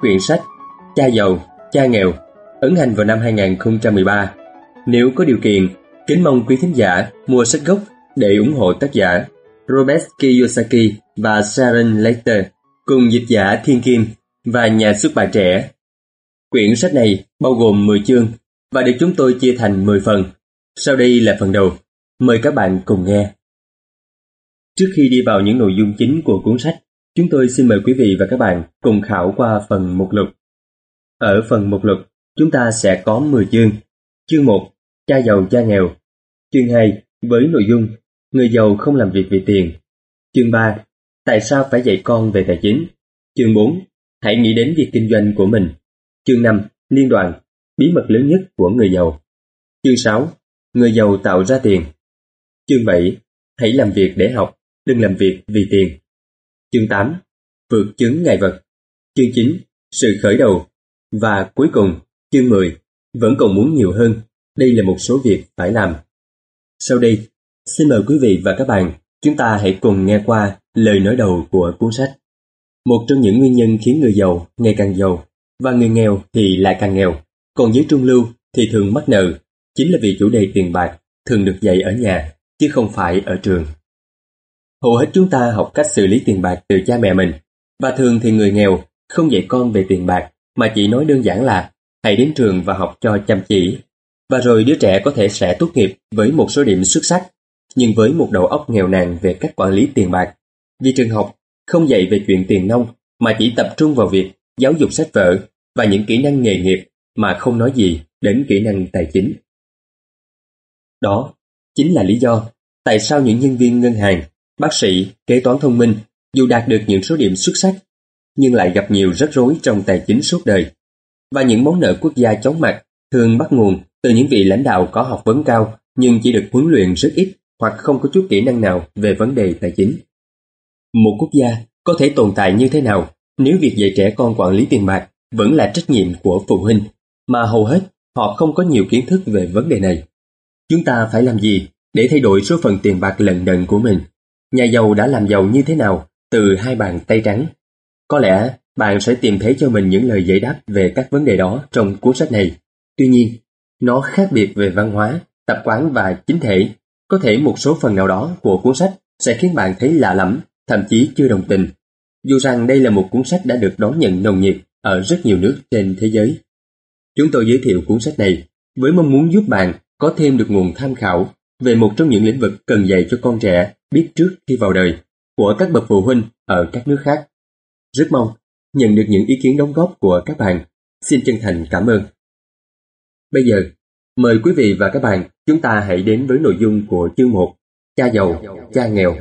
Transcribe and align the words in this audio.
quyển 0.00 0.20
sách 0.20 0.42
Cha 0.94 1.06
giàu, 1.06 1.44
cha 1.72 1.86
nghèo, 1.86 2.12
ấn 2.60 2.76
hành 2.76 2.94
vào 2.94 3.04
năm 3.04 3.18
2013. 3.18 4.34
Nếu 4.86 5.10
có 5.14 5.24
điều 5.24 5.38
kiện, 5.42 5.68
kính 6.06 6.22
mong 6.22 6.46
quý 6.46 6.56
thính 6.60 6.76
giả 6.76 7.10
mua 7.26 7.44
sách 7.44 7.60
gốc 7.64 7.78
để 8.16 8.36
ủng 8.36 8.54
hộ 8.54 8.72
tác 8.72 8.92
giả 8.92 9.26
Robert 9.68 10.02
Kiyosaki 10.18 10.92
và 11.16 11.42
Sharon 11.42 12.00
Leiter 12.00 12.44
cùng 12.84 13.12
dịch 13.12 13.24
giả 13.28 13.60
Thiên 13.64 13.80
Kim 13.80 14.06
và 14.44 14.68
nhà 14.68 14.94
xuất 14.94 15.12
bản 15.14 15.30
trẻ. 15.32 15.70
Quyển 16.50 16.76
sách 16.76 16.94
này 16.94 17.24
bao 17.40 17.52
gồm 17.52 17.86
10 17.86 18.02
chương 18.06 18.28
và 18.74 18.82
được 18.82 18.96
chúng 19.00 19.14
tôi 19.16 19.36
chia 19.40 19.56
thành 19.58 19.86
10 19.86 20.00
phần. 20.00 20.24
Sau 20.76 20.96
đây 20.96 21.20
là 21.20 21.36
phần 21.40 21.52
đầu. 21.52 21.76
Mời 22.20 22.40
các 22.42 22.54
bạn 22.54 22.80
cùng 22.84 23.04
nghe. 23.04 23.30
Trước 24.76 24.86
khi 24.96 25.08
đi 25.10 25.22
vào 25.26 25.40
những 25.40 25.58
nội 25.58 25.74
dung 25.78 25.94
chính 25.98 26.22
của 26.24 26.40
cuốn 26.44 26.58
sách, 26.58 26.74
chúng 27.14 27.26
tôi 27.30 27.48
xin 27.48 27.68
mời 27.68 27.80
quý 27.84 27.92
vị 27.98 28.16
và 28.20 28.26
các 28.30 28.36
bạn 28.36 28.62
cùng 28.82 29.02
khảo 29.02 29.34
qua 29.36 29.60
phần 29.68 29.98
mục 29.98 30.12
lục. 30.12 30.28
Ở 31.18 31.42
phần 31.48 31.70
mục 31.70 31.84
lục, 31.84 31.98
chúng 32.36 32.50
ta 32.50 32.70
sẽ 32.70 33.02
có 33.04 33.20
10 33.20 33.46
chương. 33.52 33.70
Chương 34.26 34.44
1, 34.44 34.72
cha 35.06 35.18
giàu 35.22 35.46
cha 35.50 35.62
nghèo. 35.62 35.96
Chương 36.52 36.68
2, 36.68 37.02
với 37.22 37.46
nội 37.46 37.62
dung 37.68 37.88
Người 38.32 38.48
giàu 38.48 38.76
không 38.76 38.96
làm 38.96 39.10
việc 39.10 39.26
vì 39.30 39.42
tiền. 39.46 39.72
Chương 40.34 40.50
3, 40.50 40.84
tại 41.24 41.40
sao 41.40 41.68
phải 41.70 41.82
dạy 41.82 42.00
con 42.04 42.32
về 42.32 42.44
tài 42.46 42.58
chính. 42.62 42.86
Chương 43.34 43.54
4, 43.54 43.80
hãy 44.20 44.36
nghĩ 44.36 44.54
đến 44.54 44.74
việc 44.76 44.90
kinh 44.92 45.08
doanh 45.10 45.32
của 45.36 45.46
mình. 45.46 45.68
Chương 46.24 46.42
5, 46.42 46.60
liên 46.88 47.08
đoàn, 47.08 47.32
bí 47.76 47.92
mật 47.92 48.04
lớn 48.08 48.28
nhất 48.28 48.40
của 48.56 48.68
người 48.68 48.90
giàu. 48.92 49.22
Chương 49.82 49.96
6, 49.96 50.32
người 50.74 50.92
giàu 50.92 51.16
tạo 51.16 51.44
ra 51.44 51.58
tiền. 51.62 51.84
Chương 52.66 52.84
7, 52.84 53.16
hãy 53.56 53.72
làm 53.72 53.92
việc 53.92 54.14
để 54.16 54.30
học, 54.30 54.58
đừng 54.86 55.00
làm 55.00 55.14
việc 55.14 55.40
vì 55.46 55.66
tiền. 55.70 55.98
Chương 56.72 56.88
8, 56.88 57.14
vượt 57.70 57.86
chứng 57.96 58.22
ngại 58.22 58.38
vật. 58.40 58.62
Chương 59.14 59.30
9, 59.34 59.60
sự 59.92 60.16
khởi 60.22 60.36
đầu. 60.36 60.66
Và 61.12 61.50
cuối 61.54 61.68
cùng, 61.72 62.00
chương 62.30 62.48
10, 62.48 62.76
vẫn 63.18 63.34
còn 63.38 63.54
muốn 63.54 63.74
nhiều 63.74 63.92
hơn. 63.92 64.14
Đây 64.58 64.72
là 64.72 64.82
một 64.82 64.96
số 64.98 65.20
việc 65.24 65.44
phải 65.56 65.72
làm. 65.72 65.94
Sau 66.78 66.98
đây, 66.98 67.26
xin 67.76 67.88
mời 67.88 68.02
quý 68.06 68.18
vị 68.22 68.40
và 68.44 68.54
các 68.58 68.68
bạn, 68.68 68.92
chúng 69.22 69.36
ta 69.36 69.56
hãy 69.56 69.78
cùng 69.80 70.06
nghe 70.06 70.22
qua 70.26 70.58
lời 70.74 71.00
nói 71.00 71.16
đầu 71.16 71.46
của 71.50 71.76
cuốn 71.78 71.92
sách. 71.92 72.18
Một 72.86 73.04
trong 73.08 73.20
những 73.20 73.38
nguyên 73.38 73.52
nhân 73.52 73.78
khiến 73.84 74.00
người 74.00 74.12
giàu 74.12 74.48
ngày 74.56 74.74
càng 74.78 74.96
giàu 74.96 75.26
và 75.62 75.72
người 75.72 75.88
nghèo 75.88 76.22
thì 76.32 76.56
lại 76.56 76.76
càng 76.80 76.94
nghèo, 76.94 77.20
còn 77.54 77.72
giới 77.72 77.86
trung 77.88 78.04
lưu 78.04 78.26
thì 78.56 78.68
thường 78.72 78.92
mắc 78.94 79.08
nợ, 79.08 79.38
chính 79.74 79.92
là 79.92 79.98
vì 80.02 80.16
chủ 80.18 80.28
đề 80.28 80.50
tiền 80.54 80.72
bạc 80.72 80.98
thường 81.26 81.44
được 81.44 81.56
dạy 81.60 81.80
ở 81.80 81.92
nhà 81.92 82.32
chứ 82.58 82.68
không 82.72 82.92
phải 82.92 83.22
ở 83.26 83.36
trường. 83.42 83.64
Hầu 84.82 84.96
hết 84.96 85.06
chúng 85.12 85.30
ta 85.30 85.52
học 85.52 85.70
cách 85.74 85.86
xử 85.92 86.06
lý 86.06 86.22
tiền 86.24 86.42
bạc 86.42 86.62
từ 86.68 86.76
cha 86.86 86.98
mẹ 86.98 87.14
mình 87.14 87.32
và 87.82 87.96
thường 87.96 88.20
thì 88.22 88.30
người 88.30 88.52
nghèo 88.52 88.84
không 89.08 89.32
dạy 89.32 89.44
con 89.48 89.72
về 89.72 89.86
tiền 89.88 90.06
bạc 90.06 90.30
mà 90.56 90.72
chỉ 90.74 90.88
nói 90.88 91.04
đơn 91.04 91.24
giản 91.24 91.44
là 91.44 91.72
hãy 92.04 92.16
đến 92.16 92.32
trường 92.36 92.62
và 92.62 92.74
học 92.74 92.98
cho 93.00 93.18
chăm 93.26 93.42
chỉ. 93.48 93.78
Và 94.28 94.40
rồi 94.40 94.64
đứa 94.64 94.74
trẻ 94.80 95.00
có 95.04 95.10
thể 95.10 95.28
sẽ 95.28 95.56
tốt 95.58 95.70
nghiệp 95.74 95.96
với 96.14 96.32
một 96.32 96.50
số 96.50 96.64
điểm 96.64 96.84
xuất 96.84 97.04
sắc, 97.04 97.26
nhưng 97.76 97.92
với 97.96 98.12
một 98.12 98.28
đầu 98.30 98.46
óc 98.46 98.70
nghèo 98.70 98.88
nàn 98.88 99.18
về 99.22 99.34
cách 99.40 99.56
quản 99.56 99.72
lý 99.72 99.88
tiền 99.94 100.10
bạc. 100.10 100.34
Vì 100.82 100.92
trường 100.96 101.10
học 101.10 101.36
không 101.66 101.88
dạy 101.88 102.06
về 102.10 102.24
chuyện 102.26 102.44
tiền 102.48 102.66
nông 102.66 102.86
mà 103.18 103.36
chỉ 103.38 103.52
tập 103.56 103.74
trung 103.76 103.94
vào 103.94 104.06
việc 104.06 104.32
giáo 104.60 104.72
dục 104.72 104.92
sách 104.92 105.08
vở 105.12 105.38
và 105.76 105.84
những 105.84 106.04
kỹ 106.06 106.22
năng 106.22 106.42
nghề 106.42 106.58
nghiệp 106.60 106.88
mà 107.16 107.36
không 107.38 107.58
nói 107.58 107.72
gì 107.74 108.00
đến 108.20 108.46
kỹ 108.48 108.60
năng 108.60 108.86
tài 108.86 109.06
chính. 109.12 109.34
Đó 111.00 111.34
chính 111.74 111.94
là 111.94 112.02
lý 112.02 112.18
do 112.18 112.50
tại 112.84 113.00
sao 113.00 113.20
những 113.20 113.40
nhân 113.40 113.56
viên 113.56 113.80
ngân 113.80 113.94
hàng, 113.94 114.22
bác 114.60 114.74
sĩ, 114.74 115.06
kế 115.26 115.40
toán 115.40 115.58
thông 115.58 115.78
minh 115.78 115.94
dù 116.36 116.46
đạt 116.46 116.68
được 116.68 116.80
những 116.86 117.02
số 117.02 117.16
điểm 117.16 117.36
xuất 117.36 117.52
sắc 117.54 117.74
nhưng 118.36 118.54
lại 118.54 118.72
gặp 118.74 118.90
nhiều 118.90 119.12
rắc 119.12 119.32
rối 119.32 119.56
trong 119.62 119.82
tài 119.82 120.02
chính 120.06 120.22
suốt 120.22 120.42
đời. 120.44 120.66
Và 121.34 121.42
những 121.42 121.64
món 121.64 121.80
nợ 121.80 121.98
quốc 122.00 122.16
gia 122.16 122.34
chóng 122.34 122.60
mặt 122.60 122.82
thường 123.12 123.38
bắt 123.38 123.52
nguồn 123.52 123.80
từ 124.02 124.10
những 124.10 124.28
vị 124.28 124.44
lãnh 124.44 124.62
đạo 124.62 124.88
có 124.92 125.02
học 125.02 125.22
vấn 125.24 125.44
cao 125.44 125.78
nhưng 125.96 126.20
chỉ 126.22 126.32
được 126.32 126.44
huấn 126.52 126.66
luyện 126.66 126.94
rất 126.94 127.12
ít 127.14 127.32
hoặc 127.60 127.74
không 127.76 128.00
có 128.00 128.08
chút 128.12 128.26
kỹ 128.30 128.40
năng 128.40 128.60
nào 128.60 128.86
về 128.94 129.14
vấn 129.14 129.34
đề 129.34 129.54
tài 129.60 129.72
chính. 129.76 129.98
Một 130.94 131.16
quốc 131.18 131.30
gia 131.32 131.56
có 131.84 131.94
thể 131.98 132.12
tồn 132.16 132.32
tại 132.36 132.52
như 132.52 132.68
thế 132.68 132.80
nào 132.80 133.10
nếu 133.38 133.58
việc 133.60 133.74
dạy 133.76 133.92
trẻ 133.96 134.14
con 134.16 134.34
quản 134.34 134.54
lý 134.54 134.66
tiền 134.70 134.86
bạc 134.86 135.08
vẫn 135.34 135.54
là 135.54 135.70
trách 135.74 135.90
nhiệm 135.90 136.14
của 136.22 136.44
phụ 136.48 136.58
huynh, 136.58 136.80
mà 137.26 137.42
hầu 137.42 137.64
hết 137.64 137.80
họ 138.16 138.34
không 138.34 138.54
có 138.54 138.62
nhiều 138.62 138.84
kiến 138.90 139.06
thức 139.06 139.22
về 139.26 139.46
vấn 139.46 139.68
đề 139.68 139.80
này. 139.80 140.02
Chúng 140.68 140.84
ta 140.84 141.08
phải 141.12 141.22
làm 141.22 141.38
gì 141.38 141.68
để 141.92 142.08
thay 142.10 142.20
đổi 142.20 142.42
số 142.42 142.56
phận 142.62 142.78
tiền 142.82 143.00
bạc 143.00 143.20
lần 143.20 143.44
đận 143.44 143.66
của 143.66 143.78
mình? 143.78 144.00
Nhà 144.52 144.64
giàu 144.64 144.94
đã 144.94 145.06
làm 145.06 145.26
giàu 145.28 145.44
như 145.44 145.62
thế 145.62 145.74
nào 145.74 146.08
từ 146.30 146.56
hai 146.56 146.74
bàn 146.76 147.00
tay 147.06 147.22
trắng? 147.24 147.46
Có 148.08 148.18
lẽ 148.18 148.54
bạn 148.76 149.00
sẽ 149.00 149.14
tìm 149.14 149.38
thấy 149.38 149.56
cho 149.58 149.68
mình 149.68 149.88
những 149.88 150.08
lời 150.08 150.24
giải 150.24 150.40
đáp 150.40 150.60
về 150.66 150.92
các 150.94 151.10
vấn 151.10 151.24
đề 151.24 151.36
đó 151.36 151.64
trong 151.72 151.96
cuốn 151.96 152.14
sách 152.14 152.32
này. 152.32 152.56
Tuy 152.96 153.08
nhiên, 153.08 153.28
nó 153.82 154.00
khác 154.00 154.28
biệt 154.32 154.52
về 154.54 154.70
văn 154.70 154.90
hóa, 154.90 155.20
tập 155.46 155.62
quán 155.64 155.92
và 155.92 156.12
chính 156.26 156.40
thể. 156.40 156.68
Có 157.08 157.18
thể 157.22 157.38
một 157.38 157.58
số 157.58 157.78
phần 157.80 157.94
nào 157.94 158.08
đó 158.08 158.36
của 158.42 158.58
cuốn 158.58 158.74
sách 158.74 158.94
sẽ 159.18 159.36
khiến 159.36 159.54
bạn 159.54 159.74
thấy 159.78 159.92
lạ 159.92 160.14
lẫm, 160.14 160.40
thậm 160.68 160.84
chí 160.88 161.10
chưa 161.16 161.28
đồng 161.28 161.42
tình. 161.48 161.68
Dù 162.24 162.38
rằng 162.38 162.66
đây 162.66 162.80
là 162.80 162.90
một 162.90 163.08
cuốn 163.10 163.24
sách 163.24 163.40
đã 163.44 163.56
được 163.56 163.74
đón 163.78 163.98
nhận 163.98 164.22
nồng 164.22 164.40
nhiệt 164.40 164.56
ở 164.80 165.00
rất 165.00 165.20
nhiều 165.24 165.36
nước 165.36 165.60
trên 165.70 165.96
thế 166.00 166.10
giới. 166.10 166.38
Chúng 167.16 167.28
tôi 167.32 167.46
giới 167.48 167.60
thiệu 167.64 167.82
cuốn 167.86 168.00
sách 168.00 168.18
này 168.18 168.44
với 168.76 168.92
mong 168.92 169.10
muốn 169.10 169.32
giúp 169.32 169.44
bạn 169.48 169.72
có 169.98 170.14
thêm 170.16 170.38
được 170.38 170.50
nguồn 170.50 170.72
tham 170.74 170.94
khảo 170.94 171.34
về 171.60 171.74
một 171.74 171.92
trong 171.96 172.08
những 172.08 172.24
lĩnh 172.24 172.40
vực 172.40 172.52
cần 172.66 172.88
dạy 172.88 173.06
cho 173.10 173.18
con 173.22 173.38
trẻ 173.42 173.74
biết 173.90 174.10
trước 174.14 174.36
khi 174.46 174.56
vào 174.56 174.72
đời 174.72 174.98
của 175.36 175.54
các 175.58 175.70
bậc 175.72 175.84
phụ 175.88 176.00
huynh 176.00 176.22
ở 176.46 176.70
các 176.72 176.88
nước 176.88 176.98
khác. 177.02 177.28
Rất 177.96 178.08
mong 178.10 178.28
nhận 178.72 178.94
được 178.94 179.04
những 179.08 179.26
ý 179.26 179.38
kiến 179.42 179.56
đóng 179.56 179.72
góp 179.72 179.96
của 180.00 180.22
các 180.26 180.38
bạn. 180.38 180.64
Xin 181.04 181.20
chân 181.24 181.36
thành 181.42 181.66
cảm 181.70 181.86
ơn. 181.86 182.04
Bây 183.32 183.44
giờ, 183.44 183.56
mời 184.16 184.38
quý 184.42 184.52
vị 184.56 184.76
và 184.78 184.90
các 184.92 185.02
bạn 185.02 185.28
chúng 185.46 185.60
ta 185.60 185.80
hãy 185.80 186.02
đến 186.02 186.26
với 186.26 186.38
nội 186.38 186.56
dung 186.60 186.86
của 186.88 187.08
chương 187.16 187.30
1 187.30 187.56
Cha 187.96 188.06
giàu, 188.06 188.42
cha 188.72 188.88
nghèo. 188.88 189.16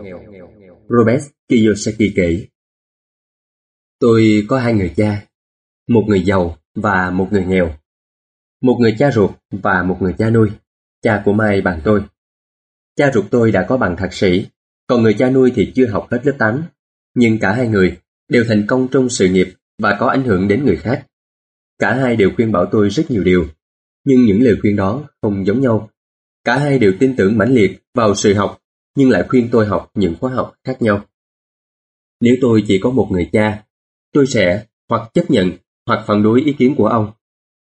Robert 0.89 1.23
Kiyosaki 1.49 2.11
kể 2.15 2.47
Tôi 3.99 4.45
có 4.47 4.59
hai 4.59 4.73
người 4.73 4.93
cha, 4.97 5.25
một 5.87 6.03
người 6.07 6.21
giàu 6.21 6.57
và 6.75 7.09
một 7.09 7.27
người 7.31 7.45
nghèo. 7.45 7.73
Một 8.61 8.77
người 8.79 8.95
cha 8.99 9.11
ruột 9.11 9.31
và 9.51 9.83
một 9.83 9.97
người 10.01 10.13
cha 10.17 10.29
nuôi, 10.29 10.49
cha 11.01 11.21
của 11.25 11.33
Mai 11.33 11.61
bạn 11.61 11.81
tôi. 11.83 12.01
Cha 12.99 13.11
ruột 13.13 13.25
tôi 13.31 13.51
đã 13.51 13.65
có 13.69 13.77
bằng 13.77 13.95
thạc 13.97 14.13
sĩ, 14.13 14.47
còn 14.87 15.03
người 15.03 15.13
cha 15.13 15.29
nuôi 15.29 15.51
thì 15.55 15.71
chưa 15.75 15.87
học 15.87 16.07
hết 16.11 16.21
lớp 16.23 16.33
8. 16.37 16.63
Nhưng 17.15 17.39
cả 17.39 17.53
hai 17.53 17.67
người 17.67 17.97
đều 18.27 18.43
thành 18.47 18.65
công 18.67 18.87
trong 18.91 19.09
sự 19.09 19.27
nghiệp 19.27 19.47
và 19.81 19.97
có 19.99 20.07
ảnh 20.07 20.23
hưởng 20.23 20.47
đến 20.47 20.65
người 20.65 20.75
khác. 20.75 21.05
Cả 21.77 21.93
hai 21.93 22.15
đều 22.15 22.31
khuyên 22.35 22.51
bảo 22.51 22.65
tôi 22.71 22.89
rất 22.89 23.11
nhiều 23.11 23.23
điều, 23.23 23.47
nhưng 24.05 24.25
những 24.25 24.41
lời 24.41 24.55
khuyên 24.61 24.75
đó 24.75 25.03
không 25.21 25.45
giống 25.45 25.61
nhau. 25.61 25.89
Cả 26.43 26.57
hai 26.57 26.79
đều 26.79 26.93
tin 26.99 27.15
tưởng 27.15 27.37
mãnh 27.37 27.53
liệt 27.53 27.79
vào 27.93 28.15
sự 28.15 28.33
học, 28.33 28.61
nhưng 28.95 29.09
lại 29.09 29.25
khuyên 29.29 29.49
tôi 29.51 29.65
học 29.65 29.91
những 29.93 30.15
khóa 30.19 30.31
học 30.31 30.55
khác 30.63 30.81
nhau. 30.81 31.05
Nếu 32.21 32.35
tôi 32.41 32.63
chỉ 32.67 32.79
có 32.79 32.89
một 32.89 33.07
người 33.11 33.29
cha, 33.31 33.63
tôi 34.13 34.27
sẽ 34.27 34.65
hoặc 34.89 35.13
chấp 35.13 35.31
nhận 35.31 35.51
hoặc 35.85 36.03
phản 36.07 36.23
đối 36.23 36.41
ý 36.41 36.53
kiến 36.53 36.75
của 36.77 36.87
ông. 36.87 37.11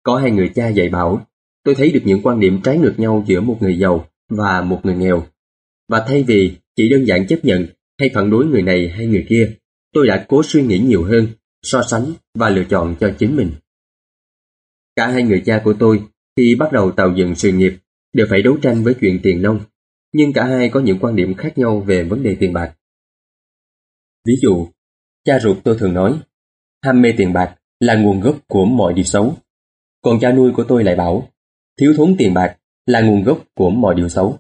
Có 0.04 0.18
hai 0.18 0.32
người 0.32 0.52
cha 0.56 0.68
dạy 0.68 0.90
bảo, 0.90 1.28
tôi 1.64 1.76
thấy 1.76 1.92
được 1.92 2.02
những 2.06 2.22
quan 2.24 2.40
điểm 2.40 2.62
trái 2.64 2.78
ngược 2.78 2.94
nhau 2.98 3.24
giữa 3.28 3.42
một 3.42 3.58
người 3.62 3.78
giàu 3.80 4.10
và 4.30 4.62
một 4.62 4.82
người 4.84 4.96
nghèo. 4.96 5.28
Và 5.88 6.06
thay 6.08 6.24
vì 6.24 6.58
chỉ 6.76 6.90
đơn 6.90 7.06
giản 7.06 7.28
chấp 7.28 7.46
nhận 7.46 7.66
hay 8.00 8.10
phản 8.14 8.30
đối 8.30 8.46
người 8.46 8.62
này 8.62 8.90
hay 8.90 9.08
người 9.08 9.26
kia, 9.30 9.58
tôi 9.94 10.08
đã 10.08 10.26
cố 10.28 10.42
suy 10.44 10.64
nghĩ 10.64 10.80
nhiều 10.80 11.04
hơn, 11.04 11.28
so 11.64 11.84
sánh 11.84 12.14
và 12.34 12.50
lựa 12.50 12.64
chọn 12.64 12.96
cho 13.00 13.12
chính 13.20 13.36
mình. 13.36 13.52
Cả 14.96 15.08
hai 15.08 15.24
người 15.24 15.42
cha 15.46 15.62
của 15.64 15.74
tôi 15.80 16.04
khi 16.38 16.56
bắt 16.56 16.72
đầu 16.72 16.92
tạo 16.92 17.14
dựng 17.16 17.36
sự 17.36 17.52
nghiệp 17.52 17.74
đều 18.14 18.28
phải 18.30 18.42
đấu 18.42 18.58
tranh 18.62 18.84
với 18.84 18.94
chuyện 19.02 19.20
tiền 19.24 19.42
nông, 19.42 19.60
nhưng 20.14 20.34
cả 20.34 20.44
hai 20.46 20.70
có 20.70 20.80
những 20.80 21.00
quan 21.00 21.16
điểm 21.16 21.34
khác 21.34 21.58
nhau 21.58 21.80
về 21.80 22.04
vấn 22.04 22.24
đề 22.24 22.36
tiền 22.40 22.54
bạc. 22.54 22.76
Ví 24.26 24.34
dụ, 24.42 24.68
cha 25.26 25.40
ruột 25.40 25.58
tôi 25.64 25.78
thường 25.80 25.94
nói, 25.94 26.20
ham 26.82 27.02
mê 27.02 27.14
tiền 27.18 27.34
bạc 27.34 27.56
là 27.80 27.96
nguồn 27.96 28.20
gốc 28.22 28.40
của 28.48 28.66
mọi 28.66 28.94
điều 28.94 29.06
xấu. 29.06 29.38
Còn 30.02 30.20
cha 30.20 30.32
nuôi 30.32 30.52
của 30.56 30.64
tôi 30.64 30.84
lại 30.84 30.96
bảo, 30.96 31.30
thiếu 31.80 31.94
thốn 31.98 32.16
tiền 32.18 32.34
bạc 32.34 32.59
là 32.90 33.02
nguồn 33.02 33.24
gốc 33.24 33.44
của 33.56 33.70
mọi 33.70 33.96
điều 33.96 34.10
xấu. 34.10 34.40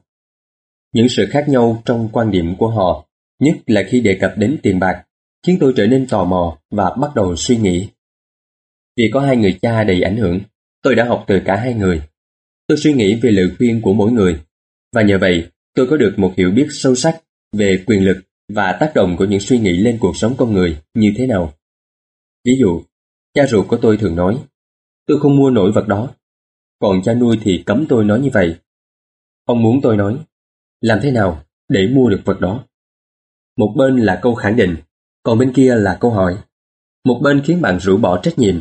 Những 0.94 1.10
sự 1.10 1.28
khác 1.31 1.50
nhau 1.50 1.81
trong 1.86 2.10
quan 2.12 2.31
điểm 2.31 2.56
của 2.56 2.68
họ, 2.68 3.06
nhất 3.40 3.56
là 3.66 3.84
khi 3.88 4.01
đề 4.01 4.18
cập 4.22 4.34
đến 4.38 4.57
tiền 4.63 4.80
bạc, 4.80 5.04
khiến 5.46 5.57
tôi 5.60 5.74
trở 5.75 5.88
nên 5.88 6.07
tò 6.07 6.25
mò 6.25 6.57
và 6.72 6.96
bắt 7.01 7.12
đầu 7.16 7.36
suy 7.36 7.57
nghĩ. 7.57 7.88
Vì 8.98 9.10
có 9.13 9.19
hai 9.19 9.38
người 9.38 9.60
cha 9.62 9.84
đầy 9.84 10.01
ảnh 10.01 10.18
hưởng, 10.18 10.40
tôi 10.84 10.96
đã 10.96 11.06
học 11.06 11.24
từ 11.28 11.42
cả 11.46 11.56
hai 11.56 11.74
người. 11.74 12.01
Tôi 12.68 12.78
suy 12.78 12.94
nghĩ 12.94 13.19
về 13.22 13.31
lời 13.31 13.46
khuyên 13.57 13.81
của 13.81 13.94
mỗi 13.94 14.12
người, 14.12 14.40
và 14.94 15.01
nhờ 15.01 15.18
vậy 15.18 15.48
tôi 15.75 15.88
có 15.88 15.98
được 15.98 16.13
một 16.18 16.34
hiểu 16.38 16.51
biết 16.51 16.68
sâu 16.69 16.96
sắc 16.96 17.22
về 17.51 17.84
quyền 17.86 18.06
lực 18.06 18.18
và 18.54 18.78
tác 18.80 18.92
động 18.96 19.16
của 19.18 19.25
những 19.25 19.40
suy 19.40 19.60
nghĩ 19.60 19.78
lên 19.78 19.98
cuộc 20.00 20.18
sống 20.18 20.36
con 20.38 20.54
người 20.54 20.78
như 20.94 21.13
thế 21.18 21.28
nào. 21.28 21.54
Ví 22.46 22.51
dụ, 22.60 22.81
cha 23.34 23.46
ruột 23.48 23.68
của 23.68 23.78
tôi 23.78 23.98
thường 23.98 24.16
nói, 24.16 24.38
tôi 25.07 25.19
không 25.19 25.38
mua 25.38 25.50
nổi 25.50 25.72
vật 25.72 25.88
đó, 25.88 26.16
còn 26.79 27.01
cha 27.03 27.13
nuôi 27.13 27.39
thì 27.41 27.63
cấm 27.65 27.85
tôi 27.89 28.05
nói 28.05 28.19
như 28.19 28.29
vậy. 28.33 28.55
Ông 29.45 29.61
muốn 29.63 29.79
tôi 29.83 29.97
nói, 29.97 30.25
làm 30.81 30.99
thế 31.01 31.11
nào 31.11 31.43
để 31.69 31.87
mua 31.87 32.09
được 32.09 32.21
vật 32.25 32.39
đó? 32.39 32.65
Một 33.57 33.73
bên 33.77 33.97
là 33.97 34.19
câu 34.21 34.35
khẳng 34.35 34.55
định, 34.55 34.75
còn 35.23 35.39
bên 35.39 35.53
kia 35.53 35.75
là 35.75 35.97
câu 36.01 36.11
hỏi. 36.11 36.37
Một 37.05 37.19
bên 37.23 37.41
khiến 37.45 37.61
bạn 37.61 37.79
rũ 37.79 37.97
bỏ 37.97 38.19
trách 38.23 38.39
nhiệm, 38.39 38.59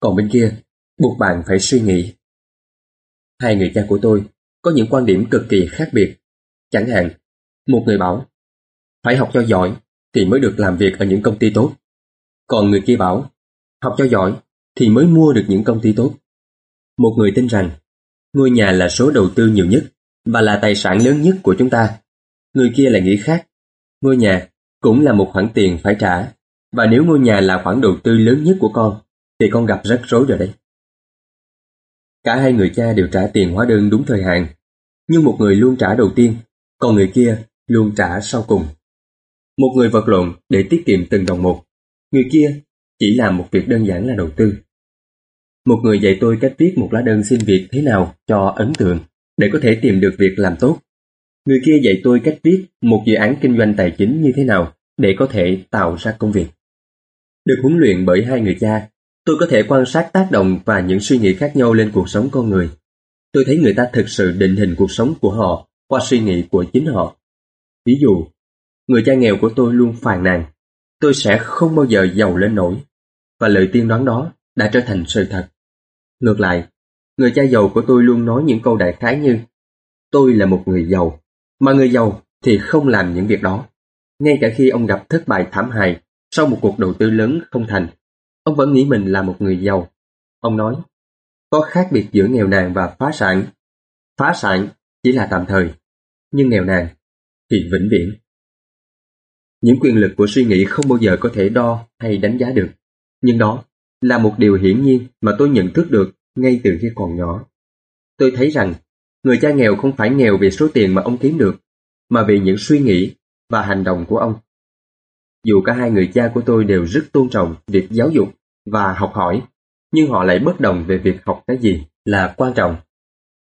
còn 0.00 0.16
bên 0.16 0.28
kia 0.32 0.56
buộc 0.98 1.18
bạn 1.18 1.42
phải 1.46 1.58
suy 1.58 1.80
nghĩ. 1.80 2.14
Hai 3.38 3.56
người 3.56 3.72
cha 3.74 3.84
của 3.88 3.98
tôi 4.02 4.24
có 4.62 4.70
những 4.74 4.86
quan 4.90 5.06
điểm 5.06 5.26
cực 5.30 5.42
kỳ 5.48 5.66
khác 5.70 5.88
biệt. 5.92 6.16
Chẳng 6.70 6.88
hạn, 6.88 7.10
một 7.66 7.82
người 7.86 7.98
bảo 7.98 8.26
phải 9.04 9.16
học 9.16 9.30
cho 9.32 9.42
giỏi 9.42 9.76
thì 10.12 10.26
mới 10.26 10.40
được 10.40 10.54
làm 10.58 10.76
việc 10.76 10.98
ở 10.98 11.04
những 11.04 11.22
công 11.22 11.38
ty 11.38 11.50
tốt. 11.54 11.72
Còn 12.46 12.70
người 12.70 12.82
kia 12.86 12.96
bảo 12.96 13.30
học 13.82 13.94
cho 13.98 14.06
giỏi 14.06 14.36
thì 14.74 14.88
mới 14.88 15.06
mua 15.06 15.32
được 15.32 15.44
những 15.48 15.64
công 15.64 15.80
ty 15.80 15.92
tốt. 15.92 16.14
Một 17.00 17.14
người 17.18 17.32
tin 17.34 17.46
rằng 17.46 17.70
ngôi 18.32 18.50
nhà 18.50 18.72
là 18.72 18.88
số 18.88 19.10
đầu 19.10 19.30
tư 19.34 19.48
nhiều 19.48 19.66
nhất 19.66 19.84
và 20.24 20.40
là 20.40 20.58
tài 20.62 20.74
sản 20.74 21.04
lớn 21.04 21.22
nhất 21.22 21.36
của 21.42 21.54
chúng 21.58 21.70
ta. 21.70 21.98
Người 22.54 22.72
kia 22.76 22.90
lại 22.90 23.02
nghĩ 23.02 23.16
khác. 23.16 23.46
Ngôi 24.00 24.16
nhà 24.16 24.48
cũng 24.80 25.00
là 25.00 25.12
một 25.12 25.30
khoản 25.32 25.48
tiền 25.54 25.78
phải 25.82 25.96
trả 26.00 26.32
và 26.72 26.86
nếu 26.86 27.04
ngôi 27.04 27.18
nhà 27.18 27.40
là 27.40 27.60
khoản 27.64 27.80
đầu 27.80 27.96
tư 28.02 28.12
lớn 28.12 28.44
nhất 28.44 28.56
của 28.60 28.70
con 28.74 29.00
thì 29.40 29.46
con 29.52 29.66
gặp 29.66 29.80
rắc 29.84 30.00
rối 30.06 30.24
rồi 30.28 30.38
đấy. 30.38 30.52
Cả 32.24 32.36
hai 32.36 32.52
người 32.52 32.72
cha 32.74 32.92
đều 32.92 33.08
trả 33.12 33.26
tiền 33.26 33.52
hóa 33.52 33.64
đơn 33.64 33.90
đúng 33.90 34.04
thời 34.06 34.22
hạn, 34.22 34.46
nhưng 35.08 35.24
một 35.24 35.36
người 35.38 35.56
luôn 35.56 35.76
trả 35.76 35.94
đầu 35.94 36.12
tiên, 36.16 36.36
còn 36.78 36.94
người 36.94 37.10
kia 37.14 37.42
luôn 37.66 37.92
trả 37.96 38.20
sau 38.20 38.44
cùng. 38.48 38.64
Một 39.58 39.72
người 39.76 39.88
vật 39.88 40.08
lộn 40.08 40.34
để 40.48 40.64
tiết 40.70 40.82
kiệm 40.86 41.00
từng 41.10 41.26
đồng 41.26 41.42
một, 41.42 41.64
người 42.10 42.28
kia 42.32 42.60
chỉ 42.98 43.14
làm 43.14 43.36
một 43.36 43.48
việc 43.50 43.68
đơn 43.68 43.86
giản 43.86 44.06
là 44.06 44.14
đầu 44.14 44.30
tư. 44.36 44.54
Một 45.66 45.80
người 45.82 46.00
dạy 46.00 46.18
tôi 46.20 46.38
cách 46.40 46.54
viết 46.58 46.74
một 46.76 46.88
lá 46.92 47.02
đơn 47.02 47.24
xin 47.24 47.40
việc 47.40 47.68
thế 47.72 47.82
nào 47.82 48.14
cho 48.26 48.54
ấn 48.56 48.72
tượng 48.78 48.98
để 49.36 49.48
có 49.52 49.58
thể 49.62 49.78
tìm 49.82 50.00
được 50.00 50.14
việc 50.18 50.34
làm 50.36 50.56
tốt. 50.60 50.78
Người 51.46 51.60
kia 51.64 51.80
dạy 51.84 52.00
tôi 52.04 52.20
cách 52.24 52.38
viết 52.42 52.66
một 52.82 53.02
dự 53.06 53.14
án 53.14 53.36
kinh 53.40 53.58
doanh 53.58 53.74
tài 53.76 53.94
chính 53.98 54.22
như 54.22 54.32
thế 54.36 54.44
nào 54.44 54.72
để 54.96 55.14
có 55.18 55.26
thể 55.26 55.62
tạo 55.70 55.96
ra 56.00 56.16
công 56.18 56.32
việc. 56.32 56.46
Được 57.44 57.56
huấn 57.62 57.78
luyện 57.78 58.06
bởi 58.06 58.24
hai 58.24 58.40
người 58.40 58.56
cha, 58.60 58.88
tôi 59.24 59.36
có 59.40 59.46
thể 59.50 59.62
quan 59.68 59.86
sát 59.86 60.10
tác 60.12 60.28
động 60.30 60.60
và 60.64 60.80
những 60.80 61.00
suy 61.00 61.18
nghĩ 61.18 61.34
khác 61.34 61.52
nhau 61.56 61.72
lên 61.72 61.90
cuộc 61.94 62.08
sống 62.08 62.28
con 62.32 62.50
người. 62.50 62.70
Tôi 63.32 63.44
thấy 63.46 63.58
người 63.58 63.74
ta 63.76 63.88
thực 63.92 64.08
sự 64.08 64.32
định 64.32 64.56
hình 64.56 64.74
cuộc 64.78 64.90
sống 64.90 65.14
của 65.20 65.30
họ 65.30 65.68
qua 65.86 66.00
suy 66.02 66.20
nghĩ 66.20 66.44
của 66.50 66.64
chính 66.72 66.86
họ. 66.86 67.16
Ví 67.86 67.98
dụ, 68.00 68.26
người 68.86 69.02
cha 69.06 69.14
nghèo 69.14 69.36
của 69.40 69.50
tôi 69.56 69.74
luôn 69.74 69.94
phàn 70.02 70.22
nàn, 70.22 70.44
tôi 71.00 71.14
sẽ 71.14 71.38
không 71.42 71.76
bao 71.76 71.86
giờ 71.86 72.08
giàu 72.14 72.36
lên 72.36 72.54
nổi. 72.54 72.76
Và 73.40 73.48
lời 73.48 73.68
tiên 73.72 73.88
đoán 73.88 74.04
đó 74.04 74.32
đã 74.60 74.70
trở 74.72 74.80
thành 74.86 75.04
sự 75.06 75.26
thật. 75.30 75.48
Ngược 76.20 76.40
lại, 76.40 76.68
người 77.16 77.32
cha 77.34 77.42
giàu 77.42 77.70
của 77.74 77.82
tôi 77.86 78.02
luôn 78.02 78.24
nói 78.24 78.42
những 78.46 78.60
câu 78.62 78.76
đại 78.76 78.96
khái 79.00 79.18
như 79.18 79.38
Tôi 80.10 80.34
là 80.34 80.46
một 80.46 80.62
người 80.66 80.86
giàu, 80.88 81.20
mà 81.60 81.72
người 81.72 81.90
giàu 81.90 82.22
thì 82.44 82.58
không 82.58 82.88
làm 82.88 83.14
những 83.14 83.26
việc 83.26 83.42
đó. 83.42 83.66
Ngay 84.18 84.38
cả 84.40 84.48
khi 84.56 84.68
ông 84.68 84.86
gặp 84.86 85.08
thất 85.08 85.24
bại 85.26 85.46
thảm 85.52 85.70
hại 85.70 86.00
sau 86.30 86.46
một 86.46 86.58
cuộc 86.62 86.78
đầu 86.78 86.94
tư 86.94 87.10
lớn 87.10 87.40
không 87.50 87.66
thành, 87.68 87.88
ông 88.42 88.56
vẫn 88.56 88.72
nghĩ 88.72 88.84
mình 88.84 89.06
là 89.06 89.22
một 89.22 89.36
người 89.38 89.60
giàu. 89.62 89.90
Ông 90.40 90.56
nói, 90.56 90.76
có 91.50 91.60
khác 91.60 91.88
biệt 91.92 92.06
giữa 92.12 92.26
nghèo 92.26 92.46
nàn 92.46 92.72
và 92.72 92.96
phá 92.98 93.10
sản. 93.12 93.44
Phá 94.18 94.32
sản 94.34 94.68
chỉ 95.02 95.12
là 95.12 95.28
tạm 95.30 95.44
thời, 95.48 95.70
nhưng 96.32 96.48
nghèo 96.48 96.64
nàn 96.64 96.88
thì 97.50 97.56
vĩnh 97.72 97.88
viễn. 97.90 98.14
Những 99.60 99.76
quyền 99.80 99.96
lực 99.96 100.14
của 100.16 100.26
suy 100.28 100.44
nghĩ 100.44 100.64
không 100.64 100.88
bao 100.88 100.98
giờ 100.98 101.16
có 101.20 101.30
thể 101.34 101.48
đo 101.48 101.86
hay 101.98 102.18
đánh 102.18 102.38
giá 102.38 102.50
được, 102.50 102.68
nhưng 103.22 103.38
đó 103.38 103.64
là 104.00 104.18
một 104.18 104.34
điều 104.38 104.54
hiển 104.54 104.82
nhiên 104.82 105.06
mà 105.20 105.32
tôi 105.38 105.48
nhận 105.48 105.72
thức 105.74 105.90
được 105.90 106.12
ngay 106.36 106.60
từ 106.64 106.78
khi 106.80 106.88
còn 106.94 107.16
nhỏ. 107.16 107.44
Tôi 108.18 108.32
thấy 108.36 108.50
rằng 108.50 108.74
người 109.22 109.38
cha 109.42 109.52
nghèo 109.52 109.76
không 109.76 109.96
phải 109.96 110.10
nghèo 110.10 110.38
vì 110.40 110.50
số 110.50 110.68
tiền 110.74 110.94
mà 110.94 111.02
ông 111.02 111.18
kiếm 111.18 111.38
được, 111.38 111.56
mà 112.08 112.24
vì 112.28 112.40
những 112.40 112.56
suy 112.58 112.78
nghĩ 112.78 113.14
và 113.50 113.62
hành 113.62 113.84
động 113.84 114.04
của 114.08 114.18
ông. 114.18 114.34
Dù 115.44 115.62
cả 115.64 115.72
hai 115.72 115.90
người 115.90 116.10
cha 116.14 116.30
của 116.34 116.40
tôi 116.46 116.64
đều 116.64 116.86
rất 116.86 117.04
tôn 117.12 117.28
trọng 117.28 117.54
việc 117.66 117.86
giáo 117.90 118.10
dục 118.10 118.28
và 118.66 118.92
học 118.92 119.12
hỏi, 119.14 119.42
nhưng 119.92 120.10
họ 120.10 120.24
lại 120.24 120.38
bất 120.38 120.60
đồng 120.60 120.84
về 120.86 120.98
việc 120.98 121.16
học 121.24 121.44
cái 121.46 121.58
gì 121.58 121.84
là 122.04 122.34
quan 122.36 122.52
trọng. 122.56 122.76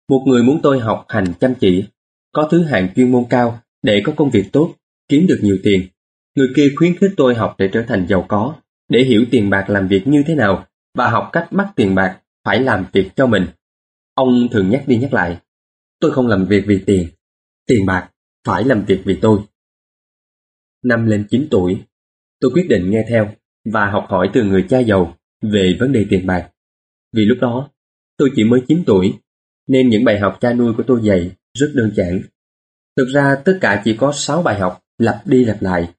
Một 0.10 0.24
người 0.28 0.44
muốn 0.44 0.60
tôi 0.64 0.80
học 0.80 1.06
hành 1.10 1.34
chăm 1.40 1.54
chỉ, 1.56 1.86
có 2.32 2.48
thứ 2.52 2.64
hạng 2.64 2.94
chuyên 2.96 3.12
môn 3.12 3.24
cao 3.30 3.60
để 3.82 4.02
có 4.06 4.14
công 4.18 4.30
việc 4.30 4.46
tốt, 4.52 4.76
kiếm 5.10 5.28
được 5.28 5.40
nhiều 5.42 5.58
tiền. 5.64 5.88
Người 6.36 6.48
kia 6.56 6.74
khuyến 6.76 6.96
khích 6.96 7.12
tôi 7.18 7.36
học 7.36 7.56
để 7.58 7.70
trở 7.74 7.84
thành 7.88 8.06
giàu 8.10 8.26
có, 8.28 8.56
để 8.92 9.04
hiểu 9.04 9.26
tiền 9.32 9.50
bạc 9.50 9.70
làm 9.70 9.88
việc 9.88 10.08
như 10.08 10.24
thế 10.28 10.36
nào 10.36 10.68
và 10.94 11.10
học 11.10 11.30
cách 11.32 11.48
bắt 11.52 11.74
tiền 11.76 11.96
bạc 11.96 12.22
phải 12.46 12.60
làm 12.60 12.86
việc 12.94 13.10
cho 13.16 13.28
mình. 13.28 13.46
Ông 14.14 14.48
thường 14.52 14.70
nhắc 14.70 14.84
đi 14.88 14.98
nhắc 14.98 15.14
lại, 15.14 15.38
tôi 16.00 16.12
không 16.12 16.28
làm 16.28 16.46
việc 16.46 16.64
vì 16.68 16.84
tiền, 16.86 17.08
tiền 17.68 17.86
bạc 17.86 18.10
phải 18.48 18.64
làm 18.64 18.86
việc 18.86 19.02
vì 19.06 19.20
tôi. 19.22 19.40
Năm 20.84 21.06
lên 21.06 21.28
9 21.30 21.48
tuổi, 21.52 21.82
tôi 22.40 22.52
quyết 22.54 22.66
định 22.70 22.92
nghe 22.92 23.06
theo 23.10 23.34
và 23.66 23.90
học 23.90 24.06
hỏi 24.10 24.30
từ 24.34 24.44
người 24.44 24.66
cha 24.70 24.80
giàu 24.80 25.18
về 25.42 25.78
vấn 25.80 25.92
đề 25.92 26.06
tiền 26.10 26.28
bạc. 26.28 26.50
Vì 27.14 27.26
lúc 27.26 27.38
đó, 27.42 27.70
tôi 28.18 28.32
chỉ 28.36 28.44
mới 28.44 28.62
9 28.68 28.84
tuổi, 28.86 29.14
nên 29.68 29.90
những 29.90 30.04
bài 30.04 30.20
học 30.20 30.38
cha 30.42 30.54
nuôi 30.54 30.74
của 30.78 30.84
tôi 30.88 31.00
dạy 31.04 31.32
rất 31.54 31.72
đơn 31.76 31.92
giản. 31.96 32.22
Thực 32.98 33.08
ra 33.14 33.36
tất 33.46 33.58
cả 33.62 33.82
chỉ 33.86 33.98
có 33.98 34.12
6 34.12 34.44
bài 34.44 34.60
học 34.60 34.80
lặp 34.98 35.22
đi 35.26 35.46
lặp 35.46 35.62
lại, 35.62 35.94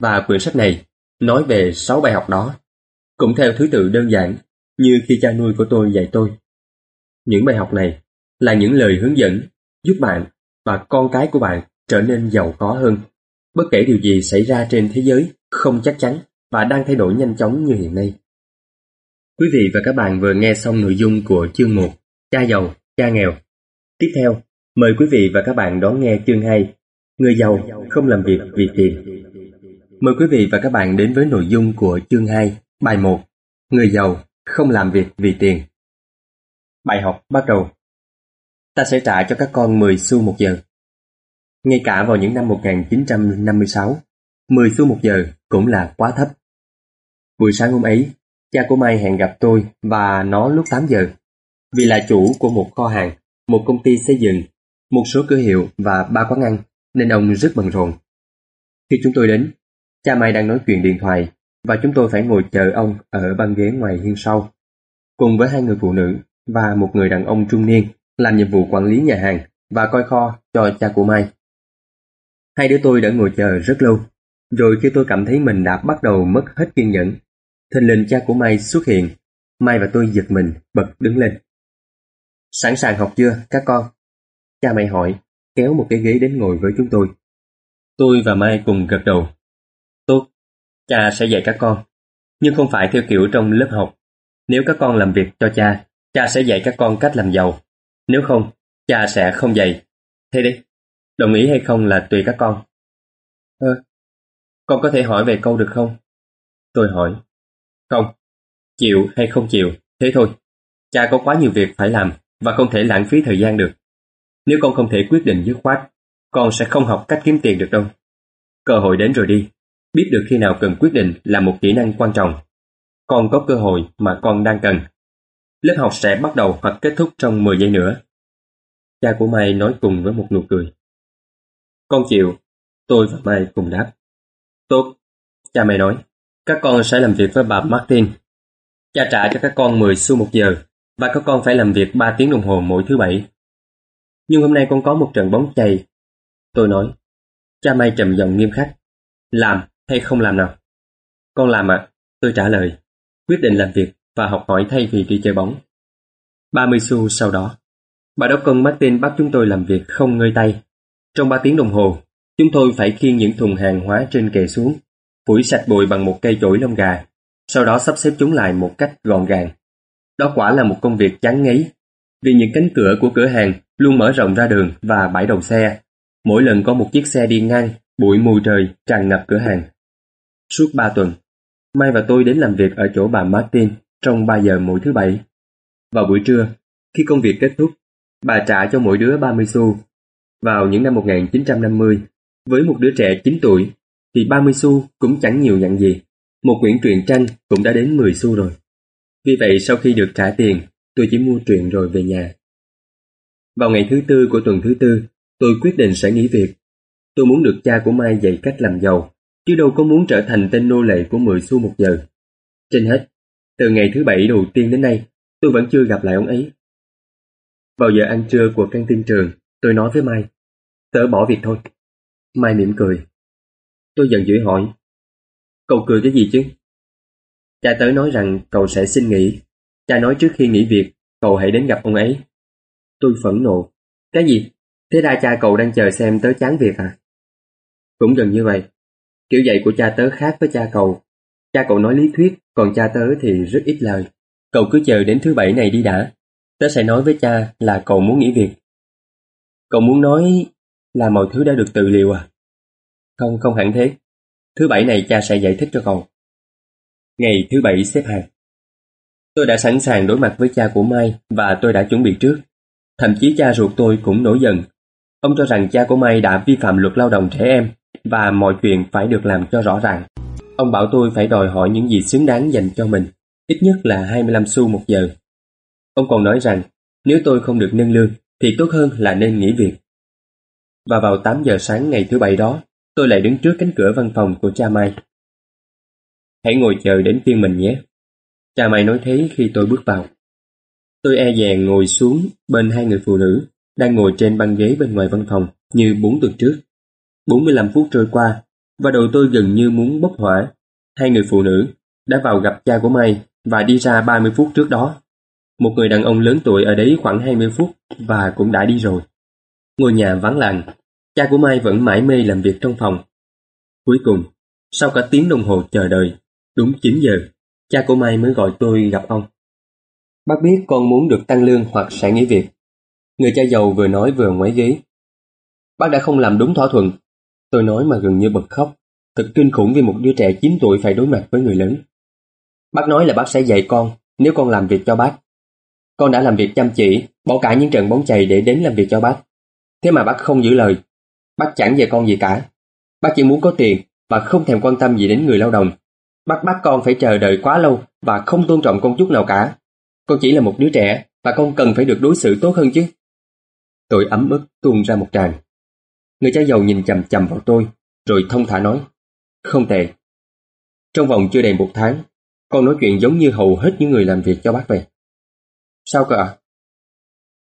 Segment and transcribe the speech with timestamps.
[0.00, 0.84] và quyển sách này
[1.26, 2.54] nói về 6 bài học đó,
[3.16, 4.36] cũng theo thứ tự đơn giản
[4.78, 6.30] như khi cha nuôi của tôi dạy tôi.
[7.24, 7.98] Những bài học này
[8.38, 9.42] là những lời hướng dẫn
[9.82, 10.24] giúp bạn
[10.64, 12.98] và con cái của bạn trở nên giàu có hơn.
[13.54, 16.18] Bất kể điều gì xảy ra trên thế giới không chắc chắn
[16.50, 18.14] và đang thay đổi nhanh chóng như hiện nay.
[19.38, 21.88] Quý vị và các bạn vừa nghe xong nội dung của chương 1
[22.30, 23.36] Cha giàu, cha nghèo.
[23.98, 24.42] Tiếp theo,
[24.76, 26.74] mời quý vị và các bạn đón nghe chương 2
[27.18, 29.23] Người giàu không làm việc vì tiền.
[30.04, 33.20] Mời quý vị và các bạn đến với nội dung của chương 2, bài 1
[33.70, 35.62] Người giàu không làm việc vì tiền.
[36.84, 37.70] Bài học bắt đầu.
[38.74, 40.58] Ta sẽ trả cho các con 10 xu một giờ.
[41.64, 44.00] Ngay cả vào những năm 1956,
[44.48, 46.28] 10 xu một giờ cũng là quá thấp.
[47.38, 48.10] Buổi sáng hôm ấy,
[48.52, 51.10] cha của Mai hẹn gặp tôi và nó lúc 8 giờ.
[51.76, 53.16] Vì là chủ của một kho hàng,
[53.48, 54.42] một công ty xây dựng,
[54.90, 56.58] một số cửa hiệu và ba quán ăn,
[56.94, 57.92] nên ông rất bận rộn.
[58.90, 59.52] Khi chúng tôi đến,
[60.04, 61.28] cha Mai đang nói chuyện điện thoại
[61.68, 64.52] và chúng tôi phải ngồi chờ ông ở băng ghế ngoài hiên sau.
[65.16, 68.50] Cùng với hai người phụ nữ và một người đàn ông trung niên làm nhiệm
[68.50, 69.38] vụ quản lý nhà hàng
[69.70, 71.28] và coi kho cho cha của Mai.
[72.56, 74.00] Hai đứa tôi đã ngồi chờ rất lâu,
[74.50, 77.14] rồi khi tôi cảm thấy mình đã bắt đầu mất hết kiên nhẫn,
[77.74, 79.08] thình lình cha của Mai xuất hiện.
[79.60, 81.38] Mai và tôi giật mình, bật đứng lên.
[82.52, 83.84] Sẵn sàng học chưa, các con?
[84.60, 85.14] Cha mày hỏi,
[85.54, 87.08] kéo một cái ghế đến ngồi với chúng tôi.
[87.96, 89.28] Tôi và Mai cùng gật đầu.
[90.86, 91.84] Cha sẽ dạy các con,
[92.40, 93.94] nhưng không phải theo kiểu trong lớp học.
[94.48, 97.60] Nếu các con làm việc cho cha, cha sẽ dạy các con cách làm giàu.
[98.08, 98.50] Nếu không,
[98.86, 99.82] cha sẽ không dạy.
[100.32, 100.60] Thế đi,
[101.18, 102.62] đồng ý hay không là tùy các con.
[103.58, 103.82] Ơ,
[104.66, 105.96] con có thể hỏi về câu được không?
[106.72, 107.14] Tôi hỏi.
[107.90, 108.06] Không,
[108.76, 110.30] chịu hay không chịu, thế thôi.
[110.90, 113.72] Cha có quá nhiều việc phải làm và không thể lãng phí thời gian được.
[114.46, 115.90] Nếu con không thể quyết định dứt khoát,
[116.30, 117.84] con sẽ không học cách kiếm tiền được đâu.
[118.64, 119.48] Cơ hội đến rồi đi,
[119.94, 122.34] biết được khi nào cần quyết định là một kỹ năng quan trọng.
[123.06, 124.80] Con có cơ hội mà con đang cần.
[125.62, 128.00] Lớp học sẽ bắt đầu hoặc kết thúc trong 10 giây nữa.
[129.00, 130.72] Cha của Mai nói cùng với một nụ cười.
[131.88, 132.38] Con chịu,
[132.86, 133.92] tôi và Mai cùng đáp.
[134.68, 134.96] Tốt,
[135.52, 135.96] cha mày nói.
[136.46, 138.12] Các con sẽ làm việc với bà Martin.
[138.92, 140.56] Cha trả cho các con 10 xu một giờ
[140.98, 143.26] và các con phải làm việc 3 tiếng đồng hồ mỗi thứ bảy.
[144.28, 145.84] Nhưng hôm nay con có một trận bóng chày.
[146.52, 146.92] Tôi nói,
[147.60, 148.76] cha Mai trầm giọng nghiêm khắc.
[149.30, 150.54] Làm hay không làm nào?
[151.34, 151.88] Con làm ạ,
[152.20, 152.76] tôi trả lời.
[153.28, 155.54] Quyết định làm việc và học hỏi thay vì đi chơi bóng.
[156.52, 157.56] 30 xu sau đó,
[158.16, 160.62] bà đốc công Martin bắt chúng tôi làm việc không ngơi tay.
[161.14, 161.98] Trong 3 tiếng đồng hồ,
[162.36, 164.78] chúng tôi phải khiêng những thùng hàng hóa trên kệ xuống,
[165.26, 167.04] phủi sạch bụi bằng một cây chổi lông gà,
[167.48, 169.48] sau đó sắp xếp chúng lại một cách gọn gàng.
[170.18, 171.70] Đó quả là một công việc chán ngấy,
[172.22, 175.40] vì những cánh cửa của cửa hàng luôn mở rộng ra đường và bãi đầu
[175.40, 175.80] xe.
[176.24, 179.62] Mỗi lần có một chiếc xe đi ngang, bụi mù trời tràn ngập cửa hàng.
[180.56, 181.12] Suốt 3 tuần,
[181.74, 183.70] Mai và tôi đến làm việc ở chỗ bà Martin
[184.02, 185.20] trong 3 giờ mỗi thứ bảy.
[185.92, 186.48] Vào buổi trưa,
[186.96, 187.70] khi công việc kết thúc,
[188.24, 189.78] bà trả cho mỗi đứa 30 xu.
[190.42, 192.00] Vào những năm 1950,
[192.46, 193.70] với một đứa trẻ 9 tuổi,
[194.14, 196.00] thì 30 xu cũng chẳng nhiều nhận gì.
[196.44, 198.52] Một quyển truyện tranh cũng đã đến 10 xu rồi.
[199.24, 200.60] Vì vậy sau khi được trả tiền,
[200.94, 202.32] tôi chỉ mua truyện rồi về nhà.
[203.56, 205.02] Vào ngày thứ tư của tuần thứ tư,
[205.38, 206.54] tôi quyết định sẽ nghỉ việc.
[207.14, 209.13] Tôi muốn được cha của Mai dạy cách làm giàu,
[209.46, 212.06] chứ đâu có muốn trở thành tên nô lệ của 10 xu một giờ.
[212.70, 213.08] Trên hết,
[213.58, 215.06] từ ngày thứ bảy đầu tiên đến nay,
[215.40, 216.52] tôi vẫn chưa gặp lại ông ấy.
[217.78, 220.24] Vào giờ ăn trưa của căng tin trường, tôi nói với Mai,
[220.92, 221.58] tớ bỏ việc thôi.
[222.34, 223.06] Mai mỉm cười.
[223.94, 224.72] Tôi giận dữ hỏi,
[225.66, 226.44] cậu cười cái gì chứ?
[227.62, 229.40] Cha tớ nói rằng cậu sẽ xin nghỉ.
[229.86, 232.18] Cha nói trước khi nghỉ việc, cậu hãy đến gặp ông ấy.
[233.00, 233.72] Tôi phẫn nộ.
[234.12, 234.50] Cái gì?
[234.92, 236.96] Thế ra cha cậu đang chờ xem tớ chán việc à?
[237.98, 238.62] Cũng gần như vậy.
[239.30, 241.02] Kiểu dạy của cha tớ khác với cha cậu.
[241.52, 244.04] Cha cậu nói lý thuyết, còn cha tớ thì rất ít lời.
[244.50, 246.12] Cậu cứ chờ đến thứ bảy này đi đã.
[246.58, 248.50] Tớ sẽ nói với cha là cậu muốn nghỉ việc.
[249.68, 250.46] Cậu muốn nói
[250.94, 252.28] là mọi thứ đã được tự liệu à?
[253.16, 253.92] Không, không hẳn thế.
[254.56, 256.06] Thứ bảy này cha sẽ giải thích cho cậu.
[257.18, 258.22] Ngày thứ bảy xếp hàng.
[259.34, 262.16] Tôi đã sẵn sàng đối mặt với cha của Mai và tôi đã chuẩn bị
[262.20, 262.40] trước.
[262.98, 264.62] Thậm chí cha ruột tôi cũng nổi giận.
[265.20, 267.70] Ông cho rằng cha của Mai đã vi phạm luật lao động trẻ em
[268.04, 270.02] và mọi chuyện phải được làm cho rõ ràng.
[270.56, 273.06] Ông bảo tôi phải đòi hỏi những gì xứng đáng dành cho mình,
[273.46, 275.08] ít nhất là 25 xu một giờ.
[275.94, 276.62] Ông còn nói rằng
[277.04, 278.10] nếu tôi không được nâng lương
[278.42, 279.74] thì tốt hơn là nên nghỉ việc.
[280.90, 282.62] Và vào 8 giờ sáng ngày thứ bảy đó,
[282.94, 284.94] tôi lại đứng trước cánh cửa văn phòng của cha Mai.
[286.44, 287.80] Hãy ngồi chờ đến phiên mình nhé.
[288.56, 290.06] Cha Mai nói thế khi tôi bước vào.
[291.02, 293.46] Tôi e dè ngồi xuống bên hai người phụ nữ
[293.76, 296.60] đang ngồi trên băng ghế bên ngoài văn phòng như bốn tuần trước.
[297.26, 298.42] 45 phút trôi qua
[298.78, 300.52] và đầu tôi gần như muốn bốc hỏa.
[300.96, 301.66] Hai người phụ nữ
[302.06, 305.00] đã vào gặp cha của Mai và đi ra 30 phút trước đó.
[305.58, 308.78] Một người đàn ông lớn tuổi ở đấy khoảng 20 phút và cũng đã đi
[308.78, 309.02] rồi.
[309.78, 310.62] Ngôi nhà vắng lặng,
[311.14, 312.98] cha của Mai vẫn mãi mê làm việc trong phòng.
[313.84, 314.24] Cuối cùng,
[314.70, 316.14] sau cả tiếng đồng hồ chờ đợi,
[316.56, 317.12] đúng 9 giờ,
[317.68, 319.26] cha của Mai mới gọi tôi gặp ông.
[320.26, 322.48] Bác biết con muốn được tăng lương hoặc sẽ nghỉ việc.
[323.18, 324.78] Người cha giàu vừa nói vừa ngoái ghế.
[325.78, 326.90] Bác đã không làm đúng thỏa thuận.
[327.54, 328.74] Tôi nói mà gần như bật khóc.
[329.16, 331.76] Thật kinh khủng vì một đứa trẻ 9 tuổi phải đối mặt với người lớn.
[332.72, 335.16] Bác nói là bác sẽ dạy con nếu con làm việc cho bác.
[335.96, 338.74] Con đã làm việc chăm chỉ, bỏ cả những trận bóng chày để đến làm
[338.74, 339.16] việc cho bác.
[339.82, 340.76] Thế mà bác không giữ lời.
[341.36, 342.46] Bác chẳng dạy con gì cả.
[343.00, 343.80] Bác chỉ muốn có tiền
[344.10, 345.70] và không thèm quan tâm gì đến người lao động.
[346.26, 349.24] Bác bắt con phải chờ đợi quá lâu và không tôn trọng con chút nào
[349.24, 349.56] cả.
[350.06, 352.70] Con chỉ là một đứa trẻ và con cần phải được đối xử tốt hơn
[352.74, 352.86] chứ.
[353.88, 355.32] Tôi ấm ức tuôn ra một tràng.
[356.24, 357.68] Người cha giàu nhìn chầm chầm vào tôi,
[358.08, 358.80] rồi thông thả nói.
[359.42, 359.88] Không tệ.
[360.94, 362.02] Trong vòng chưa đầy một tháng,
[362.48, 364.86] con nói chuyện giống như hầu hết những người làm việc cho bác vậy.
[365.84, 366.36] Sao cơ ạ?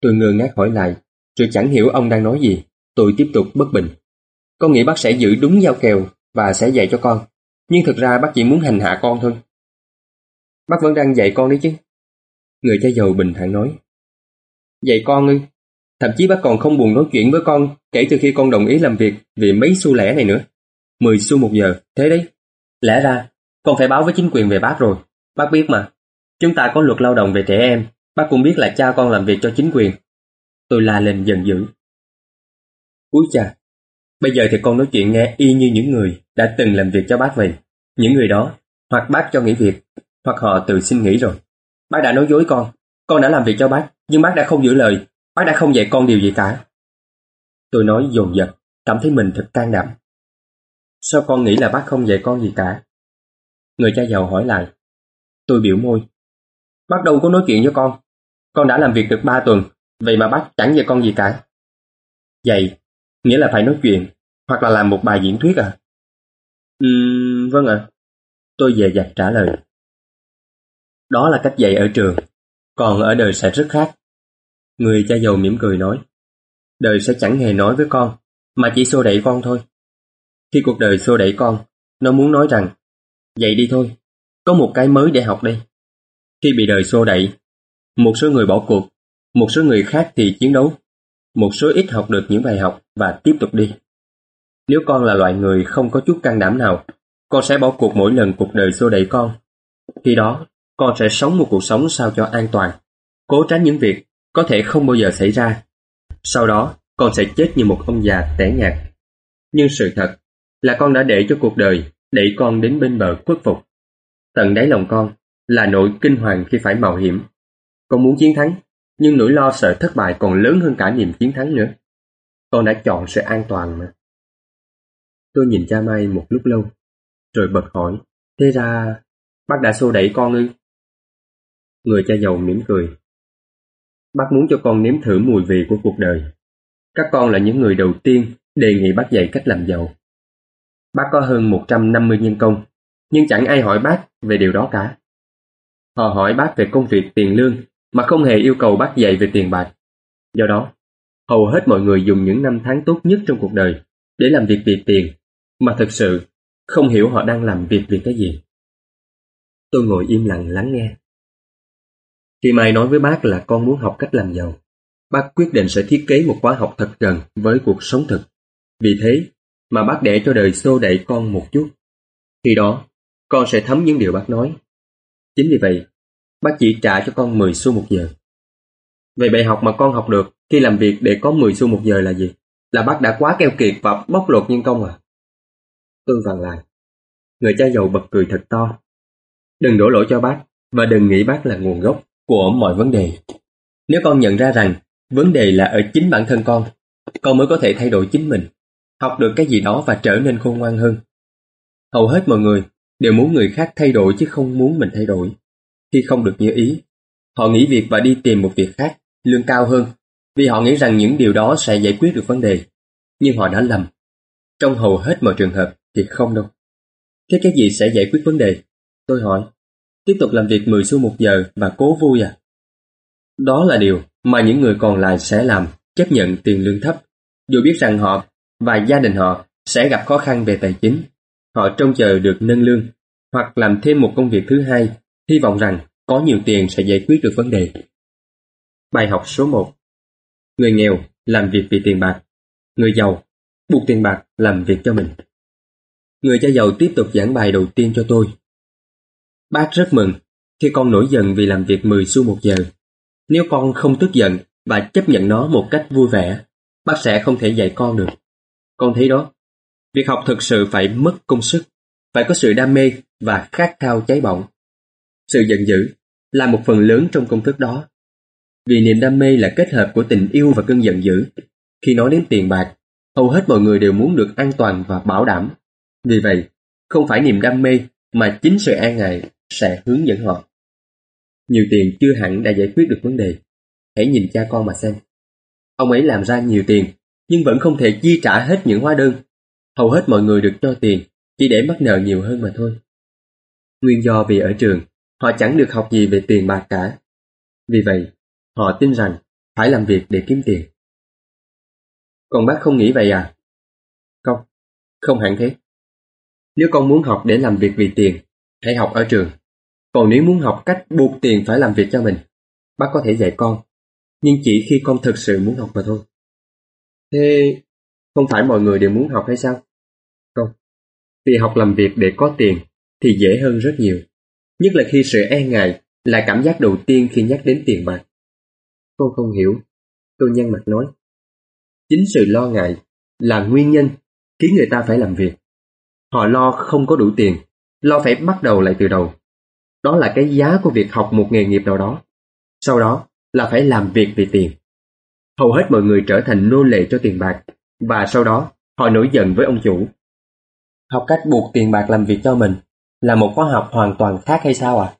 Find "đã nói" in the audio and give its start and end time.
42.02-42.26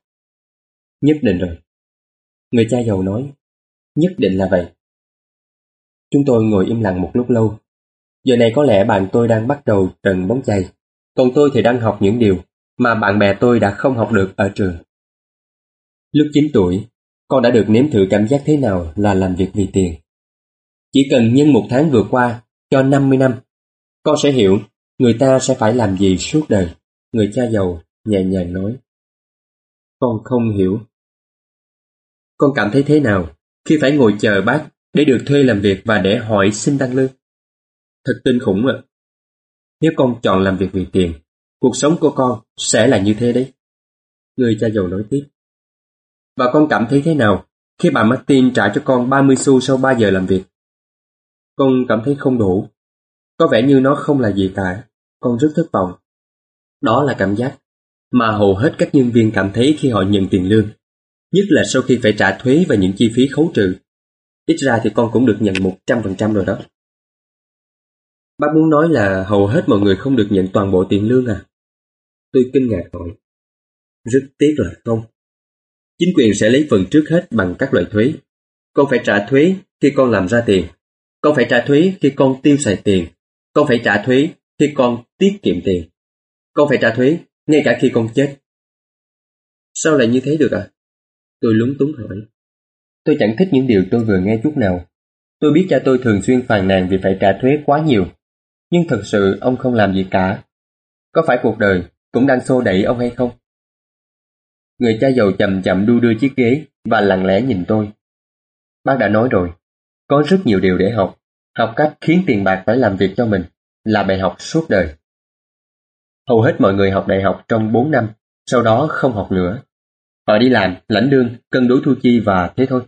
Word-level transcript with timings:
Nhất 1.01 1.17
định 1.23 1.39
rồi. 1.39 1.59
Người 2.51 2.67
cha 2.71 2.79
giàu 2.87 3.03
nói, 3.03 3.33
nhất 3.95 4.13
định 4.19 4.33
là 4.33 4.49
vậy. 4.51 4.67
Chúng 6.11 6.23
tôi 6.27 6.45
ngồi 6.45 6.67
im 6.67 6.81
lặng 6.81 7.01
một 7.01 7.11
lúc 7.15 7.31
lâu. 7.31 7.59
Giờ 8.25 8.37
này 8.37 8.53
có 8.55 8.63
lẽ 8.63 8.85
bạn 8.85 9.09
tôi 9.13 9.29
đang 9.29 9.49
bắt 9.49 9.63
đầu 9.67 9.91
trần 10.03 10.29
bóng 10.29 10.43
chày, 10.43 10.69
còn 11.17 11.29
tôi 11.35 11.51
thì 11.55 11.63
đang 11.63 11.81
học 11.81 11.99
những 12.01 12.19
điều 12.19 12.37
mà 12.79 12.95
bạn 12.95 13.19
bè 13.19 13.37
tôi 13.41 13.61
đã 13.61 13.75
không 13.79 13.97
học 13.97 14.13
được 14.13 14.33
ở 14.37 14.53
trường. 14.55 14.77
Lúc 16.13 16.27
9 16.33 16.45
tuổi, 16.53 16.87
con 17.29 17.43
đã 17.43 17.51
được 17.51 17.65
nếm 17.69 17.91
thử 17.91 18.07
cảm 18.11 18.29
giác 18.29 18.43
thế 18.45 18.57
nào 18.57 18.93
là 18.97 19.15
làm 19.15 19.35
việc 19.35 19.51
vì 19.55 19.69
tiền. 19.73 19.95
Chỉ 20.93 21.09
cần 21.11 21.35
nhân 21.35 21.53
một 21.53 21.67
tháng 21.71 21.91
vừa 21.91 22.05
qua 22.11 22.43
cho 22.71 22.83
50 22.83 23.19
năm, 23.19 23.35
con 24.03 24.17
sẽ 24.23 24.33
hiểu 24.33 24.59
người 24.99 25.17
ta 25.21 25.39
sẽ 25.39 25.55
phải 25.59 25.75
làm 25.75 25.97
gì 25.99 26.19
suốt 26.19 26.47
đời. 26.49 26.75
Người 27.13 27.31
cha 27.35 27.43
giàu 27.51 27.83
nhẹ 28.05 28.25
nhàng 28.25 28.53
nói. 28.53 28.77
Con 29.99 30.25
không 30.25 30.57
hiểu. 30.57 30.81
Con 32.37 32.51
cảm 32.55 32.71
thấy 32.73 32.83
thế 32.83 33.01
nào 33.01 33.29
khi 33.69 33.79
phải 33.81 33.93
ngồi 33.93 34.15
chờ 34.21 34.43
bác 34.43 34.69
để 34.93 35.05
được 35.05 35.19
thuê 35.27 35.43
làm 35.43 35.61
việc 35.61 35.83
và 35.85 35.99
để 35.99 36.17
hỏi 36.17 36.51
xin 36.53 36.79
tăng 36.79 36.95
lương? 36.95 37.09
Thật 38.05 38.13
kinh 38.25 38.39
khủng 38.45 38.67
ạ. 38.67 38.75
Nếu 39.81 39.93
con 39.97 40.21
chọn 40.23 40.43
làm 40.43 40.57
việc 40.57 40.69
vì 40.73 40.87
tiền, 40.93 41.13
cuộc 41.59 41.77
sống 41.77 41.97
của 42.01 42.11
con 42.11 42.41
sẽ 42.57 42.87
là 42.87 42.99
như 42.99 43.15
thế 43.19 43.33
đấy. 43.33 43.53
Người 44.37 44.57
cha 44.61 44.69
giàu 44.69 44.87
nói 44.87 45.05
tiếp. 45.11 45.27
Và 46.37 46.51
con 46.53 46.67
cảm 46.71 46.87
thấy 46.91 47.03
thế 47.05 47.15
nào 47.15 47.47
khi 47.79 47.91
bà 47.91 48.05
Martin 48.05 48.55
trả 48.55 48.73
cho 48.75 48.83
con 48.85 49.11
30 49.11 49.37
xu 49.37 49.61
sau 49.61 49.77
3 49.77 49.93
giờ 49.93 50.11
làm 50.11 50.27
việc? 50.27 50.43
Con 51.57 51.71
cảm 51.89 52.03
thấy 52.05 52.17
không 52.19 52.39
đủ. 52.39 52.69
Có 53.37 53.49
vẻ 53.53 53.63
như 53.63 53.81
nó 53.81 53.95
không 53.95 54.21
là 54.21 54.33
gì 54.33 54.53
cả. 54.57 54.85
Con 55.21 55.39
rất 55.39 55.49
thất 55.57 55.67
vọng. 55.73 55.93
Đó 56.81 57.03
là 57.03 57.15
cảm 57.19 57.37
giác 57.37 57.59
mà 58.11 58.31
hầu 58.31 58.57
hết 58.57 58.75
các 58.79 58.95
nhân 58.95 59.11
viên 59.11 59.31
cảm 59.35 59.51
thấy 59.55 59.77
khi 59.79 59.91
họ 59.91 60.03
nhận 60.03 60.29
tiền 60.31 60.49
lương. 60.49 60.69
Nhất 61.33 61.45
là 61.49 61.63
sau 61.65 61.83
khi 61.83 61.99
phải 62.03 62.15
trả 62.19 62.39
thuế 62.39 62.65
và 62.69 62.75
những 62.77 62.93
chi 62.97 63.13
phí 63.15 63.29
khấu 63.29 63.51
trừ. 63.55 63.77
Ít 64.47 64.57
ra 64.57 64.81
thì 64.83 64.91
con 64.95 65.11
cũng 65.13 65.27
được 65.27 65.37
nhận 65.41 65.55
100% 65.87 66.33
rồi 66.33 66.45
đó. 66.45 66.59
Bác 68.39 68.47
muốn 68.55 68.71
nói 68.71 68.89
là 68.89 69.25
hầu 69.25 69.47
hết 69.47 69.65
mọi 69.67 69.81
người 69.81 69.97
không 69.97 70.17
được 70.17 70.27
nhận 70.31 70.49
toàn 70.53 70.71
bộ 70.71 70.85
tiền 70.89 71.09
lương 71.09 71.27
à? 71.27 71.45
Tôi 72.33 72.51
kinh 72.53 72.69
ngạc 72.69 72.85
hỏi. 72.93 73.09
Rất 74.05 74.21
tiếc 74.39 74.55
là 74.59 74.71
không. 74.85 75.03
Chính 75.99 76.15
quyền 76.17 76.35
sẽ 76.35 76.51
lấy 76.51 76.67
phần 76.71 76.85
trước 76.91 77.05
hết 77.11 77.27
bằng 77.31 77.55
các 77.59 77.75
loại 77.75 77.87
thuế. 77.91 78.13
Con 78.73 78.87
phải 78.91 79.01
trả 79.05 79.27
thuế 79.27 79.57
khi 79.81 79.93
con 79.97 80.11
làm 80.11 80.29
ra 80.29 80.43
tiền. 80.47 80.67
Con 81.21 81.37
phải 81.37 81.47
trả 81.51 81.65
thuế 81.67 81.93
khi 82.01 82.11
con 82.17 82.43
tiêu 82.43 82.57
xài 82.57 82.81
tiền. 82.85 83.07
Con 83.53 83.69
phải 83.69 83.81
trả 83.85 84.03
thuế 84.03 84.29
khi 84.59 84.73
con 84.75 85.05
tiết 85.19 85.39
kiệm 85.43 85.57
tiền. 85.65 85.89
Con 86.53 86.69
phải 86.69 86.79
trả 86.81 86.95
thuế 86.95 87.19
ngay 87.47 87.63
cả 87.65 87.79
khi 87.81 87.91
con 87.95 88.09
chết. 88.15 88.37
Sao 89.75 89.99
lại 89.99 90.09
như 90.09 90.21
thế 90.21 90.37
được 90.37 90.53
à? 90.53 90.71
Tôi 91.41 91.55
lúng 91.55 91.75
túng 91.79 91.93
hỏi. 91.99 92.17
Tôi 93.05 93.17
chẳng 93.19 93.35
thích 93.39 93.49
những 93.53 93.67
điều 93.67 93.85
tôi 93.91 94.05
vừa 94.05 94.19
nghe 94.19 94.41
chút 94.43 94.57
nào. 94.57 94.87
Tôi 95.41 95.53
biết 95.53 95.67
cha 95.71 95.79
tôi 95.85 95.99
thường 96.03 96.23
xuyên 96.23 96.47
phàn 96.47 96.69
nàn 96.69 96.89
vì 96.91 96.97
phải 97.03 97.17
trả 97.21 97.39
thuế 97.41 97.51
quá 97.67 97.85
nhiều. 97.87 98.07
Nhưng 98.71 98.83
thật 98.89 99.01
sự 99.05 99.39
ông 99.41 99.57
không 99.57 99.75
làm 99.75 99.95
gì 99.95 100.07
cả. 100.11 100.43
Có 101.13 101.23
phải 101.27 101.39
cuộc 101.43 101.59
đời 101.59 101.83
cũng 102.13 102.27
đang 102.27 102.45
xô 102.45 102.61
đẩy 102.61 102.83
ông 102.83 102.99
hay 102.99 103.11
không? 103.11 103.31
Người 104.79 104.99
cha 105.01 105.09
giàu 105.09 105.33
chậm 105.39 105.63
chậm 105.63 105.87
đu 105.87 106.01
đưa 106.01 106.15
chiếc 106.21 106.33
ghế 106.37 106.65
và 106.85 107.01
lặng 107.01 107.27
lẽ 107.27 107.43
nhìn 107.43 107.65
tôi. 107.69 107.93
Bác 108.85 108.97
đã 108.99 109.09
nói 109.09 109.29
rồi, 109.31 109.53
có 110.07 110.23
rất 110.27 110.39
nhiều 110.45 110.61
điều 110.61 110.79
để 110.79 110.91
học. 110.91 111.19
Học 111.59 111.73
cách 111.77 111.95
khiến 112.01 112.25
tiền 112.27 112.45
bạc 112.45 112.63
phải 112.67 112.77
làm 112.77 112.97
việc 112.97 113.15
cho 113.17 113.27
mình 113.27 113.45
là 113.85 114.03
bài 114.03 114.19
học 114.19 114.37
suốt 114.39 114.67
đời. 114.69 114.95
Hầu 116.29 116.43
hết 116.43 116.57
mọi 116.59 116.75
người 116.75 116.91
học 116.91 117.07
đại 117.09 117.23
học 117.23 117.45
trong 117.49 117.73
4 117.73 117.91
năm, 117.91 118.09
sau 118.47 118.63
đó 118.63 118.87
không 118.91 119.13
học 119.13 119.33
nữa. 119.33 119.63
Họ 120.29 120.39
đi 120.39 120.49
làm, 120.49 120.77
lãnh 120.89 121.11
lương, 121.11 121.37
cân 121.51 121.69
đối 121.69 121.81
thu 121.85 121.95
chi 122.03 122.21
và 122.21 122.53
thế 122.57 122.67
thôi. 122.67 122.83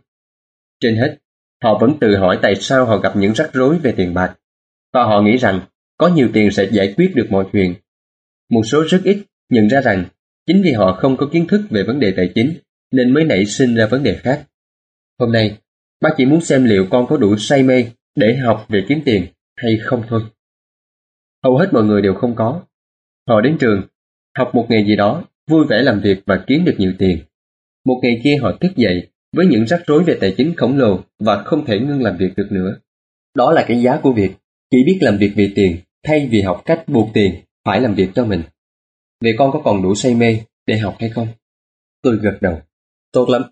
Trên 0.81 0.97
hết, 0.97 1.19
họ 1.63 1.79
vẫn 1.81 1.99
tự 2.01 2.17
hỏi 2.17 2.39
tại 2.43 2.55
sao 2.55 2.87
họ 2.87 2.99
gặp 2.99 3.13
những 3.17 3.33
rắc 3.33 3.51
rối 3.53 3.79
về 3.79 3.95
tiền 3.97 4.15
bạc. 4.15 4.37
Và 4.93 5.05
họ 5.05 5.23
nghĩ 5.23 5.37
rằng 5.37 5.61
có 5.99 6.09
nhiều 6.09 6.29
tiền 6.33 6.51
sẽ 6.51 6.69
giải 6.73 6.95
quyết 6.97 7.13
được 7.15 7.27
mọi 7.31 7.45
chuyện. 7.53 7.75
Một 8.51 8.63
số 8.63 8.85
rất 8.89 9.01
ít 9.05 9.23
nhận 9.51 9.69
ra 9.69 9.81
rằng 9.81 10.05
chính 10.47 10.63
vì 10.63 10.73
họ 10.73 10.93
không 10.93 11.17
có 11.17 11.29
kiến 11.33 11.47
thức 11.47 11.63
về 11.71 11.83
vấn 11.83 12.01
đề 12.01 12.13
tài 12.17 12.33
chính 12.35 12.55
nên 12.93 13.15
mới 13.15 13.25
nảy 13.25 13.47
sinh 13.47 13.75
ra 13.75 13.87
vấn 13.87 14.03
đề 14.03 14.15
khác. 14.15 14.47
Hôm 15.19 15.33
nay, 15.33 15.59
bác 16.01 16.11
chỉ 16.17 16.27
muốn 16.27 16.41
xem 16.41 16.65
liệu 16.65 16.87
con 16.91 17.07
có 17.07 17.17
đủ 17.17 17.37
say 17.37 17.63
mê 17.63 17.85
để 18.15 18.37
học 18.37 18.67
về 18.69 18.85
kiếm 18.89 19.03
tiền 19.05 19.27
hay 19.57 19.73
không 19.85 20.03
thôi. 20.09 20.23
Hầu 21.45 21.59
hết 21.59 21.69
mọi 21.73 21.85
người 21.85 22.03
đều 22.03 22.15
không 22.15 22.35
có. 22.35 22.63
Họ 23.29 23.41
đến 23.41 23.57
trường, 23.61 23.83
học 24.37 24.51
một 24.55 24.67
nghề 24.69 24.85
gì 24.85 24.97
đó, 24.97 25.25
vui 25.51 25.67
vẻ 25.69 25.83
làm 25.83 26.01
việc 26.01 26.23
và 26.27 26.45
kiếm 26.47 26.65
được 26.65 26.75
nhiều 26.79 26.93
tiền. 26.99 27.19
Một 27.85 28.01
ngày 28.03 28.21
kia 28.25 28.37
họ 28.43 28.53
thức 28.61 28.77
dậy 28.77 29.09
với 29.33 29.47
những 29.47 29.67
rắc 29.67 29.83
rối 29.87 30.05
về 30.05 30.19
tài 30.21 30.35
chính 30.37 30.55
khổng 30.57 30.79
lồ 30.79 31.01
và 31.19 31.43
không 31.43 31.65
thể 31.65 31.81
ngưng 31.81 32.03
làm 32.03 32.17
việc 32.17 32.31
được 32.37 32.49
nữa. 32.51 32.77
Đó 33.35 33.53
là 33.53 33.65
cái 33.69 33.83
giá 33.83 34.01
của 34.03 34.13
việc 34.13 34.31
chỉ 34.71 34.85
biết 34.85 34.99
làm 35.01 35.19
việc 35.19 35.33
vì 35.37 35.53
tiền 35.55 35.77
thay 36.03 36.29
vì 36.31 36.43
học 36.43 36.63
cách 36.65 36.85
buộc 36.87 37.11
tiền 37.15 37.45
phải 37.65 37.81
làm 37.81 37.95
việc 37.95 38.09
cho 38.15 38.25
mình. 38.25 38.43
Vậy 39.21 39.33
con 39.39 39.51
có 39.53 39.61
còn 39.65 39.83
đủ 39.83 39.95
say 39.95 40.15
mê 40.15 40.41
để 40.67 40.79
học 40.79 40.97
hay 41.01 41.11
không? 41.11 41.29
Tôi 42.03 42.17
gật 42.23 42.39
đầu. 42.41 42.61
Tốt 43.13 43.29
lắm. 43.29 43.43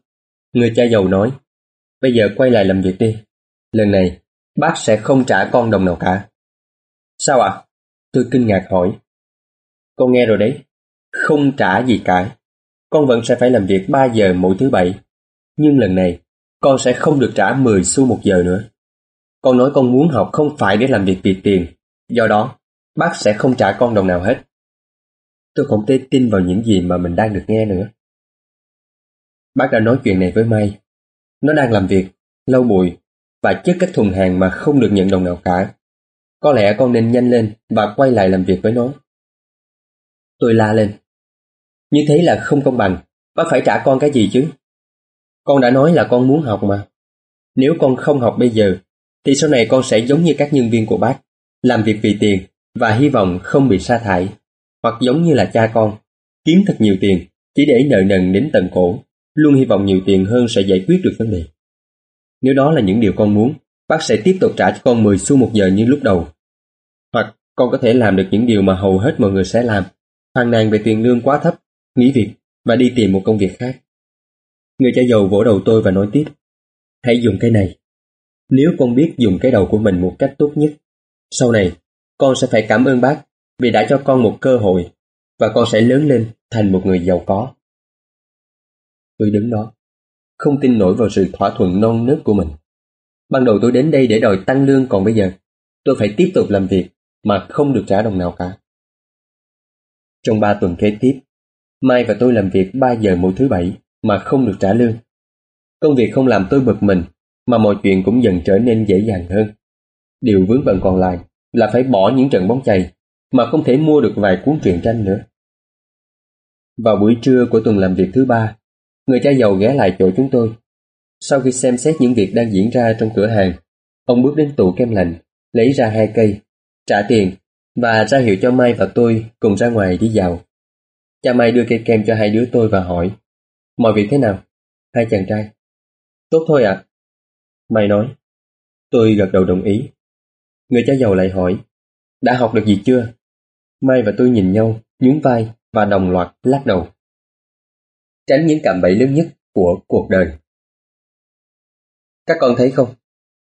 Người 0.53 0.73
cha 0.77 0.85
giàu 0.85 1.09
nói. 1.09 1.33
Bây 2.01 2.13
giờ 2.15 2.29
quay 2.37 2.51
lại 2.51 2.65
làm 2.65 2.83
việc 2.83 2.97
đi. 2.99 3.17
Lần 3.73 3.91
này, 3.91 4.21
bác 4.59 4.75
sẽ 4.77 4.97
không 4.97 5.25
trả 5.25 5.49
con 5.53 5.71
đồng 5.71 5.85
nào 5.85 5.97
cả. 6.01 6.29
Sao 7.19 7.41
ạ? 7.41 7.63
Tôi 8.13 8.29
kinh 8.31 8.47
ngạc 8.47 8.67
hỏi. 8.71 8.93
Con 9.97 10.13
nghe 10.13 10.27
rồi 10.27 10.39
đấy. 10.39 10.59
Không 11.13 11.57
trả 11.57 11.85
gì 11.85 12.03
cả. 12.05 12.37
Con 12.91 13.07
vẫn 13.07 13.25
sẽ 13.25 13.37
phải 13.41 13.51
làm 13.51 13.67
việc 13.67 13.87
3 13.89 14.05
giờ 14.05 14.33
mỗi 14.33 14.57
thứ 14.59 14.71
bảy. 14.71 14.95
Nhưng 15.57 15.79
lần 15.79 15.95
này, 15.95 16.21
con 16.61 16.79
sẽ 16.79 16.93
không 16.93 17.21
được 17.21 17.33
trả 17.35 17.55
10 17.55 17.85
xu 17.85 18.07
một 18.07 18.21
giờ 18.23 18.43
nữa. 18.45 18.65
Con 19.47 19.59
nói 19.59 19.71
con 19.75 19.93
muốn 19.93 20.09
học 20.09 20.31
không 20.33 20.57
phải 20.59 20.77
để 20.77 20.87
làm 20.87 21.05
việc 21.05 21.21
vì 21.23 21.41
tiền. 21.45 21.67
Do 22.09 22.27
đó, 22.27 22.59
bác 22.97 23.13
sẽ 23.17 23.33
không 23.39 23.57
trả 23.57 23.77
con 23.79 23.95
đồng 23.95 24.07
nào 24.07 24.21
hết. 24.21 24.43
Tôi 25.55 25.67
không 25.67 25.87
thể 25.87 26.07
tin 26.11 26.31
vào 26.31 26.41
những 26.41 26.63
gì 26.65 26.81
mà 26.81 26.97
mình 26.97 27.17
đang 27.17 27.35
được 27.35 27.45
nghe 27.49 27.65
nữa. 27.65 27.89
Bác 29.55 29.69
đã 29.73 29.81
nói 29.81 29.99
chuyện 30.05 30.21
này 30.21 30.33
với 30.35 30.45
Mai. 30.45 30.81
Nó 31.41 31.53
đang 31.53 31.73
làm 31.73 31.87
việc, 31.87 32.09
lau 32.47 32.63
bụi 32.63 32.97
và 33.43 33.63
chất 33.65 33.77
các 33.81 33.91
thùng 33.95 34.13
hàng 34.13 34.39
mà 34.39 34.51
không 34.51 34.81
được 34.81 34.89
nhận 34.93 35.11
đồng 35.11 35.25
nào 35.25 35.41
cả. 35.45 35.75
Có 36.41 36.53
lẽ 36.53 36.75
con 36.79 36.93
nên 36.93 37.13
nhanh 37.13 37.31
lên 37.31 37.55
và 37.71 37.95
quay 37.97 38.11
lại 38.11 38.29
làm 38.29 38.45
việc 38.45 38.61
với 38.63 38.73
nó. 38.73 38.93
Tôi 40.39 40.55
la 40.55 40.73
lên. 40.73 40.97
Như 41.91 42.05
thế 42.09 42.23
là 42.23 42.41
không 42.45 42.63
công 42.65 42.77
bằng. 42.77 42.99
Bác 43.35 43.45
phải 43.51 43.63
trả 43.65 43.83
con 43.85 43.99
cái 43.99 44.11
gì 44.13 44.31
chứ? 44.33 44.49
Con 45.45 45.61
đã 45.61 45.71
nói 45.71 45.93
là 45.93 46.07
con 46.11 46.29
muốn 46.29 46.43
học 46.43 46.63
mà. 46.63 46.87
Nếu 47.55 47.75
con 47.81 47.97
không 47.97 48.21
học 48.21 48.37
bây 48.39 48.51
giờ, 48.51 48.79
thì 49.27 49.35
sau 49.35 49.51
này 49.51 49.67
con 49.71 49.83
sẽ 49.83 49.99
giống 49.99 50.25
như 50.25 50.35
các 50.39 50.53
nhân 50.53 50.71
viên 50.71 50.87
của 50.87 50.97
bác, 50.97 51.19
làm 51.63 51.83
việc 51.83 51.99
vì 52.03 52.17
tiền 52.21 52.43
và 52.79 52.95
hy 52.95 53.09
vọng 53.09 53.39
không 53.43 53.69
bị 53.69 53.79
sa 53.79 53.99
thải 53.99 54.29
hoặc 54.83 54.95
giống 55.01 55.23
như 55.23 55.35
là 55.35 55.51
cha 55.55 55.71
con, 55.75 55.97
kiếm 56.45 56.65
thật 56.67 56.77
nhiều 56.79 56.97
tiền 57.01 57.27
chỉ 57.55 57.67
để 57.67 57.85
nợ 57.91 58.03
nần 58.07 58.33
đến 58.33 58.51
tận 58.53 58.69
cổ, 58.73 59.03
luôn 59.35 59.55
hy 59.55 59.65
vọng 59.65 59.87
nhiều 59.87 60.01
tiền 60.07 60.25
hơn 60.25 60.49
sẽ 60.49 60.61
giải 60.61 60.85
quyết 60.87 61.01
được 61.05 61.15
vấn 61.19 61.31
đề. 61.31 61.45
Nếu 62.43 62.55
đó 62.55 62.73
là 62.73 62.81
những 62.81 63.01
điều 63.01 63.13
con 63.17 63.35
muốn, 63.35 63.55
bác 63.89 64.03
sẽ 64.03 64.17
tiếp 64.25 64.39
tục 64.41 64.53
trả 64.57 64.71
cho 64.71 64.79
con 64.85 65.03
10 65.03 65.19
xu 65.19 65.37
một 65.37 65.51
giờ 65.53 65.67
như 65.67 65.85
lúc 65.87 65.99
đầu. 66.03 66.29
Hoặc 67.13 67.35
con 67.55 67.71
có 67.71 67.79
thể 67.83 67.95
làm 67.95 68.17
được 68.17 68.29
những 68.31 68.47
điều 68.47 68.63
mà 68.63 68.75
hầu 68.75 68.99
hết 68.99 69.15
mọi 69.19 69.31
người 69.31 69.45
sẽ 69.45 69.63
làm, 69.63 69.85
phàn 70.35 70.51
nàn 70.51 70.71
về 70.71 70.81
tiền 70.85 71.03
lương 71.03 71.21
quá 71.21 71.41
thấp, 71.43 71.55
nghỉ 71.99 72.13
việc 72.13 72.31
và 72.65 72.77
đi 72.77 72.93
tìm 72.97 73.13
một 73.13 73.23
công 73.25 73.39
việc 73.39 73.59
khác. 73.59 73.77
Người 74.79 74.93
cha 74.95 75.03
giàu 75.11 75.27
vỗ 75.27 75.45
đầu 75.45 75.61
tôi 75.65 75.83
và 75.83 75.91
nói 75.91 76.09
tiếp, 76.13 76.25
hãy 77.03 77.21
dùng 77.23 77.37
cái 77.41 77.51
này. 77.51 77.77
Nếu 78.49 78.73
con 78.79 78.95
biết 78.95 79.15
dùng 79.19 79.39
cái 79.41 79.53
đầu 79.53 79.69
của 79.71 79.79
mình 79.79 80.01
một 80.01 80.17
cách 80.19 80.35
tốt 80.39 80.53
nhất, 80.55 80.73
sau 81.31 81.53
này 81.53 81.73
con 82.19 82.37
sẽ 82.37 82.47
phải 82.51 82.67
cảm 82.69 82.85
ơn 82.85 83.01
bác 83.01 83.23
vì 83.59 83.71
đã 83.71 83.87
cho 83.89 84.03
con 84.05 84.23
một 84.23 84.39
cơ 84.41 84.57
hội 84.57 84.91
và 85.39 85.49
con 85.55 85.65
sẽ 85.73 85.81
lớn 85.81 86.09
lên 86.09 86.31
thành 86.51 86.73
một 86.73 86.83
người 86.85 86.99
giàu 86.99 87.25
có. 87.27 87.55
Tôi 89.19 89.31
đứng 89.31 89.51
đó, 89.51 89.73
không 90.39 90.61
tin 90.61 90.79
nổi 90.79 90.95
vào 90.95 91.09
sự 91.11 91.31
thỏa 91.33 91.55
thuận 91.57 91.81
non 91.81 92.07
nớt 92.07 92.19
của 92.25 92.35
mình. 92.35 92.49
Ban 93.29 93.45
đầu 93.45 93.59
tôi 93.63 93.73
đến 93.73 93.91
đây 93.91 94.07
để 94.07 94.21
đòi 94.21 94.39
tăng 94.47 94.67
lương 94.67 94.87
còn 94.89 95.05
bây 95.05 95.15
giờ, 95.15 95.31
tôi 95.85 95.97
phải 95.99 96.15
tiếp 96.17 96.31
tục 96.35 96.51
làm 96.51 96.67
việc 96.67 96.89
mà 97.25 97.47
không 97.49 97.73
được 97.73 97.85
trả 97.87 98.03
đồng 98.03 98.19
nào 98.19 98.35
cả. 98.39 98.59
Trong 100.23 100.41
ba 100.41 100.55
tuần 100.55 100.77
kế 100.79 100.97
tiếp, 101.01 101.21
Mai 101.81 102.05
và 102.05 102.17
tôi 102.21 102.33
làm 102.33 102.51
việc 102.51 102.71
3 102.75 102.93
giờ 102.93 103.17
mỗi 103.17 103.33
thứ 103.37 103.49
bảy 103.49 103.73
mà 104.03 104.19
không 104.19 104.47
được 104.47 104.57
trả 104.61 104.73
lương. 104.73 104.95
Công 105.81 105.95
việc 105.95 106.11
không 106.15 106.27
làm 106.27 106.47
tôi 106.51 106.61
bực 106.61 106.83
mình, 106.83 107.03
mà 107.47 107.59
mọi 107.59 107.77
chuyện 107.83 108.03
cũng 108.05 108.23
dần 108.23 108.41
trở 108.45 108.59
nên 108.59 108.85
dễ 108.85 109.05
dàng 109.09 109.27
hơn. 109.31 109.51
Điều 110.21 110.47
vướng 110.49 110.65
bận 110.65 110.81
còn 110.83 110.97
lại 110.97 111.19
là 111.53 111.71
phải 111.73 111.83
bỏ 111.83 112.13
những 112.17 112.31
trận 112.31 112.49
bóng 112.49 112.63
chày 112.63 112.93
mà 113.33 113.47
không 113.51 113.65
thể 113.65 113.77
mua 113.77 114.01
được 114.01 114.13
vài 114.17 114.39
cuốn 114.45 114.59
truyện 114.63 114.81
tranh 114.85 115.05
nữa. 115.05 115.21
Vào 116.77 116.97
buổi 116.97 117.17
trưa 117.23 117.47
của 117.51 117.61
tuần 117.61 117.79
làm 117.79 117.95
việc 117.95 118.11
thứ 118.15 118.25
ba, 118.25 118.57
người 119.07 119.21
cha 119.23 119.31
giàu 119.31 119.55
ghé 119.55 119.75
lại 119.75 119.97
chỗ 119.99 120.11
chúng 120.17 120.29
tôi. 120.31 120.53
Sau 121.21 121.41
khi 121.41 121.53
xem 121.53 121.79
xét 121.79 121.97
những 122.01 122.15
việc 122.15 122.33
đang 122.35 122.53
diễn 122.53 122.71
ra 122.71 122.97
trong 123.01 123.11
cửa 123.15 123.27
hàng, 123.27 123.53
ông 124.05 124.23
bước 124.23 124.37
đến 124.37 124.53
tủ 124.57 124.73
kem 124.73 124.91
lạnh, 124.91 125.15
lấy 125.53 125.73
ra 125.73 125.89
hai 125.89 126.13
cây, 126.15 126.41
trả 126.87 127.03
tiền 127.09 127.33
và 127.77 128.05
ra 128.05 128.19
hiệu 128.19 128.37
cho 128.43 128.51
Mai 128.51 128.75
và 128.75 128.87
tôi 128.95 129.27
cùng 129.41 129.57
ra 129.57 129.69
ngoài 129.69 129.99
đi 129.99 130.09
dạo. 130.09 130.41
Cha 131.23 131.33
Mai 131.33 131.53
đưa 131.53 131.65
cây 131.69 131.83
kem 131.85 132.05
cho 132.07 132.15
hai 132.15 132.31
đứa 132.31 132.47
tôi 132.53 132.69
và 132.69 132.81
hỏi 132.81 133.11
Mọi 133.77 133.93
việc 133.93 134.09
thế 134.11 134.19
nào? 134.19 134.43
Hai 134.95 135.07
chàng 135.11 135.27
trai 135.29 135.49
Tốt 136.31 136.45
thôi 136.49 136.65
ạ 136.65 136.85
Mai 137.69 137.89
nói 137.89 138.15
Tôi 138.91 139.15
gật 139.15 139.31
đầu 139.33 139.45
đồng 139.45 139.63
ý 139.63 139.89
Người 140.69 140.85
cha 140.87 140.93
giàu 141.01 141.15
lại 141.15 141.31
hỏi 141.31 141.59
Đã 142.21 142.37
học 142.37 142.55
được 142.55 142.65
gì 142.67 142.83
chưa? 142.85 143.13
Mai 143.81 144.03
và 144.03 144.13
tôi 144.19 144.31
nhìn 144.31 144.53
nhau, 144.53 144.81
nhún 145.01 145.21
vai 145.21 145.51
và 145.73 145.85
đồng 145.85 146.11
loạt 146.11 146.33
lắc 146.43 146.67
đầu. 146.67 146.89
Tránh 148.27 148.47
những 148.47 148.59
cạm 148.63 148.81
bẫy 148.81 148.95
lớn 148.95 149.15
nhất 149.15 149.27
của 149.53 149.81
cuộc 149.87 150.07
đời. 150.11 150.27
Các 152.27 152.37
con 152.41 152.55
thấy 152.59 152.71
không? 152.71 152.89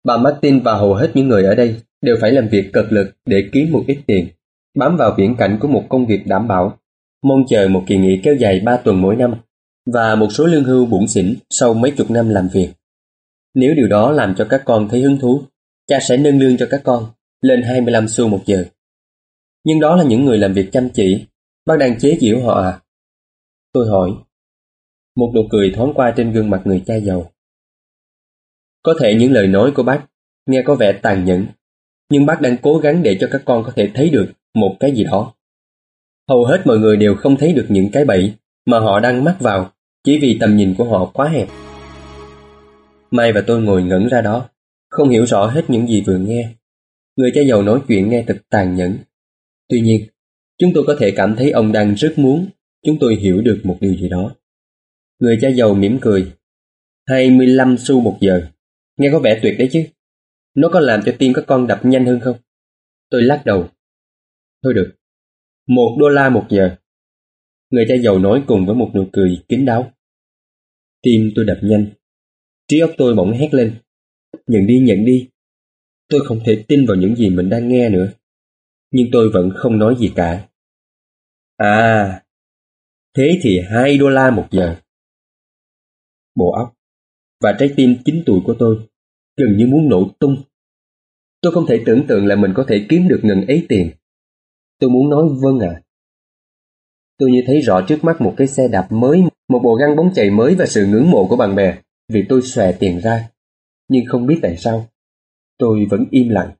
Bà 0.03 0.17
Martin 0.17 0.59
và 0.63 0.77
hầu 0.77 0.93
hết 0.93 1.11
những 1.13 1.27
người 1.27 1.43
ở 1.43 1.55
đây 1.55 1.81
đều 2.01 2.15
phải 2.21 2.31
làm 2.31 2.47
việc 2.47 2.69
cực 2.73 2.91
lực 2.91 3.11
để 3.25 3.49
kiếm 3.51 3.71
một 3.71 3.83
ít 3.87 3.97
tiền, 4.07 4.27
bám 4.75 4.97
vào 4.97 5.15
viễn 5.17 5.35
cảnh 5.37 5.57
của 5.61 5.67
một 5.67 5.85
công 5.89 6.05
việc 6.05 6.21
đảm 6.25 6.47
bảo, 6.47 6.77
mong 7.23 7.43
chờ 7.49 7.67
một 7.67 7.83
kỳ 7.87 7.97
nghỉ 7.97 8.21
kéo 8.23 8.35
dài 8.35 8.61
3 8.65 8.77
tuần 8.77 9.01
mỗi 9.01 9.15
năm 9.15 9.35
và 9.85 10.15
một 10.15 10.27
số 10.31 10.45
lương 10.45 10.63
hưu 10.63 10.85
bụng 10.85 11.07
xỉn 11.07 11.35
sau 11.49 11.73
mấy 11.73 11.91
chục 11.91 12.11
năm 12.11 12.29
làm 12.29 12.47
việc. 12.53 12.69
Nếu 13.55 13.73
điều 13.75 13.87
đó 13.87 14.11
làm 14.11 14.35
cho 14.37 14.47
các 14.49 14.61
con 14.65 14.87
thấy 14.89 15.01
hứng 15.01 15.17
thú, 15.19 15.43
cha 15.87 15.99
sẽ 16.01 16.17
nâng 16.17 16.39
lương 16.39 16.57
cho 16.57 16.67
các 16.69 16.81
con 16.83 17.11
lên 17.41 17.61
25 17.61 18.07
xu 18.07 18.27
một 18.27 18.43
giờ. 18.45 18.65
Nhưng 19.63 19.79
đó 19.79 19.95
là 19.95 20.03
những 20.03 20.25
người 20.25 20.37
làm 20.37 20.53
việc 20.53 20.69
chăm 20.71 20.89
chỉ, 20.89 21.25
bác 21.65 21.77
đang 21.79 21.99
chế 21.99 22.17
giễu 22.21 22.41
họ 22.41 22.61
à? 22.61 22.79
Tôi 23.73 23.87
hỏi. 23.89 24.11
Một 25.15 25.31
nụ 25.35 25.41
cười 25.51 25.71
thoáng 25.75 25.93
qua 25.93 26.13
trên 26.17 26.31
gương 26.31 26.49
mặt 26.49 26.61
người 26.65 26.83
cha 26.85 26.95
giàu. 26.95 27.31
Có 28.83 28.95
thể 28.99 29.15
những 29.15 29.31
lời 29.31 29.47
nói 29.47 29.71
của 29.75 29.83
bác 29.83 30.05
nghe 30.45 30.61
có 30.65 30.75
vẻ 30.75 30.99
tàn 31.01 31.25
nhẫn, 31.25 31.45
nhưng 32.09 32.25
bác 32.25 32.41
đang 32.41 32.57
cố 32.61 32.77
gắng 32.77 33.03
để 33.03 33.17
cho 33.19 33.27
các 33.31 33.41
con 33.45 33.63
có 33.63 33.71
thể 33.75 33.91
thấy 33.93 34.09
được 34.09 34.31
một 34.53 34.77
cái 34.79 34.91
gì 34.95 35.03
đó. 35.03 35.33
Hầu 36.29 36.45
hết 36.45 36.61
mọi 36.65 36.77
người 36.77 36.97
đều 36.97 37.15
không 37.15 37.37
thấy 37.37 37.53
được 37.53 37.65
những 37.69 37.89
cái 37.91 38.05
bẫy 38.05 38.33
mà 38.65 38.79
họ 38.79 38.99
đang 38.99 39.23
mắc 39.23 39.37
vào 39.39 39.71
chỉ 40.03 40.19
vì 40.21 40.37
tầm 40.39 40.55
nhìn 40.55 40.75
của 40.77 40.83
họ 40.83 41.11
quá 41.13 41.29
hẹp. 41.29 41.47
Mai 43.11 43.33
và 43.33 43.43
tôi 43.47 43.61
ngồi 43.61 43.83
ngẩn 43.83 44.07
ra 44.07 44.21
đó, 44.21 44.49
không 44.89 45.09
hiểu 45.09 45.25
rõ 45.25 45.47
hết 45.47 45.65
những 45.67 45.87
gì 45.87 46.03
vừa 46.07 46.17
nghe. 46.17 46.53
Người 47.15 47.31
cha 47.35 47.41
giàu 47.41 47.61
nói 47.61 47.81
chuyện 47.87 48.09
nghe 48.09 48.23
thật 48.27 48.41
tàn 48.49 48.75
nhẫn. 48.75 48.97
Tuy 49.69 49.81
nhiên, 49.81 50.07
chúng 50.57 50.71
tôi 50.73 50.83
có 50.87 50.95
thể 50.99 51.11
cảm 51.11 51.35
thấy 51.35 51.51
ông 51.51 51.71
đang 51.71 51.95
rất 51.95 52.13
muốn 52.17 52.49
chúng 52.85 52.97
tôi 52.99 53.15
hiểu 53.15 53.41
được 53.41 53.61
một 53.63 53.77
điều 53.81 53.95
gì 53.95 54.09
đó. 54.09 54.35
Người 55.19 55.37
cha 55.41 55.49
giàu 55.49 55.73
mỉm 55.73 55.97
cười. 56.01 56.33
25 57.07 57.75
xu 57.79 58.01
một 58.01 58.17
giờ. 58.21 58.47
Nghe 58.97 59.09
có 59.11 59.19
vẻ 59.19 59.39
tuyệt 59.41 59.55
đấy 59.59 59.69
chứ. 59.71 59.85
Nó 60.55 60.69
có 60.69 60.79
làm 60.79 61.01
cho 61.05 61.15
tim 61.19 61.33
các 61.33 61.43
con 61.47 61.67
đập 61.67 61.79
nhanh 61.83 62.05
hơn 62.05 62.19
không? 62.19 62.37
Tôi 63.09 63.21
lắc 63.21 63.41
đầu. 63.45 63.69
Thôi 64.63 64.73
được. 64.73 64.95
Một 65.67 65.97
đô 65.99 66.09
la 66.09 66.29
một 66.29 66.45
giờ. 66.49 66.75
Người 67.69 67.85
cha 67.87 67.95
giàu 68.03 68.19
nói 68.19 68.43
cùng 68.47 68.65
với 68.65 68.75
một 68.75 68.91
nụ 68.95 69.05
cười 69.13 69.43
kín 69.47 69.65
đáo. 69.65 69.91
Tim 71.01 71.31
tôi 71.35 71.45
đập 71.45 71.57
nhanh. 71.61 71.87
Trí 72.67 72.79
óc 72.79 72.91
tôi 72.97 73.15
bỗng 73.15 73.31
hét 73.31 73.53
lên. 73.53 73.79
Nhận 74.47 74.67
đi, 74.67 74.79
nhận 74.79 75.05
đi. 75.05 75.29
Tôi 76.09 76.21
không 76.25 76.39
thể 76.45 76.65
tin 76.67 76.85
vào 76.85 76.97
những 76.97 77.15
gì 77.15 77.29
mình 77.29 77.49
đang 77.49 77.67
nghe 77.67 77.89
nữa. 77.89 78.11
Nhưng 78.91 79.07
tôi 79.11 79.29
vẫn 79.33 79.49
không 79.55 79.77
nói 79.77 79.95
gì 79.99 80.11
cả. 80.15 80.47
À, 81.57 82.23
thế 83.17 83.39
thì 83.41 83.59
hai 83.71 83.97
đô 83.97 84.09
la 84.09 84.31
một 84.31 84.47
giờ. 84.51 84.75
Bộ 86.35 86.51
óc 86.51 86.73
và 87.41 87.55
trái 87.59 87.73
tim 87.75 87.95
chín 88.05 88.23
tuổi 88.25 88.39
của 88.45 88.55
tôi 88.59 88.87
gần 89.37 89.57
như 89.57 89.67
muốn 89.67 89.89
nổ 89.89 90.11
tung. 90.19 90.43
Tôi 91.41 91.51
không 91.51 91.65
thể 91.67 91.83
tưởng 91.85 92.07
tượng 92.07 92.25
là 92.25 92.35
mình 92.35 92.51
có 92.55 92.65
thể 92.67 92.85
kiếm 92.89 93.07
được 93.07 93.19
ngần 93.23 93.45
ấy 93.47 93.65
tiền. 93.69 93.91
Tôi 94.79 94.89
muốn 94.89 95.09
nói 95.09 95.23
vâng 95.41 95.59
à. 95.59 95.81
Tôi 97.17 97.31
như 97.31 97.43
thấy 97.47 97.61
rõ 97.61 97.85
trước 97.87 98.03
mắt 98.03 98.21
một 98.21 98.33
cái 98.37 98.47
xe 98.47 98.67
đạp 98.67 98.87
mới, 98.89 99.21
một 99.49 99.59
bộ 99.63 99.75
găng 99.75 99.95
bóng 99.95 100.13
chày 100.13 100.31
mới 100.31 100.55
và 100.55 100.65
sự 100.65 100.85
ngưỡng 100.85 101.11
mộ 101.11 101.27
của 101.27 101.35
bạn 101.35 101.55
bè 101.55 101.77
vì 102.09 102.25
tôi 102.29 102.41
xòe 102.41 102.71
tiền 102.71 102.99
ra. 102.99 103.29
Nhưng 103.87 104.05
không 104.07 104.27
biết 104.27 104.39
tại 104.41 104.57
sao, 104.57 104.87
tôi 105.57 105.85
vẫn 105.89 106.05
im 106.11 106.29
lặng. 106.29 106.51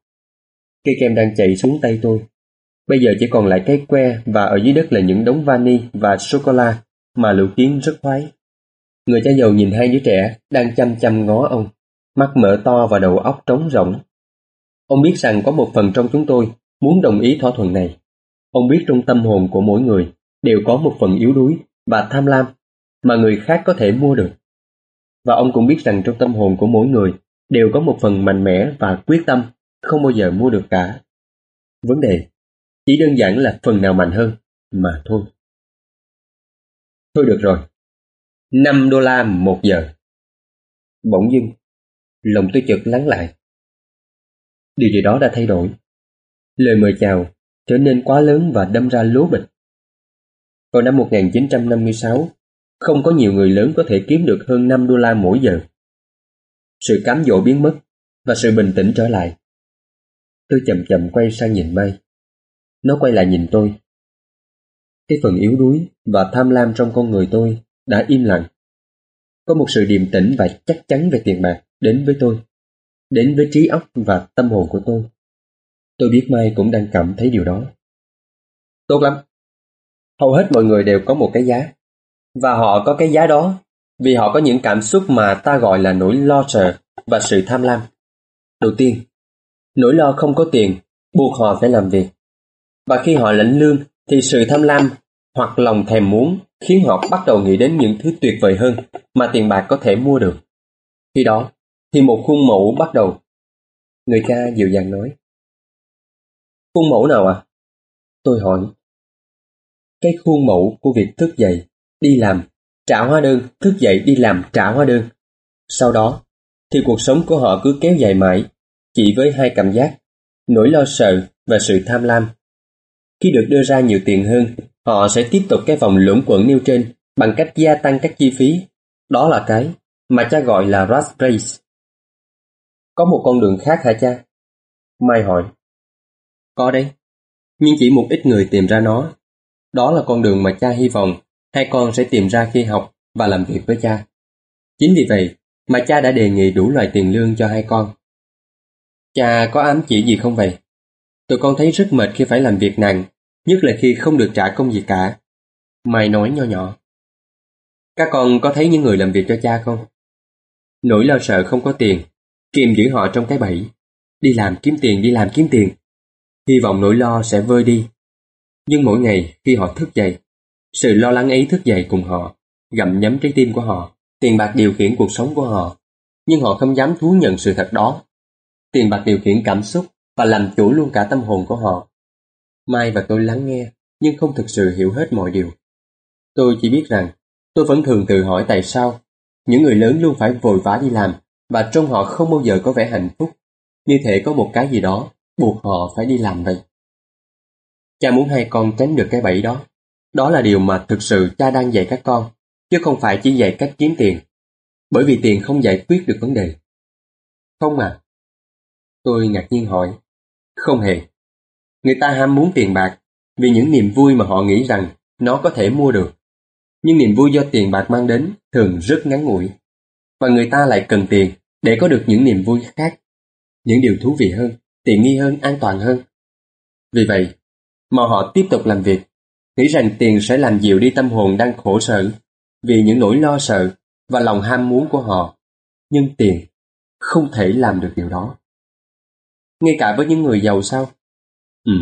Cây 0.84 0.96
kem 1.00 1.16
đang 1.16 1.36
chạy 1.36 1.56
xuống 1.56 1.80
tay 1.82 2.00
tôi. 2.02 2.20
Bây 2.88 3.00
giờ 3.00 3.12
chỉ 3.20 3.28
còn 3.32 3.48
lại 3.48 3.64
cái 3.66 3.86
que 3.88 4.20
và 4.26 4.44
ở 4.44 4.58
dưới 4.64 4.74
đất 4.74 4.94
là 4.94 5.00
những 5.00 5.26
đống 5.26 5.46
vani 5.46 5.80
và 5.94 6.18
sô-cô-la 6.18 6.84
mà 7.16 7.34
lũ 7.34 7.48
Kiến 7.56 7.80
rất 7.84 7.98
khoái. 8.02 8.28
Người 9.06 9.22
cha 9.24 9.32
giàu 9.32 9.54
nhìn 9.54 9.72
hai 9.72 9.88
đứa 9.88 10.00
trẻ 10.00 10.38
đang 10.50 10.76
chăm 10.76 10.96
chăm 11.00 11.26
ngó 11.26 11.48
ông, 11.48 11.68
mắt 12.16 12.32
mở 12.36 12.62
to 12.66 12.88
và 12.88 13.00
đầu 13.00 13.18
óc 13.18 13.44
trống 13.46 13.70
rỗng. 13.70 14.00
Ông 14.88 15.02
biết 15.02 15.14
rằng 15.18 15.42
có 15.46 15.52
một 15.52 15.72
phần 15.74 15.92
trong 15.94 16.08
chúng 16.12 16.26
tôi 16.26 16.52
muốn 16.82 17.02
đồng 17.02 17.20
ý 17.20 17.38
thỏa 17.42 17.52
thuận 17.56 17.74
này. 17.74 17.98
Ông 18.52 18.68
biết 18.68 18.86
trong 18.88 19.02
tâm 19.02 19.22
hồn 19.22 19.48
của 19.52 19.62
mỗi 19.62 19.82
người 19.82 20.12
đều 20.42 20.60
có 20.66 20.78
một 20.78 20.96
phần 21.00 21.18
yếu 21.20 21.34
đuối 21.34 21.58
và 21.86 22.08
tham 22.12 22.26
lam 22.26 22.46
mà 23.04 23.16
người 23.16 23.42
khác 23.46 23.62
có 23.66 23.74
thể 23.74 23.92
mua 23.92 24.16
được. 24.16 24.32
Và 25.26 25.36
ông 25.36 25.52
cũng 25.54 25.68
biết 25.68 25.78
rằng 25.80 26.02
trong 26.06 26.16
tâm 26.20 26.36
hồn 26.36 26.58
của 26.60 26.68
mỗi 26.68 26.88
người 26.88 27.14
đều 27.50 27.70
có 27.74 27.80
một 27.80 27.98
phần 28.02 28.26
mạnh 28.26 28.44
mẽ 28.44 28.76
và 28.80 29.04
quyết 29.06 29.24
tâm 29.26 29.52
không 29.82 30.04
bao 30.04 30.12
giờ 30.12 30.32
mua 30.32 30.50
được 30.50 30.64
cả. 30.70 31.02
Vấn 31.82 32.02
đề 32.02 32.28
chỉ 32.86 32.98
đơn 33.00 33.16
giản 33.18 33.38
là 33.38 33.60
phần 33.64 33.82
nào 33.82 33.94
mạnh 33.94 34.12
hơn 34.12 34.36
mà 34.72 35.02
thôi. 35.06 35.22
Thôi 37.16 37.26
được 37.26 37.38
rồi, 37.42 37.60
5 38.52 38.90
đô 38.90 39.00
la 39.00 39.24
một 39.24 39.60
giờ. 39.64 39.90
Bỗng 41.04 41.32
dưng, 41.32 41.52
lòng 42.22 42.48
tôi 42.54 42.64
chợt 42.68 42.80
lắng 42.86 43.08
lại. 43.08 43.36
Điều 44.78 44.90
gì 44.94 45.02
đó 45.02 45.20
đã 45.22 45.32
thay 45.34 45.46
đổi. 45.46 45.70
Lời 46.58 46.76
mời 46.76 46.94
chào 47.00 47.32
trở 47.68 47.78
nên 47.78 48.02
quá 48.06 48.22
lớn 48.22 48.52
và 48.54 48.66
đâm 48.66 48.88
ra 48.88 49.04
lố 49.04 49.28
bịch. 49.28 49.46
Vào 50.74 50.82
năm 50.82 50.98
1956, 50.98 52.30
không 52.80 53.04
có 53.04 53.12
nhiều 53.12 53.34
người 53.34 53.50
lớn 53.50 53.74
có 53.76 53.84
thể 53.88 54.06
kiếm 54.08 54.26
được 54.26 54.46
hơn 54.48 54.68
5 54.68 54.88
đô 54.88 54.96
la 54.96 55.14
mỗi 55.14 55.40
giờ. 55.42 55.60
Sự 56.80 57.02
cám 57.06 57.24
dỗ 57.24 57.42
biến 57.42 57.62
mất 57.62 57.80
và 58.26 58.36
sự 58.36 58.52
bình 58.56 58.74
tĩnh 58.76 58.94
trở 58.96 59.08
lại. 59.08 59.38
Tôi 60.50 60.60
chậm 60.66 60.84
chậm 60.90 61.10
quay 61.12 61.32
sang 61.32 61.54
nhìn 61.54 61.76
Mai. 61.76 61.98
Nó 62.84 62.98
quay 63.00 63.14
lại 63.14 63.26
nhìn 63.26 63.48
tôi. 63.52 63.76
Cái 65.08 65.18
phần 65.24 65.36
yếu 65.36 65.56
đuối 65.60 65.88
và 66.06 66.30
tham 66.34 66.50
lam 66.50 66.74
trong 66.76 66.92
con 66.94 67.12
người 67.12 67.28
tôi 67.32 67.62
đã 67.86 68.06
im 68.08 68.24
lặng. 68.24 68.48
Có 69.46 69.54
một 69.54 69.66
sự 69.70 69.86
điềm 69.86 70.12
tĩnh 70.12 70.36
và 70.38 70.48
chắc 70.66 70.84
chắn 70.88 71.10
về 71.10 71.22
tiền 71.26 71.42
bạc 71.42 71.64
đến 71.80 72.06
với 72.06 72.18
tôi, 72.20 72.40
đến 73.10 73.36
với 73.36 73.50
trí 73.52 73.68
óc 73.68 73.90
và 73.94 74.28
tâm 74.36 74.50
hồn 74.50 74.68
của 74.70 74.82
tôi. 74.86 75.04
Tôi 75.98 76.10
biết 76.10 76.28
Mai 76.30 76.54
cũng 76.56 76.72
đang 76.72 76.88
cảm 76.92 77.14
thấy 77.18 77.30
điều 77.30 77.44
đó. 77.44 77.64
Tốt 78.88 79.00
lắm. 79.02 79.18
Hầu 80.20 80.34
hết 80.34 80.48
mọi 80.54 80.64
người 80.64 80.84
đều 80.84 81.00
có 81.06 81.14
một 81.14 81.32
cái 81.34 81.46
giá. 81.46 81.74
Và 82.42 82.54
họ 82.54 82.84
có 82.86 82.96
cái 83.00 83.12
giá 83.12 83.28
đó 83.28 83.54
vì 84.00 84.16
họ 84.16 84.34
có 84.34 84.40
những 84.40 84.60
cảm 84.64 84.82
xúc 84.82 85.04
mà 85.08 85.42
ta 85.44 85.58
gọi 85.58 85.80
là 85.80 85.94
nỗi 85.94 86.16
lo 86.16 86.46
sợ 86.48 86.78
và 87.06 87.20
sự 87.20 87.44
tham 87.48 87.62
lam. 87.62 87.82
Đầu 88.62 88.72
tiên, 88.78 89.00
nỗi 89.76 89.94
lo 89.94 90.14
không 90.18 90.36
có 90.36 90.50
tiền 90.52 90.76
buộc 91.14 91.40
họ 91.40 91.58
phải 91.62 91.70
làm 91.70 91.90
việc. 91.90 92.08
Và 92.88 93.04
khi 93.04 93.16
họ 93.16 93.32
lãnh 93.32 93.60
lương 93.60 93.78
thì 94.10 94.22
sự 94.22 94.46
tham 94.50 94.62
lam 94.62 94.90
hoặc 95.36 95.60
lòng 95.60 95.86
thèm 95.86 96.10
muốn 96.10 96.40
khiến 96.60 96.84
họ 96.86 97.08
bắt 97.12 97.24
đầu 97.28 97.40
nghĩ 97.40 97.58
đến 97.58 97.78
những 97.78 97.98
thứ 98.00 98.12
tuyệt 98.22 98.34
vời 98.42 98.56
hơn 98.60 98.76
mà 99.14 99.30
tiền 99.34 99.50
bạc 99.50 99.66
có 99.70 99.78
thể 99.82 99.96
mua 99.96 100.20
được. 100.20 100.38
Khi 101.16 101.24
đó, 101.24 101.52
thì 101.94 102.02
một 102.02 102.24
khuôn 102.26 102.48
mẫu 102.48 102.76
bắt 102.80 102.94
đầu. 102.94 103.22
Người 104.06 104.24
cha 104.28 104.36
dịu 104.56 104.70
dàng 104.70 104.92
nói. 104.92 105.12
Khuôn 106.74 106.90
mẫu 106.90 107.08
nào 107.08 107.28
à? 107.28 107.46
Tôi 108.24 108.40
hỏi. 108.44 108.60
Cái 110.02 110.14
khuôn 110.24 110.46
mẫu 110.46 110.78
của 110.82 110.94
việc 110.96 111.14
thức 111.18 111.34
dậy, 111.38 111.66
đi 112.06 112.16
làm, 112.16 112.44
trả 112.86 113.06
hóa 113.06 113.22
đơn, 113.22 113.42
thức 113.60 113.74
dậy 113.80 114.00
đi 114.00 114.16
làm 114.16 114.44
trả 114.54 114.72
hóa 114.72 114.86
đơn. 114.86 115.04
Sau 115.70 115.92
đó, 115.92 116.22
thì 116.74 116.80
cuộc 116.86 117.02
sống 117.02 117.24
của 117.28 117.40
họ 117.40 117.62
cứ 117.64 117.78
kéo 117.82 117.96
dài 117.96 118.14
mãi, 118.14 118.46
chỉ 118.94 119.14
với 119.18 119.32
hai 119.32 119.52
cảm 119.56 119.72
giác, 119.72 119.98
nỗi 120.48 120.70
lo 120.70 120.84
sợ 120.88 121.28
và 121.48 121.60
sự 121.60 121.84
tham 121.86 122.04
lam. 122.04 122.28
Khi 123.24 123.32
được 123.32 123.46
đưa 123.50 123.64
ra 123.64 123.80
nhiều 123.80 124.00
tiền 124.06 124.26
hơn, 124.26 124.56
họ 124.86 125.08
sẽ 125.08 125.28
tiếp 125.32 125.46
tục 125.50 125.60
cái 125.66 125.78
vòng 125.78 125.98
luẩn 125.98 126.24
quẩn 126.26 126.48
nêu 126.48 126.60
trên 126.66 126.94
bằng 127.16 127.34
cách 127.38 127.54
gia 127.56 127.76
tăng 127.76 128.00
các 128.02 128.18
chi 128.18 128.34
phí. 128.38 128.62
Đó 129.10 129.30
là 129.30 129.44
cái 129.48 129.70
mà 130.10 130.28
cha 130.32 130.40
gọi 130.40 130.66
là 130.66 130.88
rat 130.88 131.04
race. 131.20 131.64
Có 132.96 133.06
một 133.06 133.22
con 133.26 133.40
đường 133.40 133.58
khác 133.62 133.80
hả 133.84 133.94
cha? 134.02 134.24
Mai 135.08 135.24
hỏi. 135.24 135.44
Có 136.56 136.72
đấy, 136.72 136.92
nhưng 137.60 137.76
chỉ 137.80 137.90
một 137.90 138.08
ít 138.10 138.26
người 138.26 138.48
tìm 138.52 138.68
ra 138.68 138.80
nó. 138.80 139.14
Đó 139.74 139.92
là 139.92 140.02
con 140.06 140.22
đường 140.22 140.44
mà 140.44 140.58
cha 140.60 140.70
hy 140.70 140.90
vọng 140.90 141.16
hai 141.56 141.68
con 141.72 141.94
sẽ 141.94 142.04
tìm 142.04 142.28
ra 142.28 142.50
khi 142.54 142.64
học 142.64 142.96
và 143.14 143.28
làm 143.28 143.46
việc 143.46 143.62
với 143.66 143.78
cha. 143.82 144.06
Chính 144.80 144.94
vì 144.96 145.06
vậy 145.10 145.36
mà 145.68 145.80
cha 145.88 146.02
đã 146.02 146.12
đề 146.12 146.30
nghị 146.30 146.52
đủ 146.52 146.70
loại 146.70 146.90
tiền 146.94 147.14
lương 147.14 147.36
cho 147.36 147.48
hai 147.48 147.64
con. 147.68 147.94
Cha 149.14 149.50
có 149.54 149.62
ám 149.62 149.82
chỉ 149.88 150.06
gì 150.06 150.18
không 150.18 150.36
vậy? 150.36 150.58
Tụi 151.28 151.40
con 151.42 151.56
thấy 151.58 151.72
rất 151.72 151.88
mệt 151.92 152.10
khi 152.14 152.26
phải 152.26 152.42
làm 152.42 152.58
việc 152.58 152.80
nặng, 152.80 153.04
nhất 153.46 153.60
là 153.62 153.74
khi 153.80 153.96
không 153.96 154.18
được 154.18 154.32
trả 154.36 154.54
công 154.56 154.72
gì 154.72 154.84
cả. 154.88 155.18
Mai 155.84 156.10
nói 156.10 156.30
nho 156.30 156.44
nhỏ. 156.44 156.78
Các 157.96 158.08
con 158.12 158.40
có 158.42 158.54
thấy 158.56 158.70
những 158.70 158.82
người 158.82 158.98
làm 158.98 159.12
việc 159.12 159.26
cho 159.28 159.40
cha 159.44 159.62
không? 159.66 159.86
Nỗi 160.82 161.06
lo 161.06 161.18
sợ 161.22 161.44
không 161.44 161.64
có 161.64 161.72
tiền, 161.72 162.02
kìm 162.54 162.74
giữ 162.78 162.84
họ 162.94 163.08
trong 163.14 163.26
cái 163.30 163.38
bẫy. 163.38 163.66
Đi 164.22 164.34
làm 164.34 164.56
kiếm 164.62 164.76
tiền, 164.82 165.02
đi 165.02 165.12
làm 165.12 165.30
kiếm 165.34 165.48
tiền. 165.52 165.70
Hy 166.48 166.60
vọng 166.64 166.82
nỗi 166.82 166.96
lo 166.96 167.24
sẽ 167.24 167.42
vơi 167.42 167.64
đi. 167.64 167.88
Nhưng 168.68 168.84
mỗi 168.84 169.00
ngày 169.00 169.34
khi 169.44 169.56
họ 169.56 169.74
thức 169.74 169.94
dậy, 169.94 170.18
sự 170.76 170.94
lo 170.94 171.12
lắng 171.12 171.30
ấy 171.30 171.48
thức 171.50 171.64
dậy 171.64 171.86
cùng 171.90 172.04
họ, 172.04 172.36
gặm 172.72 173.00
nhấm 173.00 173.20
trái 173.20 173.32
tim 173.36 173.54
của 173.54 173.62
họ, 173.62 173.96
tiền 174.20 174.38
bạc 174.38 174.54
điều 174.56 174.74
khiển 174.74 174.96
cuộc 174.96 175.12
sống 175.12 175.36
của 175.36 175.48
họ. 175.48 175.78
Nhưng 176.26 176.42
họ 176.42 176.54
không 176.54 176.76
dám 176.76 176.96
thú 177.00 177.16
nhận 177.20 177.38
sự 177.38 177.54
thật 177.54 177.70
đó. 177.72 178.02
Tiền 178.72 178.90
bạc 178.90 179.04
điều 179.06 179.20
khiển 179.24 179.42
cảm 179.46 179.64
xúc 179.64 179.86
và 180.18 180.26
làm 180.26 180.50
chủ 180.58 180.72
luôn 180.72 180.90
cả 180.94 181.08
tâm 181.10 181.22
hồn 181.22 181.46
của 181.48 181.56
họ. 181.56 181.88
Mai 182.68 182.92
và 182.92 183.06
tôi 183.08 183.24
lắng 183.24 183.46
nghe, 183.46 183.72
nhưng 184.00 184.18
không 184.18 184.36
thực 184.36 184.50
sự 184.50 184.76
hiểu 184.78 184.92
hết 184.92 185.14
mọi 185.14 185.32
điều. 185.32 185.52
Tôi 186.34 186.58
chỉ 186.62 186.70
biết 186.70 186.86
rằng, 186.90 187.10
tôi 187.54 187.66
vẫn 187.66 187.84
thường 187.84 188.06
tự 188.08 188.24
hỏi 188.24 188.46
tại 188.48 188.64
sao 188.64 189.00
những 189.48 189.64
người 189.64 189.76
lớn 189.76 190.02
luôn 190.02 190.16
phải 190.20 190.34
vội 190.34 190.60
vã 190.60 190.80
đi 190.82 190.90
làm 190.90 191.14
và 191.50 191.70
trong 191.74 191.88
họ 191.88 192.04
không 192.04 192.32
bao 192.32 192.42
giờ 192.44 192.60
có 192.64 192.72
vẻ 192.72 192.90
hạnh 192.90 193.10
phúc, 193.20 193.32
như 193.86 193.98
thể 194.04 194.22
có 194.26 194.34
một 194.34 194.52
cái 194.54 194.68
gì 194.68 194.82
đó 194.82 195.12
buộc 195.38 195.64
họ 195.64 195.94
phải 195.96 196.06
đi 196.06 196.18
làm 196.18 196.44
vậy. 196.44 196.58
Cha 198.00 198.12
muốn 198.12 198.30
hai 198.30 198.48
con 198.50 198.72
tránh 198.78 198.96
được 198.96 199.08
cái 199.12 199.22
bẫy 199.22 199.42
đó. 199.42 199.66
Đó 200.16 200.30
là 200.30 200.42
điều 200.42 200.60
mà 200.60 200.86
thực 200.88 201.02
sự 201.02 201.30
cha 201.38 201.52
đang 201.52 201.74
dạy 201.74 201.88
các 201.90 202.02
con, 202.04 202.30
chứ 202.70 202.80
không 202.82 203.00
phải 203.02 203.20
chỉ 203.24 203.36
dạy 203.36 203.56
cách 203.60 203.76
kiếm 203.78 203.96
tiền. 203.98 204.20
Bởi 204.90 205.04
vì 205.04 205.20
tiền 205.24 205.42
không 205.42 205.64
giải 205.64 205.86
quyết 205.88 206.04
được 206.08 206.18
vấn 206.22 206.34
đề. 206.34 206.56
Không 207.60 207.80
à? 207.80 208.00
Tôi 209.04 209.28
ngạc 209.28 209.48
nhiên 209.50 209.66
hỏi. 209.66 209.94
Không 210.56 210.82
hề. 210.82 211.02
Người 211.84 211.96
ta 212.02 212.12
ham 212.12 212.36
muốn 212.36 212.52
tiền 212.56 212.74
bạc 212.74 213.00
vì 213.38 213.50
những 213.50 213.72
niềm 213.72 213.92
vui 213.96 214.16
mà 214.16 214.26
họ 214.26 214.44
nghĩ 214.44 214.64
rằng 214.64 214.90
nó 215.20 215.42
có 215.44 215.50
thể 215.50 215.70
mua 215.70 215.92
được. 215.92 216.12
Nhưng 216.84 216.98
niềm 216.98 217.16
vui 217.16 217.32
do 217.34 217.44
tiền 217.52 217.72
bạc 217.72 217.86
mang 217.90 218.08
đến 218.08 218.34
thường 218.52 218.80
rất 218.82 219.02
ngắn 219.06 219.24
ngủi. 219.24 219.50
Và 220.20 220.30
người 220.30 220.50
ta 220.52 220.66
lại 220.66 220.86
cần 220.90 221.08
tiền 221.10 221.32
để 221.62 221.78
có 221.82 221.88
được 221.88 222.04
những 222.08 222.24
niềm 222.24 222.44
vui 222.44 222.62
khác, 222.76 223.00
những 223.64 223.82
điều 223.82 223.98
thú 224.02 224.16
vị 224.20 224.32
hơn, 224.32 224.54
tiện 224.84 225.02
nghi 225.02 225.18
hơn, 225.18 225.38
an 225.42 225.58
toàn 225.62 225.80
hơn. 225.80 226.00
Vì 226.94 227.06
vậy, 227.08 227.36
mà 227.92 228.04
họ 228.04 228.32
tiếp 228.34 228.48
tục 228.50 228.66
làm 228.66 228.82
việc, 228.84 229.02
nghĩ 229.58 229.68
rằng 229.68 229.90
tiền 230.00 230.22
sẽ 230.22 230.38
làm 230.38 230.60
dịu 230.60 230.80
đi 230.80 230.90
tâm 230.90 231.10
hồn 231.10 231.38
đang 231.38 231.58
khổ 231.58 231.80
sở 231.80 232.12
vì 232.68 232.82
những 232.82 233.00
nỗi 233.00 233.18
lo 233.18 233.40
sợ 233.40 233.76
và 234.10 234.20
lòng 234.20 234.42
ham 234.42 234.70
muốn 234.70 234.88
của 234.90 235.02
họ. 235.02 235.38
Nhưng 235.90 236.16
tiền 236.18 236.46
không 237.00 237.30
thể 237.34 237.48
làm 237.48 237.80
được 237.82 237.94
điều 237.96 238.10
đó. 238.10 238.38
Ngay 239.62 239.76
cả 239.80 239.96
với 239.98 240.06
những 240.06 240.24
người 240.24 240.42
giàu 240.42 240.62
sao? 240.62 240.92
Ừ, 241.64 241.74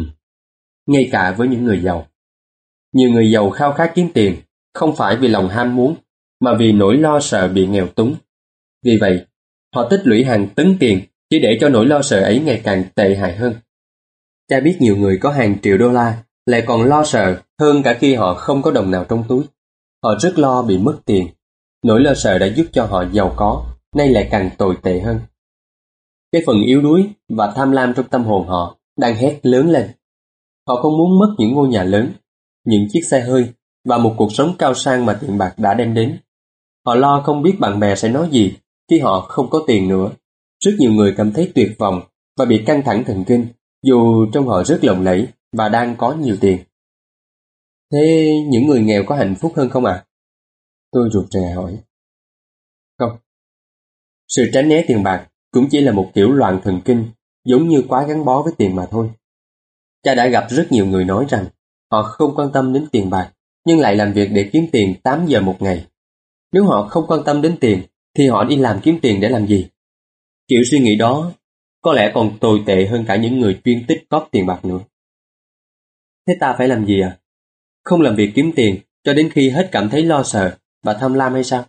ngay 0.88 1.10
cả 1.12 1.32
với 1.38 1.48
những 1.48 1.64
người 1.64 1.82
giàu. 1.82 2.08
Nhiều 2.94 3.10
người 3.10 3.32
giàu 3.32 3.50
khao 3.50 3.74
khát 3.74 3.92
kiếm 3.96 4.10
tiền 4.14 4.36
không 4.74 4.96
phải 4.96 5.18
vì 5.18 5.28
lòng 5.28 5.50
ham 5.50 5.76
muốn 5.76 5.96
mà 6.40 6.52
vì 6.60 6.72
nỗi 6.72 6.98
lo 6.98 7.20
sợ 7.20 7.48
bị 7.48 7.68
nghèo 7.68 7.88
túng. 7.88 8.16
Vì 8.86 8.98
vậy, 9.02 9.26
họ 9.76 9.90
tích 9.90 10.02
lũy 10.04 10.24
hàng 10.24 10.48
tấn 10.56 10.78
tiền 10.80 11.02
chỉ 11.30 11.40
để 11.40 11.58
cho 11.62 11.70
nỗi 11.70 11.86
lo 11.86 12.02
sợ 12.02 12.20
ấy 12.20 12.40
ngày 12.40 12.62
càng 12.64 12.84
tệ 12.96 13.16
hại 13.16 13.36
hơn. 13.36 13.56
Cha 14.50 14.60
biết 14.60 14.78
nhiều 14.80 14.96
người 14.96 15.18
có 15.22 15.32
hàng 15.32 15.58
triệu 15.62 15.78
đô 15.78 15.92
la 15.92 16.24
lại 16.46 16.64
còn 16.68 16.84
lo 16.84 17.04
sợ 17.04 17.42
hơn 17.64 17.84
cả 17.84 17.98
khi 18.00 18.16
họ 18.16 18.34
không 18.34 18.62
có 18.62 18.72
đồng 18.72 18.92
nào 18.92 19.06
trong 19.10 19.24
túi. 19.28 19.44
Họ 20.04 20.16
rất 20.20 20.40
lo 20.40 20.62
bị 20.62 20.78
mất 20.78 20.98
tiền. 21.06 21.28
Nỗi 21.86 22.02
lo 22.02 22.14
sợ 22.14 22.38
đã 22.38 22.46
giúp 22.46 22.66
cho 22.74 22.86
họ 22.86 23.06
giàu 23.12 23.34
có, 23.36 23.66
nay 23.96 24.10
lại 24.10 24.28
càng 24.32 24.50
tồi 24.58 24.78
tệ 24.84 25.00
hơn. 25.00 25.20
Cái 26.32 26.42
phần 26.46 26.62
yếu 26.62 26.82
đuối 26.82 27.10
và 27.30 27.54
tham 27.56 27.72
lam 27.72 27.94
trong 27.94 28.08
tâm 28.08 28.24
hồn 28.24 28.48
họ 28.48 28.78
đang 28.98 29.16
hét 29.16 29.40
lớn 29.44 29.70
lên. 29.70 29.92
Họ 30.68 30.76
không 30.76 30.98
muốn 30.98 31.20
mất 31.20 31.36
những 31.38 31.54
ngôi 31.54 31.68
nhà 31.68 31.84
lớn, 31.84 32.12
những 32.66 32.88
chiếc 32.92 33.02
xe 33.12 33.22
hơi 33.22 33.46
và 33.86 33.98
một 33.98 34.14
cuộc 34.18 34.34
sống 34.34 34.56
cao 34.60 34.74
sang 34.74 35.06
mà 35.06 35.18
tiền 35.22 35.38
bạc 35.38 35.54
đã 35.58 35.74
đem 35.74 35.94
đến. 35.94 36.18
Họ 36.86 36.96
lo 36.96 37.22
không 37.26 37.42
biết 37.42 37.60
bạn 37.60 37.80
bè 37.80 37.96
sẽ 37.96 38.10
nói 38.10 38.30
gì 38.32 38.54
khi 38.90 39.00
họ 39.00 39.20
không 39.20 39.50
có 39.50 39.64
tiền 39.68 39.88
nữa. 39.88 40.10
Rất 40.64 40.72
nhiều 40.80 40.92
người 40.92 41.14
cảm 41.18 41.32
thấy 41.32 41.52
tuyệt 41.56 41.76
vọng 41.80 42.02
và 42.38 42.46
bị 42.46 42.64
căng 42.66 42.84
thẳng 42.86 43.04
thần 43.04 43.24
kinh 43.24 43.48
dù 43.84 44.26
trong 44.34 44.48
họ 44.48 44.64
rất 44.64 44.84
lộng 44.84 45.02
lẫy 45.02 45.28
và 45.58 45.70
đang 45.70 45.96
có 45.96 46.14
nhiều 46.14 46.38
tiền. 46.42 46.58
Thế 47.94 48.34
những 48.48 48.68
người 48.68 48.82
nghèo 48.82 49.04
có 49.08 49.16
hạnh 49.16 49.36
phúc 49.42 49.54
hơn 49.56 49.70
không 49.70 49.86
ạ? 49.86 49.94
À? 49.94 50.06
Tôi 50.92 51.10
rụt 51.12 51.26
rè 51.32 51.54
hỏi. 51.56 51.78
Không. 52.98 53.18
Sự 54.28 54.50
tránh 54.54 54.70
né 54.70 54.84
tiền 54.88 55.04
bạc 55.04 55.28
cũng 55.52 55.68
chỉ 55.72 55.82
là 55.82 55.92
một 55.92 56.12
kiểu 56.14 56.32
loạn 56.32 56.60
thần 56.64 56.82
kinh, 56.86 57.06
giống 57.46 57.68
như 57.68 57.84
quá 57.88 58.06
gắn 58.08 58.26
bó 58.26 58.44
với 58.44 58.54
tiền 58.58 58.76
mà 58.76 58.88
thôi. 58.92 59.10
Cha 60.04 60.16
đã 60.16 60.28
gặp 60.28 60.48
rất 60.50 60.68
nhiều 60.72 60.86
người 60.86 61.06
nói 61.06 61.26
rằng 61.30 61.46
họ 61.92 62.04
không 62.04 62.36
quan 62.36 62.52
tâm 62.54 62.74
đến 62.74 62.88
tiền 62.92 63.10
bạc, 63.10 63.34
nhưng 63.66 63.80
lại 63.80 63.96
làm 63.96 64.14
việc 64.14 64.30
để 64.34 64.50
kiếm 64.54 64.66
tiền 64.72 64.96
8 65.04 65.26
giờ 65.28 65.42
một 65.42 65.62
ngày. 65.62 65.88
Nếu 66.52 66.66
họ 66.66 66.88
không 66.88 67.08
quan 67.08 67.24
tâm 67.26 67.42
đến 67.42 67.58
tiền, 67.60 67.82
thì 68.16 68.28
họ 68.28 68.44
đi 68.44 68.56
làm 68.56 68.80
kiếm 68.84 69.00
tiền 69.02 69.22
để 69.22 69.30
làm 69.30 69.48
gì? 69.48 69.68
Kiểu 70.48 70.62
suy 70.72 70.80
nghĩ 70.80 70.96
đó 70.96 71.34
có 71.82 71.94
lẽ 71.94 72.12
còn 72.14 72.38
tồi 72.40 72.64
tệ 72.66 72.86
hơn 72.86 73.06
cả 73.08 73.16
những 73.16 73.40
người 73.40 73.62
chuyên 73.64 73.86
tích 73.88 74.10
cóp 74.10 74.28
tiền 74.32 74.46
bạc 74.46 74.66
nữa. 74.66 74.80
Thế 76.28 76.34
ta 76.40 76.56
phải 76.58 76.68
làm 76.68 76.86
gì 76.86 77.02
à? 77.02 77.18
Không 77.84 78.02
làm 78.02 78.16
việc 78.16 78.32
kiếm 78.36 78.52
tiền 78.56 78.80
cho 79.04 79.14
đến 79.14 79.30
khi 79.34 79.50
hết 79.50 79.70
cảm 79.72 79.90
thấy 79.90 80.04
lo 80.04 80.24
sợ 80.24 80.58
và 80.84 80.94
tham 80.94 81.14
lam 81.14 81.34
hay 81.34 81.44
sao? 81.44 81.66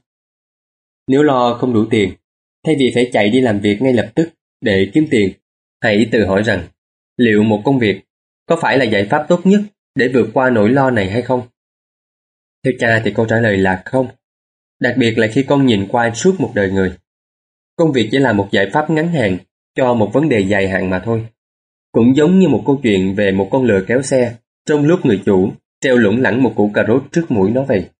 Nếu 1.06 1.22
lo 1.22 1.54
không 1.60 1.72
đủ 1.74 1.84
tiền, 1.90 2.12
thay 2.66 2.76
vì 2.78 2.90
phải 2.94 3.10
chạy 3.12 3.28
đi 3.28 3.40
làm 3.40 3.60
việc 3.60 3.82
ngay 3.82 3.92
lập 3.92 4.10
tức 4.14 4.28
để 4.60 4.90
kiếm 4.94 5.06
tiền, 5.10 5.32
hãy 5.80 6.08
tự 6.12 6.26
hỏi 6.26 6.42
rằng 6.42 6.68
liệu 7.16 7.42
một 7.42 7.62
công 7.64 7.78
việc 7.78 8.00
có 8.46 8.56
phải 8.60 8.78
là 8.78 8.84
giải 8.84 9.06
pháp 9.10 9.26
tốt 9.28 9.40
nhất 9.44 9.60
để 9.94 10.10
vượt 10.14 10.30
qua 10.34 10.50
nỗi 10.50 10.70
lo 10.70 10.90
này 10.90 11.10
hay 11.10 11.22
không? 11.22 11.42
Theo 12.64 12.72
cha 12.78 13.02
thì 13.04 13.12
câu 13.14 13.26
trả 13.26 13.40
lời 13.40 13.56
là 13.56 13.82
không. 13.84 14.08
Đặc 14.80 14.94
biệt 14.98 15.18
là 15.18 15.26
khi 15.26 15.42
con 15.42 15.66
nhìn 15.66 15.86
qua 15.88 16.10
suốt 16.14 16.40
một 16.40 16.52
đời 16.54 16.70
người. 16.70 16.96
Công 17.76 17.92
việc 17.92 18.08
chỉ 18.12 18.18
là 18.18 18.32
một 18.32 18.48
giải 18.50 18.70
pháp 18.72 18.90
ngắn 18.90 19.08
hạn 19.08 19.38
cho 19.74 19.94
một 19.94 20.10
vấn 20.12 20.28
đề 20.28 20.40
dài 20.40 20.68
hạn 20.68 20.90
mà 20.90 21.02
thôi. 21.04 21.26
Cũng 21.92 22.16
giống 22.16 22.38
như 22.38 22.48
một 22.48 22.62
câu 22.66 22.80
chuyện 22.82 23.14
về 23.14 23.32
một 23.32 23.48
con 23.50 23.64
lừa 23.64 23.84
kéo 23.86 24.02
xe 24.02 24.34
trong 24.66 24.84
lúc 24.84 25.06
người 25.06 25.22
chủ 25.26 25.52
treo 25.84 25.96
lủng 25.96 26.20
lẳng 26.20 26.42
một 26.42 26.52
củ 26.56 26.70
cà 26.74 26.84
rốt 26.88 27.02
trước 27.12 27.26
mũi 27.28 27.50
nó 27.50 27.64
vậy. 27.64 27.90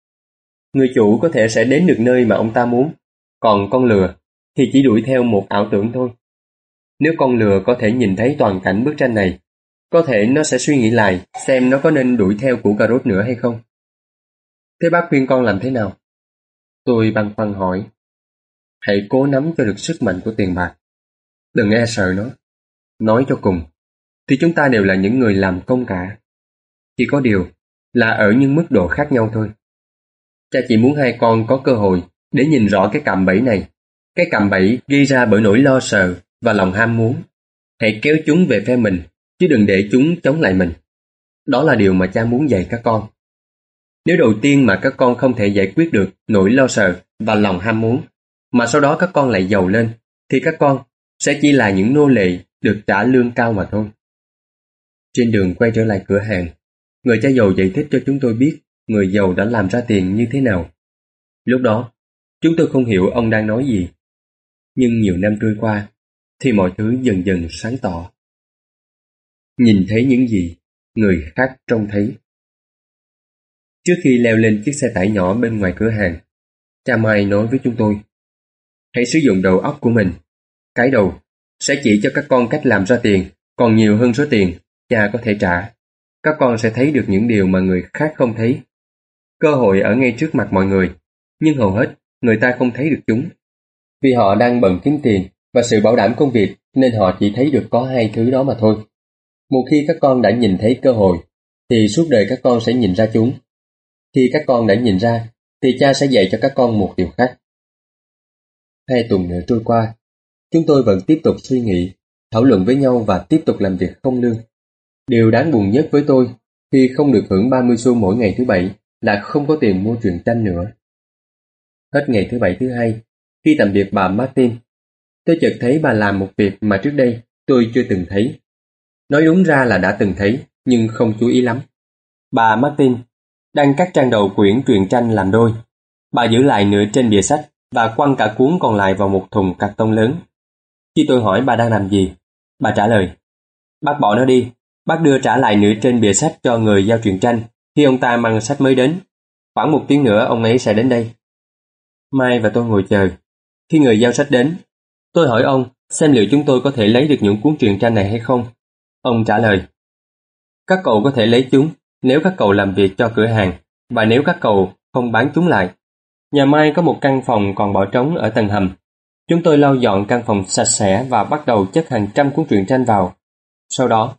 Người 0.73 0.93
chủ 0.95 1.19
có 1.23 1.29
thể 1.29 1.49
sẽ 1.49 1.65
đến 1.65 1.87
được 1.87 1.97
nơi 1.99 2.25
mà 2.25 2.37
ông 2.37 2.53
ta 2.53 2.67
muốn, 2.67 2.93
còn 3.41 3.71
con 3.71 3.85
lừa 3.85 4.15
thì 4.57 4.71
chỉ 4.73 4.83
đuổi 4.83 5.03
theo 5.07 5.23
một 5.23 5.47
ảo 5.49 5.69
tưởng 5.73 5.91
thôi. 5.95 6.11
Nếu 6.99 7.13
con 7.19 7.39
lừa 7.39 7.63
có 7.67 7.77
thể 7.81 7.93
nhìn 7.93 8.17
thấy 8.17 8.37
toàn 8.39 8.61
cảnh 8.65 8.85
bức 8.85 8.95
tranh 8.99 9.15
này, 9.15 9.39
có 9.91 10.05
thể 10.07 10.27
nó 10.27 10.43
sẽ 10.43 10.59
suy 10.59 10.77
nghĩ 10.77 10.91
lại 10.91 11.21
xem 11.47 11.71
nó 11.71 11.81
có 11.83 11.91
nên 11.91 12.17
đuổi 12.17 12.37
theo 12.41 12.57
củ 12.57 12.77
cà 12.79 12.87
rốt 12.89 13.07
nữa 13.07 13.23
hay 13.23 13.35
không. 13.35 13.61
Thế 14.83 14.91
bác 14.91 15.07
khuyên 15.09 15.27
con 15.27 15.43
làm 15.43 15.61
thế 15.61 15.71
nào? 15.71 15.97
Tôi 16.85 17.11
băn 17.15 17.35
khoăn 17.37 17.55
hỏi. 17.55 17.87
Hãy 18.81 18.97
cố 19.09 19.27
nắm 19.27 19.53
cho 19.57 19.65
được 19.65 19.79
sức 19.79 20.03
mạnh 20.03 20.21
của 20.25 20.35
tiền 20.37 20.55
bạc. 20.55 20.77
Đừng 21.55 21.71
e 21.71 21.87
sợ 21.87 22.13
nó. 22.17 22.25
Nói 22.99 23.25
cho 23.29 23.39
cùng, 23.43 23.63
thì 24.29 24.37
chúng 24.41 24.55
ta 24.55 24.69
đều 24.69 24.85
là 24.85 24.95
những 24.95 25.19
người 25.19 25.35
làm 25.35 25.61
công 25.67 25.87
cả. 25.87 26.19
Chỉ 26.97 27.07
có 27.11 27.21
điều 27.21 27.49
là 27.95 28.11
ở 28.11 28.33
những 28.33 28.55
mức 28.55 28.65
độ 28.71 28.89
khác 28.89 29.13
nhau 29.13 29.31
thôi. 29.33 29.51
Cha 30.51 30.61
chỉ 30.69 30.77
muốn 30.77 30.95
hai 30.97 31.17
con 31.21 31.47
có 31.47 31.61
cơ 31.65 31.75
hội 31.75 32.03
để 32.33 32.47
nhìn 32.47 32.67
rõ 32.67 32.91
cái 32.93 33.03
cạm 33.05 33.27
bẫy 33.27 33.41
này. 33.41 33.69
Cái 34.15 34.27
cạm 34.31 34.51
bẫy 34.51 34.79
gây 34.89 35.05
ra 35.05 35.27
bởi 35.27 35.41
nỗi 35.41 35.59
lo 35.59 35.81
sợ 35.81 36.15
và 36.41 36.53
lòng 36.53 36.73
ham 36.73 36.97
muốn. 36.97 37.23
Hãy 37.81 37.99
kéo 38.03 38.17
chúng 38.27 38.47
về 38.47 38.65
phe 38.67 38.77
mình, 38.77 39.03
chứ 39.39 39.47
đừng 39.47 39.67
để 39.67 39.89
chúng 39.93 40.21
chống 40.21 40.41
lại 40.41 40.55
mình. 40.55 40.73
Đó 41.47 41.63
là 41.63 41.75
điều 41.75 41.95
mà 41.95 42.07
cha 42.07 42.25
muốn 42.25 42.51
dạy 42.51 42.67
các 42.71 42.81
con. 42.85 43.07
Nếu 44.07 44.17
đầu 44.17 44.35
tiên 44.43 44.67
mà 44.67 44.79
các 44.83 44.95
con 44.97 45.17
không 45.17 45.37
thể 45.37 45.47
giải 45.47 45.73
quyết 45.77 45.93
được 45.93 46.11
nỗi 46.29 46.51
lo 46.51 46.69
sợ 46.69 47.01
và 47.19 47.35
lòng 47.35 47.59
ham 47.59 47.81
muốn, 47.81 48.03
mà 48.53 48.67
sau 48.67 48.81
đó 48.81 48.97
các 48.97 49.11
con 49.13 49.31
lại 49.31 49.47
giàu 49.47 49.69
lên, 49.69 49.91
thì 50.33 50.41
các 50.45 50.55
con 50.59 50.79
sẽ 51.19 51.39
chỉ 51.43 51.53
là 51.53 51.71
những 51.71 51.95
nô 51.95 52.09
lệ 52.09 52.39
được 52.61 52.81
trả 52.87 53.05
lương 53.05 53.33
cao 53.33 53.53
mà 53.53 53.69
thôi. 53.71 53.87
Trên 55.13 55.33
đường 55.33 55.55
quay 55.55 55.73
trở 55.75 55.85
lại 55.85 56.05
cửa 56.09 56.19
hàng, 56.19 56.49
người 57.05 57.19
cha 57.23 57.29
giàu 57.29 57.53
giải 57.57 57.71
thích 57.75 57.87
cho 57.91 57.99
chúng 58.07 58.19
tôi 58.21 58.35
biết 58.35 58.59
người 58.87 59.13
giàu 59.13 59.35
đã 59.35 59.45
làm 59.45 59.69
ra 59.69 59.81
tiền 59.89 60.17
như 60.17 60.27
thế 60.33 60.41
nào. 60.41 60.71
Lúc 61.45 61.61
đó, 61.63 61.93
chúng 62.41 62.55
tôi 62.57 62.69
không 62.69 62.85
hiểu 62.85 63.09
ông 63.09 63.31
đang 63.31 63.47
nói 63.47 63.65
gì. 63.67 63.89
Nhưng 64.75 65.01
nhiều 65.01 65.17
năm 65.17 65.37
trôi 65.41 65.57
qua, 65.61 65.89
thì 66.41 66.53
mọi 66.53 66.73
thứ 66.79 66.97
dần 67.03 67.27
dần 67.27 67.47
sáng 67.51 67.79
tỏ. 67.79 68.11
Nhìn 69.59 69.87
thấy 69.89 70.05
những 70.05 70.29
gì 70.29 70.57
người 70.95 71.25
khác 71.35 71.57
trông 71.67 71.89
thấy. 71.91 72.15
Trước 73.85 73.95
khi 74.05 74.19
leo 74.19 74.37
lên 74.37 74.63
chiếc 74.65 74.73
xe 74.73 74.87
tải 74.95 75.11
nhỏ 75.11 75.35
bên 75.35 75.59
ngoài 75.59 75.75
cửa 75.77 75.91
hàng, 75.91 76.19
cha 76.85 76.97
Mai 76.97 77.25
nói 77.25 77.47
với 77.47 77.59
chúng 77.65 77.77
tôi 77.79 78.01
Hãy 78.95 79.07
sử 79.07 79.19
dụng 79.19 79.43
đầu 79.43 79.59
óc 79.59 79.79
của 79.81 79.91
mình 79.91 80.13
cái 80.75 80.91
đầu 80.91 81.21
sẽ 81.61 81.81
chỉ 81.85 82.01
cho 82.03 82.11
các 82.15 82.25
con 82.29 82.49
cách 82.49 82.67
làm 82.67 82.87
ra 82.87 83.01
tiền 83.03 83.25
còn 83.57 83.77
nhiều 83.77 83.97
hơn 83.97 84.15
số 84.15 84.27
tiền 84.31 84.59
cha 84.89 85.11
có 85.13 85.19
thể 85.23 85.37
trả. 85.41 85.74
Các 86.25 86.37
con 86.39 86.59
sẽ 86.59 86.71
thấy 86.71 86.91
được 86.91 87.05
những 87.09 87.29
điều 87.29 87.47
mà 87.47 87.61
người 87.61 87.83
khác 87.93 88.13
không 88.17 88.35
thấy. 88.37 88.61
Cơ 89.41 89.55
hội 89.55 89.81
ở 89.81 89.95
ngay 89.95 90.15
trước 90.19 90.35
mặt 90.35 90.49
mọi 90.53 90.67
người, 90.67 90.91
nhưng 91.41 91.57
hầu 91.57 91.71
hết 91.71 91.95
người 92.21 92.39
ta 92.41 92.55
không 92.59 92.71
thấy 92.71 92.91
được 92.91 93.01
chúng. 93.07 93.29
Vì 94.03 94.13
họ 94.13 94.35
đang 94.35 94.61
bận 94.61 94.81
kiếm 94.85 94.99
tiền 95.03 95.27
và 95.53 95.63
sự 95.63 95.81
bảo 95.81 95.97
đảm 95.97 96.15
công 96.17 96.31
việc 96.31 96.55
nên 96.75 96.93
họ 96.93 97.17
chỉ 97.21 97.33
thấy 97.37 97.51
được 97.51 97.67
có 97.71 97.83
hai 97.85 98.11
thứ 98.15 98.31
đó 98.31 98.43
mà 98.43 98.55
thôi. 98.59 98.77
Một 99.51 99.65
khi 99.71 99.85
các 99.89 99.97
con 100.01 100.23
đã 100.23 100.31
nhìn 100.31 100.59
thấy 100.59 100.79
cơ 100.83 100.93
hội, 100.93 101.19
thì 101.71 101.89
suốt 101.89 102.07
đời 102.11 102.27
các 102.29 102.39
con 102.43 102.61
sẽ 102.61 102.73
nhìn 102.73 102.95
ra 102.95 103.11
chúng. 103.13 103.33
Khi 104.15 104.31
các 104.33 104.43
con 104.47 104.67
đã 104.67 104.75
nhìn 104.75 104.99
ra, 104.99 105.29
thì 105.63 105.77
cha 105.81 105.93
sẽ 105.93 106.07
dạy 106.07 106.29
cho 106.33 106.39
các 106.43 106.53
con 106.55 106.79
một 106.79 106.95
điều 106.97 107.11
khác. 107.11 107.39
Hai 108.89 109.07
tuần 109.09 109.29
nữa 109.29 109.41
trôi 109.47 109.61
qua, 109.65 109.95
Chúng 110.55 110.67
tôi 110.67 110.83
vẫn 110.83 110.99
tiếp 111.07 111.21
tục 111.25 111.37
suy 111.43 111.61
nghĩ, 111.61 111.93
thảo 112.31 112.45
luận 112.45 112.65
với 112.65 112.77
nhau 112.77 112.99
và 112.99 113.19
tiếp 113.19 113.43
tục 113.47 113.61
làm 113.61 113.77
việc 113.77 113.93
không 114.03 114.21
lương. 114.21 114.37
Điều 115.09 115.31
đáng 115.31 115.51
buồn 115.51 115.71
nhất 115.71 115.89
với 115.93 116.05
tôi 116.07 116.31
khi 116.73 116.91
không 116.97 117.13
được 117.13 117.25
hưởng 117.31 117.51
30 117.51 117.77
xu 117.77 117.95
mỗi 117.95 118.17
ngày 118.17 118.35
thứ 118.39 118.45
bảy 118.45 118.71
là 119.01 119.21
không 119.25 119.47
có 119.47 119.57
tiền 119.61 119.85
mua 119.85 119.97
truyện 120.03 120.23
tranh 120.25 120.45
nữa. 120.45 120.71
Hết 121.95 122.05
ngày 122.09 122.29
thứ 122.31 122.39
bảy 122.39 122.57
thứ 122.61 122.71
hai, 122.71 123.01
khi 123.45 123.57
tạm 123.59 123.73
biệt 123.73 123.89
bà 123.93 124.09
Martin, 124.09 124.57
tôi 125.25 125.39
chợt 125.41 125.57
thấy 125.61 125.79
bà 125.79 125.93
làm 125.93 126.19
một 126.19 126.29
việc 126.37 126.53
mà 126.61 126.81
trước 126.83 126.91
đây 126.91 127.21
tôi 127.47 127.71
chưa 127.75 127.83
từng 127.89 128.05
thấy. 128.09 128.41
Nói 129.09 129.25
đúng 129.25 129.43
ra 129.43 129.65
là 129.65 129.79
đã 129.79 129.97
từng 129.99 130.15
thấy, 130.17 130.45
nhưng 130.65 130.89
không 130.89 131.15
chú 131.21 131.29
ý 131.29 131.41
lắm. 131.41 131.61
bà 132.33 132.57
Martin, 132.57 132.97
đang 133.55 133.75
cắt 133.77 133.91
trang 133.95 134.11
đầu 134.11 134.33
quyển 134.37 134.63
truyện 134.67 134.89
tranh 134.89 135.11
làm 135.11 135.31
đôi. 135.31 135.53
Bà 136.13 136.25
giữ 136.25 136.43
lại 136.43 136.65
nửa 136.65 136.85
trên 136.93 137.11
bìa 137.11 137.23
sách 137.23 137.51
và 137.75 137.95
quăng 137.97 138.17
cả 138.17 138.35
cuốn 138.39 138.59
còn 138.61 138.77
lại 138.77 138.95
vào 138.95 139.09
một 139.09 139.27
thùng 139.31 139.55
cắt 139.59 139.75
tông 139.77 139.93
lớn. 139.93 140.17
Khi 140.97 141.05
tôi 141.09 141.23
hỏi 141.23 141.43
bà 141.43 141.57
đang 141.57 141.71
làm 141.71 141.89
gì, 141.89 142.13
bà 142.61 142.73
trả 142.77 142.87
lời, 142.87 143.11
bác 143.81 143.99
bỏ 144.01 144.17
nó 144.17 144.25
đi, 144.25 144.51
bác 144.87 145.01
đưa 145.01 145.19
trả 145.19 145.37
lại 145.37 145.57
nửa 145.57 145.73
trên 145.83 146.01
bìa 146.01 146.13
sách 146.13 146.39
cho 146.43 146.59
người 146.59 146.87
giao 146.87 146.99
truyện 146.99 147.21
tranh 147.21 147.43
khi 147.77 147.85
ông 147.85 147.99
ta 147.99 148.17
mang 148.17 148.41
sách 148.41 148.61
mới 148.61 148.75
đến. 148.75 149.01
Khoảng 149.55 149.73
một 149.73 149.85
tiếng 149.89 150.05
nữa 150.05 150.25
ông 150.25 150.43
ấy 150.43 150.59
sẽ 150.59 150.75
đến 150.75 150.89
đây. 150.89 151.11
Mai 152.13 152.41
và 152.41 152.49
tôi 152.49 152.65
ngồi 152.65 152.85
chờ. 152.89 153.09
Khi 153.73 153.79
người 153.79 154.01
giao 154.01 154.13
sách 154.13 154.27
đến, 154.31 154.57
tôi 155.13 155.29
hỏi 155.29 155.43
ông 155.43 155.65
xem 155.91 156.13
liệu 156.13 156.27
chúng 156.31 156.45
tôi 156.47 156.61
có 156.61 156.71
thể 156.71 156.87
lấy 156.87 157.09
được 157.09 157.17
những 157.21 157.41
cuốn 157.41 157.57
truyện 157.57 157.79
tranh 157.79 157.95
này 157.95 158.09
hay 158.09 158.19
không. 158.19 158.47
Ông 159.03 159.25
trả 159.25 159.39
lời, 159.39 159.63
các 160.67 160.79
cậu 160.85 161.01
có 161.05 161.11
thể 161.11 161.27
lấy 161.27 161.49
chúng 161.51 161.71
nếu 162.03 162.21
các 162.25 162.35
cậu 162.37 162.53
làm 162.53 162.75
việc 162.75 162.95
cho 162.99 163.13
cửa 163.17 163.27
hàng 163.27 163.53
và 163.91 164.05
nếu 164.05 164.23
các 164.27 164.37
cậu 164.41 164.73
không 164.93 165.13
bán 165.13 165.31
chúng 165.35 165.49
lại. 165.49 165.71
Nhà 166.33 166.45
Mai 166.45 166.73
có 166.77 166.83
một 166.83 166.99
căn 167.01 167.23
phòng 167.27 167.55
còn 167.55 167.73
bỏ 167.73 167.85
trống 167.85 168.17
ở 168.17 168.31
tầng 168.31 168.49
hầm. 168.49 168.75
Chúng 169.29 169.43
tôi 169.43 169.59
lau 169.59 169.75
dọn 169.75 170.05
căn 170.09 170.23
phòng 170.27 170.45
sạch 170.47 170.65
sẽ 170.65 171.07
và 171.09 171.25
bắt 171.25 171.47
đầu 171.47 171.67
chất 171.67 171.89
hàng 171.89 172.09
trăm 172.15 172.31
cuốn 172.31 172.47
truyện 172.47 172.67
tranh 172.67 172.85
vào. 172.85 173.15
Sau 173.69 173.89
đó, 173.89 174.17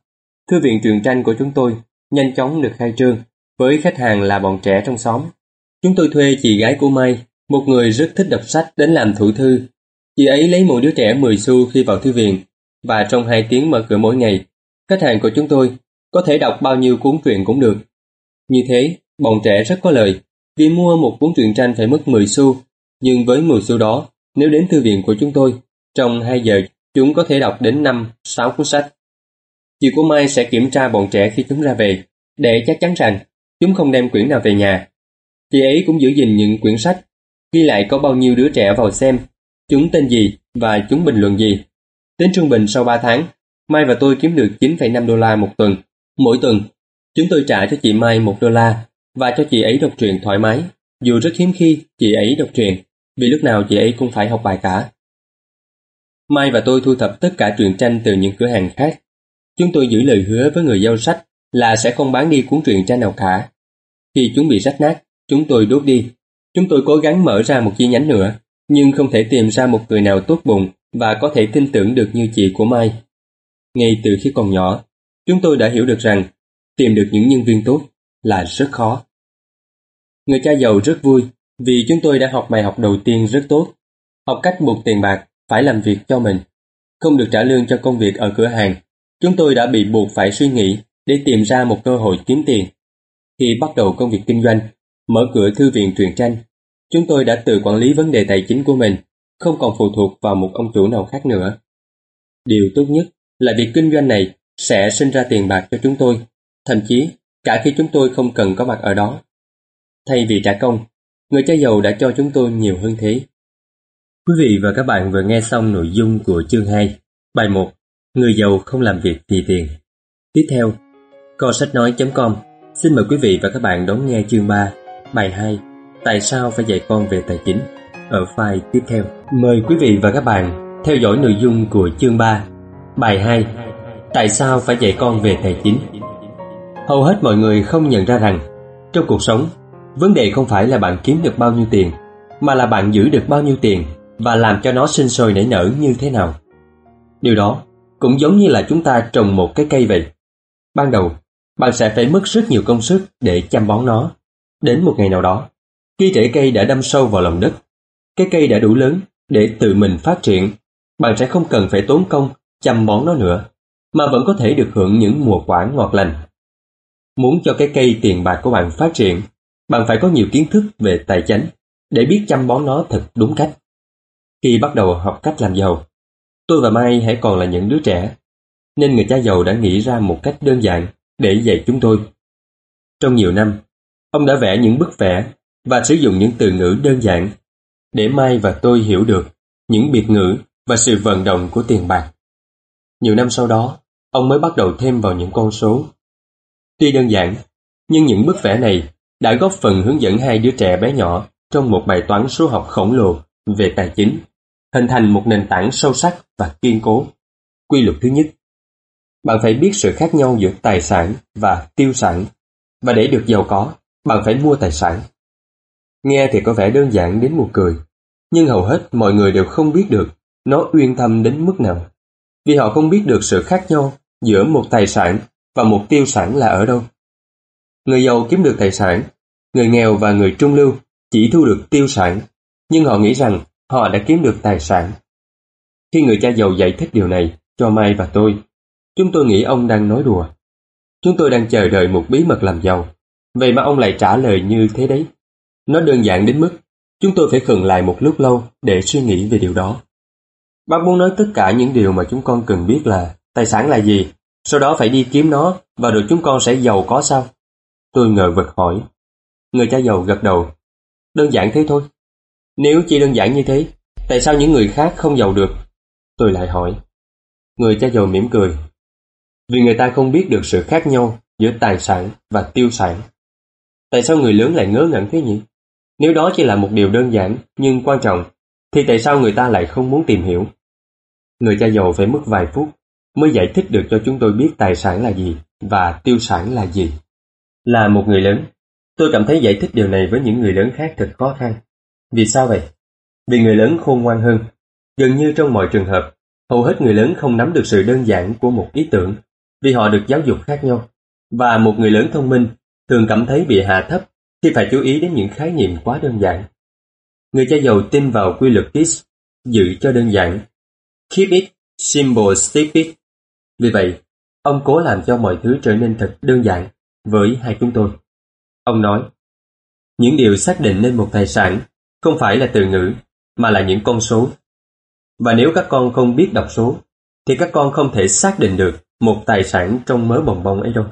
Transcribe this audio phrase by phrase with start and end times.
[0.51, 1.75] thư viện truyện tranh của chúng tôi
[2.11, 3.17] nhanh chóng được khai trương
[3.59, 5.21] với khách hàng là bọn trẻ trong xóm.
[5.81, 7.19] Chúng tôi thuê chị gái của Mai,
[7.49, 9.61] một người rất thích đọc sách đến làm thủ thư.
[10.15, 12.39] Chị ấy lấy mỗi đứa trẻ 10 xu khi vào thư viện
[12.83, 14.45] và trong 2 tiếng mở cửa mỗi ngày,
[14.89, 15.71] khách hàng của chúng tôi
[16.11, 17.77] có thể đọc bao nhiêu cuốn truyện cũng được.
[18.49, 20.19] Như thế, bọn trẻ rất có lời,
[20.57, 22.57] vì mua một cuốn truyện tranh phải mất 10 xu,
[23.01, 25.53] nhưng với 10 xu đó, nếu đến thư viện của chúng tôi,
[25.95, 26.61] trong 2 giờ
[26.93, 28.94] chúng có thể đọc đến 5, 6 cuốn sách.
[29.81, 32.03] Chị của Mai sẽ kiểm tra bọn trẻ khi chúng ra về,
[32.37, 33.19] để chắc chắn rằng
[33.59, 34.87] chúng không đem quyển nào về nhà.
[35.51, 37.05] Chị ấy cũng giữ gìn những quyển sách,
[37.53, 39.19] ghi lại có bao nhiêu đứa trẻ vào xem,
[39.69, 41.59] chúng tên gì và chúng bình luận gì.
[42.17, 43.27] Tính trung bình sau 3 tháng,
[43.67, 45.75] Mai và tôi kiếm được 9,5 đô la một tuần
[46.17, 46.61] Mỗi tuần,
[47.15, 50.19] chúng tôi trả cho chị Mai một đô la và cho chị ấy đọc truyện
[50.23, 50.63] thoải mái,
[51.03, 52.83] dù rất hiếm khi chị ấy đọc truyện,
[53.21, 54.89] vì lúc nào chị ấy cũng phải học bài cả.
[56.29, 59.01] Mai và tôi thu thập tất cả truyện tranh từ những cửa hàng khác.
[59.59, 62.61] Chúng tôi giữ lời hứa với người giao sách là sẽ không bán đi cuốn
[62.61, 63.49] truyện tranh nào cả.
[64.15, 66.07] Khi chúng bị rách nát, chúng tôi đốt đi.
[66.53, 68.35] Chúng tôi cố gắng mở ra một chi nhánh nữa,
[68.67, 71.95] nhưng không thể tìm ra một người nào tốt bụng và có thể tin tưởng
[71.95, 72.93] được như chị của Mai.
[73.73, 74.83] Ngay từ khi còn nhỏ,
[75.25, 76.23] Chúng tôi đã hiểu được rằng
[76.77, 77.81] tìm được những nhân viên tốt
[78.23, 79.05] là rất khó.
[80.25, 81.23] Người cha giàu rất vui
[81.59, 83.73] vì chúng tôi đã học bài học đầu tiên rất tốt.
[84.27, 86.39] Học cách buộc tiền bạc phải làm việc cho mình.
[86.99, 88.75] Không được trả lương cho công việc ở cửa hàng,
[89.19, 92.43] chúng tôi đã bị buộc phải suy nghĩ để tìm ra một cơ hội kiếm
[92.45, 92.65] tiền.
[93.39, 94.59] Khi bắt đầu công việc kinh doanh,
[95.07, 96.37] mở cửa thư viện truyền tranh,
[96.93, 98.95] chúng tôi đã tự quản lý vấn đề tài chính của mình,
[99.39, 101.57] không còn phụ thuộc vào một ông chủ nào khác nữa.
[102.45, 103.07] Điều tốt nhất
[103.39, 106.19] là việc kinh doanh này sẽ sinh ra tiền bạc cho chúng tôi,
[106.65, 107.09] thậm chí
[107.43, 109.21] cả khi chúng tôi không cần có mặt ở đó.
[110.07, 110.85] Thay vì trả công,
[111.29, 113.21] người cha giàu đã cho chúng tôi nhiều hơn thế.
[114.27, 116.95] Quý vị và các bạn vừa nghe xong nội dung của chương 2,
[117.33, 117.71] bài 1,
[118.15, 119.67] Người giàu không làm việc vì tiền.
[120.33, 120.73] Tiếp theo,
[121.37, 122.35] co sách nói.com
[122.73, 124.71] xin mời quý vị và các bạn đón nghe chương 3,
[125.13, 125.59] bài 2,
[126.03, 127.59] Tại sao phải dạy con về tài chính,
[128.09, 129.03] ở file tiếp theo.
[129.33, 132.43] Mời quý vị và các bạn theo dõi nội dung của chương 3,
[132.95, 133.45] bài 2,
[134.13, 135.77] Tại sao phải dạy con về tài chính?
[136.87, 138.39] Hầu hết mọi người không nhận ra rằng
[138.93, 139.47] trong cuộc sống,
[139.95, 141.91] vấn đề không phải là bạn kiếm được bao nhiêu tiền,
[142.41, 143.83] mà là bạn giữ được bao nhiêu tiền
[144.19, 146.33] và làm cho nó sinh sôi nảy nở như thế nào.
[147.21, 147.61] Điều đó
[148.05, 150.05] cũng giống như là chúng ta trồng một cái cây vậy.
[150.75, 151.11] Ban đầu,
[151.59, 154.11] bạn sẽ phải mất rất nhiều công sức để chăm bón nó.
[154.61, 155.49] Đến một ngày nào đó,
[155.99, 157.53] khi rễ cây đã đâm sâu vào lòng đất,
[158.15, 158.99] cái cây đã đủ lớn
[159.29, 160.51] để tự mình phát triển,
[160.99, 162.29] bạn sẽ không cần phải tốn công
[162.61, 163.45] chăm bón nó nữa
[163.93, 166.13] mà vẫn có thể được hưởng những mùa quả ngọt lành.
[167.17, 169.21] Muốn cho cái cây tiền bạc của bạn phát triển,
[169.69, 171.45] bạn phải có nhiều kiến thức về tài chính
[171.89, 173.57] để biết chăm bón nó thật đúng cách.
[174.43, 175.85] Khi bắt đầu học cách làm giàu,
[176.47, 178.15] tôi và Mai hãy còn là những đứa trẻ,
[178.75, 180.87] nên người cha giàu đã nghĩ ra một cách đơn giản
[181.17, 181.99] để dạy chúng tôi.
[182.99, 183.59] Trong nhiều năm,
[184.11, 185.31] ông đã vẽ những bức vẽ
[185.65, 187.29] và sử dụng những từ ngữ đơn giản
[187.91, 189.27] để Mai và tôi hiểu được
[189.67, 190.37] những biệt ngữ
[190.67, 192.11] và sự vận động của tiền bạc.
[193.01, 193.77] Nhiều năm sau đó,
[194.11, 195.85] ông mới bắt đầu thêm vào những con số.
[196.79, 197.35] Tuy đơn giản,
[197.89, 198.89] nhưng những bức vẽ này
[199.19, 202.47] đã góp phần hướng dẫn hai đứa trẻ bé nhỏ trong một bài toán số
[202.47, 203.19] học khổng lồ
[203.57, 204.19] về tài chính,
[204.75, 207.07] hình thành một nền tảng sâu sắc và kiên cố.
[207.67, 208.25] Quy luật thứ nhất,
[209.23, 212.25] bạn phải biết sự khác nhau giữa tài sản và tiêu sản,
[212.81, 213.73] và để được giàu có,
[214.05, 215.01] bạn phải mua tài sản.
[216.03, 217.75] Nghe thì có vẻ đơn giản đến một cười,
[218.31, 220.07] nhưng hầu hết mọi người đều không biết được
[220.45, 221.85] nó uyên thâm đến mức nào.
[222.45, 223.93] Vì họ không biết được sự khác nhau
[224.25, 225.19] giữa một tài sản
[225.55, 226.83] và một tiêu sản là ở đâu.
[227.85, 229.03] Người giàu kiếm được tài sản,
[229.53, 230.75] người nghèo và người trung lưu
[231.11, 232.21] chỉ thu được tiêu sản,
[232.69, 233.39] nhưng họ nghĩ rằng
[233.71, 234.91] họ đã kiếm được tài sản.
[235.93, 238.35] Khi người cha giàu giải thích điều này cho Mai và tôi,
[238.95, 240.27] chúng tôi nghĩ ông đang nói đùa.
[241.01, 242.87] Chúng tôi đang chờ đợi một bí mật làm giàu,
[243.33, 245.05] vậy mà ông lại trả lời như thế đấy.
[245.65, 246.51] Nó đơn giản đến mức
[246.99, 249.81] chúng tôi phải khừng lại một lúc lâu để suy nghĩ về điều đó.
[250.67, 253.69] Bác muốn nói tất cả những điều mà chúng con cần biết là tài sản
[253.69, 254.11] là gì,
[254.43, 257.27] sau đó phải đi kiếm nó và rồi chúng con sẽ giàu có sao?
[257.93, 258.81] Tôi ngờ vực hỏi.
[259.51, 260.51] Người cha giàu gật đầu.
[261.13, 261.83] Đơn giản thế thôi.
[262.57, 263.67] Nếu chỉ đơn giản như thế,
[264.07, 265.49] tại sao những người khác không giàu được?
[266.17, 266.75] Tôi lại hỏi.
[267.57, 268.57] Người cha giàu mỉm cười.
[269.51, 273.01] Vì người ta không biết được sự khác nhau giữa tài sản và tiêu sản.
[273.91, 275.41] Tại sao người lớn lại ngớ ngẩn thế nhỉ?
[275.99, 278.23] Nếu đó chỉ là một điều đơn giản nhưng quan trọng,
[278.71, 280.45] thì tại sao người ta lại không muốn tìm hiểu?
[281.39, 282.69] Người cha giàu phải mất vài phút
[283.15, 286.53] mới giải thích được cho chúng tôi biết tài sản là gì và tiêu sản
[286.53, 286.91] là gì.
[287.63, 288.45] Là một người lớn,
[288.97, 291.53] tôi cảm thấy giải thích điều này với những người lớn khác thật khó khăn.
[292.15, 292.61] Vì sao vậy?
[293.31, 294.39] Vì người lớn khôn ngoan hơn.
[294.97, 296.15] Gần như trong mọi trường hợp,
[296.49, 299.15] hầu hết người lớn không nắm được sự đơn giản của một ý tưởng
[299.61, 300.89] vì họ được giáo dục khác nhau.
[301.31, 302.47] Và một người lớn thông minh
[302.89, 304.09] thường cảm thấy bị hạ thấp
[304.43, 306.43] khi phải chú ý đến những khái niệm quá đơn giản.
[307.31, 309.03] Người cha giàu tin vào quy luật KISS,
[309.45, 310.39] giữ cho đơn giản.
[311.15, 312.87] Keep it simple, stupid.
[313.59, 313.99] Vì vậy,
[314.41, 316.67] ông cố làm cho mọi thứ trở nên thật đơn giản
[317.07, 317.89] với hai chúng tôi.
[318.63, 319.03] Ông nói,
[319.97, 321.59] những điều xác định nên một tài sản
[322.05, 322.93] không phải là từ ngữ,
[323.37, 324.29] mà là những con số.
[325.19, 326.77] Và nếu các con không biết đọc số,
[327.27, 330.61] thì các con không thể xác định được một tài sản trong mớ bồng bông
[330.61, 330.85] ấy đâu.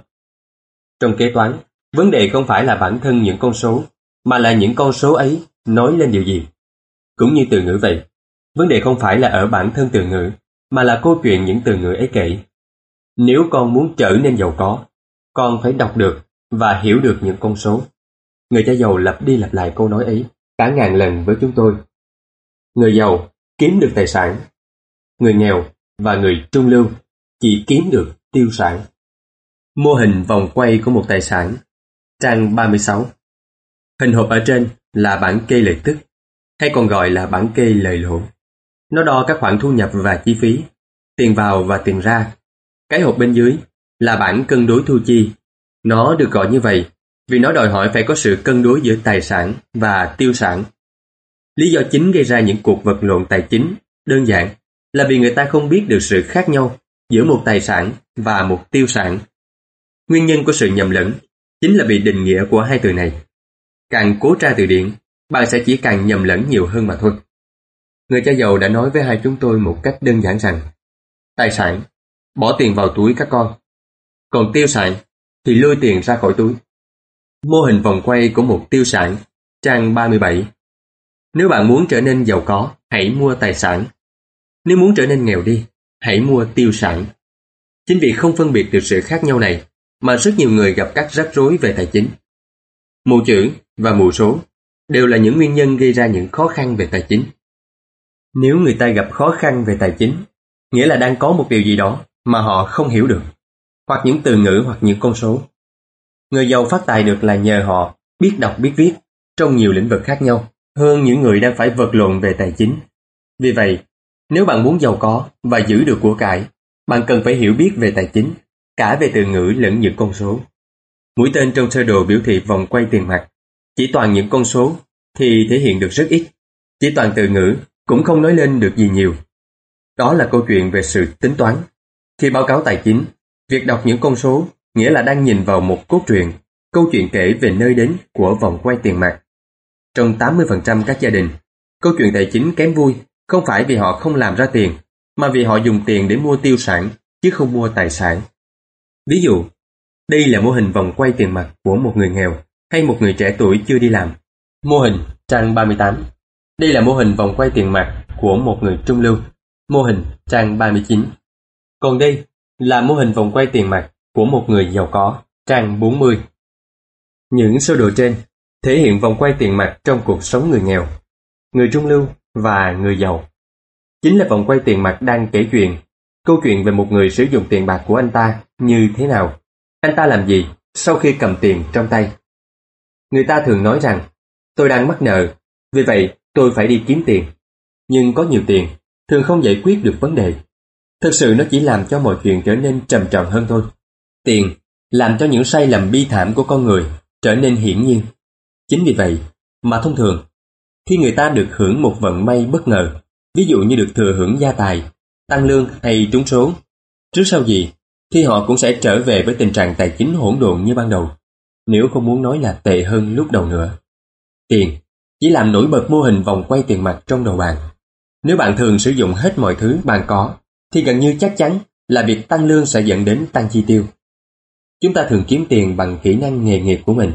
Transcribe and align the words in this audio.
Trong 0.99 1.15
kế 1.17 1.31
toán, 1.33 1.57
vấn 1.95 2.11
đề 2.11 2.29
không 2.29 2.47
phải 2.47 2.65
là 2.65 2.75
bản 2.75 2.99
thân 2.99 3.23
những 3.23 3.37
con 3.39 3.53
số, 3.53 3.83
mà 4.25 4.37
là 4.37 4.53
những 4.53 4.75
con 4.75 4.93
số 4.93 5.13
ấy 5.13 5.43
nói 5.65 5.97
lên 5.97 6.11
điều 6.11 6.23
gì. 6.23 6.45
Cũng 7.15 7.33
như 7.33 7.45
từ 7.51 7.61
ngữ 7.61 7.77
vậy, 7.81 8.03
vấn 8.55 8.67
đề 8.67 8.81
không 8.81 8.99
phải 8.99 9.19
là 9.19 9.27
ở 9.27 9.47
bản 9.47 9.71
thân 9.75 9.89
từ 9.93 10.05
ngữ, 10.05 10.31
mà 10.71 10.83
là 10.83 10.99
câu 11.03 11.19
chuyện 11.23 11.45
những 11.45 11.61
từ 11.65 11.77
ngữ 11.77 11.93
ấy 11.93 12.09
kể. 12.13 12.37
Nếu 13.17 13.43
con 13.51 13.73
muốn 13.73 13.93
trở 13.97 14.17
nên 14.23 14.37
giàu 14.37 14.53
có, 14.57 14.85
con 15.33 15.59
phải 15.63 15.73
đọc 15.73 15.97
được 15.97 16.25
và 16.51 16.79
hiểu 16.79 16.99
được 16.99 17.17
những 17.21 17.37
con 17.39 17.55
số. 17.55 17.81
Người 18.49 18.63
cha 18.65 18.73
giàu 18.73 18.97
lặp 18.97 19.21
đi 19.21 19.37
lặp 19.37 19.53
lại 19.53 19.73
câu 19.75 19.87
nói 19.87 20.05
ấy 20.05 20.25
cả 20.57 20.69
ngàn 20.69 20.95
lần 20.95 21.25
với 21.25 21.35
chúng 21.41 21.51
tôi. 21.55 21.75
Người 22.75 22.95
giàu 22.95 23.29
kiếm 23.57 23.79
được 23.79 23.91
tài 23.95 24.07
sản, 24.07 24.41
người 25.19 25.33
nghèo 25.33 25.65
và 25.97 26.15
người 26.15 26.47
trung 26.51 26.67
lưu 26.67 26.91
chỉ 27.39 27.63
kiếm 27.67 27.89
được 27.91 28.13
tiêu 28.31 28.49
sản. 28.51 28.81
Mô 29.75 29.93
hình 29.93 30.23
vòng 30.23 30.49
quay 30.53 30.81
của 30.85 30.91
một 30.91 31.05
tài 31.07 31.21
sản 31.21 31.55
Trang 32.19 32.55
36 32.55 33.05
Hình 34.01 34.13
hộp 34.13 34.29
ở 34.29 34.43
trên 34.45 34.69
là 34.93 35.17
bảng 35.17 35.39
kê 35.47 35.59
lợi 35.59 35.81
tức, 35.83 35.97
hay 36.59 36.71
còn 36.73 36.87
gọi 36.87 37.09
là 37.09 37.27
bảng 37.27 37.49
kê 37.55 37.65
lợi 37.65 37.97
lỗ. 37.97 38.21
Nó 38.91 39.03
đo 39.03 39.25
các 39.27 39.37
khoản 39.39 39.59
thu 39.59 39.71
nhập 39.71 39.89
và 39.93 40.21
chi 40.25 40.37
phí, 40.41 40.59
tiền 41.15 41.35
vào 41.35 41.63
và 41.63 41.77
tiền 41.77 41.99
ra. 41.99 42.35
Cái 42.89 43.01
hộp 43.01 43.17
bên 43.17 43.33
dưới 43.33 43.57
là 43.99 44.17
bảng 44.17 44.45
cân 44.47 44.67
đối 44.67 44.83
thu 44.87 44.99
chi. 45.05 45.31
Nó 45.83 46.15
được 46.15 46.31
gọi 46.31 46.51
như 46.51 46.59
vậy 46.59 46.89
vì 47.27 47.39
nó 47.39 47.51
đòi 47.51 47.69
hỏi 47.69 47.89
phải 47.93 48.03
có 48.07 48.15
sự 48.15 48.37
cân 48.43 48.63
đối 48.63 48.81
giữa 48.81 48.95
tài 49.03 49.21
sản 49.21 49.53
và 49.73 50.15
tiêu 50.17 50.33
sản. 50.33 50.63
Lý 51.55 51.71
do 51.71 51.81
chính 51.91 52.11
gây 52.11 52.23
ra 52.23 52.39
những 52.39 52.57
cuộc 52.63 52.83
vật 52.83 52.97
lộn 53.01 53.25
tài 53.29 53.41
chính 53.49 53.75
đơn 54.05 54.25
giản 54.25 54.49
là 54.93 55.05
vì 55.09 55.19
người 55.19 55.33
ta 55.35 55.45
không 55.45 55.69
biết 55.69 55.85
được 55.87 55.99
sự 55.99 56.23
khác 56.27 56.49
nhau 56.49 56.77
giữa 57.09 57.23
một 57.23 57.41
tài 57.45 57.61
sản 57.61 57.91
và 58.15 58.43
một 58.43 58.65
tiêu 58.71 58.87
sản. 58.87 59.19
Nguyên 60.09 60.25
nhân 60.25 60.43
của 60.45 60.51
sự 60.51 60.67
nhầm 60.67 60.89
lẫn 60.89 61.13
chính 61.61 61.77
là 61.77 61.85
vì 61.87 61.99
định 61.99 62.23
nghĩa 62.23 62.45
của 62.49 62.61
hai 62.61 62.79
từ 62.79 62.93
này. 62.93 63.11
Càng 63.89 64.17
cố 64.19 64.35
tra 64.39 64.53
từ 64.57 64.65
điển, 64.65 64.91
bạn 65.29 65.49
sẽ 65.49 65.63
chỉ 65.65 65.77
càng 65.77 66.07
nhầm 66.07 66.23
lẫn 66.23 66.49
nhiều 66.49 66.67
hơn 66.67 66.87
mà 66.87 66.97
thôi. 67.01 67.13
Người 68.09 68.21
cha 68.25 68.31
giàu 68.31 68.57
đã 68.57 68.69
nói 68.69 68.89
với 68.89 69.03
hai 69.03 69.19
chúng 69.23 69.35
tôi 69.39 69.59
một 69.59 69.79
cách 69.83 69.97
đơn 70.01 70.21
giản 70.21 70.39
rằng 70.39 70.61
Tài 71.35 71.51
sản, 71.51 71.81
bỏ 72.35 72.55
tiền 72.59 72.75
vào 72.75 72.93
túi 72.95 73.13
các 73.17 73.27
con. 73.31 73.53
Còn 74.29 74.51
tiêu 74.53 74.67
sản 74.67 74.95
thì 75.45 75.55
lôi 75.55 75.77
tiền 75.81 76.03
ra 76.03 76.17
khỏi 76.17 76.33
túi. 76.37 76.53
Mô 77.43 77.61
hình 77.61 77.81
vòng 77.81 78.01
quay 78.05 78.29
của 78.29 78.41
một 78.41 78.67
tiêu 78.69 78.83
sản, 78.83 79.17
trang 79.61 79.93
37. 79.93 80.47
Nếu 81.33 81.49
bạn 81.49 81.67
muốn 81.67 81.85
trở 81.89 82.01
nên 82.01 82.25
giàu 82.25 82.43
có, 82.45 82.75
hãy 82.89 83.09
mua 83.09 83.35
tài 83.35 83.53
sản. 83.53 83.85
Nếu 84.65 84.77
muốn 84.77 84.93
trở 84.95 85.07
nên 85.07 85.25
nghèo 85.25 85.41
đi, 85.41 85.65
hãy 85.99 86.19
mua 86.19 86.45
tiêu 86.55 86.71
sản. 86.71 87.05
Chính 87.87 87.99
vì 88.01 88.11
không 88.11 88.35
phân 88.35 88.53
biệt 88.53 88.69
được 88.71 88.79
sự 88.83 89.01
khác 89.01 89.23
nhau 89.23 89.39
này, 89.39 89.63
mà 90.01 90.17
rất 90.17 90.33
nhiều 90.37 90.49
người 90.49 90.73
gặp 90.73 90.91
các 90.95 91.11
rắc 91.11 91.29
rối 91.33 91.57
về 91.57 91.73
tài 91.77 91.85
chính. 91.85 92.09
Mù 93.05 93.21
chữ 93.25 93.49
và 93.77 93.93
mù 93.93 94.11
số 94.11 94.39
đều 94.87 95.07
là 95.07 95.17
những 95.17 95.37
nguyên 95.37 95.53
nhân 95.53 95.77
gây 95.77 95.93
ra 95.93 96.07
những 96.07 96.27
khó 96.31 96.47
khăn 96.47 96.75
về 96.75 96.87
tài 96.91 97.05
chính. 97.09 97.25
Nếu 98.33 98.57
người 98.57 98.75
ta 98.79 98.87
gặp 98.87 99.09
khó 99.11 99.35
khăn 99.39 99.63
về 99.65 99.77
tài 99.79 99.95
chính, 99.99 100.17
nghĩa 100.71 100.87
là 100.87 100.95
đang 100.95 101.15
có 101.19 101.31
một 101.31 101.47
điều 101.49 101.61
gì 101.61 101.75
đó 101.75 102.05
mà 102.25 102.41
họ 102.41 102.65
không 102.65 102.89
hiểu 102.89 103.07
được, 103.07 103.21
hoặc 103.87 104.01
những 104.05 104.21
từ 104.23 104.37
ngữ 104.37 104.63
hoặc 104.65 104.77
những 104.81 104.99
con 104.99 105.15
số. 105.15 105.41
Người 106.33 106.49
giàu 106.49 106.65
phát 106.69 106.83
tài 106.85 107.03
được 107.03 107.23
là 107.23 107.35
nhờ 107.35 107.63
họ 107.65 107.95
biết 108.19 108.35
đọc 108.39 108.59
biết 108.59 108.73
viết 108.75 108.93
trong 109.37 109.55
nhiều 109.55 109.71
lĩnh 109.71 109.89
vực 109.89 110.01
khác 110.03 110.21
nhau 110.21 110.49
hơn 110.77 111.03
những 111.03 111.21
người 111.21 111.39
đang 111.39 111.55
phải 111.57 111.69
vật 111.69 111.89
lộn 111.95 112.19
về 112.19 112.33
tài 112.33 112.53
chính. 112.57 112.75
Vì 113.39 113.51
vậy, 113.51 113.79
nếu 114.29 114.45
bạn 114.45 114.63
muốn 114.63 114.79
giàu 114.79 114.97
có 114.99 115.29
và 115.43 115.57
giữ 115.67 115.83
được 115.83 115.99
của 116.01 116.15
cải, 116.15 116.45
bạn 116.87 117.03
cần 117.07 117.21
phải 117.23 117.35
hiểu 117.35 117.53
biết 117.53 117.71
về 117.77 117.91
tài 117.91 118.09
chính, 118.13 118.33
cả 118.77 118.97
về 119.01 119.11
từ 119.13 119.25
ngữ 119.25 119.53
lẫn 119.57 119.79
những 119.79 119.93
con 119.97 120.13
số. 120.13 120.39
Mũi 121.17 121.29
tên 121.33 121.51
trong 121.55 121.71
sơ 121.71 121.83
đồ 121.83 122.03
biểu 122.03 122.19
thị 122.25 122.39
vòng 122.39 122.67
quay 122.67 122.85
tiền 122.91 123.07
mặt. 123.07 123.27
Chỉ 123.75 123.89
toàn 123.93 124.13
những 124.13 124.29
con 124.29 124.45
số 124.45 124.77
thì 125.17 125.47
thể 125.49 125.59
hiện 125.59 125.79
được 125.79 125.91
rất 125.91 126.07
ít. 126.09 126.27
Chỉ 126.79 126.91
toàn 126.95 127.13
từ 127.15 127.27
ngữ 127.27 127.55
cũng 127.87 128.03
không 128.03 128.21
nói 128.21 128.33
lên 128.33 128.59
được 128.59 128.73
gì 128.75 128.89
nhiều. 128.89 129.15
Đó 129.97 130.13
là 130.13 130.29
câu 130.31 130.45
chuyện 130.47 130.71
về 130.71 130.81
sự 130.81 131.07
tính 131.19 131.35
toán. 131.37 131.57
Khi 132.21 132.29
báo 132.29 132.45
cáo 132.45 132.61
tài 132.61 132.81
chính, 132.83 133.05
việc 133.49 133.65
đọc 133.65 133.81
những 133.85 133.97
con 133.99 134.15
số 134.15 134.47
nghĩa 134.75 134.89
là 134.89 135.01
đang 135.01 135.23
nhìn 135.23 135.43
vào 135.43 135.61
một 135.61 135.87
cốt 135.87 136.03
truyện, 136.07 136.31
câu 136.71 136.89
chuyện 136.91 137.09
kể 137.11 137.33
về 137.33 137.51
nơi 137.51 137.73
đến 137.73 137.97
của 138.13 138.37
vòng 138.41 138.59
quay 138.63 138.77
tiền 138.83 138.99
mặt. 138.99 139.19
Trong 139.95 140.17
80% 140.17 140.83
các 140.85 140.99
gia 140.99 141.09
đình, 141.09 141.29
câu 141.81 141.93
chuyện 141.97 142.13
tài 142.13 142.29
chính 142.31 142.55
kém 142.55 142.73
vui 142.73 142.95
không 143.27 143.45
phải 143.45 143.63
vì 143.63 143.75
họ 143.75 143.99
không 143.99 144.15
làm 144.15 144.35
ra 144.35 144.45
tiền, 144.45 144.73
mà 145.15 145.29
vì 145.29 145.43
họ 145.43 145.57
dùng 145.57 145.81
tiền 145.85 146.07
để 146.07 146.15
mua 146.15 146.37
tiêu 146.37 146.57
sản, 146.57 146.89
chứ 147.21 147.29
không 147.29 147.53
mua 147.53 147.69
tài 147.69 147.89
sản. 147.89 148.21
Ví 149.09 149.21
dụ, 149.21 149.45
đây 150.09 150.25
là 150.25 150.41
mô 150.41 150.51
hình 150.51 150.71
vòng 150.71 150.93
quay 150.97 151.11
tiền 151.11 151.33
mặt 151.33 151.53
của 151.63 151.75
một 151.75 151.93
người 151.95 152.09
nghèo 152.09 152.35
hay 152.71 152.83
một 152.83 152.97
người 152.99 153.13
trẻ 153.13 153.35
tuổi 153.37 153.61
chưa 153.67 153.79
đi 153.79 153.89
làm. 153.89 154.11
Mô 154.65 154.79
hình 154.79 154.97
trang 155.27 155.55
38 155.55 156.03
Đây 156.59 156.73
là 156.73 156.81
mô 156.81 156.93
hình 156.93 157.13
vòng 157.15 157.33
quay 157.37 157.49
tiền 157.49 157.71
mặt 157.71 158.05
của 158.21 158.37
một 158.37 158.59
người 158.61 158.79
trung 158.85 159.01
lưu. 159.01 159.17
Mô 159.69 159.83
hình 159.83 160.03
trang 160.25 160.57
39 160.57 161.05
Còn 161.79 161.97
đây 161.97 162.25
là 162.57 162.81
mô 162.81 162.93
hình 162.93 163.11
vòng 163.11 163.31
quay 163.31 163.45
tiền 163.45 163.69
mặt 163.69 163.92
của 164.13 164.25
một 164.25 164.45
người 164.47 164.69
giàu 164.71 164.89
có, 164.91 165.21
trang 165.45 165.79
40. 165.79 166.19
Những 167.31 167.59
sơ 167.59 167.75
đồ 167.75 167.89
trên 167.95 168.15
thể 168.63 168.77
hiện 168.77 168.99
vòng 168.99 169.15
quay 169.19 169.33
tiền 169.39 169.57
mặt 169.57 169.79
trong 169.83 170.01
cuộc 170.05 170.23
sống 170.23 170.49
người 170.49 170.61
nghèo, 170.61 170.87
người 171.55 171.69
trung 171.73 171.87
lưu 171.87 172.07
và 172.33 172.71
người 172.71 172.99
giàu. 172.99 173.29
Chính 174.01 174.17
là 174.17 174.27
vòng 174.29 174.45
quay 174.47 174.59
tiền 174.65 174.83
mặt 174.83 174.97
đang 175.01 175.27
kể 175.31 175.47
chuyện, 175.51 175.77
câu 176.25 176.39
chuyện 176.43 176.63
về 176.63 176.71
một 176.71 176.87
người 176.91 177.09
sử 177.09 177.23
dụng 177.23 177.45
tiền 177.49 177.65
bạc 177.65 177.83
của 177.87 177.95
anh 177.95 178.11
ta 178.11 178.43
như 178.59 178.89
thế 178.95 179.07
nào, 179.07 179.39
anh 179.81 179.93
ta 179.95 180.05
làm 180.05 180.27
gì 180.27 180.45
sau 180.73 180.99
khi 180.99 181.15
cầm 181.19 181.37
tiền 181.41 181.63
trong 181.73 181.87
tay. 181.87 182.11
Người 183.11 183.23
ta 183.23 183.43
thường 183.45 183.63
nói 183.63 183.79
rằng, 183.79 184.01
tôi 184.55 184.69
đang 184.69 184.87
mắc 184.87 185.01
nợ, 185.01 185.33
vì 185.75 185.83
vậy 185.83 186.13
tôi 186.33 186.51
phải 186.55 186.67
đi 186.67 186.83
kiếm 186.87 187.03
tiền. 187.05 187.25
Nhưng 187.87 188.13
có 188.13 188.23
nhiều 188.23 188.41
tiền, 188.47 188.67
thường 189.07 189.23
không 189.23 189.43
giải 189.43 189.61
quyết 189.63 189.79
được 189.83 189.95
vấn 189.99 190.15
đề. 190.15 190.35
Thực 191.01 191.13
sự 191.13 191.35
nó 191.37 191.43
chỉ 191.51 191.59
làm 191.59 191.87
cho 191.87 191.99
mọi 191.99 192.17
chuyện 192.23 192.41
trở 192.45 192.55
nên 192.55 192.81
trầm 192.87 193.05
trọng 193.11 193.29
hơn 193.29 193.45
thôi. 193.49 193.63
Tiền 194.23 194.53
làm 194.91 195.17
cho 195.19 195.25
những 195.25 195.43
sai 195.43 195.67
lầm 195.67 195.91
bi 195.91 196.07
thảm 196.09 196.33
của 196.33 196.43
con 196.43 196.63
người 196.63 196.85
trở 197.21 197.35
nên 197.35 197.55
hiển 197.55 197.85
nhiên. 197.85 198.01
Chính 198.69 198.83
vì 198.85 198.93
vậy 198.93 199.19
mà 199.61 199.81
thông 199.81 199.95
thường, 199.95 200.23
khi 200.89 200.97
người 200.97 201.11
ta 201.11 201.29
được 201.29 201.47
hưởng 201.51 201.81
một 201.81 201.97
vận 201.99 202.25
may 202.25 202.45
bất 202.45 202.67
ngờ, 202.67 202.99
ví 203.37 203.45
dụ 203.45 203.57
như 203.57 203.75
được 203.75 203.89
thừa 203.95 204.13
hưởng 204.17 204.39
gia 204.39 204.51
tài, 204.51 204.83
tăng 205.27 205.45
lương 205.45 205.67
hay 205.81 206.09
trúng 206.11 206.25
số, 206.25 206.53
trước 207.15 207.23
sau 207.25 207.43
gì 207.43 207.71
thì 208.13 208.23
họ 208.23 208.45
cũng 208.47 208.57
sẽ 208.57 208.77
trở 208.81 209.03
về 209.03 209.23
với 209.23 209.35
tình 209.35 209.53
trạng 209.53 209.75
tài 209.77 209.95
chính 209.97 210.13
hỗn 210.13 210.39
độn 210.39 210.63
như 210.63 210.73
ban 210.73 210.89
đầu, 210.89 211.11
nếu 211.67 211.87
không 211.93 212.05
muốn 212.05 212.21
nói 212.21 212.39
là 212.39 212.53
tệ 212.53 212.83
hơn 212.83 213.15
lúc 213.15 213.31
đầu 213.31 213.45
nữa. 213.45 213.77
Tiền 214.47 214.77
chỉ 215.19 215.29
làm 215.29 215.51
nổi 215.51 215.67
bật 215.67 215.85
mô 215.89 216.01
hình 216.01 216.23
vòng 216.23 216.43
quay 216.47 216.63
tiền 216.63 216.83
mặt 216.83 217.03
trong 217.07 217.23
đầu 217.23 217.37
bạn. 217.37 217.55
Nếu 218.23 218.37
bạn 218.37 218.57
thường 218.57 218.79
sử 218.79 218.91
dụng 218.91 219.13
hết 219.13 219.39
mọi 219.39 219.55
thứ 219.55 219.77
bạn 219.83 220.03
có, 220.07 220.35
thì 220.73 220.83
gần 220.83 220.99
như 220.99 221.15
chắc 221.19 221.33
chắn 221.37 221.59
là 221.87 222.03
việc 222.03 222.27
tăng 222.27 222.45
lương 222.45 222.65
sẽ 222.65 222.81
dẫn 222.81 223.05
đến 223.05 223.25
tăng 223.33 223.49
chi 223.51 223.63
tiêu. 223.67 223.85
Chúng 224.83 224.93
ta 224.93 225.07
thường 225.09 225.23
kiếm 225.27 225.45
tiền 225.49 225.77
bằng 225.77 225.97
kỹ 226.03 226.15
năng 226.15 226.45
nghề 226.45 226.59
nghiệp 226.59 226.81
của 226.85 226.93
mình 226.93 227.11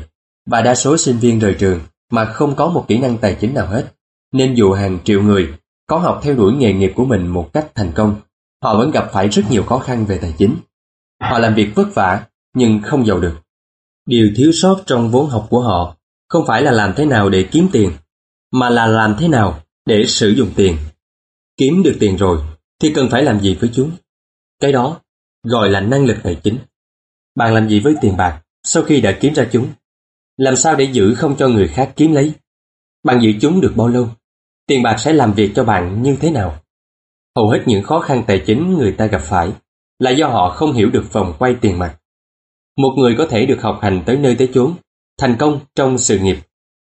và 0.47 0.63
đa 0.63 0.75
số 0.75 0.97
sinh 0.97 1.19
viên 1.19 1.39
rời 1.39 1.57
trường 1.59 1.81
mà 2.11 2.25
không 2.25 2.57
có 2.57 2.69
một 2.69 2.85
kỹ 2.89 2.99
năng 2.99 3.19
tài 3.19 3.37
chính 3.41 3.55
nào 3.55 3.67
hết. 3.67 3.93
Nên 4.33 4.55
dù 4.55 4.73
hàng 4.73 4.99
triệu 5.05 5.23
người 5.23 5.49
có 5.87 5.99
học 5.99 6.21
theo 6.23 6.35
đuổi 6.35 6.53
nghề 6.53 6.73
nghiệp 6.73 6.93
của 6.97 7.05
mình 7.05 7.27
một 7.27 7.51
cách 7.53 7.75
thành 7.75 7.93
công, 7.95 8.17
họ 8.63 8.79
vẫn 8.79 8.91
gặp 8.91 9.09
phải 9.13 9.29
rất 9.29 9.43
nhiều 9.51 9.63
khó 9.63 9.79
khăn 9.79 10.07
về 10.07 10.19
tài 10.19 10.35
chính. 10.39 10.57
Họ 11.21 11.39
làm 11.39 11.55
việc 11.55 11.69
vất 11.75 11.95
vả 11.95 12.27
nhưng 12.55 12.81
không 12.83 13.07
giàu 13.07 13.21
được. 13.21 13.35
Điều 14.07 14.31
thiếu 14.37 14.53
sót 14.53 14.83
trong 14.87 15.11
vốn 15.11 15.31
học 15.31 15.47
của 15.51 15.61
họ 15.61 15.97
không 16.29 16.47
phải 16.47 16.63
là 16.63 16.71
làm 16.71 16.93
thế 16.97 17.05
nào 17.05 17.31
để 17.31 17.49
kiếm 17.51 17.69
tiền, 17.73 17.93
mà 18.53 18.71
là 18.71 18.87
làm 18.87 19.17
thế 19.19 19.29
nào 19.29 19.61
để 19.87 20.05
sử 20.07 20.29
dụng 20.29 20.51
tiền. 20.57 20.77
Kiếm 21.57 21.83
được 21.83 21.97
tiền 22.01 22.17
rồi 22.17 22.39
thì 22.81 22.93
cần 22.95 23.09
phải 23.11 23.23
làm 23.23 23.41
gì 23.41 23.55
với 23.61 23.71
chúng? 23.73 23.91
Cái 24.61 24.73
đó 24.73 25.01
gọi 25.43 25.71
là 25.71 25.81
năng 25.81 26.07
lực 26.07 26.17
tài 26.23 26.35
chính. 26.35 26.59
Bạn 27.39 27.55
làm 27.55 27.69
gì 27.69 27.81
với 27.81 27.95
tiền 28.01 28.17
bạc 28.17 28.43
sau 28.65 28.83
khi 28.83 29.01
đã 29.01 29.19
kiếm 29.21 29.35
ra 29.35 29.49
chúng? 29.53 29.69
Làm 30.37 30.57
sao 30.57 30.77
để 30.77 30.85
giữ 30.85 31.15
không 31.15 31.37
cho 31.37 31.49
người 31.49 31.69
khác 31.69 31.93
kiếm 31.97 32.13
lấy? 32.13 32.33
Bạn 33.05 33.21
giữ 33.23 33.31
chúng 33.41 33.61
được 33.61 33.73
bao 33.77 33.89
lâu? 33.89 34.09
Tiền 34.67 34.83
bạc 34.83 34.97
sẽ 34.99 35.13
làm 35.13 35.33
việc 35.33 35.53
cho 35.55 35.65
bạn 35.65 36.03
như 36.03 36.17
thế 36.21 36.31
nào? 36.31 36.63
Hầu 37.37 37.49
hết 37.49 37.63
những 37.67 37.83
khó 37.83 38.01
khăn 38.01 38.25
tài 38.27 38.43
chính 38.47 38.75
người 38.75 38.93
ta 38.93 39.07
gặp 39.07 39.21
phải 39.25 39.53
là 39.99 40.11
do 40.11 40.29
họ 40.29 40.51
không 40.51 40.73
hiểu 40.73 40.91
được 40.91 41.13
vòng 41.13 41.35
quay 41.39 41.55
tiền 41.61 41.79
mặt. 41.79 41.99
Một 42.79 42.95
người 42.99 43.15
có 43.19 43.27
thể 43.31 43.47
được 43.47 43.63
học 43.63 43.79
hành 43.83 44.03
tới 44.07 44.17
nơi 44.17 44.35
tới 44.39 44.51
chốn, 44.55 44.75
thành 45.19 45.37
công 45.39 45.61
trong 45.75 45.99
sự 45.99 46.19
nghiệp, 46.19 46.39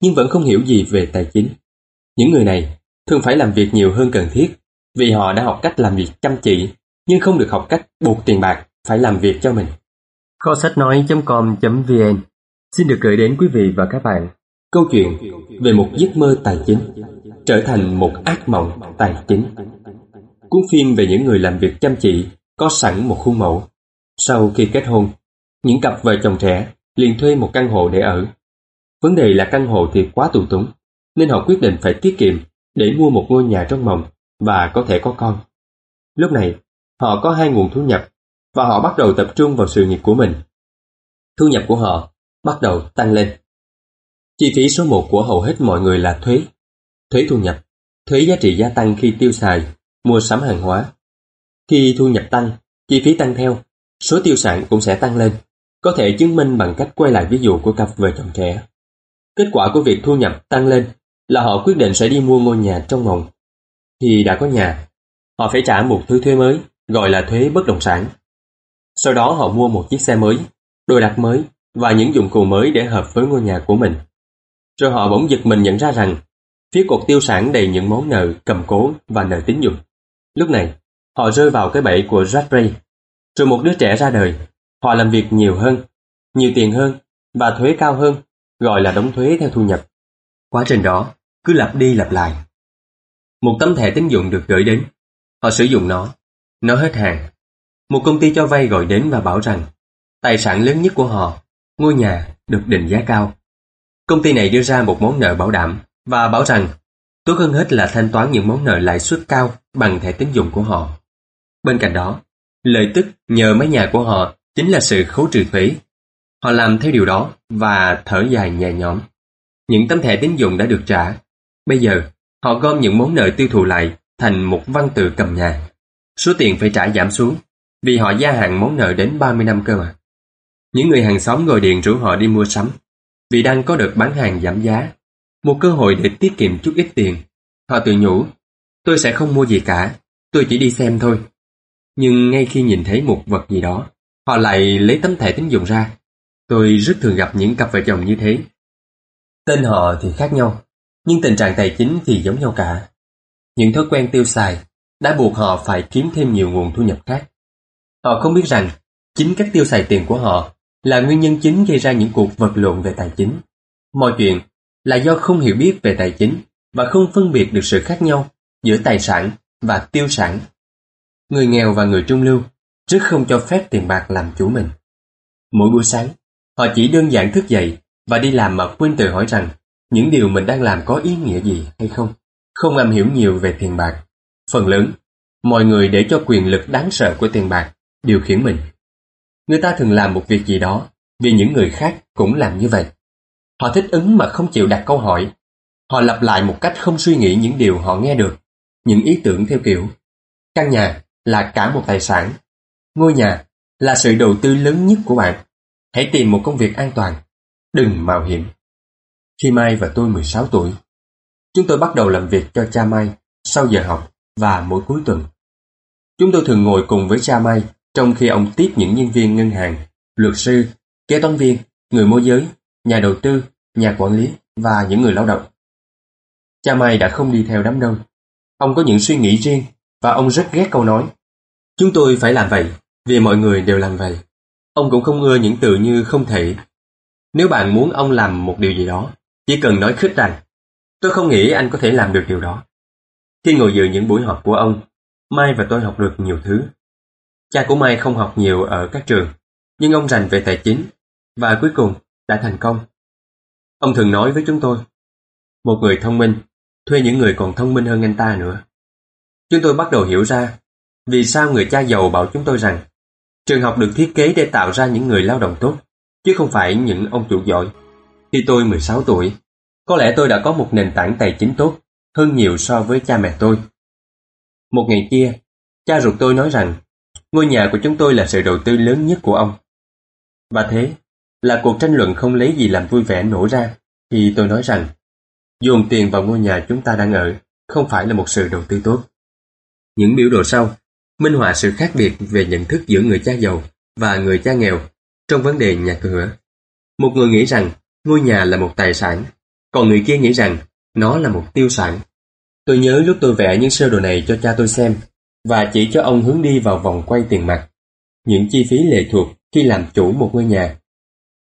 nhưng 0.01 0.13
vẫn 0.13 0.29
không 0.29 0.43
hiểu 0.43 0.61
gì 0.65 0.83
về 0.83 1.05
tài 1.05 1.25
chính. 1.33 1.49
Những 2.17 2.31
người 2.31 2.43
này 2.43 2.77
thường 3.07 3.21
phải 3.21 3.37
làm 3.37 3.53
việc 3.53 3.73
nhiều 3.73 3.93
hơn 3.93 4.11
cần 4.11 4.29
thiết 4.31 4.49
vì 4.97 5.11
họ 5.11 5.33
đã 5.33 5.43
học 5.43 5.59
cách 5.61 5.79
làm 5.79 5.95
việc 5.95 6.09
chăm 6.21 6.37
chỉ 6.41 6.69
nhưng 7.07 7.19
không 7.19 7.37
được 7.37 7.47
học 7.51 7.65
cách 7.69 7.87
buộc 7.99 8.25
tiền 8.25 8.39
bạc 8.39 8.67
phải 8.87 8.97
làm 8.97 9.19
việc 9.19 9.39
cho 9.41 9.53
mình. 9.53 9.65
Kho 10.43 10.55
sách 10.55 10.77
nói.com.vn 10.77 12.21
xin 12.75 12.87
được 12.87 12.97
gửi 13.01 13.17
đến 13.17 13.35
quý 13.39 13.47
vị 13.47 13.73
và 13.75 13.87
các 13.91 14.03
bạn 14.03 14.27
câu 14.71 14.87
chuyện 14.91 15.17
về 15.61 15.73
một 15.73 15.89
giấc 15.95 16.17
mơ 16.17 16.37
tài 16.43 16.59
chính 16.65 16.79
trở 17.45 17.61
thành 17.65 17.99
một 17.99 18.11
ác 18.25 18.49
mộng 18.49 18.95
tài 18.97 19.15
chính. 19.27 19.55
Cuốn 20.49 20.61
phim 20.71 20.95
về 20.95 21.07
những 21.07 21.25
người 21.25 21.39
làm 21.39 21.59
việc 21.59 21.81
chăm 21.81 21.95
chỉ 21.95 22.27
có 22.57 22.69
sẵn 22.69 23.07
một 23.07 23.15
khuôn 23.15 23.39
mẫu. 23.39 23.63
Sau 24.17 24.51
khi 24.55 24.69
kết 24.73 24.87
hôn, 24.87 25.09
những 25.63 25.81
cặp 25.81 26.03
vợ 26.03 26.15
chồng 26.23 26.37
trẻ 26.39 26.73
liền 26.95 27.17
thuê 27.19 27.35
một 27.35 27.49
căn 27.53 27.69
hộ 27.69 27.89
để 27.89 27.99
ở. 27.99 28.25
Vấn 29.03 29.15
đề 29.15 29.33
là 29.33 29.49
căn 29.51 29.67
hộ 29.67 29.89
thì 29.93 30.09
quá 30.13 30.29
tù 30.33 30.45
túng, 30.45 30.67
nên 31.15 31.29
họ 31.29 31.43
quyết 31.47 31.61
định 31.61 31.77
phải 31.81 31.93
tiết 31.93 32.15
kiệm 32.17 32.39
để 32.75 32.91
mua 32.97 33.09
một 33.09 33.25
ngôi 33.29 33.43
nhà 33.43 33.67
trong 33.69 33.85
mộng 33.85 34.03
và 34.39 34.71
có 34.73 34.85
thể 34.87 34.99
có 34.99 35.13
con. 35.17 35.39
Lúc 36.15 36.31
này, 36.31 36.55
họ 37.01 37.19
có 37.23 37.31
hai 37.31 37.49
nguồn 37.49 37.69
thu 37.73 37.81
nhập 37.81 38.07
và 38.55 38.65
họ 38.65 38.81
bắt 38.81 38.97
đầu 38.97 39.13
tập 39.13 39.31
trung 39.35 39.55
vào 39.55 39.67
sự 39.67 39.85
nghiệp 39.85 39.99
của 40.03 40.13
mình. 40.13 40.33
Thu 41.37 41.47
nhập 41.47 41.63
của 41.67 41.75
họ 41.75 42.13
bắt 42.43 42.61
đầu 42.61 42.81
tăng 42.81 43.13
lên. 43.13 43.37
Chi 44.37 44.53
phí 44.55 44.69
số 44.69 44.85
một 44.85 45.07
của 45.11 45.23
hầu 45.23 45.41
hết 45.41 45.55
mọi 45.59 45.81
người 45.81 45.99
là 45.99 46.19
thuế. 46.21 46.41
Thuế 47.09 47.25
thu 47.29 47.37
nhập, 47.37 47.65
thuế 48.05 48.19
giá 48.19 48.35
trị 48.41 48.57
gia 48.57 48.69
tăng 48.69 48.95
khi 48.99 49.15
tiêu 49.19 49.31
xài, 49.31 49.65
mua 50.03 50.19
sắm 50.19 50.41
hàng 50.41 50.61
hóa. 50.61 50.91
Khi 51.67 51.95
thu 51.97 52.07
nhập 52.07 52.23
tăng, 52.31 52.51
chi 52.87 53.01
phí 53.05 53.17
tăng 53.17 53.35
theo, 53.35 53.57
số 54.03 54.21
tiêu 54.23 54.35
sản 54.35 54.65
cũng 54.69 54.81
sẽ 54.81 54.95
tăng 54.95 55.17
lên. 55.17 55.31
Có 55.81 55.93
thể 55.97 56.15
chứng 56.19 56.35
minh 56.35 56.57
bằng 56.57 56.73
cách 56.77 56.91
quay 56.95 57.11
lại 57.11 57.27
ví 57.29 57.37
dụ 57.37 57.59
của 57.63 57.73
cặp 57.73 57.97
vợ 57.97 58.11
chồng 58.17 58.31
trẻ. 58.33 58.63
Kết 59.35 59.45
quả 59.51 59.71
của 59.73 59.81
việc 59.81 60.01
thu 60.03 60.15
nhập 60.15 60.49
tăng 60.49 60.67
lên 60.67 60.89
là 61.27 61.41
họ 61.43 61.63
quyết 61.65 61.77
định 61.77 61.93
sẽ 61.93 62.09
đi 62.09 62.19
mua 62.19 62.39
ngôi 62.39 62.57
nhà 62.57 62.85
trong 62.87 63.03
mộng. 63.03 63.29
Khi 64.01 64.23
đã 64.23 64.37
có 64.39 64.45
nhà, 64.45 64.87
họ 65.39 65.49
phải 65.51 65.61
trả 65.65 65.81
một 65.81 66.03
thứ 66.07 66.21
thuế 66.23 66.35
mới, 66.35 66.59
gọi 66.87 67.09
là 67.09 67.25
thuế 67.29 67.49
bất 67.49 67.65
động 67.67 67.81
sản. 67.81 68.05
Sau 69.03 69.13
đó 69.13 69.33
họ 69.33 69.49
mua 69.49 69.67
một 69.67 69.87
chiếc 69.89 70.01
xe 70.01 70.15
mới, 70.15 70.37
đồ 70.87 70.99
đạc 70.99 71.19
mới 71.19 71.43
và 71.73 71.91
những 71.91 72.13
dụng 72.13 72.29
cụ 72.29 72.43
mới 72.43 72.71
để 72.71 72.85
hợp 72.85 73.13
với 73.13 73.27
ngôi 73.27 73.41
nhà 73.41 73.63
của 73.67 73.75
mình. 73.75 73.95
Rồi 74.81 74.91
họ 74.91 75.09
bỗng 75.09 75.29
giật 75.29 75.39
mình 75.43 75.63
nhận 75.63 75.77
ra 75.79 75.91
rằng 75.91 76.15
phía 76.75 76.85
cột 76.89 77.03
tiêu 77.07 77.21
sản 77.21 77.51
đầy 77.51 77.67
những 77.67 77.89
món 77.89 78.09
nợ 78.09 78.33
cầm 78.45 78.63
cố 78.67 78.91
và 79.07 79.23
nợ 79.23 79.41
tín 79.45 79.59
dụng. 79.59 79.75
Lúc 80.35 80.49
này, 80.49 80.73
họ 81.17 81.31
rơi 81.31 81.49
vào 81.49 81.69
cái 81.69 81.81
bẫy 81.81 82.05
của 82.09 82.25
rat 82.25 82.47
Ray. 82.51 82.73
Rồi 83.39 83.47
một 83.47 83.61
đứa 83.63 83.73
trẻ 83.79 83.95
ra 83.95 84.09
đời, 84.09 84.35
họ 84.83 84.93
làm 84.93 85.11
việc 85.11 85.25
nhiều 85.29 85.55
hơn, 85.55 85.77
nhiều 86.33 86.51
tiền 86.55 86.71
hơn 86.71 86.93
và 87.33 87.55
thuế 87.57 87.75
cao 87.79 87.95
hơn, 87.95 88.15
gọi 88.59 88.81
là 88.81 88.91
đóng 88.91 89.11
thuế 89.11 89.37
theo 89.39 89.49
thu 89.49 89.63
nhập. 89.63 89.87
Quá 90.49 90.63
trình 90.67 90.83
đó 90.83 91.13
cứ 91.43 91.53
lặp 91.53 91.75
đi 91.75 91.93
lặp 91.93 92.11
lại. 92.11 92.33
Một 93.41 93.57
tấm 93.59 93.75
thẻ 93.75 93.91
tín 93.91 94.07
dụng 94.07 94.29
được 94.29 94.43
gửi 94.47 94.63
đến, 94.63 94.85
họ 95.43 95.49
sử 95.49 95.63
dụng 95.63 95.87
nó, 95.87 96.13
nó 96.61 96.75
hết 96.75 96.95
hàng. 96.95 97.27
Một 97.91 98.01
công 98.05 98.19
ty 98.19 98.33
cho 98.35 98.47
vay 98.47 98.67
gọi 98.67 98.85
đến 98.85 99.09
và 99.09 99.21
bảo 99.21 99.39
rằng 99.39 99.63
tài 100.21 100.37
sản 100.37 100.63
lớn 100.63 100.81
nhất 100.81 100.93
của 100.95 101.07
họ, 101.07 101.41
ngôi 101.77 101.93
nhà, 101.93 102.27
được 102.47 102.61
định 102.67 102.87
giá 102.87 103.03
cao. 103.07 103.33
Công 104.07 104.23
ty 104.23 104.33
này 104.33 104.49
đưa 104.49 104.61
ra 104.61 104.83
một 104.83 105.01
món 105.01 105.19
nợ 105.19 105.35
bảo 105.35 105.51
đảm 105.51 105.79
và 106.05 106.27
bảo 106.27 106.45
rằng 106.45 106.67
tốt 107.25 107.33
hơn 107.33 107.53
hết 107.53 107.73
là 107.73 107.89
thanh 107.93 108.09
toán 108.09 108.31
những 108.31 108.47
món 108.47 108.63
nợ 108.63 108.79
lãi 108.79 108.99
suất 108.99 109.19
cao 109.27 109.53
bằng 109.73 109.99
thẻ 109.99 110.11
tín 110.11 110.31
dụng 110.33 110.51
của 110.51 110.61
họ. 110.61 110.89
Bên 111.63 111.77
cạnh 111.77 111.93
đó, 111.93 112.21
lợi 112.63 112.91
tức 112.95 113.05
nhờ 113.27 113.53
mái 113.53 113.67
nhà 113.67 113.89
của 113.93 114.03
họ 114.03 114.35
chính 114.55 114.69
là 114.69 114.79
sự 114.79 115.03
khấu 115.03 115.27
trừ 115.31 115.43
thuế. 115.51 115.71
Họ 116.43 116.51
làm 116.51 116.79
theo 116.79 116.91
điều 116.91 117.05
đó 117.05 117.33
và 117.49 118.01
thở 118.05 118.25
dài 118.29 118.51
nhẹ 118.51 118.73
nhõm. 118.73 119.01
Những 119.67 119.87
tấm 119.87 120.01
thẻ 120.01 120.15
tín 120.15 120.35
dụng 120.35 120.57
đã 120.57 120.65
được 120.65 120.81
trả. 120.85 121.15
Bây 121.65 121.77
giờ, 121.77 122.01
họ 122.43 122.53
gom 122.53 122.79
những 122.79 122.97
món 122.97 123.15
nợ 123.15 123.29
tiêu 123.37 123.47
thụ 123.51 123.63
lại 123.63 123.95
thành 124.17 124.43
một 124.43 124.63
văn 124.67 124.89
tự 124.95 125.13
cầm 125.17 125.35
nhà. 125.35 125.69
Số 126.19 126.33
tiền 126.37 126.57
phải 126.59 126.69
trả 126.73 126.89
giảm 126.89 127.11
xuống 127.11 127.35
vì 127.81 127.97
họ 127.97 128.11
gia 128.11 128.31
hạn 128.31 128.59
món 128.59 128.77
nợ 128.77 128.93
đến 128.93 129.19
30 129.19 129.45
năm 129.45 129.61
cơ 129.65 129.77
mà. 129.77 129.95
Những 130.73 130.89
người 130.89 131.03
hàng 131.03 131.19
xóm 131.19 131.45
gọi 131.45 131.59
điện 131.59 131.81
rủ 131.81 131.97
họ 131.97 132.15
đi 132.15 132.27
mua 132.27 132.45
sắm 132.45 132.69
vì 133.31 133.43
đang 133.43 133.63
có 133.63 133.75
đợt 133.75 133.91
bán 133.95 134.13
hàng 134.13 134.41
giảm 134.41 134.61
giá. 134.61 134.91
Một 135.43 135.57
cơ 135.61 135.71
hội 135.71 135.95
để 135.95 136.09
tiết 136.19 136.33
kiệm 136.37 136.59
chút 136.59 136.73
ít 136.75 136.87
tiền. 136.95 137.15
Họ 137.69 137.79
tự 137.79 137.93
nhủ, 137.93 138.25
tôi 138.83 138.99
sẽ 138.99 139.11
không 139.11 139.35
mua 139.35 139.45
gì 139.45 139.59
cả, 139.59 139.95
tôi 140.31 140.45
chỉ 140.49 140.57
đi 140.57 140.71
xem 140.71 140.99
thôi. 140.99 141.19
Nhưng 141.95 142.31
ngay 142.31 142.45
khi 142.45 142.61
nhìn 142.61 142.83
thấy 142.83 143.01
một 143.01 143.23
vật 143.25 143.45
gì 143.49 143.61
đó, 143.61 143.89
họ 144.27 144.37
lại 144.37 144.79
lấy 144.79 144.99
tấm 145.01 145.15
thẻ 145.15 145.31
tín 145.31 145.49
dụng 145.49 145.63
ra. 145.63 145.97
Tôi 146.47 146.77
rất 146.77 146.97
thường 147.01 147.15
gặp 147.15 147.35
những 147.35 147.55
cặp 147.55 147.71
vợ 147.71 147.81
chồng 147.85 148.05
như 148.05 148.15
thế. 148.15 148.39
Tên 149.45 149.63
họ 149.63 149.95
thì 150.01 150.11
khác 150.17 150.33
nhau, 150.33 150.61
nhưng 151.07 151.21
tình 151.21 151.35
trạng 151.35 151.53
tài 151.57 151.75
chính 151.77 151.99
thì 152.05 152.21
giống 152.21 152.39
nhau 152.39 152.53
cả. 152.55 152.89
Những 153.55 153.73
thói 153.73 153.85
quen 153.89 154.09
tiêu 154.11 154.23
xài 154.23 154.57
đã 154.99 155.15
buộc 155.15 155.35
họ 155.35 155.63
phải 155.65 155.87
kiếm 155.91 156.09
thêm 156.15 156.33
nhiều 156.33 156.51
nguồn 156.51 156.73
thu 156.75 156.83
nhập 156.83 156.99
khác. 157.05 157.30
Họ 158.03 158.19
không 158.21 158.33
biết 158.33 158.45
rằng 158.45 158.69
chính 159.15 159.35
cách 159.37 159.49
tiêu 159.53 159.65
xài 159.65 159.83
tiền 159.83 160.05
của 160.07 160.19
họ 160.19 160.53
là 160.83 161.01
nguyên 161.01 161.19
nhân 161.19 161.37
chính 161.41 161.65
gây 161.65 161.79
ra 161.79 161.91
những 161.91 162.09
cuộc 162.13 162.37
vật 162.37 162.51
lộn 162.55 162.81
về 162.81 162.93
tài 162.97 163.11
chính. 163.17 163.39
Mọi 163.93 164.13
chuyện 164.17 164.39
là 164.83 164.95
do 164.95 165.15
không 165.15 165.39
hiểu 165.39 165.55
biết 165.55 165.79
về 165.83 165.95
tài 165.97 166.11
chính 166.11 166.41
và 166.73 166.85
không 166.89 167.11
phân 167.13 167.31
biệt 167.31 167.53
được 167.53 167.63
sự 167.63 167.81
khác 167.81 168.01
nhau 168.01 168.29
giữa 168.63 168.77
tài 168.77 168.99
sản 168.99 169.31
và 169.61 169.87
tiêu 169.91 170.07
sản. 170.07 170.39
Người 171.29 171.47
nghèo 171.47 171.73
và 171.73 171.85
người 171.85 172.03
trung 172.07 172.21
lưu 172.21 172.41
rất 172.91 172.99
không 173.01 173.25
cho 173.25 173.39
phép 173.39 173.67
tiền 173.69 173.87
bạc 173.87 174.11
làm 174.11 174.31
chủ 174.37 174.49
mình. 174.49 174.69
Mỗi 175.53 175.69
buổi 175.69 175.83
sáng, 175.83 176.09
họ 176.57 176.67
chỉ 176.75 176.87
đơn 176.87 177.11
giản 177.11 177.31
thức 177.31 177.47
dậy 177.47 177.77
và 178.09 178.19
đi 178.19 178.31
làm 178.31 178.57
mà 178.57 178.75
quên 178.77 178.95
tự 178.97 179.09
hỏi 179.09 179.25
rằng 179.27 179.49
những 179.89 180.11
điều 180.11 180.29
mình 180.29 180.45
đang 180.45 180.61
làm 180.61 180.81
có 180.85 180.95
ý 180.95 181.15
nghĩa 181.15 181.41
gì 181.41 181.67
hay 181.79 181.87
không. 181.87 182.13
Không 182.53 182.77
am 182.77 182.91
hiểu 182.91 183.05
nhiều 183.13 183.39
về 183.39 183.55
tiền 183.59 183.77
bạc. 183.77 184.03
Phần 184.51 184.67
lớn, 184.67 184.91
mọi 185.43 185.65
người 185.65 185.87
để 185.87 186.05
cho 186.09 186.23
quyền 186.25 186.47
lực 186.47 186.69
đáng 186.69 186.91
sợ 186.91 187.15
của 187.19 187.27
tiền 187.27 187.49
bạc 187.49 187.73
điều 188.03 188.21
khiển 188.21 188.43
mình. 188.43 188.57
Người 189.47 189.59
ta 189.61 189.75
thường 189.77 189.91
làm 189.91 190.13
một 190.13 190.27
việc 190.27 190.45
gì 190.45 190.59
đó 190.59 190.89
vì 191.23 191.31
những 191.31 191.53
người 191.53 191.69
khác 191.69 192.03
cũng 192.13 192.33
làm 192.33 192.59
như 192.59 192.67
vậy. 192.67 192.85
Họ 193.61 193.71
thích 193.73 193.85
ứng 193.91 194.17
mà 194.17 194.29
không 194.29 194.51
chịu 194.51 194.67
đặt 194.67 194.83
câu 194.85 194.97
hỏi. 194.97 195.33
Họ 195.91 196.01
lặp 196.01 196.21
lại 196.21 196.43
một 196.43 196.57
cách 196.61 196.73
không 196.79 196.97
suy 196.97 197.15
nghĩ 197.15 197.35
những 197.35 197.57
điều 197.57 197.77
họ 197.79 197.95
nghe 197.95 198.15
được, 198.15 198.37
những 198.85 199.03
ý 199.03 199.21
tưởng 199.23 199.45
theo 199.45 199.59
kiểu 199.63 199.87
căn 200.55 200.69
nhà 200.69 201.03
là 201.25 201.51
cả 201.55 201.73
một 201.73 201.83
tài 201.87 201.99
sản, 201.99 202.33
ngôi 202.95 203.13
nhà 203.13 203.45
là 203.79 203.95
sự 203.95 204.15
đầu 204.15 204.35
tư 204.41 204.55
lớn 204.55 204.87
nhất 204.87 204.99
của 205.05 205.15
bạn. 205.15 205.45
Hãy 205.95 206.09
tìm 206.11 206.31
một 206.31 206.41
công 206.43 206.57
việc 206.57 206.75
an 206.75 206.91
toàn, 206.95 207.15
đừng 207.73 208.05
mạo 208.05 208.23
hiểm. 208.23 208.45
Khi 209.43 209.51
Mai 209.51 209.75
và 209.75 209.91
tôi 209.95 210.09
16 210.09 210.47
tuổi, 210.47 210.73
chúng 211.53 211.67
tôi 211.67 211.77
bắt 211.77 211.95
đầu 211.95 212.09
làm 212.09 212.27
việc 212.27 212.45
cho 212.53 212.67
cha 212.71 212.85
Mai 212.85 213.09
sau 213.43 213.67
giờ 213.67 213.83
học 213.87 214.11
và 214.39 214.61
mỗi 214.61 214.81
cuối 214.87 215.01
tuần. 215.05 215.23
Chúng 216.17 216.31
tôi 216.31 216.43
thường 216.45 216.63
ngồi 216.63 216.85
cùng 216.87 217.07
với 217.07 217.19
cha 217.19 217.39
Mai 217.39 217.63
trong 217.93 218.15
khi 218.15 218.27
ông 218.27 218.51
tiếp 218.55 218.73
những 218.75 218.95
nhân 218.95 219.11
viên 219.11 219.35
ngân 219.35 219.51
hàng, 219.51 219.75
luật 220.15 220.33
sư, 220.37 220.67
kế 221.07 221.19
toán 221.21 221.35
viên, 221.37 221.57
người 221.93 222.05
môi 222.05 222.23
giới, 222.23 222.47
nhà 222.83 222.99
đầu 222.99 223.15
tư, 223.21 223.43
nhà 223.75 223.95
quản 223.97 224.13
lý 224.13 224.29
và 224.55 224.87
những 224.89 225.01
người 225.01 225.13
lao 225.13 225.25
động. 225.25 225.45
Cha 226.61 226.75
Mai 226.75 226.97
đã 226.97 227.09
không 227.09 227.31
đi 227.31 227.45
theo 227.47 227.63
đám 227.63 227.79
đông. 227.79 227.99
Ông 228.57 228.75
có 228.75 228.83
những 228.85 228.99
suy 228.99 229.17
nghĩ 229.17 229.37
riêng 229.37 229.63
và 230.01 230.11
ông 230.11 230.31
rất 230.31 230.49
ghét 230.51 230.67
câu 230.71 230.83
nói. 230.83 231.05
Chúng 231.77 231.93
tôi 231.93 232.17
phải 232.21 232.33
làm 232.33 232.49
vậy 232.49 232.71
vì 233.05 233.19
mọi 233.19 233.37
người 233.37 233.61
đều 233.61 233.77
làm 233.77 233.97
vậy. 233.97 234.19
Ông 234.73 234.91
cũng 234.91 235.03
không 235.03 235.21
ưa 235.21 235.35
những 235.35 235.57
từ 235.61 235.75
như 235.75 236.03
không 236.03 236.25
thể. 236.25 236.55
Nếu 237.33 237.47
bạn 237.47 237.73
muốn 237.73 237.91
ông 237.91 238.11
làm 238.11 238.45
một 238.45 238.55
điều 238.59 238.71
gì 238.71 238.85
đó, 238.85 239.11
chỉ 239.47 239.59
cần 239.61 239.79
nói 239.79 239.93
khích 239.93 240.15
rằng 240.15 240.41
tôi 240.99 241.11
không 241.11 241.29
nghĩ 241.29 241.51
anh 241.51 241.69
có 241.69 241.77
thể 241.77 241.91
làm 241.91 242.13
được 242.13 242.25
điều 242.27 242.41
đó. 242.41 242.63
Khi 243.45 243.55
ngồi 243.57 243.73
dự 243.73 243.83
những 243.83 244.07
buổi 244.07 244.21
họp 244.21 244.43
của 244.43 244.53
ông, 244.53 244.81
Mai 245.29 245.53
và 245.57 245.65
tôi 245.69 245.81
học 245.81 245.99
được 245.99 246.15
nhiều 246.17 246.39
thứ 246.43 246.63
Cha 247.51 247.65
của 247.67 247.75
Mai 247.75 247.97
không 247.97 248.17
học 248.17 248.37
nhiều 248.37 248.63
ở 248.63 248.89
các 248.91 249.03
trường, 249.07 249.29
nhưng 249.79 249.93
ông 249.93 250.07
rành 250.07 250.27
về 250.27 250.41
tài 250.45 250.61
chính 250.63 250.85
và 251.39 251.57
cuối 251.61 251.71
cùng 251.75 251.93
đã 252.27 252.39
thành 252.41 252.57
công. 252.59 252.79
Ông 253.79 253.93
thường 253.95 254.11
nói 254.11 254.31
với 254.31 254.43
chúng 254.47 254.61
tôi, 254.61 254.77
một 255.63 255.79
người 255.81 255.97
thông 256.01 256.17
minh 256.17 256.35
thuê 256.85 257.01
những 257.01 257.17
người 257.17 257.33
còn 257.37 257.53
thông 257.53 257.73
minh 257.73 257.85
hơn 257.85 258.01
anh 258.01 258.15
ta 258.17 258.35
nữa. 258.35 258.63
Chúng 259.49 259.61
tôi 259.63 259.73
bắt 259.73 259.91
đầu 259.91 260.03
hiểu 260.03 260.25
ra 260.25 260.57
vì 261.07 261.23
sao 261.23 261.53
người 261.53 261.67
cha 261.71 261.79
giàu 261.79 262.09
bảo 262.09 262.29
chúng 262.33 262.43
tôi 262.45 262.57
rằng 262.57 262.79
trường 263.45 263.61
học 263.61 263.77
được 263.77 263.91
thiết 263.95 264.11
kế 264.15 264.33
để 264.33 264.45
tạo 264.45 264.73
ra 264.73 264.87
những 264.87 265.07
người 265.07 265.23
lao 265.23 265.39
động 265.39 265.55
tốt, 265.59 265.77
chứ 266.23 266.33
không 266.37 266.51
phải 266.51 266.75
những 266.75 267.07
ông 267.11 267.27
chủ 267.29 267.43
giỏi. 267.45 267.69
Khi 268.31 268.43
tôi 268.47 268.65
16 268.65 269.03
tuổi, 269.03 269.35
có 269.85 269.97
lẽ 269.97 270.13
tôi 270.15 270.27
đã 270.27 270.41
có 270.43 270.51
một 270.51 270.69
nền 270.71 270.91
tảng 270.95 271.15
tài 271.19 271.35
chính 271.39 271.53
tốt 271.57 271.79
hơn 272.17 272.35
nhiều 272.35 272.57
so 272.57 272.81
với 272.81 272.99
cha 272.99 273.17
mẹ 273.17 273.35
tôi. 273.39 273.57
Một 274.71 274.85
ngày 274.89 275.07
kia, 275.11 275.33
cha 275.85 276.01
ruột 276.01 276.15
tôi 276.19 276.33
nói 276.33 276.49
rằng 276.49 276.73
ngôi 277.31 277.45
nhà 277.45 277.69
của 277.71 277.79
chúng 277.83 277.97
tôi 277.97 278.13
là 278.13 278.27
sự 278.27 278.41
đầu 278.41 278.57
tư 278.65 278.77
lớn 278.77 279.07
nhất 279.07 279.19
của 279.21 279.35
ông. 279.35 279.53
Và 280.53 280.67
thế 280.71 280.93
là 281.41 281.61
cuộc 281.63 281.77
tranh 281.79 281.93
luận 281.93 282.15
không 282.15 282.35
lấy 282.35 282.53
gì 282.57 282.67
làm 282.67 282.87
vui 282.87 283.03
vẻ 283.03 283.23
nổ 283.23 283.47
ra 283.47 283.75
khi 284.11 284.33
tôi 284.35 284.47
nói 284.47 284.61
rằng 284.63 284.87
dồn 285.61 285.89
tiền 285.89 286.11
vào 286.11 286.23
ngôi 286.23 286.39
nhà 286.39 286.65
chúng 286.69 286.81
ta 286.81 286.95
đang 286.95 287.13
ở 287.13 287.35
không 287.67 287.89
phải 287.89 288.07
là 288.07 288.13
một 288.13 288.29
sự 288.29 288.47
đầu 288.47 288.63
tư 288.63 288.81
tốt. 288.83 289.03
Những 289.95 290.15
biểu 290.15 290.29
đồ 290.29 290.43
sau 290.43 290.75
minh 291.19 291.33
họa 291.33 291.53
sự 291.53 291.71
khác 291.77 291.91
biệt 291.95 292.13
về 292.19 292.45
nhận 292.45 292.65
thức 292.65 292.83
giữa 292.87 293.01
người 293.01 293.21
cha 293.25 293.33
giàu 293.33 293.63
và 293.99 294.17
người 294.17 294.37
cha 294.37 294.53
nghèo 294.53 294.79
trong 295.27 295.43
vấn 295.43 295.59
đề 295.59 295.75
nhà 295.75 295.99
cửa. 296.01 296.29
Một 296.97 297.11
người 297.15 297.27
nghĩ 297.27 297.45
rằng 297.45 297.71
ngôi 298.03 298.21
nhà 298.21 298.45
là 298.45 298.57
một 298.57 298.73
tài 298.75 298.93
sản, 298.93 299.23
còn 299.71 299.89
người 299.89 300.03
kia 300.07 300.17
nghĩ 300.17 300.33
rằng 300.33 300.57
nó 300.93 301.17
là 301.17 301.29
một 301.29 301.45
tiêu 301.53 301.69
sản. 301.69 301.99
Tôi 302.65 302.77
nhớ 302.77 303.03
lúc 303.05 303.17
tôi 303.21 303.35
vẽ 303.35 303.57
những 303.57 303.69
sơ 303.69 303.89
đồ 303.89 303.99
này 303.99 304.23
cho 304.27 304.37
cha 304.41 304.55
tôi 304.57 304.67
xem 304.67 304.95
và 305.49 305.69
chỉ 305.73 305.89
cho 305.91 306.01
ông 306.01 306.21
hướng 306.21 306.41
đi 306.41 306.59
vào 306.59 306.79
vòng 306.79 307.03
quay 307.05 307.23
tiền 307.29 307.47
mặt. 307.47 307.69
Những 308.27 308.47
chi 308.49 308.65
phí 308.69 308.77
lệ 308.77 309.05
thuộc 309.11 309.27
khi 309.51 309.63
làm 309.63 309.85
chủ 309.93 310.11
một 310.11 310.29
ngôi 310.33 310.45
nhà. 310.45 310.79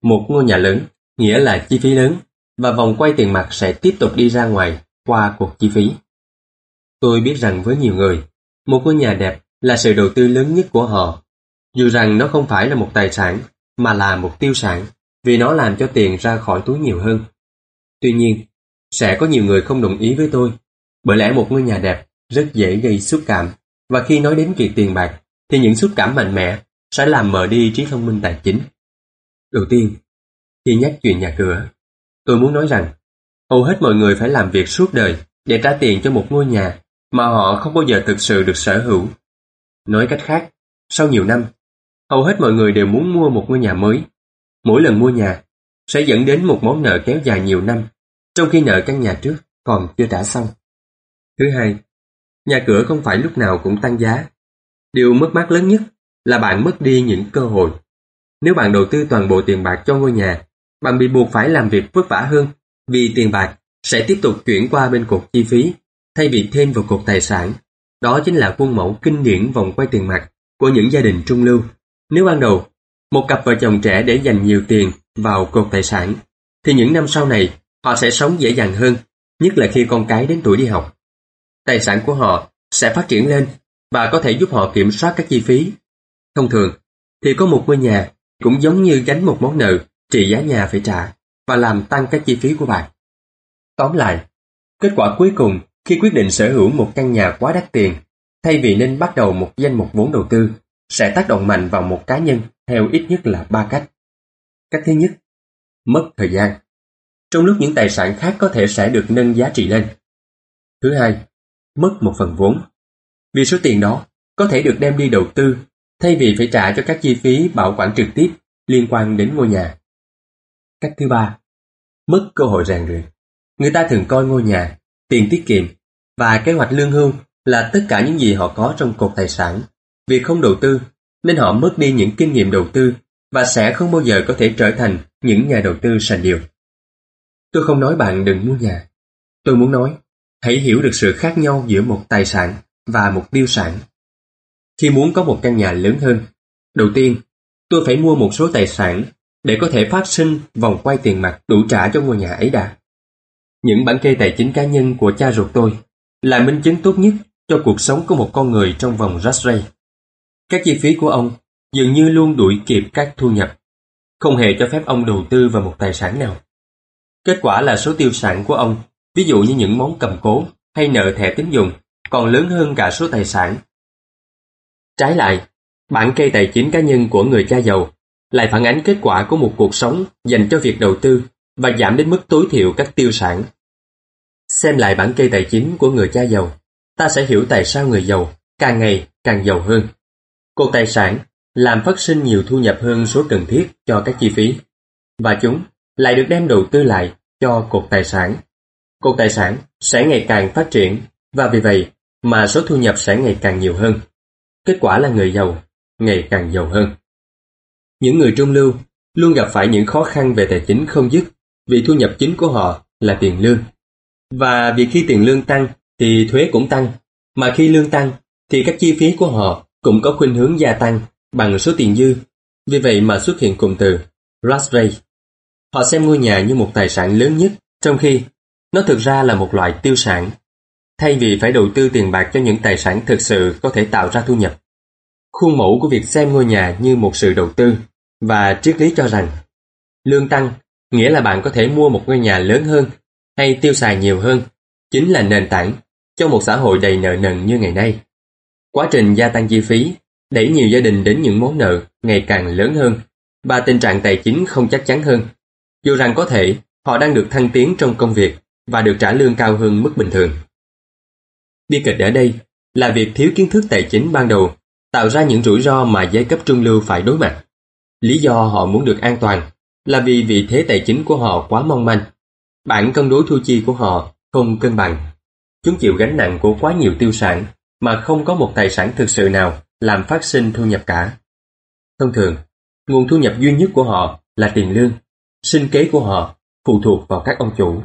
Một 0.02 0.26
ngôi 0.28 0.44
nhà 0.44 0.56
lớn 0.56 0.80
nghĩa 1.18 1.38
là 1.38 1.66
chi 1.68 1.78
phí 1.78 1.94
lớn 1.94 2.16
và 2.58 2.72
vòng 2.72 2.94
quay 2.98 3.12
tiền 3.16 3.32
mặt 3.32 3.48
sẽ 3.50 3.72
tiếp 3.72 3.96
tục 4.00 4.16
đi 4.16 4.30
ra 4.30 4.46
ngoài 4.46 4.78
qua 5.06 5.34
cuộc 5.38 5.54
chi 5.58 5.70
phí. 5.74 5.90
Tôi 7.00 7.20
biết 7.20 7.34
rằng 7.34 7.62
với 7.62 7.76
nhiều 7.76 7.94
người, 7.94 8.24
một 8.66 8.82
ngôi 8.84 8.94
nhà 8.94 9.14
đẹp 9.14 9.40
là 9.60 9.76
sự 9.76 9.92
đầu 9.92 10.08
tư 10.14 10.28
lớn 10.28 10.54
nhất 10.54 10.66
của 10.72 10.86
họ, 10.86 11.22
dù 11.76 11.88
rằng 11.88 12.18
nó 12.18 12.28
không 12.28 12.46
phải 12.46 12.68
là 12.68 12.74
một 12.74 12.90
tài 12.94 13.12
sản 13.12 13.38
mà 13.76 13.94
là 13.94 14.16
một 14.16 14.36
tiêu 14.38 14.54
sản 14.54 14.86
vì 15.24 15.36
nó 15.36 15.52
làm 15.52 15.76
cho 15.76 15.86
tiền 15.86 16.16
ra 16.20 16.36
khỏi 16.36 16.62
túi 16.66 16.78
nhiều 16.78 17.00
hơn. 17.00 17.24
Tuy 18.00 18.12
nhiên, 18.12 18.40
sẽ 18.90 19.16
có 19.20 19.26
nhiều 19.26 19.44
người 19.44 19.62
không 19.62 19.82
đồng 19.82 19.98
ý 19.98 20.14
với 20.14 20.28
tôi, 20.32 20.52
bởi 21.04 21.16
lẽ 21.16 21.32
một 21.32 21.46
ngôi 21.50 21.62
nhà 21.62 21.78
đẹp 21.78 22.06
rất 22.28 22.50
dễ 22.54 22.76
gây 22.76 23.00
xúc 23.00 23.22
cảm 23.26 23.50
và 23.88 24.02
khi 24.02 24.20
nói 24.20 24.36
đến 24.36 24.54
việc 24.56 24.72
tiền 24.76 24.94
bạc 24.94 25.20
thì 25.48 25.58
những 25.58 25.74
xúc 25.74 25.90
cảm 25.96 26.14
mạnh 26.14 26.34
mẽ 26.34 26.62
sẽ 26.90 27.06
làm 27.06 27.32
mờ 27.32 27.46
đi 27.46 27.72
trí 27.74 27.86
thông 27.86 28.06
minh 28.06 28.20
tài 28.22 28.40
chính. 28.42 28.60
Đầu 29.52 29.64
tiên, 29.70 29.94
khi 30.64 30.76
nhắc 30.76 30.98
chuyện 31.02 31.18
nhà 31.18 31.34
cửa, 31.38 31.68
tôi 32.24 32.38
muốn 32.38 32.52
nói 32.52 32.66
rằng 32.68 32.92
hầu 33.50 33.64
hết 33.64 33.78
mọi 33.80 33.94
người 33.94 34.16
phải 34.16 34.28
làm 34.28 34.50
việc 34.50 34.68
suốt 34.68 34.94
đời 34.94 35.16
để 35.44 35.60
trả 35.62 35.76
tiền 35.80 36.00
cho 36.04 36.10
một 36.10 36.26
ngôi 36.30 36.46
nhà 36.46 36.80
mà 37.10 37.26
họ 37.26 37.60
không 37.60 37.74
bao 37.74 37.84
giờ 37.84 38.02
thực 38.06 38.20
sự 38.20 38.42
được 38.42 38.56
sở 38.56 38.82
hữu. 38.82 39.08
Nói 39.88 40.06
cách 40.10 40.20
khác, 40.22 40.50
sau 40.88 41.08
nhiều 41.08 41.24
năm, 41.24 41.44
hầu 42.10 42.24
hết 42.24 42.36
mọi 42.40 42.52
người 42.52 42.72
đều 42.72 42.86
muốn 42.86 43.14
mua 43.14 43.28
một 43.28 43.44
ngôi 43.48 43.58
nhà 43.58 43.74
mới. 43.74 44.02
Mỗi 44.64 44.82
lần 44.82 44.98
mua 44.98 45.08
nhà 45.08 45.42
sẽ 45.86 46.00
dẫn 46.00 46.24
đến 46.24 46.44
một 46.44 46.58
món 46.62 46.82
nợ 46.82 47.02
kéo 47.06 47.20
dài 47.24 47.40
nhiều 47.40 47.60
năm, 47.60 47.84
trong 48.34 48.48
khi 48.50 48.60
nợ 48.60 48.82
căn 48.86 49.00
nhà 49.00 49.18
trước 49.22 49.36
còn 49.64 49.88
chưa 49.96 50.06
trả 50.10 50.22
xong. 50.22 50.46
Thứ 51.38 51.50
hai, 51.50 51.76
nhà 52.46 52.64
cửa 52.66 52.84
không 52.88 53.02
phải 53.02 53.16
lúc 53.16 53.38
nào 53.38 53.58
cũng 53.58 53.80
tăng 53.80 54.00
giá. 54.00 54.24
Điều 54.92 55.14
mất 55.14 55.30
mát 55.32 55.50
lớn 55.50 55.68
nhất 55.68 55.80
là 56.24 56.38
bạn 56.38 56.64
mất 56.64 56.80
đi 56.80 57.00
những 57.00 57.24
cơ 57.32 57.40
hội. 57.40 57.70
Nếu 58.40 58.54
bạn 58.54 58.72
đầu 58.72 58.84
tư 58.84 59.06
toàn 59.10 59.28
bộ 59.28 59.42
tiền 59.42 59.62
bạc 59.62 59.82
cho 59.86 59.96
ngôi 59.96 60.12
nhà, 60.12 60.42
bạn 60.82 60.98
bị 60.98 61.08
buộc 61.08 61.32
phải 61.32 61.48
làm 61.48 61.68
việc 61.68 61.84
vất 61.92 62.08
vả 62.08 62.20
hơn 62.20 62.48
vì 62.90 63.12
tiền 63.16 63.30
bạc 63.30 63.58
sẽ 63.82 64.04
tiếp 64.08 64.18
tục 64.22 64.34
chuyển 64.46 64.68
qua 64.68 64.88
bên 64.88 65.04
cột 65.08 65.28
chi 65.32 65.44
phí 65.44 65.72
thay 66.16 66.28
vì 66.28 66.48
thêm 66.52 66.72
vào 66.72 66.84
cột 66.88 67.02
tài 67.06 67.20
sản. 67.20 67.52
Đó 68.02 68.20
chính 68.24 68.36
là 68.36 68.54
khuôn 68.58 68.76
mẫu 68.76 68.98
kinh 69.02 69.22
điển 69.22 69.52
vòng 69.52 69.72
quay 69.72 69.88
tiền 69.90 70.06
mặt 70.06 70.30
của 70.58 70.68
những 70.68 70.92
gia 70.92 71.00
đình 71.00 71.22
trung 71.26 71.44
lưu. 71.44 71.62
Nếu 72.10 72.24
ban 72.24 72.40
đầu, 72.40 72.66
một 73.12 73.24
cặp 73.28 73.44
vợ 73.44 73.54
chồng 73.60 73.80
trẻ 73.80 74.02
để 74.02 74.14
dành 74.22 74.46
nhiều 74.46 74.62
tiền 74.68 74.90
vào 75.18 75.44
cột 75.44 75.68
tài 75.70 75.82
sản, 75.82 76.14
thì 76.66 76.74
những 76.74 76.92
năm 76.92 77.08
sau 77.08 77.26
này 77.26 77.54
họ 77.84 77.96
sẽ 77.96 78.10
sống 78.10 78.36
dễ 78.38 78.50
dàng 78.50 78.74
hơn, 78.74 78.96
nhất 79.42 79.58
là 79.58 79.66
khi 79.72 79.86
con 79.88 80.06
cái 80.06 80.26
đến 80.26 80.40
tuổi 80.44 80.56
đi 80.56 80.66
học. 80.66 80.95
Tài 81.66 81.80
sản 81.80 82.00
của 82.06 82.14
họ 82.14 82.50
sẽ 82.70 82.94
phát 82.94 83.08
triển 83.08 83.28
lên 83.28 83.48
và 83.90 84.08
có 84.12 84.20
thể 84.20 84.30
giúp 84.30 84.48
họ 84.52 84.72
kiểm 84.74 84.90
soát 84.90 85.14
các 85.16 85.26
chi 85.28 85.40
phí. 85.40 85.72
Thông 86.34 86.50
thường, 86.50 86.74
thì 87.24 87.34
có 87.34 87.46
một 87.46 87.64
ngôi 87.66 87.76
nhà 87.76 88.10
cũng 88.42 88.62
giống 88.62 88.82
như 88.82 89.02
gánh 89.06 89.24
một 89.24 89.38
món 89.40 89.58
nợ 89.58 89.78
trị 90.12 90.28
giá 90.30 90.40
nhà 90.40 90.66
phải 90.66 90.80
trả 90.84 91.12
và 91.46 91.56
làm 91.56 91.84
tăng 91.88 92.06
các 92.10 92.22
chi 92.26 92.36
phí 92.36 92.54
của 92.54 92.66
bạn. 92.66 92.90
Tóm 93.76 93.96
lại, 93.96 94.26
kết 94.78 94.92
quả 94.96 95.14
cuối 95.18 95.32
cùng 95.36 95.60
khi 95.84 95.98
quyết 96.00 96.14
định 96.14 96.30
sở 96.30 96.52
hữu 96.52 96.70
một 96.70 96.92
căn 96.94 97.12
nhà 97.12 97.36
quá 97.40 97.52
đắt 97.52 97.72
tiền, 97.72 97.94
thay 98.42 98.60
vì 98.62 98.74
nên 98.74 98.98
bắt 98.98 99.16
đầu 99.16 99.32
một 99.32 99.52
danh 99.56 99.74
mục 99.74 99.92
vốn 99.92 100.12
đầu 100.12 100.26
tư, 100.30 100.50
sẽ 100.88 101.12
tác 101.14 101.28
động 101.28 101.46
mạnh 101.46 101.68
vào 101.68 101.82
một 101.82 102.06
cá 102.06 102.18
nhân 102.18 102.40
theo 102.66 102.88
ít 102.92 103.06
nhất 103.08 103.26
là 103.26 103.46
ba 103.50 103.66
cách. 103.70 103.90
Cách 104.70 104.82
thứ 104.86 104.92
nhất, 104.92 105.10
mất 105.84 106.10
thời 106.16 106.32
gian. 106.32 106.58
Trong 107.30 107.44
lúc 107.44 107.56
những 107.60 107.74
tài 107.74 107.90
sản 107.90 108.16
khác 108.18 108.36
có 108.38 108.48
thể 108.48 108.66
sẽ 108.66 108.88
được 108.88 109.06
nâng 109.08 109.36
giá 109.36 109.50
trị 109.54 109.68
lên. 109.68 109.88
Thứ 110.82 110.94
hai, 110.94 111.20
mất 111.76 111.96
một 112.00 112.14
phần 112.18 112.36
vốn. 112.36 112.62
Vì 113.34 113.44
số 113.44 113.58
tiền 113.62 113.80
đó 113.80 114.06
có 114.36 114.46
thể 114.46 114.62
được 114.62 114.76
đem 114.80 114.96
đi 114.96 115.08
đầu 115.08 115.26
tư 115.34 115.56
thay 116.00 116.16
vì 116.16 116.34
phải 116.38 116.48
trả 116.52 116.72
cho 116.72 116.82
các 116.86 116.98
chi 117.02 117.14
phí 117.14 117.48
bảo 117.48 117.74
quản 117.78 117.94
trực 117.96 118.06
tiếp 118.14 118.30
liên 118.66 118.86
quan 118.90 119.16
đến 119.16 119.36
ngôi 119.36 119.48
nhà. 119.48 119.78
Cách 120.80 120.94
thứ 120.96 121.08
ba, 121.08 121.38
mất 122.06 122.30
cơ 122.34 122.44
hội 122.44 122.64
rèn 122.64 122.86
luyện. 122.86 123.02
Người 123.58 123.70
ta 123.70 123.86
thường 123.90 124.04
coi 124.08 124.26
ngôi 124.26 124.42
nhà, 124.42 124.78
tiền 125.08 125.28
tiết 125.30 125.42
kiệm 125.46 125.66
và 126.16 126.42
kế 126.44 126.52
hoạch 126.52 126.72
lương 126.72 126.90
hưu 126.90 127.12
là 127.44 127.70
tất 127.72 127.86
cả 127.88 128.06
những 128.06 128.18
gì 128.18 128.34
họ 128.34 128.52
có 128.56 128.74
trong 128.78 128.94
cột 128.98 129.12
tài 129.16 129.28
sản. 129.28 129.60
Vì 130.06 130.22
không 130.22 130.40
đầu 130.40 130.54
tư, 130.60 130.80
nên 131.22 131.36
họ 131.36 131.52
mất 131.52 131.74
đi 131.76 131.92
những 131.92 132.10
kinh 132.16 132.32
nghiệm 132.32 132.50
đầu 132.50 132.68
tư 132.72 132.94
và 133.32 133.44
sẽ 133.44 133.72
không 133.72 133.92
bao 133.92 134.02
giờ 134.02 134.24
có 134.28 134.34
thể 134.38 134.54
trở 134.56 134.70
thành 134.70 134.98
những 135.22 135.48
nhà 135.48 135.60
đầu 135.64 135.74
tư 135.82 135.98
sành 136.00 136.22
điều. 136.22 136.40
Tôi 137.52 137.64
không 137.64 137.80
nói 137.80 137.96
bạn 137.96 138.24
đừng 138.24 138.46
mua 138.46 138.56
nhà. 138.56 138.88
Tôi 139.44 139.56
muốn 139.56 139.70
nói, 139.70 139.96
hãy 140.46 140.58
hiểu 140.58 140.82
được 140.82 140.90
sự 140.92 141.12
khác 141.12 141.38
nhau 141.38 141.64
giữa 141.66 141.82
một 141.82 142.04
tài 142.08 142.24
sản 142.24 142.54
và 142.86 143.10
một 143.10 143.30
tiêu 143.30 143.46
sản. 143.46 143.78
Khi 144.80 144.90
muốn 144.90 145.12
có 145.12 145.24
một 145.24 145.40
căn 145.42 145.56
nhà 145.56 145.72
lớn 145.72 145.98
hơn, 146.00 146.20
đầu 146.74 146.88
tiên, 146.94 147.16
tôi 147.68 147.82
phải 147.86 147.96
mua 147.96 148.14
một 148.14 148.30
số 148.34 148.50
tài 148.52 148.66
sản 148.66 149.04
để 149.44 149.58
có 149.60 149.68
thể 149.72 149.88
phát 149.90 150.06
sinh 150.06 150.40
vòng 150.54 150.80
quay 150.82 150.98
tiền 150.98 151.22
mặt 151.22 151.40
đủ 151.48 151.56
trả 151.68 151.88
cho 151.88 152.00
ngôi 152.00 152.16
nhà 152.16 152.32
ấy 152.32 152.50
đã. 152.50 152.76
Những 153.62 153.84
bản 153.84 153.98
kê 154.02 154.14
tài 154.14 154.34
chính 154.38 154.52
cá 154.52 154.64
nhân 154.64 154.96
của 154.96 155.12
cha 155.12 155.32
ruột 155.32 155.52
tôi 155.52 155.78
là 156.22 156.42
minh 156.42 156.60
chứng 156.64 156.82
tốt 156.82 156.98
nhất 156.98 157.14
cho 157.48 157.62
cuộc 157.64 157.80
sống 157.80 158.06
của 158.06 158.16
một 158.16 158.30
con 158.32 158.50
người 158.52 158.76
trong 158.78 158.96
vòng 158.96 159.20
Rastrey. 159.20 159.62
Các 160.48 160.62
chi 160.64 160.78
phí 160.82 160.94
của 160.94 161.08
ông 161.08 161.30
dường 161.76 161.92
như 161.92 162.08
luôn 162.08 162.36
đuổi 162.36 162.60
kịp 162.66 162.82
các 162.92 163.14
thu 163.16 163.30
nhập, 163.30 163.58
không 164.20 164.36
hề 164.36 164.56
cho 164.58 164.68
phép 164.72 164.82
ông 164.86 165.06
đầu 165.06 165.26
tư 165.30 165.48
vào 165.48 165.62
một 165.62 165.74
tài 165.78 165.94
sản 165.94 166.18
nào. 166.18 166.36
Kết 167.24 167.38
quả 167.42 167.60
là 167.62 167.76
số 167.76 167.94
tiêu 167.94 168.12
sản 168.12 168.44
của 168.44 168.54
ông, 168.54 168.76
ví 169.16 169.24
dụ 169.24 169.42
như 169.42 169.54
những 169.54 169.78
món 169.78 169.96
cầm 169.98 170.18
cố 170.22 170.44
hay 170.74 170.88
nợ 170.88 171.12
thẻ 171.16 171.34
tín 171.34 171.50
dụng, 171.50 171.72
còn 172.10 172.26
lớn 172.26 172.48
hơn 172.48 172.74
cả 172.74 172.90
số 172.90 173.08
tài 173.08 173.24
sản. 173.24 173.56
Trái 174.96 175.14
lại, 175.14 175.46
bản 175.90 176.12
kê 176.16 176.30
tài 176.32 176.50
chính 176.54 176.70
cá 176.70 176.80
nhân 176.80 177.08
của 177.08 177.24
người 177.24 177.46
cha 177.48 177.58
giàu 177.58 177.90
lại 178.30 178.48
phản 178.52 178.64
ánh 178.64 178.82
kết 178.84 178.96
quả 179.02 179.26
của 179.30 179.36
một 179.36 179.54
cuộc 179.56 179.74
sống 179.74 180.04
dành 180.24 180.48
cho 180.50 180.58
việc 180.58 180.80
đầu 180.80 180.96
tư 180.96 181.22
và 181.56 181.70
giảm 181.78 181.96
đến 181.96 182.10
mức 182.10 182.28
tối 182.28 182.46
thiểu 182.50 182.72
các 182.76 182.94
tiêu 182.94 183.12
sản. 183.12 183.42
Xem 184.48 184.76
lại 184.76 184.94
bản 184.94 185.12
kê 185.12 185.28
tài 185.28 185.46
chính 185.50 185.76
của 185.76 185.90
người 185.90 186.10
cha 186.12 186.22
giàu, 186.22 186.52
ta 186.96 187.08
sẽ 187.08 187.26
hiểu 187.26 187.44
tại 187.48 187.64
sao 187.64 187.88
người 187.88 188.04
giàu 188.04 188.32
càng 188.58 188.78
ngày 188.78 189.08
càng 189.24 189.44
giàu 189.44 189.60
hơn. 189.60 189.88
Cột 190.54 190.70
tài 190.72 190.86
sản 190.86 191.18
làm 191.54 191.82
phát 191.84 192.00
sinh 192.00 192.24
nhiều 192.24 192.42
thu 192.46 192.58
nhập 192.58 192.78
hơn 192.82 193.06
số 193.06 193.24
cần 193.28 193.46
thiết 193.48 193.70
cho 193.86 194.02
các 194.06 194.16
chi 194.20 194.32
phí, 194.36 194.54
và 195.18 195.38
chúng 195.42 195.62
lại 195.96 196.14
được 196.14 196.26
đem 196.28 196.48
đầu 196.48 196.64
tư 196.70 196.82
lại 196.82 197.14
cho 197.40 197.66
cột 197.70 197.86
tài 197.90 198.04
sản. 198.04 198.36
Cột 199.02 199.14
tài 199.18 199.30
sản 199.30 199.56
sẽ 199.80 200.06
ngày 200.06 200.24
càng 200.28 200.52
phát 200.54 200.68
triển 200.70 201.00
và 201.32 201.48
vì 201.48 201.60
vậy 201.60 201.90
mà 202.22 202.46
số 202.46 202.62
thu 202.66 202.76
nhập 202.76 202.94
sẽ 202.98 203.16
ngày 203.16 203.38
càng 203.40 203.58
nhiều 203.58 203.74
hơn. 203.74 204.00
Kết 204.64 204.78
quả 204.80 204.98
là 204.98 205.08
người 205.08 205.32
giàu 205.32 205.62
ngày 205.98 206.28
càng 206.30 206.52
giàu 206.52 206.68
hơn. 206.68 206.94
Những 208.00 208.18
người 208.18 208.34
trung 208.36 208.52
lưu 208.52 208.74
luôn 209.14 209.32
gặp 209.32 209.48
phải 209.52 209.68
những 209.68 209.86
khó 209.86 210.04
khăn 210.04 210.34
về 210.34 210.46
tài 210.50 210.60
chính 210.66 210.86
không 210.86 211.12
dứt 211.12 211.24
vì 211.66 211.84
thu 211.86 211.94
nhập 211.94 212.10
chính 212.18 212.36
của 212.36 212.52
họ 212.52 212.86
là 213.00 213.18
tiền 213.20 213.40
lương. 213.40 213.58
Và 214.34 214.74
vì 214.76 214.86
khi 214.86 215.04
tiền 215.08 215.24
lương 215.24 215.42
tăng 215.42 215.68
thì 215.98 216.28
thuế 216.30 216.48
cũng 216.52 216.68
tăng, 216.68 216.92
mà 217.36 217.52
khi 217.56 217.68
lương 217.68 217.90
tăng 217.90 218.12
thì 218.50 218.64
các 218.64 218.76
chi 218.78 218.96
phí 218.98 219.14
của 219.18 219.30
họ 219.30 219.66
cũng 219.82 220.00
có 220.02 220.16
khuynh 220.18 220.34
hướng 220.34 220.60
gia 220.60 220.72
tăng 220.72 221.00
bằng 221.32 221.58
số 221.58 221.72
tiền 221.76 221.96
dư. 221.96 222.16
Vì 222.70 222.78
vậy 222.78 223.00
mà 223.00 223.18
xuất 223.18 223.40
hiện 223.40 223.56
cụm 223.56 223.76
từ 223.76 223.98
rat. 224.42 224.62
Họ 225.74 225.84
xem 225.84 226.06
ngôi 226.06 226.18
nhà 226.18 226.42
như 226.42 226.54
một 226.54 226.70
tài 226.74 226.88
sản 226.88 227.18
lớn 227.18 227.36
nhất, 227.36 227.52
trong 227.80 227.98
khi 227.98 228.20
nó 228.72 228.82
thực 228.82 228.98
ra 228.98 229.22
là 229.22 229.34
một 229.34 229.54
loại 229.54 229.74
tiêu 229.82 229.96
sản. 229.96 230.30
Thay 230.98 231.16
vì 231.16 231.38
phải 231.40 231.52
đầu 231.52 231.68
tư 231.74 231.88
tiền 231.88 232.10
bạc 232.10 232.30
cho 232.32 232.40
những 232.40 232.58
tài 232.62 232.78
sản 232.78 233.00
thực 233.06 233.20
sự 233.20 233.54
có 233.62 233.68
thể 233.68 233.84
tạo 233.84 234.10
ra 234.10 234.20
thu 234.20 234.34
nhập. 234.34 234.60
Khuôn 235.32 235.56
mẫu 235.56 235.78
của 235.82 235.88
việc 235.88 236.04
xem 236.04 236.32
ngôi 236.32 236.44
nhà 236.44 236.76
như 236.80 236.96
một 236.96 237.16
sự 237.16 237.34
đầu 237.34 237.52
tư 237.52 237.76
và 238.20 238.58
triết 238.62 238.80
lý 238.80 238.92
cho 238.96 239.08
rằng 239.08 239.28
lương 240.04 240.28
tăng 240.28 240.52
nghĩa 240.90 241.10
là 241.10 241.20
bạn 241.20 241.40
có 241.44 241.50
thể 241.50 241.68
mua 241.68 241.88
một 241.88 242.02
ngôi 242.06 242.18
nhà 242.18 242.38
lớn 242.38 242.64
hơn 242.64 242.90
hay 243.36 243.58
tiêu 243.60 243.72
xài 243.72 243.96
nhiều 243.96 244.20
hơn 244.20 244.42
chính 244.90 245.12
là 245.12 245.22
nền 245.22 245.48
tảng 245.48 245.72
cho 246.16 246.28
một 246.28 246.42
xã 246.42 246.56
hội 246.56 246.78
đầy 246.78 246.96
nợ 246.96 247.16
nần 247.16 247.46
như 247.46 247.58
ngày 247.58 247.72
nay. 247.72 248.00
Quá 248.72 248.88
trình 248.90 249.14
gia 249.14 249.28
tăng 249.28 249.48
chi 249.48 249.60
phí 249.60 249.92
đẩy 250.30 250.48
nhiều 250.48 250.68
gia 250.68 250.80
đình 250.80 251.04
đến 251.04 251.22
những 251.22 251.40
món 251.40 251.58
nợ 251.58 251.82
ngày 252.02 252.24
càng 252.26 252.46
lớn 252.46 252.74
hơn 252.74 253.00
và 253.44 253.60
tình 253.60 253.80
trạng 253.80 254.00
tài 254.00 254.16
chính 254.16 254.46
không 254.46 254.68
chắc 254.68 254.86
chắn 254.86 255.02
hơn. 255.02 255.22
Dù 255.84 255.96
rằng 255.96 256.14
có 256.16 256.24
thể, 256.24 256.56
họ 256.86 256.98
đang 256.98 257.14
được 257.14 257.26
thăng 257.30 257.50
tiến 257.50 257.74
trong 257.78 257.94
công 257.94 258.14
việc 258.14 258.36
và 258.66 258.82
được 258.82 258.96
trả 259.00 259.12
lương 259.12 259.34
cao 259.34 259.56
hơn 259.56 259.82
mức 259.82 259.92
bình 259.96 260.10
thường. 260.10 260.30
Bi 261.68 261.82
kịch 261.84 261.98
ở 261.98 262.10
đây 262.10 262.34
là 262.74 262.92
việc 262.92 263.12
thiếu 263.14 263.32
kiến 263.34 263.50
thức 263.50 263.64
tài 263.70 263.86
chính 263.90 264.12
ban 264.12 264.28
đầu 264.28 264.54
tạo 264.92 265.08
ra 265.08 265.24
những 265.24 265.42
rủi 265.42 265.62
ro 265.62 265.84
mà 265.84 266.02
giai 266.02 266.24
cấp 266.24 266.38
trung 266.44 266.64
lưu 266.64 266.80
phải 266.80 267.02
đối 267.02 267.18
mặt. 267.18 267.44
Lý 268.00 268.18
do 268.18 268.42
họ 268.42 268.66
muốn 268.66 268.84
được 268.84 269.00
an 269.00 269.16
toàn 269.20 269.50
là 269.84 270.00
vì 270.00 270.22
vị 270.22 270.46
thế 270.50 270.64
tài 270.68 270.82
chính 270.86 271.04
của 271.04 271.16
họ 271.16 271.46
quá 271.48 271.62
mong 271.62 271.84
manh. 271.84 272.00
Bản 272.64 272.92
cân 272.92 273.08
đối 273.08 273.24
thu 273.28 273.38
chi 273.44 273.62
của 273.66 273.72
họ 273.72 274.14
không 274.32 274.58
cân 274.58 274.76
bằng. 274.76 275.06
Chúng 275.62 275.78
chịu 275.78 275.96
gánh 275.96 276.16
nặng 276.16 276.38
của 276.42 276.56
quá 276.60 276.74
nhiều 276.74 276.94
tiêu 276.98 277.12
sản 277.12 277.44
mà 277.80 278.00
không 278.00 278.24
có 278.24 278.34
một 278.34 278.52
tài 278.54 278.70
sản 278.70 278.92
thực 278.96 279.10
sự 279.10 279.28
nào 279.28 279.58
làm 279.80 280.04
phát 280.04 280.24
sinh 280.24 280.52
thu 280.52 280.64
nhập 280.64 280.82
cả. 280.86 281.18
Thông 282.00 282.12
thường, 282.12 282.36
nguồn 282.88 283.08
thu 283.08 283.18
nhập 283.18 283.34
duy 283.38 283.52
nhất 283.52 283.70
của 283.74 283.84
họ 283.84 284.20
là 284.36 284.52
tiền 284.54 284.70
lương, 284.70 284.92
sinh 285.42 285.68
kế 285.72 285.88
của 285.92 286.00
họ 286.00 286.36
phụ 286.66 286.80
thuộc 286.84 287.08
vào 287.08 287.22
các 287.24 287.38
ông 287.38 287.50
chủ. 287.56 287.82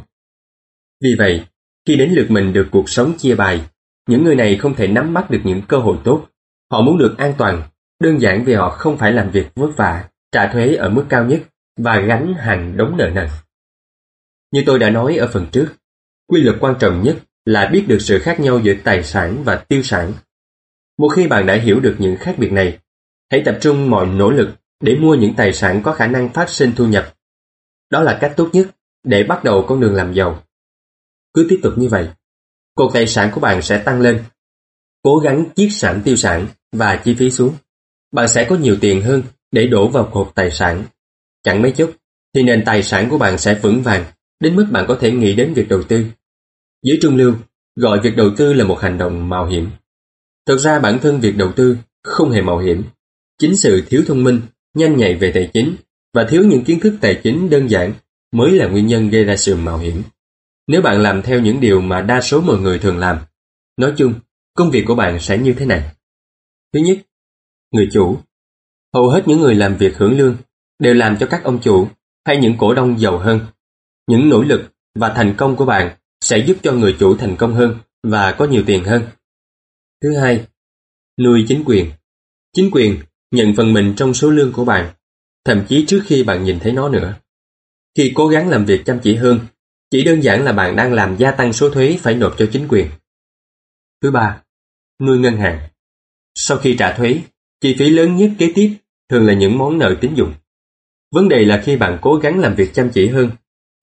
Vì 1.01 1.15
vậy, 1.17 1.45
khi 1.87 1.95
đến 1.95 2.11
lượt 2.11 2.31
mình 2.31 2.53
được 2.53 2.67
cuộc 2.71 2.89
sống 2.89 3.17
chia 3.17 3.35
bài, 3.35 3.61
những 4.07 4.23
người 4.23 4.35
này 4.35 4.57
không 4.57 4.75
thể 4.75 4.87
nắm 4.87 5.13
bắt 5.13 5.29
được 5.29 5.41
những 5.43 5.61
cơ 5.67 5.77
hội 5.77 5.97
tốt. 6.03 6.27
Họ 6.71 6.81
muốn 6.81 6.97
được 6.97 7.15
an 7.17 7.33
toàn, 7.37 7.63
đơn 7.99 8.21
giản 8.21 8.43
vì 8.45 8.53
họ 8.53 8.69
không 8.69 8.97
phải 8.97 9.13
làm 9.13 9.31
việc 9.31 9.47
vất 9.55 9.77
vả, 9.77 10.09
trả 10.31 10.53
thuế 10.53 10.75
ở 10.75 10.89
mức 10.89 11.05
cao 11.09 11.25
nhất 11.25 11.39
và 11.77 11.99
gánh 11.99 12.33
hàng 12.33 12.77
đống 12.77 12.97
nợ 12.97 13.09
nần. 13.13 13.27
Như 14.51 14.63
tôi 14.65 14.79
đã 14.79 14.89
nói 14.89 15.15
ở 15.15 15.27
phần 15.33 15.47
trước, 15.51 15.67
quy 16.27 16.41
luật 16.41 16.57
quan 16.59 16.75
trọng 16.79 17.03
nhất 17.03 17.17
là 17.45 17.69
biết 17.73 17.85
được 17.87 17.99
sự 17.99 18.19
khác 18.19 18.39
nhau 18.39 18.59
giữa 18.59 18.73
tài 18.83 19.03
sản 19.03 19.43
và 19.43 19.55
tiêu 19.55 19.83
sản. 19.83 20.13
Một 20.97 21.09
khi 21.09 21.27
bạn 21.27 21.45
đã 21.45 21.55
hiểu 21.55 21.79
được 21.79 21.95
những 21.99 22.17
khác 22.19 22.35
biệt 22.37 22.51
này, 22.51 22.79
hãy 23.31 23.41
tập 23.45 23.57
trung 23.61 23.89
mọi 23.89 24.05
nỗ 24.05 24.31
lực 24.31 24.49
để 24.79 24.95
mua 24.95 25.15
những 25.15 25.33
tài 25.33 25.53
sản 25.53 25.81
có 25.83 25.93
khả 25.93 26.07
năng 26.07 26.33
phát 26.33 26.49
sinh 26.49 26.71
thu 26.75 26.87
nhập. 26.87 27.13
Đó 27.89 28.03
là 28.03 28.17
cách 28.21 28.33
tốt 28.37 28.49
nhất 28.53 28.67
để 29.03 29.23
bắt 29.23 29.43
đầu 29.43 29.65
con 29.67 29.79
đường 29.79 29.95
làm 29.95 30.13
giàu. 30.13 30.43
Cứ 31.33 31.45
tiếp 31.49 31.59
tục 31.63 31.73
như 31.77 31.87
vậy, 31.87 32.07
cột 32.75 32.91
tài 32.93 33.07
sản 33.07 33.31
của 33.33 33.41
bạn 33.41 33.61
sẽ 33.61 33.77
tăng 33.77 34.01
lên. 34.01 34.23
Cố 35.03 35.17
gắng 35.17 35.45
chiết 35.55 35.69
sản 35.71 36.01
tiêu 36.05 36.15
sản 36.15 36.47
và 36.71 37.01
chi 37.05 37.15
phí 37.15 37.31
xuống. 37.31 37.53
Bạn 38.11 38.27
sẽ 38.27 38.45
có 38.49 38.55
nhiều 38.55 38.77
tiền 38.81 39.01
hơn 39.01 39.23
để 39.51 39.67
đổ 39.67 39.89
vào 39.89 40.09
cột 40.13 40.31
tài 40.35 40.51
sản. 40.51 40.83
Chẳng 41.43 41.61
mấy 41.61 41.71
chốc, 41.71 41.91
thì 42.33 42.43
nền 42.43 42.63
tài 42.65 42.83
sản 42.83 43.09
của 43.09 43.17
bạn 43.17 43.37
sẽ 43.37 43.59
vững 43.61 43.81
vàng 43.81 44.05
đến 44.39 44.55
mức 44.55 44.65
bạn 44.71 44.85
có 44.87 44.97
thể 45.01 45.11
nghĩ 45.11 45.35
đến 45.35 45.53
việc 45.53 45.69
đầu 45.69 45.83
tư. 45.83 46.05
Dưới 46.83 46.97
trung 47.01 47.15
lưu, 47.15 47.33
gọi 47.75 47.99
việc 48.03 48.15
đầu 48.15 48.29
tư 48.37 48.53
là 48.53 48.65
một 48.65 48.79
hành 48.79 48.97
động 48.97 49.29
mạo 49.29 49.45
hiểm. 49.45 49.69
Thực 50.45 50.57
ra 50.57 50.79
bản 50.79 50.99
thân 50.99 51.19
việc 51.19 51.37
đầu 51.37 51.51
tư 51.51 51.77
không 52.03 52.31
hề 52.31 52.41
mạo 52.41 52.59
hiểm. 52.59 52.83
Chính 53.37 53.55
sự 53.55 53.83
thiếu 53.87 54.03
thông 54.07 54.23
minh, 54.23 54.41
nhanh 54.73 54.97
nhạy 54.97 55.15
về 55.15 55.31
tài 55.31 55.49
chính 55.53 55.75
và 56.13 56.23
thiếu 56.29 56.43
những 56.43 56.63
kiến 56.63 56.79
thức 56.79 56.93
tài 57.01 57.19
chính 57.23 57.49
đơn 57.49 57.69
giản 57.69 57.93
mới 58.31 58.51
là 58.51 58.67
nguyên 58.67 58.87
nhân 58.87 59.09
gây 59.09 59.23
ra 59.23 59.37
sự 59.37 59.55
mạo 59.55 59.77
hiểm. 59.77 60.03
Nếu 60.71 60.81
bạn 60.81 61.01
làm 61.01 61.21
theo 61.21 61.39
những 61.39 61.59
điều 61.59 61.81
mà 61.81 62.01
đa 62.01 62.21
số 62.21 62.41
mọi 62.41 62.59
người 62.59 62.79
thường 62.79 62.97
làm, 62.97 63.17
nói 63.77 63.93
chung, 63.97 64.13
công 64.53 64.71
việc 64.71 64.83
của 64.87 64.95
bạn 64.95 65.19
sẽ 65.19 65.37
như 65.37 65.53
thế 65.53 65.65
này. 65.65 65.91
Thứ 66.73 66.79
nhất, 66.79 66.97
người 67.71 67.89
chủ. 67.93 68.17
Hầu 68.93 69.09
hết 69.09 69.23
những 69.25 69.39
người 69.39 69.55
làm 69.55 69.77
việc 69.77 69.97
hưởng 69.97 70.17
lương 70.17 70.37
đều 70.79 70.93
làm 70.93 71.17
cho 71.17 71.27
các 71.29 71.43
ông 71.43 71.61
chủ 71.61 71.87
hay 72.25 72.37
những 72.37 72.57
cổ 72.57 72.73
đông 72.73 72.99
giàu 72.99 73.17
hơn. 73.17 73.39
Những 74.07 74.29
nỗ 74.29 74.41
lực 74.41 74.71
và 74.95 75.13
thành 75.13 75.35
công 75.37 75.55
của 75.55 75.65
bạn 75.65 75.97
sẽ 76.21 76.37
giúp 76.37 76.57
cho 76.63 76.73
người 76.73 76.95
chủ 76.99 77.17
thành 77.17 77.35
công 77.35 77.53
hơn 77.53 77.75
và 78.03 78.31
có 78.31 78.45
nhiều 78.45 78.63
tiền 78.65 78.83
hơn. 78.83 79.03
Thứ 80.03 80.17
hai, 80.17 80.45
nuôi 81.21 81.45
chính 81.47 81.63
quyền. 81.65 81.91
Chính 82.53 82.71
quyền 82.71 82.99
nhận 83.31 83.55
phần 83.55 83.73
mình 83.73 83.93
trong 83.97 84.13
số 84.13 84.29
lương 84.29 84.53
của 84.53 84.65
bạn, 84.65 84.93
thậm 85.45 85.65
chí 85.69 85.85
trước 85.87 86.01
khi 86.05 86.23
bạn 86.23 86.43
nhìn 86.43 86.59
thấy 86.59 86.71
nó 86.71 86.89
nữa. 86.89 87.15
Khi 87.97 88.11
cố 88.15 88.27
gắng 88.27 88.49
làm 88.49 88.65
việc 88.65 88.81
chăm 88.85 88.99
chỉ 88.99 89.15
hơn, 89.15 89.39
chỉ 89.91 90.03
đơn 90.03 90.23
giản 90.23 90.43
là 90.43 90.53
bạn 90.53 90.75
đang 90.75 90.93
làm 90.93 91.15
gia 91.17 91.31
tăng 91.31 91.53
số 91.53 91.69
thuế 91.69 91.97
phải 92.01 92.15
nộp 92.15 92.35
cho 92.37 92.49
chính 92.51 92.67
quyền. 92.67 92.87
Thứ 94.01 94.11
ba, 94.11 94.41
nuôi 95.01 95.19
ngân 95.19 95.37
hàng. 95.37 95.59
Sau 96.35 96.57
khi 96.57 96.75
trả 96.79 96.97
thuế, 96.97 97.21
chi 97.61 97.75
phí 97.79 97.89
lớn 97.89 98.15
nhất 98.15 98.31
kế 98.37 98.51
tiếp 98.55 98.75
thường 99.09 99.27
là 99.27 99.33
những 99.33 99.57
món 99.57 99.79
nợ 99.79 99.95
tín 100.01 100.13
dụng. 100.13 100.33
Vấn 101.11 101.29
đề 101.29 101.45
là 101.45 101.61
khi 101.65 101.77
bạn 101.77 101.97
cố 102.01 102.15
gắng 102.15 102.39
làm 102.39 102.55
việc 102.55 102.73
chăm 102.73 102.89
chỉ 102.89 103.07
hơn, 103.07 103.29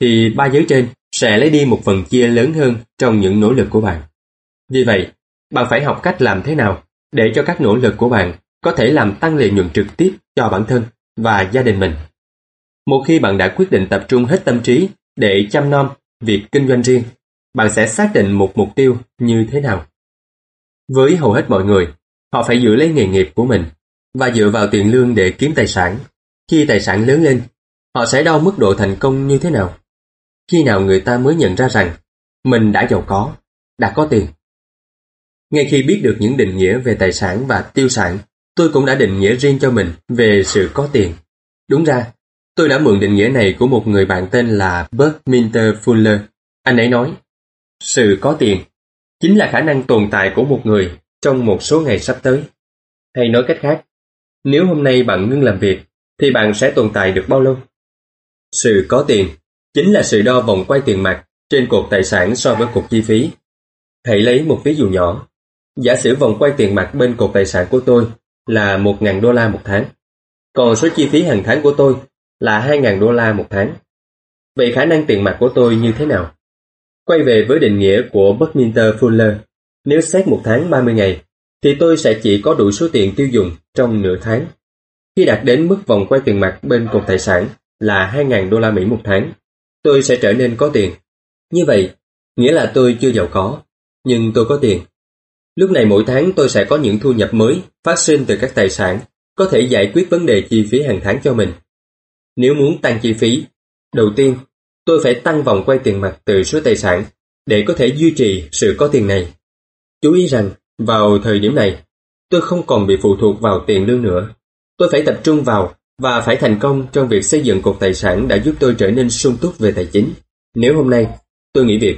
thì 0.01 0.31
ba 0.37 0.47
giới 0.47 0.67
trên 0.69 0.89
sẽ 1.13 1.39
lấy 1.39 1.51
đi 1.51 1.65
một 1.65 1.81
phần 1.85 2.05
chia 2.05 2.29
lớn 2.29 2.53
hơn 2.53 2.77
trong 2.99 3.21
những 3.21 3.41
nỗ 3.41 3.53
lực 3.53 3.67
của 3.71 3.81
bạn. 3.81 4.03
Vì 4.71 4.85
vậy, 4.85 5.13
bạn 5.55 5.67
phải 5.71 5.85
học 5.85 6.01
cách 6.03 6.23
làm 6.23 6.43
thế 6.43 6.55
nào 6.55 6.83
để 7.13 7.33
cho 7.35 7.43
các 7.43 7.61
nỗ 7.61 7.77
lực 7.77 7.95
của 7.97 8.09
bạn 8.09 8.35
có 8.61 8.73
thể 8.77 8.91
làm 8.91 9.17
tăng 9.21 9.37
lợi 9.37 9.51
nhuận 9.51 9.71
trực 9.71 9.97
tiếp 9.97 10.13
cho 10.37 10.49
bản 10.49 10.65
thân 10.69 10.83
và 11.17 11.51
gia 11.53 11.63
đình 11.63 11.81
mình. 11.81 11.95
Một 12.87 13.05
khi 13.07 13.19
bạn 13.19 13.39
đã 13.39 13.55
quyết 13.57 13.71
định 13.71 13.87
tập 13.91 14.05
trung 14.09 14.25
hết 14.25 14.45
tâm 14.45 14.61
trí 14.63 14.89
để 15.19 15.47
chăm 15.51 15.71
nom 15.71 15.89
việc 16.21 16.43
kinh 16.53 16.69
doanh 16.69 16.83
riêng, 16.83 17.03
bạn 17.55 17.73
sẽ 17.73 17.87
xác 17.87 18.11
định 18.15 18.33
một 18.33 18.53
mục 18.55 18.69
tiêu 18.75 18.97
như 19.19 19.47
thế 19.51 19.61
nào. 19.61 19.87
Với 20.89 21.17
hầu 21.17 21.33
hết 21.33 21.45
mọi 21.49 21.65
người, 21.65 21.89
họ 22.33 22.45
phải 22.47 22.63
giữ 22.63 22.77
lấy 22.77 22.89
nghề 22.89 23.07
nghiệp 23.07 23.29
của 23.35 23.45
mình 23.45 23.65
và 24.19 24.31
dựa 24.31 24.51
vào 24.51 24.69
tiền 24.71 24.91
lương 24.91 25.15
để 25.15 25.31
kiếm 25.31 25.53
tài 25.55 25.67
sản. 25.67 25.99
Khi 26.51 26.65
tài 26.69 26.81
sản 26.81 27.07
lớn 27.07 27.23
lên, 27.23 27.43
họ 27.95 28.07
sẽ 28.07 28.23
đo 28.23 28.39
mức 28.39 28.59
độ 28.59 28.75
thành 28.75 28.97
công 28.99 29.29
như 29.29 29.39
thế 29.39 29.51
nào. 29.51 29.79
Khi 30.53 30.63
nào 30.63 30.81
người 30.81 31.01
ta 31.01 31.19
mới 31.19 31.35
nhận 31.35 31.55
ra 31.55 31.69
rằng 31.69 31.97
mình 32.45 32.73
đã 32.73 32.87
giàu 32.91 33.05
có, 33.07 33.37
đã 33.79 33.93
có 33.97 34.07
tiền. 34.11 34.27
Ngay 35.51 35.69
khi 35.71 35.83
biết 35.83 36.01
được 36.03 36.17
những 36.21 36.37
định 36.37 36.57
nghĩa 36.57 36.79
về 36.79 36.95
tài 36.95 37.13
sản 37.13 37.47
và 37.47 37.63
tiêu 37.63 37.89
sản, 37.89 38.19
tôi 38.55 38.71
cũng 38.73 38.87
đã 38.87 38.95
định 38.95 39.21
nghĩa 39.21 39.35
riêng 39.35 39.59
cho 39.59 39.71
mình 39.71 39.93
về 40.09 40.43
sự 40.45 40.71
có 40.75 40.89
tiền. 40.93 41.15
Đúng 41.71 41.85
ra, 41.85 42.13
tôi 42.59 42.69
đã 42.69 42.79
mượn 42.79 43.01
định 43.01 43.15
nghĩa 43.15 43.29
này 43.29 43.57
của 43.59 43.67
một 43.67 43.87
người 43.87 44.07
bạn 44.07 44.29
tên 44.31 44.49
là 44.49 44.89
bert 44.93 45.13
minter 45.27 45.75
Fuller. 45.85 46.19
Anh 46.63 46.77
ấy 46.77 46.89
nói, 46.89 47.13
sự 47.81 48.19
có 48.21 48.37
tiền 48.39 48.61
chính 49.21 49.39
là 49.39 49.49
khả 49.53 49.61
năng 49.61 49.83
tồn 49.83 50.09
tại 50.11 50.33
của 50.37 50.45
một 50.45 50.61
người 50.65 50.99
trong 51.21 51.47
một 51.47 51.63
số 51.63 51.81
ngày 51.81 51.99
sắp 51.99 52.19
tới. 52.23 52.43
Hay 53.17 53.29
nói 53.29 53.45
cách 53.49 53.59
khác, 53.61 53.85
nếu 54.45 54.67
hôm 54.67 54.85
nay 54.85 55.03
bạn 55.03 55.31
ngưng 55.31 55.43
làm 55.43 55.59
việc, 55.59 55.81
thì 56.21 56.31
bạn 56.31 56.55
sẽ 56.55 56.71
tồn 56.71 56.91
tại 56.95 57.13
được 57.13 57.25
bao 57.29 57.41
lâu? 57.41 57.57
Sự 58.53 58.87
có 58.89 59.05
tiền 59.09 59.29
chính 59.75 59.93
là 59.93 60.03
sự 60.03 60.23
đo 60.23 60.41
vòng 60.41 60.65
quay 60.69 60.81
tiền 60.85 61.03
mặt 61.03 61.25
trên 61.51 61.67
cột 61.69 61.87
tài 61.91 62.05
sản 62.05 62.37
so 62.37 62.55
với 62.55 62.69
cột 62.75 62.85
chi 62.91 63.01
phí. 63.01 63.31
Hãy 64.07 64.19
lấy 64.19 64.43
một 64.43 64.61
ví 64.65 64.75
dụ 64.75 64.89
nhỏ. 64.89 65.29
Giả 65.77 65.97
sử 65.97 66.17
vòng 66.17 66.37
quay 66.39 66.53
tiền 66.57 66.75
mặt 66.75 66.91
bên 66.95 67.17
cột 67.17 67.31
tài 67.35 67.47
sản 67.47 67.67
của 67.71 67.81
tôi 67.81 68.07
là 68.47 68.79
1.000 68.79 69.21
đô 69.21 69.33
la 69.33 69.49
một 69.49 69.61
tháng, 69.65 69.85
còn 70.53 70.77
số 70.77 70.89
chi 70.97 71.09
phí 71.09 71.23
hàng 71.23 71.43
tháng 71.45 71.63
của 71.63 71.75
tôi 71.77 71.97
là 72.41 72.69
2.000 72.69 73.01
đô 73.01 73.13
la 73.13 73.33
một 73.33 73.47
tháng. 73.51 73.75
Vậy 74.57 74.73
khả 74.73 74.85
năng 74.85 75.07
tiền 75.07 75.25
mặt 75.25 75.37
của 75.41 75.49
tôi 75.55 75.77
như 75.77 75.93
thế 75.99 76.07
nào? 76.07 76.35
Quay 77.05 77.23
về 77.23 77.45
với 77.49 77.59
định 77.59 77.79
nghĩa 77.79 78.03
của 78.13 78.33
Buckminster 78.33 78.95
Fuller, 78.95 79.35
nếu 79.85 80.01
xét 80.01 80.29
một 80.29 80.41
tháng 80.45 80.71
30 80.71 80.95
ngày, 80.95 81.23
thì 81.63 81.77
tôi 81.81 81.97
sẽ 81.97 82.21
chỉ 82.23 82.41
có 82.45 82.55
đủ 82.55 82.71
số 82.71 82.89
tiền 82.93 83.15
tiêu 83.17 83.27
dùng 83.27 83.51
trong 83.75 84.03
nửa 84.03 84.17
tháng. 84.21 84.47
Khi 85.17 85.25
đạt 85.25 85.45
đến 85.45 85.69
mức 85.69 85.79
vòng 85.87 86.07
quay 86.09 86.21
tiền 86.25 86.41
mặt 86.41 86.59
bên 86.63 86.89
cột 86.93 87.05
tài 87.07 87.19
sản 87.19 87.49
là 87.81 88.13
2.000 88.17 88.51
đô 88.51 88.59
la 88.59 88.71
Mỹ 88.71 88.85
một 88.85 89.01
tháng, 89.05 89.33
tôi 89.83 90.03
sẽ 90.03 90.19
trở 90.23 90.33
nên 90.33 90.57
có 90.57 90.69
tiền. 90.69 90.93
Như 91.53 91.65
vậy, 91.65 91.91
nghĩa 92.37 92.53
là 92.53 92.71
tôi 92.75 92.97
chưa 93.01 93.11
giàu 93.11 93.29
có, 93.31 93.63
nhưng 94.05 94.33
tôi 94.35 94.45
có 94.49 94.59
tiền. 94.63 94.81
Lúc 95.57 95.71
này 95.71 95.85
mỗi 95.85 96.05
tháng 96.07 96.33
tôi 96.33 96.49
sẽ 96.49 96.65
có 96.65 96.77
những 96.77 96.99
thu 96.99 97.13
nhập 97.13 97.35
mới 97.35 97.63
phát 97.85 97.99
sinh 97.99 98.25
từ 98.27 98.37
các 98.41 98.55
tài 98.55 98.71
sản, 98.71 99.01
có 99.35 99.49
thể 99.51 99.61
giải 99.61 99.91
quyết 99.95 100.11
vấn 100.11 100.27
đề 100.27 100.43
chi 100.51 100.69
phí 100.71 100.83
hàng 100.83 101.01
tháng 101.03 101.21
cho 101.25 101.35
mình. 101.35 101.53
Nếu 102.39 102.55
muốn 102.55 102.81
tăng 102.81 102.99
chi 103.03 103.13
phí, 103.13 103.45
đầu 103.95 104.11
tiên 104.17 104.37
tôi 104.85 105.01
phải 105.03 105.15
tăng 105.15 105.43
vòng 105.43 105.63
quay 105.67 105.79
tiền 105.79 106.01
mặt 106.01 106.19
từ 106.25 106.43
số 106.43 106.61
tài 106.65 106.77
sản 106.77 107.05
để 107.47 107.65
có 107.67 107.75
thể 107.75 107.87
duy 107.87 108.15
trì 108.17 108.45
sự 108.53 108.75
có 108.79 108.89
tiền 108.89 109.07
này. 109.07 109.33
Chú 110.03 110.13
ý 110.13 110.27
rằng, 110.27 110.51
vào 110.79 111.19
thời 111.19 111.39
điểm 111.39 111.55
này, 111.55 111.83
tôi 112.29 112.41
không 112.41 112.67
còn 112.67 112.87
bị 112.87 112.97
phụ 113.03 113.17
thuộc 113.17 113.41
vào 113.41 113.65
tiền 113.67 113.87
lương 113.87 114.03
nữa. 114.03 114.29
Tôi 114.77 114.89
phải 114.93 115.03
tập 115.07 115.21
trung 115.23 115.45
vào 115.45 115.75
và 116.03 116.21
phải 116.21 116.37
thành 116.37 116.59
công 116.61 116.87
trong 116.93 117.09
việc 117.09 117.25
xây 117.25 117.41
dựng 117.41 117.63
cột 117.63 117.77
tài 117.81 117.95
sản 117.95 118.29
đã 118.29 118.37
giúp 118.37 118.55
tôi 118.61 118.75
trở 118.79 118.91
nên 118.91 119.11
sung 119.11 119.37
túc 119.41 119.59
về 119.59 119.73
tài 119.73 119.87
chính. 119.93 120.13
Nếu 120.55 120.77
hôm 120.77 120.91
nay 120.91 121.07
tôi 121.53 121.65
nghỉ 121.65 121.79
việc, 121.79 121.97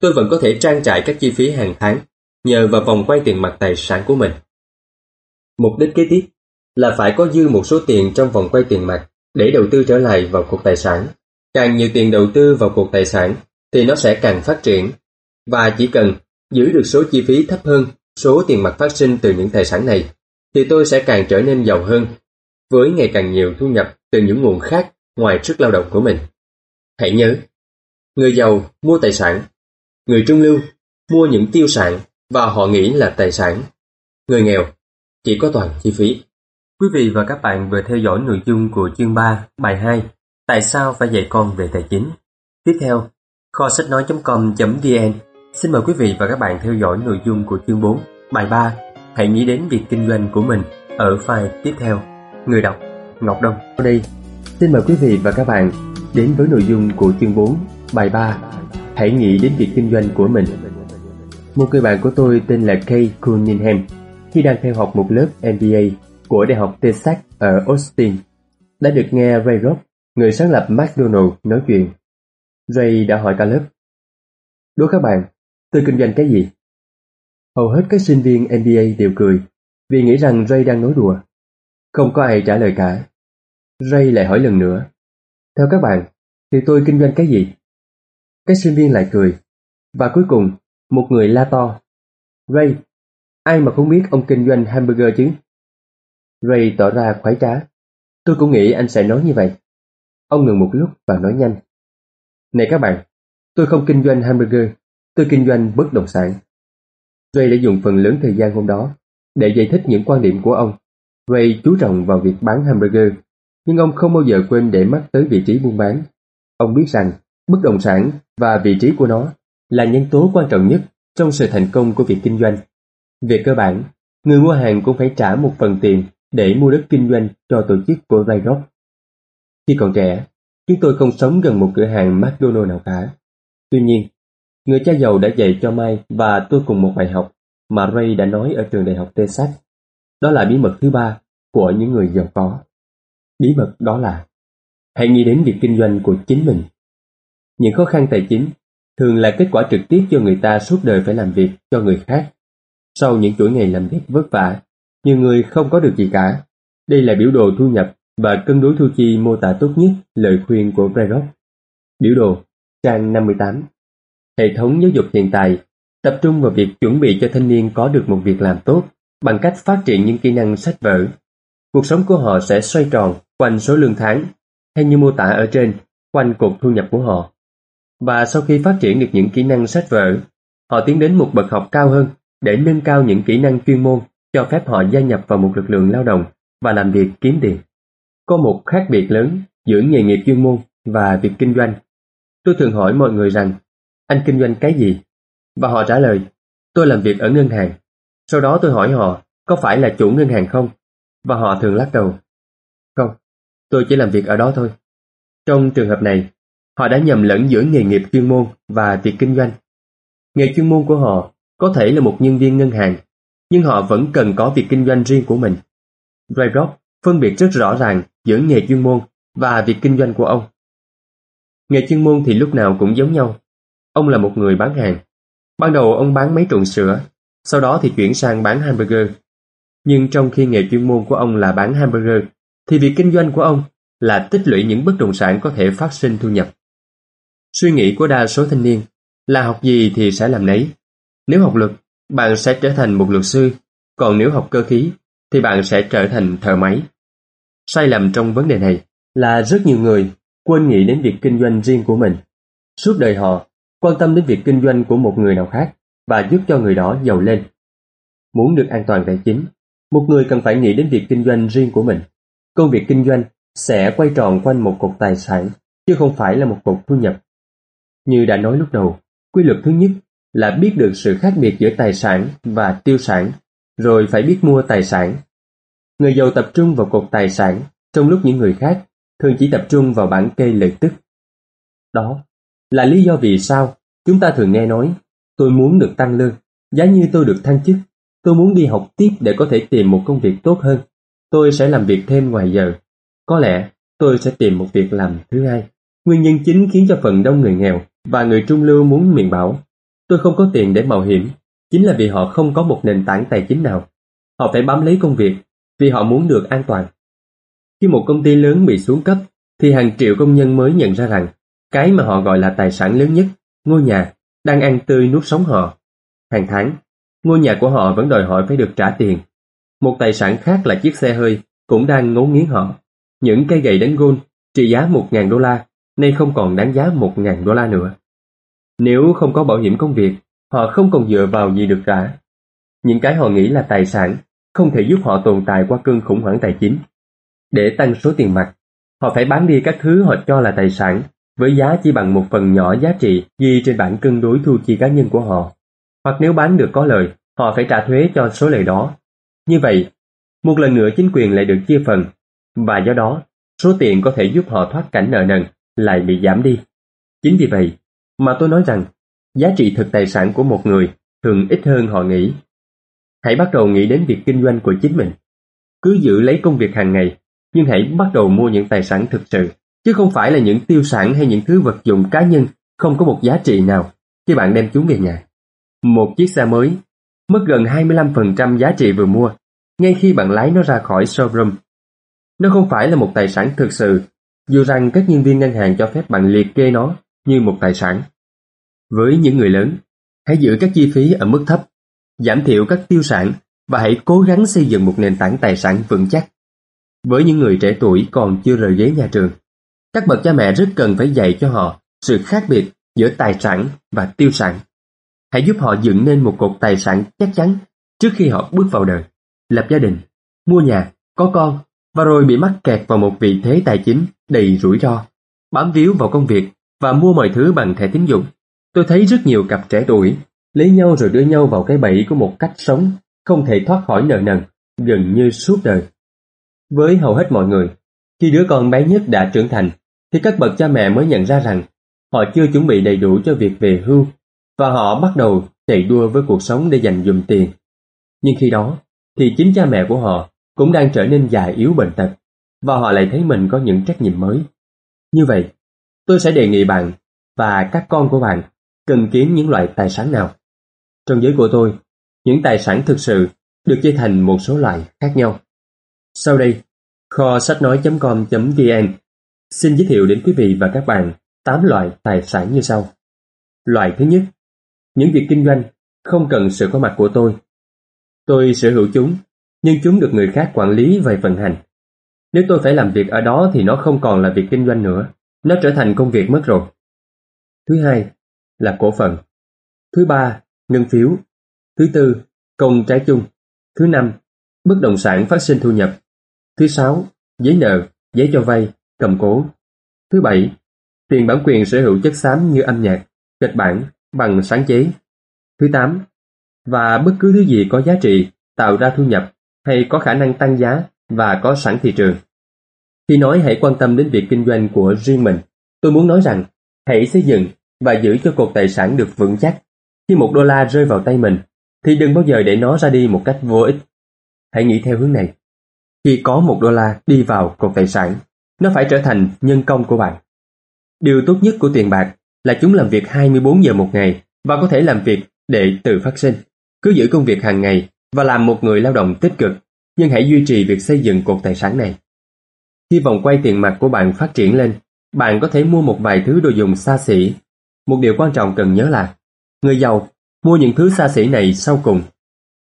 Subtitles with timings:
[0.00, 2.00] tôi vẫn có thể trang trải các chi phí hàng tháng
[2.44, 4.32] nhờ vào vòng quay tiền mặt tài sản của mình.
[5.58, 6.26] Mục đích kế tiếp
[6.74, 9.08] là phải có dư một số tiền trong vòng quay tiền mặt
[9.38, 11.06] để đầu tư trở lại vào cuộc tài sản.
[11.54, 13.34] Càng nhiều tiền đầu tư vào cuộc tài sản
[13.72, 14.90] thì nó sẽ càng phát triển
[15.50, 16.14] và chỉ cần
[16.50, 17.86] giữ được số chi phí thấp hơn
[18.20, 20.10] số tiền mặt phát sinh từ những tài sản này
[20.54, 22.06] thì tôi sẽ càng trở nên giàu hơn
[22.70, 26.00] với ngày càng nhiều thu nhập từ những nguồn khác ngoài sức lao động của
[26.00, 26.18] mình.
[27.00, 27.36] Hãy nhớ,
[28.16, 29.42] người giàu mua tài sản,
[30.06, 30.60] người trung lưu
[31.12, 33.62] mua những tiêu sản và họ nghĩ là tài sản.
[34.28, 34.66] Người nghèo
[35.24, 36.22] chỉ có toàn chi phí.
[36.80, 40.02] Quý vị và các bạn vừa theo dõi nội dung của chương 3, bài 2
[40.46, 42.10] Tại sao phải dạy con về tài chính?
[42.64, 43.06] Tiếp theo,
[43.52, 45.12] kho sách nói.com.vn
[45.54, 48.00] xin mời quý vị và các bạn theo dõi nội dung của chương 4,
[48.32, 48.74] bài 3
[49.14, 50.62] Hãy nghĩ đến việc kinh doanh của mình
[50.98, 52.00] ở file tiếp theo.
[52.46, 52.76] Người đọc
[53.20, 53.54] Ngọc Đông.
[53.76, 54.02] Ở đây,
[54.60, 55.70] xin mời quý vị và các bạn
[56.14, 57.56] đến với nội dung của chương 4,
[57.92, 58.38] bài 3
[58.94, 60.44] Hãy nghĩ đến việc kinh doanh của mình.
[61.54, 63.86] Một người bạn của tôi tên là Kay Cunningham
[64.32, 68.16] khi đang theo học một lớp MBA của Đại học Texas ở Austin
[68.80, 69.80] đã được nghe Ray Rock,
[70.14, 71.90] người sáng lập McDonald nói chuyện.
[72.68, 73.64] Ray đã hỏi cả lớp
[74.76, 75.24] Đố các bạn,
[75.70, 76.48] tôi kinh doanh cái gì?
[77.56, 79.40] Hầu hết các sinh viên MBA đều cười
[79.88, 81.20] vì nghĩ rằng Ray đang nói đùa.
[81.92, 83.04] Không có ai trả lời cả.
[83.90, 84.86] Ray lại hỏi lần nữa.
[85.58, 86.04] Theo các bạn,
[86.52, 87.52] thì tôi kinh doanh cái gì?
[88.46, 89.38] Các sinh viên lại cười.
[89.98, 90.50] Và cuối cùng,
[90.90, 91.80] một người la to.
[92.46, 92.76] Ray,
[93.42, 95.30] ai mà không biết ông kinh doanh hamburger chứ?
[96.40, 97.60] Ray tỏ ra khoái trá.
[98.24, 99.52] Tôi cũng nghĩ anh sẽ nói như vậy.
[100.28, 101.56] Ông ngừng một lúc và nói nhanh.
[102.52, 103.04] Này các bạn,
[103.54, 104.70] tôi không kinh doanh hamburger,
[105.14, 106.34] tôi kinh doanh bất động sản.
[107.32, 108.94] Ray đã dùng phần lớn thời gian hôm đó
[109.34, 110.72] để giải thích những quan điểm của ông.
[111.32, 113.12] Ray chú trọng vào việc bán hamburger,
[113.66, 116.02] nhưng ông không bao giờ quên để mắt tới vị trí buôn bán.
[116.56, 117.12] Ông biết rằng
[117.46, 118.10] bất động sản
[118.40, 119.32] và vị trí của nó
[119.68, 120.80] là nhân tố quan trọng nhất
[121.14, 122.56] trong sự thành công của việc kinh doanh.
[123.28, 123.84] Về cơ bản,
[124.24, 127.64] người mua hàng cũng phải trả một phần tiền để mua đất kinh doanh cho
[127.68, 128.60] tổ chức của Ray Rock.
[129.66, 130.26] Khi còn trẻ,
[130.66, 133.14] chúng tôi không sống gần một cửa hàng McDonald nào cả.
[133.70, 134.08] Tuy nhiên,
[134.64, 137.32] người cha giàu đã dạy cho Mai và tôi cùng một bài học
[137.68, 139.50] mà Ray đã nói ở trường đại học Texas.
[140.20, 141.20] Đó là bí mật thứ ba
[141.52, 142.58] của những người giàu có.
[143.38, 144.26] Bí mật đó là
[144.94, 146.62] hãy nghĩ đến việc kinh doanh của chính mình.
[147.58, 148.48] Những khó khăn tài chính
[148.98, 151.80] thường là kết quả trực tiếp cho người ta suốt đời phải làm việc cho
[151.80, 152.32] người khác.
[153.00, 154.62] Sau những chuỗi ngày làm việc vất vả,
[155.08, 156.42] nhiều người không có được gì cả.
[156.88, 159.90] Đây là biểu đồ thu nhập và cân đối thu chi mô tả tốt nhất
[160.14, 161.24] lời khuyên của Brerock.
[162.00, 162.42] Biểu đồ,
[162.82, 163.62] trang 58.
[164.38, 165.58] Hệ thống giáo dục hiện tại
[166.02, 168.84] tập trung vào việc chuẩn bị cho thanh niên có được một việc làm tốt
[169.24, 171.06] bằng cách phát triển những kỹ năng sách vở.
[171.72, 174.24] Cuộc sống của họ sẽ xoay tròn quanh số lương tháng,
[174.76, 175.74] hay như mô tả ở trên,
[176.12, 177.32] quanh cột thu nhập của họ.
[178.00, 180.16] Và sau khi phát triển được những kỹ năng sách vở,
[180.70, 182.08] họ tiến đến một bậc học cao hơn
[182.40, 184.00] để nâng cao những kỹ năng chuyên môn
[184.32, 186.24] cho phép họ gia nhập vào một lực lượng lao động
[186.60, 187.58] và làm việc kiếm tiền.
[188.26, 191.74] Có một khác biệt lớn giữa nghề nghiệp chuyên môn và việc kinh doanh.
[192.44, 193.52] Tôi thường hỏi mọi người rằng,
[194.06, 195.00] anh kinh doanh cái gì?
[195.60, 196.20] Và họ trả lời,
[196.74, 197.72] tôi làm việc ở ngân hàng.
[198.30, 200.68] Sau đó tôi hỏi họ, có phải là chủ ngân hàng không?
[201.24, 202.18] Và họ thường lắc đầu.
[202.96, 203.10] Không,
[203.68, 204.70] tôi chỉ làm việc ở đó thôi.
[205.46, 206.28] Trong trường hợp này,
[206.78, 209.50] họ đã nhầm lẫn giữa nghề nghiệp chuyên môn và việc kinh doanh.
[210.34, 212.96] Nghề chuyên môn của họ có thể là một nhân viên ngân hàng,
[213.50, 215.56] nhưng họ vẫn cần có việc kinh doanh riêng của mình.
[216.28, 219.00] Ray Rock phân biệt rất rõ ràng giữa nghề chuyên môn
[219.34, 220.46] và việc kinh doanh của ông.
[221.68, 223.36] Nghề chuyên môn thì lúc nào cũng giống nhau.
[223.92, 224.98] Ông là một người bán hàng.
[225.58, 227.00] Ban đầu ông bán mấy trộn sữa,
[227.44, 229.10] sau đó thì chuyển sang bán hamburger.
[229.84, 232.22] Nhưng trong khi nghề chuyên môn của ông là bán hamburger,
[232.70, 233.62] thì việc kinh doanh của ông
[234.00, 236.54] là tích lũy những bất động sản có thể phát sinh thu nhập.
[237.52, 238.82] Suy nghĩ của đa số thanh niên
[239.26, 240.70] là học gì thì sẽ làm nấy.
[241.26, 241.70] Nếu học luật,
[242.08, 243.50] bạn sẽ trở thành một luật sư,
[243.96, 244.92] còn nếu học cơ khí
[245.32, 246.82] thì bạn sẽ trở thành thợ máy.
[247.66, 248.84] Sai lầm trong vấn đề này
[249.14, 250.10] là rất nhiều người
[250.44, 252.16] quên nghĩ đến việc kinh doanh riêng của mình.
[252.80, 253.46] Suốt đời họ
[253.80, 255.74] quan tâm đến việc kinh doanh của một người nào khác
[256.06, 257.44] và giúp cho người đó giàu lên.
[258.34, 259.44] Muốn được an toàn tài chính,
[259.92, 262.00] một người cần phải nghĩ đến việc kinh doanh riêng của mình.
[262.54, 265.48] Công việc kinh doanh sẽ quay tròn quanh một cột tài sản,
[265.86, 267.22] chứ không phải là một cột thu nhập.
[268.06, 268.98] Như đã nói lúc đầu,
[269.32, 269.90] quy luật thứ nhất
[270.32, 273.32] là biết được sự khác biệt giữa tài sản và tiêu sản,
[273.76, 275.16] rồi phải biết mua tài sản.
[275.98, 277.60] Người giàu tập trung vào cột tài sản,
[277.92, 278.84] trong lúc những người khác
[279.22, 280.92] thường chỉ tập trung vào bảng kê lợi tức.
[281.94, 282.24] Đó
[282.70, 283.76] là lý do vì sao
[284.06, 284.94] chúng ta thường nghe nói
[285.36, 286.32] tôi muốn được tăng lương,
[286.70, 287.76] giá như tôi được thăng chức,
[288.22, 290.80] tôi muốn đi học tiếp để có thể tìm một công việc tốt hơn,
[291.30, 292.72] tôi sẽ làm việc thêm ngoài giờ.
[293.26, 295.64] Có lẽ tôi sẽ tìm một việc làm thứ hai.
[296.04, 299.30] Nguyên nhân chính khiến cho phần đông người nghèo và người trung lưu muốn miệng
[299.30, 299.62] bảo
[300.08, 301.30] tôi không có tiền để mạo hiểm
[301.70, 303.88] chính là vì họ không có một nền tảng tài chính nào.
[304.38, 305.34] Họ phải bám lấy công việc
[305.78, 306.86] vì họ muốn được an toàn.
[307.80, 309.18] Khi một công ty lớn bị xuống cấp
[309.62, 311.26] thì hàng triệu công nhân mới nhận ra rằng
[311.70, 313.26] cái mà họ gọi là tài sản lớn nhất,
[313.64, 314.12] ngôi nhà,
[314.44, 315.78] đang ăn tươi nuốt sống họ.
[316.32, 316.76] Hàng tháng,
[317.24, 319.18] ngôi nhà của họ vẫn đòi hỏi phải được trả tiền.
[319.80, 322.74] Một tài sản khác là chiếc xe hơi cũng đang ngấu nghiến họ.
[323.20, 324.18] Những cây gậy đánh gôn
[324.54, 327.94] trị giá 1.000 đô la nay không còn đáng giá 1.000 đô la nữa.
[328.78, 330.14] Nếu không có bảo hiểm công việc,
[330.52, 332.18] họ không còn dựa vào gì được cả.
[332.84, 334.16] Những cái họ nghĩ là tài sản
[334.54, 336.78] không thể giúp họ tồn tại qua cơn khủng hoảng tài chính.
[337.52, 338.54] Để tăng số tiền mặt,
[339.02, 341.02] họ phải bán đi các thứ họ cho là tài sản
[341.38, 344.58] với giá chỉ bằng một phần nhỏ giá trị ghi trên bản cân đối thu
[344.66, 345.52] chi cá nhân của họ.
[346.04, 347.08] Hoặc nếu bán được có lời,
[347.38, 348.96] họ phải trả thuế cho số lời đó.
[349.48, 349.90] Như vậy,
[350.44, 352.04] một lần nữa chính quyền lại được chia phần,
[352.56, 353.22] và do đó,
[353.62, 355.44] số tiền có thể giúp họ thoát cảnh nợ nần
[355.76, 356.60] lại bị giảm đi.
[357.22, 357.72] Chính vì vậy
[358.18, 358.84] mà tôi nói rằng
[359.34, 360.90] giá trị thực tài sản của một người
[361.24, 362.32] thường ít hơn họ nghĩ.
[363.24, 365.10] Hãy bắt đầu nghĩ đến việc kinh doanh của chính mình.
[365.82, 367.16] Cứ giữ lấy công việc hàng ngày,
[367.54, 369.48] nhưng hãy bắt đầu mua những tài sản thực sự,
[369.84, 372.46] chứ không phải là những tiêu sản hay những thứ vật dụng cá nhân
[372.78, 373.92] không có một giá trị nào
[374.26, 375.22] khi bạn đem chúng về nhà.
[375.82, 376.72] Một chiếc xe mới
[377.28, 379.32] mất gần 25% giá trị vừa mua
[379.78, 381.52] ngay khi bạn lái nó ra khỏi showroom.
[382.38, 384.02] Nó không phải là một tài sản thực sự,
[384.48, 386.96] dù rằng các nhân viên ngân hàng cho phép bạn liệt kê nó
[387.28, 388.02] như một tài sản.
[388.90, 389.76] Với những người lớn,
[390.26, 391.66] hãy giữ các chi phí ở mức thấp,
[392.18, 393.32] giảm thiểu các tiêu sản
[393.68, 396.28] và hãy cố gắng xây dựng một nền tảng tài sản vững chắc.
[397.06, 399.30] Với những người trẻ tuổi còn chưa rời ghế nhà trường,
[399.92, 403.34] các bậc cha mẹ rất cần phải dạy cho họ sự khác biệt giữa tài
[403.40, 404.58] sản và tiêu sản.
[405.32, 407.58] Hãy giúp họ dựng nên một cột tài sản chắc chắn
[408.00, 409.04] trước khi họ bước vào đời,
[409.48, 409.98] lập gia đình,
[410.46, 411.58] mua nhà, có con
[411.94, 415.06] và rồi bị mắc kẹt vào một vị thế tài chính đầy rủi ro,
[415.52, 416.48] bám víu vào công việc
[416.80, 418.24] và mua mọi thứ bằng thẻ tín dụng.
[418.74, 420.16] Tôi thấy rất nhiều cặp trẻ tuổi
[420.54, 422.92] lấy nhau rồi đưa nhau vào cái bẫy của một cách sống
[423.24, 424.42] không thể thoát khỏi nợ nần
[424.78, 425.82] gần như suốt đời.
[426.70, 427.68] Với hầu hết mọi người,
[428.20, 429.70] khi đứa con bé nhất đã trưởng thành
[430.12, 431.62] thì các bậc cha mẹ mới nhận ra rằng
[432.12, 434.06] họ chưa chuẩn bị đầy đủ cho việc về hưu
[434.58, 437.50] và họ bắt đầu chạy đua với cuộc sống để dành dùm tiền.
[438.22, 438.78] Nhưng khi đó
[439.18, 442.10] thì chính cha mẹ của họ cũng đang trở nên già yếu bệnh tật
[442.62, 444.42] và họ lại thấy mình có những trách nhiệm mới.
[445.12, 445.48] Như vậy,
[446.08, 446.92] tôi sẽ đề nghị bạn
[447.36, 448.42] và các con của bạn
[448.86, 450.34] cần kiếm những loại tài sản nào.
[451.06, 451.74] Trong giới của tôi,
[452.24, 453.28] những tài sản thực sự
[453.66, 455.40] được chia thành một số loại khác nhau.
[456.14, 456.62] Sau đây,
[457.10, 458.94] kho sách nói.com.vn
[459.50, 461.12] xin giới thiệu đến quý vị và các bạn
[461.44, 462.88] 8 loại tài sản như sau.
[463.64, 464.22] Loại thứ nhất,
[464.94, 465.62] những việc kinh doanh
[466.04, 467.36] không cần sự có mặt của tôi.
[468.26, 469.16] Tôi sở hữu chúng,
[469.62, 471.56] nhưng chúng được người khác quản lý và vận hành.
[472.32, 474.82] Nếu tôi phải làm việc ở đó thì nó không còn là việc kinh doanh
[474.82, 475.08] nữa,
[475.44, 476.68] nó trở thành công việc mất rồi.
[477.68, 478.10] Thứ hai
[478.58, 479.16] là cổ phần.
[479.96, 481.16] Thứ ba, ngân phiếu.
[481.78, 482.22] Thứ tư,
[482.56, 483.22] công trái chung.
[483.78, 484.12] Thứ năm,
[484.64, 485.98] bất động sản phát sinh thu nhập.
[486.56, 487.06] Thứ sáu,
[487.38, 489.46] giấy nợ, giấy cho vay, cầm cố.
[490.12, 490.56] Thứ bảy,
[491.08, 493.06] tiền bản quyền sở hữu chất xám như âm nhạc,
[493.40, 494.90] kịch bản, bằng sáng chế.
[495.60, 496.04] Thứ tám,
[496.66, 499.32] và bất cứ thứ gì có giá trị, tạo ra thu nhập
[499.64, 502.16] hay có khả năng tăng giá và có sẵn thị trường.
[503.08, 505.38] Khi nói hãy quan tâm đến việc kinh doanh của riêng mình,
[505.80, 506.44] tôi muốn nói rằng
[506.86, 507.46] hãy xây dựng
[507.84, 509.62] và giữ cho cột tài sản được vững chắc.
[510.08, 511.38] Khi một đô la rơi vào tay mình,
[511.86, 513.76] thì đừng bao giờ để nó ra đi một cách vô ích.
[514.52, 515.32] Hãy nghĩ theo hướng này.
[516.04, 518.14] Khi có một đô la đi vào cột tài sản,
[518.60, 520.16] nó phải trở thành nhân công của bạn.
[521.00, 524.60] Điều tốt nhất của tiền bạc là chúng làm việc 24 giờ một ngày và
[524.60, 526.34] có thể làm việc để tự phát sinh.
[526.82, 529.52] Cứ giữ công việc hàng ngày và làm một người lao động tích cực,
[529.96, 531.94] nhưng hãy duy trì việc xây dựng cột tài sản này.
[532.90, 534.74] Khi vòng quay tiền mặt của bạn phát triển lên,
[535.12, 537.34] bạn có thể mua một vài thứ đồ dùng xa xỉ.
[537.86, 539.14] Một điều quan trọng cần nhớ là,
[539.62, 540.08] người giàu
[540.44, 542.02] mua những thứ xa xỉ này sau cùng,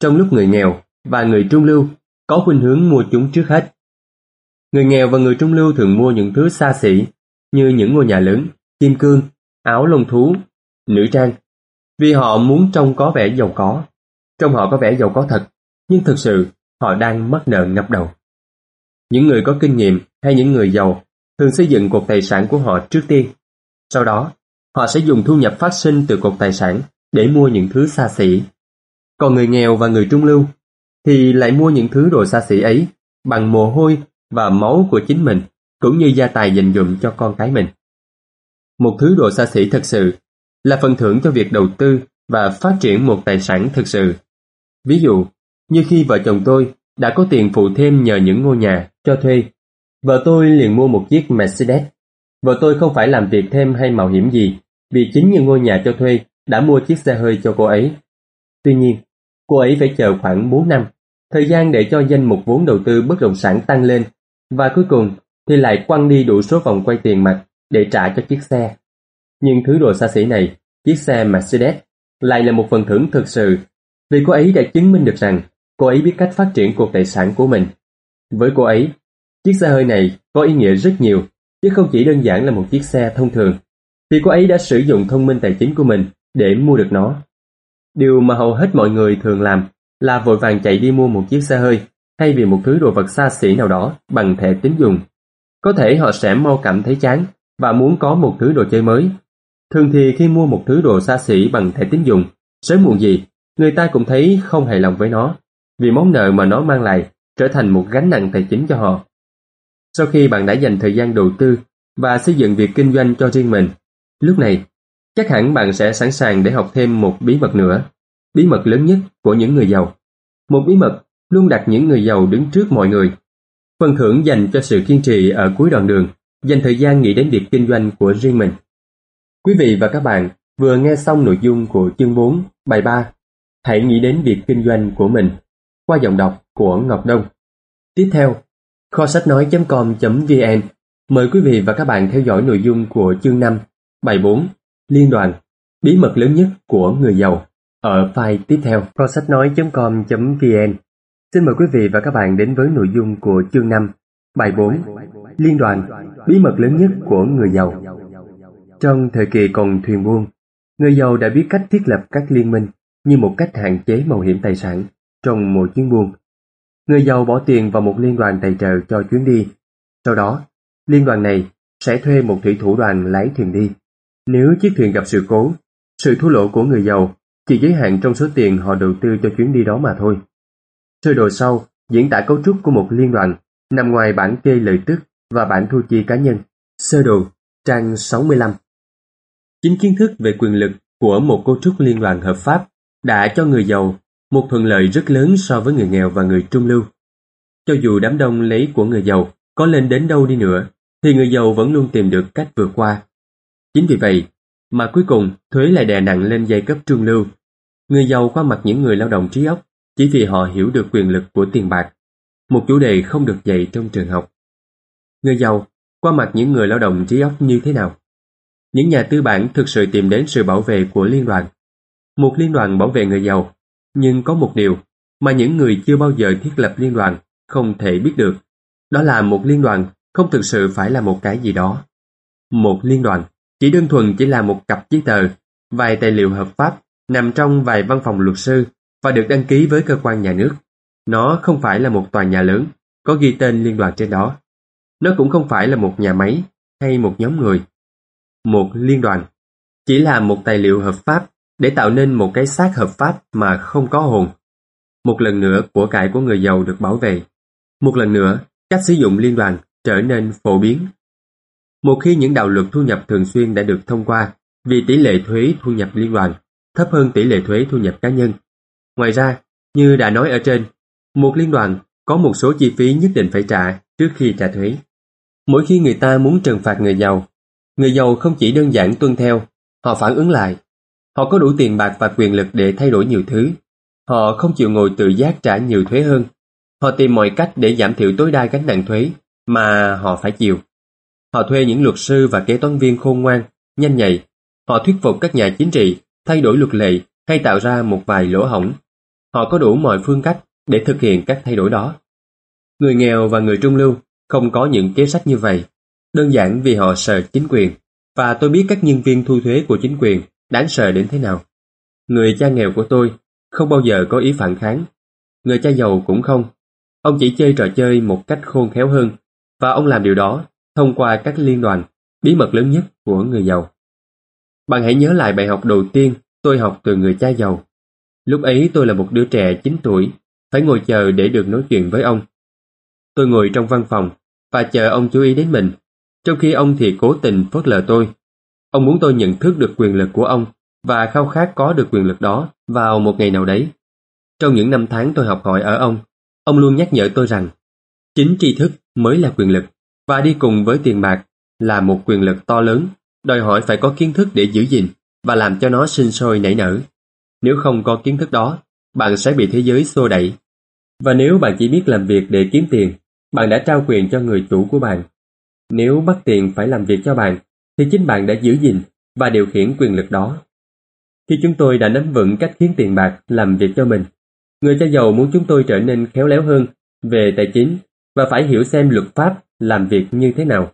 [0.01, 1.89] trong lúc người nghèo và người trung lưu
[2.27, 3.75] có khuynh hướng mua chúng trước hết.
[4.73, 7.05] Người nghèo và người trung lưu thường mua những thứ xa xỉ
[7.53, 8.47] như những ngôi nhà lớn,
[8.81, 9.23] kim cương,
[9.63, 10.37] áo lông thú,
[10.87, 11.33] nữ trang,
[11.99, 13.85] vì họ muốn trông có vẻ giàu có.
[14.41, 15.49] Trong họ có vẻ giàu có thật,
[15.89, 16.47] nhưng thực sự
[16.81, 18.11] họ đang mắc nợ ngập đầu.
[19.13, 21.03] Những người có kinh nghiệm hay những người giàu
[21.39, 23.29] thường xây dựng cột tài sản của họ trước tiên.
[23.95, 24.33] Sau đó,
[24.77, 26.83] họ sẽ dùng thu nhập phát sinh từ cột tài sản
[27.13, 28.43] để mua những thứ xa xỉ.
[29.19, 30.45] Còn người nghèo và người trung lưu
[31.07, 32.87] thì lại mua những thứ đồ xa xỉ ấy
[33.25, 33.99] bằng mồ hôi
[34.31, 35.43] và máu của chính mình
[35.81, 37.67] cũng như gia tài dành dụm cho con cái mình.
[38.79, 40.13] Một thứ đồ xa xỉ thật sự
[40.65, 44.15] là phần thưởng cho việc đầu tư và phát triển một tài sản thực sự.
[44.85, 45.27] Ví dụ,
[45.71, 49.17] như khi vợ chồng tôi đã có tiền phụ thêm nhờ những ngôi nhà cho
[49.23, 49.43] thuê,
[50.03, 51.83] vợ tôi liền mua một chiếc Mercedes.
[52.43, 54.59] Vợ tôi không phải làm việc thêm hay mạo hiểm gì,
[54.95, 57.93] vì chính những ngôi nhà cho thuê đã mua chiếc xe hơi cho cô ấy.
[58.65, 58.97] Tuy nhiên,
[59.47, 60.87] cô ấy phải chờ khoảng 4 năm,
[61.33, 64.05] thời gian để cho danh mục vốn đầu tư bất động sản tăng lên,
[64.51, 65.17] và cuối cùng
[65.49, 68.77] thì lại quăng đi đủ số vòng quay tiền mặt để trả cho chiếc xe.
[69.43, 71.75] Nhưng thứ đồ xa xỉ này, chiếc xe Mercedes,
[72.21, 73.59] lại là một phần thưởng thực sự
[74.11, 75.41] vì cô ấy đã chứng minh được rằng
[75.77, 77.67] cô ấy biết cách phát triển cuộc tài sản của mình.
[78.31, 78.89] Với cô ấy,
[79.49, 81.23] chiếc xe hơi này có ý nghĩa rất nhiều,
[81.63, 83.55] chứ không chỉ đơn giản là một chiếc xe thông thường.
[84.11, 86.05] Thì cô ấy đã sử dụng thông minh tài chính của mình
[86.35, 87.15] để mua được nó.
[87.95, 89.65] Điều mà hầu hết mọi người thường làm
[90.01, 91.81] là vội vàng chạy đi mua một chiếc xe hơi
[92.19, 94.99] thay vì một thứ đồ vật xa xỉ nào đó bằng thẻ tín dụng.
[95.61, 97.25] Có thể họ sẽ mau cảm thấy chán
[97.59, 99.11] và muốn có một thứ đồ chơi mới.
[99.75, 102.25] Thường thì khi mua một thứ đồ xa xỉ bằng thẻ tín dụng,
[102.63, 103.25] sớm muộn gì,
[103.59, 105.37] người ta cũng thấy không hài lòng với nó,
[105.79, 108.77] vì món nợ mà nó mang lại trở thành một gánh nặng tài chính cho
[108.77, 109.05] họ.
[109.99, 111.59] Sau khi bạn đã dành thời gian đầu tư
[111.97, 113.69] và xây dựng việc kinh doanh cho riêng mình,
[114.21, 114.65] lúc này
[115.15, 117.85] chắc hẳn bạn sẽ sẵn sàng để học thêm một bí mật nữa,
[118.35, 119.95] bí mật lớn nhất của những người giàu.
[120.51, 123.13] Một bí mật luôn đặt những người giàu đứng trước mọi người.
[123.81, 126.09] Phần thưởng dành cho sự kiên trì ở cuối đoạn đường,
[126.45, 128.53] dành thời gian nghĩ đến việc kinh doanh của riêng mình.
[129.45, 130.29] Quý vị và các bạn
[130.61, 133.11] vừa nghe xong nội dung của chương 4, bài 3.
[133.67, 135.31] Hãy nghĩ đến việc kinh doanh của mình
[135.87, 137.25] qua giọng đọc của Ngọc Đông.
[137.95, 138.37] Tiếp theo,
[138.91, 140.61] kho sách nói.com.vn
[141.11, 143.59] mời quý vị và các bạn theo dõi nội dung của chương 5,
[144.03, 144.49] bài 4,
[144.89, 145.33] Liên đoàn,
[145.83, 147.47] bí mật lớn nhất của người giàu
[147.83, 150.75] ở file tiếp theo kho sách nói.com.vn
[151.35, 153.91] Xin mời quý vị và các bạn đến với nội dung của chương 5,
[154.37, 154.79] bài 4,
[155.37, 155.89] Liên đoàn,
[156.27, 157.83] bí mật lớn nhất của người giàu.
[158.81, 160.27] Trong thời kỳ còn thuyền buôn,
[160.79, 162.67] người giàu đã biết cách thiết lập các liên minh
[163.05, 164.85] như một cách hạn chế mạo hiểm tài sản
[165.25, 166.13] trong một chuyến buôn.
[166.89, 169.49] Người giàu bỏ tiền vào một liên đoàn tài trợ cho chuyến đi.
[170.05, 170.43] Sau đó,
[170.87, 171.51] liên đoàn này
[171.85, 173.71] sẽ thuê một thủy thủ đoàn lái thuyền đi.
[174.27, 175.53] Nếu chiếc thuyền gặp sự cố,
[176.03, 177.17] sự thua lỗ của người giàu
[177.49, 180.19] chỉ giới hạn trong số tiền họ đầu tư cho chuyến đi đó mà thôi.
[181.05, 183.35] Sơ đồ sau diễn tả cấu trúc của một liên đoàn
[183.71, 184.99] nằm ngoài bản kê lợi tức
[185.35, 186.39] và bản thu chi cá nhân.
[186.79, 187.27] Sơ đồ,
[187.65, 188.53] trang 65.
[189.63, 190.71] Chính kiến thức về quyền lực
[191.01, 192.69] của một cấu trúc liên đoàn hợp pháp
[193.05, 193.99] đã cho người giàu
[194.31, 196.85] một thuận lợi rất lớn so với người nghèo và người trung lưu.
[197.67, 200.69] Cho dù đám đông lấy của người giàu có lên đến đâu đi nữa,
[201.03, 203.03] thì người giàu vẫn luôn tìm được cách vượt qua.
[203.75, 204.27] Chính vì vậy
[204.71, 207.27] mà cuối cùng thuế lại đè nặng lên giai cấp trung lưu.
[207.89, 210.87] Người giàu qua mặt những người lao động trí óc chỉ vì họ hiểu được
[210.93, 211.93] quyền lực của tiền bạc,
[212.51, 214.33] một chủ đề không được dạy trong trường học.
[215.23, 215.67] Người giàu
[216.01, 217.97] qua mặt những người lao động trí óc như thế nào?
[218.73, 221.47] Những nhà tư bản thực sự tìm đến sự bảo vệ của liên đoàn.
[222.17, 223.55] Một liên đoàn bảo vệ người giàu,
[223.95, 224.79] nhưng có một điều
[225.21, 228.35] mà những người chưa bao giờ thiết lập liên đoàn không thể biết được.
[228.91, 231.85] Đó là một liên đoàn không thực sự phải là một cái gì đó.
[232.53, 233.25] Một liên đoàn
[233.61, 235.29] chỉ đơn thuần chỉ là một cặp giấy tờ,
[235.71, 238.67] vài tài liệu hợp pháp nằm trong vài văn phòng luật sư
[239.03, 240.55] và được đăng ký với cơ quan nhà nước.
[241.07, 242.67] Nó không phải là một tòa nhà lớn
[243.03, 244.37] có ghi tên liên đoàn trên đó.
[245.01, 246.43] Nó cũng không phải là một nhà máy
[246.81, 247.63] hay một nhóm người.
[248.45, 249.25] Một liên đoàn
[249.87, 253.23] chỉ là một tài liệu hợp pháp để tạo nên một cái xác hợp pháp
[253.33, 254.29] mà không có hồn.
[255.05, 257.23] Một lần nữa của cải của người giàu được bảo vệ.
[257.81, 258.41] Một lần nữa,
[258.71, 260.87] cách sử dụng liên đoàn trở nên phổ biến.
[261.83, 264.33] Một khi những đạo luật thu nhập thường xuyên đã được thông qua
[264.65, 266.35] vì tỷ lệ thuế thu nhập liên đoàn
[266.79, 268.33] thấp hơn tỷ lệ thuế thu nhập cá nhân.
[268.97, 269.41] Ngoài ra,
[269.75, 270.65] như đã nói ở trên,
[271.15, 274.49] một liên đoàn có một số chi phí nhất định phải trả trước khi trả
[274.49, 274.77] thuế.
[275.47, 277.27] Mỗi khi người ta muốn trừng phạt người giàu,
[277.77, 279.43] người giàu không chỉ đơn giản tuân theo,
[279.85, 280.57] họ phản ứng lại.
[281.19, 283.51] Họ có đủ tiền bạc và quyền lực để thay đổi nhiều thứ.
[284.09, 286.25] Họ không chịu ngồi tự giác trả nhiều thuế hơn.
[286.83, 289.11] Họ tìm mọi cách để giảm thiểu tối đa gánh nặng thuế
[289.47, 290.59] mà họ phải chịu.
[291.35, 293.43] Họ thuê những luật sư và kế toán viên khôn ngoan,
[293.77, 294.25] nhanh nhạy.
[294.69, 295.97] Họ thuyết phục các nhà chính trị
[296.27, 298.73] thay đổi luật lệ hay tạo ra một vài lỗ hổng.
[299.35, 301.95] Họ có đủ mọi phương cách để thực hiện các thay đổi đó.
[302.79, 303.97] Người nghèo và người trung lưu
[304.29, 305.65] không có những kế sách như vậy,
[306.13, 307.73] đơn giản vì họ sợ chính quyền,
[308.17, 311.19] và tôi biết các nhân viên thu thuế của chính quyền đáng sợ đến thế
[311.19, 311.45] nào.
[312.09, 313.15] Người cha nghèo của tôi
[313.51, 314.85] không bao giờ có ý phản kháng,
[315.45, 316.45] người cha giàu cũng không.
[317.03, 319.11] Ông chỉ chơi trò chơi một cách khôn khéo hơn,
[319.61, 320.45] và ông làm điều đó
[320.75, 321.85] thông qua các liên đoàn,
[322.23, 323.71] bí mật lớn nhất của người giàu.
[324.67, 327.65] Bạn hãy nhớ lại bài học đầu tiên tôi học từ người cha giàu.
[328.25, 330.13] Lúc ấy tôi là một đứa trẻ 9 tuổi,
[330.53, 332.21] phải ngồi chờ để được nói chuyện với ông.
[333.15, 334.11] Tôi ngồi trong văn phòng
[334.53, 335.73] và chờ ông chú ý đến mình,
[336.25, 338.09] trong khi ông thì cố tình phớt lờ tôi.
[338.71, 340.47] Ông muốn tôi nhận thức được quyền lực của ông
[340.87, 343.69] và khao khát có được quyền lực đó vào một ngày nào đấy.
[344.39, 345.99] Trong những năm tháng tôi học hỏi ở ông,
[346.45, 347.49] ông luôn nhắc nhở tôi rằng
[348.15, 349.65] chính tri thức mới là quyền lực
[350.09, 351.25] và đi cùng với tiền bạc
[351.59, 352.89] là một quyền lực to lớn
[353.25, 354.89] đòi hỏi phải có kiến thức để giữ gìn
[355.27, 356.81] và làm cho nó sinh sôi nảy nở.
[357.43, 358.59] Nếu không có kiến thức đó,
[358.95, 360.33] bạn sẽ bị thế giới xô đẩy.
[361.03, 362.93] Và nếu bạn chỉ biết làm việc để kiếm tiền,
[363.33, 365.03] bạn đã trao quyền cho người chủ của bạn.
[365.73, 367.39] Nếu bắt tiền phải làm việc cho bạn,
[367.79, 368.81] thì chính bạn đã giữ gìn
[369.19, 370.39] và điều khiển quyền lực đó.
[371.29, 374.05] Khi chúng tôi đã nắm vững cách khiến tiền bạc làm việc cho mình,
[374.61, 376.67] người cha giàu muốn chúng tôi trở nên khéo léo hơn
[377.03, 377.79] về tài chính
[378.17, 380.73] và phải hiểu xem luật pháp làm việc như thế nào.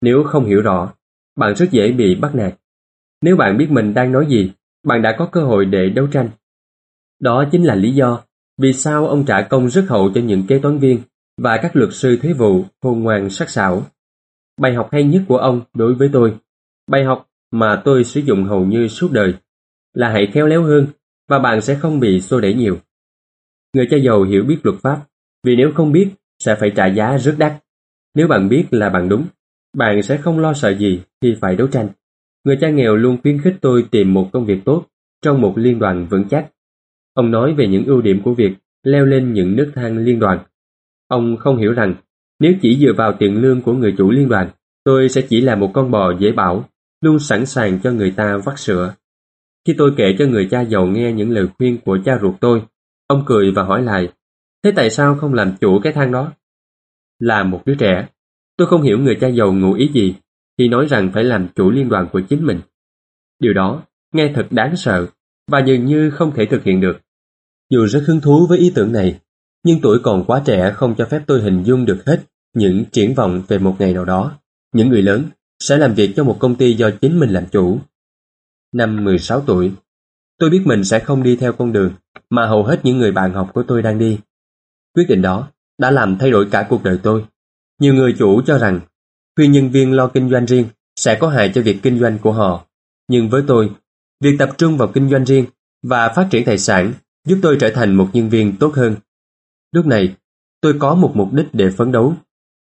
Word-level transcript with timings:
Nếu 0.00 0.24
không 0.24 0.44
hiểu 0.44 0.62
rõ, 0.62 0.92
bạn 1.36 1.54
rất 1.54 1.70
dễ 1.70 1.92
bị 1.92 2.14
bắt 2.14 2.34
nạt. 2.34 2.54
Nếu 3.22 3.36
bạn 3.36 3.56
biết 3.56 3.70
mình 3.70 3.94
đang 3.94 4.12
nói 4.12 4.26
gì, 4.28 4.52
bạn 4.86 5.02
đã 5.02 5.16
có 5.18 5.28
cơ 5.32 5.44
hội 5.44 5.64
để 5.64 5.88
đấu 5.88 6.06
tranh. 6.06 6.28
Đó 7.20 7.44
chính 7.52 7.64
là 7.64 7.74
lý 7.74 7.94
do 7.94 8.22
vì 8.58 8.72
sao 8.72 9.06
ông 9.06 9.24
trả 9.24 9.42
công 9.42 9.70
rất 9.70 9.84
hậu 9.88 10.10
cho 10.14 10.20
những 10.20 10.46
kế 10.46 10.58
toán 10.58 10.78
viên 10.78 11.00
và 11.42 11.58
các 11.62 11.76
luật 11.76 11.90
sư 11.92 12.18
thuế 12.22 12.32
vụ 12.32 12.64
khôn 12.82 13.02
ngoan 13.02 13.30
sắc 13.30 13.50
sảo. 13.50 13.86
Bài 14.58 14.74
học 14.74 14.88
hay 14.92 15.04
nhất 15.04 15.22
của 15.28 15.36
ông 15.36 15.60
đối 15.74 15.94
với 15.94 16.10
tôi, 16.12 16.34
bài 16.90 17.04
học 17.04 17.28
mà 17.50 17.82
tôi 17.84 18.04
sử 18.04 18.20
dụng 18.20 18.44
hầu 18.44 18.64
như 18.64 18.88
suốt 18.88 19.12
đời, 19.12 19.34
là 19.92 20.08
hãy 20.08 20.30
khéo 20.32 20.46
léo 20.46 20.62
hơn 20.62 20.86
và 21.28 21.38
bạn 21.38 21.60
sẽ 21.60 21.74
không 21.74 22.00
bị 22.00 22.20
xô 22.20 22.40
đẩy 22.40 22.54
nhiều. 22.54 22.78
Người 23.74 23.86
cha 23.90 23.96
giàu 23.96 24.22
hiểu 24.22 24.44
biết 24.44 24.58
luật 24.62 24.76
pháp, 24.82 25.00
vì 25.44 25.56
nếu 25.56 25.72
không 25.74 25.92
biết 25.92 26.10
sẽ 26.38 26.54
phải 26.54 26.72
trả 26.76 26.86
giá 26.86 27.18
rất 27.18 27.34
đắt. 27.38 27.52
Nếu 28.14 28.28
bạn 28.28 28.48
biết 28.48 28.64
là 28.70 28.88
bạn 28.88 29.08
đúng, 29.08 29.26
bạn 29.76 30.02
sẽ 30.02 30.16
không 30.16 30.38
lo 30.38 30.54
sợ 30.54 30.74
gì 30.74 31.00
khi 31.20 31.36
phải 31.40 31.56
đấu 31.56 31.66
tranh. 31.66 31.88
Người 32.44 32.58
cha 32.60 32.70
nghèo 32.70 32.96
luôn 32.96 33.18
khuyến 33.22 33.40
khích 33.42 33.56
tôi 33.60 33.86
tìm 33.90 34.14
một 34.14 34.30
công 34.32 34.46
việc 34.46 34.58
tốt 34.64 34.84
trong 35.22 35.40
một 35.40 35.52
liên 35.56 35.78
đoàn 35.78 36.06
vững 36.10 36.28
chắc. 36.28 36.48
Ông 37.14 37.30
nói 37.30 37.54
về 37.54 37.66
những 37.66 37.84
ưu 37.84 38.00
điểm 38.00 38.20
của 38.24 38.34
việc 38.34 38.52
leo 38.82 39.04
lên 39.04 39.32
những 39.32 39.56
nước 39.56 39.72
thang 39.74 39.98
liên 39.98 40.18
đoàn. 40.18 40.38
Ông 41.08 41.36
không 41.36 41.56
hiểu 41.56 41.72
rằng 41.72 41.94
nếu 42.40 42.54
chỉ 42.62 42.78
dựa 42.80 42.92
vào 42.96 43.12
tiền 43.18 43.40
lương 43.40 43.62
của 43.62 43.72
người 43.72 43.94
chủ 43.98 44.10
liên 44.10 44.28
đoàn, 44.28 44.50
tôi 44.84 45.08
sẽ 45.08 45.22
chỉ 45.28 45.40
là 45.40 45.56
một 45.56 45.70
con 45.74 45.90
bò 45.90 46.12
dễ 46.18 46.32
bảo, 46.32 46.68
luôn 47.00 47.18
sẵn 47.18 47.46
sàng 47.46 47.78
cho 47.82 47.92
người 47.92 48.10
ta 48.10 48.36
vắt 48.44 48.58
sữa. 48.58 48.94
Khi 49.66 49.74
tôi 49.78 49.92
kể 49.96 50.16
cho 50.18 50.26
người 50.26 50.48
cha 50.50 50.60
giàu 50.60 50.86
nghe 50.86 51.12
những 51.12 51.30
lời 51.30 51.46
khuyên 51.58 51.78
của 51.84 51.98
cha 52.04 52.18
ruột 52.22 52.34
tôi, 52.40 52.62
ông 53.06 53.22
cười 53.26 53.50
và 53.50 53.62
hỏi 53.62 53.82
lại, 53.82 54.12
thế 54.64 54.72
tại 54.76 54.90
sao 54.90 55.16
không 55.16 55.34
làm 55.34 55.56
chủ 55.60 55.80
cái 55.82 55.92
thang 55.92 56.12
đó? 56.12 56.32
Là 57.18 57.42
một 57.42 57.62
đứa 57.66 57.74
trẻ, 57.74 58.08
tôi 58.56 58.68
không 58.68 58.82
hiểu 58.82 58.98
người 58.98 59.16
cha 59.20 59.28
giàu 59.28 59.52
ngụ 59.52 59.72
ý 59.72 59.88
gì 59.88 60.14
khi 60.58 60.68
nói 60.68 60.86
rằng 60.86 61.10
phải 61.14 61.24
làm 61.24 61.48
chủ 61.54 61.70
liên 61.70 61.88
đoàn 61.88 62.08
của 62.12 62.20
chính 62.20 62.46
mình. 62.46 62.60
Điều 63.40 63.52
đó 63.52 63.82
nghe 64.12 64.32
thật 64.34 64.46
đáng 64.50 64.76
sợ 64.76 65.06
và 65.50 65.62
dường 65.66 65.84
như 65.84 66.10
không 66.10 66.32
thể 66.34 66.46
thực 66.46 66.64
hiện 66.64 66.80
được. 66.80 67.00
Dù 67.70 67.86
rất 67.86 68.04
hứng 68.06 68.20
thú 68.20 68.46
với 68.48 68.58
ý 68.58 68.72
tưởng 68.74 68.92
này, 68.92 69.20
nhưng 69.64 69.80
tuổi 69.82 69.98
còn 70.02 70.24
quá 70.24 70.42
trẻ 70.44 70.72
không 70.74 70.94
cho 70.98 71.06
phép 71.10 71.22
tôi 71.26 71.42
hình 71.42 71.62
dung 71.62 71.84
được 71.84 72.02
hết 72.06 72.20
những 72.54 72.84
triển 72.92 73.14
vọng 73.14 73.42
về 73.48 73.58
một 73.58 73.76
ngày 73.78 73.92
nào 73.92 74.04
đó. 74.04 74.38
Những 74.74 74.88
người 74.88 75.02
lớn 75.02 75.24
sẽ 75.60 75.78
làm 75.78 75.94
việc 75.94 76.12
cho 76.16 76.24
một 76.24 76.36
công 76.40 76.54
ty 76.54 76.74
do 76.74 76.90
chính 77.00 77.20
mình 77.20 77.30
làm 77.30 77.46
chủ. 77.46 77.78
Năm 78.72 79.04
16 79.04 79.40
tuổi, 79.40 79.72
tôi 80.38 80.50
biết 80.50 80.62
mình 80.64 80.84
sẽ 80.84 80.98
không 80.98 81.22
đi 81.22 81.36
theo 81.36 81.52
con 81.52 81.72
đường 81.72 81.92
mà 82.30 82.46
hầu 82.46 82.64
hết 82.64 82.80
những 82.82 82.98
người 82.98 83.12
bạn 83.12 83.32
học 83.32 83.50
của 83.54 83.62
tôi 83.62 83.82
đang 83.82 83.98
đi. 83.98 84.18
Quyết 84.94 85.04
định 85.08 85.22
đó 85.22 85.48
đã 85.78 85.90
làm 85.90 86.18
thay 86.18 86.30
đổi 86.30 86.48
cả 86.50 86.66
cuộc 86.68 86.82
đời 86.82 86.98
tôi. 87.02 87.24
Nhiều 87.80 87.94
người 87.94 88.14
chủ 88.18 88.42
cho 88.46 88.58
rằng 88.58 88.80
khuyên 89.36 89.52
nhân 89.52 89.70
viên 89.70 89.92
lo 89.92 90.08
kinh 90.08 90.30
doanh 90.30 90.46
riêng 90.46 90.64
sẽ 90.96 91.18
có 91.20 91.28
hại 91.28 91.52
cho 91.54 91.62
việc 91.62 91.78
kinh 91.82 91.98
doanh 91.98 92.18
của 92.18 92.32
họ. 92.32 92.66
Nhưng 93.08 93.28
với 93.28 93.42
tôi, 93.46 93.70
việc 94.20 94.36
tập 94.38 94.50
trung 94.58 94.76
vào 94.76 94.88
kinh 94.88 95.10
doanh 95.10 95.24
riêng 95.24 95.44
và 95.82 96.08
phát 96.08 96.28
triển 96.30 96.44
tài 96.44 96.58
sản 96.58 96.92
giúp 97.26 97.38
tôi 97.42 97.56
trở 97.60 97.70
thành 97.70 97.94
một 97.94 98.10
nhân 98.12 98.28
viên 98.28 98.56
tốt 98.56 98.74
hơn. 98.74 98.96
Lúc 99.72 99.86
này, 99.86 100.14
tôi 100.60 100.76
có 100.78 100.94
một 100.94 101.12
mục 101.14 101.32
đích 101.32 101.46
để 101.52 101.70
phấn 101.70 101.92
đấu. 101.92 102.14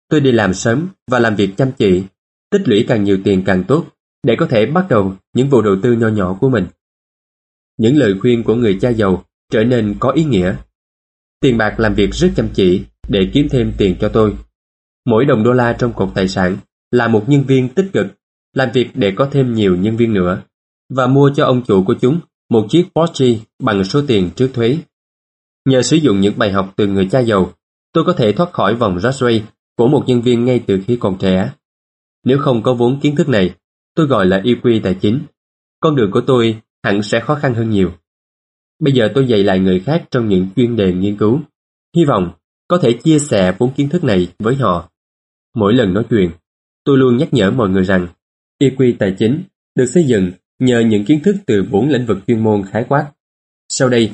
Tôi 0.09 0.21
đi 0.21 0.31
làm 0.31 0.53
sớm 0.53 0.87
và 1.07 1.19
làm 1.19 1.35
việc 1.35 1.57
chăm 1.57 1.71
chỉ, 1.71 2.03
tích 2.49 2.67
lũy 2.67 2.85
càng 2.87 3.03
nhiều 3.03 3.19
tiền 3.23 3.43
càng 3.45 3.63
tốt 3.63 3.85
để 4.23 4.35
có 4.39 4.45
thể 4.45 4.65
bắt 4.65 4.85
đầu 4.89 5.15
những 5.33 5.49
vụ 5.49 5.61
đầu 5.61 5.75
tư 5.83 5.91
nho 5.93 6.07
nhỏ 6.07 6.37
của 6.41 6.49
mình. 6.49 6.65
Những 7.77 7.97
lời 7.97 8.15
khuyên 8.21 8.43
của 8.43 8.55
người 8.55 8.77
cha 8.81 8.89
giàu 8.89 9.23
trở 9.51 9.63
nên 9.63 9.95
có 9.99 10.09
ý 10.09 10.23
nghĩa. 10.23 10.55
Tiền 11.39 11.57
bạc 11.57 11.79
làm 11.79 11.95
việc 11.95 12.13
rất 12.13 12.31
chăm 12.35 12.49
chỉ 12.53 12.83
để 13.07 13.29
kiếm 13.33 13.47
thêm 13.49 13.73
tiền 13.77 13.95
cho 13.99 14.09
tôi. 14.09 14.37
Mỗi 15.05 15.25
đồng 15.25 15.43
đô 15.43 15.53
la 15.53 15.73
trong 15.73 15.93
cột 15.93 16.09
tài 16.15 16.27
sản 16.27 16.57
là 16.91 17.07
một 17.07 17.29
nhân 17.29 17.43
viên 17.43 17.69
tích 17.69 17.89
cực, 17.93 18.07
làm 18.53 18.71
việc 18.73 18.89
để 18.93 19.13
có 19.15 19.29
thêm 19.31 19.53
nhiều 19.53 19.75
nhân 19.75 19.97
viên 19.97 20.13
nữa, 20.13 20.43
và 20.89 21.07
mua 21.07 21.31
cho 21.35 21.45
ông 21.45 21.63
chủ 21.63 21.83
của 21.83 21.95
chúng 22.01 22.19
một 22.49 22.67
chiếc 22.69 22.85
Porsche 22.95 23.39
bằng 23.63 23.83
số 23.83 24.01
tiền 24.07 24.29
trước 24.35 24.49
thuế. 24.53 24.77
Nhờ 25.65 25.81
sử 25.81 25.97
dụng 25.97 26.21
những 26.21 26.33
bài 26.37 26.51
học 26.51 26.73
từ 26.77 26.87
người 26.87 27.07
cha 27.11 27.19
giàu, 27.19 27.53
tôi 27.93 28.03
có 28.03 28.13
thể 28.13 28.31
thoát 28.31 28.53
khỏi 28.53 28.75
vòng 28.75 28.99
rat 28.99 29.15
race 29.15 29.45
của 29.75 29.87
một 29.87 30.03
nhân 30.07 30.21
viên 30.21 30.45
ngay 30.45 30.63
từ 30.67 30.79
khi 30.87 30.97
còn 30.99 31.17
trẻ. 31.19 31.51
Nếu 32.23 32.37
không 32.39 32.63
có 32.63 32.73
vốn 32.73 32.99
kiến 32.99 33.15
thức 33.15 33.29
này, 33.29 33.55
tôi 33.95 34.07
gọi 34.07 34.25
là 34.25 34.39
EQ 34.39 34.81
tài 34.83 34.95
chính. 35.01 35.21
Con 35.79 35.95
đường 35.95 36.11
của 36.11 36.21
tôi 36.21 36.61
hẳn 36.83 37.03
sẽ 37.03 37.19
khó 37.19 37.35
khăn 37.35 37.53
hơn 37.53 37.69
nhiều. 37.69 37.91
Bây 38.79 38.93
giờ 38.93 39.11
tôi 39.15 39.27
dạy 39.27 39.43
lại 39.43 39.59
người 39.59 39.79
khác 39.79 40.05
trong 40.11 40.29
những 40.29 40.47
chuyên 40.55 40.75
đề 40.75 40.93
nghiên 40.93 41.17
cứu. 41.17 41.39
Hy 41.95 42.05
vọng 42.05 42.31
có 42.67 42.77
thể 42.77 42.93
chia 42.93 43.19
sẻ 43.19 43.55
vốn 43.59 43.73
kiến 43.73 43.89
thức 43.89 44.03
này 44.03 44.27
với 44.39 44.55
họ. 44.55 44.89
Mỗi 45.55 45.73
lần 45.73 45.93
nói 45.93 46.03
chuyện, 46.09 46.31
tôi 46.83 46.97
luôn 46.97 47.17
nhắc 47.17 47.33
nhở 47.33 47.51
mọi 47.51 47.69
người 47.69 47.83
rằng 47.83 48.07
EQ 48.61 48.93
tài 48.99 49.15
chính 49.19 49.43
được 49.75 49.85
xây 49.85 50.03
dựng 50.03 50.31
nhờ 50.59 50.79
những 50.79 51.05
kiến 51.05 51.19
thức 51.23 51.35
từ 51.45 51.63
bốn 51.71 51.89
lĩnh 51.89 52.05
vực 52.05 52.17
chuyên 52.27 52.39
môn 52.39 52.63
khái 52.65 52.85
quát. 52.89 53.11
Sau 53.69 53.89
đây, 53.89 54.11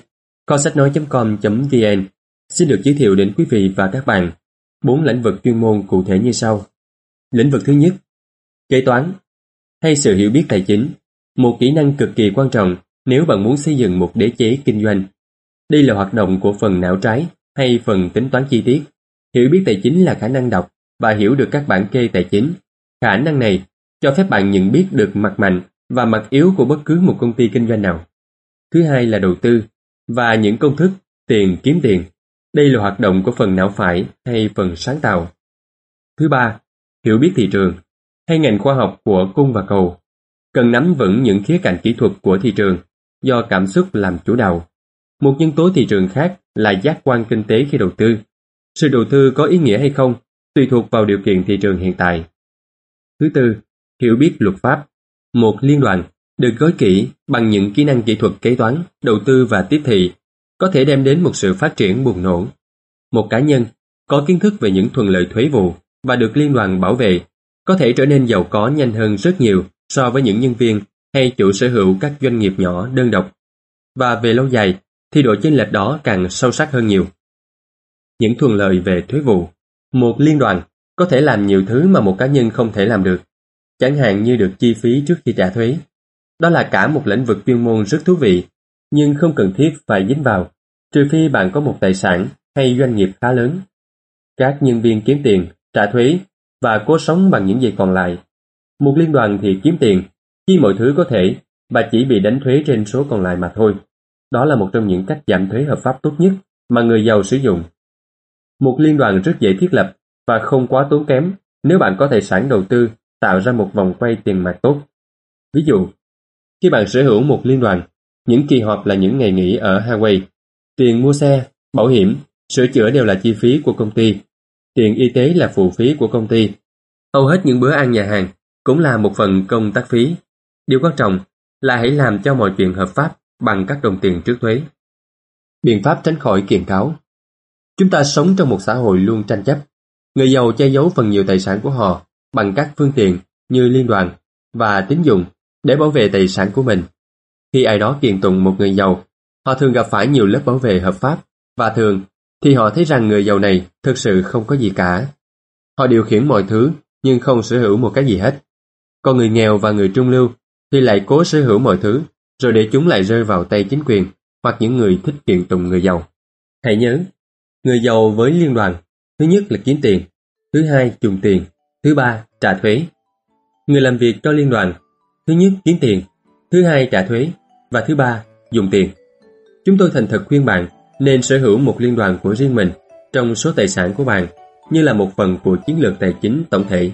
kho 0.50 0.58
sách 0.58 0.78
nói.com.vn 0.78 2.08
xin 2.50 2.68
được 2.68 2.82
giới 2.84 2.96
thiệu 2.96 3.16
đến 3.16 3.34
quý 3.38 3.46
vị 3.50 3.74
và 3.76 3.90
các 3.94 4.06
bạn 4.06 4.32
bốn 4.84 5.04
lĩnh 5.04 5.22
vực 5.22 5.44
chuyên 5.44 5.60
môn 5.60 5.84
cụ 5.88 6.04
thể 6.04 6.20
như 6.20 6.32
sau. 6.32 6.66
Lĩnh 7.32 7.50
vực 7.50 7.62
thứ 7.66 7.74
nhất, 7.74 7.94
kế 8.70 8.82
toán 8.82 9.14
hay 9.82 9.96
sự 9.96 10.16
hiểu 10.16 10.32
biết 10.32 10.46
tài 10.50 10.62
chính, 10.62 10.90
một 11.38 11.58
kỹ 11.60 11.72
năng 11.72 11.94
cực 11.94 12.10
kỳ 12.16 12.32
quan 12.36 12.50
trọng 12.50 12.76
nếu 13.06 13.26
bạn 13.26 13.44
muốn 13.44 13.58
xây 13.58 13.78
dựng 13.78 14.00
một 14.00 14.12
đế 14.16 14.30
chế 14.38 14.58
kinh 14.66 14.84
doanh. 14.84 15.04
Đây 15.72 15.84
là 15.84 15.94
hoạt 15.94 16.14
động 16.14 16.40
của 16.40 16.54
phần 16.54 16.82
não 16.82 16.98
trái 16.98 17.28
hay 17.56 17.80
phần 17.86 18.10
tính 18.10 18.30
toán 18.32 18.46
chi 18.50 18.62
tiết. 18.62 18.82
Hiểu 19.36 19.50
biết 19.52 19.64
tài 19.66 19.80
chính 19.84 20.06
là 20.06 20.14
khả 20.14 20.28
năng 20.28 20.50
đọc 20.50 20.72
và 21.00 21.14
hiểu 21.14 21.36
được 21.36 21.50
các 21.52 21.64
bản 21.68 21.88
kê 21.92 22.08
tài 22.14 22.24
chính. 22.24 22.54
Khả 23.02 23.18
năng 23.18 23.40
này 23.40 23.64
cho 24.02 24.14
phép 24.18 24.30
bạn 24.30 24.52
nhận 24.52 24.72
biết 24.72 24.88
được 24.92 25.12
mặt 25.14 25.34
mạnh 25.38 25.62
và 25.90 26.06
mặt 26.06 26.28
yếu 26.30 26.54
của 26.58 26.66
bất 26.66 26.80
cứ 26.86 27.00
một 27.02 27.18
công 27.20 27.34
ty 27.34 27.50
kinh 27.54 27.68
doanh 27.68 27.82
nào. 27.82 28.06
Thứ 28.74 28.84
hai 28.84 29.06
là 29.06 29.20
đầu 29.20 29.36
tư 29.36 29.64
và 30.16 30.36
những 30.36 30.58
công 30.58 30.76
thức 30.76 30.92
tiền 31.28 31.58
kiếm 31.64 31.80
tiền. 31.84 32.04
Đây 32.54 32.70
là 32.70 32.82
hoạt 32.82 33.00
động 33.00 33.24
của 33.26 33.32
phần 33.32 33.56
não 33.56 33.70
phải 33.70 34.06
hay 34.26 34.50
phần 34.56 34.76
sáng 34.76 35.00
tạo. 35.00 35.32
Thứ 36.18 36.30
ba, 36.30 36.60
hiểu 37.06 37.18
biết 37.18 37.32
thị 37.36 37.50
trường 37.52 37.74
hay 38.28 38.40
ngành 38.40 38.60
khoa 38.60 38.76
học 38.76 39.02
của 39.04 39.32
cung 39.36 39.54
và 39.54 39.66
cầu. 39.68 39.98
Cần 40.54 40.72
nắm 40.72 40.94
vững 40.94 41.24
những 41.24 41.44
khía 41.44 41.60
cạnh 41.64 41.78
kỹ 41.84 41.94
thuật 41.94 42.12
của 42.22 42.38
thị 42.38 42.52
trường 42.52 42.78
do 43.22 43.42
cảm 43.50 43.68
xúc 43.68 43.96
làm 43.96 44.18
chủ 44.26 44.36
đạo. 44.36 44.68
Một 45.22 45.36
nhân 45.40 45.52
tố 45.52 45.72
thị 45.76 45.86
trường 45.90 46.08
khác 46.08 46.40
là 46.56 46.72
giác 46.72 47.00
quan 47.04 47.26
kinh 47.30 47.44
tế 47.44 47.66
khi 47.72 47.78
đầu 47.78 47.90
tư. 47.98 48.18
Sự 48.76 48.88
đầu 48.88 49.06
tư 49.10 49.32
có 49.36 49.46
ý 49.46 49.58
nghĩa 49.58 49.78
hay 49.78 49.90
không 49.90 50.16
tùy 50.54 50.68
thuộc 50.72 50.90
vào 50.92 51.06
điều 51.06 51.20
kiện 51.26 51.44
thị 51.44 51.58
trường 51.62 51.78
hiện 51.78 51.94
tại. 51.98 52.26
Thứ 53.20 53.30
tư, 53.34 53.56
hiểu 54.02 54.16
biết 54.16 54.36
luật 54.40 54.56
pháp. 54.62 54.86
Một 55.34 55.58
liên 55.62 55.80
đoàn 55.80 56.04
được 56.40 56.56
gói 56.58 56.74
kỹ 56.78 57.08
bằng 57.28 57.50
những 57.50 57.74
kỹ 57.74 57.84
năng 57.84 58.04
kỹ 58.04 58.16
thuật 58.16 58.34
kế 58.42 58.56
toán, 58.56 58.84
đầu 59.04 59.20
tư 59.26 59.46
và 59.46 59.62
tiếp 59.62 59.82
thị 59.86 60.12
có 60.58 60.72
thể 60.74 60.86
đem 60.86 61.04
đến 61.04 61.24
một 61.24 61.36
sự 61.36 61.54
phát 61.54 61.76
triển 61.76 62.04
bùng 62.04 62.24
nổ. 62.24 62.48
Một 63.12 63.28
cá 63.30 63.40
nhân 63.40 63.66
có 64.08 64.24
kiến 64.28 64.40
thức 64.40 64.54
về 64.60 64.72
những 64.72 64.90
thuận 64.90 65.10
lợi 65.10 65.28
thuế 65.34 65.50
vụ 65.50 65.76
và 66.04 66.16
được 66.16 66.38
liên 66.38 66.54
đoàn 66.54 66.82
bảo 66.82 66.96
vệ 66.96 67.22
có 67.66 67.78
thể 67.78 67.94
trở 67.94 68.06
nên 68.06 68.26
giàu 68.26 68.44
có 68.44 68.68
nhanh 68.68 68.94
hơn 68.94 69.18
rất 69.18 69.42
nhiều 69.42 69.66
so 69.90 70.10
với 70.10 70.22
những 70.22 70.40
nhân 70.40 70.54
viên 70.54 70.82
hay 71.14 71.32
chủ 71.38 71.52
sở 71.52 71.70
hữu 71.70 71.98
các 72.02 72.14
doanh 72.22 72.40
nghiệp 72.40 72.54
nhỏ 72.58 72.88
đơn 72.88 73.12
độc. 73.12 73.36
Và 73.96 74.20
về 74.20 74.34
lâu 74.34 74.48
dài 74.48 74.78
thì 75.12 75.22
độ 75.22 75.36
chênh 75.44 75.56
lệch 75.56 75.72
đó 75.72 76.00
càng 76.04 76.30
sâu 76.30 76.52
sắc 76.52 76.72
hơn 76.72 76.88
nhiều. 76.88 77.08
Những 78.20 78.36
thuận 78.38 78.54
lợi 78.54 78.80
về 78.80 79.04
thuế 79.08 79.20
vụ 79.20 79.50
Một 79.94 80.16
liên 80.20 80.40
đoàn 80.40 80.62
có 80.96 81.06
thể 81.06 81.22
làm 81.22 81.48
nhiều 81.48 81.64
thứ 81.68 81.88
mà 81.88 82.02
một 82.02 82.16
cá 82.18 82.26
nhân 82.26 82.50
không 82.50 82.72
thể 82.72 82.86
làm 82.86 83.04
được, 83.04 83.22
chẳng 83.80 83.98
hạn 83.98 84.24
như 84.24 84.36
được 84.36 84.52
chi 84.60 84.74
phí 84.74 85.04
trước 85.08 85.16
khi 85.26 85.34
trả 85.38 85.50
thuế. 85.50 85.78
Đó 86.40 86.50
là 86.50 86.70
cả 86.72 86.88
một 86.88 87.08
lĩnh 87.08 87.26
vực 87.26 87.38
chuyên 87.46 87.64
môn 87.64 87.86
rất 87.86 88.02
thú 88.06 88.16
vị, 88.16 88.46
nhưng 88.92 89.16
không 89.16 89.36
cần 89.36 89.54
thiết 89.56 89.74
phải 89.88 90.08
dính 90.08 90.24
vào, 90.24 90.52
trừ 90.94 91.08
phi 91.12 91.30
bạn 91.30 91.52
có 91.54 91.60
một 91.60 91.78
tài 91.80 91.94
sản 91.94 92.28
hay 92.56 92.78
doanh 92.80 92.96
nghiệp 92.96 93.10
khá 93.22 93.32
lớn. 93.32 93.60
Các 94.38 94.58
nhân 94.62 94.82
viên 94.82 95.02
kiếm 95.02 95.22
tiền, 95.24 95.48
trả 95.74 95.86
thuế 95.86 96.20
và 96.62 96.84
cố 96.86 97.00
sống 97.00 97.32
bằng 97.32 97.46
những 97.46 97.62
gì 97.62 97.74
còn 97.78 97.94
lại. 97.94 98.18
Một 98.80 98.94
liên 98.98 99.12
đoàn 99.12 99.40
thì 99.42 99.60
kiếm 99.64 99.78
tiền, 99.80 100.04
khi 100.48 100.60
mọi 100.60 100.74
thứ 100.78 100.94
có 100.98 101.04
thể 101.04 101.36
và 101.70 101.90
chỉ 101.92 102.06
bị 102.06 102.20
đánh 102.20 102.40
thuế 102.44 102.64
trên 102.66 102.86
số 102.86 103.06
còn 103.10 103.24
lại 103.24 103.38
mà 103.38 103.52
thôi. 103.56 103.76
Đó 104.32 104.46
là 104.46 104.56
một 104.56 104.70
trong 104.74 104.88
những 104.88 105.06
cách 105.06 105.22
giảm 105.28 105.50
thuế 105.50 105.64
hợp 105.64 105.80
pháp 105.84 106.00
tốt 106.02 106.14
nhất 106.18 106.32
mà 106.70 106.82
người 106.82 107.06
giàu 107.06 107.24
sử 107.24 107.38
dụng. 107.38 107.64
Một 108.60 108.78
liên 108.80 108.98
đoàn 108.98 109.22
rất 109.22 109.38
dễ 109.40 109.50
thiết 109.60 109.74
lập 109.74 109.96
và 110.28 110.40
không 110.40 110.68
quá 110.68 110.88
tốn 110.90 111.06
kém 111.06 111.34
nếu 111.64 111.80
bạn 111.80 111.96
có 112.00 112.08
tài 112.08 112.22
sản 112.22 112.50
đầu 112.50 112.64
tư 112.64 112.90
tạo 113.20 113.42
ra 113.42 113.52
một 113.52 113.70
vòng 113.74 113.94
quay 114.00 114.18
tiền 114.24 114.44
mặt 114.44 114.60
tốt. 114.62 114.82
Ví 115.54 115.64
dụ, 115.66 115.88
khi 116.62 116.70
bạn 116.70 116.88
sở 116.88 117.04
hữu 117.04 117.24
một 117.24 117.42
liên 117.44 117.60
đoàn, 117.60 117.82
những 118.28 118.48
kỳ 118.48 118.62
họp 118.62 118.86
là 118.86 118.96
những 118.96 119.18
ngày 119.18 119.32
nghỉ 119.32 119.56
ở 119.56 119.80
Hawaii, 119.80 120.22
tiền 120.76 121.02
mua 121.02 121.14
xe, 121.14 121.48
bảo 121.74 121.88
hiểm, 121.88 122.18
sửa 122.54 122.68
chữa 122.68 122.90
đều 122.90 123.06
là 123.06 123.20
chi 123.24 123.34
phí 123.34 123.62
của 123.64 123.74
công 123.74 123.92
ty, 123.92 124.16
tiền 124.74 124.96
y 124.96 125.10
tế 125.10 125.34
là 125.34 125.48
phụ 125.56 125.72
phí 125.78 125.96
của 126.00 126.08
công 126.08 126.28
ty. 126.28 126.52
Hầu 127.14 127.28
hết 127.28 127.42
những 127.44 127.60
bữa 127.60 127.72
ăn 127.72 127.92
nhà 127.92 128.04
hàng 128.04 128.28
cũng 128.64 128.80
là 128.80 128.98
một 128.98 129.14
phần 129.16 129.46
công 129.48 129.72
tác 129.72 129.90
phí. 129.90 130.16
Điều 130.68 130.80
quan 130.82 130.94
trọng 130.98 131.20
là 131.62 131.78
hãy 131.78 131.92
làm 131.92 132.20
cho 132.24 132.34
mọi 132.34 132.54
chuyện 132.58 132.74
hợp 132.74 132.90
pháp 132.90 133.18
bằng 133.44 133.66
các 133.68 133.80
đồng 133.84 134.00
tiền 134.02 134.22
trước 134.26 134.38
thuế. 134.42 134.62
Biện 135.64 135.84
pháp 135.84 136.02
tránh 136.04 136.20
khỏi 136.20 136.44
kiện 136.48 136.66
cáo 136.66 136.96
Chúng 137.78 137.90
ta 137.90 138.04
sống 138.04 138.36
trong 138.38 138.50
một 138.50 138.62
xã 138.62 138.74
hội 138.74 139.00
luôn 139.00 139.24
tranh 139.24 139.44
chấp 139.44 139.60
Người 140.16 140.32
giàu 140.32 140.52
che 140.52 140.68
giấu 140.68 140.90
phần 140.90 141.10
nhiều 141.10 141.24
tài 141.28 141.40
sản 141.40 141.60
của 141.64 141.70
họ 141.70 142.06
bằng 142.34 142.54
các 142.56 142.72
phương 142.78 142.92
tiện 142.96 143.18
như 143.50 143.70
liên 143.70 143.88
đoàn 143.88 144.12
và 144.54 144.82
tín 144.82 145.02
dụng 145.02 145.26
để 145.64 145.76
bảo 145.76 145.92
vệ 145.92 146.10
tài 146.10 146.28
sản 146.28 146.52
của 146.54 146.64
mình. 146.64 146.84
Khi 147.54 147.64
ai 147.64 147.80
đó 147.80 147.98
kiện 148.02 148.22
tụng 148.22 148.44
một 148.44 148.56
người 148.58 148.76
giàu, 148.76 149.04
họ 149.46 149.54
thường 149.54 149.74
gặp 149.74 149.88
phải 149.92 150.08
nhiều 150.08 150.26
lớp 150.26 150.42
bảo 150.46 150.58
vệ 150.58 150.80
hợp 150.80 150.96
pháp 150.96 151.18
và 151.58 151.70
thường 151.70 152.02
thì 152.44 152.54
họ 152.54 152.70
thấy 152.70 152.86
rằng 152.86 153.08
người 153.08 153.26
giàu 153.26 153.40
này 153.40 153.66
thực 153.84 153.98
sự 153.98 154.22
không 154.22 154.44
có 154.46 154.56
gì 154.56 154.72
cả. 154.76 155.08
Họ 155.78 155.88
điều 155.88 156.04
khiển 156.04 156.28
mọi 156.28 156.44
thứ 156.44 156.72
nhưng 157.04 157.20
không 157.20 157.44
sở 157.44 157.60
hữu 157.60 157.78
một 157.78 157.92
cái 157.96 158.06
gì 158.06 158.18
hết. 158.18 158.44
Còn 159.02 159.18
người 159.18 159.30
nghèo 159.30 159.58
và 159.58 159.72
người 159.72 159.92
trung 159.96 160.10
lưu 160.10 160.30
thì 160.72 160.82
lại 160.82 161.04
cố 161.06 161.24
sở 161.24 161.44
hữu 161.44 161.60
mọi 161.60 161.78
thứ 161.78 162.02
rồi 162.42 162.54
để 162.54 162.70
chúng 162.72 162.88
lại 162.88 163.04
rơi 163.04 163.24
vào 163.24 163.44
tay 163.44 163.64
chính 163.64 163.84
quyền 163.84 164.06
hoặc 164.44 164.56
những 164.60 164.78
người 164.78 165.00
thích 165.04 165.16
kiện 165.26 165.46
tụng 165.46 165.64
người 165.64 165.82
giàu. 165.82 166.08
Hãy 166.64 166.76
nhớ, 166.76 167.00
người 167.64 167.80
giàu 167.86 168.10
với 168.10 168.32
liên 168.32 168.54
đoàn, 168.54 168.76
thứ 169.20 169.26
nhất 169.26 169.44
là 169.50 169.58
kiếm 169.66 169.80
tiền, 169.82 170.02
thứ 170.54 170.66
hai 170.66 170.94
dùng 171.02 171.20
tiền, 171.22 171.44
thứ 171.84 171.96
ba 171.96 172.26
trả 172.42 172.54
thuế. 172.54 172.86
Người 173.68 173.82
làm 173.82 173.98
việc 173.98 174.16
cho 174.24 174.32
liên 174.32 174.50
đoàn, 174.50 174.74
thứ 175.30 175.36
nhất 175.36 175.52
kiếm 175.66 175.78
tiền, 175.82 176.02
thứ 176.52 176.64
hai 176.64 176.88
trả 176.92 177.04
thuế 177.04 177.28
và 177.72 177.82
thứ 177.88 177.96
ba 177.96 178.24
dùng 178.52 178.70
tiền. 178.72 178.90
Chúng 179.66 179.78
tôi 179.78 179.90
thành 179.94 180.08
thật 180.08 180.24
khuyên 180.28 180.46
bạn 180.46 180.68
nên 181.00 181.22
sở 181.22 181.38
hữu 181.38 181.58
một 181.58 181.82
liên 181.82 181.96
đoàn 181.96 182.18
của 182.24 182.36
riêng 182.36 182.56
mình 182.56 182.72
trong 183.14 183.36
số 183.36 183.52
tài 183.52 183.68
sản 183.68 183.94
của 183.94 184.04
bạn 184.04 184.28
như 184.70 184.82
là 184.82 184.94
một 184.94 185.16
phần 185.16 185.38
của 185.44 185.58
chiến 185.68 185.80
lược 185.80 186.00
tài 186.00 186.14
chính 186.22 186.44
tổng 186.50 186.64
thể. 186.70 186.92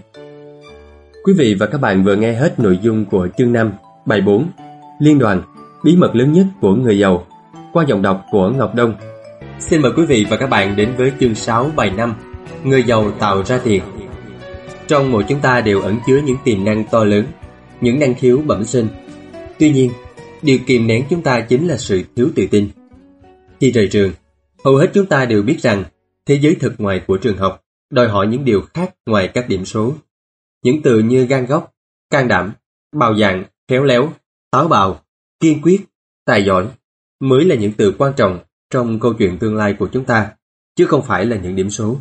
Quý 1.24 1.34
vị 1.38 1.56
và 1.60 1.66
các 1.66 1.82
bạn 1.82 2.04
vừa 2.04 2.16
nghe 2.16 2.34
hết 2.34 2.60
nội 2.60 2.80
dung 2.82 3.06
của 3.06 3.28
chương 3.38 3.54
5, 3.54 3.72
bài 4.06 4.22
4 4.22 4.48
Liên 5.00 5.20
đoàn, 5.20 5.42
bí 5.84 5.96
mật 5.96 6.16
lớn 6.16 6.34
nhất 6.34 6.46
của 6.62 6.76
người 6.76 7.00
giàu 7.00 7.28
qua 7.74 7.86
giọng 7.88 8.02
đọc 8.02 8.26
của 8.32 8.50
Ngọc 8.50 8.76
Đông. 8.76 8.96
Xin 9.60 9.82
mời 9.82 9.92
quý 9.98 10.06
vị 10.06 10.26
và 10.30 10.38
các 10.38 10.50
bạn 10.50 10.76
đến 10.76 10.90
với 10.98 11.12
chương 11.20 11.36
6 11.36 11.72
bài 11.76 11.92
5 11.98 12.14
Người 12.64 12.84
giàu 12.84 13.12
tạo 13.12 13.44
ra 13.44 13.60
tiền. 13.64 13.82
Trong 14.88 15.12
mỗi 15.12 15.26
chúng 15.28 15.40
ta 15.40 15.62
đều 15.62 15.82
ẩn 15.82 15.98
chứa 16.08 16.22
những 16.26 16.38
tiềm 16.44 16.66
năng 16.66 16.84
to 16.84 17.04
lớn, 17.04 17.26
những 17.82 18.00
năng 18.00 18.16
khiếu 18.16 18.42
bẩm 18.42 18.64
sinh. 18.64 18.88
Tuy 19.60 19.72
nhiên, 19.72 19.92
điều 20.42 20.58
kìm 20.66 20.88
nén 20.88 21.06
chúng 21.10 21.22
ta 21.22 21.42
chính 21.42 21.68
là 21.68 21.78
sự 21.78 22.04
thiếu 22.16 22.30
tự 22.36 22.48
tin. 22.52 22.70
Khi 23.60 23.72
rời 23.72 23.88
trường, 23.92 24.12
hầu 24.64 24.76
hết 24.76 24.92
chúng 24.94 25.06
ta 25.06 25.26
đều 25.26 25.42
biết 25.42 25.58
rằng 25.62 25.84
thế 26.26 26.40
giới 26.42 26.56
thực 26.56 26.74
ngoài 26.78 27.02
của 27.08 27.18
trường 27.18 27.38
học 27.38 27.62
đòi 27.90 28.08
hỏi 28.08 28.28
những 28.28 28.46
điều 28.46 28.62
khác 28.74 28.96
ngoài 29.06 29.28
các 29.34 29.50
điểm 29.50 29.66
số. 29.66 29.94
Những 30.64 30.82
từ 30.82 31.00
như 31.00 31.26
gan 31.26 31.46
góc, 31.46 31.74
can 32.10 32.28
đảm, 32.28 32.54
bào 32.96 33.18
dạng, 33.18 33.44
khéo 33.68 33.84
léo, 33.84 34.14
táo 34.52 34.68
bạo, 34.68 35.02
kiên 35.40 35.62
quyết, 35.62 35.86
tài 36.26 36.46
giỏi 36.46 36.68
mới 37.20 37.46
là 37.46 37.56
những 37.56 37.72
từ 37.78 37.96
quan 37.98 38.14
trọng 38.18 38.40
trong 38.70 39.00
câu 39.00 39.14
chuyện 39.14 39.38
tương 39.40 39.56
lai 39.56 39.76
của 39.80 39.90
chúng 39.94 40.06
ta, 40.06 40.32
chứ 40.76 40.86
không 40.86 41.04
phải 41.04 41.26
là 41.26 41.38
những 41.38 41.56
điểm 41.56 41.70
số. 41.70 41.98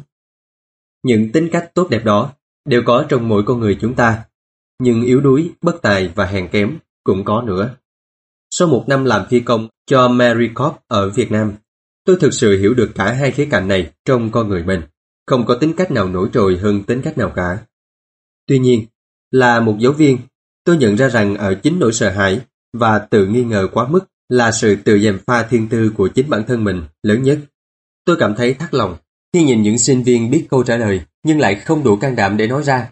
Những 1.02 1.32
tính 1.32 1.48
cách 1.52 1.70
tốt 1.74 1.88
đẹp 1.90 2.05
đó 2.05 2.32
đều 2.64 2.82
có 2.86 3.06
trong 3.09 3.28
mỗi 3.28 3.42
con 3.46 3.60
người 3.60 3.78
chúng 3.80 3.94
ta, 3.94 4.24
nhưng 4.80 5.02
yếu 5.02 5.20
đuối, 5.20 5.51
bất 5.62 5.82
tài 5.82 6.12
và 6.14 6.26
hèn 6.26 6.48
kém 6.48 6.78
cũng 7.05 7.24
có 7.24 7.42
nữa. 7.42 7.76
Sau 8.51 8.68
một 8.68 8.84
năm 8.88 9.05
làm 9.05 9.26
phi 9.30 9.40
công 9.40 9.68
cho 9.86 10.09
Mary 10.09 10.48
Corp 10.55 10.74
ở 10.88 11.10
Việt 11.10 11.32
Nam, 11.32 11.52
tôi 12.05 12.16
thực 12.20 12.34
sự 12.34 12.59
hiểu 12.59 12.74
được 12.74 12.90
cả 12.94 13.12
hai 13.12 13.30
khía 13.30 13.48
cạnh 13.51 13.68
này 13.68 13.90
trong 14.05 14.30
con 14.30 14.48
người 14.48 14.64
mình. 14.64 14.80
Không 15.26 15.46
có 15.46 15.55
tính 15.55 15.74
cách 15.76 15.90
nào 15.90 16.09
nổi 16.09 16.28
trội 16.32 16.56
hơn 16.56 16.82
tính 16.82 17.02
cách 17.02 17.18
nào 17.18 17.32
cả. 17.36 17.59
Tuy 18.46 18.59
nhiên, 18.59 18.84
là 19.30 19.60
một 19.60 19.76
giáo 19.78 19.92
viên, 19.92 20.18
tôi 20.64 20.76
nhận 20.76 20.96
ra 20.96 21.09
rằng 21.09 21.34
ở 21.36 21.55
chính 21.55 21.78
nỗi 21.78 21.92
sợ 21.92 22.10
hãi 22.10 22.40
và 22.72 22.98
tự 22.98 23.26
nghi 23.26 23.44
ngờ 23.44 23.68
quá 23.72 23.88
mức 23.88 24.05
là 24.28 24.52
sự 24.52 24.76
tự 24.84 24.98
dèm 24.98 25.18
pha 25.26 25.42
thiên 25.42 25.68
tư 25.68 25.92
của 25.96 26.09
chính 26.09 26.30
bản 26.30 26.44
thân 26.46 26.64
mình 26.64 26.82
lớn 27.02 27.22
nhất. 27.22 27.38
Tôi 28.05 28.16
cảm 28.20 28.34
thấy 28.34 28.55
thắt 28.55 28.74
lòng 28.74 28.96
khi 29.32 29.44
nhìn 29.44 29.62
những 29.62 29.78
sinh 29.78 30.02
viên 30.02 30.30
biết 30.30 30.46
câu 30.51 30.62
trả 30.62 30.76
lời 30.76 31.01
nhưng 31.22 31.38
lại 31.38 31.55
không 31.55 31.84
đủ 31.84 31.96
can 31.96 32.16
đảm 32.16 32.36
để 32.36 32.46
nói 32.46 32.62
ra. 32.62 32.90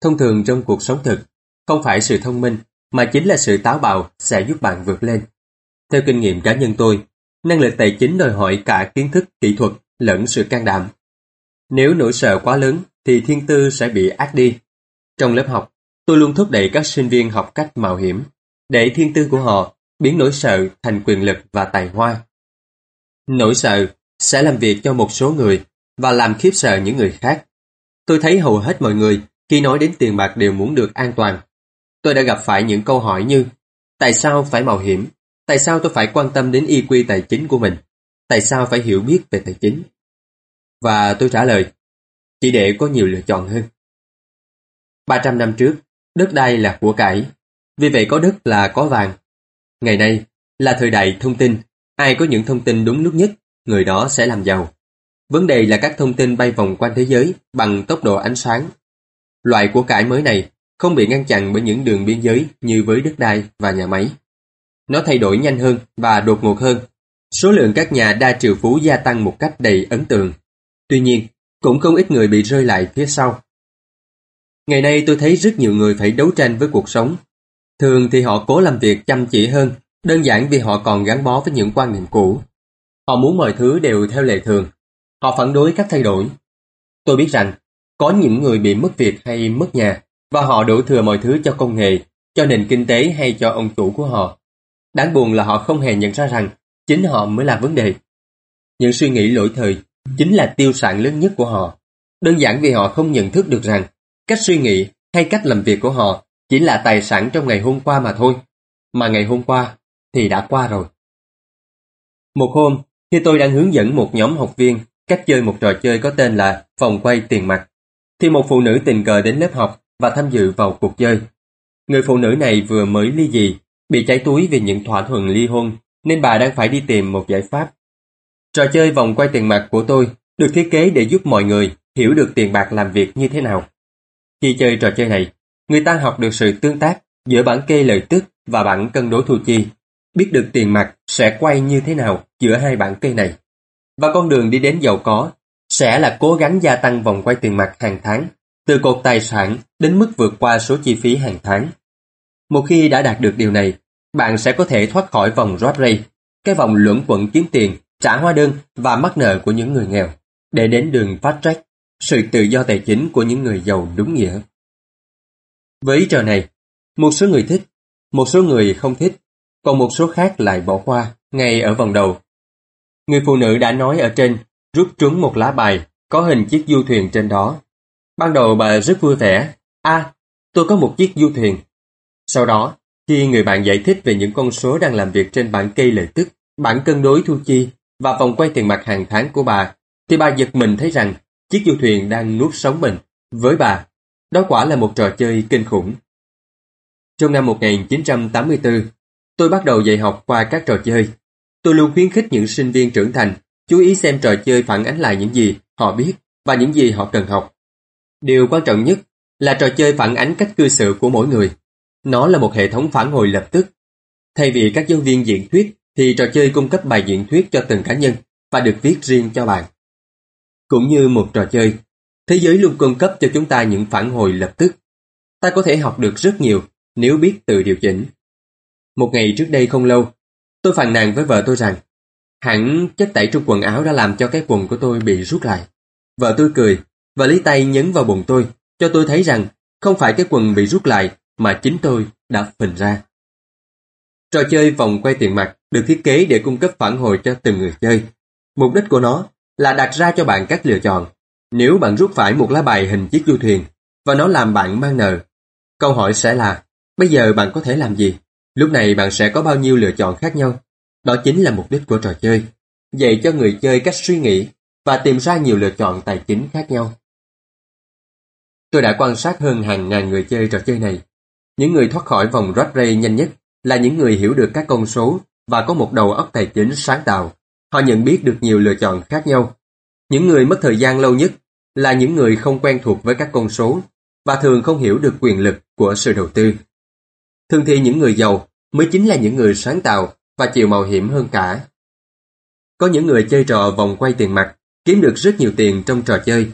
Thông 0.00 0.18
thường 0.18 0.44
trong 0.44 0.62
cuộc 0.62 0.82
sống 0.82 1.00
thực, 1.04 1.20
không 1.66 1.82
phải 1.82 2.00
sự 2.00 2.18
thông 2.18 2.40
minh 2.40 2.58
mà 2.90 3.10
chính 3.12 3.24
là 3.24 3.36
sự 3.36 3.58
táo 3.58 3.78
bạo 3.78 4.10
sẽ 4.18 4.44
giúp 4.48 4.62
bạn 4.62 4.84
vượt 4.84 5.02
lên. 5.02 5.22
Theo 5.92 6.02
kinh 6.06 6.20
nghiệm 6.20 6.40
cá 6.40 6.54
nhân 6.54 6.74
tôi, 6.78 7.04
năng 7.46 7.60
lực 7.60 7.74
tài 7.78 7.96
chính 8.00 8.18
đòi 8.18 8.32
hỏi 8.32 8.62
cả 8.64 8.92
kiến 8.94 9.10
thức, 9.10 9.24
kỹ 9.40 9.54
thuật 9.58 9.72
lẫn 9.98 10.26
sự 10.26 10.44
can 10.50 10.64
đảm. 10.64 10.88
Nếu 11.70 11.94
nỗi 11.94 12.12
sợ 12.12 12.40
quá 12.44 12.56
lớn 12.56 12.78
thì 13.04 13.20
thiên 13.20 13.46
tư 13.46 13.70
sẽ 13.70 13.88
bị 13.88 14.08
ác 14.08 14.34
đi. 14.34 14.58
Trong 15.18 15.34
lớp 15.34 15.48
học, 15.48 15.72
tôi 16.06 16.16
luôn 16.16 16.34
thúc 16.34 16.50
đẩy 16.50 16.70
các 16.72 16.86
sinh 16.86 17.08
viên 17.08 17.30
học 17.30 17.54
cách 17.54 17.76
mạo 17.76 17.96
hiểm, 17.96 18.22
để 18.68 18.92
thiên 18.94 19.12
tư 19.12 19.28
của 19.30 19.40
họ 19.40 19.76
biến 19.98 20.18
nỗi 20.18 20.32
sợ 20.32 20.66
thành 20.82 21.02
quyền 21.04 21.22
lực 21.22 21.38
và 21.52 21.64
tài 21.64 21.88
hoa. 21.88 22.20
Nỗi 23.26 23.54
sợ 23.54 23.86
sẽ 24.18 24.42
làm 24.42 24.56
việc 24.56 24.80
cho 24.84 24.92
một 24.92 25.12
số 25.12 25.32
người 25.32 25.64
và 25.96 26.12
làm 26.12 26.34
khiếp 26.34 26.50
sợ 26.52 26.76
những 26.76 26.96
người 26.96 27.10
khác. 27.10 27.44
Tôi 28.06 28.18
thấy 28.22 28.38
hầu 28.38 28.58
hết 28.58 28.82
mọi 28.82 28.94
người 28.94 29.22
khi 29.48 29.60
nói 29.60 29.78
đến 29.78 29.94
tiền 29.98 30.16
bạc 30.16 30.36
đều 30.36 30.52
muốn 30.52 30.74
được 30.74 30.94
an 30.94 31.12
toàn. 31.16 31.40
Tôi 32.02 32.14
đã 32.14 32.22
gặp 32.22 32.38
phải 32.44 32.62
những 32.62 32.82
câu 32.82 33.00
hỏi 33.00 33.24
như 33.24 33.44
Tại 33.98 34.12
sao 34.12 34.44
phải 34.44 34.64
mạo 34.64 34.78
hiểm? 34.78 35.06
Tại 35.46 35.58
sao 35.58 35.80
tôi 35.80 35.92
phải 35.94 36.10
quan 36.12 36.30
tâm 36.34 36.52
đến 36.52 36.66
y 36.66 36.82
quy 36.88 37.02
tài 37.02 37.22
chính 37.22 37.48
của 37.48 37.58
mình? 37.58 37.76
Tại 38.28 38.40
sao 38.40 38.66
phải 38.66 38.82
hiểu 38.82 39.00
biết 39.00 39.20
về 39.30 39.42
tài 39.44 39.54
chính? 39.60 39.82
Và 40.82 41.14
tôi 41.14 41.28
trả 41.28 41.44
lời 41.44 41.72
Chỉ 42.40 42.50
để 42.50 42.76
có 42.78 42.86
nhiều 42.86 43.06
lựa 43.06 43.20
chọn 43.20 43.48
hơn. 43.48 43.62
300 45.06 45.38
năm 45.38 45.54
trước, 45.58 45.76
đất 46.14 46.32
đai 46.32 46.56
là 46.56 46.78
của 46.80 46.92
cải. 46.92 47.26
Vì 47.76 47.88
vậy 47.88 48.06
có 48.10 48.18
đất 48.18 48.34
là 48.44 48.68
có 48.68 48.88
vàng. 48.88 49.12
Ngày 49.80 49.96
nay 49.96 50.24
là 50.58 50.76
thời 50.80 50.90
đại 50.90 51.16
thông 51.20 51.34
tin. 51.34 51.56
Ai 51.96 52.16
có 52.18 52.24
những 52.24 52.44
thông 52.44 52.64
tin 52.64 52.84
đúng 52.84 53.04
lúc 53.04 53.14
nhất, 53.14 53.30
người 53.64 53.84
đó 53.84 54.08
sẽ 54.08 54.26
làm 54.26 54.44
giàu. 54.44 54.72
Vấn 55.28 55.46
đề 55.46 55.62
là 55.62 55.78
các 55.82 55.94
thông 55.98 56.14
tin 56.14 56.36
bay 56.36 56.50
vòng 56.50 56.76
quanh 56.76 56.92
thế 56.96 57.06
giới 57.06 57.34
bằng 57.52 57.84
tốc 57.88 58.04
độ 58.04 58.14
ánh 58.16 58.36
sáng. 58.36 58.68
Loại 59.46 59.70
của 59.74 59.82
cải 59.82 60.04
mới 60.04 60.22
này 60.22 60.48
không 60.78 60.94
bị 60.94 61.06
ngăn 61.06 61.24
chặn 61.24 61.52
bởi 61.52 61.62
những 61.62 61.84
đường 61.84 62.04
biên 62.04 62.20
giới 62.20 62.46
như 62.60 62.82
với 62.82 63.00
đất 63.00 63.14
đai 63.18 63.44
và 63.58 63.70
nhà 63.70 63.86
máy. 63.86 64.10
Nó 64.88 65.02
thay 65.06 65.18
đổi 65.18 65.38
nhanh 65.38 65.58
hơn 65.58 65.78
và 65.96 66.20
đột 66.20 66.44
ngột 66.44 66.60
hơn. 66.60 66.78
Số 67.30 67.52
lượng 67.52 67.72
các 67.74 67.92
nhà 67.92 68.12
đa 68.12 68.38
triệu 68.40 68.54
phú 68.54 68.78
gia 68.82 68.96
tăng 68.96 69.24
một 69.24 69.36
cách 69.38 69.60
đầy 69.60 69.86
ấn 69.90 70.04
tượng. 70.04 70.32
Tuy 70.88 71.00
nhiên, 71.00 71.26
cũng 71.62 71.80
không 71.80 71.94
ít 71.94 72.10
người 72.10 72.28
bị 72.28 72.42
rơi 72.42 72.64
lại 72.64 72.88
phía 72.94 73.06
sau. 73.06 73.42
Ngày 74.66 74.82
nay 74.82 75.04
tôi 75.06 75.16
thấy 75.16 75.36
rất 75.36 75.58
nhiều 75.58 75.74
người 75.74 75.94
phải 75.98 76.10
đấu 76.10 76.30
tranh 76.36 76.58
với 76.58 76.68
cuộc 76.72 76.88
sống. 76.88 77.16
Thường 77.78 78.08
thì 78.12 78.22
họ 78.22 78.44
cố 78.46 78.60
làm 78.60 78.78
việc 78.78 79.06
chăm 79.06 79.26
chỉ 79.26 79.46
hơn, 79.46 79.70
đơn 80.06 80.24
giản 80.24 80.48
vì 80.50 80.58
họ 80.58 80.82
còn 80.84 81.04
gắn 81.04 81.24
bó 81.24 81.40
với 81.40 81.54
những 81.54 81.72
quan 81.74 81.92
niệm 81.92 82.06
cũ. 82.10 82.40
Họ 83.08 83.16
muốn 83.16 83.36
mọi 83.36 83.54
thứ 83.58 83.78
đều 83.78 84.06
theo 84.06 84.22
lệ 84.22 84.40
thường. 84.40 84.66
Họ 85.22 85.34
phản 85.38 85.52
đối 85.52 85.72
các 85.72 85.86
thay 85.90 86.02
đổi. 86.02 86.26
Tôi 87.04 87.16
biết 87.16 87.28
rằng, 87.30 87.52
có 87.98 88.10
những 88.10 88.42
người 88.42 88.58
bị 88.58 88.74
mất 88.74 88.96
việc 88.96 89.18
hay 89.24 89.48
mất 89.48 89.74
nhà, 89.74 90.02
và 90.30 90.42
họ 90.42 90.64
đổ 90.64 90.82
thừa 90.82 91.02
mọi 91.02 91.18
thứ 91.18 91.38
cho 91.44 91.54
công 91.58 91.76
nghệ, 91.76 91.98
cho 92.34 92.46
nền 92.46 92.66
kinh 92.68 92.86
tế 92.86 93.10
hay 93.10 93.32
cho 93.32 93.50
ông 93.50 93.68
chủ 93.76 93.90
của 93.90 94.06
họ. 94.06 94.38
Đáng 94.94 95.12
buồn 95.12 95.32
là 95.32 95.44
họ 95.44 95.58
không 95.58 95.80
hề 95.80 95.94
nhận 95.94 96.12
ra 96.12 96.26
rằng 96.26 96.48
chính 96.86 97.04
họ 97.04 97.26
mới 97.26 97.46
là 97.46 97.58
vấn 97.62 97.74
đề. 97.74 97.94
Những 98.78 98.92
suy 98.92 99.10
nghĩ 99.10 99.28
lỗi 99.28 99.50
thời 99.54 99.76
chính 100.18 100.34
là 100.34 100.54
tiêu 100.56 100.72
sản 100.72 101.00
lớn 101.00 101.20
nhất 101.20 101.32
của 101.36 101.46
họ. 101.46 101.78
Đơn 102.20 102.40
giản 102.40 102.60
vì 102.60 102.72
họ 102.72 102.88
không 102.88 103.12
nhận 103.12 103.30
thức 103.30 103.48
được 103.48 103.62
rằng 103.62 103.84
cách 104.26 104.38
suy 104.40 104.58
nghĩ 104.58 104.86
hay 105.14 105.24
cách 105.24 105.46
làm 105.46 105.62
việc 105.62 105.80
của 105.80 105.90
họ 105.90 106.24
chỉ 106.48 106.58
là 106.58 106.82
tài 106.84 107.02
sản 107.02 107.30
trong 107.32 107.48
ngày 107.48 107.60
hôm 107.60 107.80
qua 107.80 108.00
mà 108.00 108.12
thôi. 108.12 108.34
Mà 108.92 109.08
ngày 109.08 109.24
hôm 109.24 109.42
qua 109.42 109.76
thì 110.14 110.28
đã 110.28 110.46
qua 110.48 110.68
rồi. 110.68 110.84
Một 112.34 112.50
hôm, 112.54 112.78
khi 113.10 113.20
tôi 113.24 113.38
đang 113.38 113.52
hướng 113.52 113.74
dẫn 113.74 113.96
một 113.96 114.10
nhóm 114.14 114.36
học 114.36 114.54
viên 114.56 114.78
cách 115.06 115.22
chơi 115.26 115.42
một 115.42 115.56
trò 115.60 115.72
chơi 115.82 115.98
có 115.98 116.10
tên 116.10 116.36
là 116.36 116.64
phòng 116.80 117.00
quay 117.02 117.20
tiền 117.28 117.46
mặt, 117.46 117.68
thì 118.20 118.30
một 118.30 118.46
phụ 118.48 118.60
nữ 118.60 118.78
tình 118.84 119.04
cờ 119.04 119.22
đến 119.22 119.38
lớp 119.38 119.54
học 119.54 119.82
và 119.98 120.10
tham 120.10 120.30
dự 120.30 120.50
vào 120.50 120.78
cuộc 120.80 120.98
chơi. 120.98 121.20
Người 121.86 122.02
phụ 122.02 122.16
nữ 122.16 122.36
này 122.38 122.60
vừa 122.60 122.84
mới 122.84 123.06
ly 123.06 123.30
dị, 123.30 123.56
bị 123.88 124.04
cháy 124.06 124.18
túi 124.18 124.46
vì 124.46 124.60
những 124.60 124.84
thỏa 124.84 125.02
thuận 125.02 125.28
ly 125.28 125.46
hôn, 125.46 125.76
nên 126.04 126.22
bà 126.22 126.38
đang 126.38 126.54
phải 126.56 126.68
đi 126.68 126.82
tìm 126.86 127.12
một 127.12 127.28
giải 127.28 127.42
pháp. 127.42 127.72
Trò 128.52 128.66
chơi 128.72 128.90
vòng 128.90 129.14
quay 129.14 129.28
tiền 129.32 129.48
mặt 129.48 129.68
của 129.70 129.82
tôi 129.82 130.10
được 130.38 130.48
thiết 130.54 130.68
kế 130.70 130.90
để 130.90 131.02
giúp 131.02 131.26
mọi 131.26 131.44
người 131.44 131.76
hiểu 131.96 132.14
được 132.14 132.32
tiền 132.34 132.52
bạc 132.52 132.72
làm 132.72 132.92
việc 132.92 133.16
như 133.16 133.28
thế 133.28 133.40
nào. 133.40 133.66
Khi 134.42 134.56
chơi 134.58 134.78
trò 134.80 134.90
chơi 134.96 135.08
này, 135.08 135.32
người 135.68 135.80
ta 135.80 135.94
học 135.94 136.20
được 136.20 136.34
sự 136.34 136.52
tương 136.52 136.78
tác 136.78 137.02
giữa 137.28 137.42
bảng 137.42 137.60
kê 137.66 137.82
lợi 137.82 138.02
tức 138.08 138.24
và 138.46 138.64
bảng 138.64 138.90
cân 138.90 139.10
đối 139.10 139.22
thu 139.26 139.38
chi, 139.46 139.66
biết 140.14 140.28
được 140.32 140.48
tiền 140.52 140.72
mặt 140.72 140.94
sẽ 141.06 141.36
quay 141.40 141.60
như 141.60 141.80
thế 141.80 141.94
nào 141.94 142.24
giữa 142.40 142.56
hai 142.56 142.76
bảng 142.76 142.94
kê 142.94 143.14
này. 143.14 143.34
Và 144.00 144.12
con 144.12 144.28
đường 144.28 144.50
đi 144.50 144.58
đến 144.58 144.78
giàu 144.80 144.98
có 144.98 145.30
sẽ 145.78 145.98
là 145.98 146.16
cố 146.20 146.34
gắng 146.34 146.62
gia 146.62 146.76
tăng 146.76 147.02
vòng 147.02 147.22
quay 147.22 147.36
tiền 147.36 147.56
mặt 147.56 147.76
hàng 147.80 147.98
tháng, 148.02 148.26
từ 148.66 148.78
cột 148.82 149.00
tài 149.04 149.20
sản 149.20 149.58
đến 149.78 149.98
mức 149.98 150.12
vượt 150.16 150.34
qua 150.38 150.58
số 150.58 150.76
chi 150.84 150.94
phí 150.94 151.16
hàng 151.16 151.38
tháng. 151.42 151.68
Một 152.50 152.64
khi 152.68 152.88
đã 152.88 153.02
đạt 153.02 153.20
được 153.20 153.34
điều 153.36 153.50
này, 153.50 153.74
bạn 154.12 154.38
sẽ 154.38 154.52
có 154.52 154.64
thể 154.64 154.86
thoát 154.86 155.10
khỏi 155.10 155.30
vòng 155.30 155.58
rat 155.58 155.76
race, 155.76 156.02
cái 156.44 156.54
vòng 156.54 156.74
luẩn 156.76 157.02
quẩn 157.06 157.30
kiếm 157.30 157.46
tiền, 157.52 157.76
trả 158.00 158.16
hóa 158.16 158.32
đơn 158.32 158.52
và 158.74 158.96
mắc 158.96 159.18
nợ 159.18 159.40
của 159.44 159.52
những 159.52 159.72
người 159.72 159.86
nghèo, 159.86 160.10
để 160.52 160.68
đến 160.68 160.92
đường 160.92 161.18
fast 161.22 161.40
track, 161.40 161.62
sự 162.00 162.22
tự 162.32 162.40
do 162.40 162.62
tài 162.62 162.78
chính 162.78 163.08
của 163.12 163.22
những 163.22 163.44
người 163.44 163.60
giàu 163.60 163.88
đúng 163.96 164.14
nghĩa. 164.14 164.40
Với 165.84 166.06
trò 166.10 166.22
này, 166.22 166.48
một 166.96 167.10
số 167.10 167.28
người 167.28 167.42
thích, 167.48 167.62
một 168.12 168.28
số 168.28 168.42
người 168.42 168.74
không 168.74 168.94
thích, 168.94 169.16
còn 169.64 169.78
một 169.78 169.88
số 169.92 170.06
khác 170.06 170.40
lại 170.40 170.60
bỏ 170.60 170.78
qua 170.84 171.14
ngay 171.32 171.60
ở 171.60 171.74
vòng 171.74 171.92
đầu. 171.92 172.20
Người 173.06 173.22
phụ 173.26 173.36
nữ 173.36 173.58
đã 173.58 173.72
nói 173.72 173.98
ở 173.98 174.08
trên 174.08 174.38
rút 174.76 174.98
trúng 174.98 175.20
một 175.20 175.36
lá 175.36 175.52
bài 175.52 175.86
có 176.08 176.20
hình 176.20 176.44
chiếc 176.44 176.64
du 176.66 176.82
thuyền 176.82 177.10
trên 177.12 177.28
đó. 177.28 177.60
Ban 178.16 178.32
đầu 178.32 178.54
bà 178.54 178.80
rất 178.80 179.00
vui 179.00 179.16
vẻ. 179.16 179.54
À, 179.82 180.12
tôi 180.52 180.64
có 180.68 180.76
một 180.76 180.94
chiếc 180.98 181.12
du 181.14 181.30
thuyền. 181.34 181.58
Sau 182.26 182.46
đó, 182.46 182.76
khi 183.08 183.26
người 183.26 183.42
bạn 183.42 183.64
giải 183.64 183.82
thích 183.84 184.00
về 184.04 184.14
những 184.14 184.32
con 184.32 184.50
số 184.50 184.78
đang 184.78 184.94
làm 184.94 185.12
việc 185.12 185.32
trên 185.32 185.52
bảng 185.52 185.70
cây 185.76 185.92
lợi 185.92 186.08
tức, 186.14 186.28
bảng 186.56 186.80
cân 186.84 187.02
đối 187.02 187.22
thu 187.22 187.38
chi 187.44 187.68
và 187.98 188.18
vòng 188.18 188.36
quay 188.36 188.50
tiền 188.54 188.68
mặt 188.68 188.84
hàng 188.84 189.06
tháng 189.10 189.28
của 189.32 189.42
bà, 189.42 189.74
thì 190.08 190.16
bà 190.16 190.34
giật 190.36 190.54
mình 190.54 190.76
thấy 190.76 190.90
rằng 190.90 191.14
chiếc 191.48 191.62
du 191.66 191.72
thuyền 191.80 192.08
đang 192.08 192.38
nuốt 192.38 192.54
sống 192.54 192.80
mình. 192.80 192.96
Với 193.30 193.56
bà, 193.56 193.86
đó 194.30 194.44
quả 194.48 194.64
là 194.64 194.76
một 194.76 194.92
trò 194.96 195.10
chơi 195.10 195.44
kinh 195.50 195.64
khủng. 195.64 195.94
Trong 197.18 197.32
năm 197.32 197.46
1984, 197.46 198.82
tôi 199.36 199.48
bắt 199.48 199.64
đầu 199.64 199.80
dạy 199.80 199.98
học 199.98 200.22
qua 200.26 200.44
các 200.44 200.62
trò 200.66 200.78
chơi. 200.84 201.08
Tôi 201.62 201.74
luôn 201.74 201.92
khuyến 201.94 202.10
khích 202.10 202.26
những 202.30 202.46
sinh 202.46 202.72
viên 202.72 202.90
trưởng 202.90 203.12
thành 203.12 203.34
chú 203.66 203.80
ý 203.80 203.94
xem 203.94 204.18
trò 204.22 204.34
chơi 204.46 204.62
phản 204.62 204.84
ánh 204.84 204.98
lại 204.98 205.16
những 205.16 205.34
gì 205.34 205.56
họ 205.78 205.96
biết 205.96 206.14
và 206.44 206.54
những 206.54 206.72
gì 206.72 206.90
họ 206.90 207.10
cần 207.12 207.26
học. 207.26 207.54
Điều 208.20 208.46
quan 208.50 208.62
trọng 208.66 208.84
nhất 208.84 208.98
là 209.38 209.56
trò 209.60 209.68
chơi 209.76 209.92
phản 209.92 210.14
ánh 210.14 210.34
cách 210.38 210.52
cư 210.56 210.68
xử 210.68 210.96
của 211.00 211.10
mỗi 211.10 211.28
người. 211.28 211.50
Nó 212.04 212.26
là 212.26 212.38
một 212.38 212.54
hệ 212.54 212.68
thống 212.68 212.90
phản 212.90 213.10
hồi 213.12 213.28
lập 213.28 213.48
tức. 213.50 213.66
Thay 214.34 214.50
vì 214.50 214.72
các 214.74 214.88
giáo 214.88 215.00
viên 215.00 215.26
diễn 215.26 215.48
thuyết 215.48 215.74
thì 215.96 216.14
trò 216.18 216.24
chơi 216.34 216.50
cung 216.54 216.68
cấp 216.68 216.84
bài 216.84 217.04
diễn 217.06 217.26
thuyết 217.26 217.48
cho 217.52 217.64
từng 217.68 217.82
cá 217.82 217.94
nhân 217.94 218.14
và 218.50 218.60
được 218.60 218.76
viết 218.82 218.98
riêng 219.02 219.30
cho 219.34 219.46
bạn. 219.46 219.64
Cũng 220.68 220.88
như 220.88 221.08
một 221.08 221.30
trò 221.32 221.44
chơi, 221.52 221.74
thế 222.26 222.38
giới 222.38 222.58
luôn 222.58 222.74
cung 222.78 222.98
cấp 222.98 223.16
cho 223.20 223.28
chúng 223.34 223.46
ta 223.46 223.62
những 223.62 223.86
phản 223.90 224.10
hồi 224.10 224.32
lập 224.32 224.54
tức. 224.56 224.76
Ta 225.40 225.50
có 225.54 225.62
thể 225.62 225.76
học 225.76 225.98
được 225.98 226.18
rất 226.18 226.40
nhiều 226.40 226.62
nếu 226.96 227.16
biết 227.16 227.38
tự 227.46 227.62
điều 227.62 227.76
chỉnh. 227.76 228.06
Một 228.96 229.10
ngày 229.12 229.34
trước 229.38 229.46
đây 229.50 229.66
không 229.66 229.84
lâu, 229.84 230.12
tôi 230.62 230.72
phàn 230.76 230.92
nàn 230.92 231.14
với 231.14 231.24
vợ 231.24 231.42
tôi 231.46 231.56
rằng 231.56 231.74
hẳn 232.46 232.88
chất 232.96 233.10
tẩy 233.14 233.28
trong 233.32 233.42
quần 233.46 233.62
áo 233.62 233.84
đã 233.84 233.92
làm 233.92 234.16
cho 234.16 234.28
cái 234.28 234.44
quần 234.48 234.68
của 234.68 234.76
tôi 234.76 235.00
bị 235.00 235.22
rút 235.22 235.42
lại. 235.42 235.66
Vợ 236.20 236.34
tôi 236.38 236.50
cười 236.54 236.78
và 237.16 237.26
lấy 237.26 237.40
tay 237.44 237.64
nhấn 237.64 237.92
vào 237.92 238.04
bụng 238.04 238.24
tôi 238.26 238.46
cho 238.78 238.90
tôi 238.92 239.04
thấy 239.08 239.22
rằng 239.22 239.46
không 239.80 239.98
phải 239.98 240.12
cái 240.12 240.26
quần 240.30 240.54
bị 240.54 240.66
rút 240.66 240.86
lại 240.86 241.10
mà 241.38 241.60
chính 241.62 241.78
tôi 241.82 242.06
đã 242.28 242.52
phình 242.58 242.76
ra. 242.76 243.02
Trò 244.30 244.42
chơi 244.50 244.70
vòng 244.70 245.02
quay 245.02 245.14
tiền 245.14 245.34
mặt 245.34 245.56
được 245.70 245.84
thiết 245.86 246.00
kế 246.04 246.24
để 246.24 246.38
cung 246.38 246.56
cấp 246.56 246.70
phản 246.78 246.96
hồi 246.96 247.20
cho 247.24 247.34
từng 247.34 247.58
người 247.58 247.74
chơi. 247.80 248.02
Mục 248.56 248.74
đích 248.74 248.84
của 248.88 249.00
nó 249.00 249.26
là 249.56 249.72
đặt 249.72 249.94
ra 249.94 250.10
cho 250.10 250.24
bạn 250.24 250.46
các 250.48 250.66
lựa 250.66 250.78
chọn. 250.78 251.06
Nếu 251.50 251.78
bạn 251.78 251.96
rút 251.96 252.14
phải 252.14 252.34
một 252.34 252.50
lá 252.50 252.62
bài 252.62 252.86
hình 252.86 253.08
chiếc 253.08 253.22
du 253.26 253.36
thuyền 253.36 253.64
và 254.04 254.14
nó 254.14 254.28
làm 254.28 254.54
bạn 254.54 254.80
mang 254.80 254.96
nợ, 254.96 255.18
câu 255.78 255.92
hỏi 255.92 256.14
sẽ 256.14 256.34
là 256.34 256.62
bây 256.96 257.08
giờ 257.08 257.32
bạn 257.32 257.50
có 257.54 257.60
thể 257.60 257.76
làm 257.76 257.96
gì? 257.96 258.16
Lúc 258.54 258.70
này 258.70 258.94
bạn 258.94 259.10
sẽ 259.10 259.28
có 259.30 259.42
bao 259.42 259.56
nhiêu 259.56 259.76
lựa 259.76 259.92
chọn 259.92 260.16
khác 260.16 260.36
nhau? 260.36 260.60
Đó 261.06 261.16
chính 261.24 261.42
là 261.42 261.50
mục 261.50 261.70
đích 261.70 261.82
của 261.86 261.98
trò 261.98 262.12
chơi. 262.12 262.44
Dạy 262.96 263.20
cho 263.24 263.32
người 263.32 263.58
chơi 263.62 263.80
cách 263.80 263.94
suy 263.94 264.20
nghĩ 264.20 264.48
và 264.84 264.96
tìm 264.98 265.20
ra 265.20 265.36
nhiều 265.36 265.56
lựa 265.56 265.70
chọn 265.70 266.02
tài 266.04 266.22
chính 266.26 266.48
khác 266.52 266.70
nhau. 266.70 266.92
Tôi 268.70 268.82
đã 268.82 268.96
quan 268.98 269.16
sát 269.16 269.40
hơn 269.40 269.62
hàng 269.62 269.88
ngàn 269.88 270.10
người 270.10 270.26
chơi 270.30 270.48
trò 270.48 270.58
chơi 270.66 270.78
này. 270.78 271.00
Những 271.56 271.72
người 271.72 271.88
thoát 271.88 272.04
khỏi 272.04 272.26
vòng 272.26 272.52
rat 272.56 272.70
race 272.74 272.94
nhanh 272.94 273.16
nhất 273.16 273.28
là 273.62 273.76
những 273.76 273.96
người 273.96 274.16
hiểu 274.16 274.34
được 274.34 274.50
các 274.54 274.64
con 274.68 274.86
số 274.86 275.20
và 275.46 275.64
có 275.66 275.74
một 275.74 275.92
đầu 275.92 276.12
óc 276.12 276.30
tài 276.32 276.46
chính 276.46 276.76
sáng 276.76 277.02
tạo. 277.04 277.32
Họ 277.72 277.80
nhận 277.80 278.04
biết 278.04 278.24
được 278.24 278.36
nhiều 278.40 278.58
lựa 278.58 278.74
chọn 278.74 279.02
khác 279.08 279.26
nhau. 279.26 279.56
Những 280.10 280.28
người 280.28 280.44
mất 280.44 280.58
thời 280.62 280.76
gian 280.76 281.00
lâu 281.00 281.14
nhất 281.14 281.32
là 281.74 281.92
những 281.92 282.14
người 282.14 282.36
không 282.36 282.58
quen 282.58 282.80
thuộc 282.82 283.02
với 283.02 283.14
các 283.14 283.28
con 283.32 283.48
số 283.48 283.80
và 284.24 284.36
thường 284.42 284.62
không 284.62 284.78
hiểu 284.78 284.98
được 284.98 285.14
quyền 285.20 285.40
lực 285.40 285.58
của 285.74 285.94
sự 285.94 286.12
đầu 286.12 286.28
tư. 286.28 286.54
Thường 287.48 287.64
thì 287.66 287.80
những 287.80 287.98
người 287.98 288.14
giàu 288.14 288.48
mới 288.72 288.88
chính 288.92 289.08
là 289.08 289.16
những 289.16 289.36
người 289.36 289.54
sáng 289.54 289.80
tạo 289.80 290.15
và 290.38 290.46
chịu 290.46 290.68
mạo 290.68 290.82
hiểm 290.82 291.08
hơn 291.08 291.28
cả. 291.32 291.66
Có 292.78 292.86
những 292.86 293.06
người 293.06 293.26
chơi 293.30 293.44
trò 293.44 293.70
vòng 293.70 293.96
quay 293.98 294.12
tiền 294.12 294.34
mặt 294.34 294.56
kiếm 294.86 295.00
được 295.00 295.14
rất 295.16 295.40
nhiều 295.40 295.52
tiền 295.56 295.82
trong 295.86 296.02
trò 296.02 296.18
chơi, 296.26 296.50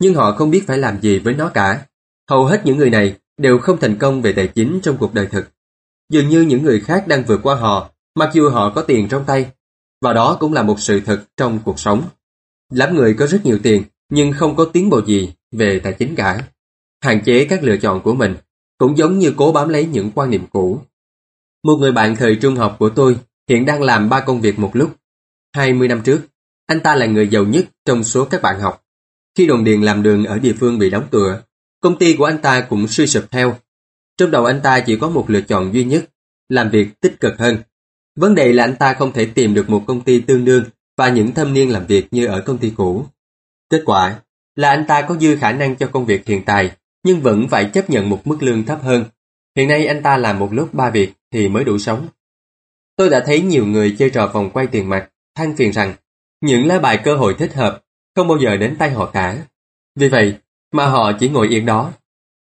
nhưng 0.00 0.14
họ 0.14 0.32
không 0.32 0.50
biết 0.50 0.64
phải 0.66 0.78
làm 0.78 1.00
gì 1.00 1.18
với 1.18 1.34
nó 1.34 1.48
cả. 1.48 1.86
Hầu 2.30 2.44
hết 2.44 2.62
những 2.64 2.76
người 2.76 2.90
này 2.90 3.16
đều 3.36 3.58
không 3.58 3.80
thành 3.80 3.98
công 3.98 4.22
về 4.22 4.32
tài 4.32 4.48
chính 4.48 4.80
trong 4.82 4.96
cuộc 4.96 5.14
đời 5.14 5.26
thực. 5.26 5.48
Dường 6.12 6.28
như 6.28 6.40
những 6.40 6.62
người 6.62 6.80
khác 6.80 7.08
đang 7.08 7.24
vượt 7.24 7.40
qua 7.42 7.54
họ, 7.54 7.90
mặc 8.14 8.30
dù 8.32 8.50
họ 8.50 8.72
có 8.74 8.82
tiền 8.82 9.08
trong 9.08 9.24
tay. 9.24 9.50
Và 10.00 10.12
đó 10.12 10.36
cũng 10.40 10.52
là 10.52 10.62
một 10.62 10.80
sự 10.80 11.00
thật 11.00 11.24
trong 11.36 11.58
cuộc 11.64 11.78
sống. 11.78 12.02
Lắm 12.72 12.94
người 12.94 13.14
có 13.14 13.26
rất 13.26 13.46
nhiều 13.46 13.58
tiền, 13.62 13.82
nhưng 14.08 14.32
không 14.32 14.56
có 14.56 14.64
tiến 14.64 14.90
bộ 14.90 15.02
gì 15.06 15.32
về 15.52 15.80
tài 15.84 15.92
chính 15.92 16.14
cả. 16.14 16.42
Hạn 17.00 17.22
chế 17.24 17.44
các 17.44 17.62
lựa 17.62 17.76
chọn 17.76 18.02
của 18.02 18.14
mình, 18.14 18.36
cũng 18.78 18.98
giống 18.98 19.18
như 19.18 19.34
cố 19.36 19.52
bám 19.52 19.68
lấy 19.68 19.86
những 19.86 20.10
quan 20.14 20.30
niệm 20.30 20.46
cũ. 20.52 20.80
Một 21.66 21.76
người 21.80 21.92
bạn 21.92 22.16
thời 22.16 22.36
trung 22.36 22.56
học 22.56 22.76
của 22.78 22.88
tôi 22.88 23.16
hiện 23.48 23.66
đang 23.66 23.82
làm 23.82 24.08
ba 24.08 24.20
công 24.20 24.40
việc 24.40 24.58
một 24.58 24.70
lúc. 24.76 24.96
20 25.54 25.88
năm 25.88 26.02
trước, 26.04 26.20
anh 26.66 26.80
ta 26.80 26.94
là 26.94 27.06
người 27.06 27.28
giàu 27.28 27.44
nhất 27.44 27.64
trong 27.84 28.04
số 28.04 28.24
các 28.24 28.42
bạn 28.42 28.60
học. 28.60 28.84
Khi 29.36 29.46
đồn 29.46 29.64
điền 29.64 29.82
làm 29.82 30.02
đường 30.02 30.24
ở 30.24 30.38
địa 30.38 30.52
phương 30.52 30.78
bị 30.78 30.90
đóng 30.90 31.08
cửa, 31.10 31.42
công 31.80 31.98
ty 31.98 32.16
của 32.16 32.24
anh 32.24 32.38
ta 32.42 32.60
cũng 32.60 32.88
suy 32.88 33.06
sụp 33.06 33.30
theo. 33.30 33.56
Trong 34.16 34.30
đầu 34.30 34.44
anh 34.44 34.60
ta 34.62 34.80
chỉ 34.80 34.96
có 34.96 35.08
một 35.08 35.30
lựa 35.30 35.40
chọn 35.40 35.74
duy 35.74 35.84
nhất, 35.84 36.04
làm 36.48 36.70
việc 36.70 37.00
tích 37.00 37.20
cực 37.20 37.38
hơn. 37.38 37.56
Vấn 38.16 38.34
đề 38.34 38.52
là 38.52 38.64
anh 38.64 38.76
ta 38.76 38.94
không 38.94 39.12
thể 39.12 39.26
tìm 39.26 39.54
được 39.54 39.70
một 39.70 39.84
công 39.86 40.00
ty 40.00 40.20
tương 40.20 40.44
đương 40.44 40.64
và 40.96 41.08
những 41.08 41.32
thâm 41.32 41.54
niên 41.54 41.70
làm 41.70 41.86
việc 41.86 42.06
như 42.10 42.26
ở 42.26 42.40
công 42.40 42.58
ty 42.58 42.70
cũ. 42.76 43.06
Kết 43.70 43.82
quả 43.84 44.20
là 44.54 44.70
anh 44.70 44.84
ta 44.88 45.02
có 45.02 45.16
dư 45.16 45.36
khả 45.36 45.52
năng 45.52 45.76
cho 45.76 45.86
công 45.86 46.06
việc 46.06 46.26
hiện 46.26 46.42
tại, 46.46 46.72
nhưng 47.04 47.20
vẫn 47.20 47.48
phải 47.48 47.70
chấp 47.74 47.90
nhận 47.90 48.10
một 48.10 48.26
mức 48.26 48.42
lương 48.42 48.64
thấp 48.64 48.82
hơn. 48.82 49.04
Hiện 49.56 49.68
nay 49.68 49.86
anh 49.86 50.02
ta 50.02 50.16
làm 50.16 50.38
một 50.38 50.52
lúc 50.52 50.74
ba 50.74 50.90
việc 50.90 51.12
thì 51.36 51.48
mới 51.48 51.64
đủ 51.64 51.78
sống. 51.78 52.08
Tôi 52.96 53.10
đã 53.10 53.22
thấy 53.26 53.40
nhiều 53.40 53.66
người 53.66 53.96
chơi 53.98 54.10
trò 54.10 54.26
vòng 54.26 54.50
quay 54.50 54.66
tiền 54.66 54.88
mặt, 54.88 55.10
than 55.34 55.56
phiền 55.56 55.72
rằng 55.72 55.94
những 56.40 56.66
lá 56.66 56.78
bài 56.78 57.00
cơ 57.04 57.16
hội 57.16 57.34
thích 57.38 57.54
hợp 57.54 57.84
không 58.14 58.28
bao 58.28 58.38
giờ 58.38 58.56
đến 58.56 58.76
tay 58.78 58.90
họ 58.90 59.10
cả. 59.10 59.46
Vì 59.94 60.08
vậy 60.08 60.38
mà 60.72 60.86
họ 60.86 61.12
chỉ 61.20 61.28
ngồi 61.28 61.48
yên 61.48 61.66
đó. 61.66 61.92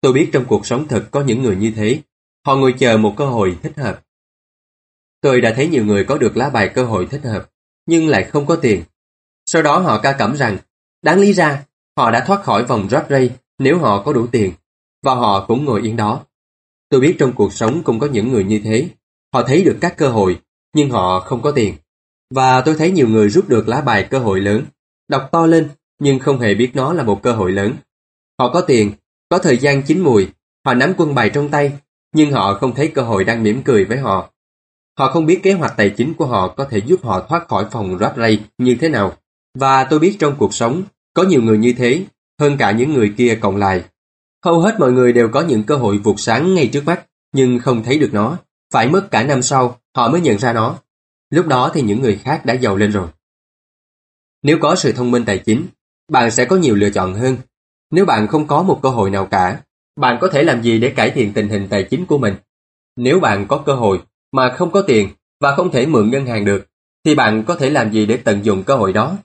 Tôi 0.01 0.14
biết 0.14 0.30
trong 0.34 0.45
cuộc 0.45 0.65
sống 0.65 0.88
thực 0.88 1.11
có 1.11 1.22
những 1.22 1.43
người 1.43 1.55
như 1.55 1.73
thế, 1.76 2.01
họ 2.45 2.55
ngồi 2.55 2.76
chờ 2.80 2.97
một 2.97 3.14
cơ 3.18 3.26
hội 3.26 3.57
thích 3.64 3.77
hợp. 3.77 4.03
Tôi 5.22 5.41
đã 5.41 5.53
thấy 5.55 5.68
nhiều 5.68 5.85
người 5.85 6.05
có 6.05 6.18
được 6.18 6.38
lá 6.38 6.49
bài 6.49 6.72
cơ 6.76 6.84
hội 6.84 7.07
thích 7.11 7.23
hợp, 7.23 7.49
nhưng 7.85 8.07
lại 8.07 8.23
không 8.23 8.45
có 8.45 8.55
tiền. 8.55 8.84
Sau 9.45 9.61
đó 9.61 9.80
họ 9.80 9.99
ca 9.99 10.11
cẩm 10.11 10.35
rằng, 10.35 10.57
đáng 11.01 11.19
lý 11.19 11.34
ra, 11.34 11.65
họ 11.97 12.11
đã 12.11 12.26
thoát 12.27 12.43
khỏi 12.43 12.65
vòng 12.65 12.89
rat 12.89 13.05
race 13.09 13.35
nếu 13.59 13.80
họ 13.80 14.03
có 14.03 14.14
đủ 14.14 14.27
tiền, 14.27 14.51
và 15.03 15.15
họ 15.15 15.45
cũng 15.47 15.65
ngồi 15.65 15.81
yên 15.81 15.95
đó. 15.95 16.27
Tôi 16.89 17.01
biết 17.01 17.15
trong 17.19 17.34
cuộc 17.34 17.53
sống 17.53 17.84
cũng 17.84 17.99
có 17.99 18.07
những 18.07 18.31
người 18.31 18.43
như 18.43 18.61
thế, 18.64 18.89
họ 19.34 19.43
thấy 19.43 19.64
được 19.64 19.77
các 19.81 19.97
cơ 19.97 20.09
hội, 20.09 20.39
nhưng 20.76 20.89
họ 20.89 21.19
không 21.19 21.41
có 21.41 21.51
tiền. 21.51 21.76
Và 22.35 22.61
tôi 22.61 22.76
thấy 22.76 22.91
nhiều 22.91 23.07
người 23.07 23.30
rút 23.30 23.49
được 23.49 23.68
lá 23.68 23.81
bài 23.81 24.07
cơ 24.09 24.19
hội 24.19 24.41
lớn, 24.41 24.65
đọc 25.09 25.30
to 25.31 25.45
lên 25.45 25.69
nhưng 25.99 26.19
không 26.19 26.39
hề 26.39 26.55
biết 26.55 26.72
nó 26.73 26.93
là 26.93 27.03
một 27.03 27.23
cơ 27.23 27.34
hội 27.34 27.51
lớn. 27.51 27.73
Họ 28.39 28.49
có 28.53 28.61
tiền, 28.61 28.91
có 29.30 29.38
thời 29.38 29.57
gian 29.57 29.84
chín 29.84 29.99
mùi, 29.99 30.27
họ 30.65 30.73
nắm 30.73 30.93
quân 30.97 31.15
bài 31.15 31.30
trong 31.34 31.49
tay, 31.49 31.72
nhưng 32.14 32.31
họ 32.31 32.53
không 32.53 32.76
thấy 32.76 32.88
cơ 32.88 33.01
hội 33.01 33.23
đang 33.23 33.43
mỉm 33.43 33.61
cười 33.64 33.85
với 33.85 33.97
họ. 33.97 34.30
Họ 34.99 35.11
không 35.11 35.26
biết 35.26 35.39
kế 35.43 35.53
hoạch 35.53 35.73
tài 35.77 35.89
chính 35.89 36.14
của 36.14 36.26
họ 36.26 36.47
có 36.47 36.65
thể 36.65 36.81
giúp 36.85 37.03
họ 37.03 37.26
thoát 37.30 37.47
khỏi 37.47 37.65
phòng 37.72 37.97
rat 37.99 38.14
ray 38.18 38.43
như 38.57 38.77
thế 38.81 38.89
nào. 38.89 39.14
Và 39.59 39.84
tôi 39.84 39.99
biết 39.99 40.15
trong 40.19 40.35
cuộc 40.38 40.53
sống, 40.53 40.84
có 41.14 41.23
nhiều 41.23 41.41
người 41.41 41.57
như 41.57 41.73
thế, 41.77 42.05
hơn 42.39 42.57
cả 42.57 42.72
những 42.72 42.93
người 42.93 43.14
kia 43.18 43.38
cộng 43.41 43.57
lại. 43.57 43.84
Hầu 44.45 44.59
hết 44.61 44.80
mọi 44.80 44.91
người 44.91 45.14
đều 45.14 45.30
có 45.30 45.41
những 45.41 45.64
cơ 45.64 45.76
hội 45.76 45.97
vụt 45.97 46.15
sáng 46.19 46.55
ngay 46.55 46.69
trước 46.73 46.85
mắt, 46.85 47.05
nhưng 47.34 47.59
không 47.59 47.84
thấy 47.84 47.99
được 47.99 48.09
nó. 48.14 48.38
Phải 48.73 48.89
mất 48.89 49.07
cả 49.11 49.23
năm 49.23 49.41
sau, 49.41 49.80
họ 49.95 50.09
mới 50.09 50.22
nhận 50.22 50.38
ra 50.38 50.53
nó. 50.53 50.80
Lúc 51.30 51.47
đó 51.47 51.72
thì 51.73 51.81
những 51.81 52.01
người 52.01 52.19
khác 52.23 52.45
đã 52.45 52.53
giàu 52.53 52.77
lên 52.77 52.91
rồi. 52.91 53.07
Nếu 54.43 54.57
có 54.61 54.76
sự 54.76 54.91
thông 54.91 55.11
minh 55.11 55.26
tài 55.26 55.38
chính, 55.38 55.68
bạn 56.11 56.31
sẽ 56.31 56.45
có 56.45 56.55
nhiều 56.55 56.76
lựa 56.76 56.89
chọn 56.89 57.14
hơn. 57.14 57.38
Nếu 57.91 58.05
bạn 58.05 58.27
không 58.27 58.47
có 58.47 58.64
một 58.64 58.80
cơ 58.84 58.89
hội 58.89 59.09
nào 59.09 59.26
cả, 59.26 59.61
bạn 59.95 60.18
có 60.22 60.27
thể 60.27 60.43
làm 60.43 60.61
gì 60.61 60.80
để 60.80 60.89
cải 60.89 61.11
thiện 61.11 61.34
tình 61.34 61.49
hình 61.49 61.68
tài 61.69 61.84
chính 61.84 62.05
của 62.05 62.18
mình? 62.18 62.35
Nếu 62.95 63.19
bạn 63.19 63.47
có 63.47 63.64
cơ 63.65 63.73
hội 63.73 64.01
mà 64.31 64.53
không 64.57 64.72
có 64.72 64.81
tiền 64.81 65.09
và 65.39 65.55
không 65.55 65.72
thể 65.72 65.85
mượn 65.85 66.11
ngân 66.11 66.26
hàng 66.26 66.45
được, 66.45 66.65
thì 67.05 67.15
bạn 67.15 67.43
có 67.47 67.55
thể 67.55 67.69
làm 67.69 67.91
gì 67.91 68.05
để 68.05 68.18
tận 68.18 68.45
dụng 68.45 68.64
cơ 68.64 68.76
hội 68.76 68.93
đó? 68.93 69.18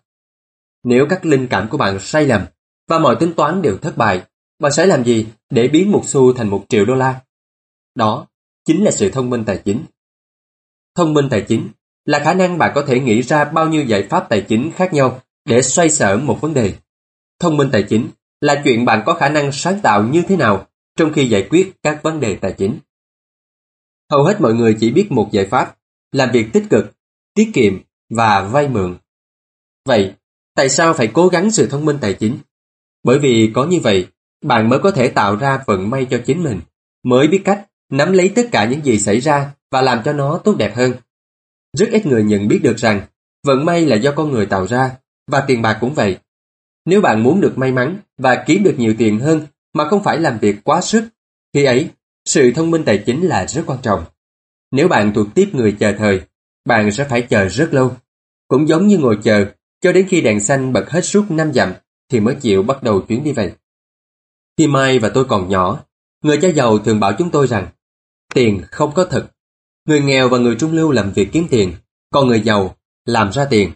Nếu 0.85 1.07
các 1.11 1.25
linh 1.25 1.47
cảm 1.47 1.69
của 1.69 1.79
bạn 1.79 1.99
sai 2.01 2.27
lầm 2.27 2.43
và 2.89 2.99
mọi 2.99 3.17
tính 3.17 3.33
toán 3.35 3.63
đều 3.63 3.79
thất 3.79 3.97
bại, 3.97 4.23
bạn 4.63 4.73
sẽ 4.73 4.87
làm 4.87 5.05
gì 5.05 5.27
để 5.51 5.69
biến 5.69 5.93
một 5.93 6.03
xu 6.07 6.33
thành 6.33 6.49
một 6.49 6.65
triệu 6.69 6.85
đô 6.85 6.95
la? 6.95 7.21
Đó 7.95 8.27
chính 8.65 8.85
là 8.85 8.91
sự 8.91 9.11
thông 9.11 9.31
minh 9.31 9.45
tài 9.45 9.63
chính. 9.65 9.85
Thông 10.95 11.15
minh 11.15 11.29
tài 11.31 11.45
chính 11.49 11.69
là 12.05 12.19
khả 12.25 12.35
năng 12.35 12.59
bạn 12.59 12.73
có 12.75 12.85
thể 12.87 13.01
nghĩ 13.01 13.23
ra 13.23 13.45
bao 13.45 13.69
nhiêu 13.69 13.85
giải 13.85 14.07
pháp 14.11 14.27
tài 14.29 14.41
chính 14.49 14.73
khác 14.77 14.93
nhau 14.93 15.21
để 15.45 15.63
xoay 15.63 15.89
sở 15.89 16.17
một 16.17 16.39
vấn 16.41 16.55
đề. 16.55 16.75
Thông 17.41 17.57
minh 17.57 17.69
tài 17.73 17.83
chính 17.83 18.09
là 18.41 18.63
chuyện 18.65 18.85
bạn 18.85 19.03
có 19.07 19.15
khả 19.15 19.29
năng 19.29 19.53
sáng 19.53 19.81
tạo 19.83 20.03
như 20.03 20.23
thế 20.29 20.37
nào 20.37 20.67
trong 20.97 21.13
khi 21.13 21.29
giải 21.29 21.47
quyết 21.51 21.73
các 21.83 22.03
vấn 22.03 22.21
đề 22.21 22.37
tài 22.37 22.53
chính. 22.53 22.79
Hầu 24.11 24.25
hết 24.25 24.41
mọi 24.41 24.55
người 24.55 24.77
chỉ 24.81 24.91
biết 24.91 25.13
một 25.13 25.29
giải 25.33 25.47
pháp, 25.47 25.77
làm 26.13 26.31
việc 26.33 26.47
tích 26.53 26.65
cực, 26.71 26.93
tiết 27.35 27.51
kiệm 27.55 27.79
và 28.11 28.43
vay 28.43 28.69
mượn. 28.69 28.97
Vậy, 29.85 30.15
tại 30.55 30.69
sao 30.69 30.95
phải 30.95 31.11
cố 31.13 31.29
gắng 31.29 31.51
sự 31.51 31.67
thông 31.67 31.85
minh 31.85 31.99
tài 32.01 32.15
chính? 32.15 32.39
Bởi 33.05 33.19
vì 33.19 33.51
có 33.55 33.67
như 33.67 33.81
vậy, 33.81 34.09
bạn 34.43 34.69
mới 34.69 34.79
có 34.79 34.91
thể 34.91 35.09
tạo 35.09 35.37
ra 35.37 35.59
vận 35.67 35.91
may 35.91 36.07
cho 36.11 36.21
chính 36.27 36.43
mình, 36.43 36.61
mới 37.03 37.29
biết 37.29 37.43
cách 37.45 37.67
nắm 37.91 38.13
lấy 38.13 38.33
tất 38.35 38.49
cả 38.53 38.65
những 38.65 38.85
gì 38.85 38.99
xảy 38.99 39.21
ra 39.21 39.53
và 39.71 39.83
làm 39.83 40.03
cho 40.05 40.13
nó 40.13 40.41
tốt 40.45 40.57
đẹp 40.59 40.77
hơn. 40.77 40.93
Rất 41.79 41.89
ít 41.93 42.07
người 42.07 42.25
nhận 42.25 42.49
biết 42.49 42.61
được 42.63 42.77
rằng 42.77 43.01
vận 43.47 43.65
may 43.65 43.87
là 43.87 43.97
do 43.97 44.13
con 44.13 44.31
người 44.31 44.47
tạo 44.47 44.67
ra 44.67 44.97
và 45.31 45.41
tiền 45.41 45.63
bạc 45.63 45.79
cũng 45.81 45.95
vậy. 45.95 46.19
Nếu 46.85 47.01
bạn 47.01 47.23
muốn 47.23 47.41
được 47.41 47.59
may 47.59 47.73
mắn 47.73 47.99
và 48.19 48.45
kiếm 48.47 48.63
được 48.63 48.75
nhiều 48.79 48.95
tiền 48.99 49.19
hơn 49.19 49.47
mà 49.75 49.89
không 49.89 50.03
phải 50.03 50.19
làm 50.19 50.39
việc 50.39 50.57
quá 50.65 50.81
sức, 50.81 51.05
khi 51.55 51.65
ấy, 51.65 51.91
sự 52.25 52.53
thông 52.55 52.71
minh 52.71 52.85
tài 52.85 53.03
chính 53.07 53.27
là 53.27 53.47
rất 53.47 53.63
quan 53.67 53.79
trọng. 53.83 54.05
Nếu 54.71 54.89
bạn 54.89 55.13
thuộc 55.15 55.27
tiếp 55.35 55.49
người 55.53 55.77
chờ 55.81 55.95
thời, 55.99 56.21
bạn 56.65 56.93
sẽ 56.93 57.05
phải 57.05 57.23
chờ 57.23 57.49
rất 57.49 57.75
lâu. 57.75 57.97
Cũng 58.49 58.69
giống 58.69 58.87
như 58.87 58.99
ngồi 58.99 59.19
chờ 59.23 59.47
cho 59.81 59.93
đến 59.93 60.07
khi 60.09 60.21
đèn 60.21 60.41
xanh 60.41 60.73
bật 60.73 60.91
hết 60.91 61.01
suốt 61.01 61.31
5 61.31 61.53
dặm 61.53 61.73
thì 62.11 62.21
mới 62.21 62.35
chịu 62.35 62.63
bắt 62.63 62.83
đầu 62.83 63.01
chuyến 63.01 63.25
đi 63.25 63.33
về. 63.33 63.53
Khi 64.63 64.69
Mai 64.69 64.99
và 64.99 65.09
tôi 65.15 65.25
còn 65.25 65.49
nhỏ, 65.49 65.85
người 66.25 66.39
cha 66.43 66.49
giàu 66.49 66.79
thường 66.79 67.01
bảo 67.01 67.13
chúng 67.19 67.31
tôi 67.31 67.47
rằng 67.47 67.69
tiền 68.35 68.63
không 68.71 68.93
có 68.95 69.05
thật. 69.05 69.27
Người 69.87 70.01
nghèo 70.01 70.29
và 70.29 70.39
người 70.39 70.57
trung 70.61 70.73
lưu 70.73 70.91
làm 70.91 71.13
việc 71.13 71.29
kiếm 71.33 71.47
tiền, 71.51 71.75
còn 72.13 72.29
người 72.29 72.41
giàu 72.41 72.77
làm 73.05 73.33
ra 73.33 73.45
tiền. 73.45 73.73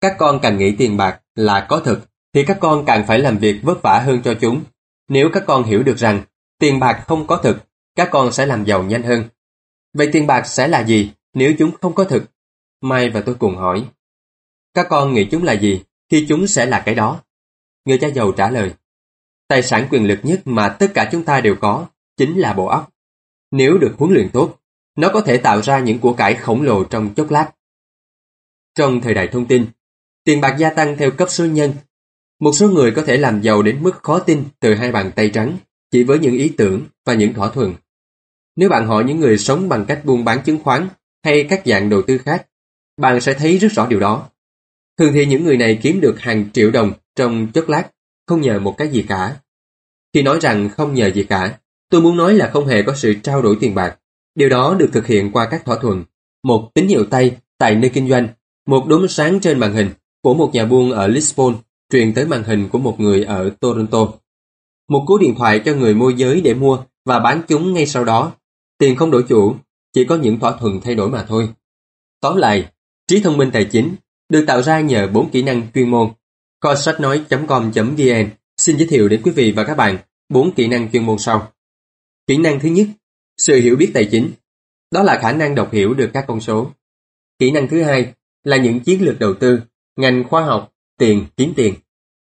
Các 0.00 0.16
con 0.18 0.38
càng 0.42 0.58
nghĩ 0.58 0.76
tiền 0.78 0.96
bạc 0.96 1.20
là 1.34 1.66
có 1.68 1.80
thật, 1.84 2.00
thì 2.34 2.44
các 2.44 2.58
con 2.60 2.84
càng 2.86 3.04
phải 3.06 3.18
làm 3.18 3.38
việc 3.38 3.60
vất 3.62 3.82
vả 3.82 4.02
hơn 4.06 4.22
cho 4.24 4.34
chúng. 4.40 4.64
Nếu 5.08 5.28
các 5.32 5.42
con 5.46 5.64
hiểu 5.64 5.82
được 5.82 5.98
rằng 5.98 6.22
tiền 6.58 6.80
bạc 6.80 7.04
không 7.06 7.26
có 7.26 7.36
thực, 7.36 7.56
các 7.96 8.08
con 8.10 8.32
sẽ 8.32 8.46
làm 8.46 8.64
giàu 8.64 8.82
nhanh 8.82 9.02
hơn. 9.02 9.24
Vậy 9.94 10.08
tiền 10.12 10.26
bạc 10.26 10.46
sẽ 10.46 10.68
là 10.68 10.84
gì 10.84 11.12
nếu 11.34 11.52
chúng 11.58 11.70
không 11.80 11.94
có 11.94 12.04
thực? 12.04 12.24
Mai 12.80 13.10
và 13.10 13.20
tôi 13.20 13.34
cùng 13.34 13.56
hỏi. 13.56 13.84
Các 14.74 14.86
con 14.90 15.14
nghĩ 15.14 15.28
chúng 15.30 15.42
là 15.42 15.52
gì 15.52 15.82
thì 16.10 16.26
chúng 16.28 16.46
sẽ 16.46 16.66
là 16.66 16.82
cái 16.86 16.94
đó. 16.94 17.22
Người 17.84 17.98
cha 17.98 18.08
giàu 18.08 18.32
trả 18.32 18.50
lời. 18.50 18.74
Tài 19.52 19.62
sản 19.62 19.88
quyền 19.90 20.06
lực 20.06 20.18
nhất 20.22 20.40
mà 20.44 20.68
tất 20.68 20.90
cả 20.94 21.08
chúng 21.12 21.24
ta 21.24 21.40
đều 21.40 21.56
có 21.60 21.86
chính 22.16 22.38
là 22.38 22.52
bộ 22.52 22.66
óc. 22.66 22.90
Nếu 23.50 23.78
được 23.78 23.94
huấn 23.98 24.12
luyện 24.12 24.28
tốt, 24.32 24.58
nó 24.96 25.10
có 25.12 25.20
thể 25.20 25.36
tạo 25.36 25.62
ra 25.62 25.78
những 25.78 25.98
của 25.98 26.12
cải 26.12 26.34
khổng 26.34 26.62
lồ 26.62 26.84
trong 26.84 27.14
chốc 27.14 27.30
lát. 27.30 27.50
Trong 28.74 29.00
thời 29.00 29.14
đại 29.14 29.28
thông 29.28 29.46
tin, 29.46 29.66
tiền 30.24 30.40
bạc 30.40 30.56
gia 30.58 30.70
tăng 30.70 30.96
theo 30.96 31.10
cấp 31.10 31.30
số 31.30 31.46
nhân. 31.46 31.72
Một 32.40 32.52
số 32.52 32.68
người 32.68 32.90
có 32.90 33.02
thể 33.02 33.16
làm 33.16 33.40
giàu 33.40 33.62
đến 33.62 33.82
mức 33.82 34.02
khó 34.02 34.18
tin 34.18 34.44
từ 34.60 34.74
hai 34.74 34.92
bàn 34.92 35.10
tay 35.16 35.30
trắng 35.34 35.56
chỉ 35.90 36.04
với 36.04 36.18
những 36.18 36.34
ý 36.34 36.48
tưởng 36.56 36.86
và 37.06 37.14
những 37.14 37.34
thỏa 37.34 37.50
thuận. 37.50 37.74
Nếu 38.56 38.68
bạn 38.68 38.86
hỏi 38.86 39.04
những 39.04 39.20
người 39.20 39.38
sống 39.38 39.68
bằng 39.68 39.84
cách 39.88 40.00
buôn 40.04 40.24
bán 40.24 40.42
chứng 40.44 40.62
khoán 40.62 40.88
hay 41.24 41.46
các 41.50 41.62
dạng 41.66 41.88
đầu 41.88 42.02
tư 42.02 42.18
khác, 42.18 42.46
bạn 42.96 43.20
sẽ 43.20 43.34
thấy 43.34 43.58
rất 43.58 43.72
rõ 43.72 43.86
điều 43.86 44.00
đó. 44.00 44.28
Thường 44.98 45.12
thì 45.14 45.26
những 45.26 45.44
người 45.44 45.56
này 45.56 45.78
kiếm 45.82 46.00
được 46.00 46.20
hàng 46.20 46.50
triệu 46.52 46.70
đồng 46.70 46.92
trong 47.16 47.52
chốc 47.54 47.68
lát, 47.68 47.88
không 48.26 48.40
nhờ 48.40 48.60
một 48.60 48.74
cái 48.78 48.88
gì 48.88 49.04
cả. 49.08 49.36
Khi 50.14 50.22
nói 50.22 50.38
rằng 50.40 50.68
không 50.68 50.94
nhờ 50.94 51.10
gì 51.10 51.24
cả, 51.24 51.58
tôi 51.90 52.00
muốn 52.00 52.16
nói 52.16 52.34
là 52.34 52.50
không 52.52 52.66
hề 52.66 52.82
có 52.82 52.94
sự 52.94 53.14
trao 53.22 53.42
đổi 53.42 53.56
tiền 53.60 53.74
bạc. 53.74 53.98
Điều 54.34 54.48
đó 54.48 54.76
được 54.78 54.90
thực 54.92 55.06
hiện 55.06 55.32
qua 55.32 55.48
các 55.50 55.64
thỏa 55.64 55.78
thuận, 55.78 56.04
một 56.44 56.70
tín 56.74 56.86
hiệu 56.86 57.04
tay 57.10 57.36
tại 57.58 57.74
nơi 57.74 57.90
kinh 57.94 58.08
doanh, 58.08 58.28
một 58.66 58.86
đốm 58.86 59.08
sáng 59.08 59.40
trên 59.40 59.58
màn 59.58 59.72
hình 59.72 59.90
của 60.22 60.34
một 60.34 60.50
nhà 60.52 60.64
buôn 60.64 60.92
ở 60.92 61.06
Lisbon 61.06 61.54
truyền 61.92 62.14
tới 62.14 62.26
màn 62.26 62.44
hình 62.44 62.68
của 62.68 62.78
một 62.78 63.00
người 63.00 63.24
ở 63.24 63.50
Toronto. 63.60 64.08
Một 64.88 65.04
cú 65.06 65.18
điện 65.18 65.34
thoại 65.38 65.62
cho 65.64 65.74
người 65.74 65.94
môi 65.94 66.14
giới 66.14 66.40
để 66.40 66.54
mua 66.54 66.78
và 67.04 67.18
bán 67.18 67.42
chúng 67.48 67.74
ngay 67.74 67.86
sau 67.86 68.04
đó. 68.04 68.32
Tiền 68.78 68.96
không 68.96 69.10
đổi 69.10 69.24
chủ, 69.28 69.54
chỉ 69.92 70.04
có 70.04 70.16
những 70.16 70.40
thỏa 70.40 70.56
thuận 70.60 70.80
thay 70.80 70.94
đổi 70.94 71.08
mà 71.08 71.24
thôi. 71.28 71.48
Tóm 72.20 72.36
lại, 72.36 72.68
trí 73.08 73.20
thông 73.20 73.36
minh 73.36 73.50
tài 73.52 73.64
chính 73.64 73.94
được 74.28 74.44
tạo 74.46 74.62
ra 74.62 74.80
nhờ 74.80 75.06
bốn 75.06 75.30
kỹ 75.30 75.42
năng 75.42 75.62
chuyên 75.74 75.88
môn. 75.88 76.10
Kho 76.60 76.74
sách 76.74 77.00
nói.com.vn 77.00 78.30
xin 78.62 78.78
giới 78.78 78.86
thiệu 78.86 79.08
đến 79.08 79.22
quý 79.24 79.30
vị 79.30 79.52
và 79.56 79.64
các 79.64 79.74
bạn 79.74 79.98
bốn 80.28 80.54
kỹ 80.54 80.68
năng 80.68 80.90
chuyên 80.90 81.06
môn 81.06 81.18
sau. 81.18 81.52
Kỹ 82.26 82.36
năng 82.36 82.60
thứ 82.60 82.68
nhất, 82.68 82.86
sự 83.36 83.60
hiểu 83.60 83.76
biết 83.76 83.90
tài 83.94 84.08
chính. 84.10 84.32
Đó 84.90 85.02
là 85.02 85.18
khả 85.22 85.32
năng 85.32 85.54
đọc 85.54 85.72
hiểu 85.72 85.94
được 85.94 86.10
các 86.12 86.24
con 86.28 86.40
số. 86.40 86.70
Kỹ 87.38 87.50
năng 87.50 87.68
thứ 87.68 87.82
hai 87.82 88.12
là 88.44 88.56
những 88.56 88.80
chiến 88.80 89.02
lược 89.02 89.18
đầu 89.18 89.34
tư, 89.34 89.60
ngành 89.96 90.24
khoa 90.28 90.44
học, 90.44 90.72
tiền, 90.98 91.26
kiếm 91.36 91.52
tiền. 91.56 91.74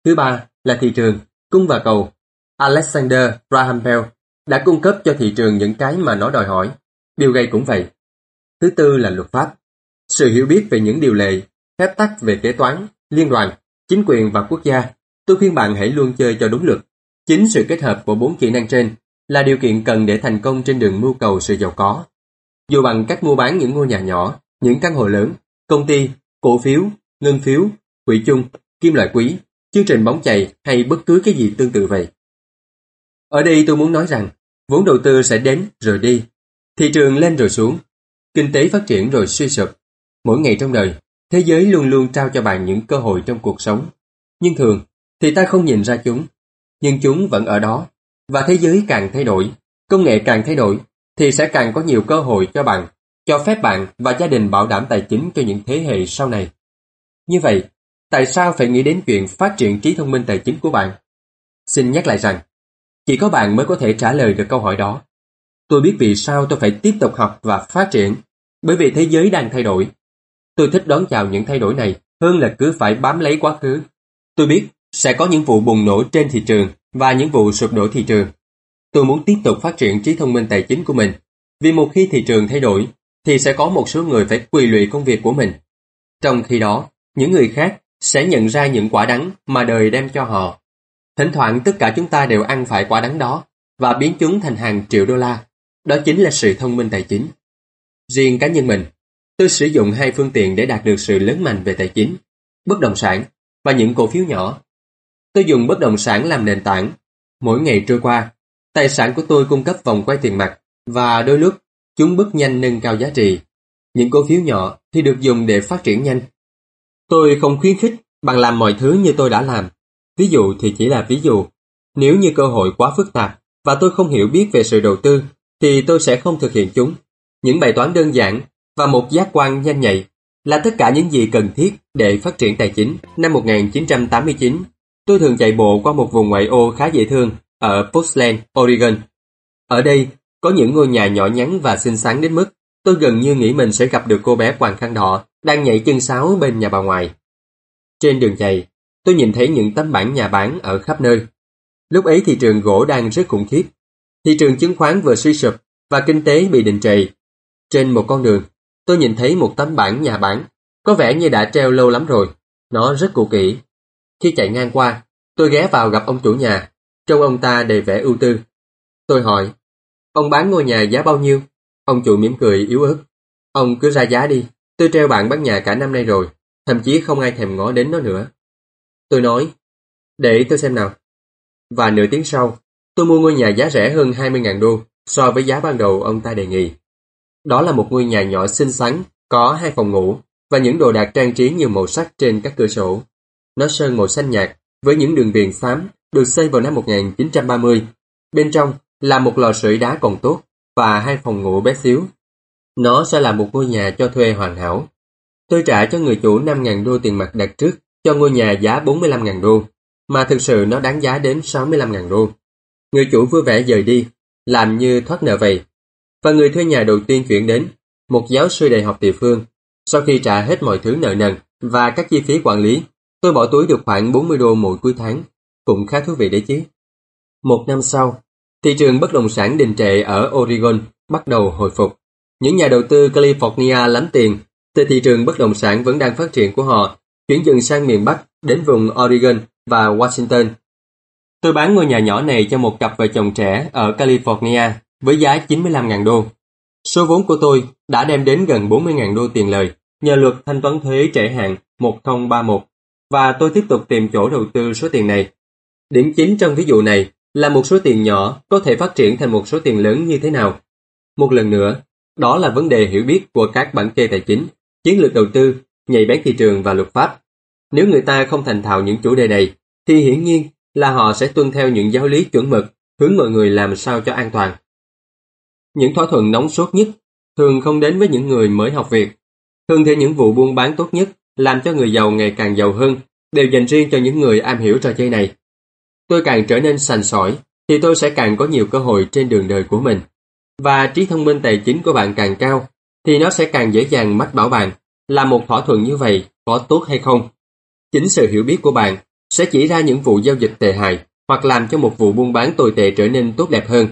Thứ 0.05 0.15
ba 0.15 0.47
là 0.63 0.77
thị 0.81 0.91
trường, 0.95 1.19
cung 1.49 1.67
và 1.67 1.81
cầu. 1.83 2.11
Alexander 2.57 3.31
Graham 3.49 3.83
Bell 3.83 4.01
đã 4.49 4.61
cung 4.65 4.81
cấp 4.81 5.01
cho 5.05 5.15
thị 5.19 5.33
trường 5.37 5.57
những 5.57 5.73
cái 5.73 5.97
mà 5.97 6.15
nó 6.15 6.29
đòi 6.29 6.45
hỏi. 6.45 6.71
Bill 7.17 7.33
gây 7.33 7.47
cũng 7.51 7.65
vậy. 7.65 7.85
Thứ 8.61 8.69
tư 8.69 8.97
là 8.97 9.09
luật 9.09 9.31
pháp. 9.31 9.55
Sự 10.09 10.29
hiểu 10.29 10.45
biết 10.45 10.67
về 10.69 10.79
những 10.79 10.99
điều 10.99 11.13
lệ, 11.13 11.41
phép 11.77 11.93
tắc 11.97 12.21
về 12.21 12.39
kế 12.43 12.51
toán, 12.51 12.87
liên 13.09 13.29
đoàn, 13.29 13.53
chính 13.87 14.03
quyền 14.07 14.31
và 14.31 14.47
quốc 14.49 14.63
gia. 14.63 14.89
Tôi 15.25 15.37
khuyên 15.37 15.55
bạn 15.55 15.75
hãy 15.75 15.89
luôn 15.89 16.13
chơi 16.17 16.37
cho 16.39 16.47
đúng 16.47 16.65
luật. 16.65 16.79
Chính 17.25 17.49
sự 17.49 17.65
kết 17.69 17.81
hợp 17.81 18.03
của 18.05 18.15
bốn 18.15 18.37
kỹ 18.37 18.49
năng 18.49 18.67
trên 18.67 18.95
là 19.27 19.43
điều 19.43 19.57
kiện 19.57 19.83
cần 19.83 20.05
để 20.05 20.17
thành 20.17 20.39
công 20.39 20.63
trên 20.63 20.79
đường 20.79 21.01
mưu 21.01 21.13
cầu 21.13 21.39
sự 21.39 21.53
giàu 21.53 21.71
có. 21.75 22.05
Dù 22.71 22.81
bằng 22.81 23.05
cách 23.07 23.23
mua 23.23 23.35
bán 23.35 23.57
những 23.57 23.71
ngôi 23.71 23.87
nhà 23.87 23.99
nhỏ, 23.99 24.39
những 24.61 24.79
căn 24.79 24.95
hộ 24.95 25.07
lớn, 25.07 25.33
công 25.67 25.87
ty, 25.87 26.09
cổ 26.41 26.57
phiếu, 26.57 26.89
ngân 27.19 27.39
phiếu, 27.39 27.69
quỹ 28.05 28.23
chung, 28.25 28.43
kim 28.79 28.93
loại 28.93 29.09
quý, 29.13 29.35
chương 29.71 29.85
trình 29.85 30.03
bóng 30.03 30.21
chày 30.21 30.53
hay 30.63 30.83
bất 30.83 31.05
cứ 31.05 31.21
cái 31.23 31.33
gì 31.33 31.53
tương 31.57 31.71
tự 31.71 31.87
vậy. 31.87 32.07
Ở 33.29 33.43
đây 33.43 33.63
tôi 33.67 33.77
muốn 33.77 33.91
nói 33.91 34.07
rằng, 34.07 34.29
vốn 34.67 34.85
đầu 34.85 34.97
tư 35.03 35.21
sẽ 35.21 35.37
đến 35.37 35.65
rồi 35.79 35.99
đi, 35.99 36.23
thị 36.79 36.91
trường 36.93 37.17
lên 37.17 37.35
rồi 37.35 37.49
xuống, 37.49 37.77
kinh 38.33 38.51
tế 38.51 38.69
phát 38.69 38.83
triển 38.87 39.09
rồi 39.09 39.27
suy 39.27 39.49
sụp. 39.49 39.69
Mỗi 40.23 40.39
ngày 40.39 40.57
trong 40.59 40.73
đời, 40.73 40.95
thế 41.31 41.39
giới 41.39 41.65
luôn 41.65 41.89
luôn 41.89 42.11
trao 42.11 42.29
cho 42.33 42.41
bạn 42.41 42.65
những 42.65 42.81
cơ 42.87 42.97
hội 42.97 43.23
trong 43.25 43.39
cuộc 43.39 43.61
sống. 43.61 43.85
Nhưng 44.39 44.55
thường, 44.55 44.81
thì 45.21 45.35
ta 45.35 45.45
không 45.45 45.65
nhìn 45.65 45.83
ra 45.83 45.97
chúng, 45.97 46.25
nhưng 46.81 46.99
chúng 47.01 47.27
vẫn 47.27 47.45
ở 47.45 47.59
đó. 47.59 47.87
Và 48.27 48.45
thế 48.47 48.57
giới 48.57 48.83
càng 48.87 49.09
thay 49.13 49.23
đổi, 49.23 49.51
công 49.89 50.03
nghệ 50.03 50.19
càng 50.19 50.43
thay 50.45 50.55
đổi, 50.55 50.79
thì 51.17 51.31
sẽ 51.31 51.47
càng 51.47 51.73
có 51.73 51.81
nhiều 51.81 52.01
cơ 52.01 52.21
hội 52.21 52.47
cho 52.53 52.63
bạn, 52.63 52.87
cho 53.25 53.43
phép 53.43 53.61
bạn 53.61 53.87
và 53.97 54.17
gia 54.19 54.27
đình 54.27 54.51
bảo 54.51 54.67
đảm 54.67 54.85
tài 54.89 55.01
chính 55.01 55.29
cho 55.35 55.41
những 55.41 55.59
thế 55.65 55.79
hệ 55.79 56.05
sau 56.05 56.29
này. 56.29 56.49
Như 57.27 57.39
vậy, 57.39 57.63
tại 58.09 58.25
sao 58.25 58.53
phải 58.57 58.67
nghĩ 58.67 58.83
đến 58.83 59.01
chuyện 59.05 59.27
phát 59.27 59.55
triển 59.57 59.79
trí 59.79 59.95
thông 59.95 60.11
minh 60.11 60.23
tài 60.27 60.37
chính 60.37 60.59
của 60.59 60.69
bạn? 60.69 60.91
Xin 61.67 61.91
nhắc 61.91 62.07
lại 62.07 62.17
rằng, 62.17 62.39
chỉ 63.05 63.17
có 63.17 63.29
bạn 63.29 63.55
mới 63.55 63.65
có 63.65 63.75
thể 63.75 63.93
trả 63.93 64.13
lời 64.13 64.33
được 64.33 64.45
câu 64.49 64.59
hỏi 64.59 64.75
đó. 64.75 65.01
Tôi 65.67 65.81
biết 65.81 65.95
vì 65.99 66.15
sao 66.15 66.45
tôi 66.45 66.59
phải 66.59 66.71
tiếp 66.71 66.93
tục 66.99 67.15
học 67.15 67.39
và 67.41 67.57
phát 67.69 67.89
triển, 67.91 68.15
bởi 68.61 68.75
vì 68.75 68.91
thế 68.91 69.07
giới 69.09 69.29
đang 69.29 69.49
thay 69.49 69.63
đổi. 69.63 69.87
Tôi 70.55 70.69
thích 70.73 70.87
đón 70.87 71.05
chào 71.09 71.29
những 71.29 71.45
thay 71.45 71.59
đổi 71.59 71.73
này 71.73 71.95
hơn 72.21 72.39
là 72.39 72.55
cứ 72.57 72.75
phải 72.79 72.95
bám 72.95 73.19
lấy 73.19 73.37
quá 73.37 73.57
khứ. 73.61 73.81
Tôi 74.35 74.47
biết 74.47 74.67
sẽ 74.95 75.13
có 75.13 75.27
những 75.27 75.43
vụ 75.43 75.59
bùng 75.59 75.85
nổ 75.85 76.03
trên 76.03 76.29
thị 76.29 76.43
trường 76.47 76.69
và 76.93 77.13
những 77.13 77.29
vụ 77.29 77.51
sụp 77.51 77.73
đổ 77.73 77.87
thị 77.87 78.03
trường. 78.03 78.27
Tôi 78.91 79.05
muốn 79.05 79.23
tiếp 79.23 79.35
tục 79.43 79.57
phát 79.61 79.77
triển 79.77 80.01
trí 80.03 80.15
thông 80.15 80.33
minh 80.33 80.47
tài 80.49 80.61
chính 80.61 80.83
của 80.83 80.93
mình, 80.93 81.13
vì 81.59 81.71
một 81.71 81.91
khi 81.93 82.07
thị 82.11 82.23
trường 82.27 82.47
thay 82.47 82.59
đổi, 82.59 82.87
thì 83.25 83.39
sẽ 83.39 83.53
có 83.53 83.69
một 83.69 83.89
số 83.89 84.03
người 84.03 84.25
phải 84.25 84.45
quỳ 84.51 84.65
lụy 84.65 84.87
công 84.91 85.03
việc 85.03 85.19
của 85.23 85.33
mình. 85.33 85.53
Trong 86.21 86.43
khi 86.43 86.59
đó, 86.59 86.89
những 87.15 87.31
người 87.31 87.51
khác 87.55 87.81
sẽ 88.01 88.25
nhận 88.25 88.49
ra 88.49 88.67
những 88.67 88.89
quả 88.89 89.05
đắng 89.05 89.31
mà 89.45 89.63
đời 89.63 89.89
đem 89.89 90.09
cho 90.09 90.23
họ. 90.23 90.61
Thỉnh 91.17 91.31
thoảng 91.33 91.59
tất 91.65 91.75
cả 91.79 91.93
chúng 91.95 92.07
ta 92.07 92.25
đều 92.25 92.41
ăn 92.43 92.65
phải 92.65 92.85
quả 92.89 93.01
đắng 93.01 93.17
đó 93.17 93.43
và 93.79 93.93
biến 93.93 94.13
chúng 94.19 94.41
thành 94.41 94.55
hàng 94.55 94.85
triệu 94.89 95.05
đô 95.05 95.15
la. 95.15 95.45
Đó 95.85 95.95
chính 96.05 96.21
là 96.21 96.31
sự 96.31 96.53
thông 96.53 96.75
minh 96.75 96.89
tài 96.89 97.01
chính. 97.01 97.27
Riêng 98.11 98.39
cá 98.39 98.47
nhân 98.47 98.67
mình, 98.67 98.85
tôi 99.37 99.49
sử 99.49 99.65
dụng 99.65 99.91
hai 99.91 100.11
phương 100.11 100.31
tiện 100.31 100.55
để 100.55 100.65
đạt 100.65 100.85
được 100.85 100.99
sự 100.99 101.19
lớn 101.19 101.43
mạnh 101.43 101.63
về 101.63 101.73
tài 101.73 101.87
chính, 101.87 102.15
bất 102.65 102.79
động 102.79 102.95
sản 102.95 103.23
và 103.63 103.71
những 103.71 103.95
cổ 103.95 104.07
phiếu 104.07 104.25
nhỏ. 104.25 104.61
Tôi 105.35 105.45
dùng 105.45 105.67
bất 105.67 105.79
động 105.79 105.97
sản 105.97 106.25
làm 106.25 106.45
nền 106.45 106.63
tảng. 106.63 106.91
Mỗi 107.41 107.61
ngày 107.61 107.85
trôi 107.87 107.99
qua, 107.99 108.31
tài 108.73 108.89
sản 108.89 109.13
của 109.15 109.21
tôi 109.27 109.45
cung 109.45 109.63
cấp 109.63 109.77
vòng 109.83 110.03
quay 110.05 110.17
tiền 110.17 110.37
mặt 110.37 110.59
và 110.85 111.21
đôi 111.21 111.37
lúc 111.37 111.53
chúng 111.97 112.15
bước 112.15 112.35
nhanh 112.35 112.61
nâng 112.61 112.81
cao 112.81 112.95
giá 112.95 113.09
trị. 113.09 113.39
Những 113.93 114.09
cổ 114.09 114.25
phiếu 114.29 114.41
nhỏ 114.41 114.77
thì 114.93 115.01
được 115.01 115.15
dùng 115.19 115.45
để 115.45 115.61
phát 115.61 115.83
triển 115.83 116.03
nhanh. 116.03 116.21
Tôi 117.09 117.37
không 117.41 117.59
khuyến 117.59 117.77
khích 117.77 117.95
bằng 118.21 118.37
làm 118.37 118.59
mọi 118.59 118.75
thứ 118.79 118.93
như 118.93 119.13
tôi 119.17 119.29
đã 119.29 119.41
làm. 119.41 119.69
Ví 120.17 120.27
dụ 120.27 120.53
thì 120.59 120.75
chỉ 120.77 120.85
là 120.85 121.05
ví 121.09 121.19
dụ. 121.23 121.45
Nếu 121.95 122.15
như 122.15 122.31
cơ 122.35 122.47
hội 122.47 122.71
quá 122.77 122.93
phức 122.97 123.13
tạp 123.13 123.39
và 123.65 123.75
tôi 123.75 123.91
không 123.91 124.09
hiểu 124.09 124.27
biết 124.27 124.49
về 124.53 124.63
sự 124.63 124.79
đầu 124.79 124.95
tư 124.95 125.23
thì 125.61 125.81
tôi 125.81 125.99
sẽ 125.99 126.15
không 126.15 126.39
thực 126.39 126.51
hiện 126.51 126.69
chúng. 126.75 126.93
Những 127.41 127.59
bài 127.59 127.73
toán 127.75 127.93
đơn 127.93 128.15
giản 128.15 128.41
và 128.77 128.87
một 128.87 129.07
giác 129.11 129.29
quan 129.31 129.61
nhanh 129.61 129.79
nhạy 129.79 130.05
là 130.43 130.61
tất 130.63 130.75
cả 130.77 130.89
những 130.89 131.11
gì 131.11 131.29
cần 131.31 131.49
thiết 131.55 131.73
để 131.93 132.17
phát 132.17 132.37
triển 132.37 132.57
tài 132.57 132.69
chính. 132.69 132.97
Năm 133.17 133.33
1989, 133.33 134.63
tôi 135.05 135.19
thường 135.19 135.37
chạy 135.37 135.51
bộ 135.51 135.79
qua 135.83 135.93
một 135.93 136.11
vùng 136.11 136.29
ngoại 136.29 136.45
ô 136.45 136.71
khá 136.71 136.87
dễ 136.87 137.05
thương 137.05 137.31
ở 137.59 137.89
Portland, 137.93 138.39
Oregon. 138.59 138.97
Ở 139.67 139.81
đây 139.81 140.07
có 140.41 140.51
những 140.51 140.73
ngôi 140.73 140.87
nhà 140.87 141.07
nhỏ 141.07 141.27
nhắn 141.27 141.59
và 141.59 141.77
xinh 141.77 141.97
xắn 141.97 142.21
đến 142.21 142.35
mức 142.35 142.45
tôi 142.83 142.95
gần 142.95 143.19
như 143.19 143.35
nghĩ 143.35 143.53
mình 143.53 143.71
sẽ 143.71 143.87
gặp 143.87 144.07
được 144.07 144.19
cô 144.23 144.35
bé 144.35 144.55
quàng 144.59 144.77
khăn 144.77 144.93
đỏ 144.93 145.25
đang 145.43 145.63
nhảy 145.63 145.79
chân 145.79 145.99
sáo 145.99 146.37
bên 146.41 146.59
nhà 146.59 146.69
bà 146.69 146.79
ngoại. 146.79 147.13
Trên 147.99 148.19
đường 148.19 148.35
chạy, 148.37 148.67
tôi 149.03 149.15
nhìn 149.15 149.33
thấy 149.33 149.47
những 149.47 149.73
tấm 149.73 149.91
bảng 149.91 150.13
nhà 150.13 150.27
bán 150.27 150.59
ở 150.59 150.79
khắp 150.79 151.01
nơi. 151.01 151.21
Lúc 151.89 152.05
ấy 152.05 152.21
thị 152.25 152.35
trường 152.35 152.61
gỗ 152.61 152.85
đang 152.85 153.09
rất 153.09 153.27
khủng 153.27 153.47
khiếp. 153.47 153.63
Thị 154.25 154.37
trường 154.39 154.57
chứng 154.57 154.75
khoán 154.75 155.01
vừa 155.01 155.15
suy 155.15 155.33
sụp 155.33 155.55
và 155.89 155.99
kinh 155.99 156.23
tế 156.23 156.45
bị 156.45 156.63
đình 156.63 156.79
trệ. 156.79 157.05
Trên 157.69 157.91
một 157.91 158.05
con 158.07 158.23
đường, 158.23 158.43
tôi 158.85 158.97
nhìn 158.97 159.15
thấy 159.15 159.35
một 159.35 159.53
tấm 159.57 159.75
bảng 159.75 160.01
nhà 160.01 160.17
bán, 160.17 160.43
có 160.83 160.93
vẻ 160.93 161.13
như 161.13 161.29
đã 161.29 161.49
treo 161.53 161.71
lâu 161.71 161.89
lắm 161.89 162.05
rồi. 162.05 162.27
Nó 162.71 162.93
rất 162.93 163.11
cũ 163.13 163.27
kỹ. 163.31 163.57
Khi 164.23 164.33
chạy 164.37 164.49
ngang 164.49 164.71
qua, 164.73 165.03
tôi 165.35 165.49
ghé 165.49 165.67
vào 165.71 165.89
gặp 165.89 166.03
ông 166.05 166.19
chủ 166.23 166.33
nhà, 166.33 166.71
trông 167.05 167.21
ông 167.21 167.37
ta 167.37 167.63
đầy 167.63 167.81
vẻ 167.81 167.99
ưu 167.99 168.17
tư. 168.19 168.39
Tôi 169.07 169.21
hỏi, 169.21 169.51
ông 170.13 170.29
bán 170.29 170.51
ngôi 170.51 170.63
nhà 170.63 170.81
giá 170.81 171.03
bao 171.03 171.19
nhiêu? 171.19 171.41
Ông 171.85 172.01
chủ 172.05 172.17
mỉm 172.17 172.35
cười 172.39 172.57
yếu 172.57 172.83
ớt. 172.83 172.97
Ông 173.51 173.79
cứ 173.79 173.91
ra 173.91 174.01
giá 174.01 174.27
đi, 174.27 174.45
tôi 174.77 174.89
treo 174.93 175.07
bảng 175.07 175.29
bán 175.29 175.43
nhà 175.43 175.59
cả 175.59 175.75
năm 175.75 175.91
nay 175.91 176.03
rồi, 176.03 176.29
thậm 176.65 176.81
chí 176.83 177.01
không 177.01 177.19
ai 177.19 177.31
thèm 177.31 177.55
ngó 177.55 177.71
đến 177.71 177.91
nó 177.91 177.99
nữa. 177.99 178.27
Tôi 179.09 179.21
nói, 179.21 179.53
Để 180.17 180.45
tôi 180.49 180.57
xem 180.57 180.75
nào. 180.75 180.93
Và 181.69 181.89
nửa 181.89 182.05
tiếng 182.11 182.23
sau, 182.23 182.57
tôi 182.95 183.05
mua 183.05 183.19
ngôi 183.19 183.33
nhà 183.33 183.49
giá 183.49 183.69
rẻ 183.69 183.93
hơn 183.93 184.11
20.000 184.11 184.59
đô 184.59 184.81
so 185.05 185.31
với 185.31 185.43
giá 185.43 185.59
ban 185.59 185.77
đầu 185.77 186.03
ông 186.03 186.21
ta 186.21 186.33
đề 186.33 186.47
nghị. 186.47 186.71
Đó 187.43 187.61
là 187.61 187.71
một 187.71 187.87
ngôi 187.89 188.05
nhà 188.05 188.23
nhỏ 188.23 188.47
xinh 188.47 188.71
xắn, 188.71 189.03
có 189.29 189.53
hai 189.53 189.71
phòng 189.71 189.91
ngủ 189.91 190.17
và 190.51 190.57
những 190.57 190.77
đồ 190.77 190.91
đạc 190.91 191.11
trang 191.13 191.33
trí 191.33 191.49
nhiều 191.49 191.69
màu 191.69 191.87
sắc 191.87 192.13
trên 192.17 192.41
các 192.41 192.53
cửa 192.57 192.67
sổ. 192.67 193.01
Nó 193.55 193.67
sơn 193.67 193.97
màu 193.97 194.07
xanh 194.07 194.29
nhạt 194.29 194.57
với 194.85 194.95
những 194.95 195.15
đường 195.15 195.31
viền 195.31 195.53
xám 195.53 195.87
được 196.11 196.25
xây 196.25 196.49
vào 196.49 196.61
năm 196.61 196.75
1930. 196.75 197.87
Bên 198.31 198.51
trong 198.51 198.73
là 198.99 199.19
một 199.19 199.37
lò 199.37 199.53
sưởi 199.53 199.77
đá 199.77 199.97
còn 200.01 200.17
tốt 200.21 200.41
và 200.75 200.99
hai 200.99 201.17
phòng 201.17 201.41
ngủ 201.41 201.61
bé 201.61 201.73
xíu. 201.73 202.03
Nó 202.77 203.05
sẽ 203.05 203.19
là 203.19 203.31
một 203.31 203.49
ngôi 203.53 203.65
nhà 203.65 203.91
cho 203.97 204.07
thuê 204.07 204.33
hoàn 204.33 204.55
hảo. 204.55 204.87
Tôi 205.49 205.63
trả 205.65 205.85
cho 205.85 205.99
người 205.99 206.19
chủ 206.23 206.39
5.000 206.39 206.83
đô 206.83 206.97
tiền 206.97 207.17
mặt 207.17 207.35
đặt 207.35 207.57
trước 207.57 207.71
cho 208.03 208.13
ngôi 208.13 208.31
nhà 208.31 208.51
giá 208.51 208.79
45.000 208.79 209.41
đô, 209.41 209.63
mà 210.07 210.23
thực 210.23 210.41
sự 210.41 210.65
nó 210.67 210.79
đáng 210.79 211.01
giá 211.01 211.17
đến 211.19 211.39
65.000 211.39 212.09
đô. 212.09 212.31
Người 212.91 213.09
chủ 213.11 213.25
vui 213.25 213.41
vẻ 213.41 213.61
rời 213.63 213.83
đi, 213.83 214.07
làm 214.45 214.77
như 214.77 215.01
thoát 215.01 215.23
nợ 215.23 215.37
vậy. 215.37 215.63
Và 216.23 216.31
người 216.31 216.49
thuê 216.49 216.65
nhà 216.65 216.83
đầu 216.83 216.99
tiên 217.07 217.25
chuyển 217.27 217.47
đến, 217.47 217.67
một 218.09 218.27
giáo 218.29 218.49
sư 218.49 218.69
đại 218.69 218.83
học 218.83 219.01
địa 219.01 219.11
phương. 219.11 219.45
Sau 219.85 220.01
khi 220.01 220.19
trả 220.19 220.41
hết 220.41 220.63
mọi 220.63 220.79
thứ 220.79 220.95
nợ 220.95 221.15
nần 221.15 221.35
và 221.61 221.89
các 221.89 222.09
chi 222.09 222.21
phí 222.21 222.41
quản 222.43 222.59
lý, 222.59 222.81
tôi 223.25 223.33
bỏ 223.33 223.45
túi 223.45 223.67
được 223.67 223.81
khoảng 223.85 224.11
40 224.11 224.37
đô 224.37 224.55
mỗi 224.55 224.77
cuối 224.77 224.93
tháng. 224.97 225.23
Cũng 225.65 225.87
khá 225.87 225.99
thú 225.99 226.15
vị 226.15 226.29
đấy 226.29 226.43
chứ. 226.47 226.61
Một 227.43 227.63
năm 227.67 227.81
sau, 227.81 228.21
thị 228.63 228.75
trường 228.77 228.99
bất 228.99 229.13
động 229.13 229.29
sản 229.29 229.57
đình 229.57 229.75
trệ 229.75 230.01
ở 230.01 230.31
Oregon 230.33 230.79
bắt 231.11 231.27
đầu 231.27 231.49
hồi 231.49 231.69
phục. 231.69 231.97
Những 232.41 232.55
nhà 232.55 232.67
đầu 232.67 232.81
tư 232.89 233.09
California 233.09 233.87
lắm 233.87 234.07
tiền 234.13 234.37
từ 234.75 234.85
thị 234.89 235.01
trường 235.03 235.25
bất 235.25 235.37
động 235.37 235.53
sản 235.53 235.83
vẫn 235.83 235.99
đang 235.99 236.15
phát 236.15 236.33
triển 236.33 236.53
của 236.53 236.63
họ 236.63 236.97
chuyển 237.27 237.45
dần 237.45 237.61
sang 237.61 237.87
miền 237.87 238.05
Bắc 238.05 238.23
đến 238.45 238.61
vùng 238.61 238.89
Oregon 239.05 239.39
và 239.69 239.87
Washington. 239.87 240.47
Tôi 241.41 241.53
bán 241.53 241.75
ngôi 241.75 241.85
nhà 241.85 241.99
nhỏ 241.99 242.21
này 242.21 242.47
cho 242.51 242.57
một 242.57 242.79
cặp 242.79 242.97
vợ 242.97 243.07
chồng 243.07 243.33
trẻ 243.33 243.69
ở 243.73 243.95
California 243.97 244.71
với 245.03 245.19
giá 245.19 245.45
95.000 245.47 246.03
đô. 246.03 246.25
Số 246.87 247.05
vốn 247.05 247.25
của 247.25 247.37
tôi 247.41 247.63
đã 247.87 248.03
đem 248.03 248.25
đến 248.25 248.45
gần 248.45 248.69
40.000 248.69 249.15
đô 249.15 249.27
tiền 249.27 249.49
lời 249.49 249.71
nhờ 250.01 250.15
luật 250.15 250.35
thanh 250.45 250.61
toán 250.61 250.79
thuế 250.79 251.09
trễ 251.13 251.29
hạn 251.29 251.55
1031 251.79 252.61
và 253.09 253.31
tôi 253.39 253.51
tiếp 253.53 253.63
tục 253.69 253.87
tìm 253.87 254.07
chỗ 254.13 254.29
đầu 254.29 254.45
tư 254.53 254.73
số 254.73 254.89
tiền 254.89 255.07
này. 255.07 255.31
Điểm 255.89 256.13
chính 256.15 256.37
trong 256.37 256.55
ví 256.55 256.63
dụ 256.63 256.81
này 256.81 257.11
là 257.33 257.49
một 257.49 257.65
số 257.65 257.79
tiền 257.79 258.03
nhỏ 258.03 258.41
có 258.49 258.59
thể 258.59 258.75
phát 258.75 258.95
triển 258.95 259.17
thành 259.17 259.31
một 259.31 259.47
số 259.47 259.59
tiền 259.59 259.79
lớn 259.79 260.05
như 260.05 260.17
thế 260.17 260.29
nào. 260.31 260.59
Một 261.17 261.33
lần 261.33 261.49
nữa, 261.49 261.81
đó 262.19 262.37
là 262.37 262.49
vấn 262.49 262.69
đề 262.69 262.85
hiểu 262.85 263.03
biết 263.03 263.33
của 263.33 263.47
các 263.53 263.73
bản 263.73 263.89
kê 263.95 264.07
tài 264.07 264.19
chính, 264.19 264.47
chiến 264.83 264.99
lược 264.99 265.13
đầu 265.13 265.25
tư, 265.33 265.55
nhạy 265.87 266.05
bén 266.05 266.21
thị 266.23 266.33
trường 266.33 266.63
và 266.63 266.73
luật 266.73 266.93
pháp. 266.93 267.21
Nếu 267.71 267.87
người 267.87 268.01
ta 268.01 268.25
không 268.25 268.43
thành 268.43 268.61
thạo 268.61 268.83
những 268.83 268.97
chủ 269.03 269.15
đề 269.15 269.27
này, 269.27 269.53
thì 269.87 269.95
hiển 269.95 270.23
nhiên 270.23 270.47
là 270.73 270.91
họ 270.91 271.13
sẽ 271.13 271.27
tuân 271.27 271.51
theo 271.51 271.69
những 271.69 271.93
giáo 271.93 272.07
lý 272.07 272.23
chuẩn 272.23 272.49
mực, 272.49 272.65
hướng 272.99 273.17
mọi 273.17 273.29
người 273.29 273.49
làm 273.49 273.75
sao 273.75 274.01
cho 274.01 274.13
an 274.13 274.29
toàn. 274.33 274.55
Những 275.75 275.93
thỏa 275.93 276.07
thuận 276.11 276.31
nóng 276.31 276.49
sốt 276.49 276.75
nhất 276.75 276.87
thường 277.37 277.61
không 277.61 277.79
đến 277.79 277.99
với 277.99 278.07
những 278.07 278.27
người 278.27 278.49
mới 278.49 278.71
học 278.71 278.89
việc. 278.89 279.09
Thường 279.67 279.85
thì 279.85 279.95
những 279.95 280.13
vụ 280.13 280.33
buôn 280.33 280.55
bán 280.55 280.75
tốt 280.75 280.89
nhất 280.91 281.09
làm 281.35 281.61
cho 281.65 281.73
người 281.73 281.91
giàu 281.91 282.11
ngày 282.11 282.33
càng 282.37 282.57
giàu 282.57 282.73
hơn, 282.73 282.97
đều 283.31 283.45
dành 283.45 283.65
riêng 283.65 283.89
cho 283.91 283.97
những 283.97 284.19
người 284.19 284.39
am 284.39 284.59
hiểu 284.59 284.77
trò 284.77 284.93
chơi 284.97 285.09
này. 285.09 285.33
Tôi 286.07 286.21
càng 286.25 286.45
trở 286.47 286.59
nên 286.59 286.79
sành 286.79 287.03
sỏi, 287.03 287.37
thì 287.67 287.79
tôi 287.81 287.95
sẽ 287.95 288.09
càng 288.09 288.37
có 288.37 288.47
nhiều 288.47 288.67
cơ 288.71 288.79
hội 288.79 289.07
trên 289.11 289.29
đường 289.29 289.47
đời 289.47 289.63
của 289.63 289.79
mình. 289.79 289.99
Và 290.61 290.87
trí 290.87 291.05
thông 291.05 291.23
minh 291.25 291.39
tài 291.43 291.61
chính 291.65 291.81
của 291.83 291.93
bạn 291.93 292.13
càng 292.13 292.35
cao, 292.35 292.67
thì 293.07 293.19
nó 293.19 293.29
sẽ 293.29 293.45
càng 293.45 293.73
dễ 293.73 293.87
dàng 293.89 294.17
mách 294.17 294.33
bảo 294.33 294.49
bạn 294.49 294.71
là 295.07 295.25
một 295.25 295.47
thỏa 295.47 295.61
thuận 295.61 295.83
như 295.83 295.97
vậy 295.97 296.25
có 296.45 296.57
tốt 296.57 296.85
hay 296.87 296.99
không. 296.99 297.29
Chính 297.91 298.09
sự 298.09 298.27
hiểu 298.27 298.43
biết 298.43 298.57
của 298.61 298.71
bạn 298.71 298.97
sẽ 299.29 299.45
chỉ 299.45 299.67
ra 299.67 299.81
những 299.81 300.01
vụ 300.01 300.19
giao 300.19 300.35
dịch 300.35 300.53
tệ 300.59 300.73
hại 300.73 300.99
hoặc 301.27 301.45
làm 301.45 301.67
cho 301.67 301.77
một 301.77 301.97
vụ 301.97 302.11
buôn 302.11 302.33
bán 302.33 302.53
tồi 302.57 302.73
tệ 302.75 302.91
trở 302.91 303.07
nên 303.07 303.33
tốt 303.33 303.49
đẹp 303.49 303.67
hơn. 303.67 303.87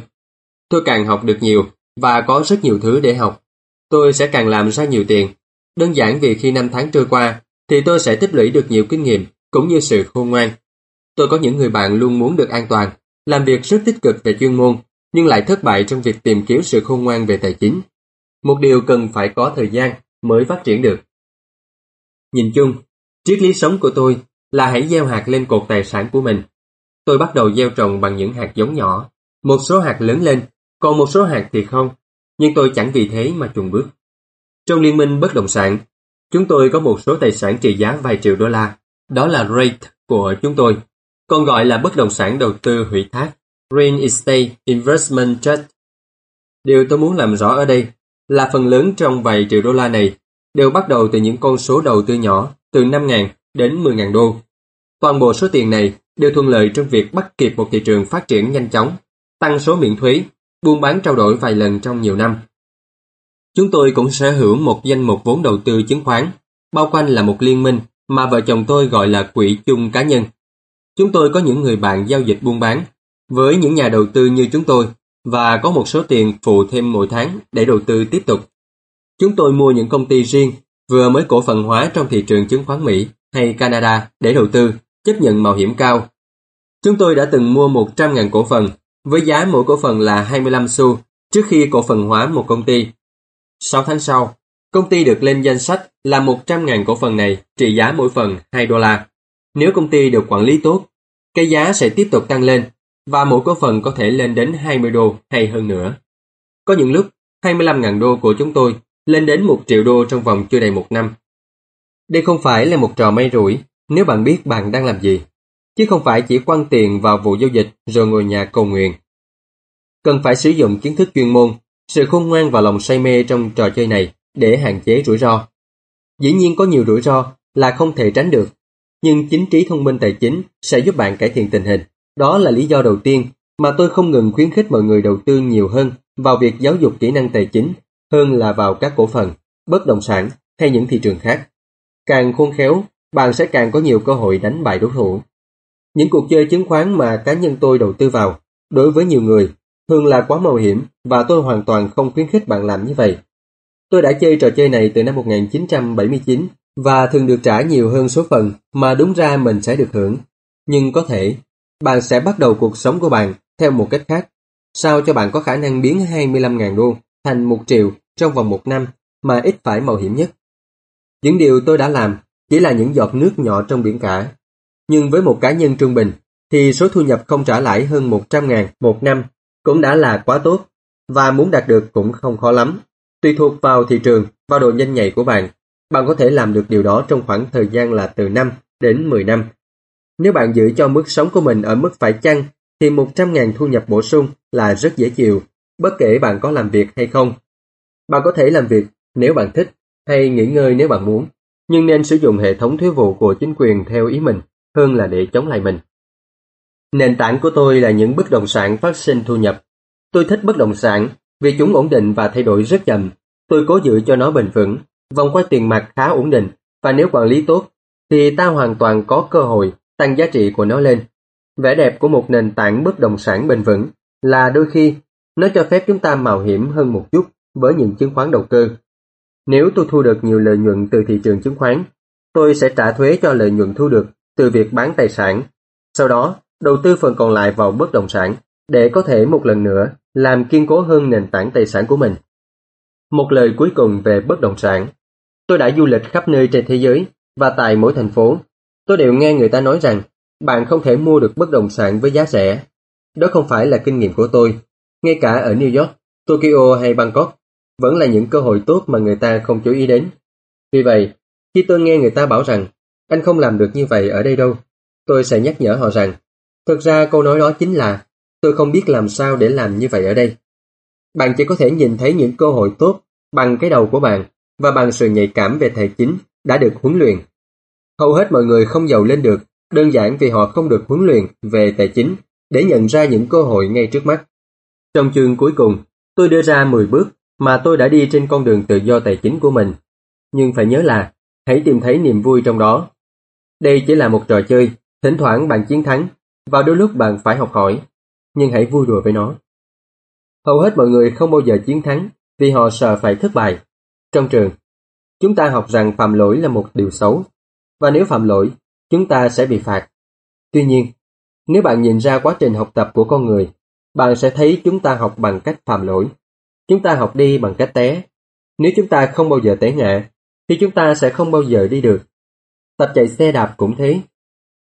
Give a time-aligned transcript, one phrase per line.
[0.69, 1.65] Tôi càng học được nhiều
[2.01, 3.43] và có rất nhiều thứ để học.
[3.89, 5.29] Tôi sẽ càng làm ra nhiều tiền.
[5.75, 8.85] Đơn giản vì khi năm tháng trôi qua thì tôi sẽ tích lũy được nhiều
[8.89, 10.49] kinh nghiệm cũng như sự khôn ngoan.
[11.15, 12.89] Tôi có những người bạn luôn muốn được an toàn,
[13.25, 14.77] làm việc rất tích cực về chuyên môn
[15.13, 17.81] nhưng lại thất bại trong việc tìm kiếm sự khôn ngoan về tài chính.
[18.43, 20.99] Một điều cần phải có thời gian mới phát triển được.
[22.31, 22.73] Nhìn chung,
[23.25, 24.21] triết lý sống của tôi
[24.51, 26.43] là hãy gieo hạt lên cột tài sản của mình.
[27.05, 29.09] Tôi bắt đầu gieo trồng bằng những hạt giống nhỏ,
[29.43, 30.41] một số hạt lớn lên,
[30.79, 31.89] còn một số hạt thì không,
[32.37, 33.87] nhưng tôi chẳng vì thế mà chùn bước.
[34.65, 35.77] Trong liên minh bất động sản,
[36.31, 38.77] chúng tôi có một số tài sản trị giá vài triệu đô la,
[39.09, 39.77] đó là rate
[40.07, 40.77] của chúng tôi,
[41.27, 43.31] còn gọi là bất động sản đầu tư hủy thác,
[43.75, 45.61] Real Estate Investment Trust.
[46.63, 47.87] Điều tôi muốn làm rõ ở đây
[48.27, 50.15] là phần lớn trong vài triệu đô la này
[50.53, 54.35] đều bắt đầu từ những con số đầu tư nhỏ từ 5.000 đến 10.000 đô.
[54.99, 58.05] Toàn bộ số tiền này đều thuận lợi trong việc bắt kịp một thị trường
[58.05, 58.95] phát triển nhanh chóng,
[59.39, 60.23] tăng số miễn thuế,
[60.61, 62.37] buôn bán trao đổi vài lần trong nhiều năm.
[63.55, 66.31] Chúng tôi cũng sở hữu một danh mục vốn đầu tư chứng khoán,
[66.71, 70.03] bao quanh là một liên minh mà vợ chồng tôi gọi là quỹ chung cá
[70.03, 70.23] nhân.
[70.97, 72.83] Chúng tôi có những người bạn giao dịch buôn bán
[73.31, 74.87] với những nhà đầu tư như chúng tôi
[75.25, 78.39] và có một số tiền phụ thêm mỗi tháng để đầu tư tiếp tục.
[79.19, 80.51] Chúng tôi mua những công ty riêng
[80.91, 84.47] vừa mới cổ phần hóa trong thị trường chứng khoán Mỹ hay Canada để đầu
[84.51, 84.73] tư,
[85.03, 86.07] chấp nhận mạo hiểm cao.
[86.83, 88.69] Chúng tôi đã từng mua 100.000 cổ phần
[89.03, 90.99] với giá mỗi cổ phần là 25 xu
[91.33, 92.87] trước khi cổ phần hóa một công ty.
[93.65, 94.35] 6 tháng sau,
[94.71, 98.37] công ty được lên danh sách là 100.000 cổ phần này trị giá mỗi phần
[98.51, 99.07] 2 đô la.
[99.55, 100.85] Nếu công ty được quản lý tốt,
[101.33, 102.69] cái giá sẽ tiếp tục tăng lên
[103.05, 105.95] và mỗi cổ phần có thể lên đến 20 đô hay hơn nữa.
[106.65, 107.09] Có những lúc
[107.45, 108.75] 25.000 đô của chúng tôi
[109.05, 111.13] lên đến 1 triệu đô trong vòng chưa đầy một năm.
[112.09, 113.59] Đây không phải là một trò may rủi
[113.89, 115.21] nếu bạn biết bạn đang làm gì,
[115.75, 118.93] chứ không phải chỉ quăng tiền vào vụ giao dịch rồi ngồi nhà cầu nguyện.
[120.03, 121.53] Cần phải sử dụng kiến thức chuyên môn,
[121.93, 125.17] sự khôn ngoan và lòng say mê trong trò chơi này để hạn chế rủi
[125.17, 125.47] ro.
[126.21, 128.49] Dĩ nhiên có nhiều rủi ro là không thể tránh được,
[129.03, 131.81] nhưng chính trí thông minh tài chính sẽ giúp bạn cải thiện tình hình.
[132.15, 133.25] Đó là lý do đầu tiên
[133.61, 136.75] mà tôi không ngừng khuyến khích mọi người đầu tư nhiều hơn vào việc giáo
[136.75, 137.73] dục kỹ năng tài chính
[138.11, 139.31] hơn là vào các cổ phần,
[139.67, 140.29] bất động sản
[140.59, 141.49] hay những thị trường khác.
[142.05, 142.83] Càng khôn khéo,
[143.15, 145.21] bạn sẽ càng có nhiều cơ hội đánh bại đối thủ.
[145.93, 148.39] Những cuộc chơi chứng khoán mà cá nhân tôi đầu tư vào,
[148.69, 149.49] đối với nhiều người,
[149.93, 152.93] thường là quá mạo hiểm và tôi hoàn toàn không khuyến khích bạn làm như
[152.93, 153.17] vậy.
[153.89, 158.09] Tôi đã chơi trò chơi này từ năm 1979 và thường được trả nhiều hơn
[158.09, 160.17] số phần mà đúng ra mình sẽ được hưởng.
[160.67, 161.35] Nhưng có thể,
[161.83, 164.29] bạn sẽ bắt đầu cuộc sống của bạn theo một cách khác,
[164.73, 168.67] sao cho bạn có khả năng biến 25.000 đô thành 1 triệu trong vòng một
[168.67, 168.87] năm
[169.23, 170.31] mà ít phải mạo hiểm nhất.
[171.23, 172.17] Những điều tôi đã làm
[172.49, 174.31] chỉ là những giọt nước nhỏ trong biển cả.
[174.89, 176.11] Nhưng với một cá nhân trung bình,
[176.51, 179.23] thì số thu nhập không trả lãi hơn 100 ngàn một năm
[179.63, 180.67] cũng đã là quá tốt,
[181.07, 182.79] và muốn đạt được cũng không khó lắm.
[183.21, 185.47] Tùy thuộc vào thị trường, và độ nhanh nhạy của bạn,
[185.89, 189.09] bạn có thể làm được điều đó trong khoảng thời gian là từ 5 đến
[189.09, 189.45] 10 năm.
[190.17, 192.43] Nếu bạn giữ cho mức sống của mình ở mức phải chăng,
[192.79, 195.41] thì 100.000 thu nhập bổ sung là rất dễ chịu,
[195.81, 197.33] bất kể bạn có làm việc hay không.
[198.07, 198.85] Bạn có thể làm việc
[199.15, 199.71] nếu bạn thích,
[200.07, 201.25] hay nghỉ ngơi nếu bạn muốn,
[201.67, 204.41] nhưng nên sử dụng hệ thống thuế vụ của chính quyền theo ý mình
[204.75, 205.79] hơn là để chống lại mình.
[206.93, 209.63] Nền tảng của tôi là những bất động sản phát sinh thu nhập.
[210.11, 211.09] Tôi thích bất động sản
[211.41, 213.09] vì chúng ổn định và thay đổi rất chậm.
[213.49, 214.77] Tôi cố giữ cho nó bền vững,
[215.15, 216.49] vòng quay tiền mặt khá ổn định
[216.83, 217.69] và nếu quản lý tốt
[218.11, 221.03] thì ta hoàn toàn có cơ hội tăng giá trị của nó lên.
[221.57, 223.87] Vẻ đẹp của một nền tảng bất động sản bền vững
[224.21, 224.95] là đôi khi
[225.35, 228.45] nó cho phép chúng ta mạo hiểm hơn một chút với những chứng khoán đầu
[228.49, 228.69] cơ.
[229.47, 231.83] Nếu tôi thu được nhiều lợi nhuận từ thị trường chứng khoán,
[232.33, 234.07] tôi sẽ trả thuế cho lợi nhuận thu được
[234.37, 235.43] từ việc bán tài sản.
[235.97, 238.35] Sau đó, đầu tư phần còn lại vào bất động sản
[238.67, 241.97] để có thể một lần nữa làm kiên cố hơn nền tảng tài sản của
[241.97, 242.15] mình.
[243.11, 244.87] Một lời cuối cùng về bất động sản.
[245.47, 247.05] Tôi đã du lịch khắp nơi trên thế giới
[247.39, 248.37] và tại mỗi thành phố.
[248.85, 250.01] Tôi đều nghe người ta nói rằng
[250.43, 252.63] bạn không thể mua được bất động sản với giá rẻ.
[253.17, 254.59] Đó không phải là kinh nghiệm của tôi.
[255.01, 255.91] Ngay cả ở New York,
[256.27, 257.37] Tokyo hay Bangkok,
[257.81, 260.09] vẫn là những cơ hội tốt mà người ta không chú ý đến.
[260.71, 261.11] Vì vậy,
[261.55, 262.67] khi tôi nghe người ta bảo rằng
[263.09, 264.57] anh không làm được như vậy ở đây đâu,
[265.05, 266.13] tôi sẽ nhắc nhở họ rằng
[266.67, 268.05] thực ra câu nói đó chính là
[268.41, 270.35] tôi không biết làm sao để làm như vậy ở đây.
[271.17, 274.25] Bạn chỉ có thể nhìn thấy những cơ hội tốt bằng cái đầu của bạn
[274.61, 277.19] và bằng sự nhạy cảm về tài chính đã được huấn luyện.
[277.99, 279.41] Hầu hết mọi người không giàu lên được
[279.73, 282.15] đơn giản vì họ không được huấn luyện về tài chính
[282.49, 284.25] để nhận ra những cơ hội ngay trước mắt.
[284.93, 285.77] Trong chương cuối cùng,
[286.15, 287.07] tôi đưa ra 10 bước
[287.39, 289.73] mà tôi đã đi trên con đường tự do tài chính của mình.
[290.31, 291.13] Nhưng phải nhớ là,
[291.47, 292.89] hãy tìm thấy niềm vui trong đó.
[293.61, 294.71] Đây chỉ là một trò chơi,
[295.01, 296.07] thỉnh thoảng bạn chiến thắng,
[296.51, 297.81] và đôi lúc bạn phải học hỏi,
[298.33, 299.35] nhưng hãy vui đùa với nó.
[300.45, 302.09] Hầu hết mọi người không bao giờ chiến thắng
[302.39, 303.59] vì họ sợ phải thất bại.
[304.11, 304.49] Trong trường,
[305.19, 307.23] chúng ta học rằng phạm lỗi là một điều xấu,
[307.79, 308.51] và nếu phạm lỗi,
[308.89, 309.89] chúng ta sẽ bị phạt.
[310.51, 310.87] Tuy nhiên,
[311.47, 313.51] nếu bạn nhìn ra quá trình học tập của con người,
[313.93, 316.07] bạn sẽ thấy chúng ta học bằng cách phạm lỗi.
[316.67, 318.03] Chúng ta học đi bằng cách té.
[318.57, 320.09] Nếu chúng ta không bao giờ té ngã,
[320.49, 322.03] thì chúng ta sẽ không bao giờ đi được.
[322.77, 324.01] Tập chạy xe đạp cũng thế.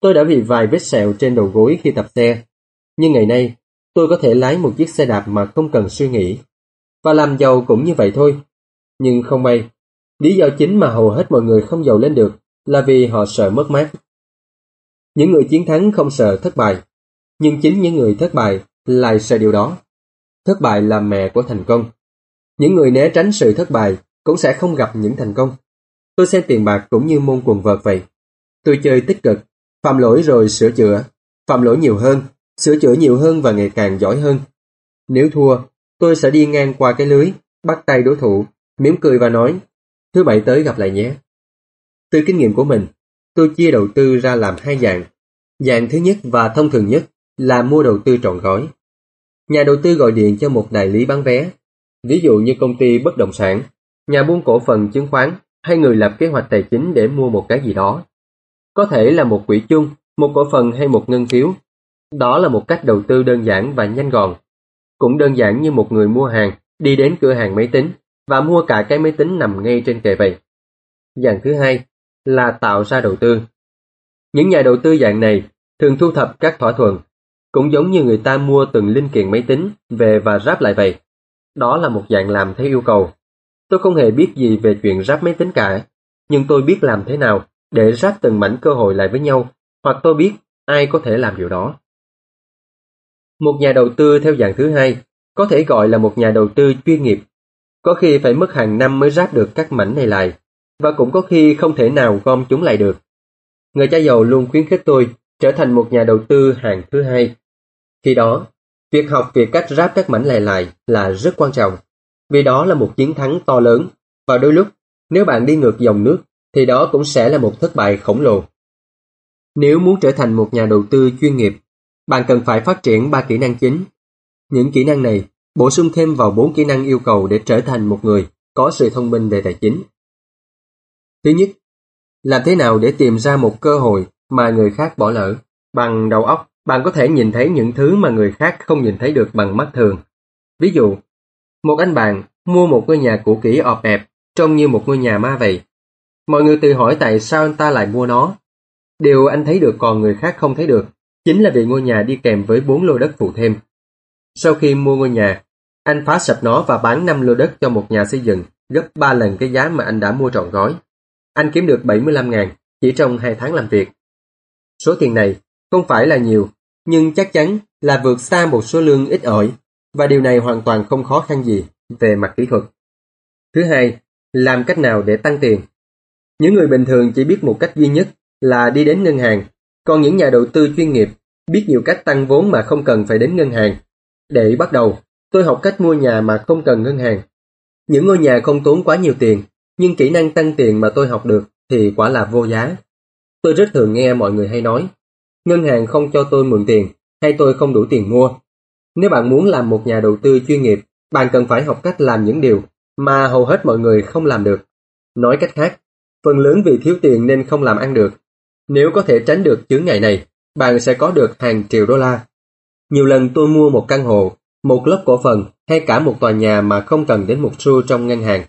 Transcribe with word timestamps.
Tôi 0.02 0.14
đã 0.14 0.24
bị 0.24 0.40
vài 0.40 0.66
vết 0.66 0.82
sẹo 0.82 1.12
trên 1.12 1.34
đầu 1.34 1.46
gối 1.46 1.78
khi 1.82 1.90
tập 1.90 2.06
xe. 2.14 2.42
Nhưng 2.96 3.12
ngày 3.12 3.26
nay, 3.26 3.54
tôi 3.94 4.08
có 4.08 4.18
thể 4.22 4.34
lái 4.34 4.58
một 4.58 4.74
chiếc 4.76 4.88
xe 4.88 5.06
đạp 5.06 5.24
mà 5.28 5.46
không 5.46 5.70
cần 5.72 5.88
suy 5.88 6.08
nghĩ. 6.08 6.38
Và 7.04 7.12
làm 7.12 7.36
giàu 7.38 7.64
cũng 7.68 7.84
như 7.84 7.94
vậy 7.94 8.12
thôi. 8.14 8.40
Nhưng 8.98 9.22
không 9.22 9.42
may, 9.42 9.68
lý 10.18 10.34
do 10.34 10.48
chính 10.58 10.80
mà 10.80 10.90
hầu 10.90 11.10
hết 11.10 11.30
mọi 11.30 11.42
người 11.42 11.62
không 11.62 11.84
giàu 11.84 11.98
lên 11.98 12.14
được 12.14 12.32
là 12.64 12.80
vì 12.80 13.06
họ 13.06 13.26
sợ 13.26 13.50
mất 13.50 13.70
mát. 13.70 13.90
Những 15.14 15.30
người 15.30 15.44
chiến 15.50 15.66
thắng 15.66 15.92
không 15.92 16.10
sợ 16.10 16.36
thất 16.36 16.56
bại, 16.56 16.76
nhưng 17.38 17.60
chính 17.60 17.82
những 17.82 17.94
người 17.94 18.14
thất 18.14 18.34
bại 18.34 18.60
lại 18.84 19.20
sợ 19.20 19.38
điều 19.38 19.52
đó. 19.52 19.76
Thất 20.46 20.60
bại 20.60 20.82
là 20.82 21.00
mẹ 21.00 21.28
của 21.34 21.42
thành 21.42 21.64
công. 21.64 21.90
Những 22.58 22.74
người 22.74 22.90
né 22.90 23.10
tránh 23.14 23.32
sự 23.32 23.52
thất 23.52 23.70
bại 23.70 23.96
cũng 24.24 24.36
sẽ 24.36 24.52
không 24.52 24.74
gặp 24.74 24.96
những 24.96 25.16
thành 25.16 25.34
công. 25.34 25.56
Tôi 26.16 26.26
xem 26.26 26.42
tiền 26.46 26.64
bạc 26.64 26.86
cũng 26.90 27.06
như 27.06 27.20
môn 27.20 27.42
quần 27.44 27.62
vợt 27.62 27.78
vậy. 27.82 28.02
Tôi 28.64 28.80
chơi 28.82 29.00
tích 29.00 29.22
cực, 29.22 29.38
phạm 29.82 29.98
lỗi 29.98 30.22
rồi 30.22 30.48
sửa 30.48 30.70
chữa, 30.70 31.04
phạm 31.48 31.62
lỗi 31.62 31.76
nhiều 31.76 31.96
hơn, 31.96 32.22
sửa 32.60 32.78
chữa 32.78 32.94
nhiều 32.94 33.16
hơn 33.16 33.42
và 33.42 33.52
ngày 33.52 33.70
càng 33.70 33.98
giỏi 33.98 34.20
hơn. 34.20 34.38
Nếu 35.08 35.30
thua, 35.32 35.58
tôi 35.98 36.16
sẽ 36.16 36.30
đi 36.30 36.46
ngang 36.46 36.74
qua 36.74 36.92
cái 36.92 37.06
lưới, 37.06 37.32
bắt 37.66 37.82
tay 37.86 38.02
đối 38.02 38.16
thủ, 38.16 38.46
mỉm 38.78 38.96
cười 39.00 39.18
và 39.18 39.28
nói, 39.28 39.58
thứ 40.14 40.24
bảy 40.24 40.40
tới 40.40 40.62
gặp 40.62 40.78
lại 40.78 40.90
nhé. 40.90 41.14
Từ 42.10 42.22
kinh 42.26 42.38
nghiệm 42.38 42.54
của 42.54 42.64
mình, 42.64 42.86
tôi 43.34 43.48
chia 43.56 43.70
đầu 43.70 43.88
tư 43.94 44.16
ra 44.16 44.34
làm 44.34 44.54
hai 44.58 44.78
dạng. 44.78 45.04
Dạng 45.58 45.88
thứ 45.88 45.98
nhất 45.98 46.16
và 46.22 46.48
thông 46.48 46.70
thường 46.70 46.88
nhất 46.88 47.04
là 47.36 47.62
mua 47.62 47.82
đầu 47.82 47.98
tư 47.98 48.18
trọn 48.22 48.38
gói. 48.38 48.68
Nhà 49.48 49.64
đầu 49.64 49.76
tư 49.82 49.94
gọi 49.94 50.12
điện 50.12 50.36
cho 50.40 50.48
một 50.48 50.72
đại 50.72 50.88
lý 50.88 51.06
bán 51.06 51.22
vé, 51.22 51.50
ví 52.08 52.20
dụ 52.22 52.38
như 52.38 52.54
công 52.60 52.78
ty 52.78 52.98
bất 52.98 53.16
động 53.16 53.32
sản, 53.32 53.62
nhà 54.06 54.22
buôn 54.22 54.42
cổ 54.44 54.60
phần 54.66 54.90
chứng 54.90 55.08
khoán 55.10 55.36
hay 55.62 55.76
người 55.76 55.96
lập 55.96 56.16
kế 56.18 56.26
hoạch 56.26 56.46
tài 56.50 56.62
chính 56.70 56.94
để 56.94 57.08
mua 57.08 57.30
một 57.30 57.46
cái 57.48 57.62
gì 57.64 57.72
đó. 57.72 58.04
Có 58.74 58.84
thể 58.84 59.10
là 59.10 59.24
một 59.24 59.44
quỹ 59.46 59.62
chung, 59.68 59.90
một 60.16 60.32
cổ 60.34 60.48
phần 60.52 60.72
hay 60.72 60.88
một 60.88 61.08
ngân 61.08 61.26
phiếu. 61.26 61.54
Đó 62.14 62.38
là 62.38 62.48
một 62.48 62.68
cách 62.68 62.84
đầu 62.84 63.02
tư 63.08 63.22
đơn 63.22 63.44
giản 63.44 63.74
và 63.74 63.86
nhanh 63.86 64.10
gọn. 64.10 64.34
Cũng 64.98 65.18
đơn 65.18 65.36
giản 65.36 65.62
như 65.62 65.72
một 65.72 65.92
người 65.92 66.08
mua 66.08 66.26
hàng, 66.26 66.52
đi 66.78 66.96
đến 66.96 67.16
cửa 67.20 67.32
hàng 67.32 67.54
máy 67.54 67.68
tính 67.72 67.90
và 68.26 68.40
mua 68.40 68.62
cả 68.62 68.86
cái 68.88 68.98
máy 68.98 69.12
tính 69.12 69.38
nằm 69.38 69.62
ngay 69.62 69.82
trên 69.86 70.00
kệ 70.00 70.14
vậy. 70.14 70.38
Dạng 71.14 71.40
thứ 71.44 71.54
hai 71.54 71.84
là 72.24 72.50
tạo 72.50 72.84
ra 72.84 73.00
đầu 73.00 73.16
tư. 73.16 73.40
Những 74.32 74.48
nhà 74.48 74.62
đầu 74.62 74.76
tư 74.76 74.96
dạng 74.96 75.20
này 75.20 75.42
thường 75.78 75.96
thu 75.98 76.12
thập 76.12 76.40
các 76.40 76.58
thỏa 76.58 76.72
thuận, 76.72 76.98
cũng 77.52 77.72
giống 77.72 77.90
như 77.90 78.04
người 78.04 78.20
ta 78.24 78.38
mua 78.38 78.66
từng 78.72 78.88
linh 78.88 79.08
kiện 79.08 79.30
máy 79.30 79.44
tính 79.46 79.70
về 79.90 80.18
và 80.18 80.38
ráp 80.38 80.60
lại 80.60 80.74
vậy. 80.74 80.96
Đó 81.54 81.76
là 81.76 81.88
một 81.88 82.04
dạng 82.08 82.28
làm 82.28 82.54
theo 82.54 82.66
yêu 82.66 82.80
cầu. 82.80 83.12
Tôi 83.68 83.80
không 83.80 83.94
hề 83.94 84.10
biết 84.10 84.32
gì 84.36 84.56
về 84.56 84.78
chuyện 84.82 85.04
ráp 85.04 85.22
máy 85.22 85.34
tính 85.34 85.52
cả, 85.52 85.84
nhưng 86.28 86.44
tôi 86.48 86.62
biết 86.62 86.78
làm 86.82 87.04
thế 87.06 87.16
nào 87.16 87.44
để 87.72 87.92
ráp 87.92 88.20
từng 88.20 88.40
mảnh 88.40 88.58
cơ 88.62 88.74
hội 88.74 88.94
lại 88.94 89.08
với 89.08 89.20
nhau, 89.20 89.50
hoặc 89.84 89.96
tôi 90.02 90.14
biết 90.14 90.32
ai 90.64 90.86
có 90.86 91.00
thể 91.04 91.18
làm 91.18 91.36
điều 91.36 91.48
đó. 91.48 91.74
Một 93.40 93.58
nhà 93.60 93.72
đầu 93.72 93.88
tư 93.96 94.18
theo 94.18 94.36
dạng 94.36 94.54
thứ 94.56 94.70
hai 94.70 94.96
có 95.34 95.46
thể 95.46 95.64
gọi 95.64 95.88
là 95.88 95.98
một 95.98 96.18
nhà 96.18 96.30
đầu 96.30 96.48
tư 96.48 96.74
chuyên 96.86 97.02
nghiệp. 97.02 97.20
Có 97.82 97.94
khi 97.94 98.18
phải 98.18 98.34
mất 98.34 98.52
hàng 98.52 98.78
năm 98.78 98.98
mới 98.98 99.10
ráp 99.10 99.34
được 99.34 99.50
các 99.54 99.72
mảnh 99.72 99.94
này 99.94 100.06
lại 100.06 100.32
và 100.82 100.92
cũng 100.92 101.10
có 101.10 101.20
khi 101.20 101.54
không 101.54 101.74
thể 101.74 101.90
nào 101.90 102.20
gom 102.24 102.44
chúng 102.48 102.62
lại 102.62 102.76
được. 102.76 102.96
Người 103.74 103.88
cha 103.88 103.98
giàu 103.98 104.24
luôn 104.24 104.46
khuyến 104.50 104.66
khích 104.66 104.82
tôi 104.84 105.08
trở 105.38 105.52
thành 105.52 105.72
một 105.72 105.88
nhà 105.90 106.04
đầu 106.04 106.18
tư 106.28 106.52
hàng 106.52 106.82
thứ 106.90 107.02
hai. 107.02 107.34
Khi 108.04 108.14
đó, 108.14 108.46
việc 108.90 109.10
học 109.10 109.30
về 109.34 109.48
cách 109.52 109.70
ráp 109.70 109.94
các 109.94 110.10
mảnh 110.10 110.24
lại 110.24 110.40
lại 110.40 110.68
là 110.86 111.10
rất 111.10 111.34
quan 111.36 111.52
trọng, 111.52 111.76
vì 112.30 112.42
đó 112.42 112.64
là 112.64 112.74
một 112.74 112.92
chiến 112.96 113.14
thắng 113.14 113.38
to 113.46 113.60
lớn, 113.60 113.88
và 114.26 114.38
đôi 114.38 114.52
lúc, 114.52 114.68
nếu 115.10 115.24
bạn 115.24 115.46
đi 115.46 115.56
ngược 115.56 115.78
dòng 115.78 116.04
nước, 116.04 116.18
thì 116.54 116.66
đó 116.66 116.88
cũng 116.92 117.04
sẽ 117.04 117.28
là 117.28 117.38
một 117.38 117.60
thất 117.60 117.76
bại 117.76 117.96
khổng 117.96 118.20
lồ. 118.20 118.44
Nếu 119.54 119.78
muốn 119.78 120.00
trở 120.00 120.12
thành 120.12 120.34
một 120.34 120.54
nhà 120.54 120.66
đầu 120.66 120.84
tư 120.90 121.10
chuyên 121.20 121.36
nghiệp, 121.36 121.56
bạn 122.06 122.24
cần 122.28 122.42
phải 122.46 122.60
phát 122.60 122.82
triển 122.82 123.10
ba 123.10 123.22
kỹ 123.22 123.38
năng 123.38 123.54
chính. 123.54 123.84
Những 124.50 124.72
kỹ 124.72 124.84
năng 124.84 125.02
này 125.02 125.24
bổ 125.54 125.70
sung 125.70 125.90
thêm 125.94 126.14
vào 126.14 126.30
bốn 126.30 126.54
kỹ 126.54 126.64
năng 126.64 126.84
yêu 126.84 126.98
cầu 126.98 127.26
để 127.26 127.40
trở 127.44 127.60
thành 127.60 127.86
một 127.86 127.98
người 128.02 128.28
có 128.54 128.70
sự 128.70 128.90
thông 128.90 129.10
minh 129.10 129.28
về 129.28 129.40
tài 129.40 129.54
chính. 129.54 129.82
Thứ 131.24 131.30
nhất, 131.30 131.48
làm 132.22 132.42
thế 132.44 132.56
nào 132.56 132.78
để 132.78 132.92
tìm 132.98 133.18
ra 133.18 133.36
một 133.36 133.60
cơ 133.60 133.78
hội 133.78 134.06
mà 134.30 134.50
người 134.50 134.70
khác 134.70 134.98
bỏ 134.98 135.10
lỡ? 135.10 135.36
Bằng 135.72 136.08
đầu 136.08 136.24
óc, 136.24 136.48
bạn 136.64 136.82
có 136.84 136.90
thể 136.90 137.08
nhìn 137.08 137.32
thấy 137.32 137.48
những 137.48 137.72
thứ 137.72 137.96
mà 137.96 138.10
người 138.10 138.32
khác 138.32 138.56
không 138.66 138.82
nhìn 138.82 138.98
thấy 138.98 139.12
được 139.12 139.30
bằng 139.32 139.56
mắt 139.56 139.70
thường. 139.74 139.98
Ví 140.58 140.70
dụ, 140.74 140.96
một 141.62 141.76
anh 141.78 141.94
bạn 141.94 142.22
mua 142.44 142.66
một 142.66 142.84
ngôi 142.86 142.98
nhà 142.98 143.22
cũ 143.24 143.40
kỹ 143.42 143.58
ọp 143.58 143.82
ẹp, 143.82 144.08
trông 144.34 144.56
như 144.56 144.68
một 144.68 144.82
ngôi 144.86 144.98
nhà 144.98 145.18
ma 145.18 145.36
vậy. 145.40 145.62
Mọi 146.26 146.42
người 146.42 146.58
tự 146.62 146.72
hỏi 146.72 146.96
tại 147.00 147.20
sao 147.20 147.42
anh 147.42 147.54
ta 147.54 147.70
lại 147.70 147.86
mua 147.86 148.06
nó. 148.06 148.36
Điều 148.98 149.26
anh 149.26 149.44
thấy 149.44 149.58
được 149.58 149.76
còn 149.78 150.00
người 150.00 150.14
khác 150.14 150.36
không 150.38 150.54
thấy 150.54 150.66
được 150.66 150.86
chính 151.24 151.42
là 151.42 151.50
vì 151.54 151.64
ngôi 151.64 151.82
nhà 151.82 152.02
đi 152.02 152.16
kèm 152.16 152.44
với 152.44 152.60
4 152.60 152.84
lô 152.84 152.98
đất 152.98 153.14
phụ 153.18 153.32
thêm. 153.32 153.56
Sau 154.34 154.54
khi 154.54 154.74
mua 154.74 154.96
ngôi 154.96 155.10
nhà, 155.10 155.42
anh 155.84 156.02
phá 156.06 156.18
sập 156.18 156.44
nó 156.44 156.64
và 156.68 156.78
bán 156.78 157.06
5 157.06 157.20
lô 157.20 157.34
đất 157.34 157.56
cho 157.60 157.68
một 157.68 157.86
nhà 157.90 158.04
xây 158.04 158.20
dựng 158.20 158.42
gấp 158.68 158.88
3 158.94 159.14
lần 159.14 159.36
cái 159.36 159.52
giá 159.52 159.68
mà 159.68 159.84
anh 159.84 160.00
đã 160.00 160.12
mua 160.12 160.30
trọn 160.30 160.50
gói. 160.50 160.74
Anh 161.34 161.50
kiếm 161.54 161.66
được 161.66 161.84
75 161.84 162.30
ngàn 162.30 162.50
chỉ 162.80 162.92
trong 162.92 163.18
2 163.18 163.34
tháng 163.34 163.54
làm 163.54 163.68
việc. 163.68 163.88
Số 164.84 164.94
tiền 164.94 165.14
này 165.14 165.36
không 165.70 165.86
phải 165.86 166.06
là 166.06 166.16
nhiều, 166.16 166.48
nhưng 166.84 167.14
chắc 167.14 167.32
chắn 167.32 167.58
là 167.80 168.00
vượt 168.04 168.20
xa 168.20 168.46
một 168.46 168.64
số 168.64 168.80
lương 168.80 169.06
ít 169.06 169.22
ỏi 169.22 169.52
và 169.94 170.06
điều 170.06 170.20
này 170.20 170.38
hoàn 170.38 170.62
toàn 170.62 170.84
không 170.90 171.04
khó 171.04 171.20
khăn 171.20 171.44
gì 171.44 171.64
về 171.98 172.16
mặt 172.16 172.34
kỹ 172.36 172.46
thuật. 172.46 172.62
Thứ 173.54 173.64
hai, 173.64 173.96
làm 174.32 174.64
cách 174.66 174.78
nào 174.78 175.02
để 175.02 175.16
tăng 175.16 175.38
tiền? 175.38 175.60
Những 176.42 176.54
người 176.54 176.66
bình 176.66 176.84
thường 176.84 177.12
chỉ 177.14 177.24
biết 177.24 177.44
một 177.44 177.56
cách 177.60 177.76
duy 177.76 177.88
nhất 177.88 178.08
là 178.40 178.70
đi 178.70 178.84
đến 178.84 179.02
ngân 179.02 179.18
hàng, 179.18 179.44
còn 179.84 180.02
những 180.02 180.16
nhà 180.16 180.30
đầu 180.30 180.46
tư 180.46 180.72
chuyên 180.76 180.92
nghiệp 180.92 181.08
biết 181.50 181.64
nhiều 181.68 181.82
cách 181.84 182.04
tăng 182.04 182.26
vốn 182.26 182.50
mà 182.50 182.62
không 182.62 182.84
cần 182.84 183.06
phải 183.06 183.18
đến 183.18 183.36
ngân 183.36 183.50
hàng. 183.50 183.76
Để 184.32 184.56
bắt 184.58 184.72
đầu, 184.72 184.98
tôi 185.32 185.44
học 185.44 185.60
cách 185.62 185.80
mua 185.80 185.94
nhà 185.94 186.20
mà 186.20 186.44
không 186.46 186.62
cần 186.64 186.82
ngân 186.82 186.98
hàng. 186.98 187.22
Những 187.86 188.06
ngôi 188.06 188.18
nhà 188.18 188.40
không 188.42 188.62
tốn 188.64 188.84
quá 188.84 188.96
nhiều 188.96 189.14
tiền, 189.18 189.42
nhưng 189.78 189.96
kỹ 189.96 190.10
năng 190.10 190.30
tăng 190.30 190.52
tiền 190.56 190.80
mà 190.80 190.90
tôi 190.94 191.08
học 191.08 191.26
được 191.26 191.44
thì 191.70 191.92
quả 191.96 192.08
là 192.08 192.24
vô 192.24 192.46
giá. 192.46 192.76
Tôi 193.42 193.54
rất 193.54 193.68
thường 193.74 193.92
nghe 193.92 194.14
mọi 194.14 194.32
người 194.32 194.48
hay 194.48 194.60
nói, 194.60 194.86
ngân 195.44 195.64
hàng 195.64 195.86
không 195.86 196.10
cho 196.12 196.28
tôi 196.30 196.44
mượn 196.44 196.64
tiền, 196.66 196.88
hay 197.22 197.32
tôi 197.38 197.54
không 197.54 197.74
đủ 197.74 197.84
tiền 197.90 198.10
mua. 198.10 198.30
Nếu 198.96 199.10
bạn 199.10 199.30
muốn 199.30 199.46
làm 199.46 199.70
một 199.70 199.86
nhà 199.86 200.00
đầu 200.00 200.16
tư 200.16 200.40
chuyên 200.48 200.62
nghiệp, 200.62 200.80
bạn 201.12 201.28
cần 201.32 201.46
phải 201.46 201.62
học 201.62 201.80
cách 201.82 202.00
làm 202.00 202.24
những 202.24 202.40
điều 202.40 202.62
mà 202.96 203.28
hầu 203.28 203.44
hết 203.44 203.66
mọi 203.66 203.78
người 203.78 204.02
không 204.02 204.26
làm 204.26 204.44
được. 204.44 204.60
Nói 205.16 205.36
cách 205.40 205.50
khác, 205.54 205.78
phần 206.24 206.38
lớn 206.38 206.62
vì 206.64 206.78
thiếu 206.78 206.96
tiền 207.02 207.26
nên 207.26 207.46
không 207.46 207.62
làm 207.62 207.76
ăn 207.76 207.94
được. 207.94 208.12
Nếu 208.68 208.90
có 208.94 209.02
thể 209.02 209.18
tránh 209.26 209.42
được 209.42 209.68
chướng 209.68 209.84
ngại 209.84 210.00
này, 210.00 210.26
bạn 210.58 210.80
sẽ 210.80 210.94
có 210.94 211.10
được 211.10 211.40
hàng 211.40 211.68
triệu 211.68 211.86
đô 211.86 211.96
la. 211.96 212.26
Nhiều 212.90 213.06
lần 213.06 213.28
tôi 213.34 213.48
mua 213.48 213.70
một 213.70 213.84
căn 213.88 214.04
hộ, 214.04 214.36
một 214.62 214.86
lớp 214.86 215.02
cổ 215.06 215.20
phần 215.24 215.44
hay 215.68 215.80
cả 215.80 215.98
một 215.98 216.20
tòa 216.20 216.30
nhà 216.30 216.60
mà 216.60 216.80
không 216.80 217.04
cần 217.04 217.26
đến 217.26 217.40
một 217.40 217.52
xu 217.58 217.82
trong 217.82 218.06
ngân 218.06 218.22
hàng. 218.22 218.42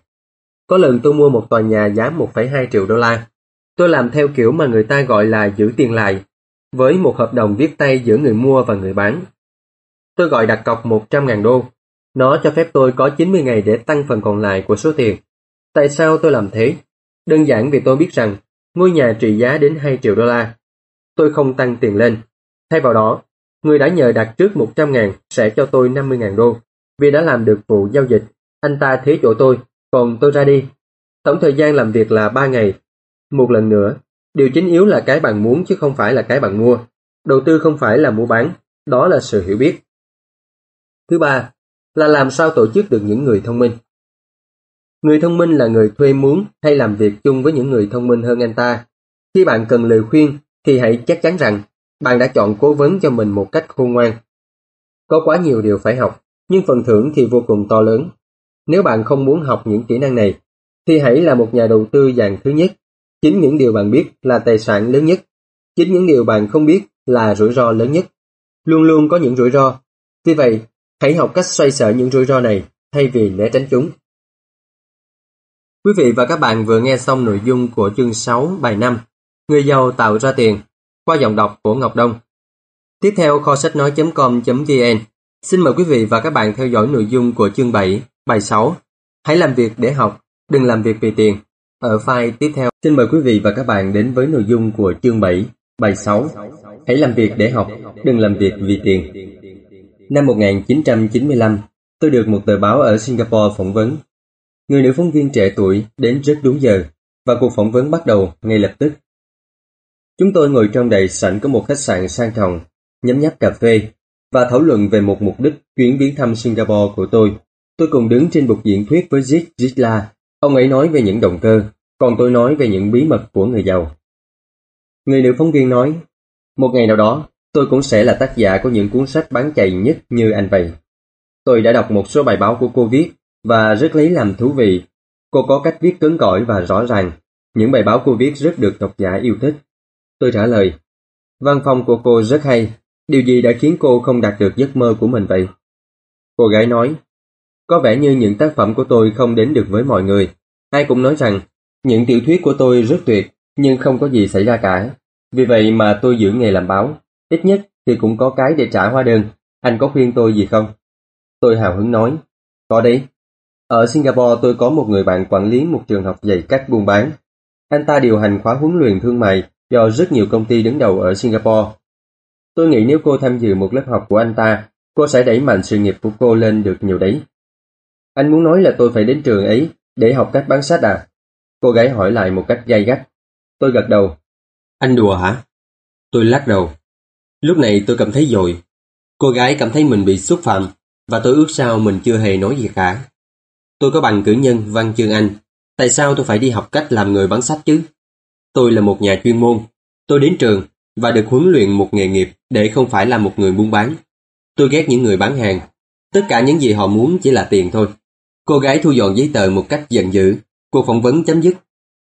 Có 0.68 0.78
lần 0.78 1.00
tôi 1.04 1.14
mua 1.14 1.30
một 1.30 1.48
tòa 1.50 1.62
nhà 1.62 1.86
giá 1.86 2.10
1,2 2.10 2.68
triệu 2.72 2.86
đô 2.86 2.96
la. 2.96 3.28
Tôi 3.76 3.90
làm 3.90 4.12
theo 4.12 4.28
kiểu 4.28 4.52
mà 4.52 4.68
người 4.68 4.84
ta 4.84 5.02
gọi 5.02 5.26
là 5.26 5.54
giữ 5.58 5.72
tiền 5.78 5.94
lại, 5.94 6.24
với 6.76 6.94
một 6.94 7.18
hợp 7.18 7.34
đồng 7.34 7.56
viết 7.56 7.78
tay 7.78 8.00
giữa 8.00 8.18
người 8.18 8.34
mua 8.34 8.64
và 8.64 8.76
người 8.76 8.94
bán. 8.94 9.22
Tôi 10.16 10.28
gọi 10.28 10.48
đặt 10.48 10.62
cọc 10.66 10.86
100.000 10.86 11.42
đô. 11.42 11.66
Nó 12.14 12.40
cho 12.44 12.52
phép 12.52 12.70
tôi 12.74 12.92
có 12.92 13.10
90 13.10 13.44
ngày 13.44 13.62
để 13.62 13.78
tăng 13.78 14.04
phần 14.08 14.22
còn 14.22 14.40
lại 14.40 14.64
của 14.68 14.76
số 14.76 14.92
tiền. 14.92 15.18
Tại 15.74 15.90
sao 15.90 16.18
tôi 16.18 16.32
làm 16.32 16.50
thế? 16.50 16.76
Đơn 17.26 17.48
giản 17.48 17.72
vì 17.72 17.80
tôi 17.80 17.96
biết 17.96 18.12
rằng 18.12 18.36
ngôi 18.74 18.92
nhà 18.92 19.18
trị 19.20 19.38
giá 19.38 19.58
đến 19.58 19.76
2 19.76 20.00
triệu 20.02 20.16
đô 20.16 20.26
la. 20.26 20.56
Tôi 21.16 21.34
không 21.34 21.54
tăng 21.54 21.78
tiền 21.82 21.98
lên. 21.98 22.18
Thay 22.70 22.80
vào 22.80 22.94
đó, 22.94 23.22
người 23.64 23.80
đã 23.80 23.88
nhờ 23.88 24.12
đặt 24.12 24.34
trước 24.38 24.58
100 24.58 24.92
ngàn 24.92 25.14
sẽ 25.30 25.50
cho 25.50 25.66
tôi 25.66 25.90
50 25.90 26.18
ngàn 26.18 26.36
đô. 26.36 26.58
Vì 27.02 27.12
đã 27.12 27.22
làm 27.22 27.46
được 27.46 27.60
vụ 27.68 27.88
giao 27.92 28.06
dịch, 28.06 28.24
anh 28.62 28.78
ta 28.80 29.02
thế 29.06 29.20
chỗ 29.22 29.34
tôi, 29.34 29.60
còn 29.92 30.18
tôi 30.22 30.32
ra 30.32 30.44
đi. 30.44 30.66
Tổng 31.24 31.38
thời 31.42 31.54
gian 31.54 31.76
làm 31.76 31.92
việc 31.92 32.12
là 32.12 32.30
3 32.30 32.48
ngày. 32.48 32.74
Một 33.32 33.52
lần 33.52 33.70
nữa, 33.70 33.96
điều 34.34 34.50
chính 34.54 34.68
yếu 34.68 34.86
là 34.86 35.04
cái 35.06 35.20
bạn 35.20 35.44
muốn 35.44 35.66
chứ 35.66 35.76
không 35.76 35.96
phải 35.96 36.14
là 36.14 36.22
cái 36.22 36.40
bạn 36.40 36.58
mua. 36.58 36.78
Đầu 37.28 37.42
tư 37.46 37.60
không 37.60 37.78
phải 37.78 37.98
là 37.98 38.12
mua 38.12 38.26
bán, 38.26 38.54
đó 38.86 39.08
là 39.08 39.20
sự 39.20 39.44
hiểu 39.44 39.58
biết. 39.58 39.80
Thứ 41.10 41.20
ba, 41.20 41.52
là 41.96 42.08
làm 42.08 42.32
sao 42.32 42.50
tổ 42.50 42.68
chức 42.74 42.90
được 42.90 43.02
những 43.06 43.24
người 43.24 43.42
thông 43.46 43.60
minh. 43.60 43.72
Người 45.04 45.20
thông 45.20 45.38
minh 45.38 45.52
là 45.52 45.68
người 45.68 45.92
thuê 45.98 46.14
muốn 46.14 46.46
hay 46.62 46.76
làm 46.76 46.96
việc 46.96 47.14
chung 47.24 47.44
với 47.44 47.54
những 47.54 47.70
người 47.70 47.88
thông 47.92 48.08
minh 48.08 48.22
hơn 48.22 48.40
anh 48.40 48.54
ta. 48.54 48.86
Khi 49.36 49.46
bạn 49.46 49.66
cần 49.70 49.86
lời 49.86 50.02
khuyên 50.10 50.38
thì 50.66 50.80
hãy 50.80 51.04
chắc 51.08 51.22
chắn 51.22 51.38
rằng 51.38 51.62
bạn 52.04 52.20
đã 52.20 52.28
chọn 52.28 52.56
cố 52.60 52.74
vấn 52.74 53.00
cho 53.00 53.10
mình 53.10 53.30
một 53.30 53.52
cách 53.52 53.66
khôn 53.68 53.94
ngoan. 53.94 54.14
Có 55.08 55.22
quá 55.26 55.38
nhiều 55.38 55.62
điều 55.62 55.78
phải 55.78 55.96
học, 55.96 56.22
nhưng 56.50 56.64
phần 56.68 56.84
thưởng 56.84 57.12
thì 57.16 57.26
vô 57.26 57.44
cùng 57.48 57.68
to 57.70 57.82
lớn. 57.82 58.10
Nếu 58.68 58.84
bạn 58.84 59.04
không 59.04 59.26
muốn 59.26 59.42
học 59.42 59.68
những 59.68 59.84
kỹ 59.84 59.98
năng 59.98 60.16
này, 60.16 60.40
thì 60.88 61.00
hãy 61.00 61.22
là 61.22 61.36
một 61.36 61.54
nhà 61.54 61.68
đầu 61.68 61.86
tư 61.92 62.12
dạng 62.18 62.38
thứ 62.44 62.52
nhất. 62.52 62.72
Chính 63.22 63.42
những 63.42 63.58
điều 63.58 63.74
bạn 63.74 63.92
biết 63.92 64.06
là 64.22 64.40
tài 64.40 64.60
sản 64.60 64.92
lớn 64.92 65.06
nhất. 65.06 65.26
Chính 65.76 65.94
những 65.94 66.08
điều 66.08 66.24
bạn 66.24 66.48
không 66.48 66.66
biết 66.66 66.84
là 67.06 67.36
rủi 67.36 67.54
ro 67.54 67.72
lớn 67.72 67.92
nhất. 67.92 68.06
Luôn 68.66 68.84
luôn 68.84 69.10
có 69.10 69.18
những 69.18 69.36
rủi 69.36 69.52
ro. 69.52 69.80
Vì 70.26 70.34
vậy, 70.34 70.62
hãy 71.02 71.16
học 71.16 71.32
cách 71.34 71.46
xoay 71.46 71.72
sở 71.72 71.90
những 71.90 72.12
rủi 72.12 72.26
ro 72.26 72.40
này 72.40 72.64
thay 72.92 73.08
vì 73.08 73.30
né 73.30 73.50
tránh 73.54 73.68
chúng. 73.70 73.90
Quý 75.86 75.94
vị 75.98 76.12
và 76.12 76.26
các 76.26 76.40
bạn 76.40 76.66
vừa 76.66 76.80
nghe 76.80 76.98
xong 76.98 77.26
nội 77.26 77.42
dung 77.46 77.68
của 77.68 77.90
chương 77.98 78.14
6 78.14 78.58
bài 78.62 78.76
5 78.76 79.00
Người 79.50 79.64
giàu 79.64 79.92
tạo 79.92 80.20
ra 80.20 80.32
tiền 80.32 80.60
qua 81.06 81.18
giọng 81.18 81.36
đọc 81.36 81.60
của 81.64 81.76
Ngọc 81.76 81.96
Đông. 81.96 82.16
Tiếp 83.02 83.14
theo 83.18 83.40
kho 83.40 83.56
sách 83.56 83.76
nói.com.vn 83.76 85.00
Xin 85.46 85.60
mời 85.60 85.74
quý 85.78 85.84
vị 85.84 86.06
và 86.06 86.22
các 86.22 86.30
bạn 86.30 86.54
theo 86.58 86.68
dõi 86.68 86.88
nội 86.88 87.06
dung 87.06 87.34
của 87.34 87.50
chương 87.50 87.72
7, 87.72 88.02
bài 88.26 88.42
6 88.42 88.78
Hãy 89.28 89.38
làm 89.38 89.54
việc 89.54 89.74
để 89.78 89.94
học, 89.94 90.22
đừng 90.52 90.64
làm 90.64 90.84
việc 90.84 90.98
vì 91.02 91.12
tiền. 91.12 91.38
Ở 91.80 91.98
file 91.98 92.32
tiếp 92.40 92.52
theo, 92.56 92.70
xin 92.84 92.96
mời 92.96 93.08
quý 93.12 93.20
vị 93.20 93.42
và 93.44 93.54
các 93.56 93.68
bạn 93.68 93.94
đến 93.94 94.14
với 94.14 94.28
nội 94.28 94.46
dung 94.48 94.72
của 94.72 94.94
chương 95.04 95.20
7, 95.20 95.46
bài 95.82 95.96
6 95.96 96.30
Hãy 96.88 96.98
làm 96.98 97.14
việc 97.14 97.34
để 97.38 97.50
học, 97.50 97.68
đừng 98.04 98.20
làm 98.20 98.36
việc 98.38 98.54
vì 98.60 98.82
tiền. 98.84 99.14
Năm 100.10 100.26
1995, 100.26 101.60
tôi 102.00 102.10
được 102.10 102.28
một 102.28 102.46
tờ 102.46 102.58
báo 102.58 102.82
ở 102.82 102.98
Singapore 102.98 103.56
phỏng 103.58 103.74
vấn 103.74 103.98
Người 104.68 104.84
nữ 104.84 104.94
phóng 104.98 105.12
viên 105.12 105.30
trẻ 105.30 105.54
tuổi 105.56 105.86
đến 105.98 106.22
rất 106.24 106.40
đúng 106.44 106.62
giờ 106.62 106.86
và 107.26 107.36
cuộc 107.40 107.52
phỏng 107.56 107.72
vấn 107.72 107.92
bắt 107.92 108.06
đầu 108.06 108.34
ngay 108.42 108.60
lập 108.60 108.76
tức. 108.80 108.94
Chúng 110.20 110.34
tôi 110.34 110.50
ngồi 110.50 110.70
trong 110.74 110.90
đại 110.90 111.10
sảnh 111.10 111.40
của 111.40 111.50
một 111.50 111.66
khách 111.68 111.80
sạn 111.80 112.08
sang 112.08 112.32
trọng, 112.36 112.60
nhấm 113.06 113.20
nháp 113.20 113.40
cà 113.40 113.52
phê 113.52 113.82
và 114.32 114.48
thảo 114.50 114.60
luận 114.60 114.90
về 114.90 115.02
một 115.02 115.22
mục 115.22 115.40
đích 115.40 115.54
chuyến 115.76 115.98
viếng 115.98 116.16
thăm 116.16 116.36
Singapore 116.36 116.94
của 116.96 117.06
tôi. 117.06 117.36
Tôi 117.78 117.88
cùng 117.92 118.10
đứng 118.10 118.30
trên 118.30 118.48
bục 118.48 118.64
diễn 118.64 118.86
thuyết 118.86 119.08
với 119.10 119.22
Zig 119.22 119.44
Zitla. 119.58 120.02
Ông 120.40 120.56
ấy 120.56 120.68
nói 120.68 120.88
về 120.88 121.02
những 121.02 121.22
động 121.22 121.40
cơ, 121.42 121.64
còn 121.98 122.16
tôi 122.18 122.32
nói 122.32 122.56
về 122.56 122.68
những 122.68 122.92
bí 122.92 123.04
mật 123.04 123.26
của 123.34 123.46
người 123.46 123.64
giàu. 123.64 123.96
Người 125.06 125.22
nữ 125.22 125.36
phóng 125.38 125.52
viên 125.52 125.70
nói, 125.70 125.94
một 126.58 126.72
ngày 126.74 126.88
nào 126.88 126.96
đó, 126.96 127.30
tôi 127.54 127.68
cũng 127.70 127.84
sẽ 127.84 128.04
là 128.04 128.14
tác 128.14 128.34
giả 128.38 128.60
của 128.64 128.70
những 128.70 128.90
cuốn 128.90 129.08
sách 129.08 129.32
bán 129.32 129.52
chạy 129.56 129.72
nhất 129.72 129.98
như 130.10 130.32
anh 130.32 130.48
vậy. 130.52 130.72
Tôi 131.44 131.62
đã 131.62 131.72
đọc 131.72 131.92
một 131.92 132.10
số 132.10 132.24
bài 132.24 132.38
báo 132.38 132.58
của 132.60 132.72
cô 132.74 132.86
viết 132.86 133.12
và 133.44 133.76
rất 133.76 133.96
lấy 133.96 134.10
làm 134.10 134.36
thú 134.36 134.52
vị. 134.52 134.84
Cô 135.32 135.46
có 135.48 135.62
cách 135.64 135.78
viết 135.82 136.00
cứng 136.00 136.18
cỏi 136.18 136.46
và 136.46 136.62
rõ 136.62 136.86
ràng. 136.86 137.12
Những 137.56 137.72
bài 137.72 137.84
báo 137.84 138.02
cô 138.06 138.16
viết 138.16 138.38
rất 138.38 138.56
được 138.60 138.80
độc 138.80 138.98
giả 138.98 139.20
yêu 139.22 139.36
thích. 139.42 139.56
Tôi 140.20 140.32
trả 140.32 140.46
lời, 140.46 140.74
văn 141.40 141.62
phòng 141.66 141.86
của 141.86 142.02
cô 142.04 142.24
rất 142.24 142.44
hay. 142.44 142.74
Điều 143.08 143.22
gì 143.22 143.42
đã 143.42 143.52
khiến 143.60 143.78
cô 143.80 144.00
không 144.00 144.22
đạt 144.22 144.34
được 144.40 144.54
giấc 144.56 144.76
mơ 144.76 144.96
của 145.00 145.08
mình 145.08 145.26
vậy? 145.26 145.48
Cô 146.38 146.48
gái 146.48 146.66
nói, 146.66 146.96
có 147.68 147.80
vẻ 147.80 147.96
như 147.96 148.12
những 148.12 148.38
tác 148.38 148.54
phẩm 148.56 148.74
của 148.74 148.84
tôi 148.84 149.12
không 149.16 149.36
đến 149.36 149.54
được 149.54 149.66
với 149.70 149.84
mọi 149.84 150.04
người. 150.04 150.34
Ai 150.70 150.86
cũng 150.86 151.02
nói 151.02 151.16
rằng, 151.16 151.40
những 151.84 152.06
tiểu 152.06 152.20
thuyết 152.26 152.42
của 152.44 152.54
tôi 152.58 152.84
rất 152.84 153.00
tuyệt, 153.06 153.32
nhưng 153.58 153.78
không 153.78 154.00
có 154.00 154.10
gì 154.10 154.28
xảy 154.28 154.44
ra 154.44 154.58
cả. 154.58 154.90
Vì 155.32 155.46
vậy 155.46 155.72
mà 155.72 156.00
tôi 156.02 156.18
giữ 156.18 156.32
nghề 156.32 156.52
làm 156.52 156.68
báo. 156.68 156.98
Ít 157.30 157.46
nhất 157.46 157.70
thì 157.86 157.96
cũng 157.96 158.18
có 158.18 158.30
cái 158.30 158.54
để 158.58 158.70
trả 158.72 158.90
hóa 158.90 159.04
đơn. 159.04 159.24
Anh 159.62 159.78
có 159.80 159.88
khuyên 159.88 160.12
tôi 160.14 160.34
gì 160.34 160.46
không? 160.46 160.74
Tôi 161.40 161.60
hào 161.60 161.78
hứng 161.78 161.92
nói, 161.92 162.18
có 162.68 162.82
đấy, 162.82 163.08
ở 163.68 163.88
Singapore 163.88 164.40
tôi 164.42 164.56
có 164.56 164.70
một 164.70 164.86
người 164.90 165.04
bạn 165.04 165.26
quản 165.30 165.50
lý 165.50 165.66
một 165.66 165.84
trường 165.88 166.04
học 166.04 166.24
dạy 166.24 166.44
cách 166.50 166.70
buôn 166.70 166.86
bán. 166.86 167.12
Anh 167.70 167.86
ta 167.86 168.00
điều 168.00 168.20
hành 168.20 168.40
khóa 168.44 168.54
huấn 168.54 168.80
luyện 168.80 169.00
thương 169.00 169.20
mại 169.20 169.44
cho 169.70 169.90
rất 169.90 170.12
nhiều 170.12 170.26
công 170.32 170.46
ty 170.46 170.64
đứng 170.64 170.80
đầu 170.80 171.02
ở 171.02 171.14
Singapore. 171.14 171.70
Tôi 172.56 172.68
nghĩ 172.68 172.86
nếu 172.86 173.00
cô 173.04 173.18
tham 173.18 173.40
dự 173.40 173.56
một 173.56 173.74
lớp 173.74 173.84
học 173.88 174.06
của 174.10 174.18
anh 174.18 174.34
ta, 174.36 174.70
cô 174.94 175.08
sẽ 175.08 175.24
đẩy 175.24 175.40
mạnh 175.40 175.64
sự 175.64 175.78
nghiệp 175.78 175.98
của 176.02 176.12
cô 176.20 176.36
lên 176.36 176.64
được 176.64 176.78
nhiều 176.82 176.98
đấy. 176.98 177.22
Anh 178.14 178.32
muốn 178.32 178.44
nói 178.44 178.62
là 178.62 178.76
tôi 178.78 178.92
phải 178.94 179.04
đến 179.04 179.22
trường 179.24 179.46
ấy 179.46 179.70
để 179.96 180.14
học 180.14 180.30
cách 180.34 180.46
bán 180.48 180.64
sách 180.64 180.82
à? 180.82 181.08
Cô 181.60 181.72
gái 181.72 181.90
hỏi 181.90 182.12
lại 182.12 182.32
một 182.32 182.46
cách 182.48 182.64
gay 182.66 182.84
gắt. 182.84 183.10
Tôi 183.60 183.72
gật 183.72 183.86
đầu. 183.90 184.18
Anh 184.80 184.96
đùa 184.96 185.16
hả? 185.16 185.44
Tôi 186.12 186.26
lắc 186.26 186.48
đầu. 186.48 186.72
Lúc 187.42 187.58
này 187.58 187.84
tôi 187.88 187.98
cảm 187.98 188.12
thấy 188.12 188.26
dội. 188.26 188.62
Cô 189.18 189.30
gái 189.30 189.56
cảm 189.60 189.72
thấy 189.72 189.84
mình 189.84 190.06
bị 190.06 190.18
xúc 190.18 190.40
phạm 190.44 190.68
và 191.08 191.22
tôi 191.24 191.34
ước 191.34 191.48
sao 191.50 191.80
mình 191.80 192.00
chưa 192.04 192.18
hề 192.18 192.38
nói 192.38 192.56
gì 192.56 192.70
cả. 192.76 193.06
Tôi 193.84 193.92
có 193.92 194.02
bằng 194.02 194.24
cử 194.24 194.32
nhân 194.32 194.64
văn 194.68 194.94
chương 194.98 195.12
Anh. 195.12 195.30
Tại 195.78 195.90
sao 195.90 196.16
tôi 196.16 196.26
phải 196.26 196.40
đi 196.40 196.50
học 196.50 196.72
cách 196.72 196.88
làm 196.90 197.14
người 197.14 197.28
bán 197.28 197.42
sách 197.42 197.62
chứ? 197.66 197.82
Tôi 198.54 198.72
là 198.72 198.82
một 198.82 199.02
nhà 199.02 199.22
chuyên 199.24 199.40
môn. 199.40 199.60
Tôi 200.08 200.20
đến 200.20 200.36
trường 200.40 200.64
và 200.96 201.12
được 201.12 201.26
huấn 201.28 201.52
luyện 201.52 201.72
một 201.72 201.94
nghề 201.94 202.08
nghiệp 202.08 202.30
để 202.50 202.72
không 202.76 202.90
phải 202.90 203.06
là 203.06 203.18
một 203.18 203.34
người 203.38 203.52
buôn 203.52 203.72
bán. 203.72 203.96
Tôi 204.56 204.70
ghét 204.72 204.86
những 204.90 205.04
người 205.04 205.18
bán 205.18 205.38
hàng. 205.38 205.60
Tất 206.14 206.26
cả 206.30 206.42
những 206.42 206.60
gì 206.60 206.74
họ 206.74 206.88
muốn 206.88 207.18
chỉ 207.24 207.32
là 207.32 207.48
tiền 207.50 207.70
thôi. 207.72 207.88
Cô 208.46 208.60
gái 208.60 208.80
thu 208.84 208.92
dọn 208.92 209.18
giấy 209.18 209.30
tờ 209.34 209.50
một 209.50 209.66
cách 209.70 209.86
giận 209.90 210.14
dữ. 210.14 210.36
Cuộc 210.72 210.86
phỏng 210.88 211.02
vấn 211.02 211.24
chấm 211.24 211.42
dứt. 211.42 211.54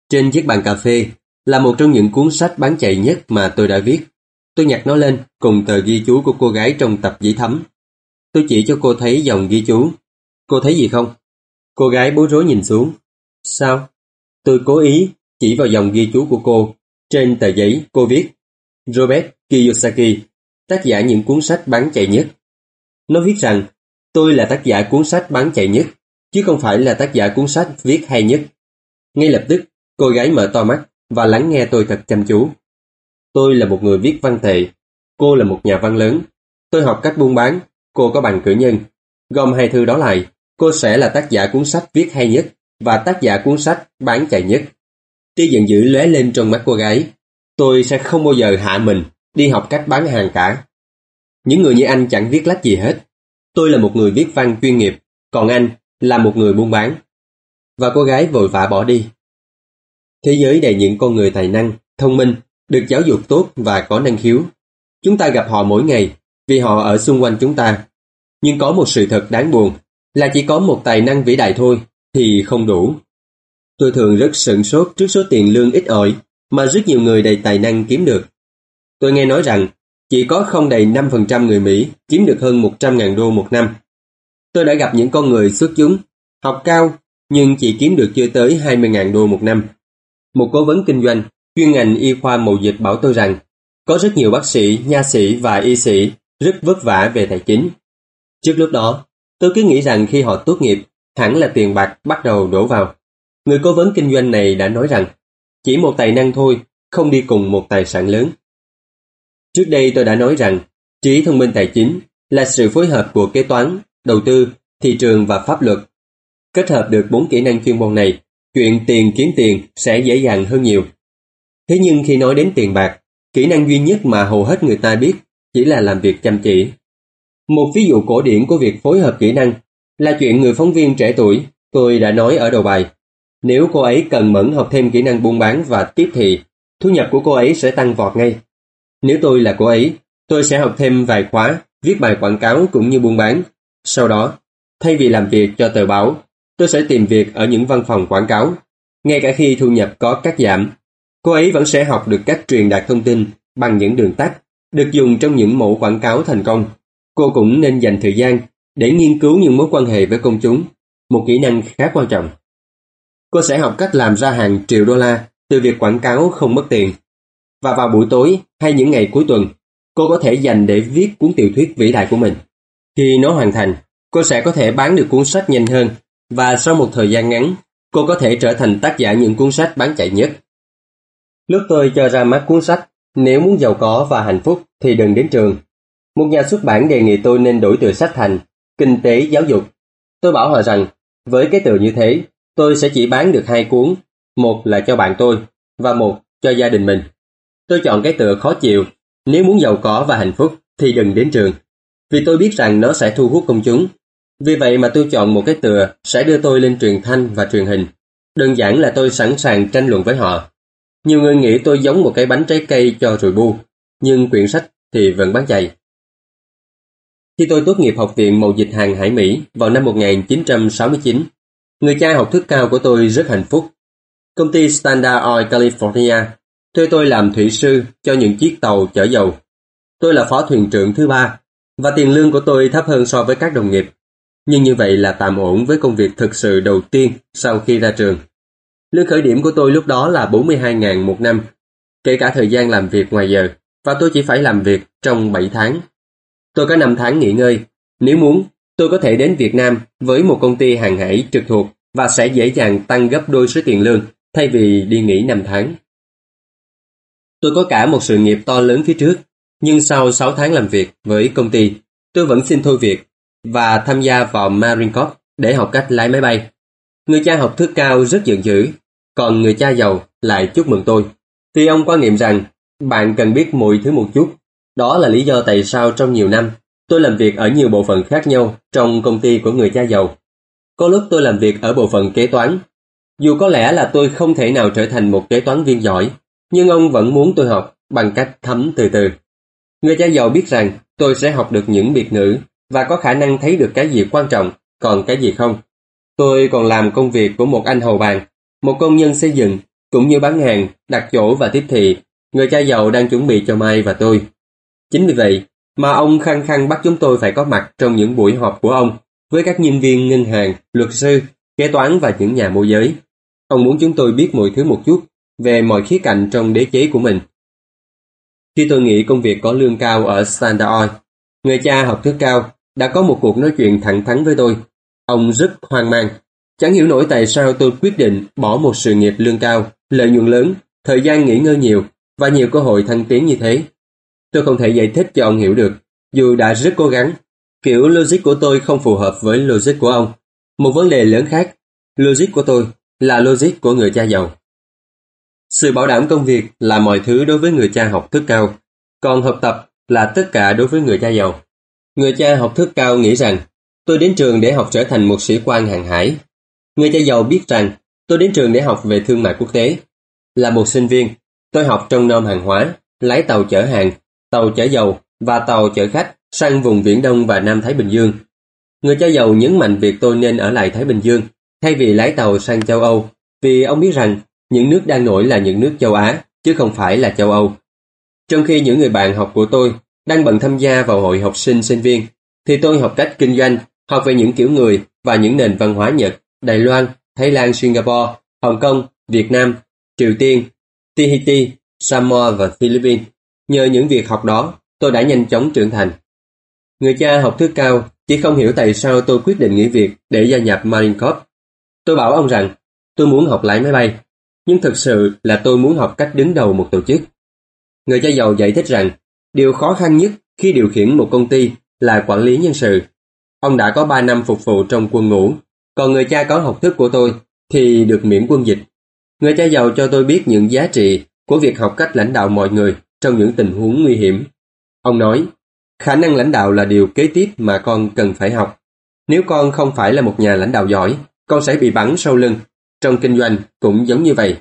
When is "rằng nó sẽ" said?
202.53-203.13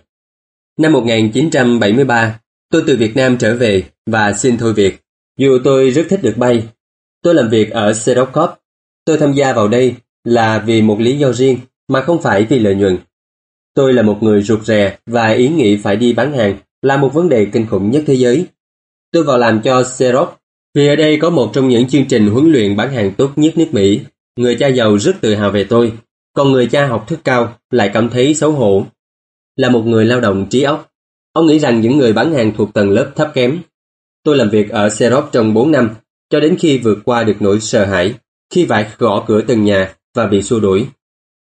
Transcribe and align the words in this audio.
Năm 0.79 0.93
1973, 0.93 2.41
tôi 2.71 2.85
từ 2.87 2.97
Việt 2.97 3.17
Nam 3.17 3.39
trở 3.39 3.57
về 3.57 3.85
và 4.07 4.33
xin 4.33 4.59
thôi 4.59 4.73
việc. 4.73 5.01
Dù 5.39 5.59
tôi 5.65 5.91
rất 5.91 6.07
thích 6.09 6.21
được 6.23 6.35
bay, 6.37 6.69
tôi 7.23 7.35
làm 7.35 7.49
việc 7.49 7.71
ở 7.71 7.93
Sedocop. 7.93 8.51
Tôi 9.05 9.19
tham 9.19 9.33
gia 9.33 9.53
vào 9.53 9.69
đây 9.69 9.95
là 10.25 10.59
vì 10.59 10.83
một 10.83 11.01
lý 11.01 11.19
do 11.19 11.33
riêng 11.33 11.59
mà 11.89 12.01
không 12.03 12.23
phải 12.23 12.45
vì 12.45 12.59
lợi 12.59 12.75
nhuận. 12.75 12.99
Tôi 13.75 13.93
là 13.93 14.03
một 14.03 14.19
người 14.21 14.43
rụt 14.43 14.63
rè 14.63 14.99
và 15.07 15.27
ý 15.27 15.49
nghĩ 15.49 15.77
phải 15.77 15.97
đi 15.97 16.13
bán 16.13 16.33
hàng 16.33 16.57
là 16.87 16.97
một 16.97 17.15
vấn 17.15 17.29
đề 17.29 17.47
kinh 17.53 17.67
khủng 17.67 17.91
nhất 17.91 18.03
thế 18.07 18.15
giới. 18.15 18.47
Tôi 19.13 19.23
vào 19.23 19.39
làm 19.39 19.63
cho 19.63 19.85
Xerox 19.85 20.29
vì 20.75 20.87
ở 20.87 20.97
đây 20.97 21.19
có 21.21 21.31
một 21.31 21.51
trong 21.53 21.69
những 21.69 21.89
chương 21.89 22.05
trình 22.09 22.27
huấn 22.27 22.53
luyện 22.53 22.77
bán 22.77 22.93
hàng 22.93 23.13
tốt 23.15 23.31
nhất 23.37 23.59
nước 23.59 23.67
Mỹ. 23.73 24.01
Người 24.37 24.57
cha 24.57 24.69
giàu 24.69 24.99
rất 24.99 25.17
tự 25.21 25.35
hào 25.35 25.51
về 25.51 25.65
tôi, 25.65 25.93
còn 26.33 26.53
người 26.53 26.67
cha 26.67 26.87
học 26.87 27.05
thức 27.09 27.21
cao 27.25 27.55
lại 27.71 27.91
cảm 27.95 28.09
thấy 28.11 28.35
xấu 28.35 28.53
hổ. 28.53 28.87
Là 29.57 29.71
một 29.71 29.83
người 29.87 30.05
lao 30.05 30.21
động 30.21 30.47
trí 30.51 30.63
óc, 30.63 30.91
ông 31.33 31.47
nghĩ 31.47 31.59
rằng 31.59 31.81
những 31.81 31.99
người 31.99 32.13
bán 32.13 32.35
hàng 32.35 32.53
thuộc 32.57 32.75
tầng 32.75 32.91
lớp 32.91 33.13
thấp 33.17 33.31
kém. 33.35 33.59
Tôi 34.23 34.37
làm 34.37 34.51
việc 34.51 34.71
ở 34.71 34.89
Xerox 34.89 35.25
trong 35.33 35.55
4 35.55 35.73
năm, 35.73 35.91
cho 36.31 36.41
đến 36.41 36.57
khi 36.59 36.79
vượt 36.79 36.99
qua 37.05 37.25
được 37.25 37.37
nỗi 37.41 37.61
sợ 37.61 37.85
hãi, 37.85 38.15
khi 38.51 38.67
phải 38.67 38.87
gõ 38.99 39.25
cửa 39.27 39.41
từng 39.47 39.65
nhà 39.65 39.95
và 40.15 40.27
bị 40.27 40.43
xua 40.43 40.61
đuổi. 40.61 40.87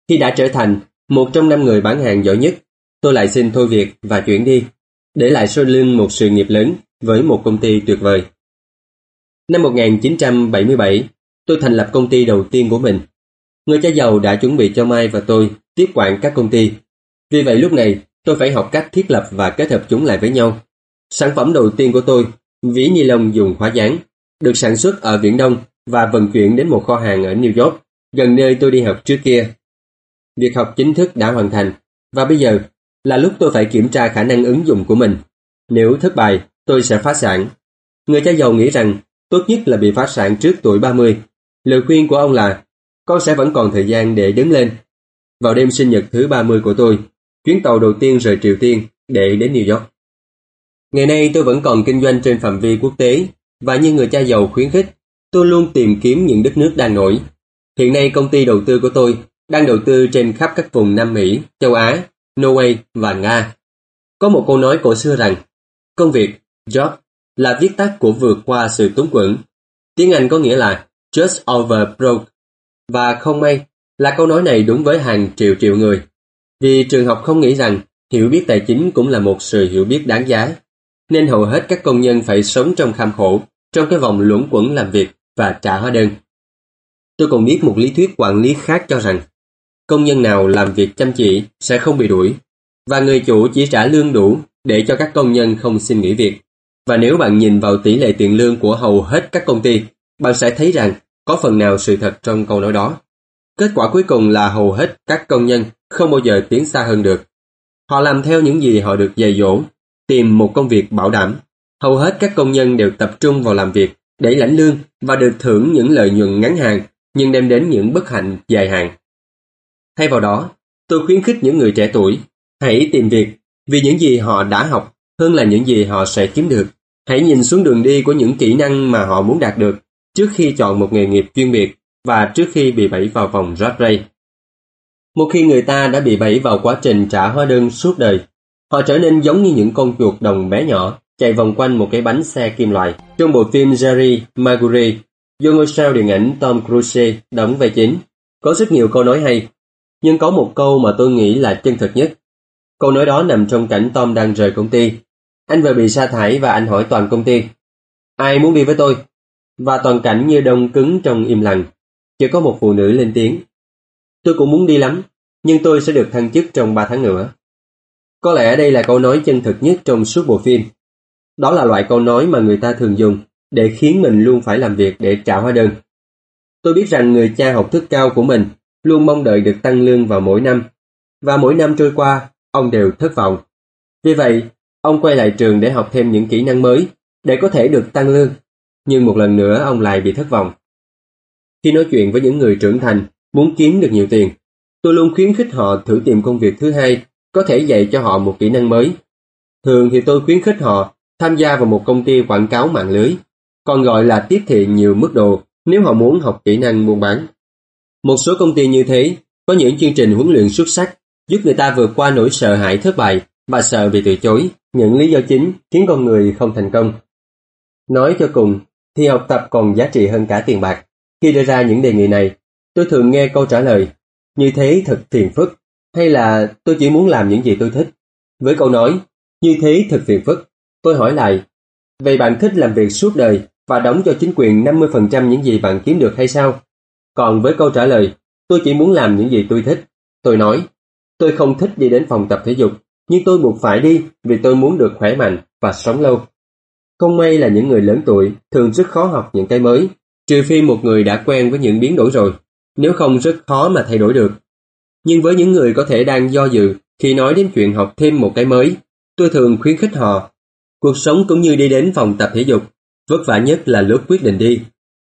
Khi 0.08 0.18
đã 0.18 0.30
trở 0.30 0.48
thành 0.48 0.80
một 1.08 1.30
trong 1.32 1.48
năm 1.48 1.64
người 1.64 1.80
bán 1.80 2.00
hàng 2.00 2.24
giỏi 2.24 2.36
nhất, 2.36 2.54
tôi 3.00 3.12
lại 3.12 3.28
xin 3.28 3.50
thôi 3.50 3.66
việc 3.66 3.94
và 4.02 4.20
chuyển 4.20 4.44
đi, 4.44 4.64
để 5.16 5.30
lại 5.30 5.48
sau 5.48 5.64
lưng 5.64 5.96
một 5.96 6.12
sự 6.12 6.30
nghiệp 6.30 6.46
lớn 6.48 6.74
với 7.00 7.22
một 7.22 7.42
công 7.44 7.58
ty 7.58 7.80
tuyệt 7.80 8.00
vời. 8.00 8.22
Năm 9.52 9.62
1977, 9.62 11.08
tôi 11.46 11.58
thành 11.60 11.72
lập 11.72 11.90
công 11.92 12.08
ty 12.08 12.24
đầu 12.24 12.44
tiên 12.44 12.68
của 12.68 12.78
mình. 12.78 13.00
Người 13.66 13.80
cha 13.82 13.88
giàu 13.88 14.18
đã 14.18 14.36
chuẩn 14.36 14.56
bị 14.56 14.72
cho 14.74 14.84
Mai 14.84 15.08
và 15.08 15.20
tôi 15.20 15.50
tiếp 15.74 15.86
quản 15.94 16.18
các 16.22 16.32
công 16.34 16.50
ty. 16.50 16.72
Vì 17.30 17.42
vậy 17.42 17.56
lúc 17.56 17.72
này, 17.72 17.98
tôi 18.24 18.36
phải 18.38 18.52
học 18.52 18.68
cách 18.72 18.88
thiết 18.92 19.10
lập 19.10 19.28
và 19.30 19.50
kết 19.50 19.70
hợp 19.70 19.86
chúng 19.88 20.04
lại 20.04 20.18
với 20.18 20.30
nhau. 20.30 20.60
Sản 21.10 21.30
phẩm 21.36 21.52
đầu 21.52 21.70
tiên 21.70 21.92
của 21.92 22.00
tôi, 22.00 22.26
ví 22.62 22.88
ni 22.88 23.02
lông 23.02 23.34
dùng 23.34 23.54
khóa 23.58 23.72
dán, 23.74 23.98
được 24.40 24.56
sản 24.56 24.76
xuất 24.76 25.00
ở 25.00 25.18
Viễn 25.18 25.36
Đông 25.36 25.56
và 25.86 26.10
vận 26.12 26.30
chuyển 26.32 26.56
đến 26.56 26.68
một 26.68 26.84
kho 26.86 26.96
hàng 26.96 27.24
ở 27.24 27.34
New 27.34 27.64
York, 27.64 27.82
gần 28.16 28.36
nơi 28.36 28.56
tôi 28.60 28.70
đi 28.70 28.82
học 28.82 29.04
trước 29.04 29.18
kia. 29.24 29.50
Việc 30.40 30.52
học 30.56 30.74
chính 30.76 30.94
thức 30.94 31.16
đã 31.16 31.32
hoàn 31.32 31.50
thành, 31.50 31.72
và 32.16 32.24
bây 32.24 32.38
giờ 32.38 32.58
là 33.06 33.16
lúc 33.16 33.32
tôi 33.38 33.50
phải 33.50 33.64
kiểm 33.64 33.88
tra 33.88 34.08
khả 34.08 34.22
năng 34.22 34.44
ứng 34.44 34.66
dụng 34.66 34.84
của 34.84 34.94
mình. 34.94 35.16
Nếu 35.70 35.96
thất 36.00 36.16
bại, 36.16 36.40
tôi 36.64 36.82
sẽ 36.82 36.98
phá 36.98 37.14
sản. 37.14 37.46
Người 38.06 38.20
cha 38.20 38.30
giàu 38.30 38.52
nghĩ 38.52 38.70
rằng 38.70 38.96
tốt 39.28 39.44
nhất 39.48 39.60
là 39.66 39.76
bị 39.76 39.92
phá 39.92 40.06
sản 40.06 40.36
trước 40.40 40.56
tuổi 40.62 40.78
30. 40.78 41.16
Lời 41.64 41.82
khuyên 41.86 42.08
của 42.08 42.16
ông 42.16 42.32
là 42.32 42.62
con 43.04 43.20
sẽ 43.20 43.34
vẫn 43.34 43.52
còn 43.54 43.70
thời 43.72 43.88
gian 43.88 44.14
để 44.14 44.32
đứng 44.32 44.50
lên. 44.50 44.70
Vào 45.40 45.54
đêm 45.54 45.70
sinh 45.70 45.90
nhật 45.90 46.04
thứ 46.12 46.28
30 46.28 46.60
của 46.60 46.74
tôi, 46.74 46.98
chuyến 47.44 47.62
tàu 47.62 47.78
đầu 47.78 47.92
tiên 47.92 48.18
rời 48.18 48.38
Triều 48.42 48.56
Tiên 48.60 48.82
để 49.08 49.36
đến 49.36 49.52
New 49.52 49.72
York. 49.72 49.82
Ngày 50.92 51.06
nay 51.06 51.30
tôi 51.34 51.42
vẫn 51.42 51.60
còn 51.62 51.84
kinh 51.84 52.00
doanh 52.00 52.20
trên 52.22 52.40
phạm 52.40 52.60
vi 52.60 52.78
quốc 52.82 52.94
tế 52.98 53.26
và 53.60 53.76
như 53.76 53.92
người 53.92 54.06
cha 54.06 54.20
giàu 54.20 54.46
khuyến 54.46 54.70
khích, 54.70 54.86
tôi 55.30 55.46
luôn 55.46 55.72
tìm 55.72 56.00
kiếm 56.00 56.26
những 56.26 56.42
đất 56.42 56.56
nước 56.56 56.72
đang 56.76 56.94
nổi. 56.94 57.20
Hiện 57.78 57.92
nay 57.92 58.10
công 58.10 58.28
ty 58.28 58.44
đầu 58.44 58.60
tư 58.66 58.78
của 58.78 58.90
tôi 58.94 59.18
đang 59.48 59.66
đầu 59.66 59.78
tư 59.86 60.06
trên 60.06 60.32
khắp 60.32 60.52
các 60.56 60.72
vùng 60.72 60.94
Nam 60.94 61.14
Mỹ, 61.14 61.40
châu 61.60 61.74
Á, 61.74 62.04
Norway 62.40 62.76
và 62.94 63.14
Nga. 63.14 63.54
Có 64.18 64.28
một 64.28 64.44
câu 64.46 64.58
nói 64.58 64.78
cổ 64.82 64.94
xưa 64.94 65.16
rằng, 65.16 65.36
công 65.96 66.12
việc, 66.12 66.40
job, 66.70 66.90
là 67.36 67.58
viết 67.60 67.70
tắt 67.76 67.96
của 67.98 68.12
vượt 68.12 68.38
qua 68.44 68.68
sự 68.68 68.88
túng 68.96 69.10
quẫn. 69.10 69.36
Tiếng 69.94 70.12
Anh 70.12 70.28
có 70.28 70.38
nghĩa 70.38 70.56
là 70.56 70.86
just 71.16 71.60
over 71.60 71.88
broke. 71.98 72.24
Và 72.92 73.18
không 73.20 73.40
may 73.40 73.66
là 73.98 74.14
câu 74.16 74.26
nói 74.26 74.42
này 74.42 74.62
đúng 74.62 74.84
với 74.84 74.98
hàng 74.98 75.28
triệu 75.36 75.54
triệu 75.60 75.76
người. 75.76 76.02
Vì 76.60 76.84
trường 76.90 77.06
học 77.06 77.22
không 77.24 77.40
nghĩ 77.40 77.54
rằng 77.54 77.80
hiểu 78.12 78.28
biết 78.28 78.44
tài 78.46 78.60
chính 78.66 78.90
cũng 78.90 79.08
là 79.08 79.18
một 79.18 79.42
sự 79.42 79.68
hiểu 79.68 79.84
biết 79.84 80.06
đáng 80.06 80.28
giá. 80.28 80.56
Nên 81.10 81.26
hầu 81.26 81.44
hết 81.44 81.66
các 81.68 81.82
công 81.82 82.00
nhân 82.00 82.22
phải 82.22 82.42
sống 82.42 82.74
trong 82.74 82.92
kham 82.92 83.12
khổ, 83.12 83.42
trong 83.72 83.86
cái 83.90 83.98
vòng 83.98 84.20
luẩn 84.20 84.48
quẩn 84.50 84.74
làm 84.74 84.90
việc 84.90 85.08
và 85.36 85.58
trả 85.62 85.78
hóa 85.78 85.90
đơn. 85.90 86.10
Tôi 87.16 87.28
còn 87.30 87.44
biết 87.44 87.60
một 87.62 87.78
lý 87.78 87.90
thuyết 87.90 88.10
quản 88.16 88.42
lý 88.42 88.54
khác 88.54 88.84
cho 88.88 89.00
rằng 89.00 89.20
công 89.86 90.04
nhân 90.04 90.22
nào 90.22 90.46
làm 90.46 90.72
việc 90.72 90.96
chăm 90.96 91.12
chỉ 91.12 91.44
sẽ 91.60 91.78
không 91.78 91.98
bị 91.98 92.08
đuổi 92.08 92.34
và 92.90 93.00
người 93.00 93.20
chủ 93.20 93.48
chỉ 93.54 93.66
trả 93.66 93.86
lương 93.86 94.12
đủ 94.12 94.38
để 94.64 94.84
cho 94.88 94.96
các 94.96 95.10
công 95.14 95.32
nhân 95.32 95.56
không 95.56 95.80
xin 95.80 96.00
nghỉ 96.00 96.14
việc. 96.14 96.40
Và 96.86 96.96
nếu 96.96 97.16
bạn 97.16 97.38
nhìn 97.38 97.60
vào 97.60 97.76
tỷ 97.78 97.96
lệ 97.96 98.12
tiền 98.12 98.36
lương 98.36 98.56
của 98.56 98.76
hầu 98.76 99.02
hết 99.02 99.28
các 99.32 99.46
công 99.46 99.62
ty, 99.62 99.82
bạn 100.20 100.34
sẽ 100.34 100.50
thấy 100.50 100.72
rằng 100.72 100.94
có 101.24 101.38
phần 101.42 101.58
nào 101.58 101.78
sự 101.78 101.96
thật 101.96 102.18
trong 102.22 102.46
câu 102.46 102.60
nói 102.60 102.72
đó. 102.72 102.96
Kết 103.58 103.70
quả 103.74 103.88
cuối 103.92 104.02
cùng 104.02 104.28
là 104.28 104.48
hầu 104.48 104.72
hết 104.72 104.96
các 105.06 105.28
công 105.28 105.46
nhân 105.46 105.64
không 105.90 106.10
bao 106.10 106.20
giờ 106.24 106.46
tiến 106.48 106.64
xa 106.64 106.82
hơn 106.82 107.02
được. 107.02 107.24
Họ 107.90 108.00
làm 108.00 108.22
theo 108.22 108.40
những 108.40 108.62
gì 108.62 108.80
họ 108.80 108.96
được 108.96 109.12
dạy 109.16 109.34
dỗ, 109.34 109.60
tìm 110.06 110.38
một 110.38 110.52
công 110.54 110.68
việc 110.68 110.92
bảo 110.92 111.10
đảm. 111.10 111.36
Hầu 111.82 111.96
hết 111.96 112.16
các 112.20 112.32
công 112.34 112.52
nhân 112.52 112.76
đều 112.76 112.90
tập 112.90 113.16
trung 113.20 113.42
vào 113.42 113.54
làm 113.54 113.72
việc 113.72 113.90
để 114.18 114.34
lãnh 114.34 114.56
lương 114.56 114.78
và 115.00 115.16
được 115.16 115.32
thưởng 115.38 115.72
những 115.72 115.90
lợi 115.90 116.10
nhuận 116.10 116.40
ngắn 116.40 116.56
hạn 116.56 116.80
nhưng 117.14 117.32
đem 117.32 117.48
đến 117.48 117.70
những 117.70 117.92
bất 117.92 118.10
hạnh 118.10 118.36
dài 118.48 118.68
hạn. 118.68 118.90
Thay 119.96 120.08
vào 120.08 120.20
đó, 120.20 120.50
tôi 120.88 121.06
khuyến 121.06 121.22
khích 121.22 121.36
những 121.42 121.58
người 121.58 121.72
trẻ 121.72 121.90
tuổi 121.92 122.18
hãy 122.60 122.88
tìm 122.92 123.08
việc 123.08 123.28
vì 123.70 123.80
những 123.80 123.98
gì 123.98 124.18
họ 124.18 124.44
đã 124.44 124.66
học 124.66 124.94
hơn 125.20 125.34
là 125.34 125.44
những 125.44 125.66
gì 125.66 125.84
họ 125.84 126.04
sẽ 126.04 126.26
kiếm 126.26 126.48
được. 126.48 126.66
Hãy 127.08 127.20
nhìn 127.20 127.44
xuống 127.44 127.64
đường 127.64 127.82
đi 127.82 128.02
của 128.02 128.12
những 128.12 128.36
kỹ 128.36 128.54
năng 128.54 128.90
mà 128.90 129.06
họ 129.06 129.22
muốn 129.22 129.38
đạt 129.38 129.58
được 129.58 129.78
trước 130.14 130.28
khi 130.34 130.52
chọn 130.52 130.80
một 130.80 130.92
nghề 130.92 131.06
nghiệp 131.06 131.26
chuyên 131.34 131.52
biệt 131.52 131.74
và 132.04 132.32
trước 132.34 132.48
khi 132.52 132.72
bị 132.72 132.88
bẫy 132.88 133.08
vào 133.08 133.28
vòng 133.28 133.56
rat 133.56 133.74
race. 133.78 134.04
Một 135.16 135.28
khi 135.32 135.42
người 135.42 135.62
ta 135.62 135.88
đã 135.88 136.00
bị 136.00 136.16
bẫy 136.16 136.38
vào 136.38 136.60
quá 136.62 136.78
trình 136.82 137.06
trả 137.10 137.28
hóa 137.28 137.44
đơn 137.44 137.70
suốt 137.70 137.98
đời, 137.98 138.20
Họ 138.72 138.82
trở 138.82 138.98
nên 138.98 139.20
giống 139.20 139.42
như 139.42 139.52
những 139.56 139.70
con 139.74 139.94
chuột 139.98 140.14
đồng 140.20 140.50
bé 140.50 140.64
nhỏ 140.64 140.98
chạy 141.18 141.32
vòng 141.32 141.54
quanh 141.54 141.78
một 141.78 141.88
cái 141.92 142.02
bánh 142.02 142.24
xe 142.24 142.48
kim 142.50 142.70
loại. 142.70 142.94
Trong 143.18 143.32
bộ 143.32 143.44
phim 143.52 143.70
Jerry 143.70 144.20
Maguire, 144.34 144.96
do 145.42 145.52
ngôi 145.52 145.66
sao 145.66 145.92
điện 145.92 146.10
ảnh 146.10 146.32
Tom 146.40 146.60
Cruise 146.66 147.14
đóng 147.30 147.56
vai 147.56 147.70
chính, 147.70 147.96
có 148.42 148.54
rất 148.54 148.72
nhiều 148.72 148.88
câu 148.88 149.04
nói 149.04 149.20
hay, 149.20 149.48
nhưng 150.06 150.18
có 150.18 150.30
một 150.30 150.52
câu 150.54 150.78
mà 150.78 150.94
tôi 150.98 151.10
nghĩ 151.10 151.34
là 151.34 151.54
chân 151.54 151.78
thực 151.78 151.90
nhất. 151.94 152.12
Câu 152.78 152.90
nói 152.90 153.06
đó 153.06 153.22
nằm 153.22 153.46
trong 153.46 153.68
cảnh 153.68 153.90
Tom 153.94 154.14
đang 154.14 154.34
rời 154.34 154.50
công 154.50 154.68
ty. 154.68 154.92
Anh 155.46 155.62
vừa 155.62 155.74
bị 155.74 155.88
sa 155.88 156.06
thải 156.06 156.38
và 156.38 156.52
anh 156.52 156.66
hỏi 156.66 156.86
toàn 156.88 157.08
công 157.10 157.24
ty, 157.24 157.42
ai 158.16 158.38
muốn 158.38 158.54
đi 158.54 158.64
với 158.64 158.74
tôi? 158.74 158.96
Và 159.58 159.80
toàn 159.82 160.00
cảnh 160.02 160.26
như 160.26 160.40
đông 160.40 160.72
cứng 160.72 161.00
trong 161.02 161.24
im 161.24 161.40
lặng, 161.40 161.64
chỉ 162.18 162.28
có 162.28 162.40
một 162.40 162.58
phụ 162.60 162.72
nữ 162.72 162.92
lên 162.92 163.12
tiếng. 163.14 163.40
Tôi 164.24 164.34
cũng 164.38 164.50
muốn 164.50 164.66
đi 164.66 164.78
lắm, 164.78 165.02
nhưng 165.42 165.62
tôi 165.62 165.80
sẽ 165.80 165.92
được 165.92 166.08
thăng 166.12 166.30
chức 166.30 166.44
trong 166.52 166.74
3 166.74 166.86
tháng 166.86 167.02
nữa. 167.02 167.32
Có 168.20 168.32
lẽ 168.32 168.56
đây 168.56 168.70
là 168.70 168.82
câu 168.82 168.98
nói 168.98 169.22
chân 169.24 169.40
thực 169.40 169.56
nhất 169.60 169.80
trong 169.84 170.04
suốt 170.04 170.24
bộ 170.26 170.38
phim. 170.38 170.62
Đó 171.36 171.50
là 171.50 171.64
loại 171.64 171.84
câu 171.88 172.00
nói 172.00 172.26
mà 172.26 172.40
người 172.40 172.56
ta 172.56 172.72
thường 172.72 172.98
dùng 172.98 173.18
để 173.50 173.74
khiến 173.78 174.02
mình 174.02 174.24
luôn 174.24 174.40
phải 174.42 174.58
làm 174.58 174.76
việc 174.76 174.96
để 174.98 175.18
trả 175.24 175.40
hóa 175.40 175.52
đơn. 175.52 175.70
Tôi 176.62 176.74
biết 176.74 176.88
rằng 176.88 177.12
người 177.12 177.34
cha 177.36 177.52
học 177.52 177.72
thức 177.72 177.84
cao 177.90 178.10
của 178.14 178.22
mình 178.22 178.44
luôn 178.86 179.06
mong 179.06 179.24
đợi 179.24 179.40
được 179.40 179.56
tăng 179.62 179.80
lương 179.80 180.06
vào 180.06 180.20
mỗi 180.20 180.40
năm, 180.40 180.64
và 181.22 181.36
mỗi 181.36 181.54
năm 181.54 181.76
trôi 181.78 181.92
qua, 181.94 182.30
ông 182.50 182.70
đều 182.70 182.90
thất 182.90 183.14
vọng. 183.14 183.38
Vì 184.04 184.14
vậy, 184.14 184.42
ông 184.80 185.00
quay 185.00 185.16
lại 185.16 185.34
trường 185.38 185.60
để 185.60 185.70
học 185.70 185.88
thêm 185.92 186.12
những 186.12 186.26
kỹ 186.26 186.42
năng 186.42 186.62
mới 186.62 186.88
để 187.24 187.38
có 187.42 187.48
thể 187.48 187.68
được 187.68 187.92
tăng 187.92 188.08
lương, 188.08 188.28
nhưng 188.88 189.04
một 189.04 189.16
lần 189.16 189.36
nữa 189.36 189.58
ông 189.58 189.80
lại 189.80 190.00
bị 190.00 190.12
thất 190.12 190.30
vọng. 190.30 190.52
Khi 191.64 191.72
nói 191.72 191.86
chuyện 191.90 192.12
với 192.12 192.20
những 192.20 192.38
người 192.38 192.56
trưởng 192.60 192.78
thành 192.78 193.06
muốn 193.32 193.54
kiếm 193.56 193.80
được 193.80 193.88
nhiều 193.92 194.06
tiền, 194.10 194.30
tôi 194.82 194.94
luôn 194.94 195.14
khuyến 195.14 195.34
khích 195.34 195.52
họ 195.52 195.76
thử 195.76 196.02
tìm 196.04 196.22
công 196.22 196.38
việc 196.38 196.54
thứ 196.60 196.72
hai 196.72 197.02
có 197.32 197.42
thể 197.42 197.58
dạy 197.58 197.88
cho 197.92 198.00
họ 198.00 198.18
một 198.18 198.36
kỹ 198.38 198.50
năng 198.50 198.68
mới. 198.68 198.92
Thường 199.64 199.88
thì 199.92 200.00
tôi 200.00 200.20
khuyến 200.20 200.42
khích 200.42 200.60
họ 200.60 200.94
tham 201.18 201.36
gia 201.36 201.56
vào 201.56 201.66
một 201.66 201.82
công 201.86 202.04
ty 202.04 202.22
quảng 202.22 202.46
cáo 202.48 202.68
mạng 202.68 202.90
lưới, 202.90 203.16
còn 203.64 203.82
gọi 203.82 204.04
là 204.04 204.26
tiếp 204.28 204.42
thị 204.46 204.66
nhiều 204.66 204.94
mức 204.94 205.14
độ 205.14 205.42
nếu 205.64 205.82
họ 205.82 205.92
muốn 205.92 206.20
học 206.20 206.42
kỹ 206.44 206.56
năng 206.56 206.86
buôn 206.86 207.00
bán. 207.00 207.26
Một 208.06 208.16
số 208.16 208.32
công 208.38 208.54
ty 208.54 208.66
như 208.66 208.84
thế 208.84 209.16
có 209.46 209.54
những 209.54 209.78
chương 209.78 209.94
trình 209.94 210.14
huấn 210.14 210.28
luyện 210.28 210.48
xuất 210.48 210.68
sắc 210.68 210.98
giúp 211.28 211.40
người 211.44 211.54
ta 211.54 211.74
vượt 211.76 211.90
qua 211.96 212.10
nỗi 212.10 212.30
sợ 212.30 212.54
hãi 212.54 212.78
thất 212.78 212.96
bại 212.96 213.20
và 213.46 213.62
sợ 213.62 213.88
bị 213.88 214.02
từ 214.04 214.16
chối, 214.16 214.50
những 214.72 214.98
lý 214.98 215.10
do 215.10 215.20
chính 215.28 215.52
khiến 215.70 215.84
con 215.88 216.04
người 216.04 216.34
không 216.38 216.54
thành 216.54 216.70
công. 216.72 216.92
Nói 217.90 218.16
cho 218.18 218.28
cùng, 218.32 218.60
thì 218.96 219.06
học 219.06 219.26
tập 219.28 219.46
còn 219.50 219.76
giá 219.76 219.86
trị 219.86 220.06
hơn 220.06 220.26
cả 220.26 220.42
tiền 220.46 220.60
bạc. 220.60 220.84
Khi 221.22 221.32
đưa 221.32 221.44
ra 221.44 221.62
những 221.62 221.82
đề 221.82 221.92
nghị 221.92 222.06
này, 222.06 222.30
tôi 222.74 222.86
thường 222.90 223.10
nghe 223.10 223.28
câu 223.28 223.46
trả 223.46 223.60
lời, 223.60 223.88
như 224.38 224.50
thế 224.54 224.82
thật 224.86 225.00
phiền 225.10 225.30
phức, 225.36 225.58
hay 225.96 226.10
là 226.10 226.54
tôi 226.64 226.76
chỉ 226.78 226.90
muốn 226.90 227.08
làm 227.08 227.28
những 227.28 227.42
gì 227.42 227.56
tôi 227.60 227.70
thích. 227.70 227.90
Với 228.40 228.54
câu 228.54 228.68
nói, 228.68 229.00
như 229.42 229.56
thế 229.60 229.86
thật 229.90 230.02
phiền 230.06 230.22
phức, 230.26 230.50
tôi 230.82 230.96
hỏi 230.96 231.14
lại, 231.14 231.42
vậy 232.02 232.18
bạn 232.18 232.38
thích 232.40 232.52
làm 232.54 232.74
việc 232.74 232.90
suốt 232.90 233.16
đời 233.16 233.40
và 233.68 233.80
đóng 233.80 234.02
cho 234.04 234.14
chính 234.20 234.32
quyền 234.36 234.64
50% 234.64 235.28
những 235.28 235.44
gì 235.44 235.58
bạn 235.58 235.80
kiếm 235.84 235.98
được 235.98 236.14
hay 236.16 236.28
sao? 236.28 236.60
Còn 237.16 237.42
với 237.42 237.54
câu 237.58 237.70
trả 237.70 237.86
lời, 237.86 238.14
tôi 238.48 238.60
chỉ 238.64 238.74
muốn 238.74 238.92
làm 238.92 239.16
những 239.16 239.30
gì 239.30 239.46
tôi 239.48 239.62
thích. 239.62 239.84
Tôi 240.22 240.36
nói, 240.36 240.66
tôi 241.18 241.32
không 241.32 241.58
thích 241.58 241.70
đi 241.76 241.88
đến 241.88 242.06
phòng 242.08 242.26
tập 242.28 242.42
thể 242.44 242.52
dục, 242.52 242.72
nhưng 243.10 243.24
tôi 243.24 243.38
buộc 243.38 243.60
phải 243.60 243.80
đi 243.80 244.02
vì 244.24 244.38
tôi 244.42 244.56
muốn 244.56 244.78
được 244.78 244.92
khỏe 244.98 245.16
mạnh 245.16 245.38
và 245.60 245.72
sống 245.72 246.00
lâu. 246.00 246.20
Không 246.98 247.16
may 247.16 247.38
là 247.38 247.48
những 247.48 247.68
người 247.68 247.82
lớn 247.82 248.02
tuổi 248.06 248.32
thường 248.50 248.72
rất 248.72 248.88
khó 248.88 249.04
học 249.04 249.30
những 249.32 249.46
cái 249.46 249.58
mới, 249.58 249.88
trừ 250.26 250.42
phi 250.42 250.62
một 250.62 250.80
người 250.82 251.04
đã 251.04 251.22
quen 251.26 251.50
với 251.50 251.58
những 251.58 251.80
biến 251.80 251.96
đổi 251.96 252.10
rồi, 252.10 252.32
nếu 252.76 252.92
không 252.92 253.20
rất 253.20 253.36
khó 253.46 253.68
mà 253.68 253.84
thay 253.88 253.98
đổi 253.98 254.12
được. 254.12 254.32
Nhưng 255.04 255.22
với 255.22 255.34
những 255.34 255.52
người 255.52 255.74
có 255.74 255.84
thể 255.88 256.04
đang 256.04 256.32
do 256.32 256.44
dự 256.44 256.74
khi 256.98 257.14
nói 257.14 257.34
đến 257.34 257.50
chuyện 257.54 257.74
học 257.74 257.94
thêm 257.96 258.20
một 258.20 258.32
cái 258.34 258.44
mới, 258.44 258.76
tôi 259.16 259.30
thường 259.30 259.56
khuyến 259.60 259.76
khích 259.76 259.96
họ. 259.96 260.30
Cuộc 260.80 260.96
sống 260.96 261.24
cũng 261.28 261.40
như 261.40 261.56
đi 261.56 261.68
đến 261.68 261.92
phòng 261.94 262.16
tập 262.18 262.30
thể 262.34 262.40
dục, 262.40 262.62
vất 263.10 263.18
vả 263.26 263.38
nhất 263.38 263.62
là 263.68 263.82
lúc 263.82 264.02
quyết 264.08 264.22
định 264.22 264.38
đi. 264.38 264.60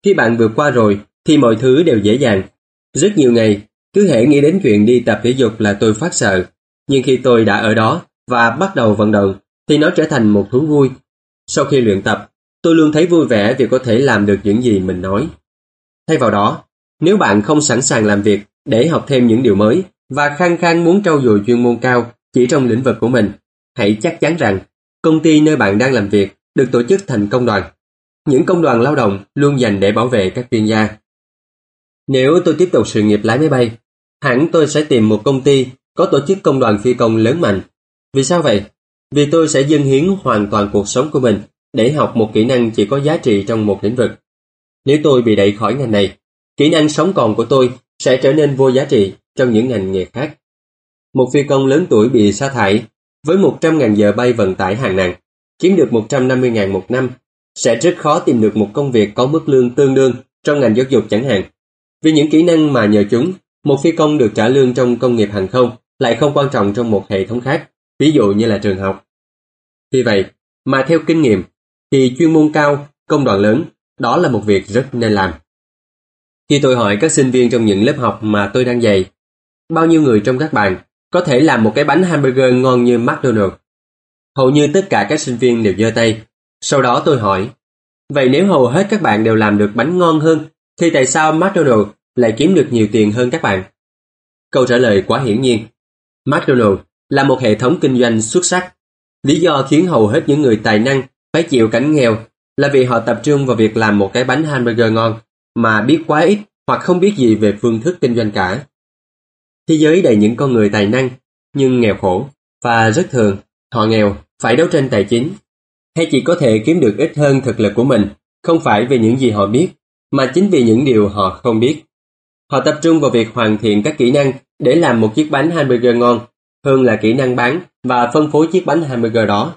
Khi 0.04 0.14
bạn 0.14 0.36
vượt 0.36 0.52
qua 0.56 0.70
rồi 0.70 1.00
thì 1.26 1.38
mọi 1.38 1.56
thứ 1.56 1.82
đều 1.82 1.98
dễ 1.98 2.14
dàng. 2.14 2.42
Rất 2.96 3.12
nhiều 3.16 3.32
ngày, 3.32 3.62
cứ 3.92 4.08
hễ 4.08 4.26
nghĩ 4.26 4.40
đến 4.40 4.60
chuyện 4.62 4.86
đi 4.86 5.00
tập 5.00 5.20
thể 5.22 5.30
dục 5.30 5.60
là 5.60 5.72
tôi 5.72 5.94
phát 5.94 6.14
sợ. 6.14 6.44
Nhưng 6.88 7.02
khi 7.02 7.16
tôi 7.16 7.44
đã 7.44 7.56
ở 7.56 7.74
đó 7.74 8.02
và 8.30 8.50
bắt 8.50 8.74
đầu 8.74 8.94
vận 8.94 9.12
động 9.12 9.34
thì 9.68 9.78
nó 9.78 9.90
trở 9.90 10.04
thành 10.04 10.28
một 10.28 10.48
thú 10.50 10.60
vui. 10.60 10.90
Sau 11.46 11.64
khi 11.64 11.80
luyện 11.80 12.02
tập, 12.02 12.30
tôi 12.62 12.74
luôn 12.74 12.92
thấy 12.92 13.06
vui 13.06 13.26
vẻ 13.26 13.54
vì 13.58 13.66
có 13.66 13.78
thể 13.78 13.98
làm 13.98 14.26
được 14.26 14.38
những 14.44 14.62
gì 14.62 14.78
mình 14.78 15.02
nói. 15.02 15.28
Thay 16.08 16.18
vào 16.18 16.30
đó, 16.30 16.64
nếu 17.00 17.16
bạn 17.16 17.42
không 17.42 17.60
sẵn 17.60 17.82
sàng 17.82 18.06
làm 18.06 18.22
việc 18.22 18.40
để 18.64 18.88
học 18.88 19.04
thêm 19.08 19.26
những 19.26 19.42
điều 19.42 19.54
mới 19.54 19.82
và 20.08 20.36
khăng 20.38 20.56
khăng 20.56 20.84
muốn 20.84 21.02
trau 21.02 21.20
dồi 21.20 21.42
chuyên 21.46 21.62
môn 21.62 21.76
cao 21.82 22.12
chỉ 22.32 22.46
trong 22.46 22.68
lĩnh 22.68 22.82
vực 22.82 22.96
của 23.00 23.08
mình, 23.08 23.32
hãy 23.78 23.96
chắc 24.00 24.20
chắn 24.20 24.36
rằng 24.36 24.58
công 25.02 25.20
ty 25.20 25.40
nơi 25.40 25.56
bạn 25.56 25.78
đang 25.78 25.92
làm 25.92 26.08
việc 26.08 26.36
được 26.54 26.68
tổ 26.72 26.82
chức 26.82 27.06
thành 27.06 27.28
công 27.28 27.46
đoàn. 27.46 27.62
Những 28.28 28.46
công 28.46 28.62
đoàn 28.62 28.80
lao 28.80 28.94
động 28.94 29.24
luôn 29.34 29.60
dành 29.60 29.80
để 29.80 29.92
bảo 29.92 30.08
vệ 30.08 30.30
các 30.30 30.46
chuyên 30.50 30.64
gia. 30.64 30.88
Nếu 32.06 32.40
tôi 32.44 32.54
tiếp 32.58 32.68
tục 32.72 32.88
sự 32.88 33.02
nghiệp 33.02 33.20
lái 33.22 33.38
máy 33.38 33.48
bay, 33.48 33.70
hẳn 34.22 34.48
tôi 34.52 34.66
sẽ 34.66 34.84
tìm 34.84 35.08
một 35.08 35.20
công 35.24 35.40
ty 35.42 35.66
có 35.94 36.06
tổ 36.06 36.18
chức 36.26 36.38
công 36.42 36.60
đoàn 36.60 36.78
phi 36.82 36.94
công 36.94 37.16
lớn 37.16 37.40
mạnh. 37.40 37.60
Vì 38.12 38.24
sao 38.24 38.42
vậy? 38.42 38.62
Vì 39.14 39.30
tôi 39.30 39.48
sẽ 39.48 39.60
dâng 39.60 39.82
hiến 39.82 40.08
hoàn 40.22 40.50
toàn 40.50 40.70
cuộc 40.72 40.88
sống 40.88 41.10
của 41.12 41.20
mình 41.20 41.40
để 41.72 41.92
học 41.92 42.16
một 42.16 42.30
kỹ 42.34 42.44
năng 42.44 42.70
chỉ 42.70 42.86
có 42.86 43.00
giá 43.00 43.16
trị 43.16 43.44
trong 43.48 43.66
một 43.66 43.84
lĩnh 43.84 43.96
vực. 43.96 44.10
Nếu 44.84 44.98
tôi 45.02 45.22
bị 45.22 45.36
đẩy 45.36 45.52
khỏi 45.52 45.74
ngành 45.74 45.90
này, 45.90 46.16
kỹ 46.56 46.70
năng 46.70 46.88
sống 46.88 47.12
còn 47.14 47.34
của 47.34 47.44
tôi 47.44 47.72
sẽ 47.98 48.20
trở 48.22 48.32
nên 48.32 48.56
vô 48.56 48.68
giá 48.68 48.84
trị 48.84 49.12
trong 49.34 49.52
những 49.52 49.68
ngành 49.68 49.92
nghề 49.92 50.04
khác. 50.04 50.36
Một 51.14 51.30
phi 51.32 51.42
công 51.42 51.66
lớn 51.66 51.86
tuổi 51.90 52.08
bị 52.08 52.32
sa 52.32 52.48
thải 52.48 52.84
với 53.26 53.36
100.000 53.36 53.94
giờ 53.94 54.12
bay 54.12 54.32
vận 54.32 54.54
tải 54.54 54.76
hàng 54.76 54.96
nặng, 54.96 55.14
kiếm 55.58 55.76
được 55.76 55.88
150.000 55.90 56.72
một 56.72 56.84
năm, 56.88 57.10
sẽ 57.54 57.76
rất 57.76 57.94
khó 57.98 58.18
tìm 58.18 58.40
được 58.40 58.56
một 58.56 58.68
công 58.72 58.92
việc 58.92 59.10
có 59.14 59.26
mức 59.26 59.48
lương 59.48 59.70
tương 59.70 59.94
đương 59.94 60.12
trong 60.44 60.60
ngành 60.60 60.76
giáo 60.76 60.86
dục 60.88 61.04
chẳng 61.10 61.24
hạn. 61.24 61.42
Vì 62.02 62.12
những 62.12 62.30
kỹ 62.30 62.42
năng 62.42 62.72
mà 62.72 62.86
nhờ 62.86 63.04
chúng, 63.10 63.32
một 63.64 63.80
phi 63.82 63.92
công 63.92 64.18
được 64.18 64.32
trả 64.34 64.48
lương 64.48 64.74
trong 64.74 64.98
công 64.98 65.16
nghiệp 65.16 65.28
hàng 65.32 65.48
không 65.48 65.70
lại 65.98 66.16
không 66.20 66.34
quan 66.34 66.48
trọng 66.52 66.74
trong 66.74 66.90
một 66.90 67.06
hệ 67.08 67.26
thống 67.26 67.40
khác, 67.40 67.68
ví 67.98 68.10
dụ 68.10 68.32
như 68.32 68.46
là 68.46 68.58
trường 68.58 68.78
học. 68.78 69.06
Vì 69.92 70.02
vậy, 70.02 70.24
mà 70.64 70.84
theo 70.88 70.98
kinh 71.06 71.22
nghiệm, 71.22 71.42
thì 71.92 72.14
chuyên 72.18 72.32
môn 72.32 72.50
cao, 72.52 72.88
công 73.08 73.24
đoàn 73.24 73.40
lớn, 73.40 73.64
đó 74.00 74.16
là 74.16 74.28
một 74.28 74.40
việc 74.46 74.66
rất 74.66 74.88
nên 74.92 75.12
làm. 75.12 75.32
Khi 76.48 76.60
tôi 76.62 76.76
hỏi 76.76 76.98
các 77.00 77.12
sinh 77.12 77.30
viên 77.30 77.50
trong 77.50 77.64
những 77.64 77.84
lớp 77.84 77.94
học 77.98 78.18
mà 78.22 78.50
tôi 78.54 78.64
đang 78.64 78.82
dạy, 78.82 79.04
bao 79.68 79.86
nhiêu 79.86 80.02
người 80.02 80.20
trong 80.20 80.38
các 80.38 80.52
bạn 80.52 80.78
có 81.10 81.20
thể 81.20 81.40
làm 81.40 81.64
một 81.64 81.72
cái 81.74 81.84
bánh 81.84 82.02
hamburger 82.02 82.54
ngon 82.54 82.84
như 82.84 82.98
McDonald's? 82.98 83.50
Hầu 84.36 84.50
như 84.50 84.68
tất 84.74 84.86
cả 84.90 85.06
các 85.08 85.20
sinh 85.20 85.36
viên 85.36 85.62
đều 85.62 85.74
giơ 85.78 85.90
tay. 85.94 86.22
Sau 86.60 86.82
đó 86.82 87.02
tôi 87.04 87.18
hỏi, 87.18 87.50
vậy 88.12 88.28
nếu 88.28 88.46
hầu 88.46 88.66
hết 88.66 88.86
các 88.90 89.02
bạn 89.02 89.24
đều 89.24 89.34
làm 89.34 89.58
được 89.58 89.70
bánh 89.74 89.98
ngon 89.98 90.20
hơn, 90.20 90.44
thì 90.80 90.90
tại 90.90 91.06
sao 91.06 91.32
McDonald 91.32 91.88
lại 92.14 92.34
kiếm 92.36 92.54
được 92.54 92.68
nhiều 92.70 92.88
tiền 92.92 93.12
hơn 93.12 93.30
các 93.30 93.42
bạn? 93.42 93.62
Câu 94.50 94.66
trả 94.66 94.76
lời 94.76 95.04
quá 95.06 95.20
hiển 95.20 95.40
nhiên. 95.40 95.66
McDonald 96.26 96.78
là 97.08 97.24
một 97.24 97.40
hệ 97.40 97.54
thống 97.54 97.78
kinh 97.80 97.98
doanh 97.98 98.22
xuất 98.22 98.44
sắc. 98.44 98.74
Lý 99.22 99.40
do 99.40 99.66
khiến 99.70 99.86
hầu 99.86 100.06
hết 100.06 100.22
những 100.26 100.42
người 100.42 100.60
tài 100.62 100.78
năng 100.78 101.02
phải 101.32 101.42
chịu 101.42 101.68
cảnh 101.68 101.92
nghèo 101.92 102.18
là 102.56 102.68
vì 102.72 102.84
họ 102.84 103.00
tập 103.00 103.20
trung 103.22 103.46
vào 103.46 103.56
việc 103.56 103.76
làm 103.76 103.98
một 103.98 104.10
cái 104.12 104.24
bánh 104.24 104.44
hamburger 104.44 104.92
ngon 104.92 105.18
mà 105.54 105.82
biết 105.82 106.02
quá 106.06 106.20
ít 106.20 106.38
hoặc 106.66 106.82
không 106.82 107.00
biết 107.00 107.14
gì 107.16 107.34
về 107.34 107.58
phương 107.60 107.80
thức 107.80 107.98
kinh 108.00 108.16
doanh 108.16 108.30
cả. 108.30 108.64
Thế 109.68 109.74
giới 109.74 110.02
đầy 110.02 110.16
những 110.16 110.36
con 110.36 110.52
người 110.52 110.68
tài 110.68 110.86
năng, 110.86 111.10
nhưng 111.56 111.80
nghèo 111.80 111.96
khổ 111.96 112.28
và 112.64 112.90
rất 112.90 113.10
thường 113.10 113.36
họ 113.74 113.86
nghèo 113.86 114.16
phải 114.42 114.56
đấu 114.56 114.66
tranh 114.66 114.88
tài 114.90 115.04
chính 115.04 115.30
hay 115.96 116.08
chỉ 116.10 116.20
có 116.20 116.36
thể 116.40 116.62
kiếm 116.66 116.80
được 116.80 116.94
ít 116.98 117.12
hơn 117.16 117.40
thực 117.40 117.60
lực 117.60 117.72
của 117.74 117.84
mình, 117.84 118.08
không 118.42 118.60
phải 118.60 118.86
vì 118.86 118.98
những 118.98 119.18
gì 119.18 119.30
họ 119.30 119.46
biết 119.46 119.68
mà 120.10 120.32
chính 120.34 120.50
vì 120.50 120.62
những 120.62 120.84
điều 120.84 121.08
họ 121.08 121.30
không 121.30 121.60
biết. 121.60 121.82
Họ 122.52 122.60
tập 122.60 122.78
trung 122.82 123.00
vào 123.00 123.10
việc 123.10 123.28
hoàn 123.34 123.58
thiện 123.58 123.82
các 123.82 123.98
kỹ 123.98 124.10
năng 124.10 124.32
để 124.58 124.74
làm 124.74 125.00
một 125.00 125.12
chiếc 125.14 125.30
bánh 125.30 125.50
hamburger 125.50 125.96
ngon 125.96 126.20
hơn 126.64 126.82
là 126.82 126.96
kỹ 126.96 127.12
năng 127.12 127.36
bán 127.36 127.60
và 127.82 128.10
phân 128.14 128.30
phối 128.30 128.48
chiếc 128.52 128.66
bánh 128.66 128.82
hamburger 128.82 129.28
đó. 129.28 129.54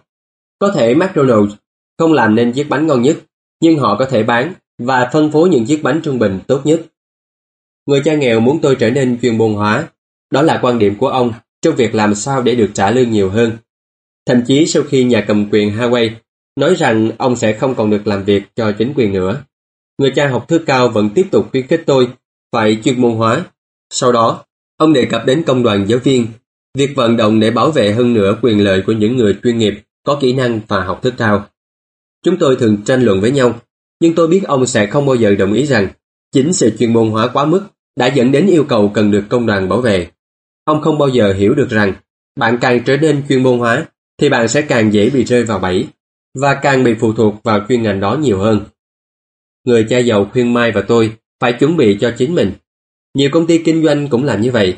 Có 0.59 0.71
thể 0.71 0.93
McDonald's 0.93 1.49
không 1.97 2.13
làm 2.13 2.35
nên 2.35 2.51
chiếc 2.51 2.69
bánh 2.69 2.87
ngon 2.87 3.01
nhất, 3.01 3.17
nhưng 3.61 3.79
họ 3.79 3.95
có 3.99 4.05
thể 4.05 4.23
bán 4.23 4.53
và 4.77 5.09
phân 5.13 5.31
phối 5.31 5.49
những 5.49 5.65
chiếc 5.65 5.83
bánh 5.83 6.01
trung 6.03 6.19
bình 6.19 6.39
tốt 6.47 6.61
nhất. 6.63 6.81
Người 7.85 8.01
cha 8.05 8.15
nghèo 8.15 8.39
muốn 8.39 8.59
tôi 8.61 8.75
trở 8.79 8.89
nên 8.89 9.19
chuyên 9.21 9.37
môn 9.37 9.53
hóa. 9.53 9.87
Đó 10.31 10.41
là 10.41 10.59
quan 10.61 10.79
điểm 10.79 10.95
của 10.95 11.07
ông 11.07 11.33
trong 11.61 11.75
việc 11.75 11.95
làm 11.95 12.15
sao 12.15 12.41
để 12.41 12.55
được 12.55 12.71
trả 12.73 12.91
lương 12.91 13.11
nhiều 13.11 13.29
hơn. 13.29 13.57
Thậm 14.25 14.41
chí 14.47 14.65
sau 14.65 14.83
khi 14.83 15.03
nhà 15.03 15.25
cầm 15.27 15.49
quyền 15.51 15.71
Hawaii 15.77 16.09
nói 16.55 16.75
rằng 16.75 17.11
ông 17.17 17.35
sẽ 17.35 17.53
không 17.53 17.75
còn 17.75 17.89
được 17.89 18.07
làm 18.07 18.23
việc 18.23 18.43
cho 18.55 18.71
chính 18.71 18.93
quyền 18.95 19.13
nữa. 19.13 19.43
Người 20.03 20.11
cha 20.15 20.27
học 20.27 20.47
thức 20.47 20.63
cao 20.65 20.89
vẫn 20.89 21.09
tiếp 21.09 21.27
tục 21.31 21.51
khuyến 21.51 21.67
khích 21.67 21.83
tôi 21.85 22.07
phải 22.51 22.77
chuyên 22.83 23.01
môn 23.01 23.15
hóa. 23.15 23.45
Sau 23.89 24.11
đó, 24.11 24.45
ông 24.77 24.93
đề 24.93 25.05
cập 25.05 25.25
đến 25.25 25.43
công 25.43 25.63
đoàn 25.63 25.85
giáo 25.87 25.99
viên, 25.99 26.27
việc 26.77 26.95
vận 26.95 27.17
động 27.17 27.39
để 27.39 27.51
bảo 27.51 27.71
vệ 27.71 27.91
hơn 27.91 28.13
nữa 28.13 28.37
quyền 28.41 28.63
lợi 28.63 28.83
của 28.85 28.91
những 28.91 29.17
người 29.17 29.37
chuyên 29.43 29.57
nghiệp 29.57 29.73
có 30.05 30.17
kỹ 30.21 30.33
năng 30.33 30.59
và 30.67 30.83
học 30.83 30.99
thức 31.01 31.13
cao. 31.17 31.45
Chúng 32.25 32.37
tôi 32.37 32.55
thường 32.55 32.77
tranh 32.85 33.01
luận 33.01 33.21
với 33.21 33.31
nhau, 33.31 33.59
nhưng 33.99 34.15
tôi 34.15 34.27
biết 34.27 34.43
ông 34.43 34.65
sẽ 34.65 34.85
không 34.85 35.05
bao 35.05 35.15
giờ 35.15 35.35
đồng 35.35 35.53
ý 35.53 35.65
rằng 35.65 35.87
chính 36.31 36.53
sự 36.53 36.71
chuyên 36.79 36.93
môn 36.93 37.09
hóa 37.09 37.27
quá 37.27 37.45
mức 37.45 37.63
đã 37.95 38.07
dẫn 38.07 38.31
đến 38.31 38.47
yêu 38.47 38.63
cầu 38.63 38.91
cần 38.93 39.11
được 39.11 39.23
công 39.29 39.45
đoàn 39.45 39.69
bảo 39.69 39.81
vệ. 39.81 40.07
Ông 40.65 40.81
không 40.81 40.97
bao 40.97 41.09
giờ 41.09 41.33
hiểu 41.33 41.53
được 41.53 41.69
rằng 41.69 41.93
bạn 42.39 42.57
càng 42.61 42.83
trở 42.85 42.97
nên 42.97 43.23
chuyên 43.29 43.43
môn 43.43 43.59
hóa, 43.59 43.85
thì 44.21 44.29
bạn 44.29 44.47
sẽ 44.47 44.61
càng 44.61 44.93
dễ 44.93 45.09
bị 45.09 45.23
rơi 45.23 45.43
vào 45.43 45.59
bẫy, 45.59 45.87
và 46.39 46.53
càng 46.53 46.83
bị 46.83 46.93
phụ 46.93 47.13
thuộc 47.13 47.43
vào 47.43 47.65
chuyên 47.69 47.83
ngành 47.83 47.99
đó 47.99 48.17
nhiều 48.21 48.39
hơn. 48.39 48.65
Người 49.65 49.85
cha 49.89 49.97
giàu 49.97 50.25
khuyên 50.31 50.53
Mai 50.53 50.71
và 50.71 50.81
tôi 50.81 51.11
phải 51.39 51.53
chuẩn 51.53 51.77
bị 51.77 51.97
cho 52.01 52.13
chính 52.17 52.35
mình. 52.35 52.51
Nhiều 53.13 53.29
công 53.31 53.47
ty 53.47 53.57
kinh 53.57 53.83
doanh 53.83 54.07
cũng 54.07 54.23
làm 54.23 54.41
như 54.41 54.51
vậy. 54.51 54.77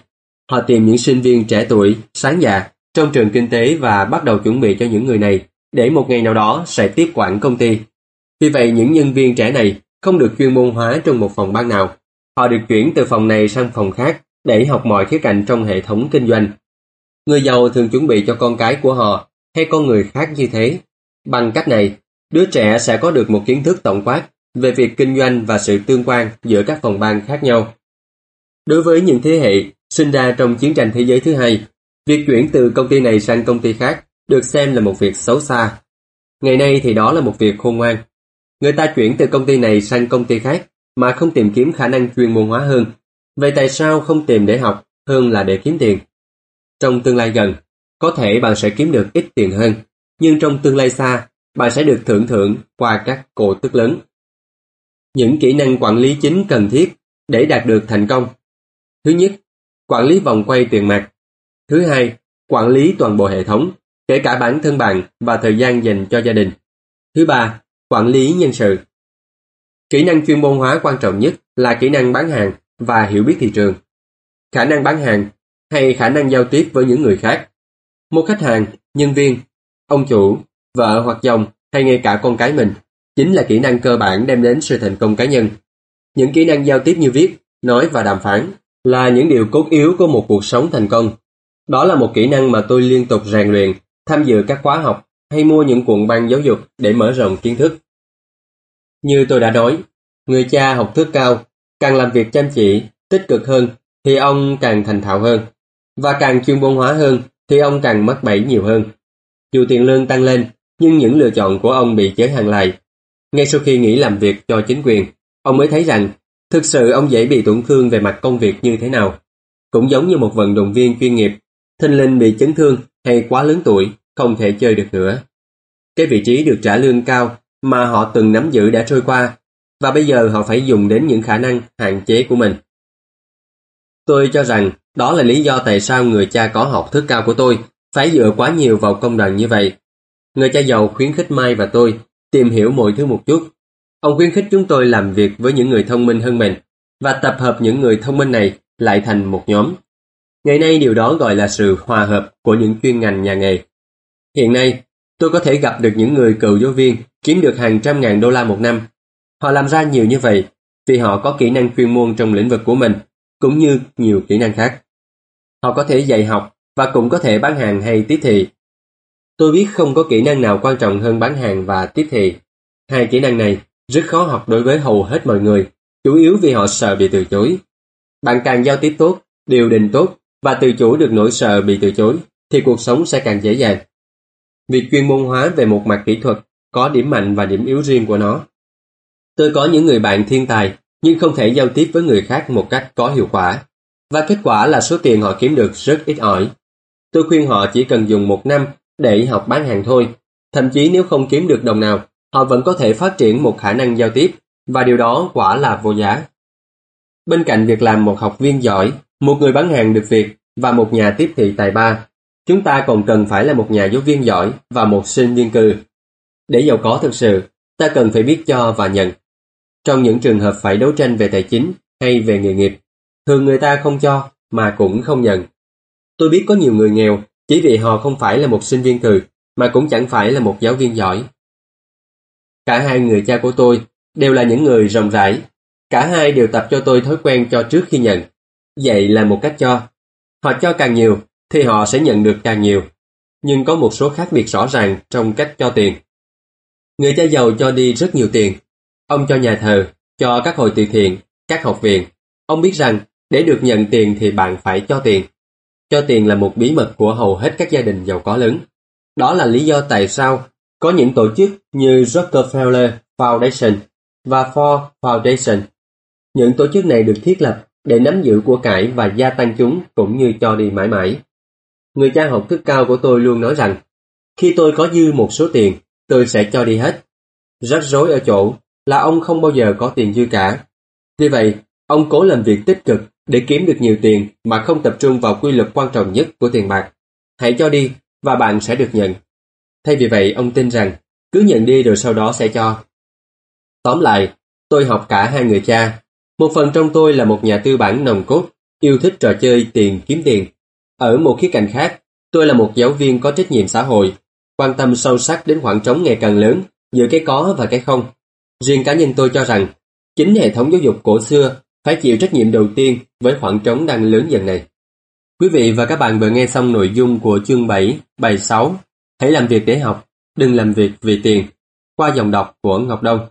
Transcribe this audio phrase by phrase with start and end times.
[0.52, 4.24] Họ tìm những sinh viên trẻ tuổi, sáng dạ, trong trường kinh tế và bắt
[4.24, 7.40] đầu chuẩn bị cho những người này để một ngày nào đó sẽ tiếp quản
[7.40, 7.80] công ty.
[8.40, 11.54] Vì vậy những nhân viên trẻ này không được chuyên môn hóa trong một phòng
[11.54, 11.96] ban nào.
[12.38, 15.64] Họ được chuyển từ phòng này sang phòng khác để học mọi khía cạnh trong
[15.64, 16.48] hệ thống kinh doanh.
[17.26, 20.48] Người giàu thường chuẩn bị cho con cái của họ hay con người khác như
[20.52, 20.80] thế.
[21.28, 21.96] Bằng cách này,
[22.34, 25.58] đứa trẻ sẽ có được một kiến thức tổng quát về việc kinh doanh và
[25.60, 27.74] sự tương quan giữa các phòng ban khác nhau.
[28.66, 31.66] Đối với những thế hệ sinh ra trong chiến tranh thế giới thứ hai,
[32.06, 35.16] việc chuyển từ công ty này sang công ty khác được xem là một việc
[35.16, 35.82] xấu xa.
[36.44, 37.98] Ngày nay thì đó là một việc khôn ngoan.
[38.62, 41.74] Người ta chuyển từ công ty này sang công ty khác mà không tìm kiếm
[41.74, 42.86] khả năng chuyên môn hóa hơn.
[43.36, 46.00] Vậy tại sao không tìm để học hơn là để kiếm tiền?
[46.80, 47.56] Trong tương lai gần,
[48.00, 49.74] có thể bạn sẽ kiếm được ít tiền hơn,
[50.22, 51.28] nhưng trong tương lai xa,
[51.58, 54.00] bạn sẽ được thưởng thưởng qua các cổ tức lớn.
[55.16, 56.94] Những kỹ năng quản lý chính cần thiết
[57.28, 58.28] để đạt được thành công.
[59.04, 59.32] Thứ nhất,
[59.88, 61.12] quản lý vòng quay tiền mặt.
[61.70, 62.18] Thứ hai,
[62.48, 63.72] quản lý toàn bộ hệ thống,
[64.08, 66.52] kể cả bản thân bạn và thời gian dành cho gia đình.
[67.16, 68.80] Thứ ba, quản lý nhân sự.
[69.90, 73.24] Kỹ năng chuyên môn hóa quan trọng nhất là kỹ năng bán hàng và hiểu
[73.24, 73.74] biết thị trường.
[74.52, 75.30] Khả năng bán hàng
[75.72, 77.50] hay khả năng giao tiếp với những người khác.
[78.12, 79.40] Một khách hàng, nhân viên,
[79.88, 80.38] ông chủ,
[80.78, 82.74] vợ hoặc chồng hay ngay cả con cái mình
[83.16, 85.50] chính là kỹ năng cơ bản đem đến sự thành công cá nhân.
[86.16, 88.52] Những kỹ năng giao tiếp như viết, nói và đàm phán
[88.84, 91.12] là những điều cốt yếu của một cuộc sống thành công.
[91.68, 93.74] Đó là một kỹ năng mà tôi liên tục rèn luyện,
[94.06, 97.38] tham dự các khóa học hay mua những cuộn băng giáo dục để mở rộng
[97.38, 97.78] kiến thức.
[99.02, 99.78] Như tôi đã nói,
[100.28, 101.44] người cha học thức cao,
[101.80, 103.68] càng làm việc chăm chỉ, tích cực hơn
[104.06, 105.46] thì ông càng thành thạo hơn.
[106.02, 107.20] Và càng chuyên môn hóa hơn
[107.50, 108.84] thì ông càng mắc bẫy nhiều hơn.
[109.54, 110.46] Dù tiền lương tăng lên,
[110.80, 112.74] nhưng những lựa chọn của ông bị giới hạn lại.
[113.36, 115.06] Ngay sau khi nghỉ làm việc cho chính quyền,
[115.42, 116.10] ông mới thấy rằng
[116.50, 119.20] thực sự ông dễ bị tổn thương về mặt công việc như thế nào.
[119.72, 121.32] Cũng giống như một vận động viên chuyên nghiệp,
[121.82, 125.22] Thinh linh bị chấn thương hay quá lớn tuổi, không thể chơi được nữa.
[125.96, 129.38] Cái vị trí được trả lương cao mà họ từng nắm giữ đã trôi qua,
[129.82, 132.56] và bây giờ họ phải dùng đến những khả năng hạn chế của mình.
[134.06, 137.24] Tôi cho rằng đó là lý do tại sao người cha có học thức cao
[137.26, 137.60] của tôi
[137.96, 139.74] phải dựa quá nhiều vào công đoàn như vậy.
[140.36, 142.00] Người cha giàu khuyến khích Mai và tôi
[142.36, 143.50] tìm hiểu mọi thứ một chút.
[144.00, 146.56] Ông khuyến khích chúng tôi làm việc với những người thông minh hơn mình
[147.04, 149.74] và tập hợp những người thông minh này lại thành một nhóm.
[150.44, 153.60] Ngày nay điều đó gọi là sự hòa hợp của những chuyên ngành nhà nghề.
[154.38, 154.84] Hiện nay,
[155.20, 158.22] tôi có thể gặp được những người cựu giáo viên kiếm được hàng trăm ngàn
[158.22, 158.82] đô la một năm.
[159.42, 160.46] Họ làm ra nhiều như vậy
[160.88, 162.94] vì họ có kỹ năng chuyên môn trong lĩnh vực của mình
[163.40, 164.82] cũng như nhiều kỹ năng khác.
[165.64, 168.48] Họ có thể dạy học và cũng có thể bán hàng hay tiếp thị.
[169.38, 172.36] Tôi biết không có kỹ năng nào quan trọng hơn bán hàng và tiếp thị.
[172.92, 175.68] Hai kỹ năng này rất khó học đối với hầu hết mọi người,
[176.04, 177.58] chủ yếu vì họ sợ bị từ chối.
[178.22, 181.78] Bạn càng giao tiếp tốt, điều đình tốt và từ chủ được nỗi sợ bị
[181.82, 182.18] từ chối,
[182.52, 183.78] thì cuộc sống sẽ càng dễ dàng.
[184.68, 186.38] Việc chuyên môn hóa về một mặt kỹ thuật
[186.72, 188.46] có điểm mạnh và điểm yếu riêng của nó.
[189.36, 192.50] Tôi có những người bạn thiên tài nhưng không thể giao tiếp với người khác
[192.50, 193.64] một cách có hiệu quả.
[194.14, 196.50] Và kết quả là số tiền họ kiếm được rất ít ỏi.
[197.12, 198.66] Tôi khuyên họ chỉ cần dùng một năm
[198.98, 200.10] để học bán hàng thôi.
[200.54, 202.00] Thậm chí nếu không kiếm được đồng nào,
[202.34, 204.32] họ vẫn có thể phát triển một khả năng giao tiếp
[204.68, 206.26] và điều đó quả là vô giá.
[207.26, 210.72] Bên cạnh việc làm một học viên giỏi, một người bán hàng được việc và
[210.72, 212.08] một nhà tiếp thị tài ba,
[212.46, 215.50] chúng ta còn cần phải là một nhà giáo viên giỏi và một sinh viên
[215.50, 215.76] cư.
[216.48, 217.44] Để giàu có thực sự,
[217.78, 219.12] ta cần phải biết cho và nhận.
[219.84, 222.80] Trong những trường hợp phải đấu tranh về tài chính hay về nghề nghiệp,
[223.28, 225.44] thường người ta không cho mà cũng không nhận.
[226.18, 229.00] Tôi biết có nhiều người nghèo chỉ vì họ không phải là một sinh viên
[229.00, 229.22] cừ
[229.56, 231.24] mà cũng chẳng phải là một giáo viên giỏi.
[232.66, 233.82] Cả hai người cha của tôi
[234.18, 235.42] đều là những người rộng rãi.
[235.90, 238.22] Cả hai đều tập cho tôi thói quen cho trước khi nhận.
[238.84, 239.82] Vậy là một cách cho.
[240.44, 241.20] Họ cho càng nhiều
[241.50, 242.84] thì họ sẽ nhận được càng nhiều.
[243.42, 245.96] Nhưng có một số khác biệt rõ ràng trong cách cho tiền.
[246.98, 248.54] Người cha giàu cho đi rất nhiều tiền
[249.08, 251.18] Ông cho nhà thờ, cho các hội từ thiện,
[251.48, 252.06] các học viện.
[252.46, 253.00] Ông biết rằng
[253.30, 255.26] để được nhận tiền thì bạn phải cho tiền.
[255.90, 258.60] Cho tiền là một bí mật của hầu hết các gia đình giàu có lớn.
[259.16, 260.48] Đó là lý do tại sao
[260.80, 263.74] có những tổ chức như Rockefeller Foundation
[264.26, 265.62] và Ford Foundation.
[266.34, 269.56] Những tổ chức này được thiết lập để nắm giữ của cải và gia tăng
[269.58, 271.20] chúng cũng như cho đi mãi mãi.
[271.96, 273.76] Người cha học thức cao của tôi luôn nói rằng
[274.38, 275.74] khi tôi có dư một số tiền,
[276.08, 277.06] tôi sẽ cho đi hết.
[277.60, 278.54] Rắc rối ở chỗ
[278.86, 280.66] là ông không bao giờ có tiền dư cả.
[281.18, 281.56] Vì vậy,
[281.88, 285.20] ông cố làm việc tích cực để kiếm được nhiều tiền mà không tập trung
[285.20, 286.92] vào quy luật quan trọng nhất của tiền bạc.
[287.38, 287.92] hãy cho đi
[288.22, 289.14] và bạn sẽ được nhận.
[289.84, 290.92] Thay vì vậy, ông tin rằng
[291.32, 292.84] cứ nhận đi rồi sau đó sẽ cho.
[293.84, 294.34] Tóm lại,
[294.70, 296.04] tôi học cả hai người cha.
[296.40, 298.50] Một phần trong tôi là một nhà tư bản nồng cốt,
[298.80, 300.46] yêu thích trò chơi tiền kiếm tiền.
[300.98, 304.14] Ở một khía cạnh khác, tôi là một giáo viên có trách nhiệm xã hội,
[304.58, 306.62] quan tâm sâu sắc đến khoảng trống ngày càng lớn
[306.92, 308.06] giữa cái có và cái không.
[308.66, 309.68] Riêng cá nhân tôi cho rằng,
[310.16, 313.60] chính hệ thống giáo dục cổ xưa phải chịu trách nhiệm đầu tiên với khoảng
[313.60, 314.66] trống đang lớn dần này.
[315.40, 318.80] Quý vị và các bạn vừa nghe xong nội dung của chương 7, bài 6
[319.22, 320.06] Hãy làm việc để học,
[320.38, 321.46] đừng làm việc vì tiền
[321.96, 323.28] qua dòng đọc của Ngọc Đông.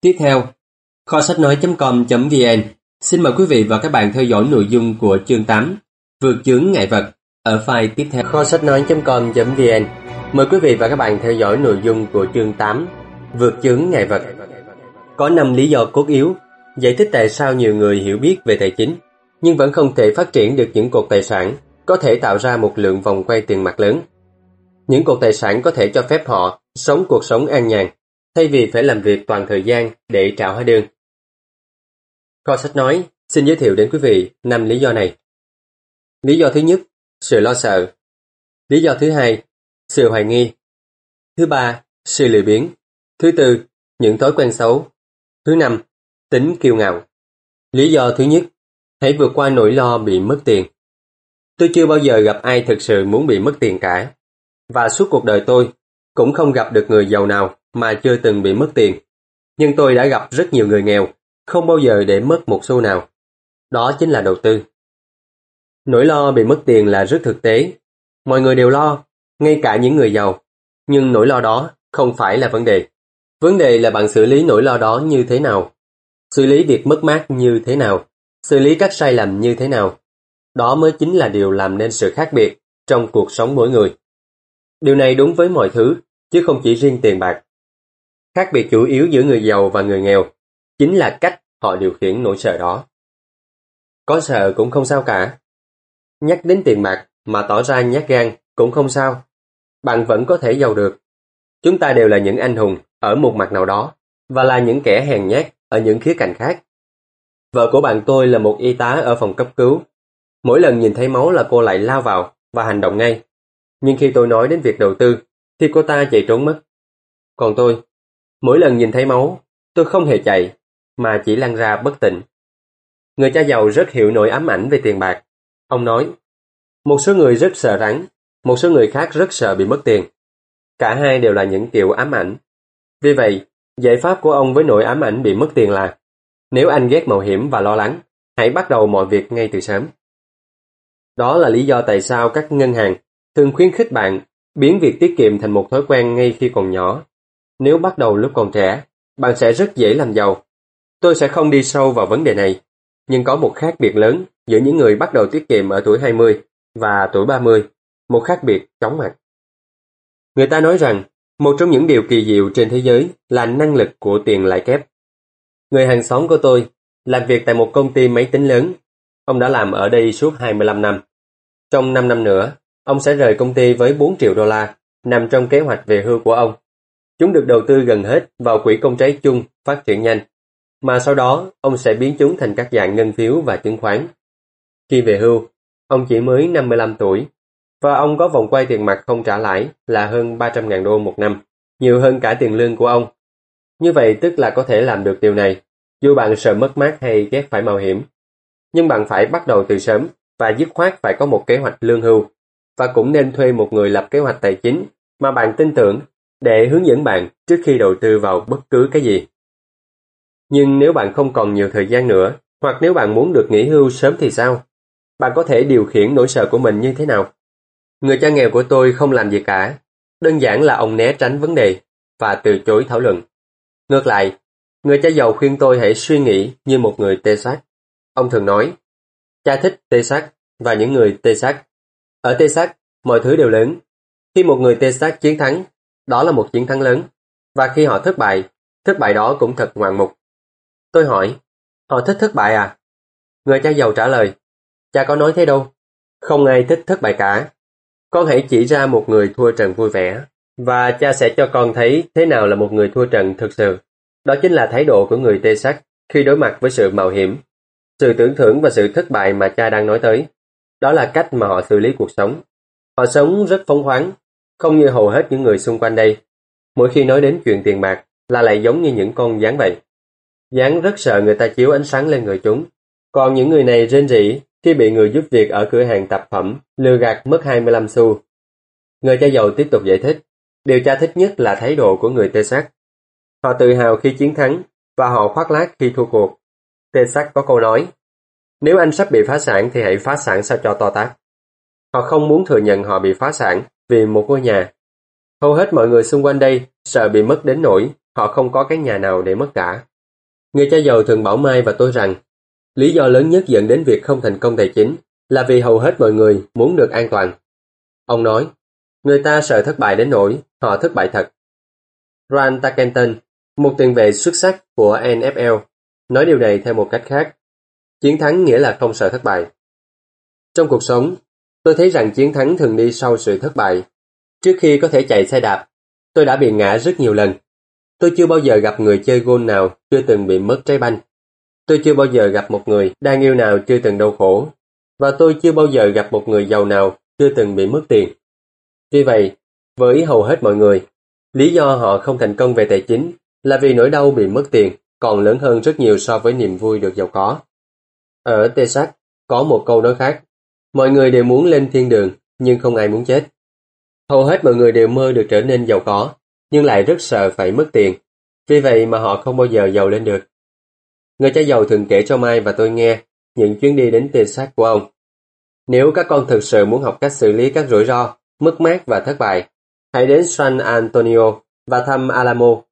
[0.00, 0.46] Tiếp theo,
[1.06, 2.62] kho sách nói.com.vn
[3.00, 5.76] xin mời quý vị và các bạn theo dõi nội dung của chương 8
[6.22, 7.10] Vượt chướng ngại vật
[7.42, 8.24] ở file tiếp theo.
[8.24, 9.84] Kho sách nói.com.vn
[10.32, 12.86] Mời quý vị và các bạn theo dõi nội dung của chương 8
[13.38, 14.22] Vượt chướng ngại vật.
[15.16, 16.36] Có 5 lý do cốt yếu
[16.76, 18.96] giải thích tại sao nhiều người hiểu biết về tài chính
[19.40, 21.56] nhưng vẫn không thể phát triển được những cột tài sản
[21.86, 24.00] có thể tạo ra một lượng vòng quay tiền mặt lớn.
[24.86, 27.88] Những cột tài sản có thể cho phép họ sống cuộc sống an nhàn
[28.34, 30.84] thay vì phải làm việc toàn thời gian để trả hóa đơn.
[32.44, 35.16] Kho sách nói xin giới thiệu đến quý vị năm lý do này.
[36.22, 36.80] Lý do thứ nhất,
[37.20, 37.92] sự lo sợ.
[38.68, 39.42] Lý do thứ hai,
[39.88, 40.52] sự hoài nghi.
[41.36, 42.68] Thứ ba, sự lười biếng.
[43.18, 43.64] Thứ tư,
[43.98, 44.90] những thói quen xấu.
[45.44, 45.82] Thứ năm,
[46.30, 47.02] tính kiêu ngạo.
[47.72, 48.42] Lý do thứ nhất,
[49.00, 50.66] hãy vượt qua nỗi lo bị mất tiền.
[51.58, 54.12] Tôi chưa bao giờ gặp ai thực sự muốn bị mất tiền cả.
[54.72, 55.72] Và suốt cuộc đời tôi,
[56.14, 58.98] cũng không gặp được người giàu nào mà chưa từng bị mất tiền.
[59.56, 61.08] Nhưng tôi đã gặp rất nhiều người nghèo,
[61.46, 63.08] không bao giờ để mất một xu nào.
[63.70, 64.62] Đó chính là đầu tư.
[65.84, 67.72] Nỗi lo bị mất tiền là rất thực tế.
[68.24, 69.04] Mọi người đều lo,
[69.38, 70.40] ngay cả những người giàu.
[70.86, 72.88] Nhưng nỗi lo đó không phải là vấn đề.
[73.40, 75.73] Vấn đề là bạn xử lý nỗi lo đó như thế nào.
[76.36, 78.04] Xử lý việc mất mát như thế nào.
[78.42, 79.98] Xử lý các sai lầm như thế nào.
[80.54, 83.96] Đó mới chính là điều làm nên sự khác biệt trong cuộc sống mỗi người.
[84.80, 85.96] Điều này đúng với mọi thứ,
[86.30, 87.42] chứ không chỉ riêng tiền bạc.
[88.34, 90.24] Khác biệt chủ yếu giữa người giàu và người nghèo
[90.78, 92.84] chính là cách họ điều khiển nỗi sợ đó.
[94.06, 95.38] Có sợ cũng không sao cả.
[96.20, 99.24] Nhắc đến tiền bạc mà tỏ ra nhát gan cũng không sao.
[99.82, 100.98] Bạn vẫn có thể giàu được.
[101.62, 103.94] Chúng ta đều là những anh hùng ở một mặt nào đó
[104.28, 106.62] và là những kẻ hèn nhát ở những khía cạnh khác.
[107.52, 109.82] Vợ của bạn tôi là một y tá ở phòng cấp cứu.
[110.42, 113.22] Mỗi lần nhìn thấy máu là cô lại lao vào và hành động ngay.
[113.80, 115.18] Nhưng khi tôi nói đến việc đầu tư,
[115.60, 116.60] thì cô ta chạy trốn mất.
[117.36, 117.82] Còn tôi,
[118.42, 119.40] mỗi lần nhìn thấy máu,
[119.74, 120.52] tôi không hề chạy,
[120.96, 122.20] mà chỉ lăn ra bất tỉnh.
[123.16, 125.22] Người cha giàu rất hiểu nỗi ám ảnh về tiền bạc.
[125.68, 126.10] Ông nói,
[126.84, 128.06] một số người rất sợ rắn,
[128.44, 130.04] một số người khác rất sợ bị mất tiền.
[130.78, 132.36] Cả hai đều là những kiểu ám ảnh.
[133.00, 133.46] Vì vậy,
[133.80, 135.98] giải pháp của ông với nỗi ám ảnh bị mất tiền là
[136.50, 138.00] nếu anh ghét mạo hiểm và lo lắng,
[138.36, 139.86] hãy bắt đầu mọi việc ngay từ sớm.
[141.16, 142.94] Đó là lý do tại sao các ngân hàng
[143.34, 144.20] thường khuyến khích bạn
[144.54, 147.04] biến việc tiết kiệm thành một thói quen ngay khi còn nhỏ.
[147.58, 148.84] Nếu bắt đầu lúc còn trẻ,
[149.16, 150.42] bạn sẽ rất dễ làm giàu.
[151.00, 152.60] Tôi sẽ không đi sâu vào vấn đề này,
[153.08, 155.98] nhưng có một khác biệt lớn giữa những người bắt đầu tiết kiệm ở tuổi
[155.98, 156.42] 20
[156.74, 157.68] và tuổi 30,
[158.08, 159.14] một khác biệt chóng mặt.
[160.34, 161.02] Người ta nói rằng,
[161.38, 164.60] một trong những điều kỳ diệu trên thế giới là năng lực của tiền lãi
[164.60, 164.86] kép.
[165.70, 166.68] Người hàng xóm của tôi
[167.04, 168.72] làm việc tại một công ty máy tính lớn.
[169.24, 171.00] Ông đã làm ở đây suốt 25 năm.
[171.70, 172.52] Trong 5 năm nữa,
[172.84, 176.02] ông sẽ rời công ty với 4 triệu đô la, nằm trong kế hoạch về
[176.02, 176.54] hưu của ông.
[177.18, 180.20] Chúng được đầu tư gần hết vào quỹ công trái chung phát triển nhanh,
[180.82, 184.06] mà sau đó ông sẽ biến chúng thành các dạng ngân phiếu và chứng khoán.
[184.90, 185.48] Khi về hưu,
[185.86, 187.26] ông chỉ mới 55 tuổi,
[187.82, 191.14] và ông có vòng quay tiền mặt không trả lãi là hơn 300.000 đô một
[191.16, 191.40] năm,
[191.80, 193.06] nhiều hơn cả tiền lương của ông.
[193.78, 195.60] Như vậy tức là có thể làm được điều này,
[196.00, 198.02] dù bạn sợ mất mát hay ghét phải mạo hiểm.
[198.72, 200.06] Nhưng bạn phải bắt đầu từ sớm
[200.38, 202.26] và dứt khoát phải có một kế hoạch lương hưu
[202.78, 204.84] và cũng nên thuê một người lập kế hoạch tài chính
[205.20, 206.00] mà bạn tin tưởng
[206.40, 209.26] để hướng dẫn bạn trước khi đầu tư vào bất cứ cái gì.
[210.50, 213.68] Nhưng nếu bạn không còn nhiều thời gian nữa, hoặc nếu bạn muốn được nghỉ
[213.68, 214.62] hưu sớm thì sao?
[215.18, 217.32] Bạn có thể điều khiển nỗi sợ của mình như thế nào?
[218.04, 219.78] Người cha nghèo của tôi không làm gì cả.
[220.20, 221.80] Đơn giản là ông né tránh vấn đề
[222.18, 223.22] và từ chối thảo luận.
[223.88, 224.38] Ngược lại,
[224.82, 227.60] người cha giàu khuyên tôi hãy suy nghĩ như một người tê xác.
[228.14, 228.72] Ông thường nói,
[229.44, 231.64] cha thích tê xác và những người tê xác.
[232.20, 233.78] Ở tê xác, mọi thứ đều lớn.
[234.34, 235.64] Khi một người tê xác chiến thắng,
[236.06, 237.02] đó là một chiến thắng lớn.
[237.54, 238.48] Và khi họ thất bại,
[238.84, 240.12] thất bại đó cũng thật ngoạn mục.
[240.92, 241.36] Tôi hỏi,
[241.90, 242.78] họ thích thất bại à?
[243.44, 244.34] Người cha giàu trả lời,
[244.92, 245.72] cha có nói thế đâu.
[246.20, 247.50] Không ai thích thất bại cả.
[248.14, 250.20] Con hãy chỉ ra một người thua trận vui vẻ,
[250.56, 253.78] và cha sẽ cho con thấy thế nào là một người thua trận thực sự.
[254.24, 255.82] Đó chính là thái độ của người tê sắc
[256.12, 257.36] khi đối mặt với sự mạo hiểm,
[258.00, 260.26] sự tưởng thưởng và sự thất bại mà cha đang nói tới.
[260.80, 262.40] Đó là cách mà họ xử lý cuộc sống.
[262.98, 264.12] Họ sống rất phóng khoáng,
[264.58, 266.16] không như hầu hết những người xung quanh đây.
[266.76, 269.76] Mỗi khi nói đến chuyện tiền bạc là lại giống như những con gián vậy.
[270.50, 272.64] Gián rất sợ người ta chiếu ánh sáng lên người chúng.
[273.12, 276.30] Còn những người này rên rỉ khi bị người giúp việc ở cửa hàng tạp
[276.30, 278.20] phẩm lừa gạt mất 25 xu.
[279.00, 280.20] Người cha giàu tiếp tục giải thích,
[280.64, 282.70] điều cha thích nhất là thái độ của người tê sắc.
[283.42, 284.62] Họ tự hào khi chiến thắng
[284.96, 286.38] và họ khoác lác khi thua cuộc.
[286.92, 287.88] Tê sắc có câu nói,
[288.60, 291.12] nếu anh sắp bị phá sản thì hãy phá sản sao cho to tát.
[291.94, 294.72] Họ không muốn thừa nhận họ bị phá sản vì một ngôi nhà.
[295.42, 298.64] Hầu hết mọi người xung quanh đây sợ bị mất đến nỗi họ không có
[298.64, 299.84] cái nhà nào để mất cả.
[300.52, 302.14] Người cha giàu thường bảo Mai và tôi rằng
[302.74, 304.96] lý do lớn nhất dẫn đến việc không thành công tài chính
[305.28, 307.34] là vì hầu hết mọi người muốn được an toàn.
[308.06, 308.48] Ông nói,
[309.02, 311.30] người ta sợ thất bại đến nỗi họ thất bại thật.
[312.28, 313.14] Ron Tarkenton,
[313.56, 315.58] một tiền vệ xuất sắc của NFL,
[316.08, 317.36] nói điều này theo một cách khác.
[318.00, 319.46] Chiến thắng nghĩa là không sợ thất bại.
[320.54, 321.16] Trong cuộc sống,
[321.62, 323.82] tôi thấy rằng chiến thắng thường đi sau sự thất bại.
[324.40, 325.68] Trước khi có thể chạy xe đạp,
[326.12, 327.34] tôi đã bị ngã rất nhiều lần.
[327.98, 330.98] Tôi chưa bao giờ gặp người chơi gôn nào chưa từng bị mất trái banh.
[331.66, 334.48] Tôi chưa bao giờ gặp một người đang yêu nào chưa từng đau khổ.
[334.98, 338.08] Và tôi chưa bao giờ gặp một người giàu nào chưa từng bị mất tiền.
[338.92, 339.32] Vì vậy,
[339.76, 340.86] với hầu hết mọi người,
[341.32, 343.12] lý do họ không thành công về tài chính
[343.42, 346.56] là vì nỗi đau bị mất tiền còn lớn hơn rất nhiều so với niềm
[346.56, 347.40] vui được giàu có.
[348.22, 348.88] Ở Texas,
[349.26, 350.22] có một câu nói khác.
[350.72, 353.26] Mọi người đều muốn lên thiên đường, nhưng không ai muốn chết.
[354.10, 356.14] Hầu hết mọi người đều mơ được trở nên giàu có,
[356.50, 357.94] nhưng lại rất sợ phải mất tiền.
[358.48, 360.20] Vì vậy mà họ không bao giờ giàu lên được.
[361.18, 363.02] Người cha giàu thường kể cho Mai và tôi nghe
[363.34, 364.90] những chuyến đi đến Texas của ông.
[365.66, 368.86] Nếu các con thực sự muốn học cách xử lý các rủi ro, mất mát
[368.86, 369.48] và thất bại,
[369.92, 372.62] hãy đến San Antonio và thăm Alamo.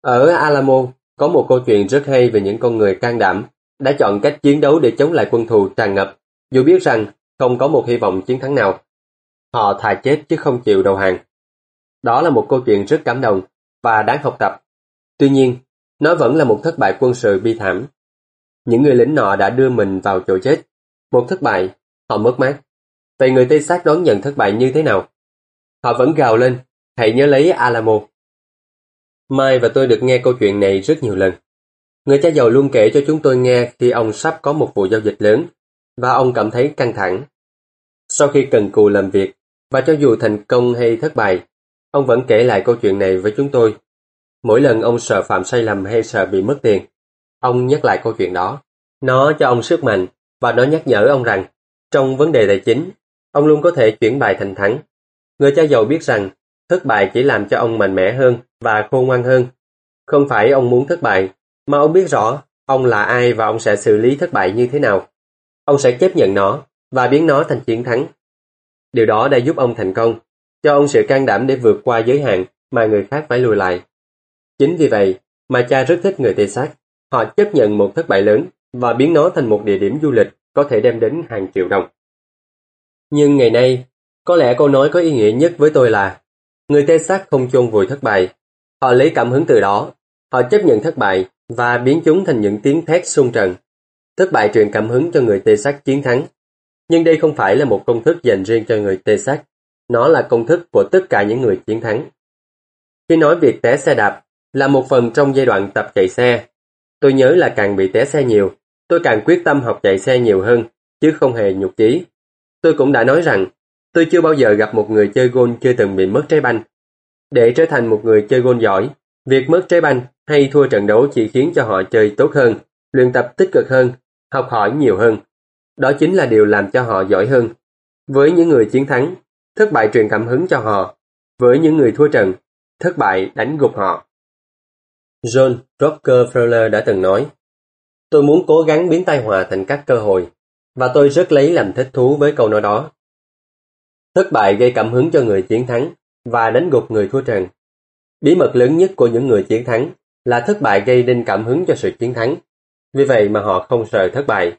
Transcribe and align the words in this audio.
Ở 0.00 0.28
Alamo 0.28 0.86
có 1.16 1.28
một 1.28 1.46
câu 1.48 1.60
chuyện 1.66 1.88
rất 1.88 2.06
hay 2.06 2.30
về 2.30 2.40
những 2.40 2.58
con 2.58 2.78
người 2.78 2.94
can 2.94 3.18
đảm 3.18 3.44
đã 3.78 3.92
chọn 3.98 4.20
cách 4.22 4.38
chiến 4.42 4.60
đấu 4.60 4.78
để 4.78 4.92
chống 4.98 5.12
lại 5.12 5.28
quân 5.30 5.46
thù 5.46 5.68
tràn 5.68 5.94
ngập, 5.94 6.18
dù 6.50 6.62
biết 6.64 6.82
rằng 6.82 7.06
không 7.38 7.58
có 7.58 7.68
một 7.68 7.84
hy 7.86 7.96
vọng 7.96 8.22
chiến 8.22 8.40
thắng 8.40 8.54
nào. 8.54 8.80
Họ 9.54 9.78
thà 9.80 9.94
chết 9.94 10.22
chứ 10.28 10.36
không 10.36 10.62
chịu 10.62 10.82
đầu 10.82 10.96
hàng. 10.96 11.18
Đó 12.02 12.22
là 12.22 12.30
một 12.30 12.46
câu 12.48 12.60
chuyện 12.60 12.84
rất 12.84 13.02
cảm 13.04 13.20
động 13.20 13.42
và 13.82 14.02
đáng 14.02 14.22
học 14.22 14.36
tập. 14.38 14.62
Tuy 15.18 15.28
nhiên, 15.28 15.56
nó 16.04 16.14
vẫn 16.14 16.36
là 16.36 16.44
một 16.44 16.60
thất 16.64 16.78
bại 16.78 16.96
quân 17.00 17.14
sự 17.14 17.40
bi 17.40 17.56
thảm. 17.58 17.86
Những 18.64 18.82
người 18.82 18.94
lính 18.94 19.14
nọ 19.14 19.36
đã 19.36 19.50
đưa 19.50 19.70
mình 19.70 20.00
vào 20.00 20.20
chỗ 20.20 20.38
chết. 20.38 20.60
Một 21.12 21.26
thất 21.28 21.42
bại, 21.42 21.70
họ 22.10 22.18
mất 22.18 22.34
mát. 22.38 22.60
Vậy 23.18 23.30
người 23.30 23.46
Tây 23.50 23.60
sát 23.60 23.84
đón 23.84 24.02
nhận 24.02 24.22
thất 24.22 24.36
bại 24.36 24.52
như 24.52 24.70
thế 24.74 24.82
nào? 24.82 25.08
Họ 25.84 25.98
vẫn 25.98 26.14
gào 26.14 26.36
lên, 26.36 26.58
hãy 26.96 27.12
nhớ 27.12 27.26
lấy 27.26 27.50
Alamo. 27.50 28.00
Mai 29.28 29.58
và 29.58 29.68
tôi 29.74 29.86
được 29.86 30.02
nghe 30.02 30.18
câu 30.18 30.32
chuyện 30.40 30.60
này 30.60 30.80
rất 30.80 31.02
nhiều 31.02 31.16
lần. 31.16 31.32
Người 32.04 32.20
cha 32.22 32.28
giàu 32.28 32.48
luôn 32.48 32.68
kể 32.72 32.90
cho 32.94 33.00
chúng 33.06 33.22
tôi 33.22 33.36
nghe 33.36 33.72
khi 33.78 33.90
ông 33.90 34.12
sắp 34.12 34.38
có 34.42 34.52
một 34.52 34.72
vụ 34.74 34.86
giao 34.86 35.00
dịch 35.00 35.16
lớn 35.18 35.46
và 35.96 36.12
ông 36.12 36.32
cảm 36.32 36.50
thấy 36.50 36.74
căng 36.76 36.92
thẳng. 36.94 37.24
Sau 38.08 38.28
khi 38.28 38.46
cần 38.50 38.70
cù 38.70 38.88
làm 38.88 39.10
việc 39.10 39.34
và 39.70 39.80
cho 39.80 39.92
dù 39.92 40.16
thành 40.16 40.44
công 40.44 40.74
hay 40.74 40.96
thất 40.96 41.16
bại, 41.16 41.44
ông 41.90 42.06
vẫn 42.06 42.24
kể 42.28 42.44
lại 42.44 42.62
câu 42.64 42.76
chuyện 42.76 42.98
này 42.98 43.18
với 43.18 43.34
chúng 43.36 43.50
tôi. 43.50 43.76
Mỗi 44.44 44.60
lần 44.60 44.80
ông 44.80 44.98
sợ 44.98 45.22
phạm 45.22 45.44
sai 45.44 45.62
lầm 45.62 45.84
hay 45.84 46.02
sợ 46.02 46.26
bị 46.26 46.42
mất 46.42 46.58
tiền, 46.62 46.86
ông 47.40 47.66
nhắc 47.66 47.84
lại 47.84 48.00
câu 48.04 48.12
chuyện 48.12 48.32
đó. 48.32 48.62
Nó 49.00 49.32
cho 49.38 49.48
ông 49.48 49.62
sức 49.62 49.84
mạnh 49.84 50.06
và 50.40 50.52
nó 50.52 50.64
nhắc 50.64 50.82
nhở 50.86 51.06
ông 51.06 51.22
rằng 51.22 51.44
trong 51.90 52.16
vấn 52.16 52.32
đề 52.32 52.46
tài 52.46 52.60
chính, 52.64 52.90
ông 53.32 53.46
luôn 53.46 53.62
có 53.62 53.70
thể 53.70 53.90
chuyển 53.90 54.18
bài 54.18 54.36
thành 54.38 54.54
thắng. 54.54 54.78
Người 55.38 55.52
cha 55.56 55.62
giàu 55.62 55.84
biết 55.84 56.02
rằng 56.02 56.30
thất 56.68 56.84
bại 56.84 57.10
chỉ 57.14 57.22
làm 57.22 57.48
cho 57.48 57.58
ông 57.58 57.78
mạnh 57.78 57.94
mẽ 57.94 58.12
hơn 58.12 58.36
và 58.60 58.88
khôn 58.90 59.06
ngoan 59.06 59.24
hơn. 59.24 59.46
Không 60.06 60.28
phải 60.28 60.50
ông 60.50 60.70
muốn 60.70 60.86
thất 60.86 61.02
bại, 61.02 61.28
mà 61.66 61.78
ông 61.78 61.92
biết 61.92 62.08
rõ 62.08 62.42
ông 62.66 62.84
là 62.84 63.02
ai 63.02 63.32
và 63.32 63.46
ông 63.46 63.58
sẽ 63.58 63.76
xử 63.76 63.96
lý 63.96 64.16
thất 64.16 64.32
bại 64.32 64.52
như 64.52 64.68
thế 64.72 64.78
nào. 64.78 65.06
Ông 65.64 65.78
sẽ 65.78 65.92
chấp 66.00 66.16
nhận 66.16 66.34
nó 66.34 66.62
và 66.90 67.06
biến 67.06 67.26
nó 67.26 67.44
thành 67.44 67.60
chiến 67.60 67.84
thắng. 67.84 68.06
Điều 68.92 69.06
đó 69.06 69.28
đã 69.28 69.38
giúp 69.38 69.56
ông 69.56 69.74
thành 69.74 69.94
công, 69.94 70.18
cho 70.62 70.74
ông 70.74 70.88
sự 70.88 71.04
can 71.08 71.26
đảm 71.26 71.46
để 71.46 71.56
vượt 71.56 71.80
qua 71.84 71.98
giới 71.98 72.22
hạn 72.22 72.44
mà 72.70 72.86
người 72.86 73.06
khác 73.10 73.26
phải 73.28 73.38
lùi 73.38 73.56
lại. 73.56 73.82
Chính 74.58 74.76
vì 74.76 74.88
vậy 74.88 75.18
mà 75.48 75.66
cha 75.70 75.84
rất 75.84 76.00
thích 76.02 76.20
người 76.20 76.34
Tây 76.34 76.48
Sát. 76.48 76.70
Họ 77.12 77.24
chấp 77.24 77.54
nhận 77.54 77.78
một 77.78 77.92
thất 77.94 78.08
bại 78.08 78.22
lớn 78.22 78.44
và 78.72 78.92
biến 78.92 79.12
nó 79.12 79.28
thành 79.28 79.46
một 79.46 79.64
địa 79.64 79.78
điểm 79.78 79.98
du 80.02 80.10
lịch 80.10 80.28
có 80.52 80.64
thể 80.64 80.80
đem 80.80 81.00
đến 81.00 81.22
hàng 81.28 81.46
triệu 81.54 81.68
đồng. 81.68 81.88
Nhưng 83.10 83.36
ngày 83.36 83.50
nay, 83.50 83.84
có 84.24 84.36
lẽ 84.36 84.54
câu 84.58 84.68
nói 84.68 84.88
có 84.92 85.00
ý 85.00 85.12
nghĩa 85.12 85.32
nhất 85.32 85.54
với 85.58 85.70
tôi 85.70 85.90
là 85.90 86.20
người 86.68 86.84
Tây 86.86 86.98
Sát 86.98 87.30
không 87.30 87.50
chôn 87.50 87.70
vùi 87.70 87.86
thất 87.86 88.02
bại. 88.02 88.28
Họ 88.82 88.92
lấy 88.92 89.12
cảm 89.14 89.30
hứng 89.30 89.44
từ 89.48 89.60
đó. 89.60 89.92
Họ 90.32 90.42
chấp 90.42 90.64
nhận 90.64 90.82
thất 90.82 90.96
bại 90.96 91.28
và 91.48 91.78
biến 91.78 92.00
chúng 92.04 92.24
thành 92.24 92.40
những 92.40 92.60
tiếng 92.62 92.84
thét 92.84 93.06
xung 93.06 93.32
trần 93.32 93.54
Thất 94.16 94.32
bại 94.32 94.50
truyền 94.54 94.70
cảm 94.72 94.88
hứng 94.88 95.12
cho 95.12 95.20
người 95.20 95.40
tê 95.40 95.56
Sát 95.56 95.84
chiến 95.84 96.02
thắng. 96.02 96.22
Nhưng 96.88 97.04
đây 97.04 97.16
không 97.16 97.36
phải 97.36 97.56
là 97.56 97.64
một 97.64 97.82
công 97.86 98.02
thức 98.02 98.22
dành 98.22 98.42
riêng 98.42 98.64
cho 98.68 98.76
người 98.76 98.96
tê 99.04 99.16
Sát, 99.16 99.42
nó 99.88 100.08
là 100.08 100.22
công 100.22 100.46
thức 100.46 100.68
của 100.70 100.84
tất 100.92 101.00
cả 101.10 101.22
những 101.22 101.40
người 101.40 101.60
chiến 101.66 101.80
thắng. 101.80 102.10
Khi 103.08 103.16
nói 103.16 103.36
việc 103.36 103.62
té 103.62 103.76
xe 103.76 103.94
đạp 103.94 104.23
là 104.54 104.68
một 104.68 104.88
phần 104.88 105.10
trong 105.10 105.36
giai 105.36 105.46
đoạn 105.46 105.70
tập 105.74 105.92
chạy 105.94 106.08
xe, 106.08 106.44
tôi 107.00 107.12
nhớ 107.12 107.34
là 107.34 107.48
càng 107.56 107.76
bị 107.76 107.88
té 107.88 108.04
xe 108.04 108.24
nhiều, 108.24 108.52
tôi 108.88 109.00
càng 109.04 109.20
quyết 109.24 109.42
tâm 109.44 109.60
học 109.60 109.80
chạy 109.82 109.98
xe 109.98 110.18
nhiều 110.18 110.42
hơn, 110.42 110.64
chứ 111.00 111.12
không 111.12 111.34
hề 111.34 111.52
nhục 111.54 111.76
chí. 111.76 112.04
Tôi 112.60 112.74
cũng 112.74 112.92
đã 112.92 113.04
nói 113.04 113.22
rằng, 113.22 113.46
tôi 113.92 114.06
chưa 114.10 114.20
bao 114.20 114.34
giờ 114.34 114.52
gặp 114.52 114.74
một 114.74 114.90
người 114.90 115.10
chơi 115.14 115.28
gôn 115.28 115.56
chưa 115.60 115.72
từng 115.72 115.96
bị 115.96 116.06
mất 116.06 116.22
trái 116.28 116.40
banh. 116.40 116.62
Để 117.30 117.52
trở 117.56 117.66
thành 117.66 117.86
một 117.86 118.00
người 118.04 118.26
chơi 118.28 118.40
gôn 118.40 118.58
giỏi, 118.58 118.90
việc 119.26 119.50
mất 119.50 119.64
trái 119.68 119.80
banh 119.80 120.00
hay 120.26 120.48
thua 120.52 120.66
trận 120.66 120.86
đấu 120.86 121.06
chỉ 121.12 121.28
khiến 121.28 121.52
cho 121.54 121.64
họ 121.64 121.82
chơi 121.82 122.14
tốt 122.16 122.30
hơn, 122.34 122.54
luyện 122.92 123.12
tập 123.12 123.32
tích 123.36 123.48
cực 123.52 123.68
hơn, 123.70 123.92
học 124.32 124.46
hỏi 124.50 124.72
nhiều 124.72 124.96
hơn. 124.96 125.16
Đó 125.76 125.92
chính 126.00 126.14
là 126.14 126.26
điều 126.26 126.44
làm 126.44 126.70
cho 126.70 126.82
họ 126.82 127.04
giỏi 127.04 127.26
hơn. 127.26 127.48
Với 128.06 128.32
những 128.32 128.48
người 128.48 128.64
chiến 128.64 128.86
thắng, 128.86 129.14
thất 129.56 129.72
bại 129.72 129.88
truyền 129.92 130.08
cảm 130.08 130.26
hứng 130.26 130.46
cho 130.46 130.58
họ. 130.58 130.96
Với 131.38 131.58
những 131.58 131.76
người 131.76 131.92
thua 131.92 132.08
trận, 132.08 132.32
thất 132.80 132.98
bại 132.98 133.30
đánh 133.34 133.56
gục 133.56 133.76
họ. 133.76 134.06
John 135.24 135.58
Rockefeller 135.78 136.70
đã 136.70 136.82
từng 136.86 137.02
nói, 137.02 137.26
Tôi 138.10 138.22
muốn 138.22 138.44
cố 138.46 138.62
gắng 138.62 138.88
biến 138.88 139.04
tai 139.04 139.22
họa 139.22 139.46
thành 139.50 139.64
các 139.64 139.84
cơ 139.86 139.98
hội, 139.98 140.30
và 140.74 140.90
tôi 140.94 141.08
rất 141.08 141.32
lấy 141.32 141.52
làm 141.52 141.72
thích 141.72 141.90
thú 141.92 142.16
với 142.16 142.32
câu 142.36 142.48
nói 142.48 142.60
đó. 142.60 142.92
Thất 144.14 144.32
bại 144.32 144.56
gây 144.56 144.72
cảm 144.74 144.92
hứng 144.92 145.10
cho 145.10 145.22
người 145.22 145.42
chiến 145.42 145.66
thắng 145.66 145.94
và 146.24 146.50
đánh 146.50 146.70
gục 146.70 146.90
người 146.90 147.08
thua 147.08 147.20
trận. 147.20 147.46
Bí 148.20 148.34
mật 148.34 148.50
lớn 148.54 148.76
nhất 148.76 148.92
của 148.96 149.06
những 149.06 149.26
người 149.26 149.42
chiến 149.48 149.64
thắng 149.64 149.90
là 150.24 150.44
thất 150.46 150.60
bại 150.60 150.82
gây 150.86 151.02
nên 151.02 151.24
cảm 151.26 151.44
hứng 151.44 151.64
cho 151.68 151.74
sự 151.74 151.92
chiến 151.98 152.14
thắng. 152.14 152.36
Vì 152.92 153.04
vậy 153.04 153.28
mà 153.28 153.40
họ 153.40 153.66
không 153.68 153.86
sợ 153.86 154.08
thất 154.12 154.24
bại. 154.26 154.58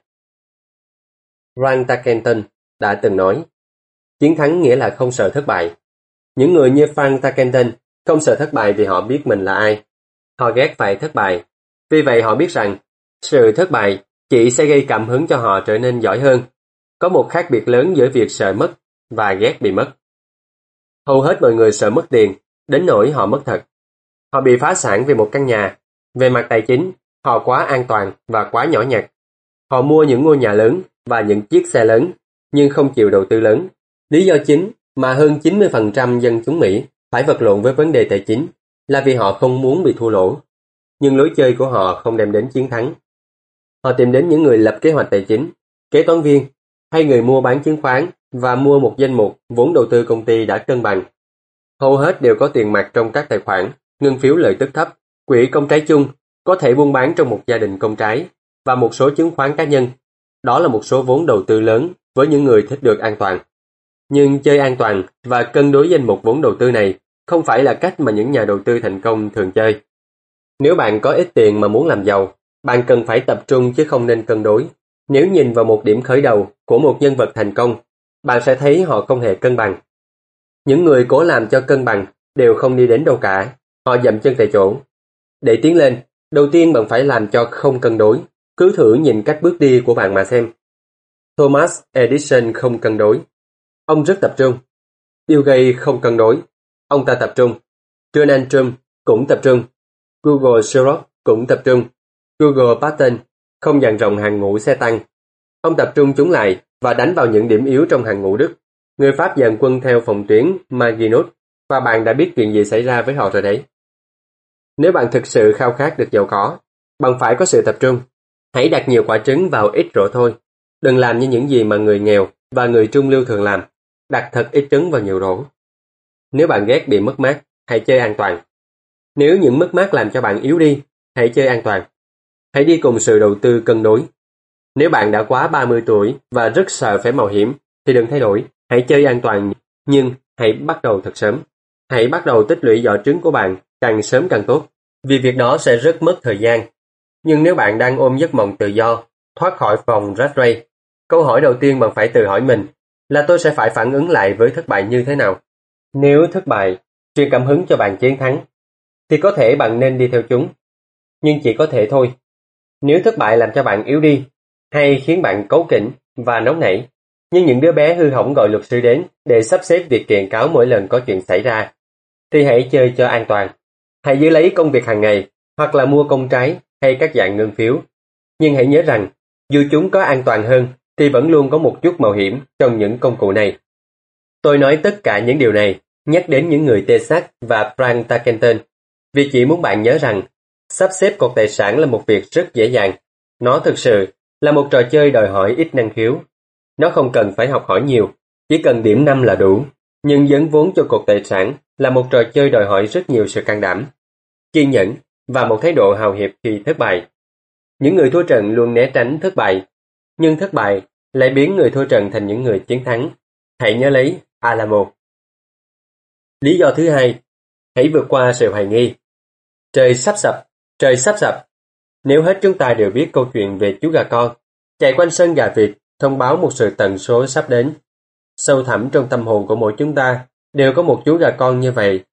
Frank 1.55 1.85
Tarkenton 1.85 2.43
đã 2.79 2.99
từng 3.03 3.17
nói, 3.17 3.45
chiến 4.19 4.35
thắng 4.35 4.61
nghĩa 4.61 4.75
là 4.75 4.89
không 4.89 5.11
sợ 5.11 5.29
thất 5.33 5.43
bại. 5.47 5.75
Những 6.35 6.53
người 6.53 6.71
như 6.71 6.85
Frank 6.85 7.19
Tarkenton 7.19 7.71
không 8.05 8.21
sợ 8.21 8.35
thất 8.35 8.53
bại 8.53 8.73
vì 8.73 8.85
họ 8.85 9.01
biết 9.01 9.21
mình 9.25 9.45
là 9.45 9.53
ai. 9.53 9.83
Họ 10.39 10.51
ghét 10.51 10.75
phải 10.77 10.95
thất 10.95 11.15
bại. 11.15 11.43
Vì 11.89 12.01
vậy 12.01 12.21
họ 12.21 12.35
biết 12.35 12.51
rằng 12.51 12.77
sự 13.21 13.51
thất 13.51 13.71
bại 13.71 14.03
chỉ 14.29 14.49
sẽ 14.49 14.65
gây 14.65 14.85
cảm 14.87 15.07
hứng 15.07 15.27
cho 15.27 15.37
họ 15.37 15.59
trở 15.65 15.77
nên 15.77 15.99
giỏi 15.99 16.19
hơn. 16.19 16.41
Có 16.99 17.09
một 17.09 17.27
khác 17.29 17.47
biệt 17.51 17.67
lớn 17.67 17.93
giữa 17.97 18.09
việc 18.13 18.31
sợ 18.31 18.53
mất 18.53 18.73
và 19.09 19.33
ghét 19.33 19.57
bị 19.61 19.71
mất. 19.71 19.91
Hầu 21.07 21.21
hết 21.21 21.37
mọi 21.41 21.53
người 21.53 21.71
sợ 21.71 21.89
mất 21.89 22.05
tiền, 22.09 22.33
đến 22.67 22.85
nỗi 22.85 23.11
họ 23.11 23.25
mất 23.25 23.41
thật. 23.45 23.63
Họ 24.33 24.41
bị 24.41 24.57
phá 24.57 24.73
sản 24.73 25.05
vì 25.05 25.13
một 25.13 25.29
căn 25.31 25.45
nhà. 25.45 25.77
Về 26.13 26.29
mặt 26.29 26.45
tài 26.49 26.61
chính, 26.61 26.91
họ 27.25 27.39
quá 27.45 27.65
an 27.65 27.85
toàn 27.87 28.11
và 28.27 28.49
quá 28.51 28.65
nhỏ 28.65 28.81
nhặt. 28.81 29.11
Họ 29.71 29.81
mua 29.81 30.03
những 30.03 30.23
ngôi 30.23 30.37
nhà 30.37 30.53
lớn 30.53 30.81
và 31.05 31.21
những 31.21 31.41
chiếc 31.41 31.67
xe 31.67 31.85
lớn, 31.85 32.11
nhưng 32.51 32.69
không 32.69 32.93
chịu 32.93 33.09
đầu 33.09 33.25
tư 33.29 33.39
lớn. 33.39 33.67
Lý 34.09 34.25
do 34.25 34.35
chính 34.45 34.71
mà 34.95 35.13
hơn 35.13 35.39
90% 35.43 36.19
dân 36.19 36.41
chúng 36.45 36.59
Mỹ 36.59 36.83
phải 37.11 37.23
vật 37.23 37.41
lộn 37.41 37.61
với 37.61 37.73
vấn 37.73 37.91
đề 37.91 38.07
tài 38.09 38.19
chính 38.19 38.47
là 38.87 39.03
vì 39.05 39.15
họ 39.15 39.33
không 39.33 39.61
muốn 39.61 39.83
bị 39.83 39.93
thua 39.97 40.09
lỗ. 40.09 40.39
Nhưng 40.99 41.17
lối 41.17 41.31
chơi 41.35 41.55
của 41.59 41.67
họ 41.67 42.01
không 42.03 42.17
đem 42.17 42.31
đến 42.31 42.49
chiến 42.53 42.69
thắng. 42.69 42.93
Họ 43.83 43.93
tìm 43.93 44.11
đến 44.11 44.29
những 44.29 44.43
người 44.43 44.57
lập 44.57 44.77
kế 44.81 44.91
hoạch 44.91 45.07
tài 45.11 45.25
chính, 45.27 45.49
kế 45.91 46.03
toán 46.03 46.21
viên 46.21 46.45
hay 46.91 47.03
người 47.03 47.21
mua 47.21 47.41
bán 47.41 47.63
chứng 47.63 47.81
khoán 47.81 48.09
và 48.31 48.55
mua 48.55 48.79
một 48.79 48.95
danh 48.97 49.13
mục 49.13 49.39
vốn 49.49 49.73
đầu 49.73 49.85
tư 49.91 50.03
công 50.03 50.25
ty 50.25 50.45
đã 50.45 50.57
cân 50.57 50.81
bằng. 50.81 51.03
Hầu 51.81 51.97
hết 51.97 52.21
đều 52.21 52.35
có 52.39 52.47
tiền 52.47 52.71
mặt 52.71 52.91
trong 52.93 53.11
các 53.11 53.25
tài 53.29 53.39
khoản, 53.39 53.71
ngân 53.99 54.19
phiếu 54.19 54.35
lợi 54.35 54.55
tức 54.59 54.69
thấp, 54.73 54.93
quỹ 55.25 55.47
công 55.51 55.67
trái 55.67 55.81
chung, 55.87 56.07
có 56.43 56.55
thể 56.55 56.73
buôn 56.73 56.93
bán 56.93 57.13
trong 57.15 57.29
một 57.29 57.41
gia 57.47 57.57
đình 57.57 57.79
công 57.79 57.95
trái 57.95 58.29
và 58.65 58.75
một 58.75 58.95
số 58.95 59.09
chứng 59.09 59.31
khoán 59.35 59.55
cá 59.55 59.63
nhân. 59.63 59.87
Đó 60.43 60.59
là 60.59 60.67
một 60.67 60.85
số 60.85 61.01
vốn 61.01 61.25
đầu 61.25 61.43
tư 61.43 61.59
lớn 61.61 61.89
với 62.15 62.27
những 62.27 62.43
người 62.43 62.65
thích 62.69 62.79
được 62.81 62.99
an 62.99 63.15
toàn. 63.19 63.39
Nhưng 64.09 64.39
chơi 64.39 64.59
an 64.59 64.75
toàn 64.77 65.03
và 65.23 65.43
cân 65.43 65.71
đối 65.71 65.89
danh 65.89 66.07
mục 66.07 66.19
vốn 66.23 66.41
đầu 66.41 66.55
tư 66.59 66.71
này 66.71 66.99
không 67.27 67.43
phải 67.43 67.63
là 67.63 67.73
cách 67.73 67.99
mà 67.99 68.11
những 68.11 68.31
nhà 68.31 68.45
đầu 68.45 68.59
tư 68.65 68.79
thành 68.79 69.01
công 69.01 69.29
thường 69.29 69.51
chơi. 69.51 69.81
Nếu 70.59 70.75
bạn 70.75 70.99
có 71.01 71.11
ít 71.11 71.27
tiền 71.33 71.59
mà 71.61 71.67
muốn 71.67 71.87
làm 71.87 72.03
giàu, 72.03 72.35
bạn 72.63 72.83
cần 72.87 73.05
phải 73.07 73.19
tập 73.19 73.43
trung 73.47 73.73
chứ 73.73 73.85
không 73.85 74.07
nên 74.07 74.25
cân 74.25 74.43
đối. 74.43 74.65
Nếu 75.07 75.27
nhìn 75.27 75.53
vào 75.53 75.65
một 75.65 75.81
điểm 75.85 76.01
khởi 76.01 76.21
đầu 76.21 76.51
của 76.65 76.79
một 76.79 76.97
nhân 76.99 77.15
vật 77.15 77.31
thành 77.35 77.53
công, 77.53 77.75
bạn 78.23 78.41
sẽ 78.45 78.55
thấy 78.55 78.83
họ 78.83 79.05
không 79.05 79.21
hề 79.21 79.35
cân 79.35 79.55
bằng. 79.55 79.75
Những 80.65 80.85
người 80.85 81.05
cố 81.09 81.23
làm 81.23 81.47
cho 81.47 81.61
cân 81.61 81.85
bằng 81.85 82.05
đều 82.35 82.55
không 82.55 82.75
đi 82.75 82.87
đến 82.87 83.03
đâu 83.03 83.17
cả, 83.17 83.55
họ 83.85 83.97
dậm 84.03 84.19
chân 84.19 84.35
tại 84.37 84.49
chỗ. 84.53 84.77
Để 85.41 85.59
tiến 85.61 85.77
lên, 85.77 85.97
đầu 86.31 86.47
tiên 86.51 86.73
bạn 86.73 86.87
phải 86.89 87.03
làm 87.03 87.27
cho 87.27 87.47
không 87.51 87.79
cân 87.79 87.97
đối, 87.97 88.19
cứ 88.57 88.73
thử 88.77 88.93
nhìn 88.93 89.23
cách 89.25 89.39
bước 89.41 89.59
đi 89.59 89.81
của 89.85 89.93
bạn 89.93 90.13
mà 90.13 90.23
xem. 90.23 90.51
Thomas 91.37 91.81
Edison 91.91 92.53
không 92.53 92.79
cân 92.79 92.97
đối. 92.97 93.19
Ông 93.85 94.05
rất 94.05 94.17
tập 94.21 94.33
trung. 94.37 94.57
Bill 95.27 95.41
Gates 95.41 95.75
không 95.77 96.01
cân 96.01 96.17
đối. 96.17 96.37
Ông 96.87 97.05
ta 97.05 97.15
tập 97.15 97.33
trung. 97.35 97.55
Donald 98.13 98.47
Trump 98.49 98.75
cũng 99.05 99.25
tập 99.27 99.39
trung. 99.43 99.63
Google 100.23 100.61
Xerox 100.61 100.99
cũng 101.23 101.45
tập 101.47 101.61
trung. 101.65 101.83
Google 102.39 102.75
Patent 102.81 103.19
không 103.61 103.81
dàn 103.81 103.97
rộng 103.97 104.17
hàng 104.17 104.39
ngũ 104.39 104.59
xe 104.59 104.75
tăng. 104.75 104.99
Ông 105.61 105.75
tập 105.77 105.91
trung 105.95 106.13
chúng 106.17 106.31
lại 106.31 106.61
và 106.81 106.93
đánh 106.93 107.13
vào 107.15 107.25
những 107.25 107.47
điểm 107.47 107.65
yếu 107.65 107.85
trong 107.89 108.03
hàng 108.03 108.21
ngũ 108.21 108.37
Đức. 108.37 108.55
Người 108.97 109.11
Pháp 109.17 109.33
dàn 109.37 109.57
quân 109.59 109.81
theo 109.81 110.01
phòng 110.05 110.27
tuyến 110.27 110.57
Maginot 110.69 111.33
và 111.69 111.79
bạn 111.79 112.03
đã 112.03 112.13
biết 112.13 112.33
chuyện 112.35 112.53
gì 112.53 112.65
xảy 112.65 112.81
ra 112.81 113.01
với 113.01 113.15
họ 113.15 113.29
rồi 113.29 113.41
đấy. 113.41 113.63
Nếu 114.77 114.91
bạn 114.91 115.07
thực 115.11 115.25
sự 115.25 115.53
khao 115.55 115.73
khát 115.73 115.97
được 115.97 116.11
giàu 116.11 116.25
có, 116.25 116.57
bạn 116.99 117.13
phải 117.19 117.35
có 117.39 117.45
sự 117.45 117.61
tập 117.65 117.75
trung. 117.79 117.99
Hãy 118.53 118.69
đặt 118.69 118.89
nhiều 118.89 119.03
quả 119.07 119.17
trứng 119.17 119.49
vào 119.49 119.69
ít 119.69 119.87
rổ 119.95 120.07
thôi. 120.13 120.35
Đừng 120.81 120.97
làm 120.97 121.19
như 121.19 121.27
những 121.27 121.49
gì 121.49 121.63
mà 121.63 121.77
người 121.77 121.99
nghèo 121.99 122.27
và 122.55 122.67
người 122.67 122.87
trung 122.87 123.09
lưu 123.09 123.25
thường 123.25 123.43
làm. 123.43 123.63
Đặt 124.09 124.29
thật 124.31 124.49
ít 124.51 124.67
trứng 124.71 124.91
vào 124.91 125.01
nhiều 125.01 125.19
rổ. 125.19 125.43
Nếu 126.31 126.47
bạn 126.47 126.65
ghét 126.65 126.87
bị 126.87 126.99
mất 126.99 127.19
mát, 127.19 127.41
hãy 127.67 127.79
chơi 127.79 127.99
an 127.99 128.13
toàn. 128.17 128.39
Nếu 129.15 129.37
những 129.37 129.59
mất 129.59 129.73
mát 129.73 129.93
làm 129.93 130.11
cho 130.11 130.21
bạn 130.21 130.41
yếu 130.41 130.59
đi, 130.59 130.81
hãy 131.15 131.29
chơi 131.29 131.47
an 131.47 131.61
toàn. 131.63 131.83
Hãy 132.53 132.63
đi 132.63 132.77
cùng 132.77 132.99
sự 132.99 133.19
đầu 133.19 133.35
tư 133.41 133.61
cân 133.65 133.83
đối. 133.83 134.03
Nếu 134.75 134.89
bạn 134.89 135.11
đã 135.11 135.23
quá 135.23 135.47
30 135.47 135.83
tuổi 135.85 136.15
và 136.31 136.49
rất 136.49 136.69
sợ 136.69 136.99
phải 137.03 137.11
mạo 137.11 137.27
hiểm, 137.27 137.53
thì 137.85 137.93
đừng 137.93 138.07
thay 138.09 138.19
đổi. 138.19 138.45
Hãy 138.69 138.85
chơi 138.87 139.05
an 139.05 139.21
toàn, 139.21 139.53
nhưng 139.87 140.13
hãy 140.37 140.53
bắt 140.53 140.81
đầu 140.81 141.01
thật 141.01 141.17
sớm. 141.17 141.41
Hãy 141.89 142.07
bắt 142.07 142.25
đầu 142.25 142.43
tích 142.43 142.59
lũy 142.61 142.81
giỏ 142.81 142.97
trứng 143.05 143.21
của 143.21 143.31
bạn 143.31 143.55
càng 143.81 144.01
sớm 144.01 144.27
càng 144.29 144.43
tốt, 144.47 144.67
vì 145.07 145.17
việc 145.17 145.37
đó 145.37 145.57
sẽ 145.57 145.77
rất 145.77 146.03
mất 146.03 146.19
thời 146.23 146.37
gian. 146.37 146.61
Nhưng 147.23 147.43
nếu 147.43 147.55
bạn 147.55 147.77
đang 147.77 147.97
ôm 147.97 148.17
giấc 148.17 148.33
mộng 148.33 148.57
tự 148.57 148.67
do, 148.67 149.03
thoát 149.35 149.57
khỏi 149.57 149.77
vòng 149.85 150.15
rat 150.15 150.31
race, 150.35 150.63
câu 151.07 151.23
hỏi 151.23 151.41
đầu 151.41 151.53
tiên 151.53 151.79
bạn 151.79 151.91
phải 151.95 152.07
tự 152.07 152.25
hỏi 152.25 152.41
mình 152.41 152.67
là 153.09 153.25
tôi 153.27 153.39
sẽ 153.39 153.51
phải 153.51 153.69
phản 153.69 153.93
ứng 153.93 154.09
lại 154.09 154.33
với 154.33 154.49
thất 154.49 154.67
bại 154.67 154.83
như 154.83 155.03
thế 155.07 155.15
nào. 155.15 155.39
Nếu 155.97 156.27
thất 156.31 156.47
bại, 156.47 156.77
truyền 157.15 157.29
cảm 157.29 157.45
hứng 157.45 157.65
cho 157.69 157.77
bạn 157.77 157.97
chiến 157.97 158.17
thắng, 158.17 158.45
thì 159.09 159.17
có 159.17 159.31
thể 159.31 159.55
bạn 159.55 159.79
nên 159.79 159.97
đi 159.97 160.07
theo 160.07 160.21
chúng. 160.21 160.49
Nhưng 161.21 161.39
chỉ 161.43 161.53
có 161.53 161.65
thể 161.65 161.87
thôi. 161.89 162.11
Nếu 162.81 162.99
thất 163.03 163.17
bại 163.17 163.37
làm 163.37 163.49
cho 163.55 163.63
bạn 163.63 163.83
yếu 163.83 163.99
đi, 163.99 164.23
hay 164.71 164.99
khiến 165.05 165.21
bạn 165.21 165.47
cấu 165.49 165.65
kỉnh 165.69 165.91
và 166.15 166.39
nóng 166.39 166.59
nảy, 166.59 166.87
nhưng 167.31 167.45
những 167.45 167.61
đứa 167.61 167.71
bé 167.71 167.95
hư 167.95 168.09
hỏng 168.09 168.33
gọi 168.33 168.49
luật 168.49 168.65
sư 168.65 168.81
đến 168.81 169.03
để 169.25 169.41
sắp 169.43 169.59
xếp 169.63 169.83
việc 169.89 170.07
kiện 170.07 170.29
cáo 170.29 170.47
mỗi 170.47 170.67
lần 170.67 170.87
có 170.87 170.99
chuyện 170.99 171.21
xảy 171.21 171.41
ra, 171.41 171.71
thì 172.31 172.43
hãy 172.43 172.69
chơi 172.71 172.93
cho 172.97 173.07
an 173.07 173.25
toàn. 173.27 173.49
Hãy 174.03 174.17
giữ 174.17 174.29
lấy 174.29 174.49
công 174.49 174.71
việc 174.71 174.85
hàng 174.85 175.01
ngày, 175.01 175.27
hoặc 175.57 175.75
là 175.75 175.85
mua 175.85 176.03
công 176.03 176.29
trái 176.29 176.59
hay 176.81 176.97
các 176.99 177.11
dạng 177.15 177.37
ngân 177.37 177.51
phiếu. 177.51 177.81
Nhưng 178.39 178.55
hãy 178.55 178.65
nhớ 178.65 178.81
rằng, 178.81 179.07
dù 179.49 179.63
chúng 179.71 179.89
có 179.89 180.01
an 180.01 180.23
toàn 180.25 180.43
hơn, 180.43 180.67
thì 180.97 181.09
vẫn 181.09 181.29
luôn 181.31 181.49
có 181.49 181.57
một 181.57 181.77
chút 181.81 181.99
mạo 181.99 182.11
hiểm 182.11 182.39
trong 182.59 182.79
những 182.79 182.97
công 182.97 183.17
cụ 183.17 183.31
này. 183.31 183.57
Tôi 184.41 184.57
nói 184.57 184.79
tất 184.83 184.99
cả 185.03 185.19
những 185.19 185.37
điều 185.37 185.51
này 185.51 185.79
nhắc 186.05 186.29
đến 186.29 186.49
những 186.49 186.65
người 186.65 186.85
Texas 186.87 187.23
và 187.41 187.73
Frank 187.77 188.03
Tarkenton, 188.03 188.57
vì 189.13 189.29
chỉ 189.31 189.45
muốn 189.45 189.61
bạn 189.61 189.83
nhớ 189.83 189.97
rằng 189.97 190.21
sắp 190.69 190.89
xếp 190.99 191.15
cột 191.17 191.31
tài 191.35 191.47
sản 191.47 191.79
là 191.79 191.85
một 191.85 192.03
việc 192.07 192.31
rất 192.31 192.53
dễ 192.53 192.65
dàng. 192.65 192.91
Nó 193.41 193.59
thực 193.59 193.77
sự 193.77 194.07
là 194.41 194.51
một 194.51 194.67
trò 194.71 194.81
chơi 194.91 195.11
đòi 195.11 195.29
hỏi 195.29 195.55
ít 195.57 195.75
năng 195.75 195.89
khiếu. 195.89 196.21
Nó 196.77 196.89
không 196.89 197.11
cần 197.11 197.33
phải 197.37 197.47
học 197.47 197.65
hỏi 197.67 197.81
nhiều, 197.81 198.11
chỉ 198.49 198.57
cần 198.57 198.83
điểm 198.83 199.05
5 199.05 199.21
là 199.21 199.35
đủ. 199.35 199.65
Nhưng 200.03 200.27
dấn 200.27 200.47
vốn 200.47 200.71
cho 200.75 200.85
cột 200.89 201.03
tài 201.07 201.23
sản 201.23 201.53
là 201.77 201.89
một 201.89 202.07
trò 202.11 202.23
chơi 202.33 202.49
đòi 202.49 202.65
hỏi 202.65 202.85
rất 202.85 203.09
nhiều 203.09 203.27
sự 203.27 203.41
can 203.41 203.61
đảm, 203.61 203.85
kiên 204.53 204.71
nhẫn 204.71 204.95
và 205.27 205.45
một 205.45 205.59
thái 205.61 205.73
độ 205.73 205.93
hào 205.93 206.13
hiệp 206.13 206.31
khi 206.43 206.61
thất 206.65 206.77
bại. 206.77 207.05
Những 207.79 207.95
người 207.95 208.09
thua 208.09 208.23
trận 208.23 208.51
luôn 208.51 208.73
né 208.73 208.91
tránh 208.93 209.19
thất 209.21 209.35
bại, 209.35 209.65
nhưng 210.17 210.37
thất 210.37 210.53
bại 210.53 210.81
lại 211.13 211.29
biến 211.29 211.55
người 211.55 211.69
thua 211.69 211.85
trận 211.85 212.09
thành 212.11 212.27
những 212.27 212.43
người 212.43 212.59
chiến 212.59 212.83
thắng. 212.83 213.09
Hãy 213.59 213.73
nhớ 213.73 213.89
lấy 213.89 214.19
Alamo. 214.39 214.91
Lý 216.45 216.57
do 216.57 216.71
thứ 216.75 216.89
hai, 216.89 217.19
hãy 217.75 217.89
vượt 217.93 218.05
qua 218.09 218.33
sự 218.33 218.51
hoài 218.51 218.65
nghi. 218.65 218.93
Trời 219.73 219.95
sắp 219.95 220.17
sập, 220.17 220.47
trời 220.79 220.97
sắp 220.97 221.15
sập. 221.17 221.45
Nếu 222.03 222.23
hết 222.23 222.39
chúng 222.41 222.57
ta 222.57 222.73
đều 222.73 222.91
biết 222.91 223.09
câu 223.13 223.29
chuyện 223.33 223.57
về 223.57 223.77
chú 223.81 223.89
gà 223.89 224.03
con, 224.03 224.35
chạy 224.79 224.93
quanh 224.97 225.11
sân 225.11 225.33
gà 225.33 225.53
vịt, 225.55 225.71
thông 225.99 226.17
báo 226.17 226.37
một 226.37 226.53
sự 226.53 226.69
tần 226.69 226.97
số 226.97 227.27
sắp 227.27 227.49
đến. 227.49 227.73
Sâu 228.37 228.63
thẳm 228.63 228.89
trong 228.91 229.07
tâm 229.09 229.27
hồn 229.27 229.47
của 229.47 229.55
mỗi 229.55 229.73
chúng 229.77 229.95
ta 229.95 230.25
đều 230.53 230.73
có 230.73 230.83
một 230.83 231.01
chú 231.05 231.17
gà 231.17 231.31
con 231.37 231.59
như 231.59 231.71
vậy. 231.71 232.03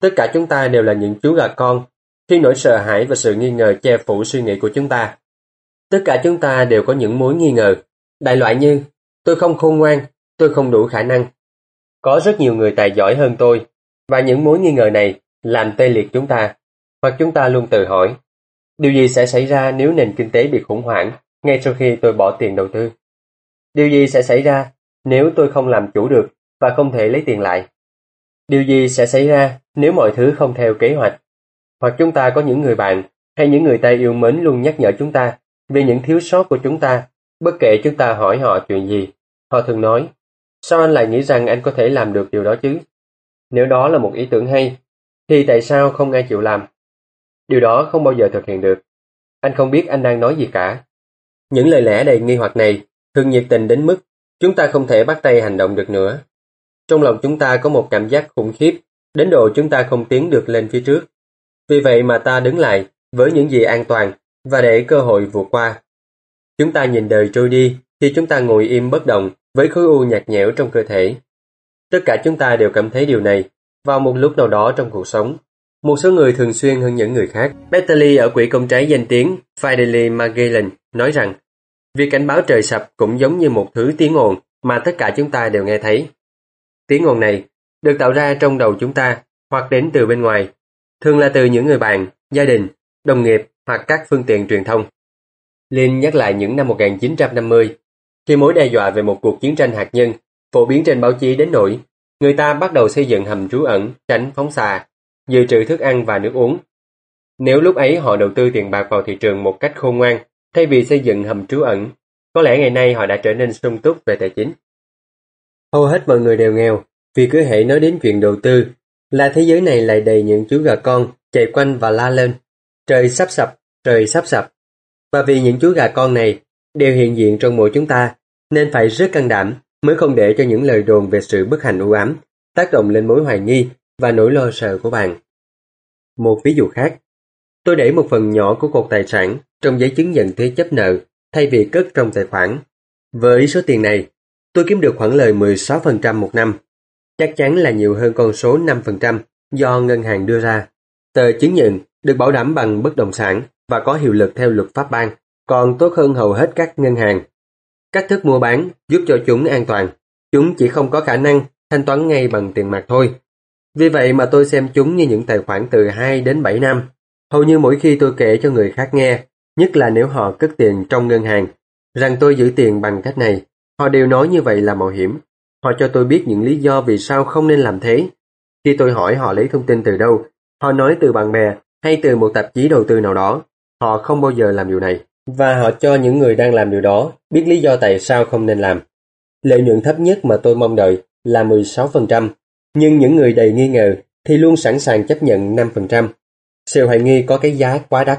Tất 0.00 0.10
cả 0.16 0.30
chúng 0.34 0.46
ta 0.46 0.68
đều 0.68 0.82
là 0.82 0.92
những 0.92 1.14
chú 1.22 1.34
gà 1.34 1.48
con 1.48 1.84
khi 2.28 2.38
nỗi 2.38 2.54
sợ 2.54 2.78
hãi 2.78 3.04
và 3.04 3.14
sự 3.14 3.34
nghi 3.34 3.50
ngờ 3.50 3.74
che 3.82 3.96
phủ 3.96 4.24
suy 4.24 4.42
nghĩ 4.42 4.58
của 4.58 4.70
chúng 4.74 4.88
ta. 4.88 5.18
Tất 5.90 6.02
cả 6.04 6.20
chúng 6.24 6.40
ta 6.40 6.64
đều 6.64 6.82
có 6.86 6.92
những 6.92 7.18
mối 7.18 7.34
nghi 7.34 7.52
ngờ, 7.52 7.74
đại 8.20 8.36
loại 8.36 8.56
như 8.56 8.82
tôi 9.24 9.36
không 9.36 9.58
khôn 9.58 9.78
ngoan, 9.78 10.06
tôi 10.36 10.54
không 10.54 10.70
đủ 10.70 10.86
khả 10.86 11.02
năng. 11.02 11.26
Có 12.02 12.20
rất 12.24 12.40
nhiều 12.40 12.54
người 12.54 12.72
tài 12.76 12.90
giỏi 12.90 13.14
hơn 13.14 13.36
tôi, 13.38 13.66
và 14.12 14.20
những 14.20 14.44
mối 14.44 14.58
nghi 14.58 14.72
ngờ 14.72 14.90
này 14.90 15.20
làm 15.42 15.72
tê 15.76 15.88
liệt 15.88 16.08
chúng 16.12 16.26
ta, 16.26 16.54
hoặc 17.02 17.14
chúng 17.18 17.32
ta 17.32 17.48
luôn 17.48 17.66
tự 17.66 17.86
hỏi, 17.86 18.14
điều 18.78 18.92
gì 18.92 19.08
sẽ 19.08 19.26
xảy 19.26 19.46
ra 19.46 19.70
nếu 19.70 19.92
nền 19.92 20.14
kinh 20.16 20.30
tế 20.30 20.46
bị 20.46 20.62
khủng 20.62 20.82
hoảng 20.82 21.12
ngay 21.42 21.60
sau 21.60 21.74
khi 21.78 21.96
tôi 21.96 22.12
bỏ 22.12 22.36
tiền 22.38 22.56
đầu 22.56 22.68
tư? 22.68 22.90
Điều 23.74 23.88
gì 23.88 24.06
sẽ 24.06 24.22
xảy 24.22 24.42
ra 24.42 24.72
nếu 25.04 25.30
tôi 25.36 25.52
không 25.52 25.68
làm 25.68 25.90
chủ 25.94 26.08
được 26.08 26.28
và 26.60 26.74
không 26.76 26.92
thể 26.92 27.08
lấy 27.08 27.22
tiền 27.26 27.40
lại? 27.40 27.66
Điều 28.48 28.62
gì 28.62 28.88
sẽ 28.88 29.06
xảy 29.06 29.28
ra 29.28 29.58
nếu 29.74 29.92
mọi 29.92 30.12
thứ 30.16 30.34
không 30.38 30.54
theo 30.54 30.74
kế 30.74 30.94
hoạch? 30.94 31.20
Hoặc 31.80 31.94
chúng 31.98 32.12
ta 32.12 32.30
có 32.30 32.40
những 32.40 32.60
người 32.60 32.74
bạn 32.74 33.02
hay 33.36 33.48
những 33.48 33.64
người 33.64 33.78
ta 33.78 33.90
yêu 33.90 34.12
mến 34.12 34.40
luôn 34.42 34.62
nhắc 34.62 34.80
nhở 34.80 34.92
chúng 34.98 35.12
ta 35.12 35.38
về 35.68 35.84
những 35.84 36.02
thiếu 36.02 36.20
sót 36.20 36.48
của 36.48 36.58
chúng 36.62 36.80
ta, 36.80 37.06
bất 37.40 37.54
kể 37.60 37.80
chúng 37.84 37.96
ta 37.96 38.14
hỏi 38.14 38.38
họ 38.38 38.58
chuyện 38.68 38.88
gì. 38.88 39.08
Họ 39.52 39.62
thường 39.62 39.80
nói, 39.80 40.08
sao 40.62 40.80
anh 40.80 40.90
lại 40.90 41.06
nghĩ 41.06 41.22
rằng 41.22 41.46
anh 41.46 41.60
có 41.62 41.70
thể 41.70 41.88
làm 41.88 42.12
được 42.12 42.28
điều 42.30 42.44
đó 42.44 42.54
chứ? 42.62 42.78
Nếu 43.52 43.66
đó 43.66 43.88
là 43.88 43.98
một 43.98 44.12
ý 44.14 44.26
tưởng 44.26 44.46
hay, 44.46 44.76
thì 45.28 45.44
tại 45.46 45.62
sao 45.62 45.90
không 45.90 46.12
ai 46.12 46.26
chịu 46.28 46.40
làm? 46.40 46.66
Điều 47.48 47.60
đó 47.60 47.88
không 47.92 48.04
bao 48.04 48.14
giờ 48.18 48.28
thực 48.32 48.46
hiện 48.46 48.60
được. 48.60 48.78
Anh 49.40 49.54
không 49.54 49.70
biết 49.70 49.86
anh 49.88 50.02
đang 50.02 50.20
nói 50.20 50.34
gì 50.36 50.48
cả. 50.52 50.84
Những 51.50 51.68
lời 51.68 51.82
lẽ 51.82 52.04
đầy 52.04 52.20
nghi 52.20 52.36
hoặc 52.36 52.56
này 52.56 52.84
thường 53.14 53.30
nhiệt 53.30 53.46
tình 53.48 53.68
đến 53.68 53.86
mức 53.86 53.96
chúng 54.40 54.54
ta 54.54 54.66
không 54.66 54.86
thể 54.86 55.04
bắt 55.04 55.18
tay 55.22 55.42
hành 55.42 55.56
động 55.56 55.74
được 55.74 55.90
nữa. 55.90 56.18
Trong 56.88 57.02
lòng 57.02 57.18
chúng 57.22 57.38
ta 57.38 57.56
có 57.56 57.70
một 57.70 57.88
cảm 57.90 58.08
giác 58.08 58.28
khủng 58.36 58.52
khiếp, 58.58 58.80
đến 59.14 59.30
độ 59.30 59.48
chúng 59.54 59.70
ta 59.70 59.86
không 59.90 60.04
tiến 60.04 60.30
được 60.30 60.48
lên 60.48 60.68
phía 60.68 60.82
trước. 60.86 61.04
Vì 61.68 61.80
vậy 61.80 62.02
mà 62.02 62.18
ta 62.18 62.40
đứng 62.40 62.58
lại 62.58 62.86
với 63.16 63.32
những 63.32 63.50
gì 63.50 63.62
an 63.62 63.84
toàn 63.84 64.12
và 64.44 64.60
để 64.60 64.84
cơ 64.88 65.00
hội 65.00 65.24
vượt 65.24 65.46
qua. 65.50 65.82
Chúng 66.58 66.72
ta 66.72 66.84
nhìn 66.84 67.08
đời 67.08 67.30
trôi 67.32 67.48
đi 67.48 67.76
khi 68.00 68.12
chúng 68.14 68.26
ta 68.26 68.40
ngồi 68.40 68.64
im 68.64 68.90
bất 68.90 69.06
động 69.06 69.30
với 69.54 69.68
khối 69.68 69.84
u 69.84 70.00
nhạt 70.00 70.28
nhẽo 70.28 70.50
trong 70.50 70.70
cơ 70.70 70.82
thể. 70.82 71.14
Tất 71.92 72.02
cả 72.06 72.22
chúng 72.24 72.36
ta 72.36 72.56
đều 72.56 72.70
cảm 72.70 72.90
thấy 72.90 73.06
điều 73.06 73.20
này 73.20 73.44
vào 73.84 74.00
một 74.00 74.16
lúc 74.16 74.36
nào 74.36 74.48
đó 74.48 74.72
trong 74.76 74.90
cuộc 74.90 75.06
sống. 75.06 75.36
Một 75.82 75.96
số 75.96 76.12
người 76.12 76.32
thường 76.32 76.52
xuyên 76.52 76.80
hơn 76.80 76.94
những 76.94 77.12
người 77.12 77.26
khác. 77.26 77.52
Bettely 77.70 78.16
ở 78.16 78.28
quỹ 78.28 78.46
công 78.46 78.68
trái 78.68 78.86
danh 78.88 79.06
tiếng 79.06 79.36
Fidelity 79.60 80.12
Magellan 80.12 80.70
nói 80.94 81.10
rằng 81.10 81.34
việc 81.98 82.08
cảnh 82.10 82.26
báo 82.26 82.42
trời 82.42 82.62
sập 82.62 82.90
cũng 82.96 83.18
giống 83.18 83.38
như 83.38 83.50
một 83.50 83.70
thứ 83.74 83.92
tiếng 83.98 84.14
ồn 84.14 84.38
mà 84.62 84.82
tất 84.84 84.94
cả 84.98 85.14
chúng 85.16 85.30
ta 85.30 85.48
đều 85.48 85.64
nghe 85.64 85.78
thấy. 85.78 86.08
Tiếng 86.86 87.04
ồn 87.04 87.20
này 87.20 87.44
được 87.82 87.96
tạo 87.98 88.12
ra 88.12 88.34
trong 88.34 88.58
đầu 88.58 88.74
chúng 88.80 88.92
ta 88.92 89.22
hoặc 89.50 89.70
đến 89.70 89.90
từ 89.92 90.06
bên 90.06 90.22
ngoài, 90.22 90.48
thường 91.00 91.18
là 91.18 91.28
từ 91.28 91.44
những 91.44 91.66
người 91.66 91.78
bạn, 91.78 92.06
gia 92.30 92.44
đình, 92.44 92.68
đồng 93.04 93.22
nghiệp 93.22 93.48
hoặc 93.66 93.84
các 93.86 94.06
phương 94.08 94.24
tiện 94.24 94.48
truyền 94.48 94.64
thông. 94.64 94.84
Lin 95.70 96.00
nhắc 96.00 96.14
lại 96.14 96.34
những 96.34 96.56
năm 96.56 96.68
1950, 96.68 97.76
khi 98.26 98.36
mối 98.36 98.54
đe 98.54 98.66
dọa 98.66 98.90
về 98.90 99.02
một 99.02 99.18
cuộc 99.22 99.40
chiến 99.40 99.56
tranh 99.56 99.72
hạt 99.72 99.90
nhân 99.92 100.12
phổ 100.52 100.66
biến 100.66 100.84
trên 100.84 101.00
báo 101.00 101.12
chí 101.12 101.36
đến 101.36 101.52
nỗi 101.52 101.80
Người 102.22 102.32
ta 102.32 102.54
bắt 102.54 102.72
đầu 102.72 102.88
xây 102.88 103.06
dựng 103.06 103.24
hầm 103.24 103.48
trú 103.48 103.64
ẩn, 103.64 103.92
tránh 104.08 104.30
phóng 104.34 104.50
xạ, 104.50 104.86
dự 105.28 105.46
trữ 105.46 105.64
thức 105.64 105.80
ăn 105.80 106.04
và 106.04 106.18
nước 106.18 106.30
uống. 106.34 106.58
Nếu 107.38 107.60
lúc 107.60 107.76
ấy 107.76 107.96
họ 107.96 108.16
đầu 108.16 108.30
tư 108.36 108.50
tiền 108.50 108.70
bạc 108.70 108.86
vào 108.90 109.02
thị 109.02 109.14
trường 109.14 109.42
một 109.42 109.56
cách 109.60 109.72
khôn 109.76 109.98
ngoan, 109.98 110.18
thay 110.54 110.66
vì 110.66 110.84
xây 110.84 111.00
dựng 111.00 111.24
hầm 111.24 111.46
trú 111.46 111.62
ẩn, 111.62 111.90
có 112.32 112.42
lẽ 112.42 112.58
ngày 112.58 112.70
nay 112.70 112.94
họ 112.94 113.06
đã 113.06 113.16
trở 113.22 113.34
nên 113.34 113.52
sung 113.52 113.78
túc 113.78 113.98
về 114.06 114.16
tài 114.16 114.30
chính. 114.30 114.52
Hầu 115.72 115.86
hết 115.86 116.02
mọi 116.06 116.20
người 116.20 116.36
đều 116.36 116.52
nghèo, 116.52 116.84
vì 117.16 117.26
cứ 117.26 117.42
hãy 117.42 117.64
nói 117.64 117.80
đến 117.80 117.98
chuyện 118.02 118.20
đầu 118.20 118.36
tư, 118.42 118.66
là 119.10 119.32
thế 119.34 119.42
giới 119.42 119.60
này 119.60 119.80
lại 119.80 120.00
đầy 120.00 120.22
những 120.22 120.44
chú 120.50 120.62
gà 120.62 120.76
con 120.76 121.12
chạy 121.32 121.46
quanh 121.52 121.78
và 121.78 121.90
la 121.90 122.10
lên. 122.10 122.34
Trời 122.86 123.08
sắp 123.08 123.30
sập, 123.30 123.58
trời 123.84 124.06
sắp 124.06 124.26
sập. 124.26 124.52
Và 125.12 125.22
vì 125.22 125.40
những 125.40 125.58
chú 125.60 125.70
gà 125.70 125.88
con 125.88 126.14
này 126.14 126.40
đều 126.74 126.94
hiện 126.94 127.16
diện 127.16 127.38
trong 127.38 127.56
mỗi 127.56 127.70
chúng 127.74 127.86
ta, 127.86 128.14
nên 128.50 128.70
phải 128.72 128.88
rất 128.88 129.10
can 129.12 129.28
đảm 129.28 129.54
mới 129.82 129.96
không 129.96 130.14
để 130.14 130.34
cho 130.38 130.44
những 130.44 130.62
lời 130.62 130.82
đồn 130.82 131.10
về 131.10 131.20
sự 131.20 131.44
bất 131.44 131.62
hạnh 131.62 131.78
u 131.78 131.92
ám 131.92 132.16
tác 132.54 132.72
động 132.72 132.90
lên 132.90 133.06
mối 133.06 133.24
hoài 133.24 133.40
nghi 133.40 133.68
và 133.98 134.12
nỗi 134.12 134.32
lo 134.32 134.50
sợ 134.52 134.78
của 134.82 134.90
bạn. 134.90 135.16
Một 136.18 136.40
ví 136.44 136.54
dụ 136.54 136.68
khác, 136.68 136.98
tôi 137.64 137.76
để 137.76 137.92
một 137.92 138.06
phần 138.10 138.30
nhỏ 138.30 138.54
của 138.60 138.68
cột 138.68 138.86
tài 138.90 139.06
sản 139.06 139.38
trong 139.60 139.80
giấy 139.80 139.92
chứng 139.96 140.12
nhận 140.12 140.32
thế 140.36 140.52
chấp 140.56 140.72
nợ 140.72 140.96
thay 141.32 141.46
vì 141.46 141.68
cất 141.72 141.88
trong 141.94 142.10
tài 142.12 142.24
khoản. 142.24 142.58
Với 143.12 143.46
số 143.46 143.60
tiền 143.66 143.82
này, 143.82 144.06
tôi 144.52 144.64
kiếm 144.68 144.80
được 144.80 144.94
khoản 144.98 145.12
lời 145.12 145.32
16% 145.32 146.14
một 146.14 146.30
năm. 146.34 146.54
Chắc 147.18 147.32
chắn 147.36 147.56
là 147.56 147.70
nhiều 147.70 147.94
hơn 147.94 148.12
con 148.12 148.32
số 148.32 148.58
5% 148.58 149.18
do 149.52 149.80
ngân 149.80 150.02
hàng 150.02 150.26
đưa 150.26 150.40
ra. 150.40 150.68
Tờ 151.14 151.32
chứng 151.32 151.54
nhận 151.54 151.78
được 152.04 152.14
bảo 152.14 152.32
đảm 152.32 152.54
bằng 152.54 152.82
bất 152.82 152.96
động 152.96 153.12
sản 153.12 153.42
và 153.68 153.80
có 153.80 153.94
hiệu 153.94 154.12
lực 154.12 154.32
theo 154.34 154.50
luật 154.50 154.68
pháp 154.74 154.90
bang, 154.90 155.10
còn 155.46 155.78
tốt 155.78 155.92
hơn 155.96 156.14
hầu 156.14 156.32
hết 156.32 156.52
các 156.54 156.78
ngân 156.78 156.96
hàng. 156.96 157.22
Cách 157.92 158.06
thức 158.08 158.24
mua 158.24 158.38
bán 158.38 158.68
giúp 158.88 159.04
cho 159.06 159.18
chúng 159.26 159.44
an 159.44 159.66
toàn. 159.66 159.88
Chúng 160.32 160.54
chỉ 160.54 160.68
không 160.68 160.90
có 160.90 161.00
khả 161.00 161.16
năng 161.16 161.40
thanh 161.70 161.84
toán 161.84 162.08
ngay 162.08 162.28
bằng 162.28 162.52
tiền 162.52 162.70
mặt 162.70 162.84
thôi. 162.88 163.14
Vì 163.78 163.88
vậy 163.88 164.12
mà 164.12 164.26
tôi 164.26 164.46
xem 164.46 164.68
chúng 164.74 164.96
như 164.96 165.06
những 165.06 165.26
tài 165.26 165.38
khoản 165.38 165.66
từ 165.70 165.88
2 165.88 166.20
đến 166.20 166.42
7 166.42 166.58
năm. 166.58 166.82
Hầu 167.32 167.42
như 167.42 167.58
mỗi 167.58 167.78
khi 167.78 167.96
tôi 167.96 168.14
kể 168.16 168.36
cho 168.42 168.50
người 168.50 168.72
khác 168.72 168.94
nghe, 168.94 169.24
nhất 169.56 169.76
là 169.76 169.90
nếu 169.90 170.06
họ 170.06 170.32
cất 170.38 170.50
tiền 170.56 170.84
trong 170.88 171.08
ngân 171.08 171.24
hàng, 171.24 171.46
rằng 171.94 172.16
tôi 172.20 172.34
giữ 172.34 172.52
tiền 172.56 172.80
bằng 172.80 173.02
cách 173.02 173.18
này, 173.18 173.42
họ 173.80 173.88
đều 173.88 174.06
nói 174.06 174.28
như 174.28 174.42
vậy 174.42 174.60
là 174.60 174.74
mạo 174.74 174.88
hiểm. 174.88 175.18
Họ 175.64 175.72
cho 175.78 175.88
tôi 175.88 176.04
biết 176.04 176.24
những 176.26 176.42
lý 176.42 176.56
do 176.56 176.80
vì 176.80 176.98
sao 176.98 177.24
không 177.24 177.48
nên 177.48 177.60
làm 177.60 177.80
thế. 177.80 178.08
Khi 178.64 178.76
tôi 178.76 178.92
hỏi 178.92 179.16
họ 179.16 179.32
lấy 179.32 179.48
thông 179.48 179.66
tin 179.66 179.82
từ 179.82 179.96
đâu, 179.96 180.24
họ 180.62 180.72
nói 180.72 180.96
từ 181.00 181.12
bạn 181.12 181.32
bè 181.32 181.54
hay 181.84 182.00
từ 182.02 182.16
một 182.16 182.30
tạp 182.34 182.54
chí 182.54 182.68
đầu 182.68 182.84
tư 182.84 183.00
nào 183.00 183.14
đó. 183.14 183.42
Họ 183.80 183.98
không 183.98 184.20
bao 184.20 184.30
giờ 184.30 184.52
làm 184.52 184.68
điều 184.68 184.80
này. 184.80 185.00
Và 185.26 185.58
họ 185.58 185.70
cho 185.70 185.94
những 185.94 186.18
người 186.18 186.34
đang 186.34 186.54
làm 186.54 186.70
điều 186.70 186.80
đó 186.80 187.12
biết 187.30 187.44
lý 187.46 187.60
do 187.60 187.76
tại 187.76 187.98
sao 188.00 188.24
không 188.24 188.46
nên 188.46 188.58
làm. 188.58 188.80
Lợi 189.42 189.62
nhuận 189.62 189.80
thấp 189.80 190.00
nhất 190.00 190.24
mà 190.24 190.36
tôi 190.36 190.56
mong 190.56 190.76
đợi 190.76 191.02
là 191.24 191.44
16%, 191.44 192.28
nhưng 192.74 192.98
những 192.98 193.16
người 193.16 193.32
đầy 193.32 193.52
nghi 193.52 193.68
ngờ 193.68 193.96
thì 194.24 194.36
luôn 194.36 194.56
sẵn 194.56 194.78
sàng 194.78 195.06
chấp 195.06 195.22
nhận 195.22 195.56
5%. 195.56 196.08
Sự 196.66 196.86
hoài 196.86 197.00
nghi 197.00 197.22
có 197.22 197.38
cái 197.38 197.56
giá 197.56 197.78
quá 197.78 198.04
đắt. 198.04 198.18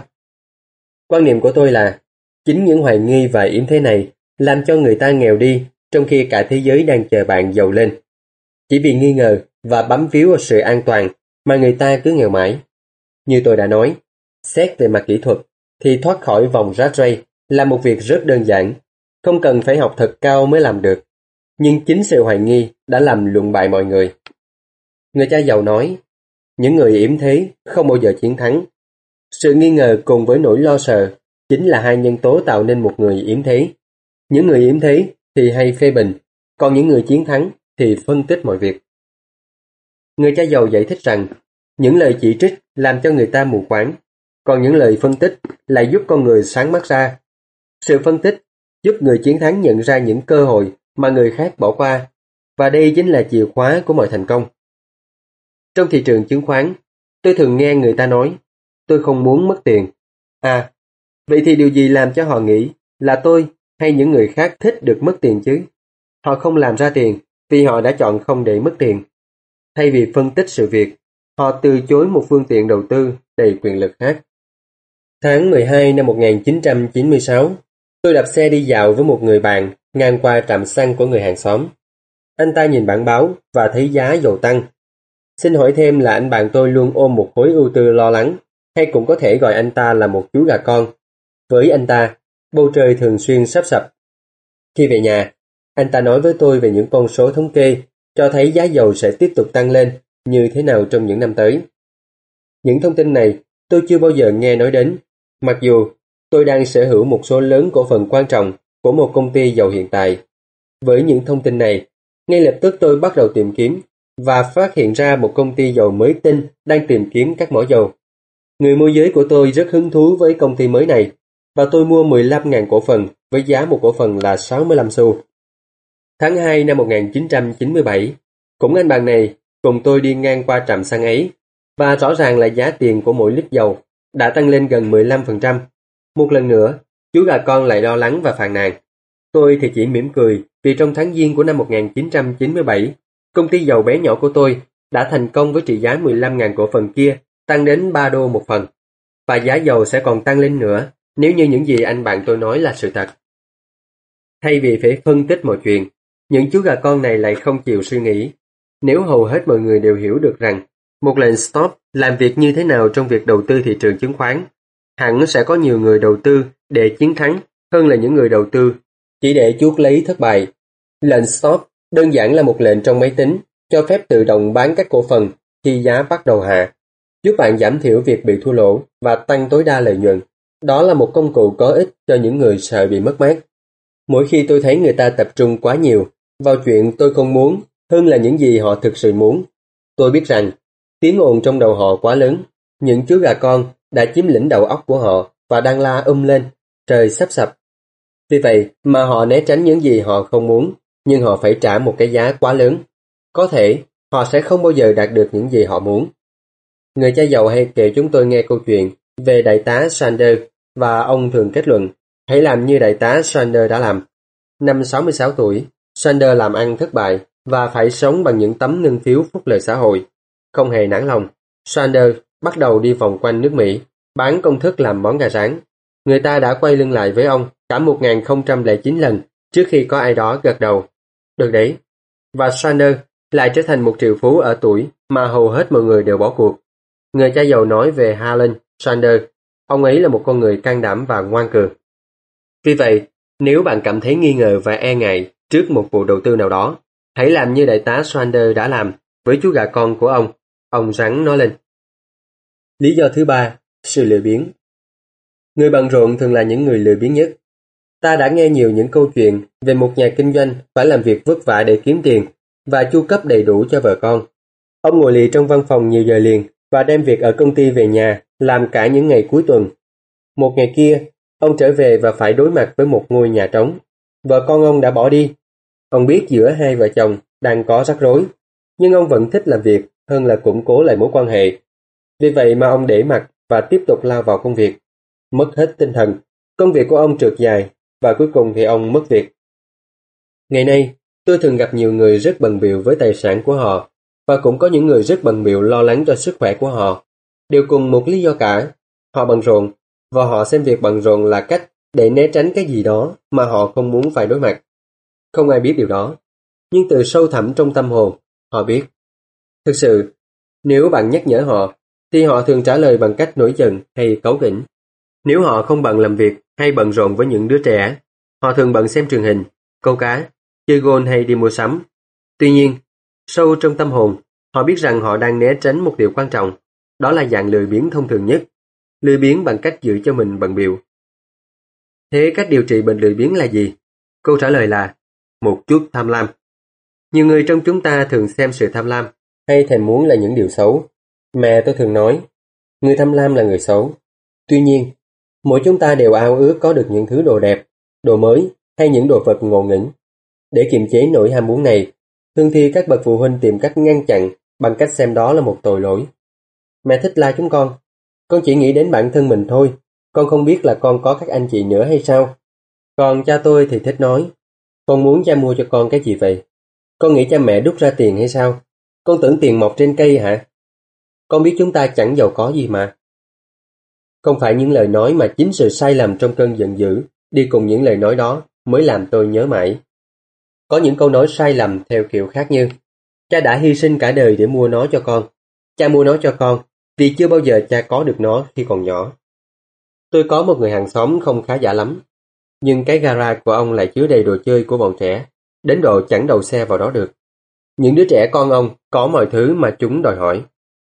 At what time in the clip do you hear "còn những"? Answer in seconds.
36.58-36.88, 44.44-44.76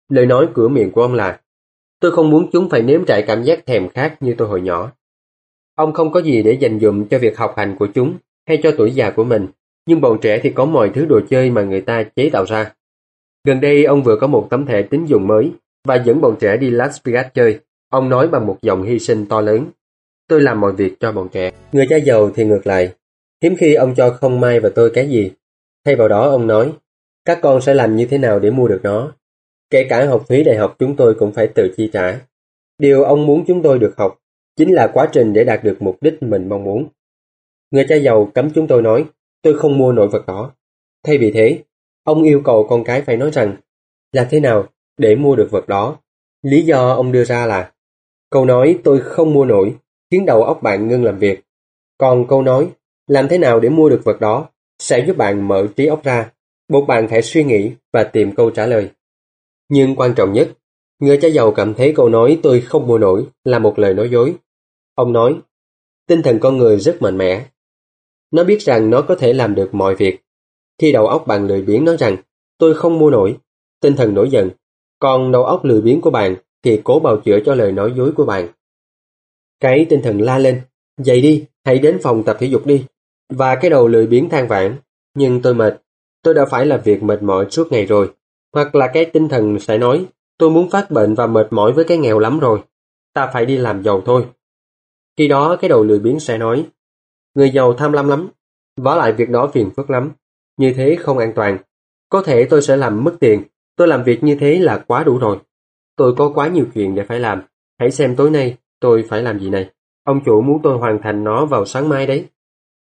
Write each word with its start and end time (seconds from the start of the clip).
Lời 0.09 0.27
nói 0.27 0.49
cửa 0.55 0.69
miệng 0.69 0.91
của 0.91 1.03
ông 1.03 1.15
là 1.15 1.41
Tôi 2.01 2.13
không 2.13 2.31
muốn 2.31 2.51
chúng 2.53 2.69
phải 2.69 2.83
nếm 2.83 3.05
trải 3.05 3.23
cảm 3.23 3.43
giác 3.43 3.67
thèm 3.67 3.89
khát 3.89 4.23
như 4.23 4.35
tôi 4.39 4.49
hồi 4.49 4.61
nhỏ. 4.61 4.93
Ông 5.77 5.93
không 5.93 6.13
có 6.13 6.21
gì 6.21 6.43
để 6.43 6.53
dành 6.53 6.81
dụm 6.81 7.05
cho 7.05 7.19
việc 7.19 7.39
học 7.39 7.55
hành 7.57 7.77
của 7.79 7.87
chúng 7.95 8.15
hay 8.49 8.59
cho 8.63 8.71
tuổi 8.79 8.91
già 8.91 9.11
của 9.11 9.25
mình, 9.25 9.47
nhưng 9.87 10.01
bọn 10.01 10.19
trẻ 10.23 10.41
thì 10.43 10.51
có 10.51 10.65
mọi 10.65 10.91
thứ 10.95 11.07
đồ 11.07 11.21
chơi 11.31 11.51
mà 11.51 11.63
người 11.63 11.81
ta 11.81 12.03
chế 12.17 12.31
tạo 12.31 12.45
ra. 12.45 12.73
Gần 13.45 13.61
đây 13.61 13.85
ông 13.85 14.03
vừa 14.03 14.17
có 14.17 14.27
một 14.27 14.47
tấm 14.51 14.67
thẻ 14.67 14.83
tín 14.83 15.05
dụng 15.05 15.27
mới 15.27 15.53
và 15.85 15.95
dẫn 15.95 16.21
bọn 16.21 16.37
trẻ 16.41 16.57
đi 16.57 16.71
Las 16.71 17.01
Vegas 17.05 17.27
chơi. 17.35 17.61
Ông 17.91 18.09
nói 18.09 18.29
bằng 18.29 18.47
một 18.47 18.59
giọng 18.63 18.83
hy 18.83 18.99
sinh 18.99 19.27
to 19.27 19.41
lớn. 19.41 19.67
Tôi 20.29 20.41
làm 20.41 20.61
mọi 20.61 20.73
việc 20.73 21.01
cho 21.01 21.13
bọn 21.13 21.29
trẻ. 21.33 21.51
Người 21.73 21.87
cha 21.89 21.97
giàu 21.97 22.31
thì 22.35 22.45
ngược 22.45 22.67
lại. 22.67 22.93
Hiếm 23.43 23.57
khi 23.59 23.75
ông 23.75 23.95
cho 23.95 24.11
không 24.11 24.41
mai 24.41 24.61
và 24.61 24.69
tôi 24.75 24.91
cái 24.95 25.09
gì. 25.09 25.31
Thay 25.85 25.97
vào 25.97 26.09
đó 26.09 26.29
ông 26.29 26.47
nói, 26.47 26.73
các 27.25 27.39
con 27.43 27.61
sẽ 27.61 27.75
làm 27.75 27.97
như 27.97 28.07
thế 28.07 28.19
nào 28.19 28.39
để 28.39 28.51
mua 28.51 28.69
được 28.69 28.81
nó. 28.83 29.13
Kể 29.71 29.87
cả 29.89 30.07
học 30.07 30.25
phí 30.29 30.45
đại 30.45 30.57
học 30.57 30.77
chúng 30.79 30.97
tôi 30.97 31.15
cũng 31.19 31.33
phải 31.33 31.47
tự 31.47 31.75
chi 31.77 31.91
trả. 31.93 32.21
Điều 32.79 33.03
ông 33.03 33.27
muốn 33.27 33.45
chúng 33.47 33.63
tôi 33.63 33.79
được 33.79 33.95
học 33.97 34.19
chính 34.57 34.73
là 34.73 34.91
quá 34.95 35.09
trình 35.13 35.33
để 35.33 35.45
đạt 35.45 35.65
được 35.65 35.77
mục 35.81 35.97
đích 36.01 36.23
mình 36.23 36.49
mong 36.49 36.65
muốn. 36.65 36.89
Người 37.71 37.87
cha 37.89 37.97
giàu 37.97 38.31
cấm 38.35 38.51
chúng 38.51 38.67
tôi 38.67 38.83
nói, 38.83 39.05
tôi 39.43 39.59
không 39.59 39.79
mua 39.79 39.93
nổi 39.93 40.09
vật 40.09 40.27
đó. 40.27 40.53
Thay 41.05 41.19
vì 41.19 41.33
thế, 41.33 41.63
ông 42.05 42.23
yêu 42.23 42.43
cầu 42.45 42.67
con 42.71 42.85
cái 42.85 43.03
phải 43.03 43.17
nói 43.17 43.31
rằng, 43.31 43.57
làm 44.13 44.27
thế 44.31 44.41
nào 44.41 44.69
để 44.97 45.15
mua 45.15 45.37
được 45.37 45.49
vật 45.51 45.69
đó. 45.69 45.97
Lý 46.43 46.63
do 46.63 46.93
ông 46.93 47.13
đưa 47.13 47.25
ra 47.25 47.47
là, 47.47 47.73
câu 48.31 48.45
nói 48.45 48.79
tôi 48.85 49.01
không 49.01 49.33
mua 49.33 49.45
nổi 49.45 49.75
khiến 50.11 50.27
đầu 50.27 50.45
óc 50.45 50.63
bạn 50.63 50.89
ngưng 50.89 51.05
làm 51.05 51.19
việc. 51.19 51.41
Còn 51.99 52.27
câu 52.29 52.43
nói, 52.43 52.71
làm 53.07 53.29
thế 53.29 53.39
nào 53.39 53.61
để 53.61 53.69
mua 53.69 53.89
được 53.89 54.01
vật 54.05 54.21
đó 54.21 54.49
sẽ 54.79 55.05
giúp 55.07 55.17
bạn 55.17 55.49
mở 55.49 55.67
trí 55.77 55.87
óc 55.87 56.05
ra, 56.05 56.31
buộc 56.69 56.89
bạn 56.89 57.09
phải 57.09 57.23
suy 57.23 57.45
nghĩ 57.45 57.73
và 57.93 58.05
tìm 58.05 58.35
câu 58.35 58.51
trả 58.51 58.67
lời. 58.67 58.91
Nhưng 59.69 59.97
quan 59.97 60.15
trọng 60.15 60.33
nhất, 60.33 60.53
người 60.99 61.19
cha 61.23 61.29
giàu 61.29 61.53
cảm 61.53 61.75
thấy 61.75 61.93
câu 61.97 62.09
nói 62.09 62.41
tôi 62.43 62.61
không 62.61 62.87
mua 62.87 62.99
nổi 62.99 63.27
là 63.45 63.59
một 63.59 63.79
lời 63.79 63.95
nói 63.95 64.09
dối. 64.11 64.35
Ông 64.95 65.13
nói, 65.13 65.41
tinh 66.07 66.23
thần 66.23 66.39
con 66.39 66.57
người 66.57 66.79
rất 66.79 67.03
mạnh 67.03 67.19
mẽ. 67.19 67.47
Nó 68.31 68.45
biết 68.45 68.63
rằng 68.63 68.91
nó 68.91 69.03
có 69.03 69.15
thể 69.15 69.33
làm 69.33 69.55
được 69.55 69.75
mọi 69.75 69.95
việc. 69.95 70.21
Khi 70.79 70.93
đầu 70.93 71.07
óc 71.07 71.27
bạn 71.27 71.47
lười 71.47 71.63
biếng 71.63 71.85
nói 71.85 71.97
rằng 71.97 72.17
tôi 72.59 72.75
không 72.75 72.99
mua 72.99 73.11
nổi, 73.11 73.37
tinh 73.81 73.97
thần 73.97 74.15
nổi 74.15 74.31
giận. 74.31 74.51
Còn 74.99 75.33
đầu 75.33 75.45
óc 75.45 75.65
lười 75.65 75.81
biếng 75.81 76.01
của 76.01 76.11
bạn 76.11 76.37
thì 76.63 76.81
cố 76.85 77.01
bào 77.01 77.21
chữa 77.21 77.39
cho 77.47 77.55
lời 77.55 77.73
nói 77.73 77.93
dối 77.97 78.13
của 78.17 78.25
bạn. 78.25 78.49
Cái 79.61 79.87
tinh 79.91 80.01
thần 80.03 80.21
la 80.21 80.39
lên, 80.39 80.61
dậy 80.99 81.21
đi, 81.21 81.45
hãy 81.65 81.79
đến 81.79 81.99
phòng 82.03 82.23
tập 82.25 82.37
thể 82.41 82.47
dục 82.47 82.67
đi. 82.67 82.85
Và 83.37 83.55
cái 83.55 83.71
đầu 83.71 83.89
lười 83.89 84.07
biếng 84.07 84.29
than 84.29 84.49
vãn, 84.49 84.77
nhưng 85.15 85.43
tôi 85.43 85.55
mệt, 85.55 85.83
tôi 86.23 86.35
đã 86.35 86.45
phải 86.51 86.67
làm 86.67 86.81
việc 86.85 87.03
mệt 87.03 87.23
mỏi 87.23 87.47
suốt 87.51 87.73
ngày 87.73 87.87
rồi. 87.87 88.13
Hoặc 88.55 88.75
là 88.75 88.91
cái 88.95 89.05
tinh 89.05 89.29
thần 89.29 89.59
sẽ 89.59 89.79
nói, 89.79 90.07
tôi 90.39 90.51
muốn 90.51 90.71
phát 90.71 90.91
bệnh 90.91 91.15
và 91.15 91.27
mệt 91.27 91.47
mỏi 91.51 91.73
với 91.73 91.85
cái 91.85 91.99
nghèo 91.99 92.19
lắm 92.19 92.39
rồi. 92.39 92.61
Ta 93.15 93.31
phải 93.33 93.47
đi 93.47 93.57
làm 93.57 93.83
giàu 93.83 94.03
thôi. 94.05 94.27
Khi 95.17 95.29
đó 95.29 95.57
cái 95.61 95.69
đầu 95.69 95.85
lười 95.85 95.99
biếng 95.99 96.21
sẽ 96.21 96.39
nói, 96.39 96.67
người 97.35 97.51
giàu 97.51 97.75
tham 97.75 97.93
lam 97.93 98.09
lắm, 98.09 98.29
vả 98.77 98.95
lại 98.95 99.13
việc 99.13 99.31
đó 99.31 99.47
phiền 99.47 99.71
phức 99.77 99.91
lắm, 99.91 100.13
như 100.57 100.75
thế 100.77 100.97
không 101.01 101.19
an 101.19 101.33
toàn. 101.37 101.59
Có 102.09 102.23
thể 102.23 102.45
tôi 102.45 102.63
sẽ 102.63 102.77
làm 102.77 103.05
mất 103.05 103.15
tiền, 103.21 103.43
tôi 103.77 103.89
làm 103.89 104.05
việc 104.05 104.25
như 104.25 104.35
thế 104.41 104.59
là 104.59 104.85
quá 104.87 105.05
đủ 105.05 105.19
rồi. 105.19 105.39
Tôi 105.97 106.15
có 106.19 106.33
quá 106.35 106.49
nhiều 106.49 106.65
chuyện 106.75 106.95
để 106.95 107.05
phải 107.05 107.21
làm, 107.21 107.43
hãy 107.79 107.91
xem 107.91 108.17
tối 108.17 108.31
nay 108.31 108.57
tôi 108.81 109.05
phải 109.09 109.23
làm 109.23 109.41
gì 109.41 109.51
này. 109.51 109.71
Ông 110.05 110.21
chủ 110.25 110.41
muốn 110.41 110.61
tôi 110.63 110.79
hoàn 110.79 111.03
thành 111.03 111.25
nó 111.25 111.47
vào 111.47 111.65
sáng 111.65 111.89
mai 111.89 112.07
đấy. 112.07 112.29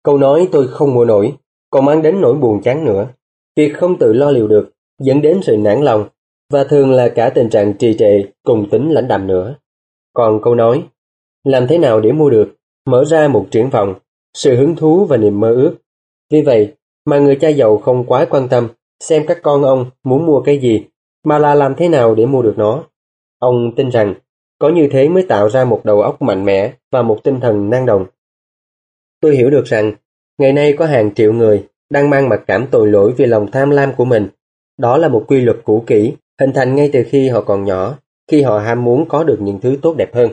Câu 0.03 0.17
nói 0.17 0.49
tôi 0.51 0.67
không 0.67 0.93
mua 0.93 1.05
nổi, 1.05 1.33
còn 1.69 1.85
mang 1.85 2.01
đến 2.01 2.21
nỗi 2.21 2.33
buồn 2.33 2.61
chán 2.61 2.85
nữa. 2.85 3.07
Việc 3.55 3.73
không 3.77 3.97
tự 3.97 4.13
lo 4.13 4.31
liệu 4.31 4.47
được, 4.47 4.69
dẫn 5.01 5.21
đến 5.21 5.39
sự 5.43 5.57
nản 5.57 5.81
lòng, 5.81 6.05
và 6.51 6.63
thường 6.63 6.91
là 6.91 7.09
cả 7.09 7.29
tình 7.29 7.49
trạng 7.49 7.73
trì 7.73 7.97
trệ 7.97 8.23
cùng 8.43 8.69
tính 8.69 8.89
lãnh 8.89 9.07
đạm 9.07 9.27
nữa. 9.27 9.55
Còn 10.13 10.41
câu 10.41 10.55
nói, 10.55 10.83
làm 11.43 11.67
thế 11.67 11.77
nào 11.77 11.99
để 11.99 12.11
mua 12.11 12.29
được, 12.29 12.55
mở 12.85 13.05
ra 13.05 13.27
một 13.27 13.47
triển 13.51 13.69
vọng, 13.69 13.93
sự 14.33 14.55
hứng 14.55 14.75
thú 14.75 15.05
và 15.05 15.17
niềm 15.17 15.39
mơ 15.39 15.53
ước. 15.53 15.75
Vì 16.31 16.41
vậy 16.41 16.73
mà 17.05 17.19
người 17.19 17.35
cha 17.35 17.47
giàu 17.49 17.77
không 17.77 18.05
quá 18.05 18.25
quan 18.29 18.49
tâm 18.49 18.67
xem 19.03 19.25
các 19.27 19.39
con 19.43 19.63
ông 19.63 19.85
muốn 20.03 20.25
mua 20.25 20.41
cái 20.41 20.57
gì, 20.57 20.85
mà 21.25 21.37
là 21.37 21.55
làm 21.55 21.75
thế 21.75 21.89
nào 21.89 22.15
để 22.15 22.25
mua 22.25 22.41
được 22.41 22.53
nó. 22.57 22.83
Ông 23.39 23.75
tin 23.75 23.89
rằng 23.89 24.13
có 24.59 24.69
như 24.69 24.87
thế 24.91 25.09
mới 25.09 25.23
tạo 25.23 25.49
ra 25.49 25.65
một 25.65 25.81
đầu 25.83 26.01
óc 26.01 26.21
mạnh 26.21 26.45
mẽ 26.45 26.73
và 26.91 27.01
một 27.01 27.19
tinh 27.23 27.39
thần 27.39 27.69
năng 27.69 27.85
động. 27.85 28.05
Tôi 29.23 29.35
hiểu 29.35 29.49
được 29.49 29.65
rằng 29.65 29.93
ngày 30.37 30.53
nay 30.53 30.75
có 30.77 30.85
hàng 30.85 31.13
triệu 31.13 31.33
người 31.33 31.67
đang 31.89 32.09
mang 32.09 32.29
mặc 32.29 32.41
cảm 32.47 32.67
tội 32.71 32.87
lỗi 32.87 33.13
vì 33.17 33.25
lòng 33.25 33.51
tham 33.51 33.69
lam 33.69 33.95
của 33.95 34.05
mình. 34.05 34.27
Đó 34.77 34.97
là 34.97 35.07
một 35.07 35.25
quy 35.27 35.41
luật 35.41 35.57
cũ 35.63 35.83
kỹ, 35.87 36.13
hình 36.39 36.51
thành 36.53 36.75
ngay 36.75 36.89
từ 36.93 37.03
khi 37.09 37.29
họ 37.29 37.41
còn 37.41 37.63
nhỏ, 37.63 37.97
khi 38.31 38.41
họ 38.41 38.59
ham 38.59 38.83
muốn 38.83 39.07
có 39.09 39.23
được 39.23 39.37
những 39.41 39.59
thứ 39.59 39.77
tốt 39.81 39.95
đẹp 39.97 40.15
hơn. 40.15 40.29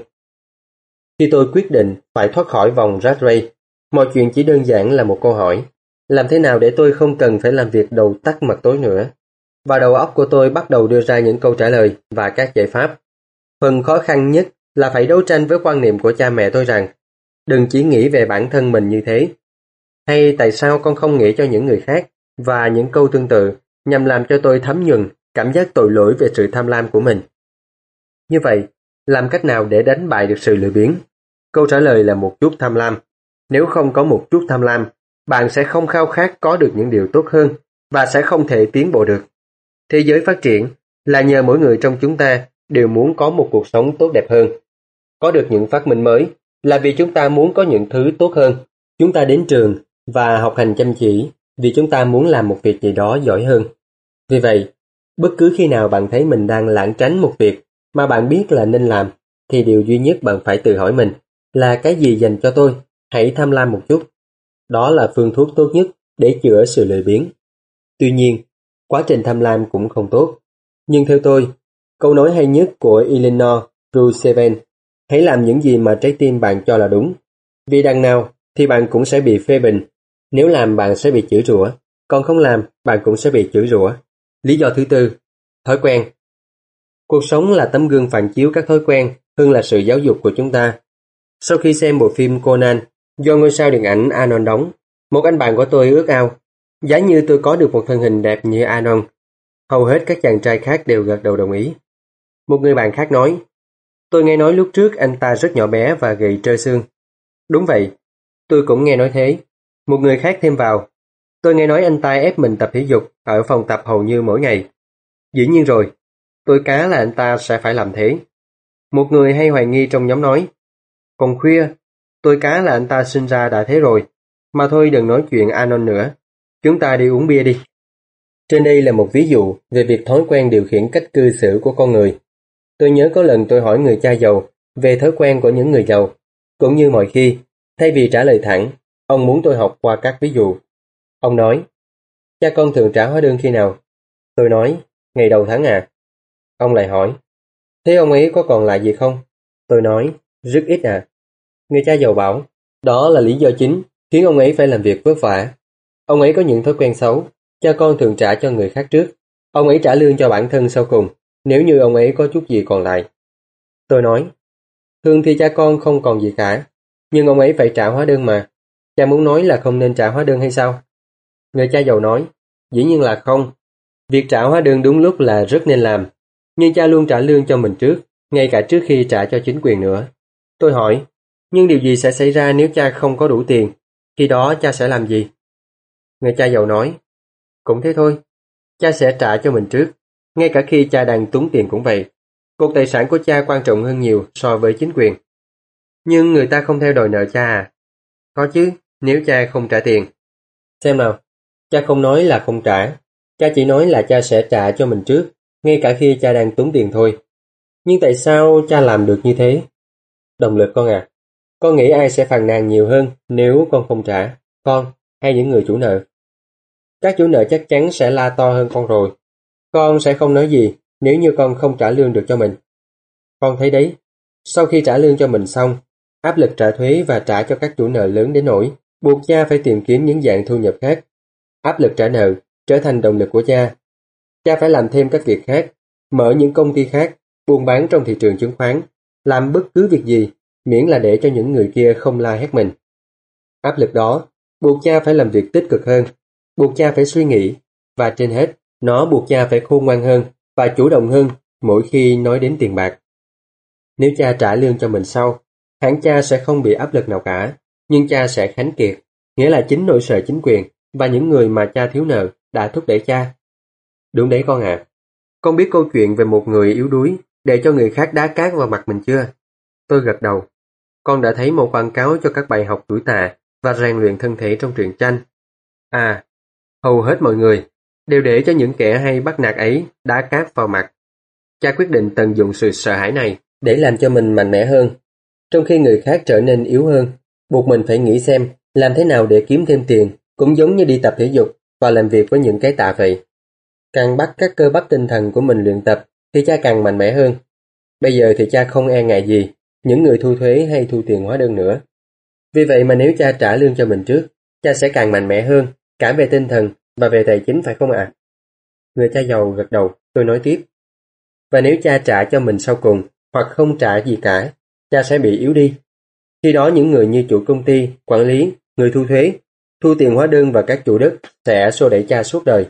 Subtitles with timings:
[1.18, 3.48] Khi tôi quyết định phải thoát khỏi vòng rat race,
[3.92, 5.64] mọi chuyện chỉ đơn giản là một câu hỏi.
[6.08, 9.06] Làm thế nào để tôi không cần phải làm việc đầu tắt mặt tối nữa?
[9.68, 12.52] Và đầu óc của tôi bắt đầu đưa ra những câu trả lời và các
[12.54, 13.00] giải pháp.
[13.60, 16.64] Phần khó khăn nhất là phải đấu tranh với quan niệm của cha mẹ tôi
[16.64, 16.88] rằng
[17.46, 19.28] đừng chỉ nghĩ về bản thân mình như thế.
[20.06, 23.52] Hay tại sao con không nghĩ cho những người khác và những câu tương tự
[23.84, 27.00] nhằm làm cho tôi thấm nhuần cảm giác tội lỗi về sự tham lam của
[27.00, 27.20] mình.
[28.28, 28.64] Như vậy,
[29.06, 30.94] làm cách nào để đánh bại được sự lười biếng?
[31.52, 32.98] Câu trả lời là một chút tham lam.
[33.48, 34.86] Nếu không có một chút tham lam,
[35.26, 37.54] bạn sẽ không khao khát có được những điều tốt hơn
[37.90, 39.24] và sẽ không thể tiến bộ được.
[39.88, 40.68] Thế giới phát triển
[41.04, 44.26] là nhờ mỗi người trong chúng ta đều muốn có một cuộc sống tốt đẹp
[44.30, 44.48] hơn.
[45.18, 46.26] Có được những phát minh mới
[46.62, 48.56] là vì chúng ta muốn có những thứ tốt hơn.
[48.98, 52.58] Chúng ta đến trường và học hành chăm chỉ vì chúng ta muốn làm một
[52.62, 53.64] việc gì đó giỏi hơn.
[54.28, 54.68] Vì vậy,
[55.16, 57.64] bất cứ khi nào bạn thấy mình đang lãng tránh một việc
[57.94, 59.10] mà bạn biết là nên làm,
[59.48, 61.12] thì điều duy nhất bạn phải tự hỏi mình
[61.52, 62.74] là cái gì dành cho tôi,
[63.10, 64.02] hãy tham lam một chút.
[64.68, 65.86] Đó là phương thuốc tốt nhất
[66.18, 67.28] để chữa sự lười biếng.
[67.98, 68.38] Tuy nhiên,
[68.86, 70.38] quá trình tham lam cũng không tốt.
[70.86, 71.48] Nhưng theo tôi,
[71.98, 73.62] câu nói hay nhất của Eleanor
[73.94, 74.58] Roosevelt
[75.10, 77.14] hãy làm những gì mà trái tim bạn cho là đúng.
[77.66, 79.80] Vì đằng nào thì bạn cũng sẽ bị phê bình.
[80.30, 81.70] Nếu làm bạn sẽ bị chửi rủa,
[82.08, 83.92] còn không làm bạn cũng sẽ bị chửi rủa.
[84.42, 85.12] Lý do thứ tư,
[85.64, 86.10] thói quen.
[87.06, 90.18] Cuộc sống là tấm gương phản chiếu các thói quen hơn là sự giáo dục
[90.22, 90.78] của chúng ta.
[91.40, 92.80] Sau khi xem bộ phim Conan
[93.18, 94.70] do ngôi sao điện ảnh Anon đóng,
[95.10, 96.36] một anh bạn của tôi ước ao.
[96.82, 99.06] Giá như tôi có được một thân hình đẹp như Anon,
[99.70, 101.74] hầu hết các chàng trai khác đều gật đầu đồng ý.
[102.48, 103.38] Một người bạn khác nói,
[104.10, 106.82] tôi nghe nói lúc trước anh ta rất nhỏ bé và gầy trơ xương.
[107.48, 107.90] Đúng vậy,
[108.48, 109.38] tôi cũng nghe nói thế.
[109.86, 110.88] Một người khác thêm vào,
[111.42, 114.22] tôi nghe nói anh ta ép mình tập thể dục ở phòng tập hầu như
[114.22, 114.68] mỗi ngày.
[115.36, 115.92] Dĩ nhiên rồi,
[116.46, 118.18] tôi cá là anh ta sẽ phải làm thế.
[118.92, 120.48] Một người hay hoài nghi trong nhóm nói,
[121.16, 121.68] còn khuya,
[122.22, 124.06] tôi cá là anh ta sinh ra đã thế rồi,
[124.52, 126.14] mà thôi đừng nói chuyện Anon nữa,
[126.62, 127.58] chúng ta đi uống bia đi.
[128.48, 131.60] Trên đây là một ví dụ về việc thói quen điều khiển cách cư xử
[131.62, 132.18] của con người.
[132.80, 135.84] Tôi nhớ có lần tôi hỏi người cha giàu về thói quen của những người
[135.84, 136.14] giàu.
[136.58, 137.38] Cũng như mọi khi,
[137.78, 138.70] thay vì trả lời thẳng,
[139.06, 140.56] ông muốn tôi học qua các ví dụ.
[141.20, 141.62] Ông nói,
[142.40, 143.78] cha con thường trả hóa đơn khi nào?
[144.36, 144.80] Tôi nói,
[145.14, 145.88] ngày đầu tháng à.
[146.56, 147.12] Ông lại hỏi,
[147.86, 149.18] thế ông ấy có còn lại gì không?
[149.66, 151.06] Tôi nói, rất ít à.
[151.68, 152.46] Người cha giàu bảo,
[152.82, 155.54] đó là lý do chính khiến ông ấy phải làm việc vất vả.
[156.06, 157.28] Ông ấy có những thói quen xấu,
[157.60, 159.10] cha con thường trả cho người khác trước.
[159.52, 161.08] Ông ấy trả lương cho bản thân sau cùng,
[161.44, 163.04] nếu như ông ấy có chút gì còn lại.
[163.88, 164.30] Tôi nói,
[165.04, 166.64] thường thì cha con không còn gì cả,
[167.10, 168.48] nhưng ông ấy phải trả hóa đơn mà.
[168.96, 170.82] Cha muốn nói là không nên trả hóa đơn hay sao?
[171.52, 172.26] Người cha giàu nói,
[172.70, 173.52] dĩ nhiên là không.
[174.08, 176.06] Việc trả hóa đơn đúng lúc là rất nên làm,
[176.56, 179.60] nhưng cha luôn trả lương cho mình trước, ngay cả trước khi trả cho chính
[179.62, 180.08] quyền nữa.
[180.58, 181.04] Tôi hỏi,
[181.50, 183.72] nhưng điều gì sẽ xảy ra nếu cha không có đủ tiền?
[184.16, 185.28] Khi đó cha sẽ làm gì?
[186.20, 186.94] Người cha giàu nói,
[187.64, 188.18] cũng thế thôi,
[188.78, 189.90] cha sẽ trả cho mình trước,
[190.34, 192.04] ngay cả khi cha đang túng tiền cũng vậy.
[192.56, 195.14] Cuộc tài sản của cha quan trọng hơn nhiều so với chính quyền.
[196.04, 197.72] Nhưng người ta không theo đòi nợ cha à?
[198.34, 200.06] Có chứ, nếu cha không trả tiền.
[200.84, 201.18] Xem nào,
[201.70, 202.96] cha không nói là không trả,
[203.38, 205.30] cha chỉ nói là cha sẽ trả cho mình trước,
[205.62, 207.18] ngay cả khi cha đang túng tiền thôi.
[207.84, 209.62] Nhưng tại sao cha làm được như thế?
[210.38, 211.08] Động lực con à,
[211.58, 214.92] con nghĩ ai sẽ phàn nàn nhiều hơn nếu con không trả, con
[215.22, 216.04] hay những người chủ nợ?
[217.00, 219.10] Các chủ nợ chắc chắn sẽ la to hơn con rồi.
[219.72, 222.54] Con sẽ không nói gì nếu như con không trả lương được cho mình.
[223.40, 223.96] Con thấy đấy,
[224.44, 225.76] sau khi trả lương cho mình xong,
[226.20, 229.44] áp lực trả thuế và trả cho các chủ nợ lớn đến nỗi buộc cha
[229.44, 231.04] phải tìm kiếm những dạng thu nhập khác.
[231.62, 232.34] Áp lực trả nợ
[232.66, 233.74] trở thành động lực của cha.
[234.44, 235.72] Cha phải làm thêm các việc khác,
[236.10, 237.16] mở những công ty khác,
[237.46, 238.80] buôn bán trong thị trường chứng khoán,
[239.24, 240.30] làm bất cứ việc gì
[240.64, 242.70] miễn là để cho những người kia không la hét mình.
[243.60, 244.26] Áp lực đó
[244.60, 246.04] buộc cha phải làm việc tích cực hơn,
[246.56, 247.54] buộc cha phải suy nghĩ,
[247.96, 250.24] và trên hết nó buộc cha phải khôn ngoan hơn
[250.56, 251.28] và chủ động hơn
[251.62, 252.98] mỗi khi nói đến tiền bạc.
[253.98, 255.40] Nếu cha trả lương cho mình sau,
[255.82, 257.56] hẳn cha sẽ không bị áp lực nào cả,
[257.88, 258.98] nhưng cha sẽ khánh kiệt,
[259.36, 262.68] nghĩa là chính nội sợ chính quyền và những người mà cha thiếu nợ đã
[262.68, 263.34] thúc đẩy cha.
[264.12, 264.76] Đúng đấy con ạ.
[264.80, 264.84] À.
[265.40, 268.54] Con biết câu chuyện về một người yếu đuối để cho người khác đá cát
[268.54, 269.26] vào mặt mình chưa?
[269.88, 270.44] Tôi gật đầu.
[271.04, 274.18] Con đã thấy một quảng cáo cho các bài học tuổi tà và rèn luyện
[274.18, 275.18] thân thể trong truyện tranh.
[275.90, 276.24] À,
[276.84, 277.66] hầu hết mọi người
[278.10, 280.92] đều để cho những kẻ hay bắt nạt ấy đá cát vào mặt.
[281.60, 284.66] Cha quyết định tận dụng sự sợ hãi này để làm cho mình mạnh mẽ
[284.66, 284.90] hơn,
[285.50, 287.06] trong khi người khác trở nên yếu hơn,
[287.50, 290.84] buộc mình phải nghĩ xem làm thế nào để kiếm thêm tiền, cũng giống như
[290.84, 293.22] đi tập thể dục và làm việc với những cái tạ vậy.
[293.92, 296.98] Càng bắt các cơ bắp tinh thần của mình luyện tập thì cha càng mạnh
[296.98, 297.34] mẽ hơn.
[298.00, 299.50] Bây giờ thì cha không e ngại gì
[299.84, 301.80] những người thu thuế hay thu tiền hóa đơn nữa.
[302.54, 304.26] Vì vậy mà nếu cha trả lương cho mình trước,
[304.62, 305.66] cha sẽ càng mạnh mẽ hơn,
[305.98, 308.12] cả về tinh thần và về tài chính phải không ạ?
[308.94, 310.64] Người cha giàu gật đầu, tôi nói tiếp.
[311.50, 313.02] Và nếu cha trả cho mình sau cùng,
[313.32, 314.52] hoặc không trả gì cả,
[314.90, 315.74] cha sẽ bị yếu đi.
[316.42, 319.32] Khi đó những người như chủ công ty, quản lý, người thu thuế,
[319.80, 322.66] thu tiền hóa đơn và các chủ đất sẽ xô đẩy cha suốt đời.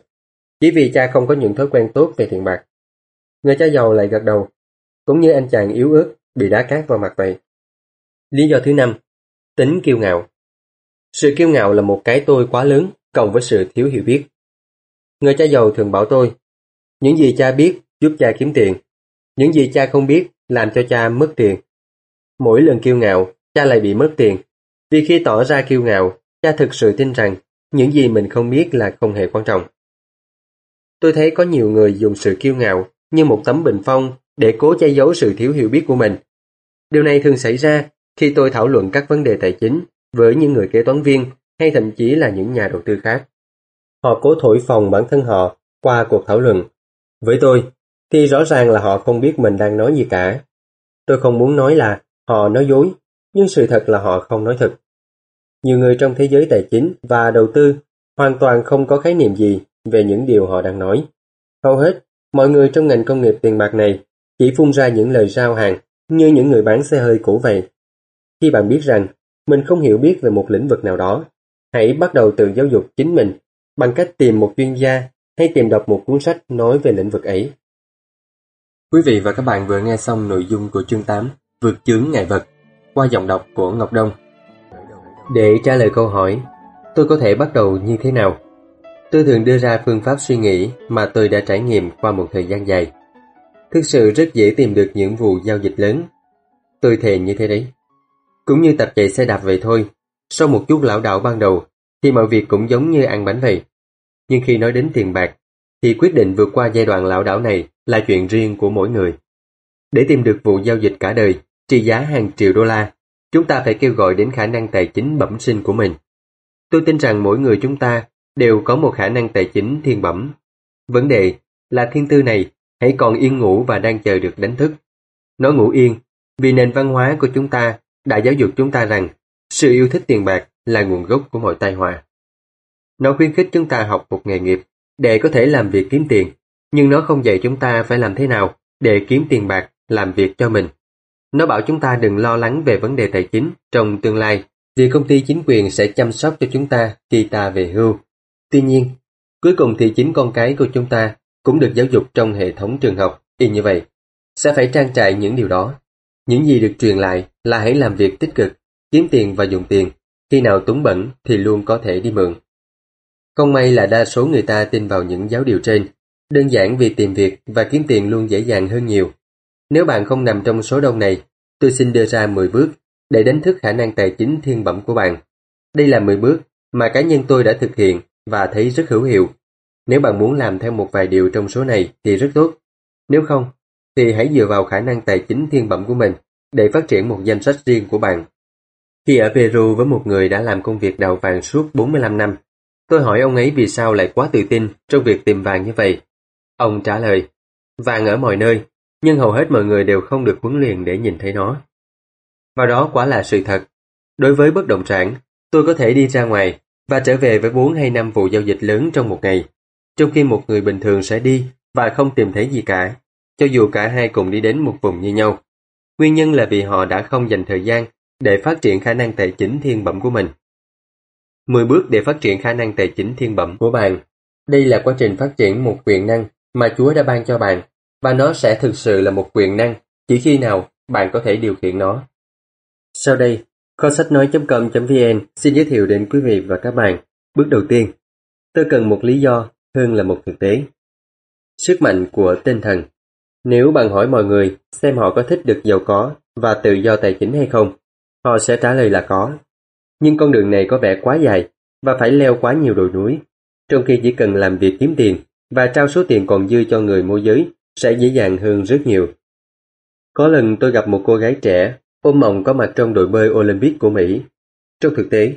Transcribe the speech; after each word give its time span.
Chỉ 0.61 0.71
vì 0.71 0.91
cha 0.95 1.11
không 1.13 1.27
có 1.27 1.35
những 1.35 1.55
thói 1.55 1.67
quen 1.67 1.91
tốt 1.95 2.15
về 2.17 2.27
tiền 2.31 2.45
bạc. 2.45 2.65
Người 3.43 3.57
cha 3.59 3.67
giàu 3.67 3.93
lại 3.93 4.09
gật 4.09 4.23
đầu, 4.25 4.49
cũng 5.05 5.21
như 5.21 5.33
anh 5.33 5.49
chàng 5.49 5.73
yếu 5.73 5.93
ớt 5.93 6.15
bị 6.35 6.49
đá 6.49 6.63
cát 6.63 6.89
vào 6.89 6.99
mặt 6.99 7.15
vậy. 7.17 7.39
Lý 8.31 8.49
do 8.49 8.61
thứ 8.65 8.73
năm, 8.73 8.95
tính 9.57 9.81
kiêu 9.83 9.99
ngạo. 9.99 10.29
Sự 11.13 11.35
kiêu 11.37 11.49
ngạo 11.49 11.73
là 11.73 11.83
một 11.83 12.03
cái 12.05 12.25
tôi 12.27 12.49
quá 12.51 12.65
lớn 12.65 12.91
cộng 13.13 13.33
với 13.33 13.43
sự 13.43 13.69
thiếu 13.75 13.89
hiểu 13.89 14.03
biết. 14.03 14.25
Người 15.21 15.35
cha 15.39 15.45
giàu 15.45 15.71
thường 15.71 15.93
bảo 15.93 16.05
tôi, 16.05 16.35
những 17.01 17.17
gì 17.17 17.35
cha 17.39 17.53
biết 17.53 17.81
giúp 18.01 18.17
cha 18.19 18.33
kiếm 18.39 18.53
tiền, 18.53 18.75
những 19.37 19.53
gì 19.53 19.71
cha 19.75 19.87
không 19.93 20.07
biết 20.07 20.29
làm 20.49 20.71
cho 20.75 20.83
cha 20.89 21.09
mất 21.09 21.33
tiền. 21.37 21.57
Mỗi 22.39 22.63
lần 22.63 22.81
kiêu 22.81 22.97
ngạo, 22.97 23.33
cha 23.55 23.65
lại 23.65 23.81
bị 23.81 23.95
mất 23.95 24.15
tiền, 24.17 24.37
vì 24.91 25.05
khi 25.05 25.23
tỏ 25.25 25.45
ra 25.45 25.63
kiêu 25.63 25.83
ngạo, 25.83 26.19
cha 26.43 26.53
thực 26.53 26.75
sự 26.75 26.93
tin 26.97 27.13
rằng 27.13 27.37
những 27.73 27.93
gì 27.93 28.09
mình 28.09 28.29
không 28.29 28.51
biết 28.51 28.69
là 28.73 28.97
không 29.01 29.15
hề 29.15 29.27
quan 29.27 29.45
trọng. 29.45 29.67
Tôi 31.01 31.13
thấy 31.13 31.31
có 31.31 31.45
nhiều 31.45 31.71
người 31.71 31.95
dùng 31.95 32.15
sự 32.15 32.37
kiêu 32.41 32.57
ngạo 32.57 32.89
như 33.11 33.25
một 33.25 33.43
tấm 33.45 33.65
bình 33.65 33.79
phong 33.85 34.13
để 34.37 34.55
cố 34.59 34.75
che 34.79 34.89
giấu 34.89 35.15
sự 35.15 35.35
thiếu 35.39 35.53
hiểu 35.53 35.69
biết 35.69 35.85
của 35.87 35.97
mình. 35.97 36.17
Điều 36.91 37.03
này 37.03 37.21
thường 37.21 37.37
xảy 37.37 37.57
ra 37.57 37.89
khi 38.17 38.33
tôi 38.35 38.51
thảo 38.51 38.69
luận 38.69 38.91
các 38.93 39.09
vấn 39.09 39.25
đề 39.25 39.37
tài 39.37 39.53
chính 39.53 39.81
với 40.13 40.35
những 40.35 40.53
người 40.53 40.69
kế 40.73 40.83
toán 40.83 41.03
viên 41.03 41.31
hay 41.61 41.71
thậm 41.71 41.91
chí 41.93 42.15
là 42.15 42.31
những 42.31 42.53
nhà 42.53 42.69
đầu 42.69 42.83
tư 42.85 43.01
khác. 43.03 43.29
Họ 44.05 44.19
cố 44.23 44.35
thổi 44.41 44.59
phồng 44.67 44.91
bản 44.91 45.05
thân 45.11 45.23
họ 45.23 45.57
qua 45.81 46.07
cuộc 46.09 46.25
thảo 46.27 46.41
luận. 46.41 46.63
Với 47.21 47.39
tôi, 47.41 47.65
thì 48.13 48.27
rõ 48.27 48.45
ràng 48.45 48.71
là 48.71 48.81
họ 48.81 48.99
không 48.99 49.21
biết 49.21 49.39
mình 49.39 49.57
đang 49.57 49.77
nói 49.77 49.95
gì 49.95 50.07
cả. 50.11 50.45
Tôi 51.07 51.21
không 51.21 51.39
muốn 51.39 51.57
nói 51.57 51.75
là 51.75 52.03
họ 52.29 52.49
nói 52.49 52.67
dối, 52.67 52.91
nhưng 53.35 53.49
sự 53.49 53.67
thật 53.67 53.85
là 53.87 53.99
họ 53.99 54.21
không 54.21 54.45
nói 54.45 54.57
thật. 54.59 54.75
Nhiều 55.63 55.79
người 55.79 55.97
trong 56.01 56.15
thế 56.15 56.29
giới 56.29 56.47
tài 56.51 56.67
chính 56.71 56.95
và 57.03 57.31
đầu 57.31 57.49
tư 57.55 57.75
hoàn 58.17 58.39
toàn 58.39 58.65
không 58.65 58.87
có 58.87 59.01
khái 59.01 59.15
niệm 59.15 59.37
gì 59.37 59.61
về 59.85 60.05
những 60.05 60.27
điều 60.27 60.47
họ 60.47 60.63
đang 60.63 60.79
nói. 60.79 61.05
Hầu 61.65 61.77
hết, 61.77 62.05
mọi 62.33 62.49
người 62.49 62.71
trong 62.73 62.87
ngành 62.87 63.05
công 63.05 63.21
nghiệp 63.21 63.39
tiền 63.43 63.59
bạc 63.59 63.75
này 63.75 64.01
chỉ 64.39 64.53
phun 64.57 64.73
ra 64.73 64.89
những 64.89 65.11
lời 65.11 65.29
giao 65.29 65.55
hàng 65.55 65.79
như 66.09 66.27
những 66.27 66.51
người 66.51 66.63
bán 66.63 66.85
xe 66.85 67.01
hơi 67.01 67.19
cũ 67.23 67.39
vậy. 67.39 67.69
Khi 68.41 68.51
bạn 68.51 68.69
biết 68.69 68.81
rằng 68.83 69.07
mình 69.47 69.65
không 69.65 69.81
hiểu 69.81 69.99
biết 69.99 70.19
về 70.23 70.31
một 70.31 70.51
lĩnh 70.51 70.69
vực 70.69 70.85
nào 70.85 70.97
đó, 70.97 71.25
hãy 71.73 71.93
bắt 71.93 72.15
đầu 72.15 72.33
tự 72.37 72.53
giáo 72.57 72.67
dục 72.67 72.87
chính 72.97 73.15
mình 73.15 73.39
bằng 73.77 73.93
cách 73.95 74.11
tìm 74.19 74.41
một 74.41 74.55
chuyên 74.57 74.75
gia 74.75 75.03
hay 75.39 75.53
tìm 75.55 75.69
đọc 75.69 75.89
một 75.89 76.03
cuốn 76.07 76.21
sách 76.21 76.43
nói 76.49 76.79
về 76.79 76.93
lĩnh 76.93 77.11
vực 77.11 77.25
ấy. 77.25 77.53
Quý 78.93 79.03
vị 79.05 79.21
và 79.21 79.33
các 79.33 79.43
bạn 79.43 79.67
vừa 79.67 79.81
nghe 79.81 79.97
xong 79.97 80.29
nội 80.29 80.47
dung 80.49 80.69
của 80.69 80.83
chương 80.83 81.03
8 81.03 81.31
Vượt 81.63 81.85
chướng 81.85 82.11
ngại 82.11 82.25
vật 82.25 82.47
qua 82.95 83.07
giọng 83.11 83.27
đọc 83.27 83.47
của 83.55 83.73
Ngọc 83.73 83.93
Đông. 83.93 84.11
Để 85.35 85.57
trả 85.65 85.77
lời 85.77 85.91
câu 85.95 86.09
hỏi, 86.09 86.41
tôi 86.95 87.09
có 87.09 87.17
thể 87.17 87.35
bắt 87.35 87.53
đầu 87.55 87.77
như 87.77 87.97
thế 88.03 88.13
nào? 88.13 88.39
Tôi 89.11 89.25
thường 89.25 89.45
đưa 89.45 89.59
ra 89.59 89.83
phương 89.87 90.01
pháp 90.01 90.17
suy 90.21 90.37
nghĩ 90.37 90.71
mà 90.89 91.07
tôi 91.07 91.29
đã 91.29 91.41
trải 91.41 91.61
nghiệm 91.61 91.91
qua 92.01 92.13
một 92.13 92.29
thời 92.33 92.47
gian 92.47 92.67
dài. 92.67 92.93
Thực 93.71 93.83
sự 93.85 94.11
rất 94.11 94.35
dễ 94.35 94.55
tìm 94.57 94.75
được 94.75 94.91
những 94.95 95.17
vụ 95.17 95.39
giao 95.45 95.59
dịch 95.59 95.75
lớn. 95.77 96.03
Tôi 96.81 96.97
thề 96.97 97.19
như 97.19 97.35
thế 97.35 97.49
đấy. 97.49 97.67
Cũng 98.45 98.63
như 98.63 98.75
tập 98.79 98.93
chạy 98.97 99.09
xe 99.09 99.25
đạp 99.25 99.41
vậy 99.43 99.59
thôi. 99.63 99.87
Sau 100.31 100.49
một 100.49 100.65
chút 100.69 100.83
lão 100.83 101.01
đảo 101.01 101.21
ban 101.21 101.39
đầu, 101.39 101.67
thì 102.03 102.13
mọi 102.13 102.27
việc 102.27 102.49
cũng 102.49 102.71
giống 102.71 102.91
như 102.91 103.03
ăn 103.03 103.25
bánh 103.25 103.41
vậy. 103.41 103.63
Nhưng 104.29 104.43
khi 104.47 104.59
nói 104.59 104.73
đến 104.73 104.91
tiền 104.95 105.13
bạc, 105.13 105.37
thì 105.83 105.95
quyết 105.95 106.15
định 106.15 106.35
vượt 106.35 106.49
qua 106.53 106.67
giai 106.67 106.87
đoạn 106.87 107.07
lão 107.07 107.23
đảo 107.23 107.41
này 107.41 107.69
là 107.87 108.05
chuyện 108.07 108.27
riêng 108.27 108.57
của 108.57 108.71
mỗi 108.71 108.89
người. 108.89 109.15
Để 109.93 110.05
tìm 110.09 110.23
được 110.25 110.41
vụ 110.45 110.59
giao 110.59 110.77
dịch 110.79 110.97
cả 111.01 111.13
đời, 111.13 111.41
trị 111.69 111.81
giá 111.81 112.01
hàng 112.01 112.31
triệu 112.37 112.53
đô 112.53 112.65
la, 112.65 112.93
chúng 113.33 113.47
ta 113.47 113.63
phải 113.65 113.75
kêu 113.75 113.93
gọi 113.93 114.15
đến 114.15 114.31
khả 114.31 114.47
năng 114.47 114.69
tài 114.69 114.87
chính 114.87 115.19
bẩm 115.19 115.41
sinh 115.41 115.63
của 115.63 115.73
mình. 115.73 115.95
Tôi 116.71 116.83
tin 116.87 116.99
rằng 116.99 117.23
mỗi 117.23 117.39
người 117.39 117.59
chúng 117.63 117.77
ta 117.77 118.07
đều 118.37 118.63
có 118.65 118.77
một 118.77 118.91
khả 118.91 119.09
năng 119.09 119.29
tài 119.29 119.45
chính 119.45 119.81
thiên 119.85 120.03
bẩm. 120.03 120.33
Vấn 120.89 121.09
đề 121.09 121.35
là 121.71 121.91
thiên 121.93 122.09
tư 122.09 122.23
này 122.23 122.51
hãy 122.81 122.95
còn 122.99 123.15
yên 123.15 123.39
ngủ 123.39 123.65
và 123.65 123.79
đang 123.79 123.99
chờ 123.99 124.19
được 124.19 124.39
đánh 124.39 124.57
thức. 124.57 124.73
Nó 125.39 125.53
ngủ 125.53 125.71
yên 125.71 125.95
vì 126.39 126.53
nền 126.53 126.73
văn 126.73 126.89
hóa 126.89 127.17
của 127.21 127.29
chúng 127.35 127.49
ta 127.49 127.79
đã 128.05 128.17
giáo 128.17 128.35
dục 128.35 128.51
chúng 128.57 128.71
ta 128.71 128.85
rằng 128.87 129.09
sự 129.61 129.73
yêu 129.73 129.89
thích 129.89 130.03
tiền 130.07 130.25
bạc 130.25 130.49
là 130.65 130.83
nguồn 130.83 131.03
gốc 131.03 131.29
của 131.31 131.39
mọi 131.39 131.55
tai 131.55 131.73
họa. 131.73 132.03
Nó 132.99 133.15
khuyến 133.17 133.33
khích 133.35 133.49
chúng 133.53 133.69
ta 133.69 133.83
học 133.83 134.07
một 134.11 134.21
nghề 134.25 134.39
nghiệp 134.39 134.63
để 134.99 135.19
có 135.19 135.29
thể 135.29 135.47
làm 135.47 135.71
việc 135.71 135.87
kiếm 135.91 136.07
tiền, 136.09 136.31
nhưng 136.73 136.91
nó 136.91 137.01
không 137.01 137.25
dạy 137.25 137.41
chúng 137.43 137.57
ta 137.57 137.83
phải 137.83 137.99
làm 137.99 138.15
thế 138.15 138.27
nào 138.27 138.55
để 138.81 139.05
kiếm 139.09 139.27
tiền 139.29 139.49
bạc 139.49 139.71
làm 139.89 140.13
việc 140.13 140.39
cho 140.39 140.49
mình. 140.49 140.69
Nó 141.33 141.47
bảo 141.47 141.61
chúng 141.67 141.81
ta 141.81 141.97
đừng 141.97 142.17
lo 142.17 142.37
lắng 142.37 142.63
về 142.65 142.77
vấn 142.77 142.97
đề 142.97 143.07
tài 143.07 143.23
chính 143.23 143.51
trong 143.73 144.01
tương 144.01 144.17
lai 144.17 144.45
vì 144.77 144.91
công 144.91 145.07
ty 145.07 145.21
chính 145.21 145.43
quyền 145.47 145.71
sẽ 145.71 145.87
chăm 145.87 146.13
sóc 146.13 146.37
cho 146.41 146.47
chúng 146.53 146.67
ta 146.67 146.97
khi 147.11 147.25
ta 147.25 147.51
về 147.51 147.69
hưu. 147.69 147.99
Tuy 148.51 148.63
nhiên, 148.63 148.91
cuối 149.41 149.55
cùng 149.57 149.77
thì 149.79 149.93
chính 149.97 150.13
con 150.13 150.33
cái 150.33 150.55
của 150.55 150.67
chúng 150.75 150.87
ta 150.87 151.17
cũng 151.43 151.61
được 151.61 151.73
giáo 151.75 151.87
dục 151.87 152.15
trong 152.15 152.35
hệ 152.35 152.53
thống 152.53 152.79
trường 152.79 152.97
học 152.97 153.23
y 153.39 153.49
như 153.49 153.63
vậy. 153.63 153.83
Sẽ 154.37 154.53
phải 154.57 154.71
trang 154.73 154.91
trải 154.95 155.15
những 155.15 155.37
điều 155.37 155.49
đó. 155.49 155.75
Những 156.27 156.47
gì 156.47 156.61
được 156.61 156.73
truyền 156.79 156.99
lại 156.99 157.27
là 157.45 157.59
hãy 157.59 157.75
làm 157.75 157.95
việc 157.95 158.19
tích 158.19 158.35
cực, 158.35 158.53
kiếm 158.91 159.09
tiền 159.11 159.35
và 159.35 159.45
dùng 159.45 159.65
tiền. 159.69 159.91
Khi 160.31 160.41
nào 160.41 160.61
túng 160.61 160.83
bẩn 160.83 161.11
thì 161.25 161.37
luôn 161.37 161.65
có 161.65 161.79
thể 161.79 162.01
đi 162.01 162.11
mượn. 162.11 162.35
Không 163.37 163.53
may 163.53 163.73
là 163.73 163.87
đa 163.87 164.05
số 164.05 164.27
người 164.27 164.43
ta 164.43 164.65
tin 164.65 164.89
vào 164.89 165.03
những 165.03 165.31
giáo 165.31 165.45
điều 165.45 165.59
trên. 165.63 165.89
Đơn 166.31 166.49
giản 166.49 166.79
vì 166.79 166.95
tìm 166.95 167.15
việc 167.15 167.39
và 167.47 167.65
kiếm 167.65 167.85
tiền 167.89 168.11
luôn 168.11 168.31
dễ 168.31 168.39
dàng 168.39 168.69
hơn 168.69 168.87
nhiều. 168.87 169.13
Nếu 169.71 169.85
bạn 169.85 170.05
không 170.05 170.25
nằm 170.25 170.43
trong 170.45 170.63
số 170.63 170.81
đông 170.81 170.99
này, 170.99 171.23
tôi 171.59 171.73
xin 171.73 171.93
đưa 171.93 172.07
ra 172.07 172.27
10 172.27 172.49
bước 172.49 172.69
để 173.11 173.23
đánh 173.23 173.41
thức 173.43 173.59
khả 173.63 173.73
năng 173.73 173.93
tài 173.93 174.11
chính 174.11 174.41
thiên 174.43 174.65
bẩm 174.65 174.81
của 174.87 174.95
bạn. 174.95 175.17
Đây 175.75 175.87
là 175.87 176.01
10 176.01 176.17
bước 176.17 176.41
mà 176.73 176.91
cá 176.95 177.01
nhân 177.01 177.25
tôi 177.29 177.45
đã 177.45 177.57
thực 177.61 177.77
hiện 177.77 178.01
và 178.31 178.47
thấy 178.47 178.71
rất 178.71 178.89
hữu 178.89 179.03
hiệu. 179.03 179.29
Nếu 179.87 180.01
bạn 180.01 180.19
muốn 180.19 180.35
làm 180.35 180.59
theo 180.59 180.73
một 180.73 180.89
vài 180.93 181.07
điều 181.07 181.31
trong 181.31 181.49
số 181.49 181.65
này 181.65 181.93
thì 182.05 182.17
rất 182.17 182.31
tốt. 182.35 182.55
Nếu 183.09 183.23
không, 183.29 183.45
thì 183.97 184.13
hãy 184.13 184.31
dựa 184.35 184.47
vào 184.47 184.65
khả 184.65 184.81
năng 184.81 185.01
tài 185.01 185.19
chính 185.19 185.47
thiên 185.51 185.69
bẩm 185.69 185.85
của 185.87 185.95
mình 185.95 186.13
để 186.53 186.69
phát 186.73 186.89
triển 186.89 187.09
một 187.09 187.21
danh 187.25 187.43
sách 187.43 187.57
riêng 187.67 187.89
của 187.89 187.99
bạn. 187.99 188.25
Khi 189.07 189.17
ở 189.17 189.33
Peru 189.35 189.75
với 189.75 189.87
một 189.87 190.03
người 190.05 190.29
đã 190.29 190.41
làm 190.41 190.63
công 190.63 190.79
việc 190.79 190.99
đào 190.99 191.17
vàng 191.17 191.43
suốt 191.43 191.71
45 191.75 192.19
năm, 192.19 192.37
tôi 192.89 193.03
hỏi 193.03 193.21
ông 193.21 193.37
ấy 193.37 193.51
vì 193.51 193.67
sao 193.67 193.95
lại 193.95 194.13
quá 194.15 194.29
tự 194.33 194.43
tin 194.51 194.69
trong 194.89 195.05
việc 195.05 195.25
tìm 195.25 195.43
vàng 195.43 195.65
như 195.65 195.73
vậy. 195.77 196.01
Ông 196.57 196.83
trả 196.83 196.99
lời, 196.99 197.29
vàng 197.79 198.07
ở 198.07 198.17
mọi 198.17 198.37
nơi, 198.37 198.65
nhưng 199.03 199.19
hầu 199.19 199.33
hết 199.33 199.51
mọi 199.51 199.65
người 199.65 199.85
đều 199.85 200.01
không 200.01 200.25
được 200.25 200.39
huấn 200.43 200.61
luyện 200.61 200.85
để 200.85 200.99
nhìn 200.99 201.19
thấy 201.19 201.33
nó. 201.33 201.61
Và 202.57 202.67
đó 202.67 202.91
quả 202.93 203.07
là 203.07 203.23
sự 203.23 203.43
thật. 203.45 203.65
Đối 204.19 204.35
với 204.35 204.51
bất 204.51 204.67
động 204.67 204.87
sản, 204.87 205.15
tôi 205.51 205.67
có 205.67 205.75
thể 205.75 205.95
đi 205.95 206.09
ra 206.09 206.25
ngoài 206.25 206.59
và 206.89 207.01
trở 207.01 207.17
về 207.17 207.39
với 207.39 207.51
4 207.51 207.75
hay 207.75 207.91
5 207.91 208.11
vụ 208.11 208.27
giao 208.27 208.43
dịch 208.43 208.63
lớn 208.63 208.91
trong 208.93 209.09
một 209.09 209.19
ngày, 209.23 209.45
trong 209.97 210.11
khi 210.11 210.25
một 210.25 210.45
người 210.49 210.61
bình 210.61 210.81
thường 210.81 211.03
sẽ 211.03 211.19
đi 211.19 211.45
và 211.75 211.89
không 211.97 212.15
tìm 212.15 212.33
thấy 212.33 212.49
gì 212.49 212.63
cả, 212.63 212.95
cho 213.39 213.47
dù 213.47 213.69
cả 213.73 213.89
hai 213.89 214.09
cùng 214.09 214.31
đi 214.31 214.41
đến 214.41 214.59
một 214.59 214.79
vùng 214.83 215.01
như 215.01 215.15
nhau. 215.15 215.39
Nguyên 215.99 216.15
nhân 216.15 216.33
là 216.33 216.47
vì 216.51 216.63
họ 216.63 216.85
đã 216.85 217.03
không 217.03 217.31
dành 217.31 217.45
thời 217.45 217.65
gian 217.65 217.85
để 218.21 218.41
phát 218.45 218.63
triển 218.63 218.81
khả 218.81 218.95
năng 218.95 219.13
tài 219.13 219.31
chính 219.39 219.61
thiên 219.63 219.85
bẩm 219.85 220.01
của 220.01 220.11
mình. 220.11 220.29
10 221.47 221.65
bước 221.65 221.87
để 221.91 222.03
phát 222.03 222.21
triển 222.21 222.43
khả 222.43 222.53
năng 222.53 222.73
tài 222.77 222.93
chính 222.97 223.15
thiên 223.17 223.37
bẩm 223.37 223.57
của 223.59 223.71
bạn. 223.71 223.99
Đây 224.49 224.65
là 224.65 224.81
quá 224.85 224.95
trình 224.99 225.17
phát 225.17 225.35
triển 225.37 225.65
một 225.65 225.79
quyền 225.85 226.07
năng 226.07 226.25
mà 226.55 226.75
Chúa 226.79 226.95
đã 226.95 227.03
ban 227.03 227.25
cho 227.25 227.39
bạn, 227.39 227.63
và 228.03 228.13
nó 228.13 228.33
sẽ 228.33 228.59
thực 228.61 228.77
sự 228.77 229.01
là 229.01 229.11
một 229.11 229.31
quyền 229.33 229.57
năng 229.57 229.75
chỉ 230.09 230.19
khi 230.19 230.39
nào 230.39 230.69
bạn 230.89 231.11
có 231.13 231.21
thể 231.25 231.37
điều 231.37 231.55
khiển 231.55 231.79
nó. 231.79 232.03
Sau 232.95 233.17
đây, 233.17 233.45
kho 233.77 233.91
sách 233.91 234.13
nói.com.vn 234.13 235.21
xin 235.37 235.55
giới 235.55 235.65
thiệu 235.65 235.87
đến 235.87 236.07
quý 236.11 236.21
vị 236.21 236.41
và 236.41 236.59
các 236.63 236.75
bạn. 236.75 236.99
Bước 237.37 237.49
đầu 237.49 237.63
tiên, 237.69 237.93
tôi 238.53 238.67
cần 238.71 238.89
một 238.89 239.05
lý 239.05 239.21
do 239.21 239.51
hơn 239.77 239.95
là 239.95 240.03
một 240.03 240.23
thực 240.27 240.39
tế. 240.39 240.63
Sức 241.67 241.83
mạnh 241.83 242.07
của 242.13 242.37
tinh 242.45 242.61
thần 242.61 242.83
Nếu 243.45 243.71
bạn 243.71 243.89
hỏi 243.89 244.09
mọi 244.09 244.25
người 244.25 244.57
xem 244.73 244.97
họ 244.97 245.13
có 245.17 245.23
thích 245.23 245.41
được 245.45 245.61
giàu 245.65 245.79
có 245.87 246.15
và 246.37 246.55
tự 246.55 246.73
do 246.73 246.97
tài 246.97 247.17
chính 247.21 247.33
hay 247.33 247.47
không, 247.47 247.73
họ 248.25 248.39
sẽ 248.39 248.57
trả 248.57 248.75
lời 248.75 248.91
là 248.91 249.07
có. 249.09 249.39
Nhưng 250.01 250.17
con 250.17 250.33
đường 250.33 250.51
này 250.51 250.67
có 250.69 250.79
vẻ 250.79 250.99
quá 251.03 251.17
dài 251.17 251.49
và 251.83 251.97
phải 251.99 252.11
leo 252.11 252.39
quá 252.41 252.53
nhiều 252.53 252.75
đồi 252.75 252.91
núi, 252.91 253.19
trong 253.69 253.85
khi 253.85 254.01
chỉ 254.03 254.13
cần 254.13 254.35
làm 254.35 254.59
việc 254.59 254.77
kiếm 254.81 254.95
tiền 254.97 255.17
và 255.51 255.67
trao 255.67 255.89
số 255.89 256.05
tiền 256.05 256.27
còn 256.27 256.49
dư 256.49 256.65
cho 256.65 256.81
người 256.81 257.03
môi 257.03 257.23
giới 257.23 257.49
sẽ 257.77 257.93
dễ 257.93 258.09
dàng 258.09 258.37
hơn 258.37 258.63
rất 258.63 258.81
nhiều. 258.85 259.09
Có 260.15 260.29
lần 260.29 260.57
tôi 260.57 260.71
gặp 260.71 260.89
một 260.89 261.03
cô 261.07 261.17
gái 261.17 261.37
trẻ 261.43 261.75
ôm 262.03 262.21
mộng 262.21 262.45
có 262.45 262.53
mặt 262.53 262.73
trong 262.77 262.95
đội 262.95 263.09
bơi 263.09 263.31
Olympic 263.31 263.79
của 263.79 263.91
Mỹ. 263.91 264.23
Trong 264.81 264.95
thực 264.95 265.11
tế, 265.11 265.35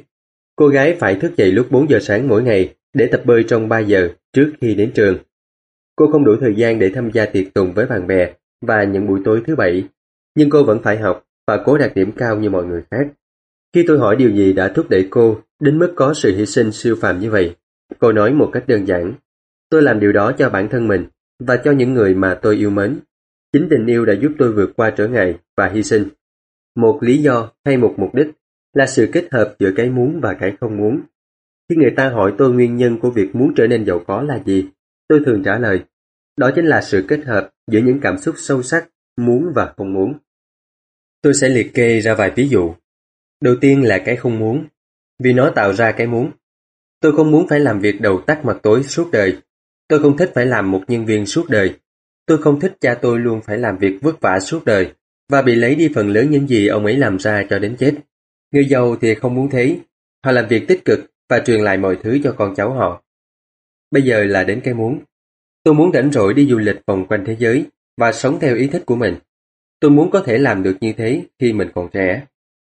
cô 0.55 0.67
gái 0.67 0.95
phải 0.99 1.15
thức 1.15 1.35
dậy 1.37 1.51
lúc 1.51 1.67
4 1.71 1.89
giờ 1.89 1.99
sáng 2.01 2.27
mỗi 2.27 2.43
ngày 2.43 2.75
để 2.93 3.09
tập 3.11 3.21
bơi 3.25 3.43
trong 3.43 3.69
3 3.69 3.79
giờ 3.79 4.09
trước 4.33 4.53
khi 4.61 4.75
đến 4.75 4.91
trường. 4.95 5.17
Cô 5.95 6.11
không 6.11 6.25
đủ 6.25 6.35
thời 6.41 6.55
gian 6.55 6.79
để 6.79 6.91
tham 6.95 7.11
gia 7.11 7.25
tiệc 7.25 7.53
tùng 7.53 7.73
với 7.73 7.85
bạn 7.85 8.07
bè 8.07 8.33
và 8.61 8.83
những 8.83 9.07
buổi 9.07 9.21
tối 9.25 9.43
thứ 9.47 9.55
bảy, 9.55 9.83
nhưng 10.35 10.49
cô 10.49 10.63
vẫn 10.63 10.79
phải 10.83 10.97
học 10.97 11.25
và 11.47 11.61
cố 11.65 11.77
đạt 11.77 11.95
điểm 11.95 12.11
cao 12.11 12.39
như 12.39 12.49
mọi 12.49 12.65
người 12.65 12.83
khác. 12.91 13.07
Khi 13.73 13.83
tôi 13.87 13.99
hỏi 13.99 14.15
điều 14.15 14.31
gì 14.31 14.53
đã 14.53 14.67
thúc 14.67 14.89
đẩy 14.89 15.07
cô 15.09 15.41
đến 15.59 15.79
mức 15.79 15.93
có 15.95 16.13
sự 16.13 16.35
hy 16.37 16.45
sinh 16.45 16.71
siêu 16.71 16.95
phàm 17.01 17.19
như 17.19 17.31
vậy, 17.31 17.55
cô 17.99 18.11
nói 18.11 18.33
một 18.33 18.49
cách 18.53 18.63
đơn 18.67 18.87
giản. 18.87 19.13
Tôi 19.69 19.81
làm 19.81 19.99
điều 19.99 20.11
đó 20.11 20.31
cho 20.37 20.49
bản 20.49 20.69
thân 20.69 20.87
mình 20.87 21.07
và 21.39 21.57
cho 21.57 21.71
những 21.71 21.93
người 21.93 22.15
mà 22.15 22.39
tôi 22.41 22.55
yêu 22.55 22.69
mến. 22.69 22.99
Chính 23.53 23.67
tình 23.69 23.85
yêu 23.85 24.05
đã 24.05 24.13
giúp 24.13 24.31
tôi 24.37 24.51
vượt 24.51 24.73
qua 24.75 24.89
trở 24.89 25.07
ngại 25.07 25.39
và 25.57 25.69
hy 25.69 25.83
sinh. 25.83 26.07
Một 26.75 26.99
lý 27.01 27.17
do 27.17 27.51
hay 27.65 27.77
một 27.77 27.95
mục 27.97 28.15
đích 28.15 28.27
là 28.73 28.85
sự 28.85 29.09
kết 29.11 29.27
hợp 29.31 29.55
giữa 29.59 29.71
cái 29.75 29.89
muốn 29.89 30.19
và 30.21 30.33
cái 30.33 30.53
không 30.59 30.77
muốn. 30.77 31.01
Khi 31.69 31.75
người 31.75 31.93
ta 31.97 32.09
hỏi 32.09 32.33
tôi 32.37 32.53
nguyên 32.53 32.77
nhân 32.77 32.99
của 32.99 33.09
việc 33.09 33.35
muốn 33.35 33.53
trở 33.55 33.67
nên 33.67 33.85
giàu 33.85 34.03
có 34.07 34.21
là 34.21 34.39
gì, 34.45 34.65
tôi 35.07 35.21
thường 35.25 35.43
trả 35.43 35.59
lời, 35.59 35.83
đó 36.37 36.51
chính 36.55 36.65
là 36.65 36.81
sự 36.81 37.05
kết 37.07 37.25
hợp 37.25 37.49
giữa 37.71 37.79
những 37.79 37.99
cảm 37.99 38.17
xúc 38.17 38.35
sâu 38.37 38.63
sắc, 38.63 38.89
muốn 39.17 39.51
và 39.55 39.73
không 39.77 39.93
muốn. 39.93 40.13
Tôi 41.23 41.33
sẽ 41.33 41.49
liệt 41.49 41.73
kê 41.73 41.99
ra 41.99 42.15
vài 42.15 42.31
ví 42.35 42.47
dụ. 42.47 42.73
Đầu 43.41 43.55
tiên 43.61 43.83
là 43.83 43.97
cái 44.05 44.15
không 44.15 44.39
muốn, 44.39 44.65
vì 45.19 45.33
nó 45.33 45.51
tạo 45.55 45.73
ra 45.73 45.91
cái 45.91 46.07
muốn. 46.07 46.31
Tôi 46.99 47.15
không 47.15 47.31
muốn 47.31 47.47
phải 47.47 47.59
làm 47.59 47.79
việc 47.79 48.01
đầu 48.01 48.21
tắt 48.21 48.45
mặt 48.45 48.57
tối 48.63 48.83
suốt 48.83 49.11
đời. 49.11 49.37
Tôi 49.87 50.01
không 50.01 50.17
thích 50.17 50.31
phải 50.35 50.45
làm 50.45 50.71
một 50.71 50.83
nhân 50.87 51.05
viên 51.05 51.25
suốt 51.25 51.49
đời. 51.49 51.75
Tôi 52.25 52.37
không 52.37 52.59
thích 52.59 52.73
cha 52.81 52.93
tôi 53.01 53.19
luôn 53.19 53.41
phải 53.41 53.57
làm 53.57 53.77
việc 53.77 53.97
vất 54.01 54.21
vả 54.21 54.39
suốt 54.39 54.65
đời 54.65 54.93
và 55.29 55.41
bị 55.41 55.55
lấy 55.55 55.75
đi 55.75 55.89
phần 55.95 56.09
lớn 56.09 56.31
những 56.31 56.47
gì 56.47 56.67
ông 56.67 56.85
ấy 56.85 56.97
làm 56.97 57.19
ra 57.19 57.43
cho 57.49 57.59
đến 57.59 57.75
chết. 57.79 57.93
Người 58.51 58.65
giàu 58.65 58.95
thì 59.01 59.15
không 59.15 59.35
muốn 59.35 59.49
thế. 59.49 59.77
Họ 60.25 60.31
làm 60.31 60.47
việc 60.47 60.67
tích 60.67 60.85
cực 60.85 60.99
và 61.29 61.39
truyền 61.39 61.61
lại 61.61 61.77
mọi 61.77 61.97
thứ 62.03 62.19
cho 62.23 62.35
con 62.37 62.55
cháu 62.55 62.73
họ. 62.73 63.03
Bây 63.91 64.03
giờ 64.03 64.23
là 64.23 64.43
đến 64.43 64.61
cái 64.63 64.73
muốn. 64.73 64.99
Tôi 65.63 65.73
muốn 65.73 65.91
rảnh 65.93 66.11
rỗi 66.11 66.33
đi 66.33 66.47
du 66.47 66.57
lịch 66.57 66.85
vòng 66.87 67.07
quanh 67.07 67.23
thế 67.25 67.35
giới 67.39 67.65
và 67.97 68.11
sống 68.11 68.39
theo 68.39 68.55
ý 68.55 68.67
thích 68.67 68.83
của 68.85 68.95
mình. 68.95 69.15
Tôi 69.83 69.91
muốn 69.91 70.11
có 70.11 70.21
thể 70.21 70.37
làm 70.37 70.63
được 70.63 70.77
như 70.81 70.93
thế 70.93 71.23
khi 71.39 71.53
mình 71.53 71.67
còn 71.75 71.89
trẻ. 71.93 72.25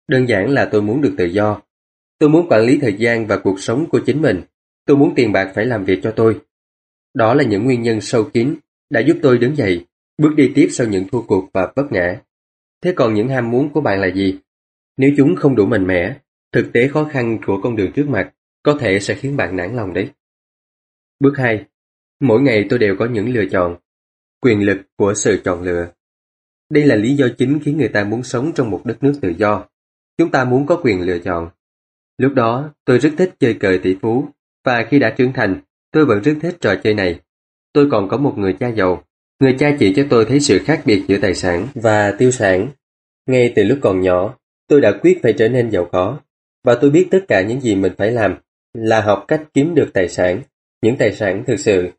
Đơn 0.09 0.29
giản 0.29 0.51
là 0.51 0.69
tôi 0.73 0.83
muốn 0.83 1.01
được 1.01 1.15
tự 1.19 1.25
do. 1.25 1.63
Tôi 2.19 2.31
muốn 2.31 2.47
quản 2.49 2.63
lý 2.63 2.79
thời 2.83 2.95
gian 2.95 3.27
và 3.27 3.39
cuộc 3.39 3.61
sống 3.61 3.87
của 3.91 4.01
chính 4.07 4.23
mình. 4.23 4.43
Tôi 4.87 4.97
muốn 4.97 5.13
tiền 5.15 5.33
bạc 5.33 5.53
phải 5.55 5.67
làm 5.67 5.85
việc 5.85 6.01
cho 6.03 6.11
tôi. 6.17 6.41
Đó 7.15 7.35
là 7.35 7.45
những 7.45 7.65
nguyên 7.65 7.83
nhân 7.83 8.01
sâu 8.01 8.25
kín 8.25 8.55
đã 8.91 9.01
giúp 9.01 9.17
tôi 9.23 9.39
đứng 9.39 9.57
dậy, 9.57 9.85
bước 10.19 10.35
đi 10.37 10.53
tiếp 10.55 10.69
sau 10.71 10.87
những 10.87 11.09
thua 11.09 11.23
cuộc 11.23 11.49
và 11.53 11.73
vấp 11.77 11.93
ngã. 11.93 12.21
Thế 12.83 12.93
còn 12.97 13.15
những 13.15 13.29
ham 13.29 13.51
muốn 13.51 13.73
của 13.73 13.81
bạn 13.81 14.01
là 14.01 14.07
gì? 14.07 14.39
Nếu 14.97 15.11
chúng 15.17 15.37
không 15.37 15.57
đủ 15.57 15.67
mạnh 15.67 15.87
mẽ, 15.87 16.17
thực 16.53 16.73
tế 16.73 16.89
khó 16.89 17.05
khăn 17.05 17.39
của 17.47 17.61
con 17.63 17.77
đường 17.77 17.93
trước 17.93 18.09
mặt 18.09 18.33
có 18.63 18.77
thể 18.81 19.01
sẽ 19.01 19.15
khiến 19.15 19.37
bạn 19.37 19.57
nản 19.57 19.77
lòng 19.77 19.95
đấy. 19.95 20.11
Bước 21.21 21.33
2. 21.37 21.65
Mỗi 22.21 22.41
ngày 22.41 22.67
tôi 22.71 22.79
đều 22.79 22.97
có 22.99 23.07
những 23.07 23.29
lựa 23.29 23.45
chọn. 23.51 23.77
Quyền 24.41 24.67
lực 24.67 24.79
của 24.97 25.15
sự 25.15 25.41
chọn 25.45 25.63
lựa. 25.63 25.96
Đây 26.71 26.87
là 26.87 26.95
lý 26.95 27.17
do 27.17 27.29
chính 27.39 27.59
khiến 27.65 27.79
người 27.79 27.89
ta 27.89 28.05
muốn 28.05 28.23
sống 28.23 28.53
trong 28.55 28.71
một 28.71 28.83
đất 28.85 29.03
nước 29.03 29.19
tự 29.23 29.33
do. 29.39 29.65
Chúng 30.19 30.31
ta 30.31 30.45
muốn 30.45 30.67
có 30.67 30.81
quyền 30.83 31.01
lựa 31.01 31.19
chọn. 31.19 31.49
Lúc 32.19 32.35
đó, 32.35 32.75
tôi 32.85 32.99
rất 32.99 33.11
thích 33.19 33.35
chơi 33.41 33.55
cờ 33.55 33.79
tỷ 33.83 33.97
phú, 34.03 34.29
và 34.65 34.87
khi 34.91 34.99
đã 34.99 35.15
trưởng 35.19 35.33
thành, 35.33 35.61
tôi 35.93 36.07
vẫn 36.07 36.23
rất 36.23 36.35
thích 36.43 36.57
trò 36.61 36.75
chơi 36.85 36.95
này. 36.95 37.21
Tôi 37.73 37.89
còn 37.91 38.09
có 38.09 38.17
một 38.17 38.35
người 38.39 38.53
cha 38.53 38.69
giàu. 38.69 39.05
Người 39.41 39.57
cha 39.59 39.77
chỉ 39.79 39.93
cho 39.97 40.07
tôi 40.11 40.25
thấy 40.25 40.41
sự 40.41 40.59
khác 40.65 40.83
biệt 40.85 41.05
giữa 41.09 41.19
tài 41.19 41.35
sản 41.35 41.69
và 41.75 42.13
tiêu 42.19 42.31
sản. 42.31 42.69
Ngay 43.27 43.53
từ 43.57 43.65
lúc 43.65 43.79
còn 43.83 44.01
nhỏ, 44.01 44.39
tôi 44.69 44.81
đã 44.81 44.93
quyết 45.03 45.19
phải 45.23 45.33
trở 45.33 45.49
nên 45.49 45.71
giàu 45.71 45.89
có, 45.93 46.19
và 46.65 46.79
tôi 46.81 46.91
biết 46.91 47.09
tất 47.11 47.25
cả 47.29 47.43
những 47.43 47.61
gì 47.61 47.75
mình 47.75 47.93
phải 47.99 48.11
làm 48.11 48.37
là 48.75 49.01
học 49.01 49.25
cách 49.29 49.43
kiếm 49.55 49.75
được 49.75 49.91
tài 49.95 50.09
sản, 50.09 50.43
những 50.83 50.97
tài 50.97 51.13
sản 51.13 51.45
thực 51.47 51.57
sự. 51.57 51.91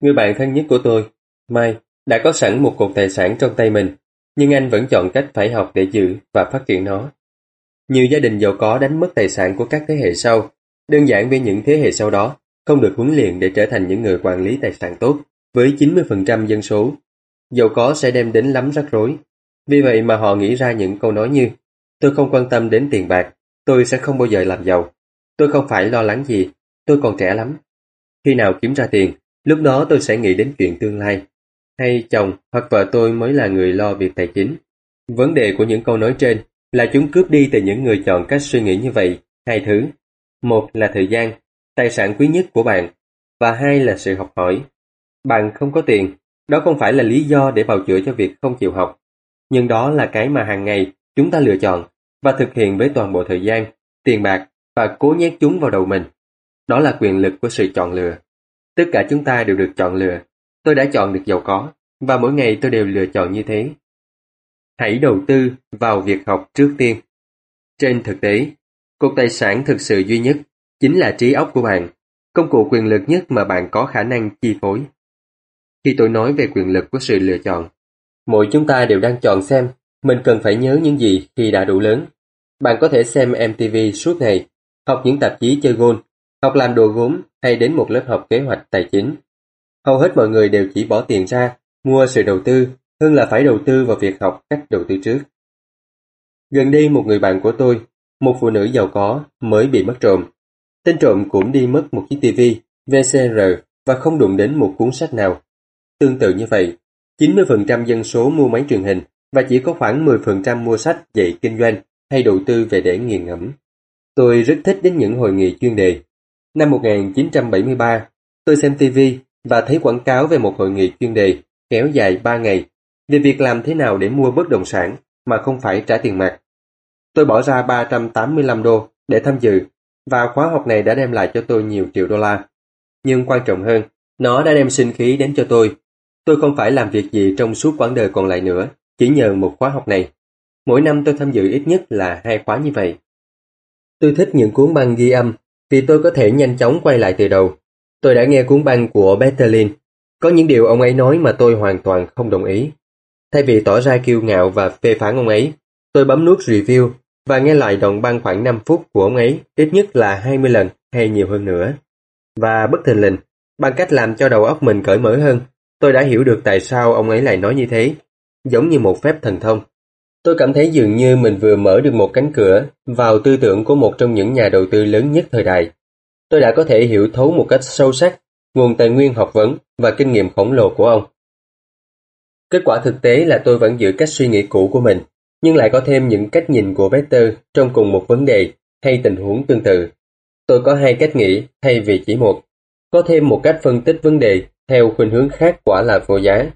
Người 0.00 0.12
bạn 0.12 0.34
thân 0.38 0.54
nhất 0.54 0.66
của 0.68 0.78
tôi, 0.78 1.10
Mai, 1.48 1.76
đã 2.06 2.20
có 2.24 2.32
sẵn 2.32 2.62
một 2.62 2.74
cục 2.78 2.90
tài 2.94 3.10
sản 3.10 3.36
trong 3.38 3.54
tay 3.56 3.70
mình, 3.70 3.94
nhưng 4.36 4.54
anh 4.54 4.68
vẫn 4.68 4.86
chọn 4.90 5.10
cách 5.14 5.30
phải 5.34 5.52
học 5.52 5.70
để 5.74 5.86
giữ 5.92 6.16
và 6.34 6.50
phát 6.52 6.62
triển 6.66 6.84
nó. 6.84 7.10
Nhiều 7.88 8.04
gia 8.04 8.18
đình 8.18 8.38
giàu 8.38 8.54
có 8.58 8.78
đánh 8.78 9.00
mất 9.00 9.08
tài 9.14 9.28
sản 9.28 9.56
của 9.56 9.64
các 9.64 9.84
thế 9.88 9.96
hệ 9.96 10.14
sau, 10.14 10.50
đơn 10.88 11.08
giản 11.08 11.30
vì 11.30 11.40
những 11.40 11.62
thế 11.66 11.76
hệ 11.76 11.92
sau 11.92 12.10
đó 12.10 12.36
không 12.66 12.80
được 12.80 12.94
huấn 12.96 13.16
luyện 13.16 13.40
để 13.40 13.50
trở 13.54 13.66
thành 13.66 13.88
những 13.88 14.02
người 14.02 14.18
quản 14.22 14.44
lý 14.44 14.58
tài 14.62 14.72
sản 14.72 14.96
tốt 15.00 15.20
với 15.54 15.74
90% 15.78 16.46
dân 16.46 16.62
số. 16.62 16.94
Giàu 17.50 17.68
có 17.74 17.94
sẽ 17.94 18.10
đem 18.10 18.32
đến 18.32 18.46
lắm 18.46 18.70
rắc 18.70 18.84
rối. 18.90 19.16
Vì 19.66 19.82
vậy 19.82 20.02
mà 20.02 20.16
họ 20.16 20.34
nghĩ 20.34 20.54
ra 20.54 20.72
những 20.72 20.98
câu 20.98 21.12
nói 21.12 21.28
như 21.28 21.48
Tôi 22.00 22.14
không 22.14 22.30
quan 22.30 22.48
tâm 22.48 22.70
đến 22.70 22.88
tiền 22.90 23.08
bạc, 23.08 23.34
tôi 23.64 23.84
sẽ 23.84 23.98
không 23.98 24.18
bao 24.18 24.26
giờ 24.26 24.44
làm 24.44 24.64
giàu. 24.64 24.92
Tôi 25.36 25.52
không 25.52 25.68
phải 25.68 25.84
lo 25.84 26.02
lắng 26.02 26.24
gì, 26.24 26.50
tôi 26.86 27.00
còn 27.02 27.16
trẻ 27.18 27.34
lắm. 27.34 27.56
Khi 28.24 28.34
nào 28.34 28.52
kiếm 28.62 28.74
ra 28.74 28.86
tiền, 28.86 29.12
lúc 29.44 29.58
đó 29.60 29.86
tôi 29.88 30.00
sẽ 30.00 30.16
nghĩ 30.16 30.34
đến 30.34 30.54
chuyện 30.58 30.78
tương 30.78 30.98
lai. 30.98 31.22
Hay 31.78 32.04
chồng 32.10 32.32
hoặc 32.52 32.64
vợ 32.70 32.88
tôi 32.92 33.12
mới 33.12 33.32
là 33.32 33.46
người 33.46 33.72
lo 33.72 33.94
việc 33.94 34.12
tài 34.14 34.26
chính. 34.26 34.56
Vấn 35.08 35.34
đề 35.34 35.54
của 35.58 35.64
những 35.64 35.84
câu 35.84 35.96
nói 35.96 36.14
trên 36.18 36.42
là 36.72 36.90
chúng 36.92 37.10
cướp 37.10 37.30
đi 37.30 37.48
từ 37.52 37.60
những 37.60 37.84
người 37.84 38.02
chọn 38.06 38.26
cách 38.28 38.42
suy 38.42 38.60
nghĩ 38.60 38.76
như 38.76 38.90
vậy 38.90 39.18
hai 39.46 39.60
thứ. 39.66 39.84
Một 40.42 40.68
là 40.72 40.90
thời 40.94 41.06
gian, 41.06 41.32
tài 41.74 41.90
sản 41.90 42.14
quý 42.18 42.28
nhất 42.28 42.46
của 42.52 42.62
bạn, 42.62 42.88
và 43.40 43.52
hai 43.52 43.80
là 43.80 43.96
sự 43.96 44.14
học 44.14 44.32
hỏi. 44.36 44.62
Bạn 45.28 45.50
không 45.54 45.72
có 45.72 45.80
tiền, 45.80 46.14
đó 46.48 46.60
không 46.64 46.78
phải 46.78 46.92
là 46.92 47.02
lý 47.02 47.24
do 47.24 47.50
để 47.50 47.64
bào 47.64 47.78
chữa 47.86 47.98
cho 48.06 48.12
việc 48.12 48.34
không 48.42 48.56
chịu 48.58 48.72
học, 48.72 49.00
nhưng 49.50 49.68
đó 49.68 49.90
là 49.90 50.06
cái 50.06 50.28
mà 50.28 50.44
hàng 50.44 50.64
ngày 50.64 50.92
chúng 51.16 51.30
ta 51.30 51.40
lựa 51.40 51.56
chọn 51.56 51.84
và 52.22 52.32
thực 52.32 52.54
hiện 52.54 52.78
với 52.78 52.88
toàn 52.88 53.12
bộ 53.12 53.24
thời 53.24 53.42
gian, 53.42 53.66
tiền 54.04 54.22
bạc 54.22 54.48
và 54.76 54.96
cố 54.98 55.14
nhét 55.18 55.34
chúng 55.40 55.60
vào 55.60 55.70
đầu 55.70 55.84
mình. 55.84 56.02
Đó 56.68 56.80
là 56.80 56.96
quyền 57.00 57.18
lực 57.18 57.34
của 57.40 57.48
sự 57.48 57.68
chọn 57.74 57.92
lựa. 57.92 58.16
Tất 58.76 58.84
cả 58.92 59.06
chúng 59.10 59.24
ta 59.24 59.44
đều 59.44 59.56
được 59.56 59.72
chọn 59.76 59.94
lựa. 59.94 60.20
Tôi 60.64 60.74
đã 60.74 60.84
chọn 60.92 61.12
được 61.12 61.22
giàu 61.26 61.40
có, 61.44 61.72
và 62.00 62.18
mỗi 62.18 62.32
ngày 62.32 62.58
tôi 62.60 62.70
đều 62.70 62.86
lựa 62.86 63.06
chọn 63.06 63.32
như 63.32 63.42
thế. 63.42 63.70
Hãy 64.78 64.98
đầu 64.98 65.20
tư 65.26 65.50
vào 65.72 66.00
việc 66.00 66.18
học 66.26 66.50
trước 66.54 66.74
tiên. 66.78 67.00
Trên 67.78 68.02
thực 68.02 68.20
tế, 68.20 68.46
cột 68.98 69.12
tài 69.16 69.28
sản 69.28 69.64
thực 69.66 69.80
sự 69.80 69.98
duy 69.98 70.18
nhất 70.18 70.36
chính 70.80 70.98
là 70.98 71.14
trí 71.18 71.32
óc 71.32 71.50
của 71.54 71.62
bạn, 71.62 71.88
công 72.32 72.50
cụ 72.50 72.68
quyền 72.70 72.86
lực 72.86 73.02
nhất 73.06 73.24
mà 73.28 73.44
bạn 73.44 73.68
có 73.70 73.86
khả 73.86 74.02
năng 74.02 74.30
chi 74.42 74.56
phối. 74.60 74.82
Khi 75.84 75.94
tôi 75.98 76.08
nói 76.08 76.32
về 76.32 76.46
quyền 76.54 76.72
lực 76.72 76.90
của 76.90 76.98
sự 76.98 77.18
lựa 77.18 77.38
chọn, 77.38 77.68
mỗi 78.26 78.48
chúng 78.52 78.66
ta 78.66 78.86
đều 78.86 79.00
đang 79.00 79.20
chọn 79.20 79.42
xem 79.42 79.68
mình 80.04 80.18
cần 80.24 80.40
phải 80.42 80.56
nhớ 80.56 80.78
những 80.82 80.98
gì 80.98 81.28
khi 81.36 81.50
đã 81.50 81.64
đủ 81.64 81.80
lớn. 81.80 82.06
Bạn 82.60 82.76
có 82.80 82.88
thể 82.88 83.04
xem 83.04 83.32
MTV 83.32 83.76
suốt 83.94 84.16
ngày, 84.20 84.46
học 84.86 85.02
những 85.04 85.18
tạp 85.18 85.40
chí 85.40 85.58
chơi 85.62 85.72
gôn, 85.72 86.02
học 86.42 86.54
làm 86.54 86.74
đồ 86.74 86.86
gốm 86.86 87.20
hay 87.42 87.56
đến 87.56 87.72
một 87.76 87.90
lớp 87.90 88.04
học 88.08 88.26
kế 88.30 88.40
hoạch 88.40 88.66
tài 88.70 88.88
chính. 88.92 89.14
Hầu 89.86 89.98
hết 89.98 90.16
mọi 90.16 90.28
người 90.28 90.48
đều 90.48 90.68
chỉ 90.74 90.84
bỏ 90.84 91.00
tiền 91.00 91.26
ra, 91.26 91.56
mua 91.84 92.06
sự 92.06 92.22
đầu 92.22 92.40
tư, 92.44 92.68
hơn 93.00 93.14
là 93.14 93.26
phải 93.30 93.44
đầu 93.44 93.58
tư 93.66 93.84
vào 93.84 93.96
việc 93.96 94.20
học 94.20 94.42
cách 94.50 94.64
đầu 94.70 94.84
tư 94.88 94.96
trước. 95.04 95.18
Gần 96.50 96.70
đây 96.70 96.88
một 96.88 97.04
người 97.06 97.18
bạn 97.18 97.40
của 97.42 97.52
tôi, 97.52 97.80
một 98.20 98.36
phụ 98.40 98.50
nữ 98.50 98.64
giàu 98.64 98.88
có, 98.92 99.24
mới 99.40 99.66
bị 99.66 99.84
mất 99.84 99.94
trộm. 100.00 100.24
Tên 100.84 100.98
trộm 100.98 101.28
cũng 101.28 101.52
đi 101.52 101.66
mất 101.66 101.84
một 101.92 102.06
chiếc 102.10 102.18
tivi, 102.20 102.60
VCR 102.86 103.40
và 103.86 103.94
không 103.94 104.18
đụng 104.18 104.36
đến 104.36 104.56
một 104.58 104.74
cuốn 104.78 104.92
sách 104.92 105.14
nào. 105.14 105.42
Tương 105.98 106.18
tự 106.18 106.34
như 106.34 106.46
vậy, 106.50 106.76
90% 107.20 107.84
dân 107.84 108.04
số 108.04 108.30
mua 108.30 108.48
máy 108.48 108.64
truyền 108.68 108.82
hình 108.82 109.00
và 109.32 109.42
chỉ 109.42 109.58
có 109.58 109.72
khoảng 109.72 110.06
10% 110.06 110.64
mua 110.64 110.76
sách 110.76 111.02
dạy 111.14 111.38
kinh 111.42 111.58
doanh 111.58 111.76
hay 112.10 112.22
đầu 112.22 112.38
tư 112.46 112.66
về 112.70 112.80
để 112.80 112.98
nghiền 112.98 113.26
ngẫm. 113.26 113.52
Tôi 114.14 114.42
rất 114.42 114.58
thích 114.64 114.78
đến 114.82 114.98
những 114.98 115.16
hội 115.16 115.32
nghị 115.32 115.56
chuyên 115.60 115.76
đề. 115.76 116.00
Năm 116.54 116.70
1973, 116.70 118.08
tôi 118.44 118.56
xem 118.56 118.76
TV 118.78 118.98
và 119.48 119.60
thấy 119.60 119.78
quảng 119.78 120.00
cáo 120.00 120.26
về 120.26 120.38
một 120.38 120.54
hội 120.58 120.70
nghị 120.70 120.92
chuyên 121.00 121.14
đề 121.14 121.38
kéo 121.70 121.86
dài 121.86 122.20
3 122.22 122.38
ngày 122.38 122.64
về 123.08 123.18
việc 123.18 123.40
làm 123.40 123.62
thế 123.62 123.74
nào 123.74 123.98
để 123.98 124.08
mua 124.08 124.30
bất 124.30 124.48
động 124.48 124.64
sản 124.64 124.96
mà 125.26 125.42
không 125.42 125.60
phải 125.60 125.84
trả 125.86 125.98
tiền 125.98 126.18
mặt. 126.18 126.40
Tôi 127.14 127.24
bỏ 127.24 127.42
ra 127.42 127.62
385 127.62 128.62
đô 128.62 128.88
để 129.08 129.20
tham 129.20 129.38
dự 129.40 129.60
và 130.10 130.32
khóa 130.34 130.46
học 130.46 130.66
này 130.66 130.82
đã 130.82 130.94
đem 130.94 131.12
lại 131.12 131.30
cho 131.34 131.44
tôi 131.48 131.62
nhiều 131.62 131.86
triệu 131.94 132.06
đô 132.06 132.16
la. 132.16 132.44
nhưng 133.04 133.26
quan 133.26 133.42
trọng 133.46 133.64
hơn, 133.64 133.82
nó 134.18 134.42
đã 134.42 134.54
đem 134.54 134.70
sinh 134.70 134.92
khí 134.92 135.16
đến 135.16 135.34
cho 135.36 135.46
tôi. 135.48 135.76
Tôi 136.24 136.40
không 136.40 136.56
phải 136.56 136.70
làm 136.70 136.90
việc 136.90 137.12
gì 137.12 137.34
trong 137.38 137.54
suốt 137.54 137.74
quãng 137.78 137.94
đời 137.94 138.08
còn 138.12 138.26
lại 138.26 138.40
nữa, 138.40 138.68
chỉ 138.98 139.08
nhờ 139.08 139.34
một 139.34 139.56
khóa 139.58 139.70
học 139.70 139.88
này. 139.88 140.10
Mỗi 140.66 140.80
năm 140.80 141.04
tôi 141.04 141.14
tham 141.18 141.30
dự 141.30 141.48
ít 141.48 141.62
nhất 141.66 141.84
là 141.88 142.20
hai 142.24 142.42
khóa 142.46 142.58
như 142.58 142.70
vậy. 142.74 142.98
Tôi 143.98 144.14
thích 144.16 144.30
những 144.32 144.50
cuốn 144.50 144.74
băng 144.74 144.94
ghi 144.94 145.10
âm 145.10 145.34
vì 145.70 145.86
tôi 145.86 146.02
có 146.02 146.10
thể 146.10 146.30
nhanh 146.30 146.56
chóng 146.58 146.80
quay 146.82 146.98
lại 146.98 147.14
từ 147.18 147.28
đầu. 147.28 147.56
Tôi 148.04 148.14
đã 148.14 148.24
nghe 148.24 148.42
cuốn 148.42 148.64
băng 148.64 148.88
của 148.88 149.16
Betterlin. 149.16 149.72
Có 150.20 150.30
những 150.30 150.46
điều 150.46 150.66
ông 150.66 150.80
ấy 150.80 150.94
nói 150.94 151.18
mà 151.18 151.32
tôi 151.32 151.54
hoàn 151.54 151.78
toàn 151.78 152.06
không 152.14 152.30
đồng 152.30 152.44
ý. 152.44 152.70
Thay 153.32 153.42
vì 153.42 153.60
tỏ 153.60 153.80
ra 153.80 153.98
kiêu 153.98 154.22
ngạo 154.22 154.50
và 154.50 154.68
phê 154.68 154.94
phán 154.94 155.16
ông 155.16 155.28
ấy, 155.28 155.52
tôi 155.92 156.04
bấm 156.04 156.24
nút 156.24 156.38
review 156.38 156.90
và 157.28 157.38
nghe 157.38 157.54
lại 157.54 157.76
đoạn 157.76 158.02
băng 158.02 158.20
khoảng 158.20 158.44
5 158.44 158.60
phút 158.66 158.86
của 158.92 159.02
ông 159.02 159.16
ấy 159.16 159.40
ít 159.56 159.68
nhất 159.72 159.96
là 159.96 160.14
20 160.14 160.50
lần 160.50 160.68
hay 160.92 161.08
nhiều 161.08 161.28
hơn 161.28 161.44
nữa. 161.44 161.72
Và 162.40 162.66
bất 162.66 162.78
thình 162.84 163.00
lình, 163.00 163.16
bằng 163.58 163.72
cách 163.76 163.92
làm 163.92 164.16
cho 164.16 164.28
đầu 164.28 164.44
óc 164.44 164.62
mình 164.62 164.82
cởi 164.82 164.98
mở 164.98 165.16
hơn, 165.16 165.40
tôi 165.78 165.92
đã 165.92 166.02
hiểu 166.02 166.24
được 166.24 166.40
tại 166.44 166.60
sao 166.60 166.94
ông 166.94 167.10
ấy 167.10 167.22
lại 167.22 167.36
nói 167.36 167.54
như 167.54 167.66
thế, 167.66 167.94
giống 168.50 168.68
như 168.68 168.78
một 168.78 169.02
phép 169.02 169.22
thần 169.22 169.40
thông. 169.40 169.60
Tôi 170.22 170.34
cảm 170.38 170.52
thấy 170.52 170.70
dường 170.70 170.96
như 170.96 171.16
mình 171.16 171.36
vừa 171.36 171.56
mở 171.56 171.80
được 171.80 171.94
một 171.94 172.10
cánh 172.12 172.32
cửa 172.32 172.66
vào 172.86 173.18
tư 173.18 173.36
tưởng 173.36 173.64
của 173.64 173.74
một 173.74 173.94
trong 173.98 174.14
những 174.14 174.32
nhà 174.32 174.48
đầu 174.48 174.66
tư 174.70 174.84
lớn 174.84 175.12
nhất 175.12 175.26
thời 175.32 175.44
đại. 175.44 175.70
Tôi 176.34 176.40
đã 176.40 176.52
có 176.56 176.64
thể 176.64 176.84
hiểu 176.84 177.08
thấu 177.12 177.30
một 177.30 177.46
cách 177.48 177.60
sâu 177.64 177.92
sắc 177.92 178.20
nguồn 178.54 178.76
tài 178.76 178.88
nguyên 178.88 179.14
học 179.14 179.30
vấn 179.34 179.56
và 179.78 179.90
kinh 179.90 180.12
nghiệm 180.12 180.30
khổng 180.30 180.52
lồ 180.52 180.74
của 180.76 180.86
ông. 180.86 181.04
Kết 182.50 182.62
quả 182.64 182.80
thực 182.84 183.02
tế 183.02 183.24
là 183.24 183.42
tôi 183.44 183.58
vẫn 183.58 183.80
giữ 183.80 183.92
cách 183.98 184.08
suy 184.08 184.28
nghĩ 184.28 184.42
cũ 184.42 184.68
của 184.72 184.80
mình, 184.80 184.98
nhưng 185.42 185.56
lại 185.56 185.70
có 185.72 185.80
thêm 185.80 186.08
những 186.08 186.30
cách 186.30 186.50
nhìn 186.50 186.74
của 186.74 186.88
Peter 186.88 187.34
trong 187.54 187.72
cùng 187.72 187.92
một 187.92 188.04
vấn 188.08 188.24
đề 188.24 188.52
hay 188.84 189.00
tình 189.04 189.16
huống 189.16 189.46
tương 189.46 189.62
tự. 189.62 189.88
Tôi 190.46 190.62
có 190.64 190.74
hai 190.74 190.94
cách 190.94 191.16
nghĩ 191.16 191.42
thay 191.62 191.80
vì 191.80 192.02
chỉ 192.06 192.16
một. 192.16 192.42
Có 192.90 193.02
thêm 193.02 193.28
một 193.28 193.40
cách 193.42 193.60
phân 193.62 193.80
tích 193.80 193.96
vấn 194.02 194.18
đề 194.18 194.42
theo 194.68 194.90
khuynh 194.96 195.10
hướng 195.10 195.28
khác 195.28 195.60
quả 195.64 195.82
là 195.82 195.98
vô 196.06 196.16
giá. 196.16 196.50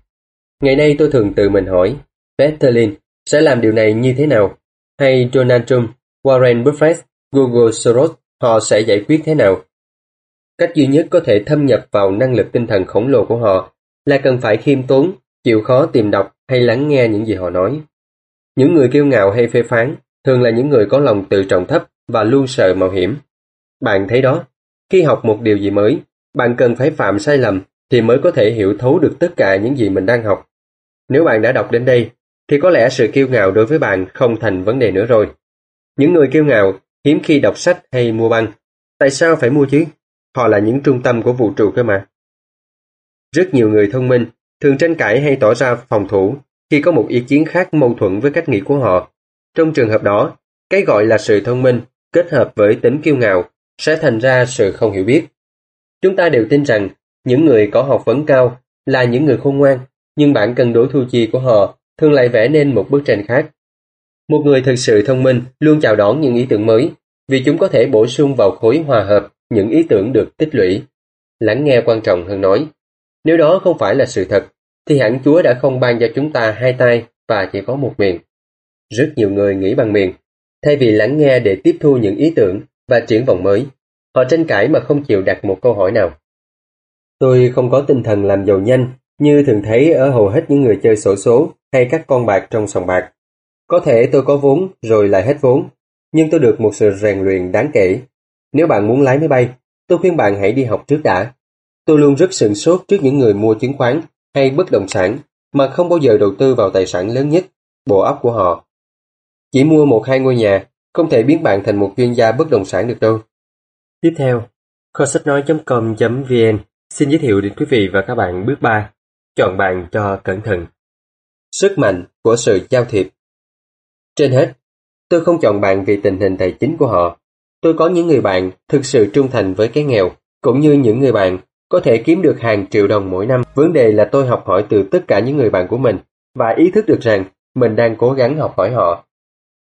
Ngày 0.62 0.76
nay 0.76 0.96
tôi 0.98 1.10
thường 1.12 1.32
tự 1.34 1.48
mình 1.48 1.66
hỏi, 1.66 1.96
Peterlin 2.38 2.94
sẽ 3.26 3.40
làm 3.40 3.60
điều 3.60 3.72
này 3.72 3.92
như 3.92 4.14
thế 4.18 4.26
nào? 4.26 4.56
Hay 4.98 5.30
Donald 5.32 5.64
Trump, 5.66 5.90
Warren 6.24 6.64
Buffett, 6.64 6.94
Google 7.32 7.72
Soros 7.72 8.10
họ 8.42 8.60
sẽ 8.60 8.80
giải 8.80 9.04
quyết 9.08 9.20
thế 9.24 9.34
nào? 9.34 9.62
Cách 10.58 10.70
duy 10.74 10.86
nhất 10.86 11.06
có 11.10 11.20
thể 11.20 11.42
thâm 11.46 11.66
nhập 11.66 11.86
vào 11.90 12.10
năng 12.10 12.34
lực 12.34 12.52
tinh 12.52 12.66
thần 12.66 12.84
khổng 12.84 13.08
lồ 13.08 13.24
của 13.24 13.36
họ 13.36 13.74
là 14.04 14.18
cần 14.18 14.38
phải 14.40 14.56
khiêm 14.56 14.86
tốn, 14.86 15.12
chịu 15.44 15.62
khó 15.62 15.86
tìm 15.86 16.10
đọc 16.10 16.36
hay 16.48 16.60
lắng 16.60 16.88
nghe 16.88 17.08
những 17.08 17.26
gì 17.26 17.34
họ 17.34 17.50
nói. 17.50 17.80
Những 18.56 18.74
người 18.74 18.88
kiêu 18.88 19.06
ngạo 19.06 19.30
hay 19.30 19.46
phê 19.48 19.62
phán 19.62 19.96
thường 20.24 20.42
là 20.42 20.50
những 20.50 20.68
người 20.68 20.86
có 20.86 20.98
lòng 20.98 21.24
tự 21.28 21.44
trọng 21.44 21.66
thấp 21.66 21.84
và 22.08 22.24
luôn 22.24 22.46
sợ 22.46 22.74
mạo 22.74 22.90
hiểm. 22.90 23.16
Bạn 23.80 24.06
thấy 24.08 24.22
đó, 24.22 24.44
khi 24.90 25.02
học 25.02 25.24
một 25.24 25.40
điều 25.42 25.56
gì 25.56 25.70
mới, 25.70 25.98
bạn 26.34 26.54
cần 26.58 26.76
phải 26.76 26.90
phạm 26.90 27.18
sai 27.18 27.38
lầm 27.38 27.62
thì 27.90 28.00
mới 28.00 28.18
có 28.22 28.30
thể 28.30 28.50
hiểu 28.50 28.76
thấu 28.78 28.98
được 28.98 29.16
tất 29.18 29.32
cả 29.36 29.56
những 29.56 29.76
gì 29.76 29.90
mình 29.90 30.06
đang 30.06 30.24
học. 30.24 30.46
Nếu 31.08 31.24
bạn 31.24 31.42
đã 31.42 31.52
đọc 31.52 31.72
đến 31.72 31.84
đây, 31.84 32.10
thì 32.48 32.60
có 32.60 32.70
lẽ 32.70 32.88
sự 32.88 33.08
kiêu 33.12 33.28
ngạo 33.28 33.50
đối 33.50 33.66
với 33.66 33.78
bạn 33.78 34.06
không 34.14 34.36
thành 34.40 34.64
vấn 34.64 34.78
đề 34.78 34.90
nữa 34.90 35.06
rồi. 35.06 35.28
Những 35.98 36.12
người 36.12 36.28
kiêu 36.32 36.44
ngạo 36.44 36.72
hiếm 37.04 37.20
khi 37.22 37.40
đọc 37.40 37.58
sách 37.58 37.82
hay 37.92 38.12
mua 38.12 38.28
băng. 38.28 38.46
Tại 38.98 39.10
sao 39.10 39.36
phải 39.36 39.50
mua 39.50 39.66
chứ? 39.70 39.84
Họ 40.36 40.48
là 40.48 40.58
những 40.58 40.80
trung 40.82 41.02
tâm 41.02 41.22
của 41.22 41.32
vũ 41.32 41.52
trụ 41.56 41.70
cơ 41.76 41.82
mà. 41.82 42.06
Rất 43.36 43.54
nhiều 43.54 43.68
người 43.68 43.88
thông 43.92 44.08
minh 44.08 44.26
thường 44.60 44.78
tranh 44.78 44.94
cãi 44.94 45.20
hay 45.20 45.36
tỏ 45.36 45.54
ra 45.54 45.74
phòng 45.74 46.08
thủ 46.08 46.36
khi 46.70 46.80
có 46.80 46.92
một 46.92 47.06
ý 47.08 47.20
kiến 47.20 47.44
khác 47.44 47.74
mâu 47.74 47.94
thuẫn 47.94 48.20
với 48.20 48.30
cách 48.30 48.48
nghĩ 48.48 48.60
của 48.60 48.78
họ. 48.78 49.10
Trong 49.54 49.72
trường 49.72 49.88
hợp 49.88 50.02
đó, 50.02 50.36
cái 50.70 50.82
gọi 50.82 51.04
là 51.04 51.18
sự 51.18 51.40
thông 51.40 51.62
minh 51.62 51.80
kết 52.12 52.30
hợp 52.30 52.52
với 52.56 52.74
tính 52.74 53.00
kiêu 53.02 53.16
ngạo 53.16 53.44
sẽ 53.78 53.96
thành 53.96 54.18
ra 54.18 54.46
sự 54.46 54.72
không 54.72 54.92
hiểu 54.92 55.04
biết. 55.04 55.26
Chúng 56.02 56.16
ta 56.16 56.28
đều 56.28 56.46
tin 56.50 56.64
rằng 56.64 56.88
những 57.24 57.44
người 57.44 57.68
có 57.72 57.82
học 57.82 58.02
vấn 58.06 58.26
cao 58.26 58.60
là 58.86 59.04
những 59.04 59.24
người 59.24 59.36
khôn 59.36 59.58
ngoan, 59.58 59.78
nhưng 60.16 60.32
bản 60.32 60.54
cân 60.54 60.72
đối 60.72 60.88
thu 60.92 61.04
chi 61.10 61.28
của 61.32 61.38
họ 61.38 61.78
thường 61.98 62.12
lại 62.12 62.28
vẽ 62.28 62.48
nên 62.48 62.74
một 62.74 62.86
bức 62.90 63.02
tranh 63.04 63.26
khác. 63.26 63.50
Một 64.28 64.42
người 64.44 64.62
thực 64.62 64.76
sự 64.76 65.02
thông 65.06 65.22
minh 65.22 65.42
luôn 65.60 65.80
chào 65.80 65.96
đón 65.96 66.20
những 66.20 66.34
ý 66.34 66.46
tưởng 66.48 66.66
mới, 66.66 66.90
vì 67.28 67.42
chúng 67.44 67.58
có 67.58 67.68
thể 67.68 67.86
bổ 67.86 68.06
sung 68.06 68.34
vào 68.38 68.50
khối 68.50 68.78
hòa 68.86 69.04
hợp 69.04 69.28
những 69.50 69.70
ý 69.70 69.86
tưởng 69.88 70.12
được 70.12 70.36
tích 70.36 70.54
lũy. 70.54 70.82
Lắng 71.40 71.64
nghe 71.64 71.82
quan 71.84 72.00
trọng 72.00 72.26
hơn 72.28 72.40
nói. 72.40 72.66
Nếu 73.24 73.36
đó 73.36 73.60
không 73.64 73.78
phải 73.78 73.94
là 73.94 74.06
sự 74.06 74.24
thật, 74.24 74.46
thì 74.88 74.98
hẳn 74.98 75.18
Chúa 75.24 75.42
đã 75.42 75.58
không 75.60 75.80
ban 75.80 75.98
cho 76.00 76.06
chúng 76.14 76.32
ta 76.32 76.50
hai 76.50 76.72
tay 76.78 77.04
và 77.28 77.48
chỉ 77.52 77.60
có 77.66 77.76
một 77.76 77.94
miệng. 77.98 78.18
Rất 78.90 79.12
nhiều 79.16 79.30
người 79.30 79.54
nghĩ 79.54 79.74
bằng 79.74 79.92
miệng, 79.92 80.12
thay 80.64 80.76
vì 80.76 80.90
lắng 80.90 81.18
nghe 81.18 81.40
để 81.40 81.56
tiếp 81.64 81.76
thu 81.80 81.96
những 81.96 82.16
ý 82.16 82.32
tưởng 82.36 82.60
và 82.88 83.00
triển 83.00 83.24
vọng 83.24 83.42
mới. 83.42 83.66
Họ 84.14 84.24
tranh 84.24 84.44
cãi 84.44 84.68
mà 84.68 84.80
không 84.80 85.04
chịu 85.04 85.22
đặt 85.22 85.44
một 85.44 85.58
câu 85.62 85.74
hỏi 85.74 85.92
nào. 85.92 86.10
Tôi 87.18 87.52
không 87.54 87.70
có 87.70 87.84
tinh 87.88 88.02
thần 88.02 88.24
làm 88.24 88.46
giàu 88.46 88.60
nhanh 88.60 88.92
như 89.18 89.42
thường 89.46 89.62
thấy 89.64 89.92
ở 89.92 90.10
hầu 90.10 90.28
hết 90.28 90.44
những 90.48 90.62
người 90.62 90.78
chơi 90.82 90.96
sổ 90.96 91.16
số 91.16 91.52
hay 91.72 91.88
các 91.90 92.04
con 92.06 92.26
bạc 92.26 92.46
trong 92.50 92.66
sòng 92.66 92.86
bạc. 92.86 93.12
Có 93.66 93.80
thể 93.80 94.08
tôi 94.12 94.22
có 94.22 94.36
vốn 94.36 94.68
rồi 94.82 95.08
lại 95.08 95.22
hết 95.22 95.36
vốn, 95.40 95.68
nhưng 96.12 96.30
tôi 96.30 96.40
được 96.40 96.60
một 96.60 96.74
sự 96.74 96.90
rèn 96.90 97.20
luyện 97.20 97.52
đáng 97.52 97.70
kể. 97.74 98.00
Nếu 98.52 98.66
bạn 98.66 98.88
muốn 98.88 99.02
lái 99.02 99.18
máy 99.18 99.28
bay, 99.28 99.50
tôi 99.86 99.98
khuyên 99.98 100.16
bạn 100.16 100.36
hãy 100.40 100.52
đi 100.52 100.64
học 100.64 100.84
trước 100.86 101.00
đã. 101.04 101.32
Tôi 101.84 101.98
luôn 101.98 102.14
rất 102.14 102.32
sửng 102.32 102.54
sốt 102.54 102.84
trước 102.88 102.98
những 103.00 103.18
người 103.18 103.34
mua 103.34 103.54
chứng 103.54 103.76
khoán 103.78 104.00
hay 104.34 104.50
bất 104.50 104.70
động 104.70 104.88
sản 104.88 105.18
mà 105.52 105.68
không 105.68 105.88
bao 105.88 105.98
giờ 105.98 106.18
đầu 106.18 106.34
tư 106.38 106.54
vào 106.54 106.70
tài 106.70 106.86
sản 106.86 107.08
lớn 107.08 107.28
nhất, 107.28 107.44
bộ 107.86 108.00
óc 108.00 108.18
của 108.22 108.32
họ. 108.32 108.64
Chỉ 109.52 109.64
mua 109.64 109.84
một 109.84 110.04
hai 110.06 110.20
ngôi 110.20 110.36
nhà 110.36 110.66
không 110.94 111.10
thể 111.10 111.22
biến 111.22 111.42
bạn 111.42 111.62
thành 111.64 111.76
một 111.76 111.94
chuyên 111.96 112.12
gia 112.12 112.32
bất 112.32 112.50
động 112.50 112.64
sản 112.64 112.88
được 112.88 113.00
đâu. 113.00 113.20
Tiếp 114.00 114.14
theo, 114.16 114.48
kho 114.92 115.06
sách 115.06 115.26
nói.com.vn 115.26 116.58
xin 116.90 117.10
giới 117.10 117.18
thiệu 117.18 117.40
đến 117.40 117.54
quý 117.56 117.66
vị 117.68 117.88
và 117.92 118.04
các 118.06 118.14
bạn 118.14 118.46
bước 118.46 118.56
3. 118.60 118.90
Chọn 119.36 119.56
bạn 119.58 119.86
cho 119.92 120.20
cẩn 120.24 120.40
thận. 120.40 120.66
Sức 121.52 121.78
mạnh 121.78 122.04
của 122.22 122.36
sự 122.36 122.66
giao 122.70 122.84
thiệp 122.84 123.08
Trên 124.16 124.32
hết, 124.32 124.52
tôi 125.08 125.24
không 125.24 125.40
chọn 125.40 125.60
bạn 125.60 125.84
vì 125.84 125.96
tình 125.96 126.20
hình 126.20 126.36
tài 126.36 126.52
chính 126.52 126.76
của 126.76 126.86
họ. 126.86 127.18
Tôi 127.60 127.74
có 127.74 127.88
những 127.88 128.06
người 128.06 128.20
bạn 128.20 128.50
thực 128.68 128.84
sự 128.84 129.10
trung 129.12 129.28
thành 129.30 129.54
với 129.54 129.68
cái 129.68 129.84
nghèo, 129.84 130.10
cũng 130.40 130.60
như 130.60 130.72
những 130.72 131.00
người 131.00 131.12
bạn 131.12 131.38
có 131.68 131.80
thể 131.80 132.02
kiếm 132.02 132.22
được 132.22 132.40
hàng 132.40 132.66
triệu 132.66 132.86
đồng 132.86 133.10
mỗi 133.10 133.26
năm. 133.26 133.42
Vấn 133.54 133.72
đề 133.72 133.92
là 133.92 134.04
tôi 134.04 134.26
học 134.26 134.42
hỏi 134.46 134.64
từ 134.68 134.82
tất 134.90 135.04
cả 135.08 135.18
những 135.18 135.36
người 135.36 135.50
bạn 135.50 135.68
của 135.68 135.78
mình 135.78 135.98
và 136.34 136.54
ý 136.56 136.70
thức 136.70 136.86
được 136.86 137.00
rằng 137.00 137.24
mình 137.54 137.76
đang 137.76 137.96
cố 137.96 138.12
gắng 138.12 138.36
học 138.36 138.54
hỏi 138.56 138.70
họ. 138.70 139.04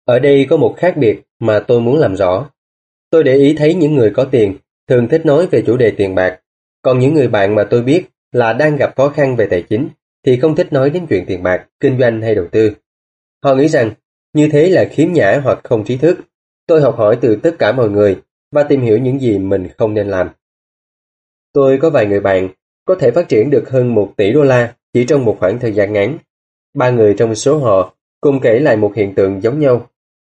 Ở 0.05 0.19
đây 0.19 0.45
có 0.49 0.57
một 0.57 0.75
khác 0.77 0.97
biệt 0.97 1.21
mà 1.39 1.59
tôi 1.59 1.81
muốn 1.81 1.99
làm 1.99 2.15
rõ. 2.15 2.49
Tôi 3.09 3.23
để 3.23 3.35
ý 3.35 3.55
thấy 3.57 3.73
những 3.73 3.95
người 3.95 4.09
có 4.09 4.23
tiền 4.23 4.57
thường 4.89 5.07
thích 5.07 5.25
nói 5.25 5.47
về 5.51 5.63
chủ 5.65 5.77
đề 5.77 5.91
tiền 5.91 6.15
bạc, 6.15 6.39
còn 6.81 6.99
những 6.99 7.13
người 7.13 7.27
bạn 7.27 7.55
mà 7.55 7.63
tôi 7.63 7.81
biết 7.81 8.05
là 8.31 8.53
đang 8.53 8.75
gặp 8.75 8.95
khó 8.95 9.09
khăn 9.09 9.35
về 9.35 9.47
tài 9.49 9.61
chính 9.61 9.89
thì 10.25 10.39
không 10.39 10.55
thích 10.55 10.73
nói 10.73 10.89
đến 10.89 11.05
chuyện 11.09 11.25
tiền 11.25 11.43
bạc, 11.43 11.65
kinh 11.79 11.99
doanh 11.99 12.21
hay 12.21 12.35
đầu 12.35 12.47
tư. 12.51 12.71
Họ 13.43 13.55
nghĩ 13.55 13.67
rằng 13.67 13.91
như 14.37 14.49
thế 14.51 14.69
là 14.69 14.85
khiếm 14.91 15.13
nhã 15.13 15.41
hoặc 15.43 15.59
không 15.63 15.83
trí 15.83 15.97
thức. 15.97 16.19
Tôi 16.67 16.81
học 16.81 16.95
hỏi 16.97 17.17
từ 17.21 17.35
tất 17.35 17.55
cả 17.59 17.71
mọi 17.71 17.89
người 17.89 18.21
và 18.51 18.63
tìm 18.63 18.81
hiểu 18.81 18.97
những 18.97 19.19
gì 19.19 19.37
mình 19.39 19.67
không 19.77 19.93
nên 19.93 20.07
làm. 20.07 20.29
Tôi 21.53 21.77
có 21.81 21.89
vài 21.89 22.05
người 22.05 22.19
bạn 22.19 22.49
có 22.85 22.95
thể 22.95 23.11
phát 23.11 23.29
triển 23.29 23.49
được 23.49 23.69
hơn 23.69 23.95
1 23.95 24.13
tỷ 24.17 24.31
đô 24.31 24.43
la 24.43 24.73
chỉ 24.93 25.05
trong 25.05 25.25
một 25.25 25.37
khoảng 25.39 25.59
thời 25.59 25.73
gian 25.73 25.93
ngắn. 25.93 26.17
Ba 26.73 26.89
người 26.89 27.15
trong 27.17 27.35
số 27.35 27.57
họ 27.59 27.93
cùng 28.21 28.39
kể 28.39 28.59
lại 28.59 28.77
một 28.77 28.95
hiện 28.95 29.15
tượng 29.15 29.41
giống 29.43 29.59
nhau. 29.59 29.89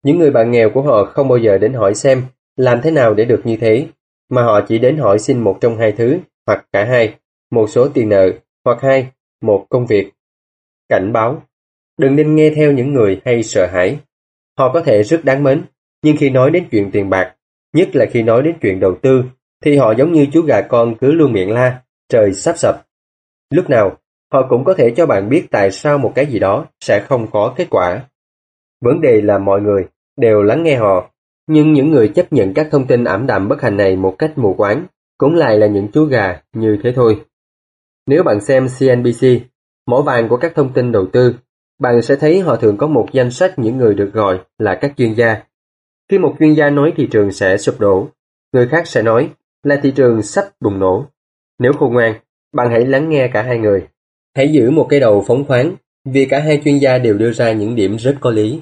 Những 0.05 0.19
người 0.19 0.31
bạn 0.31 0.51
nghèo 0.51 0.71
của 0.71 0.83
họ 0.83 1.05
không 1.05 1.29
bao 1.29 1.39
giờ 1.39 1.59
đến 1.59 1.73
hỏi 1.75 1.95
xem 1.95 2.23
làm 2.57 2.81
thế 2.83 2.91
nào 2.91 3.15
để 3.15 3.25
được 3.25 3.41
như 3.45 3.57
thế, 3.57 3.87
mà 4.29 4.43
họ 4.43 4.61
chỉ 4.69 4.79
đến 4.79 4.97
hỏi 4.97 5.19
xin 5.19 5.39
một 5.39 5.59
trong 5.61 5.79
hai 5.79 5.93
thứ, 5.93 6.19
hoặc 6.47 6.67
cả 6.73 6.85
hai, 6.85 7.15
một 7.51 7.71
số 7.71 7.89
tiền 7.89 8.09
nợ, 8.09 8.31
hoặc 8.65 8.79
hai, 8.81 9.07
một 9.43 9.67
công 9.69 9.87
việc. 9.87 10.11
Cảnh 10.89 11.13
báo 11.13 11.43
Đừng 11.99 12.17
nên 12.17 12.35
nghe 12.35 12.51
theo 12.57 12.73
những 12.73 12.95
người 12.95 13.21
hay 13.25 13.43
sợ 13.43 13.67
hãi. 13.67 13.99
Họ 14.59 14.73
có 14.73 14.81
thể 14.81 15.03
rất 15.03 15.25
đáng 15.25 15.43
mến, 15.43 15.63
nhưng 16.03 16.17
khi 16.17 16.31
nói 16.31 16.51
đến 16.51 16.65
chuyện 16.71 16.91
tiền 16.91 17.11
bạc, 17.11 17.35
nhất 17.73 17.97
là 17.97 18.07
khi 18.11 18.23
nói 18.23 18.43
đến 18.43 18.55
chuyện 18.61 18.81
đầu 18.81 18.99
tư 19.03 19.25
thì 19.65 19.77
họ 19.77 19.95
giống 19.95 20.13
như 20.13 20.27
chú 20.33 20.43
gà 20.43 20.61
con 20.61 20.95
cứ 21.01 21.13
luôn 21.13 21.33
miệng 21.33 21.51
la, 21.53 21.83
trời 22.09 22.33
sắp 22.33 22.59
sập. 22.59 22.87
Lúc 23.51 23.71
nào, 23.71 23.97
họ 24.33 24.47
cũng 24.49 24.65
có 24.65 24.75
thể 24.75 24.95
cho 24.97 25.07
bạn 25.07 25.29
biết 25.29 25.47
tại 25.51 25.71
sao 25.71 25.99
một 25.99 26.13
cái 26.15 26.27
gì 26.27 26.39
đó 26.39 26.67
sẽ 26.81 27.01
không 27.01 27.31
có 27.31 27.55
kết 27.57 27.67
quả. 27.71 28.03
Vấn 28.81 29.01
đề 29.01 29.21
là 29.21 29.39
mọi 29.39 29.61
người 29.61 29.87
đều 30.17 30.43
lắng 30.43 30.63
nghe 30.63 30.77
họ, 30.77 31.11
nhưng 31.47 31.73
những 31.73 31.91
người 31.91 32.09
chấp 32.09 32.33
nhận 32.33 32.55
các 32.55 32.69
thông 32.71 32.87
tin 32.87 33.05
ảm 33.05 33.27
đạm 33.27 33.49
bất 33.49 33.63
hành 33.63 33.77
này 33.77 33.97
một 33.97 34.15
cách 34.19 34.33
mù 34.37 34.55
quáng 34.55 34.87
cũng 35.19 35.35
lại 35.35 35.59
là 35.59 35.67
những 35.67 35.89
chú 35.93 36.05
gà 36.05 36.41
như 36.53 36.79
thế 36.83 36.93
thôi. 36.93 37.21
Nếu 38.07 38.23
bạn 38.23 38.41
xem 38.41 38.67
CNBC, 38.79 39.27
mỏ 39.87 40.01
vàng 40.01 40.29
của 40.29 40.37
các 40.37 40.53
thông 40.55 40.73
tin 40.73 40.93
đầu 40.93 41.07
tư, 41.13 41.35
bạn 41.79 42.03
sẽ 42.03 42.17
thấy 42.17 42.41
họ 42.41 42.57
thường 42.57 42.77
có 42.77 42.87
một 42.87 43.09
danh 43.13 43.31
sách 43.31 43.59
những 43.59 43.77
người 43.77 43.95
được 43.95 44.11
gọi 44.13 44.41
là 44.59 44.79
các 44.81 44.93
chuyên 44.97 45.15
gia. 45.15 45.43
Khi 46.11 46.19
một 46.19 46.37
chuyên 46.39 46.55
gia 46.55 46.71
nói 46.71 46.93
thị 46.97 47.09
trường 47.11 47.33
sẽ 47.33 47.57
sụp 47.57 47.81
đổ, 47.81 48.09
người 48.53 48.69
khác 48.69 48.87
sẽ 48.87 49.03
nói 49.03 49.31
là 49.63 49.81
thị 49.83 49.93
trường 49.97 50.23
sắp 50.23 50.45
bùng 50.61 50.79
nổ. 50.79 51.07
Nếu 51.59 51.73
khôn 51.73 51.93
ngoan, 51.93 52.15
bạn 52.53 52.71
hãy 52.71 52.87
lắng 52.87 53.09
nghe 53.09 53.29
cả 53.33 53.43
hai 53.43 53.59
người. 53.59 53.87
Hãy 54.37 54.53
giữ 54.53 54.71
một 54.71 54.87
cái 54.91 55.01
đầu 55.01 55.25
phóng 55.27 55.45
khoáng, 55.45 55.75
vì 56.05 56.27
cả 56.27 56.41
hai 56.41 56.61
chuyên 56.65 56.79
gia 56.79 56.99
đều 56.99 57.19
đưa 57.19 57.33
ra 57.33 57.53
những 57.53 57.77
điểm 57.77 57.97
rất 57.97 58.17
có 58.21 58.31
lý. 58.31 58.61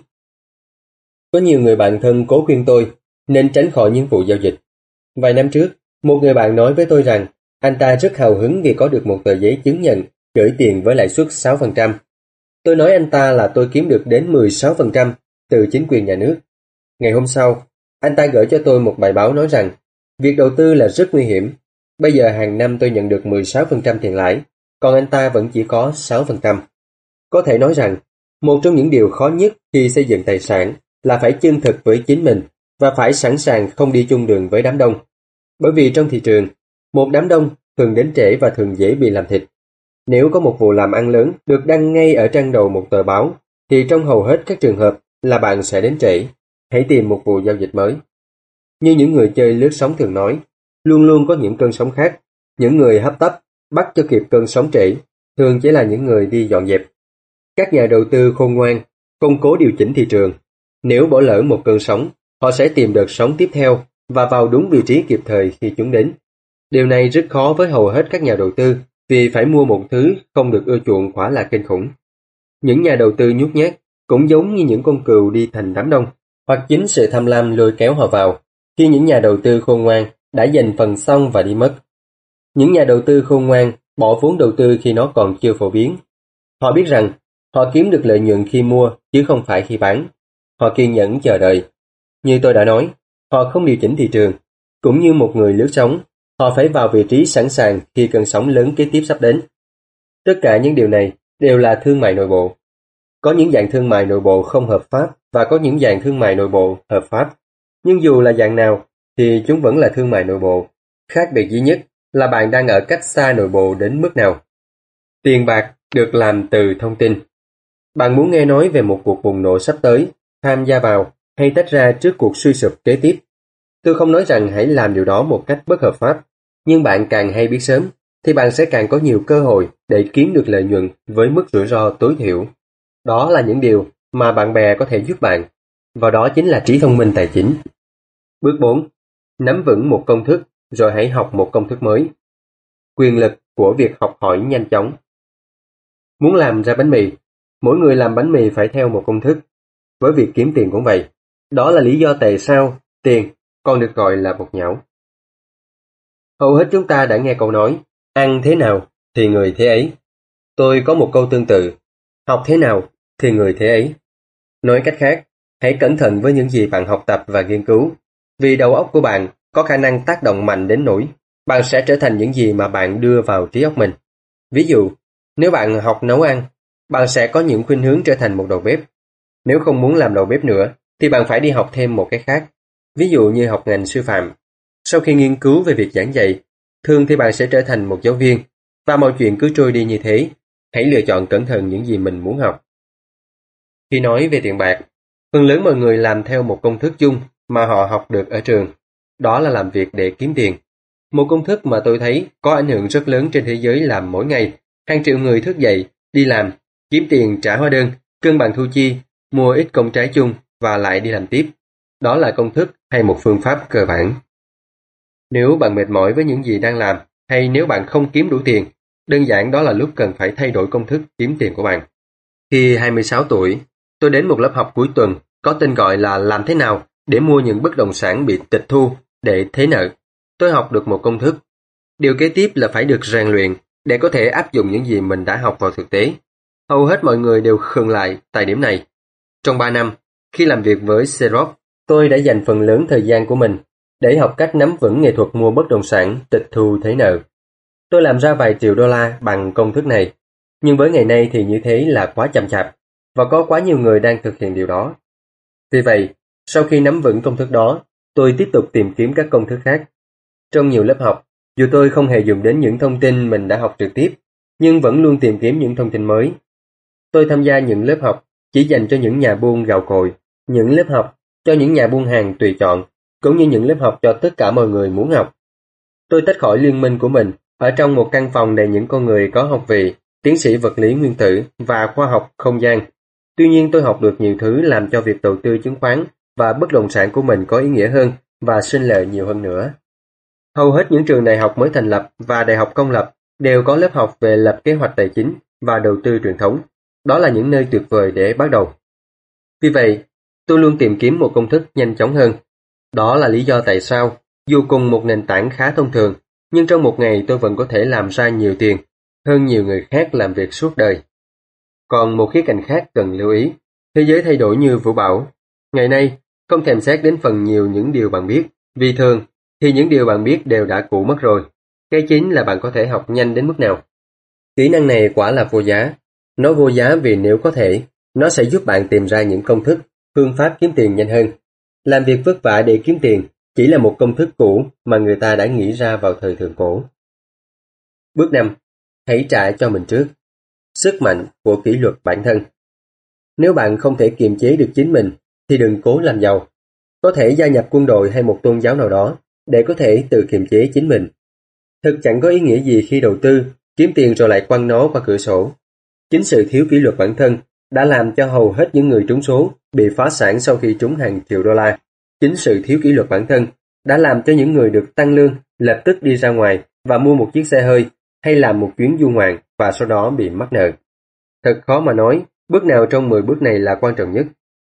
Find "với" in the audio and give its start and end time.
6.74-6.86, 10.82-10.94, 31.84-32.02, 34.48-34.62, 67.58-67.68, 131.06-131.30, 150.00-150.12, 166.20-166.32, 216.12-216.24, 240.82-241.06, 250.76-250.90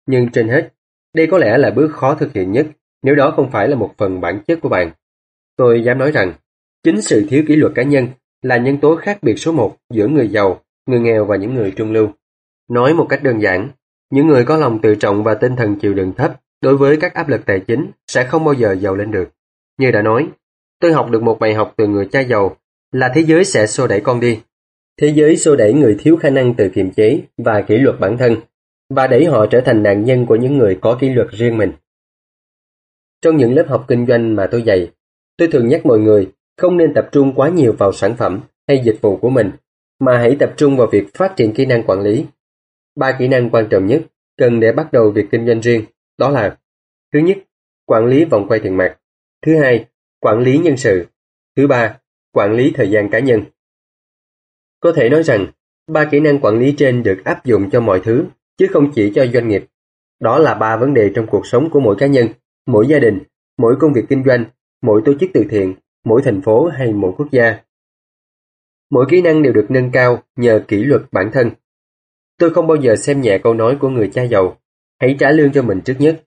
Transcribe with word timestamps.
Nhưng 0.07 0.29
trên 0.29 0.47
hết, 0.47 0.73
đây 1.15 1.27
có 1.31 1.37
lẽ 1.37 1.57
là 1.57 1.71
bước 1.71 1.91
khó 1.91 2.15
thực 2.15 2.33
hiện 2.33 2.51
nhất 2.51 2.67
nếu 3.03 3.15
đó 3.15 3.33
không 3.35 3.51
phải 3.51 3.67
là 3.67 3.75
một 3.75 3.93
phần 3.97 4.21
bản 4.21 4.39
chất 4.47 4.59
của 4.61 4.69
bạn. 4.69 4.91
Tôi 5.57 5.83
dám 5.83 5.97
nói 5.97 6.11
rằng, 6.11 6.33
chính 6.83 7.01
sự 7.01 7.25
thiếu 7.29 7.43
kỷ 7.47 7.55
luật 7.55 7.71
cá 7.75 7.83
nhân 7.83 8.07
là 8.41 8.57
nhân 8.57 8.77
tố 8.77 8.95
khác 8.95 9.17
biệt 9.21 9.35
số 9.35 9.51
một 9.51 9.77
giữa 9.93 10.07
người 10.07 10.27
giàu, 10.27 10.61
người 10.85 10.99
nghèo 10.99 11.25
và 11.25 11.35
những 11.35 11.55
người 11.55 11.73
trung 11.75 11.91
lưu. 11.91 12.09
Nói 12.69 12.93
một 12.93 13.05
cách 13.09 13.23
đơn 13.23 13.41
giản, 13.41 13.69
những 14.09 14.27
người 14.27 14.45
có 14.45 14.57
lòng 14.57 14.81
tự 14.81 14.95
trọng 14.95 15.23
và 15.23 15.33
tinh 15.33 15.55
thần 15.55 15.79
chịu 15.79 15.93
đựng 15.93 16.13
thấp 16.13 16.39
đối 16.61 16.77
với 16.77 16.97
các 16.97 17.13
áp 17.13 17.29
lực 17.29 17.45
tài 17.45 17.59
chính 17.59 17.91
sẽ 18.07 18.23
không 18.23 18.45
bao 18.45 18.53
giờ 18.53 18.75
giàu 18.79 18.95
lên 18.95 19.11
được. 19.11 19.29
Như 19.77 19.91
đã 19.91 20.01
nói, 20.01 20.27
tôi 20.79 20.93
học 20.93 21.11
được 21.11 21.23
một 21.23 21.39
bài 21.39 21.53
học 21.53 21.73
từ 21.77 21.87
người 21.87 22.07
cha 22.11 22.19
giàu 22.19 22.57
là 22.91 23.11
thế 23.15 23.21
giới 23.21 23.45
sẽ 23.45 23.67
xô 23.67 23.87
đẩy 23.87 24.01
con 24.01 24.19
đi. 24.19 24.39
Thế 25.01 25.07
giới 25.07 25.37
xô 25.37 25.55
đẩy 25.55 25.73
người 25.73 25.95
thiếu 25.99 26.17
khả 26.17 26.29
năng 26.29 26.53
tự 26.53 26.69
kiềm 26.69 26.91
chế 26.91 27.21
và 27.37 27.61
kỷ 27.61 27.77
luật 27.77 27.99
bản 27.99 28.17
thân 28.17 28.35
và 28.89 29.07
đẩy 29.07 29.25
họ 29.25 29.45
trở 29.45 29.61
thành 29.61 29.83
nạn 29.83 30.05
nhân 30.05 30.25
của 30.25 30.35
những 30.35 30.57
người 30.57 30.77
có 30.81 30.97
kỷ 30.99 31.09
luật 31.09 31.27
riêng 31.31 31.57
mình. 31.57 31.71
Trong 33.21 33.37
những 33.37 33.53
lớp 33.53 33.65
học 33.67 33.85
kinh 33.87 34.05
doanh 34.05 34.35
mà 34.35 34.47
tôi 34.51 34.63
dạy, 34.63 34.91
tôi 35.37 35.47
thường 35.47 35.67
nhắc 35.67 35.85
mọi 35.85 35.99
người 35.99 36.31
không 36.57 36.77
nên 36.77 36.93
tập 36.93 37.09
trung 37.11 37.33
quá 37.35 37.49
nhiều 37.49 37.73
vào 37.73 37.93
sản 37.93 38.15
phẩm 38.15 38.41
hay 38.67 38.81
dịch 38.85 39.01
vụ 39.01 39.17
của 39.17 39.29
mình, 39.29 39.51
mà 39.99 40.17
hãy 40.17 40.35
tập 40.39 40.53
trung 40.57 40.77
vào 40.77 40.87
việc 40.91 41.13
phát 41.13 41.35
triển 41.35 41.53
kỹ 41.53 41.65
năng 41.65 41.83
quản 41.83 42.01
lý. 42.01 42.25
Ba 42.95 43.15
kỹ 43.19 43.27
năng 43.27 43.49
quan 43.49 43.67
trọng 43.69 43.87
nhất 43.87 44.01
cần 44.37 44.59
để 44.59 44.71
bắt 44.71 44.91
đầu 44.91 45.11
việc 45.11 45.25
kinh 45.31 45.47
doanh 45.47 45.61
riêng 45.61 45.85
đó 46.17 46.29
là 46.29 46.57
Thứ 47.13 47.19
nhất, 47.19 47.37
quản 47.85 48.05
lý 48.05 48.25
vòng 48.25 48.47
quay 48.47 48.59
tiền 48.59 48.77
mặt. 48.77 48.97
Thứ 49.45 49.59
hai, 49.61 49.85
quản 50.19 50.39
lý 50.39 50.57
nhân 50.57 50.77
sự. 50.77 51.05
Thứ 51.55 51.67
ba, 51.67 51.99
quản 52.31 52.53
lý 52.53 52.71
thời 52.75 52.89
gian 52.89 53.09
cá 53.09 53.19
nhân. 53.19 53.43
Có 54.79 54.91
thể 54.95 55.09
nói 55.09 55.23
rằng, 55.23 55.47
ba 55.87 56.05
kỹ 56.05 56.19
năng 56.19 56.39
quản 56.39 56.59
lý 56.59 56.73
trên 56.77 57.03
được 57.03 57.21
áp 57.25 57.45
dụng 57.45 57.69
cho 57.69 57.81
mọi 57.81 58.01
thứ, 58.03 58.25
chứ 58.57 58.67
không 58.71 58.91
chỉ 58.95 59.11
cho 59.15 59.25
doanh 59.25 59.47
nghiệp. 59.47 59.65
Đó 60.19 60.39
là 60.39 60.53
ba 60.53 60.77
vấn 60.77 60.93
đề 60.93 61.11
trong 61.15 61.27
cuộc 61.27 61.47
sống 61.47 61.69
của 61.69 61.79
mỗi 61.79 61.95
cá 61.99 62.07
nhân, 62.07 62.27
mỗi 62.67 62.87
gia 62.87 62.99
đình, 62.99 63.19
mỗi 63.57 63.75
công 63.79 63.93
việc 63.93 64.05
kinh 64.09 64.23
doanh, 64.23 64.45
mỗi 64.81 65.01
tổ 65.05 65.13
chức 65.19 65.29
từ 65.33 65.45
thiện, 65.49 65.75
mỗi 66.05 66.21
thành 66.25 66.41
phố 66.41 66.65
hay 66.65 66.93
mỗi 66.93 67.11
quốc 67.17 67.27
gia. 67.31 67.59
Mỗi 68.89 69.05
kỹ 69.09 69.21
năng 69.21 69.43
đều 69.43 69.53
được 69.53 69.65
nâng 69.69 69.91
cao 69.91 70.23
nhờ 70.35 70.63
kỷ 70.67 70.83
luật 70.83 71.01
bản 71.11 71.29
thân. 71.33 71.49
Tôi 72.43 72.53
không 72.53 72.67
bao 72.67 72.77
giờ 72.77 72.95
xem 72.95 73.21
nhẹ 73.21 73.37
câu 73.37 73.53
nói 73.53 73.77
của 73.79 73.89
người 73.89 74.09
cha 74.13 74.23
giàu 74.23 74.57
hãy 74.99 75.15
trả 75.19 75.31
lương 75.31 75.51
cho 75.51 75.61
mình 75.61 75.81
trước 75.81 75.95
nhất. 75.99 76.23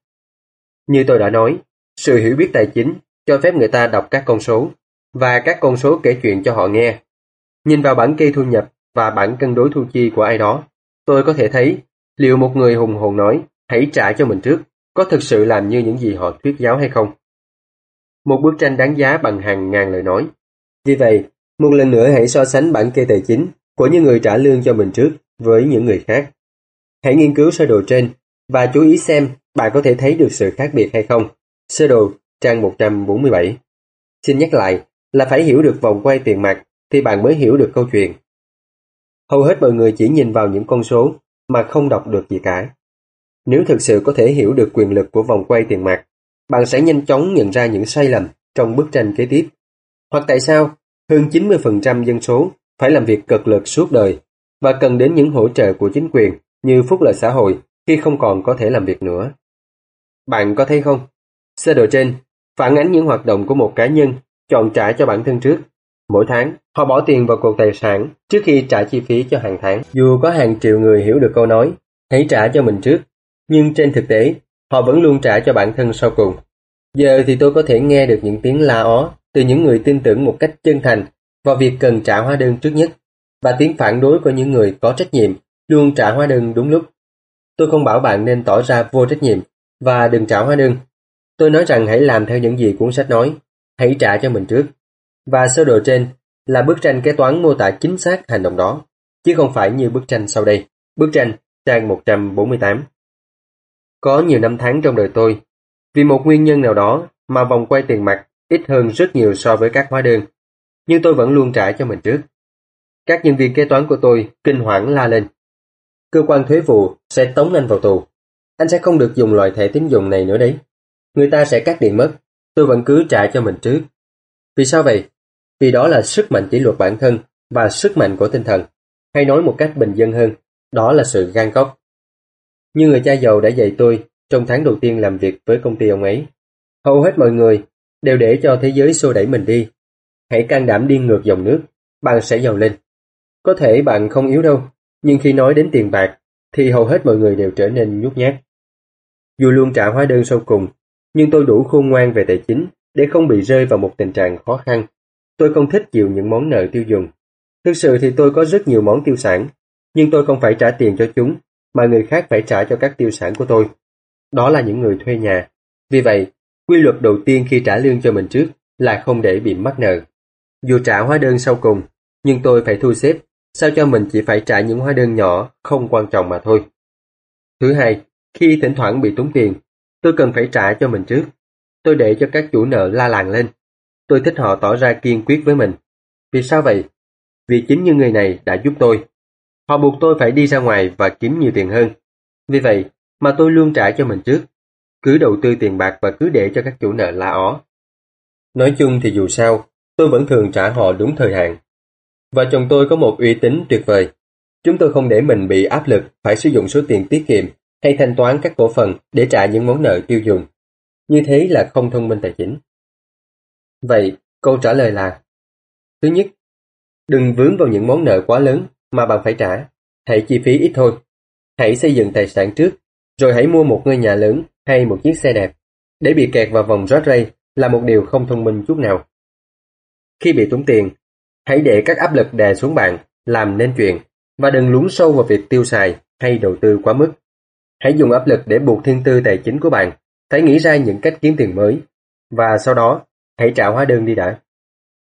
Như 0.87 1.05
tôi 1.07 1.19
đã 1.19 1.31
nói, 1.31 1.59
sự 1.97 2.17
hiểu 2.17 2.37
biết 2.37 2.51
tài 2.53 2.67
chính 2.67 2.95
cho 3.27 3.39
phép 3.43 3.55
người 3.55 3.69
ta 3.69 3.87
đọc 3.87 4.09
các 4.11 4.23
con 4.27 4.41
số 4.41 4.71
và 5.13 5.43
các 5.45 5.59
con 5.61 5.77
số 5.77 6.01
kể 6.03 6.19
chuyện 6.23 6.43
cho 6.43 6.55
họ 6.55 6.69
nghe. 6.69 6.99
Nhìn 7.65 7.83
vào 7.83 7.95
bản 7.95 8.17
kê 8.17 8.33
thu 8.33 8.45
nhập 8.45 8.73
và 8.95 9.11
bản 9.11 9.37
cân 9.41 9.55
đối 9.55 9.71
thu 9.75 9.85
chi 9.93 10.11
của 10.17 10.23
ai 10.23 10.39
đó, 10.39 10.65
tôi 11.07 11.23
có 11.23 11.33
thể 11.33 11.49
thấy 11.49 11.79
liệu 12.17 12.37
một 12.37 12.57
người 12.57 12.75
hùng 12.75 12.97
hồn 12.97 13.17
nói 13.17 13.43
hãy 13.69 13.89
trả 13.93 14.13
cho 14.13 14.27
mình 14.27 14.41
trước 14.41 14.63
có 14.95 15.05
thực 15.05 15.23
sự 15.23 15.45
làm 15.45 15.69
như 15.69 15.79
những 15.79 15.99
gì 15.99 16.15
họ 16.15 16.39
thuyết 16.43 16.55
giáo 16.59 16.77
hay 16.77 16.89
không. 16.89 17.13
Một 18.25 18.41
bức 18.43 18.55
tranh 18.59 18.77
đáng 18.77 18.99
giá 18.99 19.19
bằng 19.19 19.41
hàng 19.41 19.71
ngàn 19.71 19.93
lời 19.93 20.03
nói. 20.03 20.27
Vì 20.85 20.95
vậy, 20.95 21.25
một 21.59 21.71
lần 21.73 21.91
nữa 21.91 22.11
hãy 22.11 22.29
so 22.29 22.45
sánh 22.45 22.73
bản 22.73 22.91
kê 22.91 23.05
tài 23.05 23.23
chính 23.27 23.47
của 23.77 23.87
những 23.87 24.05
người 24.05 24.21
trả 24.21 24.37
lương 24.37 24.63
cho 24.63 24.75
mình 24.75 24.91
trước 24.93 25.11
với 25.39 25.65
những 25.65 25.85
người 25.85 26.05
khác. 26.07 26.31
Hãy 27.05 27.15
nghiên 27.15 27.35
cứu 27.35 27.51
sơ 27.51 27.67
đồ 27.67 27.83
trên 27.87 28.11
và 28.49 28.71
chú 28.75 28.83
ý 28.83 28.99
xem 28.99 29.29
bạn 29.55 29.71
có 29.75 29.83
thể 29.83 29.95
thấy 29.95 30.15
được 30.15 30.33
sự 30.33 30.51
khác 30.57 30.71
biệt 30.75 30.91
hay 30.93 31.03
không. 31.03 31.29
Sơ 31.69 31.87
đồ 31.87 32.13
trang 32.41 32.63
147 32.63 33.57
Xin 34.27 34.39
nhắc 34.39 34.55
lại 34.55 34.85
là 35.13 35.27
phải 35.31 35.43
hiểu 35.43 35.63
được 35.63 35.79
vòng 35.81 36.01
quay 36.03 36.19
tiền 36.19 36.43
mặt 36.43 36.63
thì 36.93 37.01
bạn 37.01 37.23
mới 37.23 37.35
hiểu 37.35 37.57
được 37.57 37.71
câu 37.75 37.89
chuyện. 37.93 38.13
Hầu 39.31 39.43
hết 39.43 39.57
mọi 39.61 39.73
người 39.73 39.93
chỉ 39.93 40.09
nhìn 40.09 40.33
vào 40.33 40.49
những 40.49 40.65
con 40.67 40.85
số 40.85 41.15
mà 41.49 41.63
không 41.63 41.89
đọc 41.89 42.07
được 42.07 42.27
gì 42.29 42.39
cả. 42.43 42.71
Nếu 43.47 43.65
thực 43.67 43.81
sự 43.81 44.03
có 44.05 44.13
thể 44.17 44.33
hiểu 44.33 44.53
được 44.53 44.71
quyền 44.73 44.91
lực 44.91 45.13
của 45.13 45.23
vòng 45.23 45.45
quay 45.49 45.65
tiền 45.69 45.85
mặt, 45.85 46.05
bạn 46.49 46.67
sẽ 46.67 46.81
nhanh 46.81 47.07
chóng 47.07 47.35
nhận 47.35 47.53
ra 47.53 47.67
những 47.67 47.87
sai 47.87 48.09
lầm 48.09 48.29
trong 48.55 48.77
bức 48.77 48.89
tranh 48.93 49.15
kế 49.17 49.27
tiếp. 49.27 49.49
Hoặc 50.11 50.25
tại 50.29 50.41
sao 50.41 50.77
hơn 51.11 51.29
90% 51.33 52.05
dân 52.05 52.21
số 52.21 52.51
phải 52.79 52.91
làm 52.91 53.05
việc 53.05 53.27
cực 53.29 53.49
lực 53.49 53.69
suốt 53.69 53.93
đời 53.93 54.19
và 54.67 54.73
cần 54.73 54.99
đến 54.99 55.15
những 55.15 55.31
hỗ 55.31 55.49
trợ 55.49 55.73
của 55.73 55.91
chính 55.95 56.09
quyền 56.13 56.33
như 56.63 56.83
phúc 56.83 57.03
lợi 57.03 57.15
xã 57.15 57.31
hội 57.31 57.59
khi 57.87 57.97
không 57.97 58.19
còn 58.19 58.43
có 58.43 58.57
thể 58.59 58.71
làm 58.71 58.85
việc 58.85 59.03
nữa. 59.03 59.31
Bạn 60.27 60.55
có 60.55 60.65
thấy 60.65 60.83
không? 60.83 61.01
Sơ 61.57 61.75
đồ 61.75 61.87
trên 61.91 62.15
phản 62.59 62.77
ánh 62.77 62.93
những 62.93 63.07
hoạt 63.07 63.27
động 63.27 63.47
của 63.47 63.55
một 63.55 63.73
cá 63.77 63.87
nhân 63.87 64.15
chọn 64.49 64.71
trả 64.75 64.93
cho 64.93 65.07
bản 65.07 65.25
thân 65.25 65.41
trước. 65.41 65.59
Mỗi 66.09 66.25
tháng, 66.29 66.55
họ 66.77 66.85
bỏ 66.85 67.01
tiền 67.01 67.27
vào 67.27 67.39
cuộc 67.43 67.55
tài 67.59 67.73
sản 67.73 68.09
trước 68.29 68.39
khi 68.45 68.65
trả 68.69 68.85
chi 68.85 69.01
phí 69.01 69.23
cho 69.31 69.39
hàng 69.39 69.59
tháng. 69.63 69.83
Dù 69.93 70.19
có 70.23 70.31
hàng 70.31 70.61
triệu 70.61 70.81
người 70.81 71.05
hiểu 71.05 71.19
được 71.19 71.33
câu 71.35 71.47
nói, 71.47 71.73
hãy 72.11 72.27
trả 72.29 72.49
cho 72.49 72.63
mình 72.63 72.81
trước, 72.83 72.99
nhưng 73.49 73.75
trên 73.75 73.93
thực 73.93 74.09
tế, 74.09 74.35
họ 74.73 74.83
vẫn 74.83 75.03
luôn 75.03 75.21
trả 75.21 75.41
cho 75.41 75.53
bản 75.53 75.73
thân 75.77 75.93
sau 75.93 76.11
cùng. 76.11 76.37
Giờ 76.97 77.23
thì 77.27 77.37
tôi 77.37 77.55
có 77.55 77.63
thể 77.63 77.81
nghe 77.81 78.07
được 78.07 78.19
những 78.23 78.41
tiếng 78.43 78.61
la 78.61 78.83
ó 78.83 79.15
từ 79.35 79.41
những 79.41 79.65
người 79.65 79.79
tin 79.85 80.01
tưởng 80.01 80.25
một 80.25 80.37
cách 80.41 80.55
chân 80.63 80.81
thành 80.83 81.07
vào 81.45 81.57
việc 81.57 81.73
cần 81.81 82.01
trả 82.01 82.19
hóa 82.19 82.37
đơn 82.37 82.57
trước 82.57 82.71
nhất, 82.71 82.91
và 83.47 83.57
tiếng 83.59 83.77
phản 83.77 84.01
đối 84.01 84.19
của 84.19 84.31
những 84.31 84.53
người 84.53 84.77
có 84.81 84.95
trách 84.97 85.15
nhiệm 85.15 85.33
luôn 85.69 85.95
trả 85.95 86.11
hóa 86.11 86.27
đơn 86.27 86.55
đúng 86.55 86.71
lúc. 86.71 86.91
Tôi 87.57 87.71
không 87.71 87.85
bảo 87.85 88.01
bạn 88.01 88.25
nên 88.25 88.45
tỏ 88.45 88.63
ra 88.63 88.89
vô 88.93 89.07
trách 89.07 89.23
nhiệm 89.23 89.39
và 89.81 90.09
đừng 90.09 90.27
trả 90.27 90.41
hóa 90.41 90.57
đơn. 90.57 90.77
Tôi 91.37 91.51
nói 91.51 91.65
rằng 91.65 91.87
hãy 91.87 92.01
làm 92.01 92.27
theo 92.27 92.39
những 92.39 92.59
gì 92.59 92.77
cuốn 92.79 92.93
sách 92.93 93.11
nói, 93.11 93.37
hãy 93.79 93.97
trả 93.99 94.17
cho 94.17 94.31
mình 94.31 94.47
trước. 94.47 94.67
Và 95.27 95.49
sơ 95.49 95.65
đồ 95.65 95.81
trên 95.85 96.09
là 96.47 96.63
bức 96.63 96.83
tranh 96.83 97.01
kế 97.05 97.13
toán 97.13 97.43
mô 97.43 97.55
tả 97.55 97.71
chính 97.71 97.99
xác 97.99 98.29
hành 98.29 98.43
động 98.43 98.57
đó, 98.57 98.85
chứ 99.25 99.35
không 99.37 99.53
phải 99.53 99.71
như 99.71 99.91
bức 99.91 100.09
tranh 100.09 100.29
sau 100.29 100.45
đây. 100.45 100.67
Bức 100.97 101.11
tranh, 101.13 101.33
trang 101.67 101.89
148. 101.89 102.85
Có 104.01 104.21
nhiều 104.21 104.39
năm 104.39 104.59
tháng 104.59 104.83
trong 104.83 104.97
đời 104.97 105.11
tôi, 105.15 105.41
vì 105.95 106.05
một 106.05 106.23
nguyên 106.25 106.45
nhân 106.45 106.61
nào 106.61 106.75
đó 106.75 107.09
mà 107.29 107.45
vòng 107.45 107.67
quay 107.67 107.83
tiền 107.83 108.05
mặt 108.05 108.27
ít 108.49 108.61
hơn 108.69 108.89
rất 108.89 109.17
nhiều 109.17 109.35
so 109.35 109.57
với 109.57 109.71
các 109.71 109.87
hóa 109.91 110.03
đơn, 110.03 110.21
nhưng 110.87 111.03
tôi 111.03 111.15
vẫn 111.15 111.31
luôn 111.31 111.53
trả 111.53 111.73
cho 111.73 111.87
mình 111.87 112.01
trước. 112.01 112.21
Các 113.07 113.25
nhân 113.25 113.37
viên 113.37 113.55
kế 113.55 113.65
toán 113.65 113.87
của 113.87 113.97
tôi 114.03 114.31
kinh 114.45 114.57
hoảng 114.57 114.89
la 114.89 115.09
lên 115.09 115.27
cơ 116.17 116.23
quan 116.27 116.45
thuế 116.47 116.61
vụ 116.61 116.95
sẽ 117.11 117.33
tống 117.33 117.55
anh 117.55 117.67
vào 117.67 117.79
tù. 117.79 118.07
Anh 118.57 118.69
sẽ 118.69 118.79
không 118.79 118.99
được 118.99 119.13
dùng 119.15 119.35
loại 119.35 119.51
thẻ 119.51 119.69
tín 119.69 119.89
dụng 119.89 120.11
này 120.11 120.25
nữa 120.25 120.39
đấy. 120.39 120.57
Người 121.15 121.31
ta 121.31 121.45
sẽ 121.45 121.61
cắt 121.61 121.81
điện 121.81 121.97
mất, 121.97 122.13
tôi 122.55 122.67
vẫn 122.67 122.83
cứ 122.87 123.05
trả 123.09 123.27
cho 123.27 123.41
mình 123.41 123.55
trước. 123.63 123.81
Vì 124.57 124.65
sao 124.65 124.83
vậy? 124.83 125.05
Vì 125.61 125.71
đó 125.71 125.89
là 125.89 126.03
sức 126.03 126.33
mạnh 126.33 126.49
kỷ 126.51 126.59
luật 126.59 126.79
bản 126.79 126.99
thân 126.99 127.19
và 127.51 127.69
sức 127.69 127.97
mạnh 127.97 128.17
của 128.17 128.29
tinh 128.29 128.45
thần. 128.45 128.65
Hay 129.15 129.25
nói 129.25 129.43
một 129.43 129.55
cách 129.59 129.73
bình 129.77 129.93
dân 129.95 130.13
hơn, 130.13 130.35
đó 130.73 130.93
là 130.93 131.05
sự 131.05 131.33
gan 131.33 131.51
góc. 131.51 131.79
Như 132.75 132.89
người 132.89 133.03
cha 133.05 133.13
giàu 133.13 133.41
đã 133.41 133.49
dạy 133.49 133.75
tôi 133.79 134.05
trong 134.31 134.47
tháng 134.47 134.65
đầu 134.65 134.79
tiên 134.81 135.01
làm 135.01 135.19
việc 135.19 135.39
với 135.47 135.61
công 135.65 135.77
ty 135.77 135.89
ông 135.89 136.03
ấy. 136.03 136.27
Hầu 136.85 137.03
hết 137.03 137.19
mọi 137.19 137.31
người 137.31 137.65
đều 138.03 138.17
để 138.17 138.41
cho 138.43 138.59
thế 138.63 138.73
giới 138.75 138.95
xô 138.95 139.13
đẩy 139.13 139.27
mình 139.27 139.45
đi. 139.47 139.69
Hãy 140.31 140.47
can 140.49 140.67
đảm 140.67 140.89
đi 140.89 140.99
ngược 140.99 141.21
dòng 141.25 141.45
nước, 141.45 141.61
bạn 142.03 142.21
sẽ 142.23 142.37
giàu 142.37 142.57
lên. 142.57 142.77
Có 143.47 143.55
thể 143.55 143.83
bạn 143.83 144.09
không 144.09 144.27
yếu 144.27 144.43
đâu, 144.43 144.63
nhưng 145.03 145.19
khi 145.19 145.33
nói 145.33 145.55
đến 145.55 145.69
tiền 145.73 145.91
bạc 145.91 146.19
thì 146.53 146.71
hầu 146.71 146.85
hết 146.87 147.07
mọi 147.07 147.17
người 147.17 147.37
đều 147.37 147.51
trở 147.51 147.69
nên 147.69 148.01
nhút 148.01 148.17
nhát. 148.17 148.35
Dù 149.39 149.51
luôn 149.51 149.73
trả 149.73 149.87
hóa 149.87 150.05
đơn 150.05 150.25
sau 150.25 150.41
cùng, 150.47 150.67
nhưng 151.15 151.31
tôi 151.31 151.45
đủ 151.47 151.65
khôn 151.65 151.89
ngoan 151.89 152.13
về 152.13 152.25
tài 152.29 152.43
chính 152.49 152.67
để 152.95 153.07
không 153.11 153.29
bị 153.29 153.43
rơi 153.43 153.67
vào 153.67 153.79
một 153.79 153.95
tình 153.97 154.13
trạng 154.13 154.39
khó 154.47 154.57
khăn. 154.67 154.87
Tôi 155.37 155.55
không 155.55 155.71
thích 155.71 155.83
chịu 155.93 156.11
những 156.11 156.31
món 156.31 156.51
nợ 156.51 156.67
tiêu 156.73 156.85
dùng. 156.87 157.09
Thực 157.65 157.73
sự 157.73 157.99
thì 157.99 158.11
tôi 158.17 158.31
có 158.31 158.45
rất 158.45 158.69
nhiều 158.69 158.83
món 158.83 159.05
tiêu 159.05 159.17
sản, 159.17 159.49
nhưng 159.95 160.11
tôi 160.11 160.27
không 160.27 160.41
phải 160.41 160.57
trả 160.59 160.71
tiền 160.71 160.97
cho 160.99 161.13
chúng, 161.17 161.37
mà 161.75 161.87
người 161.87 162.07
khác 162.07 162.27
phải 162.31 162.43
trả 162.47 162.65
cho 162.65 162.77
các 162.77 162.95
tiêu 162.99 163.11
sản 163.11 163.35
của 163.35 163.45
tôi. 163.45 163.67
Đó 164.33 164.51
là 164.51 164.61
những 164.61 164.81
người 164.81 164.97
thuê 165.05 165.17
nhà. 165.17 165.49
Vì 165.91 166.01
vậy, 166.01 166.27
quy 166.67 166.79
luật 166.79 167.03
đầu 167.03 167.19
tiên 167.25 167.47
khi 167.51 167.63
trả 167.65 167.77
lương 167.77 168.01
cho 168.01 168.13
mình 168.13 168.29
trước 168.29 168.47
là 168.79 169.03
không 169.07 169.23
để 169.23 169.41
bị 169.41 169.55
mắc 169.55 169.79
nợ. 169.79 170.01
Dù 170.67 170.79
trả 170.85 171.01
hóa 171.01 171.19
đơn 171.19 171.39
sau 171.39 171.55
cùng, 171.55 171.83
nhưng 172.25 172.41
tôi 172.43 172.63
phải 172.65 172.77
thu 172.77 172.95
xếp 172.95 173.19
sao 173.59 173.71
cho 173.77 173.87
mình 173.87 174.09
chỉ 174.13 174.23
phải 174.23 174.43
trả 174.47 174.61
những 174.61 174.79
hóa 174.79 174.93
đơn 174.93 175.15
nhỏ 175.15 175.51
không 175.63 175.89
quan 175.89 176.07
trọng 176.11 176.29
mà 176.29 176.39
thôi. 176.39 176.65
Thứ 177.61 177.73
hai, 177.73 178.01
khi 178.35 178.59
thỉnh 178.63 178.75
thoảng 178.77 179.01
bị 179.01 179.15
tốn 179.17 179.33
tiền, 179.33 179.55
tôi 180.03 180.13
cần 180.17 180.33
phải 180.33 180.49
trả 180.53 180.75
cho 180.75 180.89
mình 180.89 181.05
trước. 181.05 181.25
Tôi 181.83 181.95
để 181.95 182.17
cho 182.21 182.29
các 182.33 182.49
chủ 182.53 182.65
nợ 182.65 182.89
la 182.89 183.09
làng 183.09 183.31
lên. 183.31 183.49
Tôi 184.07 184.21
thích 184.25 184.35
họ 184.39 184.57
tỏ 184.57 184.77
ra 184.77 184.93
kiên 184.93 185.25
quyết 185.25 185.43
với 185.45 185.55
mình. 185.55 185.73
Vì 186.33 186.43
sao 186.43 186.63
vậy? 186.63 186.85
Vì 187.49 187.65
chính 187.69 187.85
những 187.85 187.99
người 187.99 188.13
này 188.13 188.39
đã 188.45 188.61
giúp 188.65 188.73
tôi. 188.79 189.05
Họ 189.69 189.79
buộc 189.79 189.95
tôi 190.01 190.17
phải 190.19 190.33
đi 190.33 190.47
ra 190.47 190.59
ngoài 190.59 190.95
và 190.99 191.09
kiếm 191.09 191.41
nhiều 191.41 191.51
tiền 191.55 191.69
hơn. 191.69 191.91
Vì 192.49 192.61
vậy 192.61 192.85
mà 193.21 193.35
tôi 193.39 193.51
luôn 193.51 193.73
trả 193.73 193.91
cho 193.91 194.05
mình 194.05 194.21
trước. 194.25 194.45
Cứ 195.03 195.19
đầu 195.19 195.37
tư 195.43 195.55
tiền 195.61 195.79
bạc 195.79 195.99
và 196.03 196.11
cứ 196.11 196.29
để 196.29 196.51
cho 196.55 196.63
các 196.65 196.77
chủ 196.81 196.93
nợ 196.93 197.11
la 197.11 197.31
ó. 197.31 197.61
Nói 198.55 198.75
chung 198.79 199.01
thì 199.03 199.11
dù 199.11 199.29
sao, 199.29 199.65
tôi 199.97 200.09
vẫn 200.09 200.27
thường 200.27 200.53
trả 200.53 200.71
họ 200.71 200.93
đúng 200.93 201.17
thời 201.17 201.35
hạn. 201.35 201.57
Và 202.33 202.45
chồng 202.53 202.67
tôi 202.71 202.89
có 202.91 202.97
một 202.97 203.17
uy 203.19 203.35
tín 203.35 203.65
tuyệt 203.69 203.83
vời. 203.87 204.13
Chúng 204.63 204.79
tôi 204.79 204.93
không 204.93 205.09
để 205.09 205.21
mình 205.21 205.49
bị 205.49 205.65
áp 205.65 205.89
lực 205.89 206.03
phải 206.23 206.37
sử 206.37 206.51
dụng 206.51 206.69
số 206.69 206.81
tiền 206.89 207.07
tiết 207.11 207.25
kiệm 207.29 207.47
hay 207.83 207.97
thanh 207.99 208.15
toán 208.17 208.39
các 208.43 208.53
cổ 208.57 208.73
phần 208.73 208.95
để 209.13 209.27
trả 209.31 209.47
những 209.47 209.67
món 209.67 209.83
nợ 209.83 210.01
tiêu 210.09 210.21
dùng. 210.21 210.47
Như 211.09 211.23
thế 211.27 211.47
là 211.51 211.71
không 211.75 211.91
thông 211.91 212.09
minh 212.09 212.19
tài 212.23 212.35
chính. 212.39 212.59
Vậy, 213.83 214.17
câu 214.41 214.59
trả 214.63 214.73
lời 214.73 214.93
là 214.93 215.21
Thứ 216.03 216.09
nhất, 216.09 216.27
đừng 217.09 217.35
vướng 217.35 217.57
vào 217.57 217.69
những 217.69 217.87
món 217.87 218.05
nợ 218.05 218.25
quá 218.27 218.39
lớn 218.39 218.67
mà 218.91 219.07
bạn 219.07 219.21
phải 219.25 219.35
trả. 219.39 219.69
Hãy 220.07 220.25
chi 220.29 220.41
phí 220.45 220.59
ít 220.59 220.73
thôi. 220.75 220.99
Hãy 221.59 221.77
xây 221.77 221.95
dựng 221.95 222.13
tài 222.13 222.27
sản 222.27 222.51
trước, 222.57 222.71
rồi 223.21 223.35
hãy 223.35 223.47
mua 223.47 223.65
một 223.65 223.83
ngôi 223.85 223.97
nhà 223.97 224.15
lớn 224.15 224.43
hay 224.67 224.87
một 224.87 225.01
chiếc 225.03 225.19
xe 225.19 225.33
đẹp. 225.33 225.53
Để 226.01 226.15
bị 226.15 226.31
kẹt 226.33 226.49
vào 226.53 226.63
vòng 226.63 226.87
rót 226.87 227.03
ray 227.07 227.31
là 227.55 227.69
một 227.69 227.83
điều 227.85 228.07
không 228.07 228.27
thông 228.27 228.45
minh 228.45 228.65
chút 228.69 228.79
nào. 228.79 229.05
Khi 230.21 230.33
bị 230.33 230.49
tốn 230.51 230.65
tiền, 230.67 230.91
hãy 231.47 231.61
để 231.61 231.83
các 231.87 231.97
áp 231.97 232.15
lực 232.15 232.35
đè 232.35 232.55
xuống 232.55 232.75
bạn, 232.75 232.99
làm 233.27 233.59
nên 233.59 233.75
chuyện, 233.77 233.99
và 234.39 234.51
đừng 234.51 234.69
lún 234.69 234.89
sâu 234.91 235.13
vào 235.13 235.23
việc 235.23 235.49
tiêu 235.49 235.65
xài 235.65 235.97
hay 236.21 236.39
đầu 236.39 236.57
tư 236.61 236.79
quá 236.83 236.93
mức. 236.93 237.13
Hãy 237.81 237.95
dùng 237.97 238.13
áp 238.13 238.27
lực 238.27 238.41
để 238.47 238.59
buộc 238.59 238.85
thiên 238.85 239.03
tư 239.05 239.21
tài 239.25 239.39
chính 239.39 239.61
của 239.61 239.71
bạn, 239.71 239.93
phải 240.31 240.43
nghĩ 240.43 240.59
ra 240.59 240.77
những 240.77 241.01
cách 241.01 241.19
kiếm 241.21 241.35
tiền 241.37 241.55
mới, 241.55 241.81
và 242.31 242.59
sau 242.59 242.75
đó 242.75 243.05
hãy 243.39 243.53
trả 243.57 243.67
hóa 243.67 243.85
đơn 243.85 244.07
đi 244.07 244.15
đã. 244.15 244.39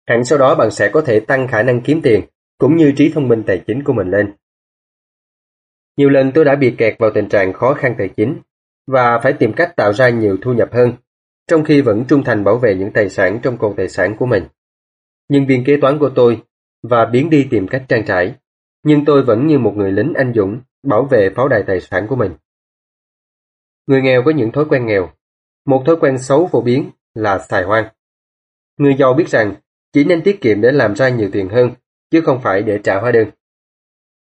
Hẳn 0.07 0.23
sau 0.23 0.39
đó 0.39 0.55
bạn 0.55 0.71
sẽ 0.71 0.89
có 0.89 1.01
thể 1.01 1.19
tăng 1.19 1.47
khả 1.47 1.63
năng 1.63 1.81
kiếm 1.81 2.01
tiền, 2.01 2.21
cũng 2.57 2.75
như 2.75 2.93
trí 2.97 3.11
thông 3.11 3.27
minh 3.27 3.43
tài 3.47 3.63
chính 3.67 3.83
của 3.83 3.93
mình 3.93 4.07
lên. 4.07 4.33
Nhiều 5.97 6.09
lần 6.09 6.31
tôi 6.31 6.45
đã 6.45 6.55
bị 6.55 6.75
kẹt 6.77 6.95
vào 6.99 7.11
tình 7.13 7.29
trạng 7.29 7.53
khó 7.53 7.73
khăn 7.73 7.95
tài 7.97 8.09
chính, 8.17 8.41
và 8.87 9.19
phải 9.23 9.33
tìm 9.33 9.53
cách 9.53 9.75
tạo 9.75 9.93
ra 9.93 10.09
nhiều 10.09 10.37
thu 10.41 10.53
nhập 10.53 10.69
hơn, 10.73 10.93
trong 11.47 11.63
khi 11.63 11.81
vẫn 11.81 12.05
trung 12.07 12.23
thành 12.23 12.43
bảo 12.43 12.57
vệ 12.57 12.75
những 12.75 12.93
tài 12.93 13.09
sản 13.09 13.39
trong 13.43 13.57
cột 13.57 13.73
tài 13.77 13.89
sản 13.89 14.15
của 14.17 14.25
mình. 14.25 14.43
Nhân 15.29 15.45
viên 15.45 15.63
kế 15.63 15.77
toán 15.81 15.99
của 15.99 16.09
tôi 16.15 16.43
và 16.83 17.05
biến 17.05 17.29
đi 17.29 17.47
tìm 17.49 17.67
cách 17.67 17.85
trang 17.89 18.05
trải, 18.05 18.35
nhưng 18.83 19.05
tôi 19.05 19.23
vẫn 19.23 19.47
như 19.47 19.59
một 19.59 19.73
người 19.75 19.91
lính 19.91 20.13
anh 20.15 20.33
dũng 20.35 20.59
bảo 20.83 21.07
vệ 21.11 21.29
pháo 21.35 21.47
đài 21.47 21.63
tài 21.67 21.81
sản 21.81 22.07
của 22.09 22.15
mình. 22.15 22.31
Người 23.87 24.01
nghèo 24.01 24.23
có 24.25 24.31
những 24.31 24.51
thói 24.51 24.65
quen 24.65 24.85
nghèo. 24.85 25.09
Một 25.65 25.83
thói 25.85 25.95
quen 25.95 26.17
xấu 26.17 26.47
phổ 26.47 26.61
biến 26.61 26.89
là 27.13 27.39
xài 27.39 27.63
hoang. 27.63 27.87
Người 28.77 28.95
giàu 28.99 29.13
biết 29.13 29.29
rằng 29.29 29.55
chỉ 29.93 30.03
nên 30.03 30.21
tiết 30.21 30.41
kiệm 30.41 30.61
để 30.61 30.71
làm 30.71 30.95
ra 30.95 31.09
nhiều 31.09 31.29
tiền 31.33 31.49
hơn, 31.49 31.71
chứ 32.11 32.21
không 32.21 32.41
phải 32.41 32.61
để 32.61 32.79
trả 32.83 32.99
hóa 32.99 33.11
đơn. 33.11 33.29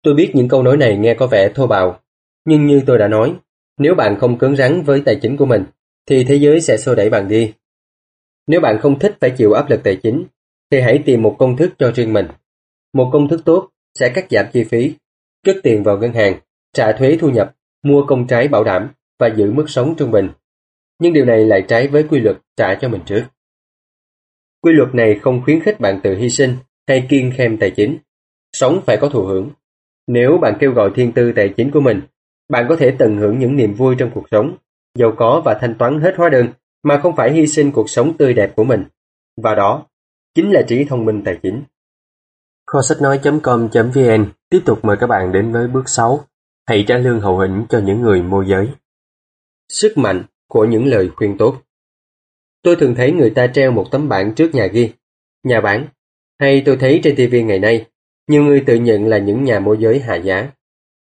Tôi 0.03 0.13
biết 0.13 0.31
những 0.33 0.47
câu 0.47 0.63
nói 0.63 0.77
này 0.77 0.97
nghe 0.97 1.13
có 1.13 1.27
vẻ 1.27 1.51
thô 1.55 1.67
bạo, 1.67 1.99
nhưng 2.45 2.65
như 2.65 2.83
tôi 2.85 2.97
đã 2.97 3.07
nói, 3.07 3.35
nếu 3.77 3.95
bạn 3.95 4.17
không 4.19 4.37
cứng 4.37 4.55
rắn 4.55 4.81
với 4.81 5.01
tài 5.05 5.15
chính 5.21 5.37
của 5.37 5.45
mình, 5.45 5.63
thì 6.05 6.23
thế 6.23 6.35
giới 6.35 6.61
sẽ 6.61 6.77
xô 6.77 6.95
đẩy 6.95 7.09
bạn 7.09 7.27
đi. 7.27 7.53
Nếu 8.47 8.61
bạn 8.61 8.79
không 8.81 8.99
thích 8.99 9.17
phải 9.21 9.31
chịu 9.37 9.53
áp 9.53 9.69
lực 9.69 9.81
tài 9.83 9.95
chính, 10.03 10.25
thì 10.71 10.81
hãy 10.81 11.03
tìm 11.05 11.21
một 11.21 11.35
công 11.39 11.57
thức 11.57 11.73
cho 11.77 11.91
riêng 11.95 12.13
mình. 12.13 12.27
Một 12.93 13.09
công 13.13 13.27
thức 13.27 13.41
tốt 13.45 13.69
sẽ 13.99 14.11
cắt 14.15 14.25
giảm 14.29 14.45
chi 14.53 14.63
phí, 14.63 14.93
cất 15.45 15.55
tiền 15.63 15.83
vào 15.83 15.97
ngân 15.97 16.13
hàng, 16.13 16.39
trả 16.73 16.91
thuế 16.91 17.17
thu 17.19 17.29
nhập, 17.29 17.55
mua 17.83 18.05
công 18.05 18.27
trái 18.27 18.47
bảo 18.47 18.63
đảm 18.63 18.89
và 19.19 19.27
giữ 19.35 19.51
mức 19.51 19.69
sống 19.69 19.95
trung 19.97 20.11
bình. 20.11 20.29
Nhưng 20.99 21.13
điều 21.13 21.25
này 21.25 21.45
lại 21.45 21.65
trái 21.67 21.87
với 21.87 22.03
quy 22.03 22.19
luật 22.19 22.37
trả 22.57 22.75
cho 22.75 22.89
mình 22.89 23.01
trước. 23.05 23.23
Quy 24.61 24.73
luật 24.73 24.95
này 24.95 25.19
không 25.21 25.41
khuyến 25.45 25.63
khích 25.63 25.79
bạn 25.79 25.99
tự 26.03 26.15
hy 26.15 26.29
sinh 26.29 26.55
hay 26.87 27.07
kiên 27.09 27.31
khem 27.37 27.57
tài 27.57 27.71
chính. 27.71 27.97
Sống 28.53 28.81
phải 28.85 28.97
có 29.01 29.09
thụ 29.09 29.25
hưởng. 29.25 29.49
Nếu 30.07 30.37
bạn 30.41 30.53
kêu 30.59 30.71
gọi 30.71 30.91
thiên 30.95 31.11
tư 31.11 31.31
tài 31.35 31.49
chính 31.57 31.71
của 31.71 31.81
mình, 31.81 32.01
bạn 32.49 32.65
có 32.69 32.75
thể 32.75 32.95
tận 32.99 33.17
hưởng 33.17 33.39
những 33.39 33.55
niềm 33.55 33.73
vui 33.73 33.95
trong 33.97 34.11
cuộc 34.13 34.25
sống, 34.31 34.57
giàu 34.95 35.13
có 35.17 35.41
và 35.45 35.57
thanh 35.61 35.75
toán 35.77 36.01
hết 36.01 36.13
hóa 36.17 36.29
đơn 36.29 36.47
mà 36.83 36.99
không 37.03 37.15
phải 37.15 37.31
hy 37.31 37.47
sinh 37.47 37.71
cuộc 37.71 37.89
sống 37.89 38.17
tươi 38.17 38.33
đẹp 38.33 38.55
của 38.55 38.63
mình. 38.63 38.83
Và 39.41 39.55
đó 39.55 39.85
chính 40.35 40.51
là 40.51 40.61
trí 40.67 40.85
thông 40.85 41.05
minh 41.05 41.21
tài 41.25 41.39
chính. 41.43 41.63
Kho 42.67 42.81
sách 42.81 42.97
nói.com.vn 43.01 44.31
tiếp 44.49 44.59
tục 44.65 44.85
mời 44.85 44.97
các 44.99 45.07
bạn 45.07 45.31
đến 45.31 45.51
với 45.51 45.67
bước 45.67 45.89
6. 45.89 46.25
Hãy 46.65 46.85
trả 46.87 46.97
lương 46.97 47.19
hậu 47.19 47.39
hĩnh 47.39 47.65
cho 47.69 47.79
những 47.79 48.01
người 48.01 48.21
môi 48.21 48.45
giới. 48.47 48.69
Sức 49.69 49.97
mạnh 49.97 50.23
của 50.47 50.65
những 50.65 50.85
lời 50.85 51.09
khuyên 51.15 51.37
tốt 51.37 51.61
Tôi 52.63 52.75
thường 52.75 52.95
thấy 52.95 53.11
người 53.11 53.29
ta 53.29 53.47
treo 53.47 53.71
một 53.71 53.85
tấm 53.91 54.09
bảng 54.09 54.35
trước 54.35 54.49
nhà 54.53 54.67
ghi, 54.67 54.91
nhà 55.43 55.61
bán, 55.61 55.87
hay 56.39 56.63
tôi 56.65 56.77
thấy 56.77 56.99
trên 57.03 57.15
TV 57.15 57.35
ngày 57.45 57.59
nay, 57.59 57.85
nhiều 58.27 58.43
người 58.43 58.63
tự 58.65 58.75
nhận 58.75 59.07
là 59.07 59.17
những 59.17 59.43
nhà 59.43 59.59
môi 59.59 59.77
giới 59.79 59.99
hạ 59.99 60.15
giá. 60.15 60.51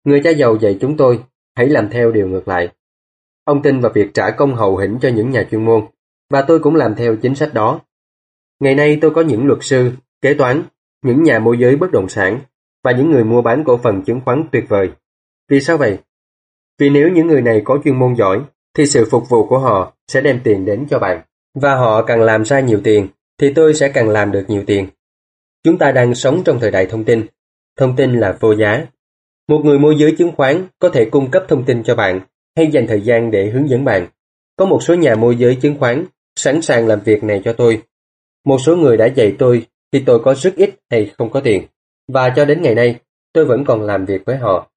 Người 0.05 0.20
cha 0.25 0.31
giàu 0.31 0.57
dạy 0.60 0.78
chúng 0.81 0.97
tôi, 0.97 1.25
hãy 1.57 1.68
làm 1.68 1.91
theo 1.91 2.12
điều 2.12 2.28
ngược 2.28 2.49
lại. 2.49 2.68
Ông 3.44 3.62
tin 3.62 3.81
vào 3.81 3.93
việc 3.94 4.15
trả 4.15 4.31
công 4.31 4.55
hậu 4.55 4.76
hĩnh 4.76 4.99
cho 5.02 5.09
những 5.09 5.31
nhà 5.31 5.49
chuyên 5.51 5.65
môn, 5.65 5.86
và 6.31 6.43
tôi 6.43 6.59
cũng 6.59 6.75
làm 6.75 6.94
theo 6.94 7.17
chính 7.17 7.34
sách 7.34 7.55
đó. 7.55 7.81
Ngày 8.65 8.75
nay 8.75 8.99
tôi 9.01 9.10
có 9.10 9.23
những 9.23 9.47
luật 9.47 9.59
sư, 9.62 9.93
kế 10.23 10.34
toán, 10.34 10.62
những 11.02 11.23
nhà 11.23 11.39
môi 11.39 11.59
giới 11.59 11.76
bất 11.76 11.93
động 11.93 12.09
sản 12.09 12.41
và 12.84 12.93
những 12.93 13.10
người 13.10 13.25
mua 13.25 13.43
bán 13.43 13.65
cổ 13.65 13.76
phần 13.76 14.02
chứng 14.02 14.20
khoán 14.25 14.44
tuyệt 14.52 14.65
vời. 14.68 14.91
Vì 15.51 15.60
sao 15.60 15.76
vậy? 15.76 15.99
Vì 16.78 16.91
nếu 16.91 17.09
những 17.09 17.26
người 17.26 17.43
này 17.43 17.62
có 17.65 17.78
chuyên 17.84 17.99
môn 17.99 18.15
giỏi, 18.15 18.41
thì 18.76 18.86
sự 18.86 19.09
phục 19.10 19.28
vụ 19.28 19.47
của 19.47 19.59
họ 19.59 19.93
sẽ 20.09 20.20
đem 20.20 20.41
tiền 20.44 20.65
đến 20.65 20.86
cho 20.91 20.99
bạn. 20.99 21.23
Và 21.55 21.75
họ 21.75 22.02
càng 22.02 22.23
làm 22.23 22.44
ra 22.44 22.60
nhiều 22.60 22.81
tiền, 22.84 23.09
thì 23.41 23.52
tôi 23.55 23.75
sẽ 23.75 23.89
càng 23.89 24.09
làm 24.09 24.33
được 24.33 24.44
nhiều 24.49 24.62
tiền. 24.67 24.89
Chúng 25.65 25.78
ta 25.78 25.93
đang 25.93 26.15
sống 26.15 26.43
trong 26.44 26.60
thời 26.60 26.70
đại 26.70 26.86
thông 26.86 27.05
tin. 27.05 27.26
Thông 27.78 27.97
tin 27.97 28.20
là 28.20 28.36
vô 28.41 28.55
giá. 28.55 28.86
Một 29.49 29.60
người 29.65 29.78
môi 29.78 29.97
giới 29.99 30.15
chứng 30.18 30.33
khoán 30.36 30.67
có 30.78 30.89
thể 30.89 31.05
cung 31.05 31.31
cấp 31.31 31.44
thông 31.49 31.65
tin 31.65 31.83
cho 31.83 31.94
bạn 31.94 32.20
hay 32.57 32.67
dành 32.67 32.86
thời 32.86 33.01
gian 33.01 33.31
để 33.31 33.51
hướng 33.51 33.68
dẫn 33.68 33.84
bạn. 33.84 34.07
Có 34.57 34.65
một 34.65 34.83
số 34.83 34.94
nhà 34.94 35.15
môi 35.15 35.36
giới 35.36 35.57
chứng 35.57 35.78
khoán 35.78 36.05
sẵn 36.36 36.62
sàng 36.62 36.86
làm 36.86 37.01
việc 37.01 37.25
này 37.25 37.43
cho 37.44 37.52
tôi. 37.52 37.83
Một 38.44 38.58
số 38.58 38.76
người 38.76 38.97
đã 38.97 39.06
dạy 39.06 39.36
tôi 39.39 39.66
khi 39.92 40.02
tôi 40.06 40.20
có 40.24 40.34
rất 40.34 40.55
ít 40.56 40.74
hay 40.90 41.12
không 41.18 41.31
có 41.31 41.40
tiền. 41.40 41.62
Và 42.12 42.32
cho 42.36 42.44
đến 42.44 42.62
ngày 42.62 42.74
nay, 42.74 43.00
tôi 43.32 43.44
vẫn 43.44 43.64
còn 43.64 43.82
làm 43.82 44.05
việc 44.05 44.23
với 44.24 44.36
họ. 44.36 44.70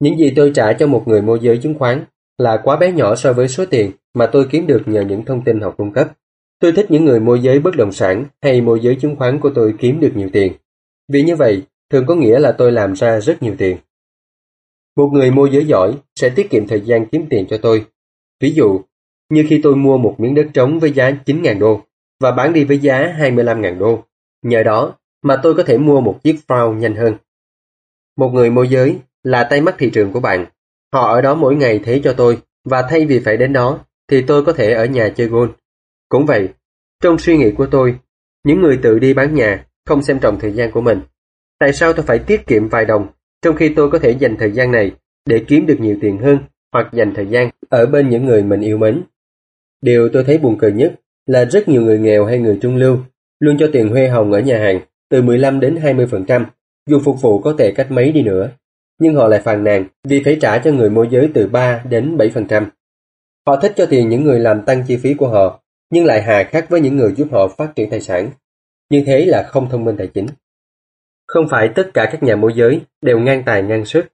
Những 0.00 0.18
gì 0.18 0.32
tôi 0.36 0.52
trả 0.54 0.72
cho 0.72 0.86
một 0.86 1.08
người 1.08 1.22
môi 1.22 1.38
giới 1.42 1.58
chứng 1.58 1.78
khoán 1.78 2.04
là 2.38 2.60
quá 2.64 2.76
bé 2.76 2.92
nhỏ 2.92 3.14
so 3.14 3.32
với 3.32 3.48
số 3.48 3.66
tiền 3.66 3.90
mà 4.14 4.26
tôi 4.26 4.46
kiếm 4.50 4.66
được 4.66 4.82
nhờ 4.86 5.00
những 5.00 5.24
thông 5.24 5.44
tin 5.44 5.60
họ 5.60 5.70
cung 5.70 5.92
cấp. 5.92 6.12
Tôi 6.60 6.72
thích 6.72 6.86
những 6.88 7.04
người 7.04 7.20
môi 7.20 7.40
giới 7.40 7.58
bất 7.58 7.76
động 7.76 7.92
sản 7.92 8.24
hay 8.42 8.60
môi 8.60 8.80
giới 8.80 8.96
chứng 9.00 9.16
khoán 9.16 9.40
của 9.40 9.50
tôi 9.54 9.74
kiếm 9.78 10.00
được 10.00 10.12
nhiều 10.14 10.28
tiền. 10.32 10.52
Vì 11.08 11.22
như 11.22 11.36
vậy, 11.36 11.62
thường 11.90 12.06
có 12.06 12.14
nghĩa 12.14 12.38
là 12.38 12.52
tôi 12.52 12.72
làm 12.72 12.96
ra 12.96 13.20
rất 13.20 13.42
nhiều 13.42 13.54
tiền. 13.58 13.76
Một 14.96 15.10
người 15.12 15.30
môi 15.30 15.50
giới 15.52 15.64
giỏi 15.64 15.94
sẽ 16.16 16.28
tiết 16.28 16.50
kiệm 16.50 16.68
thời 16.68 16.80
gian 16.80 17.06
kiếm 17.06 17.26
tiền 17.30 17.46
cho 17.50 17.58
tôi. 17.62 17.86
Ví 18.40 18.50
dụ, 18.50 18.80
như 19.30 19.44
khi 19.48 19.60
tôi 19.62 19.76
mua 19.76 19.98
một 19.98 20.14
miếng 20.18 20.34
đất 20.34 20.46
trống 20.54 20.78
với 20.78 20.92
giá 20.92 21.10
9.000 21.26 21.58
đô 21.58 21.80
và 22.20 22.32
bán 22.32 22.52
đi 22.52 22.64
với 22.64 22.78
giá 22.78 23.14
25.000 23.18 23.78
đô. 23.78 24.04
Nhờ 24.42 24.62
đó 24.62 24.98
mà 25.22 25.36
tôi 25.42 25.54
có 25.54 25.62
thể 25.62 25.78
mua 25.78 26.00
một 26.00 26.20
chiếc 26.22 26.36
phao 26.46 26.72
nhanh 26.72 26.94
hơn. 26.94 27.14
Một 28.16 28.28
người 28.28 28.50
môi 28.50 28.68
giới 28.68 28.98
là 29.22 29.44
tay 29.50 29.60
mắt 29.60 29.74
thị 29.78 29.90
trường 29.90 30.12
của 30.12 30.20
bạn. 30.20 30.46
Họ 30.92 31.12
ở 31.14 31.20
đó 31.20 31.34
mỗi 31.34 31.56
ngày 31.56 31.80
thế 31.84 32.00
cho 32.04 32.14
tôi 32.16 32.38
và 32.64 32.82
thay 32.90 33.06
vì 33.06 33.20
phải 33.20 33.36
đến 33.36 33.52
đó 33.52 33.84
thì 34.08 34.22
tôi 34.22 34.44
có 34.44 34.52
thể 34.52 34.72
ở 34.72 34.84
nhà 34.84 35.08
chơi 35.08 35.28
golf. 35.28 35.52
Cũng 36.08 36.26
vậy, 36.26 36.48
trong 37.02 37.18
suy 37.18 37.36
nghĩ 37.36 37.50
của 37.50 37.66
tôi, 37.66 37.98
những 38.44 38.60
người 38.60 38.78
tự 38.82 38.98
đi 38.98 39.14
bán 39.14 39.34
nhà 39.34 39.66
không 39.86 40.02
xem 40.02 40.18
trọng 40.18 40.38
thời 40.40 40.52
gian 40.52 40.70
của 40.72 40.80
mình. 40.80 41.00
Tại 41.58 41.72
sao 41.72 41.92
tôi 41.92 42.04
phải 42.06 42.18
tiết 42.18 42.46
kiệm 42.46 42.68
vài 42.68 42.84
đồng 42.84 43.06
trong 43.42 43.56
khi 43.56 43.68
tôi 43.76 43.90
có 43.90 43.98
thể 43.98 44.10
dành 44.10 44.36
thời 44.36 44.52
gian 44.52 44.72
này 44.72 44.92
để 45.26 45.44
kiếm 45.48 45.66
được 45.66 45.76
nhiều 45.80 45.96
tiền 46.00 46.18
hơn 46.18 46.38
hoặc 46.72 46.92
dành 46.92 47.14
thời 47.14 47.26
gian 47.26 47.50
ở 47.68 47.86
bên 47.86 48.08
những 48.08 48.26
người 48.26 48.42
mình 48.42 48.60
yêu 48.60 48.78
mến? 48.78 49.02
Điều 49.80 50.08
tôi 50.12 50.24
thấy 50.24 50.38
buồn 50.38 50.58
cười 50.58 50.72
nhất 50.72 51.00
là 51.26 51.44
rất 51.44 51.68
nhiều 51.68 51.82
người 51.82 51.98
nghèo 51.98 52.24
hay 52.24 52.38
người 52.38 52.58
trung 52.62 52.76
lưu 52.76 52.98
luôn 53.40 53.56
cho 53.58 53.68
tiền 53.72 53.88
huê 53.88 54.08
hồng 54.08 54.32
ở 54.32 54.40
nhà 54.40 54.58
hàng 54.58 54.80
từ 55.10 55.22
15 55.22 55.60
đến 55.60 55.74
20%, 55.74 56.44
dù 56.86 57.00
phục 57.04 57.22
vụ 57.22 57.38
có 57.38 57.54
tệ 57.58 57.72
cách 57.76 57.90
mấy 57.90 58.12
đi 58.12 58.22
nữa. 58.22 58.50
Nhưng 59.00 59.14
họ 59.14 59.28
lại 59.28 59.40
phàn 59.40 59.64
nàn 59.64 59.84
vì 60.08 60.22
phải 60.24 60.36
trả 60.40 60.58
cho 60.58 60.72
người 60.72 60.90
môi 60.90 61.08
giới 61.10 61.30
từ 61.34 61.46
3 61.46 61.82
đến 61.90 62.16
7%. 62.16 62.66
Họ 63.46 63.56
thích 63.56 63.72
cho 63.76 63.86
tiền 63.86 64.08
những 64.08 64.24
người 64.24 64.40
làm 64.40 64.62
tăng 64.62 64.84
chi 64.86 64.96
phí 64.96 65.14
của 65.14 65.28
họ, 65.28 65.60
nhưng 65.90 66.04
lại 66.04 66.22
hà 66.22 66.42
khắc 66.44 66.70
với 66.70 66.80
những 66.80 66.96
người 66.96 67.14
giúp 67.16 67.28
họ 67.32 67.48
phát 67.48 67.72
triển 67.76 67.90
tài 67.90 68.00
sản. 68.00 68.30
như 68.90 69.02
thế 69.06 69.24
là 69.24 69.42
không 69.42 69.68
thông 69.68 69.84
minh 69.84 69.96
tài 69.96 70.06
chính. 70.06 70.26
Không 71.26 71.48
phải 71.50 71.68
tất 71.74 71.90
cả 71.94 72.08
các 72.12 72.22
nhà 72.22 72.36
môi 72.36 72.52
giới 72.54 72.80
đều 73.02 73.18
ngang 73.18 73.42
tài 73.46 73.62
ngang 73.62 73.84
sức. 73.84 74.06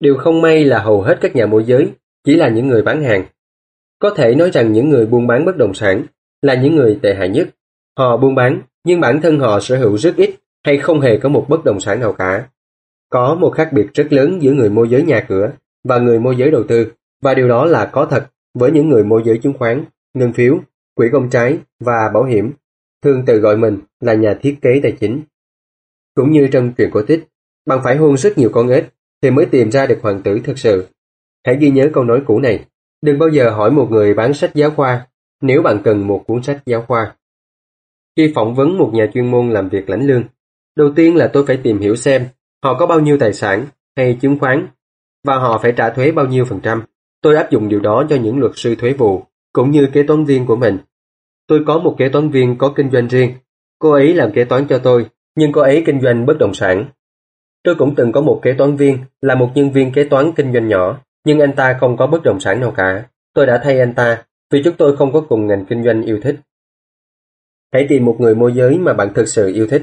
Điều 0.00 0.16
không 0.16 0.40
may 0.40 0.64
là 0.64 0.82
hầu 0.82 1.02
hết 1.02 1.18
các 1.20 1.36
nhà 1.36 1.46
môi 1.46 1.64
giới 1.64 1.92
chỉ 2.24 2.34
là 2.34 2.48
những 2.48 2.68
người 2.68 2.82
bán 2.82 3.02
hàng. 3.02 3.24
Có 3.98 4.14
thể 4.16 4.34
nói 4.34 4.50
rằng 4.50 4.72
những 4.72 4.88
người 4.88 5.06
buôn 5.06 5.26
bán 5.26 5.44
bất 5.44 5.56
động 5.56 5.74
sản 5.74 6.06
là 6.42 6.54
những 6.54 6.76
người 6.76 6.98
tệ 7.02 7.14
hại 7.14 7.28
nhất. 7.28 7.48
Họ 7.98 8.16
buôn 8.16 8.34
bán, 8.34 8.62
nhưng 8.84 9.00
bản 9.00 9.20
thân 9.20 9.38
họ 9.38 9.60
sở 9.60 9.78
hữu 9.78 9.98
rất 9.98 10.16
ít 10.16 10.30
hay 10.64 10.78
không 10.78 11.00
hề 11.00 11.18
có 11.18 11.28
một 11.28 11.46
bất 11.48 11.64
động 11.64 11.80
sản 11.80 12.00
nào 12.00 12.12
cả. 12.12 12.48
Có 13.10 13.34
một 13.34 13.50
khác 13.50 13.72
biệt 13.72 13.86
rất 13.94 14.12
lớn 14.12 14.42
giữa 14.42 14.52
người 14.52 14.70
môi 14.70 14.88
giới 14.88 15.02
nhà 15.02 15.26
cửa 15.28 15.52
và 15.84 15.98
người 15.98 16.20
môi 16.20 16.36
giới 16.36 16.50
đầu 16.50 16.62
tư, 16.68 16.92
và 17.22 17.34
điều 17.34 17.48
đó 17.48 17.64
là 17.64 17.86
có 17.86 18.06
thật 18.06 18.26
với 18.54 18.70
những 18.70 18.88
người 18.88 19.04
môi 19.04 19.22
giới 19.24 19.38
chứng 19.38 19.52
khoán, 19.58 19.84
ngân 20.14 20.32
phiếu, 20.32 20.58
quỹ 20.94 21.08
công 21.12 21.30
trái 21.30 21.58
và 21.80 22.10
bảo 22.14 22.24
hiểm, 22.24 22.52
thường 23.02 23.22
tự 23.26 23.38
gọi 23.38 23.56
mình 23.56 23.78
là 24.00 24.14
nhà 24.14 24.34
thiết 24.42 24.56
kế 24.62 24.80
tài 24.82 24.92
chính. 24.92 25.22
Cũng 26.14 26.30
như 26.30 26.48
trong 26.52 26.72
truyện 26.72 26.90
cổ 26.92 27.02
tích, 27.02 27.24
bạn 27.66 27.80
phải 27.84 27.96
hôn 27.96 28.16
rất 28.16 28.38
nhiều 28.38 28.50
con 28.52 28.68
ếch 28.68 28.84
thì 29.22 29.30
mới 29.30 29.46
tìm 29.46 29.70
ra 29.70 29.86
được 29.86 29.98
hoàng 30.02 30.22
tử 30.22 30.40
thực 30.44 30.58
sự. 30.58 30.86
Hãy 31.46 31.56
ghi 31.60 31.70
nhớ 31.70 31.90
câu 31.92 32.04
nói 32.04 32.22
cũ 32.26 32.38
này, 32.38 32.64
đừng 33.02 33.18
bao 33.18 33.28
giờ 33.28 33.50
hỏi 33.50 33.70
một 33.70 33.88
người 33.90 34.14
bán 34.14 34.34
sách 34.34 34.54
giáo 34.54 34.70
khoa 34.70 35.06
nếu 35.42 35.62
bạn 35.62 35.78
cần 35.84 36.06
một 36.06 36.24
cuốn 36.26 36.42
sách 36.42 36.62
giáo 36.66 36.84
khoa. 36.88 37.16
Khi 38.16 38.32
phỏng 38.34 38.54
vấn 38.54 38.78
một 38.78 38.90
nhà 38.94 39.06
chuyên 39.14 39.30
môn 39.30 39.50
làm 39.50 39.68
việc 39.68 39.90
lãnh 39.90 40.06
lương, 40.06 40.24
đầu 40.76 40.92
tiên 40.96 41.16
là 41.16 41.30
tôi 41.32 41.46
phải 41.46 41.56
tìm 41.56 41.78
hiểu 41.78 41.96
xem 41.96 42.28
họ 42.62 42.74
có 42.78 42.86
bao 42.86 43.00
nhiêu 43.00 43.18
tài 43.18 43.32
sản 43.32 43.66
hay 43.96 44.18
chứng 44.20 44.38
khoán 44.38 44.68
và 45.24 45.38
họ 45.38 45.58
phải 45.58 45.72
trả 45.76 45.90
thuế 45.90 46.12
bao 46.12 46.26
nhiêu 46.26 46.44
phần 46.44 46.60
trăm. 46.60 46.82
Tôi 47.22 47.36
áp 47.36 47.50
dụng 47.50 47.68
điều 47.68 47.80
đó 47.80 48.04
cho 48.08 48.16
những 48.16 48.38
luật 48.38 48.52
sư 48.54 48.74
thuế 48.74 48.92
vụ 48.92 49.24
cũng 49.52 49.70
như 49.70 49.88
kế 49.92 50.02
toán 50.02 50.24
viên 50.24 50.46
của 50.46 50.56
mình. 50.56 50.78
Tôi 51.46 51.62
có 51.66 51.78
một 51.78 51.94
kế 51.98 52.08
toán 52.08 52.30
viên 52.30 52.58
có 52.58 52.72
kinh 52.76 52.90
doanh 52.90 53.08
riêng. 53.08 53.34
Cô 53.78 53.90
ấy 53.90 54.14
làm 54.14 54.32
kế 54.32 54.44
toán 54.44 54.66
cho 54.68 54.78
tôi, 54.78 55.06
nhưng 55.36 55.52
cô 55.52 55.60
ấy 55.60 55.82
kinh 55.86 56.00
doanh 56.00 56.26
bất 56.26 56.38
động 56.38 56.54
sản. 56.54 56.84
Tôi 57.64 57.74
cũng 57.74 57.94
từng 57.94 58.12
có 58.12 58.20
một 58.20 58.40
kế 58.42 58.52
toán 58.52 58.76
viên 58.76 58.98
là 59.20 59.34
một 59.34 59.50
nhân 59.54 59.72
viên 59.72 59.92
kế 59.92 60.04
toán 60.04 60.32
kinh 60.32 60.52
doanh 60.52 60.68
nhỏ, 60.68 61.00
nhưng 61.24 61.40
anh 61.40 61.52
ta 61.56 61.76
không 61.80 61.96
có 61.96 62.06
bất 62.06 62.22
động 62.22 62.40
sản 62.40 62.60
nào 62.60 62.70
cả. 62.76 63.04
Tôi 63.34 63.46
đã 63.46 63.60
thay 63.64 63.80
anh 63.80 63.94
ta 63.94 64.24
vì 64.52 64.62
chúng 64.64 64.76
tôi 64.76 64.96
không 64.96 65.12
có 65.12 65.20
cùng 65.28 65.46
ngành 65.46 65.64
kinh 65.68 65.84
doanh 65.84 66.02
yêu 66.02 66.20
thích. 66.22 66.36
Hãy 67.72 67.86
tìm 67.88 68.04
một 68.04 68.16
người 68.18 68.34
môi 68.34 68.52
giới 68.52 68.78
mà 68.78 68.92
bạn 68.92 69.14
thực 69.14 69.28
sự 69.28 69.52
yêu 69.54 69.66
thích. 69.66 69.82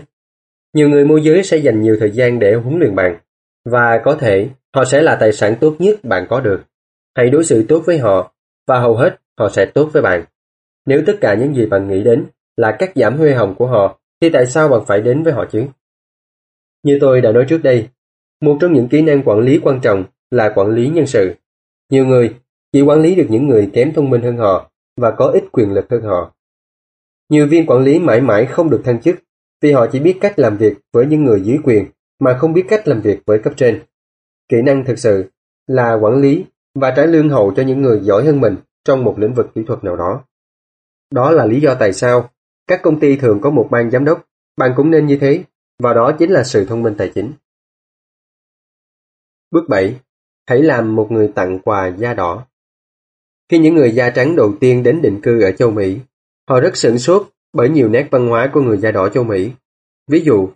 Nhiều 0.74 0.90
người 0.90 1.06
môi 1.06 1.22
giới 1.24 1.44
sẽ 1.44 1.58
dành 1.58 1.82
nhiều 1.82 1.98
thời 2.00 2.12
gian 2.12 2.40
để 2.40 2.54
huấn 2.54 2.80
luyện 2.80 2.96
bạn, 2.96 3.20
và 3.66 4.02
có 4.06 4.16
thể 4.16 4.50
họ 4.76 4.86
sẽ 4.86 5.02
là 5.02 5.18
tài 5.20 5.34
sản 5.34 5.56
tốt 5.60 5.76
nhất 5.80 6.00
bạn 6.04 6.26
có 6.30 6.40
được. 6.40 6.64
Hãy 7.16 7.30
đối 7.30 7.44
xử 7.44 7.66
tốt 7.68 7.84
với 7.86 7.98
họ, 7.98 8.34
và 8.68 8.80
hầu 8.80 8.96
hết 8.96 9.20
họ 9.40 9.50
sẽ 9.50 9.66
tốt 9.66 9.90
với 9.94 10.02
bạn. 10.02 10.26
Nếu 10.86 11.04
tất 11.06 11.14
cả 11.22 11.34
những 11.34 11.56
gì 11.56 11.66
bạn 11.66 11.88
nghĩ 11.88 12.04
đến 12.04 12.26
là 12.58 12.76
cắt 12.80 12.92
giảm 12.96 13.18
huê 13.18 13.34
hồng 13.34 13.56
của 13.58 13.68
họ, 13.68 14.00
thì 14.22 14.30
tại 14.30 14.46
sao 14.46 14.70
bạn 14.70 14.82
phải 14.88 15.02
đến 15.02 15.24
với 15.24 15.34
họ 15.34 15.46
chứ? 15.52 15.64
Như 16.84 16.98
tôi 17.02 17.22
đã 17.22 17.32
nói 17.32 17.46
trước 17.50 17.64
đây, 17.64 17.88
một 18.42 18.58
trong 18.62 18.74
những 18.74 18.88
kỹ 18.88 19.02
năng 19.02 19.24
quản 19.24 19.40
lý 19.40 19.60
quan 19.64 19.80
trọng 19.82 20.04
là 20.32 20.52
quản 20.56 20.70
lý 20.70 20.88
nhân 20.88 21.08
sự. 21.08 21.36
Nhiều 21.90 22.06
người 22.06 22.36
chỉ 22.72 22.82
quản 22.82 23.02
lý 23.02 23.16
được 23.16 23.28
những 23.30 23.48
người 23.48 23.70
kém 23.74 23.94
thông 23.94 24.10
minh 24.10 24.22
hơn 24.22 24.38
họ 24.38 24.72
và 24.98 25.12
có 25.18 25.26
ít 25.26 25.44
quyền 25.52 25.74
lực 25.74 25.86
hơn 25.90 26.02
họ. 26.02 26.34
Nhiều 27.30 27.48
viên 27.48 27.66
quản 27.66 27.84
lý 27.84 28.00
mãi 28.00 28.22
mãi 28.22 28.46
không 28.46 28.70
được 28.70 28.82
thăng 28.86 29.02
chức 29.02 29.16
vì 29.62 29.72
họ 29.72 29.88
chỉ 29.92 30.00
biết 30.00 30.18
cách 30.22 30.40
làm 30.40 30.58
việc 30.58 30.78
với 30.94 31.06
những 31.06 31.24
người 31.24 31.42
dưới 31.42 31.58
quyền 31.64 31.86
mà 32.20 32.38
không 32.40 32.54
biết 32.54 32.66
cách 32.70 32.88
làm 32.88 33.02
việc 33.02 33.20
với 33.26 33.40
cấp 33.40 33.54
trên. 33.58 33.84
Kỹ 34.50 34.58
năng 34.62 34.86
thực 34.86 35.00
sự 35.00 35.30
là 35.68 35.94
quản 35.94 36.16
lý 36.22 36.46
và 36.76 36.94
trả 36.96 37.06
lương 37.06 37.30
hậu 37.30 37.54
cho 37.56 37.64
những 37.64 37.82
người 37.82 38.00
giỏi 38.04 38.26
hơn 38.26 38.42
mình 38.42 38.56
trong 38.84 39.04
một 39.04 39.20
lĩnh 39.20 39.34
vực 39.34 39.48
kỹ 39.56 39.64
thuật 39.68 39.84
nào 39.84 39.96
đó. 39.96 40.24
Đó 41.12 41.32
là 41.32 41.46
lý 41.46 41.62
do 41.62 41.76
tại 41.80 41.94
sao 41.94 42.30
các 42.68 42.82
công 42.84 43.00
ty 43.00 43.16
thường 43.16 43.40
có 43.42 43.50
một 43.50 43.68
ban 43.72 43.92
giám 43.92 44.06
đốc, 44.06 44.26
bạn 44.58 44.74
cũng 44.76 44.92
nên 44.92 45.06
như 45.06 45.18
thế, 45.22 45.44
và 45.80 45.94
đó 45.94 46.12
chính 46.20 46.32
là 46.32 46.44
sự 46.44 46.66
thông 46.66 46.84
minh 46.84 46.96
tài 46.98 47.12
chính. 47.16 47.34
Bước 49.52 49.64
7. 49.70 50.00
Hãy 50.48 50.64
làm 50.64 50.96
một 50.96 51.12
người 51.12 51.32
tặng 51.36 51.60
quà 51.60 51.88
da 51.88 52.14
đỏ. 52.14 52.46
Khi 53.50 53.58
những 53.58 53.76
người 53.76 53.92
da 53.92 54.10
trắng 54.10 54.36
đầu 54.36 54.54
tiên 54.60 54.84
đến 54.84 55.02
định 55.02 55.22
cư 55.22 55.42
ở 55.42 55.52
châu 55.52 55.72
Mỹ, 55.72 55.98
họ 56.50 56.60
rất 56.60 56.78
sửng 56.78 56.98
sốt 56.98 57.30
bởi 57.54 57.70
nhiều 57.70 57.90
nét 57.90 58.08
văn 58.12 58.28
hóa 58.28 58.50
của 58.54 58.62
người 58.62 58.78
da 58.78 58.92
đỏ 58.92 59.10
châu 59.10 59.24
Mỹ. 59.24 59.52
Ví 60.08 60.20
dụ, 60.20 60.50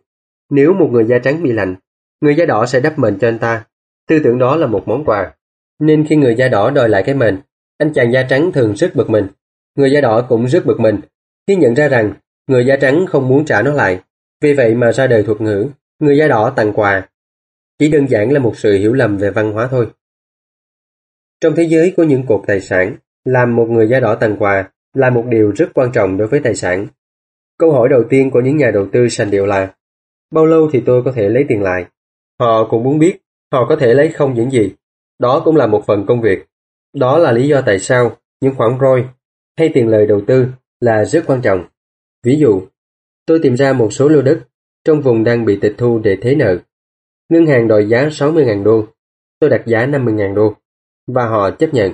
nếu 0.49 0.73
một 0.73 0.89
người 0.91 1.05
da 1.05 1.19
trắng 1.19 1.43
bị 1.43 1.51
lạnh, 1.51 1.75
người 2.21 2.35
da 2.35 2.45
đỏ 2.45 2.65
sẽ 2.65 2.79
đắp 2.79 2.99
mền 2.99 3.19
cho 3.19 3.27
anh 3.27 3.39
ta. 3.39 3.65
Tư 4.09 4.19
tưởng 4.23 4.39
đó 4.39 4.55
là 4.55 4.67
một 4.67 4.87
món 4.87 5.05
quà. 5.05 5.33
Nên 5.79 6.05
khi 6.09 6.15
người 6.15 6.35
da 6.35 6.47
đỏ 6.47 6.69
đòi 6.69 6.89
lại 6.89 7.03
cái 7.05 7.15
mền, 7.15 7.41
anh 7.77 7.93
chàng 7.93 8.13
da 8.13 8.23
trắng 8.23 8.51
thường 8.51 8.73
rất 8.75 8.95
bực 8.95 9.09
mình. 9.09 9.27
Người 9.75 9.91
da 9.91 10.01
đỏ 10.01 10.25
cũng 10.29 10.47
rất 10.47 10.65
bực 10.65 10.79
mình 10.79 10.99
khi 11.47 11.55
nhận 11.55 11.73
ra 11.73 11.87
rằng 11.87 12.13
người 12.47 12.65
da 12.65 12.75
trắng 12.75 13.05
không 13.09 13.27
muốn 13.27 13.45
trả 13.45 13.61
nó 13.61 13.73
lại. 13.73 13.99
Vì 14.41 14.53
vậy 14.53 14.75
mà 14.75 14.91
ra 14.91 15.07
đời 15.07 15.23
thuật 15.23 15.41
ngữ, 15.41 15.67
người 15.99 16.17
da 16.17 16.27
đỏ 16.27 16.53
tặng 16.55 16.73
quà. 16.73 17.07
Chỉ 17.79 17.89
đơn 17.89 18.09
giản 18.09 18.31
là 18.31 18.39
một 18.39 18.57
sự 18.57 18.77
hiểu 18.77 18.93
lầm 18.93 19.17
về 19.17 19.31
văn 19.31 19.51
hóa 19.51 19.67
thôi. 19.71 19.87
Trong 21.43 21.55
thế 21.55 21.63
giới 21.63 21.93
của 21.97 22.03
những 22.03 22.25
cột 22.27 22.41
tài 22.47 22.61
sản, 22.61 22.95
làm 23.25 23.55
một 23.55 23.65
người 23.69 23.87
da 23.87 23.99
đỏ 23.99 24.15
tặng 24.15 24.35
quà 24.39 24.71
là 24.93 25.09
một 25.09 25.25
điều 25.29 25.51
rất 25.55 25.69
quan 25.73 25.91
trọng 25.91 26.17
đối 26.17 26.27
với 26.27 26.39
tài 26.39 26.55
sản. 26.55 26.87
Câu 27.59 27.71
hỏi 27.71 27.89
đầu 27.89 28.03
tiên 28.09 28.31
của 28.31 28.41
những 28.41 28.57
nhà 28.57 28.71
đầu 28.71 28.87
tư 28.91 29.07
sành 29.07 29.31
điệu 29.31 29.45
là 29.45 29.73
Bao 30.31 30.45
lâu 30.45 30.69
thì 30.73 30.83
tôi 30.85 31.03
có 31.05 31.11
thể 31.11 31.29
lấy 31.29 31.45
tiền 31.47 31.61
lại? 31.61 31.85
Họ 32.39 32.67
cũng 32.69 32.83
muốn 32.83 32.99
biết 32.99 33.17
họ 33.51 33.65
có 33.69 33.75
thể 33.75 33.93
lấy 33.93 34.11
không 34.11 34.33
những 34.33 34.51
gì. 34.51 34.71
Đó 35.19 35.41
cũng 35.45 35.55
là 35.55 35.67
một 35.67 35.83
phần 35.87 36.05
công 36.05 36.21
việc. 36.21 36.45
Đó 36.93 37.17
là 37.17 37.31
lý 37.31 37.47
do 37.47 37.61
tại 37.65 37.79
sao 37.79 38.17
những 38.41 38.55
khoản 38.55 38.77
ROI 38.81 39.03
hay 39.57 39.71
tiền 39.73 39.87
lời 39.87 40.07
đầu 40.07 40.21
tư 40.27 40.47
là 40.79 41.05
rất 41.05 41.23
quan 41.27 41.41
trọng. 41.41 41.65
Ví 42.23 42.37
dụ, 42.37 42.61
tôi 43.25 43.39
tìm 43.43 43.57
ra 43.57 43.73
một 43.73 43.93
số 43.93 44.09
lô 44.09 44.21
đất 44.21 44.39
trong 44.85 45.01
vùng 45.01 45.23
đang 45.23 45.45
bị 45.45 45.59
tịch 45.61 45.75
thu 45.77 45.99
để 45.99 46.17
thế 46.21 46.35
nợ. 46.35 46.57
Ngân 47.29 47.45
hàng 47.45 47.67
đòi 47.67 47.89
giá 47.89 48.07
60.000 48.07 48.63
đô, 48.63 48.85
tôi 49.39 49.49
đặt 49.49 49.61
giá 49.65 49.85
50.000 49.85 50.33
đô, 50.33 50.55
và 51.07 51.25
họ 51.27 51.51
chấp 51.51 51.73
nhận. 51.73 51.93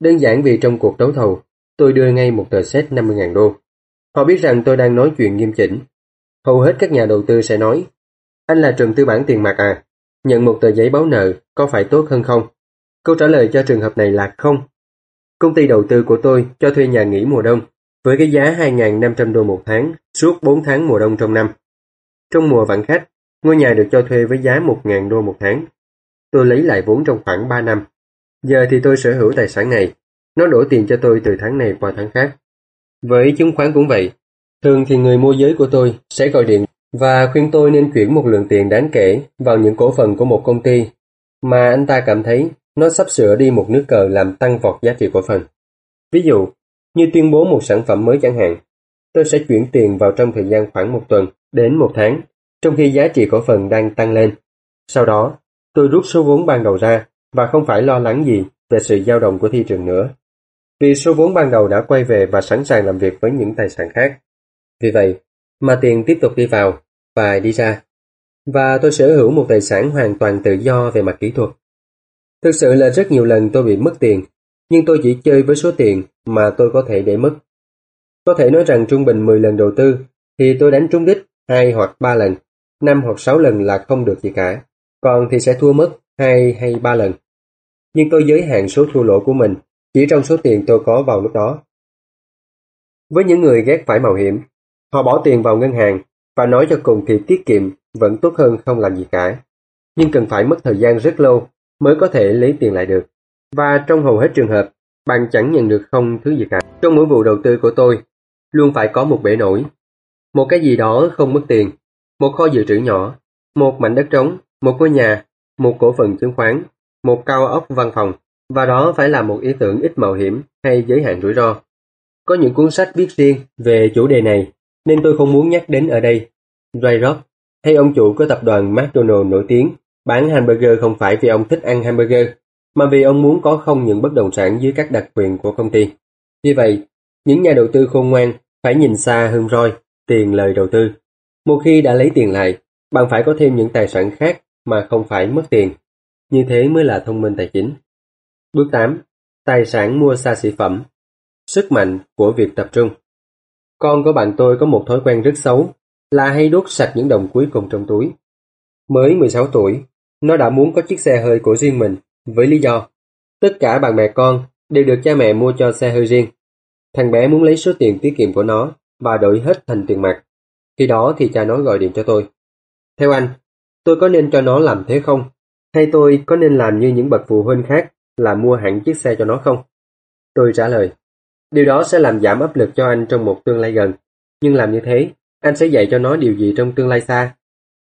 Đơn 0.00 0.20
giản 0.20 0.42
vì 0.42 0.58
trong 0.58 0.78
cuộc 0.78 0.98
đấu 0.98 1.12
thầu, 1.12 1.42
tôi 1.76 1.92
đưa 1.92 2.12
ngay 2.12 2.30
một 2.30 2.46
tờ 2.50 2.62
xét 2.62 2.92
50.000 2.92 3.32
đô. 3.32 3.54
Họ 4.16 4.24
biết 4.24 4.40
rằng 4.40 4.62
tôi 4.64 4.76
đang 4.76 4.94
nói 4.94 5.12
chuyện 5.18 5.36
nghiêm 5.36 5.52
chỉnh. 5.52 5.78
Hầu 6.46 6.60
hết 6.60 6.76
các 6.78 6.92
nhà 6.92 7.06
đầu 7.06 7.22
tư 7.26 7.42
sẽ 7.42 7.56
nói, 7.56 7.86
anh 8.46 8.58
là 8.58 8.74
trường 8.78 8.94
tư 8.94 9.04
bản 9.04 9.24
tiền 9.26 9.42
mặt 9.42 9.54
à, 9.58 9.84
nhận 10.24 10.44
một 10.44 10.58
tờ 10.60 10.72
giấy 10.72 10.90
báo 10.90 11.06
nợ 11.06 11.32
có 11.54 11.66
phải 11.66 11.84
tốt 11.84 12.06
hơn 12.10 12.22
không? 12.22 12.46
Câu 13.04 13.14
trả 13.14 13.26
lời 13.26 13.50
cho 13.52 13.62
trường 13.62 13.80
hợp 13.80 13.98
này 13.98 14.10
là 14.10 14.34
không. 14.38 14.62
Công 15.38 15.54
ty 15.54 15.66
đầu 15.66 15.84
tư 15.88 16.02
của 16.02 16.18
tôi 16.22 16.46
cho 16.58 16.70
thuê 16.70 16.86
nhà 16.86 17.02
nghỉ 17.02 17.24
mùa 17.24 17.42
đông 17.42 17.60
với 18.04 18.16
cái 18.18 18.30
giá 18.30 18.56
2.500 18.58 19.32
đô 19.32 19.44
một 19.44 19.62
tháng 19.66 19.92
suốt 20.14 20.42
4 20.42 20.64
tháng 20.64 20.88
mùa 20.88 20.98
đông 20.98 21.16
trong 21.16 21.34
năm. 21.34 21.48
Trong 22.34 22.48
mùa 22.48 22.64
vãn 22.64 22.84
khách, 22.84 23.08
ngôi 23.42 23.56
nhà 23.56 23.74
được 23.74 23.88
cho 23.92 24.02
thuê 24.02 24.24
với 24.24 24.38
giá 24.38 24.60
1.000 24.60 25.08
đô 25.08 25.22
một 25.22 25.36
tháng. 25.40 25.64
Tôi 26.30 26.46
lấy 26.46 26.62
lại 26.62 26.82
vốn 26.82 27.04
trong 27.04 27.20
khoảng 27.24 27.48
3 27.48 27.60
năm. 27.60 27.84
Giờ 28.48 28.66
thì 28.70 28.80
tôi 28.82 28.96
sở 28.96 29.14
hữu 29.14 29.32
tài 29.36 29.48
sản 29.48 29.70
này. 29.70 29.92
Nó 30.36 30.46
đổ 30.46 30.64
tiền 30.70 30.86
cho 30.88 30.96
tôi 31.02 31.20
từ 31.24 31.36
tháng 31.40 31.58
này 31.58 31.74
qua 31.80 31.92
tháng 31.96 32.10
khác. 32.10 32.36
Với 33.02 33.34
chứng 33.38 33.56
khoán 33.56 33.72
cũng 33.72 33.88
vậy. 33.88 34.10
Thường 34.64 34.84
thì 34.88 34.96
người 34.96 35.18
môi 35.18 35.38
giới 35.38 35.54
của 35.58 35.66
tôi 35.66 35.98
sẽ 36.10 36.28
gọi 36.28 36.44
điện 36.44 36.64
và 36.92 37.30
khuyên 37.32 37.50
tôi 37.50 37.70
nên 37.70 37.92
chuyển 37.92 38.14
một 38.14 38.26
lượng 38.26 38.46
tiền 38.48 38.68
đáng 38.68 38.88
kể 38.92 39.22
vào 39.38 39.58
những 39.58 39.76
cổ 39.76 39.94
phần 39.96 40.16
của 40.16 40.24
một 40.24 40.42
công 40.44 40.62
ty 40.62 40.86
mà 41.42 41.68
anh 41.70 41.86
ta 41.86 42.02
cảm 42.06 42.22
thấy 42.22 42.50
nó 42.76 42.88
sắp 42.88 43.10
sửa 43.10 43.36
đi 43.36 43.50
một 43.50 43.66
nước 43.70 43.84
cờ 43.88 44.08
làm 44.08 44.36
tăng 44.36 44.58
vọt 44.58 44.82
giá 44.82 44.92
trị 44.92 45.10
cổ 45.12 45.22
phần. 45.22 45.42
Ví 46.12 46.22
dụ, 46.22 46.48
như 46.94 47.10
tuyên 47.12 47.30
bố 47.30 47.44
một 47.44 47.64
sản 47.64 47.82
phẩm 47.86 48.04
mới 48.04 48.18
chẳng 48.22 48.36
hạn, 48.36 48.56
tôi 49.12 49.24
sẽ 49.24 49.38
chuyển 49.48 49.66
tiền 49.72 49.98
vào 49.98 50.12
trong 50.12 50.32
thời 50.32 50.44
gian 50.44 50.70
khoảng 50.72 50.92
một 50.92 51.04
tuần 51.08 51.26
đến 51.52 51.76
một 51.76 51.92
tháng, 51.94 52.20
trong 52.62 52.76
khi 52.76 52.90
giá 52.90 53.08
trị 53.08 53.28
cổ 53.30 53.40
phần 53.46 53.68
đang 53.68 53.94
tăng 53.94 54.12
lên. 54.12 54.34
Sau 54.88 55.06
đó, 55.06 55.38
tôi 55.74 55.88
rút 55.88 56.02
số 56.06 56.22
vốn 56.22 56.46
ban 56.46 56.62
đầu 56.62 56.76
ra 56.76 57.06
và 57.32 57.46
không 57.46 57.66
phải 57.66 57.82
lo 57.82 57.98
lắng 57.98 58.24
gì 58.24 58.44
về 58.70 58.78
sự 58.80 59.02
dao 59.06 59.18
động 59.18 59.38
của 59.38 59.48
thị 59.48 59.64
trường 59.68 59.86
nữa. 59.86 60.08
Vì 60.80 60.94
số 60.94 61.14
vốn 61.14 61.34
ban 61.34 61.50
đầu 61.50 61.68
đã 61.68 61.82
quay 61.88 62.04
về 62.04 62.26
và 62.26 62.40
sẵn 62.40 62.64
sàng 62.64 62.86
làm 62.86 62.98
việc 62.98 63.20
với 63.20 63.30
những 63.30 63.54
tài 63.54 63.68
sản 63.68 63.88
khác. 63.94 64.18
Vì 64.82 64.90
vậy, 64.90 65.20
mà 65.60 65.78
tiền 65.80 66.04
tiếp 66.06 66.18
tục 66.20 66.32
đi 66.36 66.46
vào 66.46 66.78
và 67.16 67.38
đi 67.38 67.52
ra. 67.52 67.82
Và 68.46 68.78
tôi 68.78 68.92
sở 68.92 69.16
hữu 69.16 69.30
một 69.30 69.46
tài 69.48 69.60
sản 69.60 69.90
hoàn 69.90 70.18
toàn 70.18 70.42
tự 70.42 70.52
do 70.52 70.90
về 70.90 71.02
mặt 71.02 71.16
kỹ 71.20 71.30
thuật. 71.30 71.50
Thực 72.42 72.52
sự 72.52 72.74
là 72.74 72.90
rất 72.90 73.12
nhiều 73.12 73.24
lần 73.24 73.50
tôi 73.52 73.62
bị 73.62 73.76
mất 73.76 73.92
tiền, 74.00 74.24
nhưng 74.70 74.84
tôi 74.84 75.00
chỉ 75.02 75.18
chơi 75.24 75.42
với 75.42 75.56
số 75.56 75.72
tiền 75.72 76.02
mà 76.26 76.50
tôi 76.50 76.70
có 76.72 76.84
thể 76.88 77.02
để 77.02 77.16
mất. 77.16 77.34
Có 78.24 78.34
thể 78.34 78.50
nói 78.50 78.64
rằng 78.64 78.86
trung 78.86 79.04
bình 79.04 79.26
10 79.26 79.40
lần 79.40 79.56
đầu 79.56 79.72
tư 79.76 79.98
thì 80.38 80.56
tôi 80.60 80.70
đánh 80.70 80.88
trúng 80.90 81.04
đích 81.04 81.26
2 81.48 81.72
hoặc 81.72 81.96
3 82.00 82.14
lần, 82.14 82.34
5 82.82 83.02
hoặc 83.02 83.20
6 83.20 83.38
lần 83.38 83.62
là 83.62 83.84
không 83.88 84.04
được 84.04 84.20
gì 84.20 84.30
cả, 84.30 84.62
còn 85.00 85.28
thì 85.30 85.40
sẽ 85.40 85.56
thua 85.60 85.72
mất 85.72 85.96
hai 86.18 86.56
hay 86.60 86.74
ba 86.82 86.94
lần. 86.94 87.12
Nhưng 87.94 88.10
tôi 88.10 88.24
giới 88.26 88.42
hạn 88.42 88.68
số 88.68 88.86
thua 88.92 89.02
lỗ 89.02 89.20
của 89.20 89.32
mình 89.32 89.54
chỉ 89.94 90.06
trong 90.10 90.24
số 90.24 90.36
tiền 90.36 90.64
tôi 90.66 90.82
có 90.86 91.02
vào 91.06 91.20
lúc 91.20 91.32
đó. 91.32 91.62
Với 93.10 93.24
những 93.24 93.40
người 93.40 93.62
ghét 93.62 93.82
phải 93.86 94.00
mạo 94.00 94.14
hiểm, 94.14 94.40
họ 94.92 95.02
bỏ 95.02 95.22
tiền 95.24 95.42
vào 95.42 95.56
ngân 95.56 95.72
hàng 95.72 96.00
và 96.36 96.46
nói 96.46 96.66
cho 96.70 96.80
cùng 96.82 97.04
thì 97.08 97.20
tiết 97.26 97.46
kiệm 97.46 97.70
vẫn 97.98 98.16
tốt 98.16 98.34
hơn 98.38 98.56
không 98.66 98.80
làm 98.80 98.96
gì 98.96 99.06
cả. 99.12 99.42
Nhưng 99.96 100.10
cần 100.10 100.26
phải 100.26 100.44
mất 100.44 100.56
thời 100.64 100.76
gian 100.76 100.98
rất 100.98 101.20
lâu 101.20 101.48
mới 101.80 101.96
có 102.00 102.08
thể 102.08 102.32
lấy 102.32 102.56
tiền 102.60 102.74
lại 102.74 102.86
được. 102.86 103.06
Và 103.56 103.84
trong 103.88 104.04
hầu 104.04 104.18
hết 104.18 104.28
trường 104.34 104.48
hợp, 104.48 104.72
bạn 105.06 105.26
chẳng 105.32 105.52
nhận 105.52 105.68
được 105.68 105.82
không 105.90 106.18
thứ 106.24 106.36
gì 106.36 106.44
cả. 106.50 106.60
Trong 106.82 106.94
mỗi 106.94 107.06
vụ 107.06 107.22
đầu 107.22 107.38
tư 107.44 107.58
của 107.62 107.70
tôi, 107.70 108.02
luôn 108.52 108.72
phải 108.74 108.90
có 108.92 109.04
một 109.04 109.20
bể 109.22 109.36
nổi. 109.36 109.64
Một 110.34 110.46
cái 110.48 110.60
gì 110.60 110.76
đó 110.76 111.10
không 111.12 111.32
mất 111.32 111.40
tiền, 111.48 111.70
một 112.20 112.32
kho 112.32 112.46
dự 112.46 112.64
trữ 112.64 112.74
nhỏ, 112.74 113.18
một 113.56 113.76
mảnh 113.80 113.94
đất 113.94 114.06
trống, 114.10 114.38
một 114.62 114.76
ngôi 114.78 114.90
nhà, 114.90 115.24
một 115.58 115.76
cổ 115.78 115.94
phần 115.98 116.16
chứng 116.16 116.32
khoán, 116.36 116.62
một 117.04 117.22
cao 117.26 117.46
ốc 117.46 117.66
văn 117.68 117.90
phòng, 117.94 118.12
và 118.54 118.66
đó 118.66 118.94
phải 118.96 119.08
là 119.08 119.22
một 119.22 119.40
ý 119.42 119.52
tưởng 119.58 119.80
ít 119.80 119.98
mạo 119.98 120.12
hiểm 120.12 120.42
hay 120.64 120.84
giới 120.86 121.02
hạn 121.02 121.20
rủi 121.22 121.34
ro. 121.34 121.60
Có 122.26 122.34
những 122.34 122.54
cuốn 122.54 122.70
sách 122.70 122.90
viết 122.94 123.10
riêng 123.10 123.36
về 123.58 123.90
chủ 123.94 124.06
đề 124.06 124.20
này, 124.20 124.52
nên 124.84 125.02
tôi 125.02 125.16
không 125.18 125.32
muốn 125.32 125.50
nhắc 125.50 125.68
đến 125.68 125.88
ở 125.88 126.00
đây. 126.00 126.30
Ray 126.82 127.00
Rock, 127.00 127.20
hay 127.64 127.74
ông 127.74 127.94
chủ 127.94 128.14
của 128.18 128.26
tập 128.26 128.40
đoàn 128.44 128.74
McDonald 128.74 129.26
nổi 129.26 129.44
tiếng, 129.48 129.70
bán 130.04 130.28
hamburger 130.30 130.80
không 130.80 130.98
phải 130.98 131.16
vì 131.16 131.28
ông 131.28 131.48
thích 131.48 131.62
ăn 131.62 131.82
hamburger, 131.82 132.28
mà 132.74 132.88
vì 132.90 133.02
ông 133.02 133.22
muốn 133.22 133.42
có 133.42 133.56
không 133.56 133.84
những 133.84 134.02
bất 134.02 134.12
động 134.12 134.32
sản 134.32 134.58
dưới 134.60 134.72
các 134.76 134.90
đặc 134.90 135.10
quyền 135.14 135.38
của 135.38 135.52
công 135.52 135.70
ty. 135.70 135.90
Vì 136.44 136.52
vậy, 136.52 136.86
những 137.24 137.42
nhà 137.42 137.52
đầu 137.52 137.66
tư 137.72 137.86
khôn 137.86 138.10
ngoan 138.10 138.32
phải 138.62 138.74
nhìn 138.74 138.96
xa 138.96 139.28
hơn 139.32 139.48
roi, 139.48 139.72
tiền 140.06 140.34
lời 140.34 140.54
đầu 140.54 140.66
tư. 140.66 140.90
Một 141.46 141.60
khi 141.64 141.82
đã 141.82 141.94
lấy 141.94 142.10
tiền 142.14 142.32
lại, 142.32 142.58
bạn 142.92 143.06
phải 143.10 143.22
có 143.26 143.34
thêm 143.38 143.56
những 143.56 143.68
tài 143.68 143.88
sản 143.88 144.10
khác 144.10 144.42
mà 144.66 144.86
không 144.90 145.08
phải 145.08 145.26
mất 145.26 145.42
tiền. 145.50 145.74
Như 146.30 146.44
thế 146.48 146.68
mới 146.68 146.84
là 146.84 147.02
thông 147.06 147.20
minh 147.20 147.34
tài 147.36 147.50
chính. 147.52 147.74
Bước 148.52 148.68
8. 148.72 149.02
Tài 149.44 149.64
sản 149.64 150.00
mua 150.00 150.16
xa 150.16 150.34
xỉ 150.34 150.50
phẩm. 150.50 150.82
Sức 151.46 151.72
mạnh 151.72 151.98
của 152.14 152.32
việc 152.32 152.48
tập 152.56 152.68
trung. 152.72 152.90
Con 153.78 154.04
của 154.04 154.12
bạn 154.12 154.34
tôi 154.36 154.56
có 154.60 154.66
một 154.66 154.84
thói 154.86 155.00
quen 155.04 155.22
rất 155.22 155.32
xấu 155.36 155.72
là 156.10 156.30
hay 156.30 156.48
đốt 156.48 156.64
sạch 156.68 156.92
những 156.96 157.08
đồng 157.08 157.28
cuối 157.32 157.48
cùng 157.52 157.68
trong 157.68 157.86
túi. 157.86 158.12
Mới 158.88 159.14
16 159.14 159.46
tuổi, 159.46 159.84
nó 160.20 160.36
đã 160.36 160.50
muốn 160.50 160.72
có 160.72 160.82
chiếc 160.82 161.00
xe 161.00 161.22
hơi 161.22 161.38
của 161.38 161.56
riêng 161.56 161.78
mình 161.78 161.96
với 162.26 162.46
lý 162.46 162.58
do 162.58 162.88
tất 163.40 163.56
cả 163.60 163.78
bạn 163.78 163.96
bè 163.96 164.08
con 164.08 164.44
đều 164.68 164.84
được 164.84 165.00
cha 165.04 165.14
mẹ 165.14 165.32
mua 165.32 165.52
cho 165.58 165.72
xe 165.72 165.92
hơi 165.92 166.06
riêng. 166.06 166.26
Thằng 166.94 167.10
bé 167.10 167.28
muốn 167.28 167.42
lấy 167.42 167.56
số 167.56 167.72
tiền 167.78 167.98
tiết 168.02 168.14
kiệm 168.16 168.32
của 168.32 168.42
nó 168.42 168.72
và 169.00 169.16
đổi 169.16 169.40
hết 169.40 169.66
thành 169.66 169.84
tiền 169.88 170.02
mặt. 170.02 170.22
Khi 170.78 170.86
đó 170.86 171.14
thì 171.18 171.30
cha 171.34 171.44
nó 171.44 171.56
gọi 171.56 171.78
điện 171.78 171.92
cho 171.94 172.02
tôi. 172.02 172.28
Theo 172.98 173.10
anh, 173.10 173.28
tôi 173.86 173.96
có 174.00 174.08
nên 174.08 174.30
cho 174.30 174.40
nó 174.40 174.58
làm 174.58 174.84
thế 174.88 175.00
không? 175.00 175.24
Hay 175.74 175.88
tôi 175.92 176.22
có 176.26 176.36
nên 176.36 176.56
làm 176.56 176.78
như 176.78 176.88
những 176.88 177.10
bậc 177.10 177.20
phụ 177.28 177.42
huynh 177.42 177.62
khác 177.62 177.92
là 178.16 178.34
mua 178.34 178.56
hẳn 178.56 178.80
chiếc 178.80 178.96
xe 178.96 179.14
cho 179.14 179.24
nó 179.24 179.40
không? 179.44 179.62
Tôi 180.34 180.52
trả 180.54 180.68
lời, 180.68 180.92
điều 181.50 181.64
đó 181.64 181.84
sẽ 181.84 181.98
làm 181.98 182.20
giảm 182.20 182.40
áp 182.40 182.56
lực 182.56 182.70
cho 182.74 182.86
anh 182.86 183.06
trong 183.08 183.24
một 183.24 183.42
tương 183.44 183.58
lai 183.58 183.72
gần. 183.72 183.92
Nhưng 184.42 184.54
làm 184.54 184.72
như 184.72 184.80
thế, 184.84 185.10
anh 185.40 185.56
sẽ 185.56 185.66
dạy 185.66 185.88
cho 185.90 185.98
nó 185.98 186.16
điều 186.16 186.34
gì 186.34 186.54
trong 186.56 186.72
tương 186.74 186.88
lai 186.88 187.00
xa. 187.00 187.34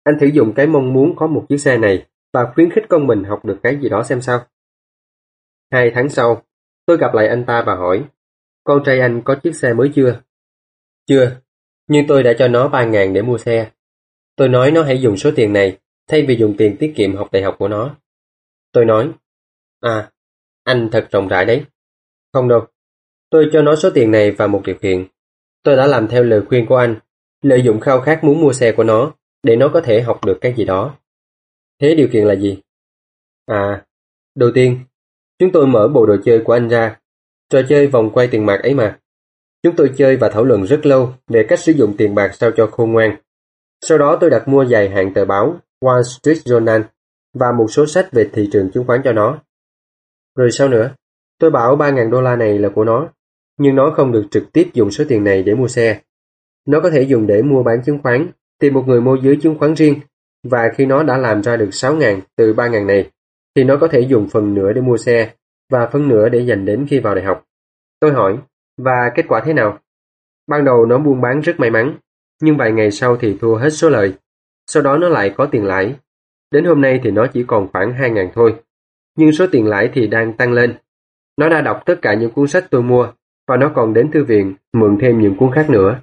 Anh 0.04 0.14
thử 0.20 0.26
dùng 0.26 0.52
cái 0.54 0.66
mong 0.66 0.92
muốn 0.92 1.16
có 1.16 1.26
một 1.26 1.46
chiếc 1.48 1.58
xe 1.58 1.78
này 1.78 2.06
và 2.32 2.52
khuyến 2.54 2.70
khích 2.70 2.84
con 2.88 3.06
mình 3.06 3.24
học 3.24 3.44
được 3.44 3.58
cái 3.62 3.78
gì 3.82 3.88
đó 3.88 4.02
xem 4.02 4.20
sao. 4.20 4.40
Hai 5.72 5.90
tháng 5.94 6.08
sau, 6.08 6.42
tôi 6.86 6.96
gặp 6.96 7.14
lại 7.14 7.28
anh 7.28 7.44
ta 7.44 7.62
và 7.66 7.74
hỏi, 7.74 8.04
con 8.64 8.82
trai 8.84 9.00
anh 9.00 9.22
có 9.24 9.34
chiếc 9.34 9.56
xe 9.56 9.74
mới 9.74 9.90
chưa? 9.94 10.20
Chưa, 11.06 11.36
nhưng 11.88 12.06
tôi 12.06 12.22
đã 12.22 12.32
cho 12.38 12.48
nó 12.48 12.68
ba 12.68 12.84
ngàn 12.84 13.12
để 13.12 13.22
mua 13.22 13.38
xe. 13.38 13.70
Tôi 14.36 14.48
nói 14.48 14.70
nó 14.70 14.82
hãy 14.82 15.00
dùng 15.00 15.16
số 15.16 15.30
tiền 15.36 15.52
này 15.52 15.78
thay 16.08 16.24
vì 16.28 16.36
dùng 16.36 16.54
tiền 16.58 16.76
tiết 16.80 16.92
kiệm 16.96 17.16
học 17.16 17.28
đại 17.32 17.42
học 17.42 17.56
của 17.58 17.68
nó. 17.68 17.96
Tôi 18.72 18.84
nói, 18.84 19.12
à, 19.80 20.10
anh 20.64 20.88
thật 20.92 21.08
rộng 21.10 21.28
rãi 21.28 21.44
đấy. 21.44 21.64
Không 22.32 22.48
đâu, 22.48 22.66
tôi 23.30 23.50
cho 23.52 23.62
nó 23.62 23.76
số 23.76 23.90
tiền 23.94 24.10
này 24.10 24.30
và 24.30 24.46
một 24.46 24.62
điều 24.64 24.76
kiện. 24.76 25.06
Tôi 25.62 25.76
đã 25.76 25.86
làm 25.86 26.08
theo 26.08 26.22
lời 26.22 26.42
khuyên 26.48 26.66
của 26.66 26.76
anh, 26.76 26.96
lợi 27.42 27.62
dụng 27.62 27.80
khao 27.80 28.00
khát 28.00 28.24
muốn 28.24 28.40
mua 28.40 28.52
xe 28.52 28.72
của 28.72 28.84
nó 28.84 29.12
để 29.42 29.56
nó 29.56 29.70
có 29.74 29.80
thể 29.80 30.02
học 30.02 30.24
được 30.24 30.38
cái 30.40 30.54
gì 30.56 30.64
đó. 30.64 30.94
Thế 31.80 31.94
điều 31.94 32.08
kiện 32.12 32.24
là 32.24 32.34
gì? 32.34 32.58
À, 33.46 33.84
đầu 34.34 34.50
tiên, 34.54 34.80
chúng 35.38 35.52
tôi 35.52 35.66
mở 35.66 35.88
bộ 35.88 36.06
đồ 36.06 36.16
chơi 36.24 36.42
của 36.44 36.52
anh 36.52 36.68
ra, 36.68 37.00
trò 37.48 37.62
chơi 37.68 37.86
vòng 37.86 38.10
quay 38.10 38.28
tiền 38.28 38.46
bạc 38.46 38.60
ấy 38.62 38.74
mà. 38.74 38.98
Chúng 39.62 39.76
tôi 39.76 39.92
chơi 39.96 40.16
và 40.16 40.28
thảo 40.28 40.44
luận 40.44 40.62
rất 40.62 40.86
lâu 40.86 41.14
về 41.28 41.46
cách 41.48 41.58
sử 41.58 41.72
dụng 41.72 41.94
tiền 41.98 42.14
bạc 42.14 42.34
sao 42.34 42.50
cho 42.56 42.66
khôn 42.66 42.92
ngoan. 42.92 43.16
Sau 43.80 43.98
đó 43.98 44.18
tôi 44.20 44.30
đặt 44.30 44.48
mua 44.48 44.62
dài 44.62 44.88
hạn 44.88 45.14
tờ 45.14 45.24
báo 45.24 45.60
Wall 45.82 46.02
Street 46.02 46.36
Journal 46.36 46.82
và 47.34 47.52
một 47.52 47.66
số 47.70 47.86
sách 47.86 48.08
về 48.12 48.30
thị 48.32 48.48
trường 48.52 48.70
chứng 48.70 48.86
khoán 48.86 49.00
cho 49.04 49.12
nó. 49.12 49.38
Rồi 50.36 50.50
sau 50.50 50.68
nữa, 50.68 50.94
tôi 51.38 51.50
bảo 51.50 51.76
3.000 51.76 52.10
đô 52.10 52.20
la 52.20 52.36
này 52.36 52.58
là 52.58 52.68
của 52.68 52.84
nó, 52.84 53.08
nhưng 53.58 53.76
nó 53.76 53.92
không 53.96 54.12
được 54.12 54.24
trực 54.30 54.52
tiếp 54.52 54.70
dùng 54.72 54.90
số 54.90 55.04
tiền 55.08 55.24
này 55.24 55.42
để 55.42 55.54
mua 55.54 55.68
xe. 55.68 56.00
Nó 56.66 56.80
có 56.80 56.90
thể 56.90 57.02
dùng 57.02 57.26
để 57.26 57.42
mua 57.42 57.62
bán 57.62 57.82
chứng 57.82 57.98
khoán, 58.02 58.30
tìm 58.58 58.74
một 58.74 58.84
người 58.86 59.00
môi 59.00 59.18
giới 59.22 59.36
chứng 59.42 59.58
khoán 59.58 59.74
riêng, 59.74 60.00
và 60.42 60.70
khi 60.74 60.86
nó 60.86 61.02
đã 61.02 61.18
làm 61.18 61.42
ra 61.42 61.56
được 61.56 61.68
6.000 61.70 62.20
từ 62.36 62.54
3.000 62.54 62.86
này, 62.86 63.10
thì 63.56 63.64
nó 63.64 63.76
có 63.80 63.88
thể 63.88 64.00
dùng 64.00 64.28
phần 64.28 64.54
nửa 64.54 64.72
để 64.72 64.80
mua 64.80 64.96
xe 64.96 65.34
và 65.70 65.88
phần 65.92 66.08
nửa 66.08 66.28
để 66.28 66.40
dành 66.40 66.64
đến 66.64 66.86
khi 66.90 66.98
vào 66.98 67.14
đại 67.14 67.24
học. 67.24 67.44
Tôi 68.00 68.12
hỏi, 68.12 68.38
và 68.78 69.12
kết 69.14 69.24
quả 69.28 69.42
thế 69.44 69.52
nào? 69.52 69.78
Ban 70.46 70.64
đầu 70.64 70.86
nó 70.86 70.98
buôn 70.98 71.20
bán 71.20 71.40
rất 71.40 71.60
may 71.60 71.70
mắn, 71.70 71.96
nhưng 72.42 72.56
vài 72.56 72.72
ngày 72.72 72.90
sau 72.90 73.16
thì 73.16 73.36
thua 73.40 73.56
hết 73.56 73.70
số 73.70 73.88
lợi. 73.88 74.14
Sau 74.72 74.82
đó 74.82 74.98
nó 74.98 75.08
lại 75.08 75.30
có 75.36 75.46
tiền 75.46 75.64
lãi. 75.64 75.94
Đến 76.50 76.64
hôm 76.64 76.80
nay 76.80 77.00
thì 77.04 77.10
nó 77.10 77.26
chỉ 77.26 77.44
còn 77.46 77.68
khoảng 77.72 77.92
2.000 77.92 78.28
thôi. 78.34 78.54
Nhưng 79.18 79.32
số 79.32 79.46
tiền 79.52 79.66
lãi 79.66 79.90
thì 79.94 80.06
đang 80.06 80.32
tăng 80.36 80.52
lên. 80.52 80.74
Nó 81.36 81.48
đã 81.48 81.60
đọc 81.60 81.82
tất 81.86 81.94
cả 82.02 82.14
những 82.14 82.30
cuốn 82.30 82.48
sách 82.48 82.66
tôi 82.70 82.82
mua 82.82 83.12
và 83.48 83.56
nó 83.56 83.72
còn 83.74 83.94
đến 83.94 84.10
thư 84.12 84.24
viện 84.24 84.54
mượn 84.72 84.98
thêm 85.00 85.20
những 85.20 85.36
cuốn 85.36 85.52
khác 85.54 85.70
nữa. 85.70 86.00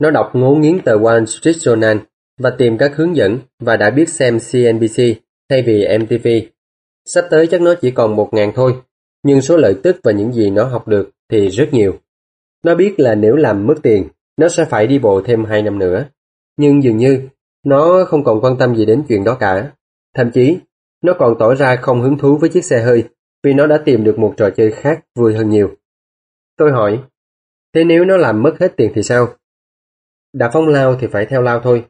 Nó 0.00 0.10
đọc 0.10 0.30
ngấu 0.34 0.56
nghiến 0.56 0.78
tờ 0.84 0.96
Wall 0.96 1.24
Street 1.24 1.56
Journal 1.56 1.98
và 2.40 2.50
tìm 2.50 2.78
các 2.78 2.96
hướng 2.96 3.16
dẫn 3.16 3.38
và 3.58 3.76
đã 3.76 3.90
biết 3.90 4.08
xem 4.08 4.38
CNBC 4.38 5.02
thay 5.50 5.62
vì 5.62 5.98
MTV. 5.98 6.28
Sắp 7.04 7.24
tới 7.30 7.46
chắc 7.46 7.60
nó 7.60 7.74
chỉ 7.80 7.90
còn 7.90 8.16
1.000 8.16 8.52
thôi, 8.54 8.74
nhưng 9.22 9.40
số 9.40 9.56
lợi 9.56 9.74
tức 9.82 9.96
và 10.04 10.12
những 10.12 10.32
gì 10.32 10.50
nó 10.50 10.64
học 10.64 10.88
được 10.88 11.10
thì 11.30 11.48
rất 11.48 11.68
nhiều. 11.72 11.98
Nó 12.64 12.74
biết 12.74 13.00
là 13.00 13.14
nếu 13.14 13.36
làm 13.36 13.66
mất 13.66 13.74
tiền, 13.82 14.08
nó 14.36 14.48
sẽ 14.48 14.64
phải 14.64 14.86
đi 14.86 14.98
bộ 14.98 15.22
thêm 15.24 15.44
2 15.44 15.62
năm 15.62 15.78
nữa. 15.78 16.04
Nhưng 16.56 16.82
dường 16.82 16.96
như, 16.96 17.20
nó 17.68 18.04
không 18.08 18.24
còn 18.24 18.40
quan 18.40 18.56
tâm 18.58 18.76
gì 18.76 18.86
đến 18.86 19.02
chuyện 19.08 19.24
đó 19.24 19.36
cả. 19.40 19.72
Thậm 20.14 20.30
chí, 20.30 20.58
nó 21.02 21.12
còn 21.18 21.34
tỏ 21.38 21.54
ra 21.54 21.76
không 21.76 22.02
hứng 22.02 22.18
thú 22.18 22.38
với 22.38 22.50
chiếc 22.50 22.64
xe 22.64 22.82
hơi 22.82 23.04
vì 23.42 23.54
nó 23.54 23.66
đã 23.66 23.78
tìm 23.84 24.04
được 24.04 24.18
một 24.18 24.34
trò 24.36 24.50
chơi 24.50 24.70
khác 24.70 25.00
vui 25.14 25.34
hơn 25.34 25.50
nhiều. 25.50 25.70
Tôi 26.56 26.72
hỏi, 26.72 27.00
thế 27.74 27.84
nếu 27.84 28.04
nó 28.04 28.16
làm 28.16 28.42
mất 28.42 28.56
hết 28.60 28.76
tiền 28.76 28.92
thì 28.94 29.02
sao? 29.02 29.28
Đã 30.32 30.50
phong 30.52 30.68
lao 30.68 30.96
thì 31.00 31.06
phải 31.06 31.26
theo 31.26 31.42
lao 31.42 31.60
thôi. 31.60 31.84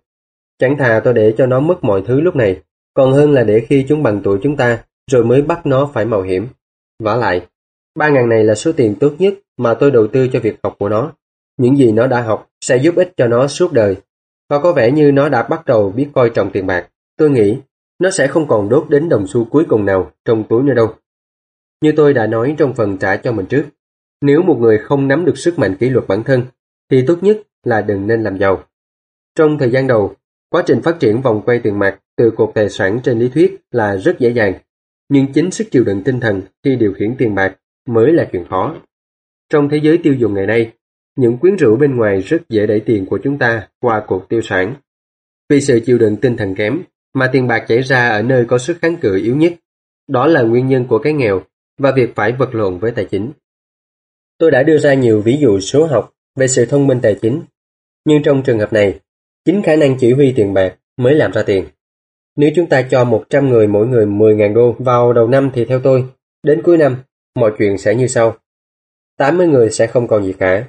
Chẳng 0.59 0.77
thà 0.79 1.01
tôi 1.05 1.15
để 1.15 1.35
cho 1.39 1.47
nó 1.47 1.61
mất 1.61 1.85
mọi 1.85 2.03
thứ 2.07 2.21
lúc 2.21 2.37
này, 2.37 2.63
còn 2.95 3.13
hơn 3.13 3.33
là 3.33 3.45
để 3.45 3.67
khi 3.69 3.85
chúng 3.89 4.03
bằng 4.03 4.21
tuổi 4.25 4.39
chúng 4.43 4.57
ta, 4.57 4.85
rồi 5.11 5.25
mới 5.25 5.43
bắt 5.43 5.67
nó 5.67 5.91
phải 5.95 6.05
mạo 6.05 6.23
hiểm. 6.23 6.49
vả 6.99 7.17
lại, 7.17 7.47
ba 7.95 8.09
ngàn 8.09 8.29
này 8.29 8.45
là 8.45 8.55
số 8.55 8.73
tiền 8.73 8.95
tốt 9.01 9.15
nhất 9.19 9.35
mà 9.57 9.75
tôi 9.75 9.91
đầu 9.91 10.07
tư 10.07 10.29
cho 10.33 10.41
việc 10.41 10.57
học 10.63 10.77
của 10.79 10.89
nó. 10.89 11.13
Những 11.57 11.77
gì 11.77 11.93
nó 11.93 12.07
đã 12.07 12.23
học 12.23 12.49
sẽ 12.61 12.77
giúp 12.77 12.97
ích 12.97 13.13
cho 13.17 13.27
nó 13.27 13.47
suốt 13.47 13.73
đời. 13.73 13.97
Và 14.49 14.59
có 14.59 14.73
vẻ 14.73 14.91
như 14.91 15.13
nó 15.13 15.29
đã 15.29 15.43
bắt 15.43 15.67
đầu 15.67 15.91
biết 15.91 16.09
coi 16.15 16.31
trọng 16.31 16.51
tiền 16.51 16.67
bạc. 16.67 16.89
Tôi 17.17 17.31
nghĩ 17.31 17.59
nó 17.99 18.11
sẽ 18.11 18.27
không 18.27 18.49
còn 18.49 18.69
đốt 18.69 18.87
đến 18.91 19.09
đồng 19.09 19.27
xu 19.27 19.45
cuối 19.45 19.65
cùng 19.69 19.85
nào 19.85 20.13
trong 20.25 20.45
túi 20.49 20.63
nữa 20.63 20.75
đâu. 20.75 20.95
Như 21.83 21.93
tôi 21.97 22.15
đã 22.15 22.27
nói 22.27 22.55
trong 22.59 22.75
phần 22.75 22.99
trả 22.99 23.17
cho 23.17 23.33
mình 23.33 23.47
trước, 23.47 23.65
nếu 24.21 24.43
một 24.43 24.59
người 24.61 24.79
không 24.79 25.09
nắm 25.09 25.25
được 25.25 25.39
sức 25.39 25.59
mạnh 25.59 25.77
kỷ 25.81 25.89
luật 25.89 26.09
bản 26.09 26.25
thân, 26.25 26.43
thì 26.91 27.05
tốt 27.07 27.19
nhất 27.23 27.43
là 27.65 27.81
đừng 27.81 28.07
nên 28.07 28.23
làm 28.23 28.39
giàu. 28.39 28.65
Trong 29.35 29.59
thời 29.59 29.71
gian 29.71 29.87
đầu, 29.87 30.15
quá 30.51 30.63
trình 30.67 30.83
phát 30.83 31.01
triển 31.01 31.21
vòng 31.21 31.43
quay 31.47 31.59
tiền 31.59 31.79
mặt 31.79 32.01
từ 32.17 32.31
cột 32.37 32.51
tài 32.55 32.69
sản 32.69 33.01
trên 33.05 33.19
lý 33.19 33.29
thuyết 33.29 33.57
là 33.71 33.97
rất 33.97 34.19
dễ 34.19 34.31
dàng, 34.31 34.55
nhưng 35.09 35.33
chính 35.33 35.51
sức 35.51 35.69
chịu 35.71 35.85
đựng 35.85 36.03
tinh 36.05 36.21
thần 36.21 36.43
khi 36.65 36.77
điều 36.77 36.93
khiển 36.93 37.15
tiền 37.19 37.35
bạc 37.35 37.57
mới 37.87 38.13
là 38.13 38.29
chuyện 38.33 38.45
khó. 38.51 38.75
Trong 39.51 39.69
thế 39.69 39.77
giới 39.77 39.99
tiêu 39.99 40.15
dùng 40.15 40.35
ngày 40.35 40.47
nay, 40.47 40.73
những 41.19 41.39
quyến 41.39 41.57
rũ 41.57 41.77
bên 41.77 41.97
ngoài 41.97 42.21
rất 42.21 42.43
dễ 42.49 42.67
đẩy 42.67 42.81
tiền 42.81 43.07
của 43.07 43.19
chúng 43.25 43.39
ta 43.39 43.69
qua 43.81 44.05
cuộc 44.07 44.29
tiêu 44.29 44.41
sản. 44.43 44.75
Vì 45.49 45.61
sự 45.61 45.81
chịu 45.87 45.99
đựng 45.99 46.17
tinh 46.17 46.37
thần 46.37 46.55
kém, 46.55 46.83
mà 47.15 47.31
tiền 47.33 47.47
bạc 47.47 47.65
chảy 47.69 47.83
ra 47.83 48.09
ở 48.09 48.23
nơi 48.23 48.45
có 48.45 48.59
sức 48.59 48.79
kháng 48.83 48.97
cự 48.97 49.17
yếu 49.17 49.37
nhất. 49.37 49.53
Đó 50.09 50.27
là 50.27 50.43
nguyên 50.43 50.67
nhân 50.67 50.87
của 50.89 50.99
cái 50.99 51.13
nghèo 51.13 51.43
và 51.79 51.93
việc 51.97 52.15
phải 52.15 52.33
vật 52.33 52.55
lộn 52.55 52.79
với 52.79 52.91
tài 52.91 53.05
chính. 53.05 53.33
Tôi 54.39 54.51
đã 54.51 54.63
đưa 54.63 54.79
ra 54.79 54.95
nhiều 54.95 55.21
ví 55.21 55.37
dụ 55.41 55.61
số 55.61 55.87
học 55.87 56.13
về 56.37 56.49
sự 56.49 56.67
thông 56.67 56.87
minh 56.87 56.99
tài 57.03 57.15
chính, 57.23 57.43
nhưng 58.05 58.23
trong 58.23 58.43
trường 58.43 58.59
hợp 58.59 58.73
này, 58.73 59.01
chính 59.45 59.63
khả 59.63 59.77
năng 59.77 59.99
chỉ 59.99 60.13
huy 60.13 60.33
tiền 60.37 60.55
bạc 60.55 60.77
mới 60.97 61.15
làm 61.15 61.33
ra 61.33 61.43
tiền. 61.43 61.65
Nếu 62.37 62.51
chúng 62.57 62.67
ta 62.67 62.83
cho 62.83 63.05
100 63.05 63.49
người 63.49 63.67
mỗi 63.67 63.87
người 63.87 64.07
10.000 64.07 64.55
đô 64.55 64.77
vào 64.79 65.13
đầu 65.13 65.29
năm 65.29 65.51
thì 65.55 65.65
theo 65.65 65.81
tôi, 65.81 66.05
đến 66.43 66.63
cuối 66.63 66.79
năm, 66.79 66.97
mọi 67.35 67.53
chuyện 67.59 67.79
sẽ 67.79 67.95
như 67.95 68.07
sau. 68.07 68.37
80 69.17 69.47
người 69.47 69.71
sẽ 69.71 69.87
không 69.87 70.09
còn 70.09 70.25
gì 70.25 70.33
cả. 70.33 70.69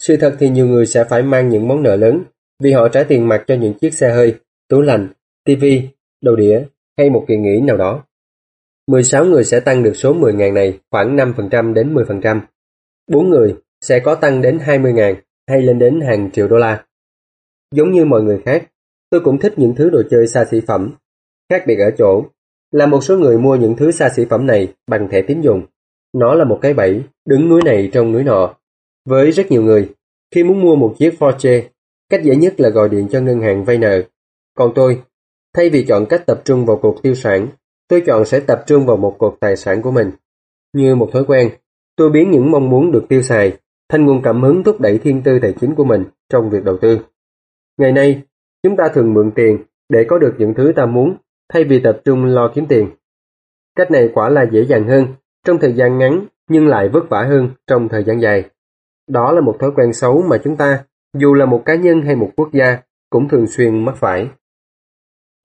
Sự 0.00 0.16
thật 0.16 0.36
thì 0.38 0.48
nhiều 0.48 0.66
người 0.66 0.86
sẽ 0.86 1.04
phải 1.04 1.22
mang 1.22 1.48
những 1.48 1.68
món 1.68 1.82
nợ 1.82 1.96
lớn 1.96 2.24
vì 2.62 2.72
họ 2.72 2.88
trả 2.88 3.02
tiền 3.02 3.28
mặt 3.28 3.44
cho 3.46 3.54
những 3.54 3.74
chiếc 3.74 3.94
xe 3.94 4.10
hơi, 4.10 4.34
tủ 4.68 4.80
lạnh, 4.80 5.08
tivi, 5.44 5.88
đầu 6.22 6.36
đĩa 6.36 6.62
hay 6.98 7.10
một 7.10 7.24
kỳ 7.28 7.36
nghỉ 7.36 7.60
nào 7.60 7.76
đó. 7.76 8.04
16 8.86 9.24
người 9.24 9.44
sẽ 9.44 9.60
tăng 9.60 9.82
được 9.82 9.92
số 9.94 10.14
10.000 10.14 10.52
này 10.52 10.78
khoảng 10.90 11.16
5% 11.16 11.74
đến 11.74 11.94
10%. 11.94 12.40
4 13.06 13.30
người 13.30 13.56
sẽ 13.80 14.00
có 14.00 14.14
tăng 14.14 14.42
đến 14.42 14.58
20.000 14.58 15.14
hay 15.48 15.62
lên 15.62 15.78
đến 15.78 16.00
hàng 16.00 16.30
triệu 16.30 16.48
đô 16.48 16.56
la. 16.56 16.84
Giống 17.74 17.92
như 17.92 18.04
mọi 18.04 18.22
người 18.22 18.40
khác, 18.44 18.70
tôi 19.10 19.20
cũng 19.20 19.38
thích 19.38 19.54
những 19.56 19.74
thứ 19.74 19.90
đồ 19.90 20.02
chơi 20.10 20.26
xa 20.26 20.44
xỉ 20.50 20.60
phẩm. 20.66 20.94
Khác 21.50 21.62
biệt 21.66 21.76
ở 21.78 21.90
chỗ 21.98 22.24
là 22.70 22.86
một 22.86 23.00
số 23.00 23.18
người 23.18 23.38
mua 23.38 23.56
những 23.56 23.76
thứ 23.76 23.90
xa 23.90 24.08
xỉ 24.08 24.24
phẩm 24.24 24.46
này 24.46 24.74
bằng 24.86 25.08
thẻ 25.10 25.22
tín 25.22 25.40
dụng. 25.40 25.66
Nó 26.12 26.34
là 26.34 26.44
một 26.44 26.58
cái 26.62 26.74
bẫy, 26.74 27.02
đứng 27.26 27.48
núi 27.48 27.62
này 27.64 27.90
trong 27.92 28.12
núi 28.12 28.24
nọ. 28.24 28.59
Với 29.10 29.30
rất 29.30 29.50
nhiều 29.50 29.62
người, 29.62 29.88
khi 30.34 30.44
muốn 30.44 30.60
mua 30.60 30.76
một 30.76 30.94
chiếc 30.98 31.10
Porsche, 31.20 31.68
Cách 32.10 32.22
dễ 32.22 32.36
nhất 32.36 32.60
là 32.60 32.68
gọi 32.68 32.88
điện 32.88 33.08
cho 33.10 33.20
ngân 33.20 33.40
hàng 33.40 33.64
vay 33.64 33.78
nợ. 33.78 34.02
Còn 34.56 34.72
tôi, 34.74 35.02
thay 35.54 35.70
vì 35.70 35.84
chọn 35.88 36.06
cách 36.06 36.26
tập 36.26 36.42
trung 36.44 36.66
vào 36.66 36.76
cuộc 36.82 37.02
tiêu 37.02 37.14
sản, 37.14 37.48
tôi 37.88 38.02
chọn 38.06 38.24
sẽ 38.24 38.40
tập 38.40 38.64
trung 38.66 38.86
vào 38.86 38.96
một 38.96 39.16
cuộc 39.18 39.36
tài 39.40 39.56
sản 39.56 39.82
của 39.82 39.90
mình. 39.90 40.10
Như 40.72 40.94
một 40.94 41.10
thói 41.12 41.24
quen, 41.24 41.50
tôi 41.96 42.10
biến 42.10 42.30
những 42.30 42.50
mong 42.50 42.70
muốn 42.70 42.92
được 42.92 43.04
tiêu 43.08 43.22
xài 43.22 43.56
thành 43.88 44.06
nguồn 44.06 44.22
cảm 44.22 44.42
hứng 44.42 44.62
thúc 44.64 44.80
đẩy 44.80 44.98
thiên 44.98 45.22
tư 45.22 45.38
tài 45.42 45.54
chính 45.60 45.74
của 45.74 45.84
mình 45.84 46.04
trong 46.28 46.50
việc 46.50 46.64
đầu 46.64 46.78
tư. 46.80 46.98
Ngày 47.78 47.92
nay, 47.92 48.22
chúng 48.62 48.76
ta 48.76 48.88
thường 48.94 49.14
mượn 49.14 49.30
tiền 49.34 49.58
để 49.88 50.04
có 50.08 50.18
được 50.18 50.34
những 50.38 50.54
thứ 50.54 50.72
ta 50.76 50.86
muốn 50.86 51.16
thay 51.52 51.64
vì 51.64 51.80
tập 51.80 52.00
trung 52.04 52.24
lo 52.24 52.52
kiếm 52.54 52.66
tiền. 52.66 52.90
Cách 53.76 53.90
này 53.90 54.10
quả 54.14 54.28
là 54.28 54.46
dễ 54.52 54.64
dàng 54.64 54.88
hơn 54.88 55.06
trong 55.46 55.58
thời 55.58 55.72
gian 55.72 55.98
ngắn 55.98 56.26
nhưng 56.48 56.66
lại 56.66 56.88
vất 56.88 57.08
vả 57.08 57.22
hơn 57.22 57.50
trong 57.66 57.88
thời 57.88 58.04
gian 58.04 58.20
dài. 58.20 58.44
Đó 59.10 59.32
là 59.32 59.40
một 59.40 59.56
thói 59.60 59.70
quen 59.76 59.92
xấu 59.92 60.22
mà 60.22 60.36
chúng 60.44 60.56
ta, 60.56 60.84
dù 61.18 61.34
là 61.34 61.46
một 61.46 61.62
cá 61.64 61.74
nhân 61.74 62.02
hay 62.02 62.16
một 62.16 62.30
quốc 62.36 62.48
gia, 62.52 62.78
cũng 63.10 63.28
thường 63.28 63.46
xuyên 63.46 63.84
mắc 63.84 63.96
phải. 63.98 64.26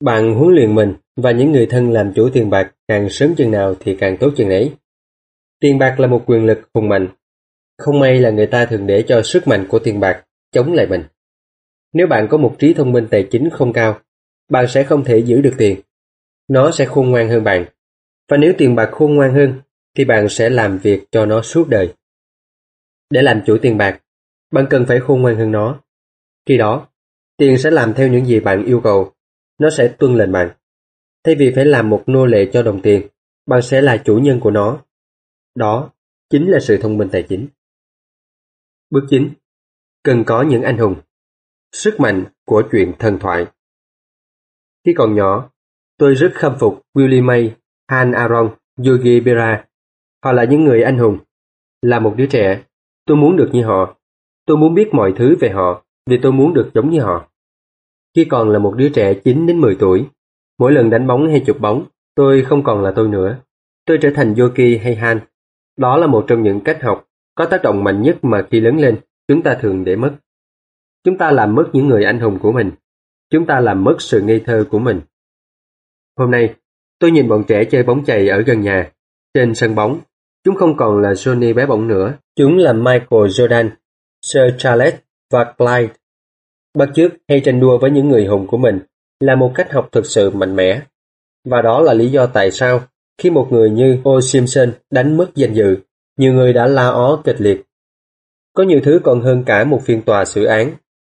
Bạn 0.04 0.36
huấn 0.36 0.56
luyện 0.56 0.76
mình 0.76 0.94
và 1.16 1.32
những 1.32 1.52
người 1.52 1.66
thân 1.66 1.92
làm 1.92 2.14
chủ 2.14 2.30
tiền 2.34 2.50
bạc 2.50 2.72
càng 2.88 3.10
sớm 3.10 3.36
chừng 3.36 3.52
nào 3.52 3.76
thì 3.80 3.96
càng 3.96 4.18
tốt 4.20 4.30
chừng 4.36 4.50
ấy. 4.50 4.76
Tiền 5.60 5.78
bạc 5.78 6.00
là 6.00 6.08
một 6.08 6.24
quyền 6.26 6.46
lực 6.46 6.70
hùng 6.74 6.90
mạnh. 6.90 7.08
Không 7.78 8.00
may 8.00 8.20
là 8.20 8.30
người 8.30 8.48
ta 8.48 8.66
thường 8.66 8.88
để 8.88 9.04
cho 9.08 9.22
sức 9.22 9.48
mạnh 9.48 9.66
của 9.70 9.80
tiền 9.80 10.00
bạc 10.00 10.24
chống 10.52 10.74
lại 10.74 10.88
mình. 10.90 11.04
Nếu 11.94 12.08
bạn 12.08 12.28
có 12.30 12.38
một 12.38 12.56
trí 12.60 12.74
thông 12.74 12.92
minh 12.92 13.08
tài 13.12 13.28
chính 13.32 13.50
không 13.50 13.74
cao, 13.74 14.00
bạn 14.50 14.68
sẽ 14.68 14.84
không 14.84 15.04
thể 15.04 15.18
giữ 15.18 15.42
được 15.42 15.54
tiền. 15.58 15.80
Nó 16.48 16.72
sẽ 16.72 16.86
khôn 16.86 17.10
ngoan 17.10 17.30
hơn 17.30 17.44
bạn. 17.44 17.66
Và 18.30 18.38
nếu 18.38 18.54
tiền 18.58 18.76
bạc 18.76 18.90
khôn 18.92 19.16
ngoan 19.16 19.34
hơn, 19.34 19.62
thì 19.98 20.06
bạn 20.06 20.30
sẽ 20.30 20.50
làm 20.50 20.78
việc 20.78 21.04
cho 21.12 21.26
nó 21.26 21.42
suốt 21.42 21.70
đời. 21.70 21.94
Để 23.10 23.22
làm 23.22 23.42
chủ 23.46 23.58
tiền 23.62 23.78
bạc, 23.78 24.02
bạn 24.52 24.68
cần 24.70 24.86
phải 24.88 25.00
khôn 25.00 25.22
ngoan 25.22 25.36
hơn 25.36 25.52
nó. 25.52 25.82
Khi 26.46 26.58
đó, 26.58 26.88
tiền 27.38 27.58
sẽ 27.58 27.72
làm 27.72 27.94
theo 27.94 28.08
những 28.08 28.26
gì 28.26 28.40
bạn 28.40 28.66
yêu 28.66 28.82
cầu. 28.84 29.14
Nó 29.60 29.70
sẽ 29.70 29.96
tuân 30.00 30.16
lệnh 30.16 30.32
bạn. 30.32 30.50
Thay 31.24 31.36
vì 31.36 31.52
phải 31.56 31.66
làm 31.66 31.90
một 31.90 32.04
nô 32.08 32.26
lệ 32.26 32.50
cho 32.54 32.64
đồng 32.64 32.82
tiền, 32.82 33.08
bạn 33.46 33.62
sẽ 33.62 33.82
là 33.82 33.98
chủ 34.06 34.18
nhân 34.18 34.40
của 34.40 34.52
nó. 34.52 34.84
Đó 35.56 35.94
chính 36.30 36.52
là 36.52 36.60
sự 36.60 36.78
thông 36.82 36.98
minh 36.98 37.10
tài 37.12 37.24
chính. 37.30 37.48
Bước 38.90 39.06
9. 39.10 39.30
Cần 40.04 40.24
có 40.28 40.42
những 40.42 40.62
anh 40.62 40.78
hùng. 40.78 40.96
Sức 41.72 42.00
mạnh 42.00 42.26
của 42.46 42.64
chuyện 42.72 42.94
thần 43.00 43.20
thoại. 43.20 43.46
Khi 44.86 44.94
còn 44.98 45.16
nhỏ, 45.16 45.50
tôi 45.98 46.14
rất 46.14 46.32
khâm 46.36 46.58
phục 46.60 46.82
Willie 46.94 47.24
May, 47.24 47.56
Han 47.88 48.12
Aaron, 48.12 48.56
Yogi 48.78 49.24
Berra. 49.26 49.66
Họ 50.24 50.32
là 50.32 50.44
những 50.44 50.64
người 50.64 50.82
anh 50.84 50.98
hùng. 50.98 51.20
Là 51.82 52.00
một 52.00 52.14
đứa 52.18 52.26
trẻ, 52.26 52.64
tôi 53.06 53.18
muốn 53.18 53.36
được 53.36 53.50
như 53.54 53.64
họ. 53.64 53.96
Tôi 54.46 54.58
muốn 54.58 54.74
biết 54.74 54.90
mọi 54.94 55.14
thứ 55.16 55.36
về 55.40 55.50
họ 55.50 55.86
vì 56.10 56.20
tôi 56.22 56.32
muốn 56.32 56.54
được 56.54 56.72
giống 56.74 56.90
như 56.90 57.02
họ. 57.02 57.30
Khi 58.16 58.26
còn 58.26 58.50
là 58.50 58.60
một 58.60 58.74
đứa 58.78 58.90
trẻ 58.90 59.14
9 59.14 59.48
đến 59.48 59.62
10 59.62 59.76
tuổi, 59.80 60.06
mỗi 60.60 60.72
lần 60.72 60.90
đánh 60.90 61.08
bóng 61.08 61.28
hay 61.28 61.44
chụp 61.46 61.60
bóng, 61.60 61.86
tôi 62.16 62.42
không 62.42 62.64
còn 62.64 62.84
là 62.84 62.94
tôi 62.96 63.08
nữa. 63.08 63.38
Tôi 63.86 63.98
trở 64.02 64.10
thành 64.16 64.36
Yoki 64.36 64.82
hay 64.84 64.96
Han. 64.96 65.20
Đó 65.78 65.98
là 65.98 66.08
một 66.08 66.26
trong 66.28 66.44
những 66.44 66.62
cách 66.62 66.84
học 66.84 67.08
có 67.36 67.46
tác 67.46 67.64
động 67.64 67.84
mạnh 67.84 68.02
nhất 68.02 68.18
mà 68.22 68.48
khi 68.52 68.60
lớn 68.60 68.78
lên, 68.78 69.00
chúng 69.28 69.42
ta 69.42 69.58
thường 69.62 69.84
để 69.84 69.96
mất. 69.96 70.16
Chúng 71.04 71.18
ta 71.18 71.32
làm 71.32 71.56
mất 71.56 71.70
những 71.74 71.88
người 71.88 72.04
anh 72.04 72.20
hùng 72.20 72.40
của 72.42 72.52
mình. 72.52 72.72
Chúng 73.30 73.46
ta 73.46 73.60
làm 73.60 73.84
mất 73.84 73.96
sự 74.00 74.22
ngây 74.22 74.42
thơ 74.46 74.66
của 74.72 74.80
mình. 74.80 75.02
Hôm 76.18 76.32
nay, 76.32 76.56
tôi 77.00 77.12
nhìn 77.12 77.28
bọn 77.28 77.44
trẻ 77.48 77.66
chơi 77.66 77.84
bóng 77.84 78.06
chày 78.06 78.28
ở 78.28 78.42
gần 78.42 78.62
nhà. 78.62 78.92
Trên 79.34 79.56
sân 79.56 79.76
bóng, 79.76 80.00
chúng 80.46 80.56
không 80.56 80.78
còn 80.78 81.02
là 81.02 81.14
Johnny 81.14 81.54
bé 81.54 81.66
bỏng 81.66 81.88
nữa. 81.88 82.14
Chúng 82.36 82.58
là 82.58 82.74
Michael 82.74 83.06
Jordan, 83.10 83.70
Sir 84.22 84.44
Charles 84.58 84.94
và 85.32 85.54
Clyde. 85.58 85.94
Bắt 86.78 86.90
chước 86.96 87.12
hay 87.30 87.42
tranh 87.46 87.60
đua 87.60 87.78
với 87.78 87.92
những 87.92 88.10
người 88.10 88.26
hùng 88.26 88.48
của 88.48 88.58
mình 88.58 88.80
là 89.20 89.36
một 89.36 89.52
cách 89.56 89.72
học 89.72 89.90
thực 89.92 90.06
sự 90.06 90.30
mạnh 90.30 90.56
mẽ. 90.56 90.82
Và 91.46 91.62
đó 91.62 91.82
là 91.82 91.94
lý 91.94 92.08
do 92.08 92.26
tại 92.26 92.52
sao 92.52 92.82
khi 93.18 93.30
một 93.30 93.48
người 93.52 93.70
như 93.70 93.98
O. 94.04 94.22
Simpson 94.22 94.72
đánh 94.92 95.18
mất 95.18 95.36
danh 95.36 95.54
dự, 95.54 95.78
nhiều 96.18 96.34
người 96.34 96.54
đã 96.54 96.68
la 96.68 96.90
ó 96.90 97.22
kịch 97.24 97.42
liệt. 97.42 97.62
Có 98.54 98.64
nhiều 98.64 98.80
thứ 98.84 99.00
còn 99.04 99.22
hơn 99.22 99.44
cả 99.46 99.64
một 99.64 99.82
phiên 99.84 100.02
tòa 100.02 100.26
xử 100.26 100.46
án, 100.46 100.72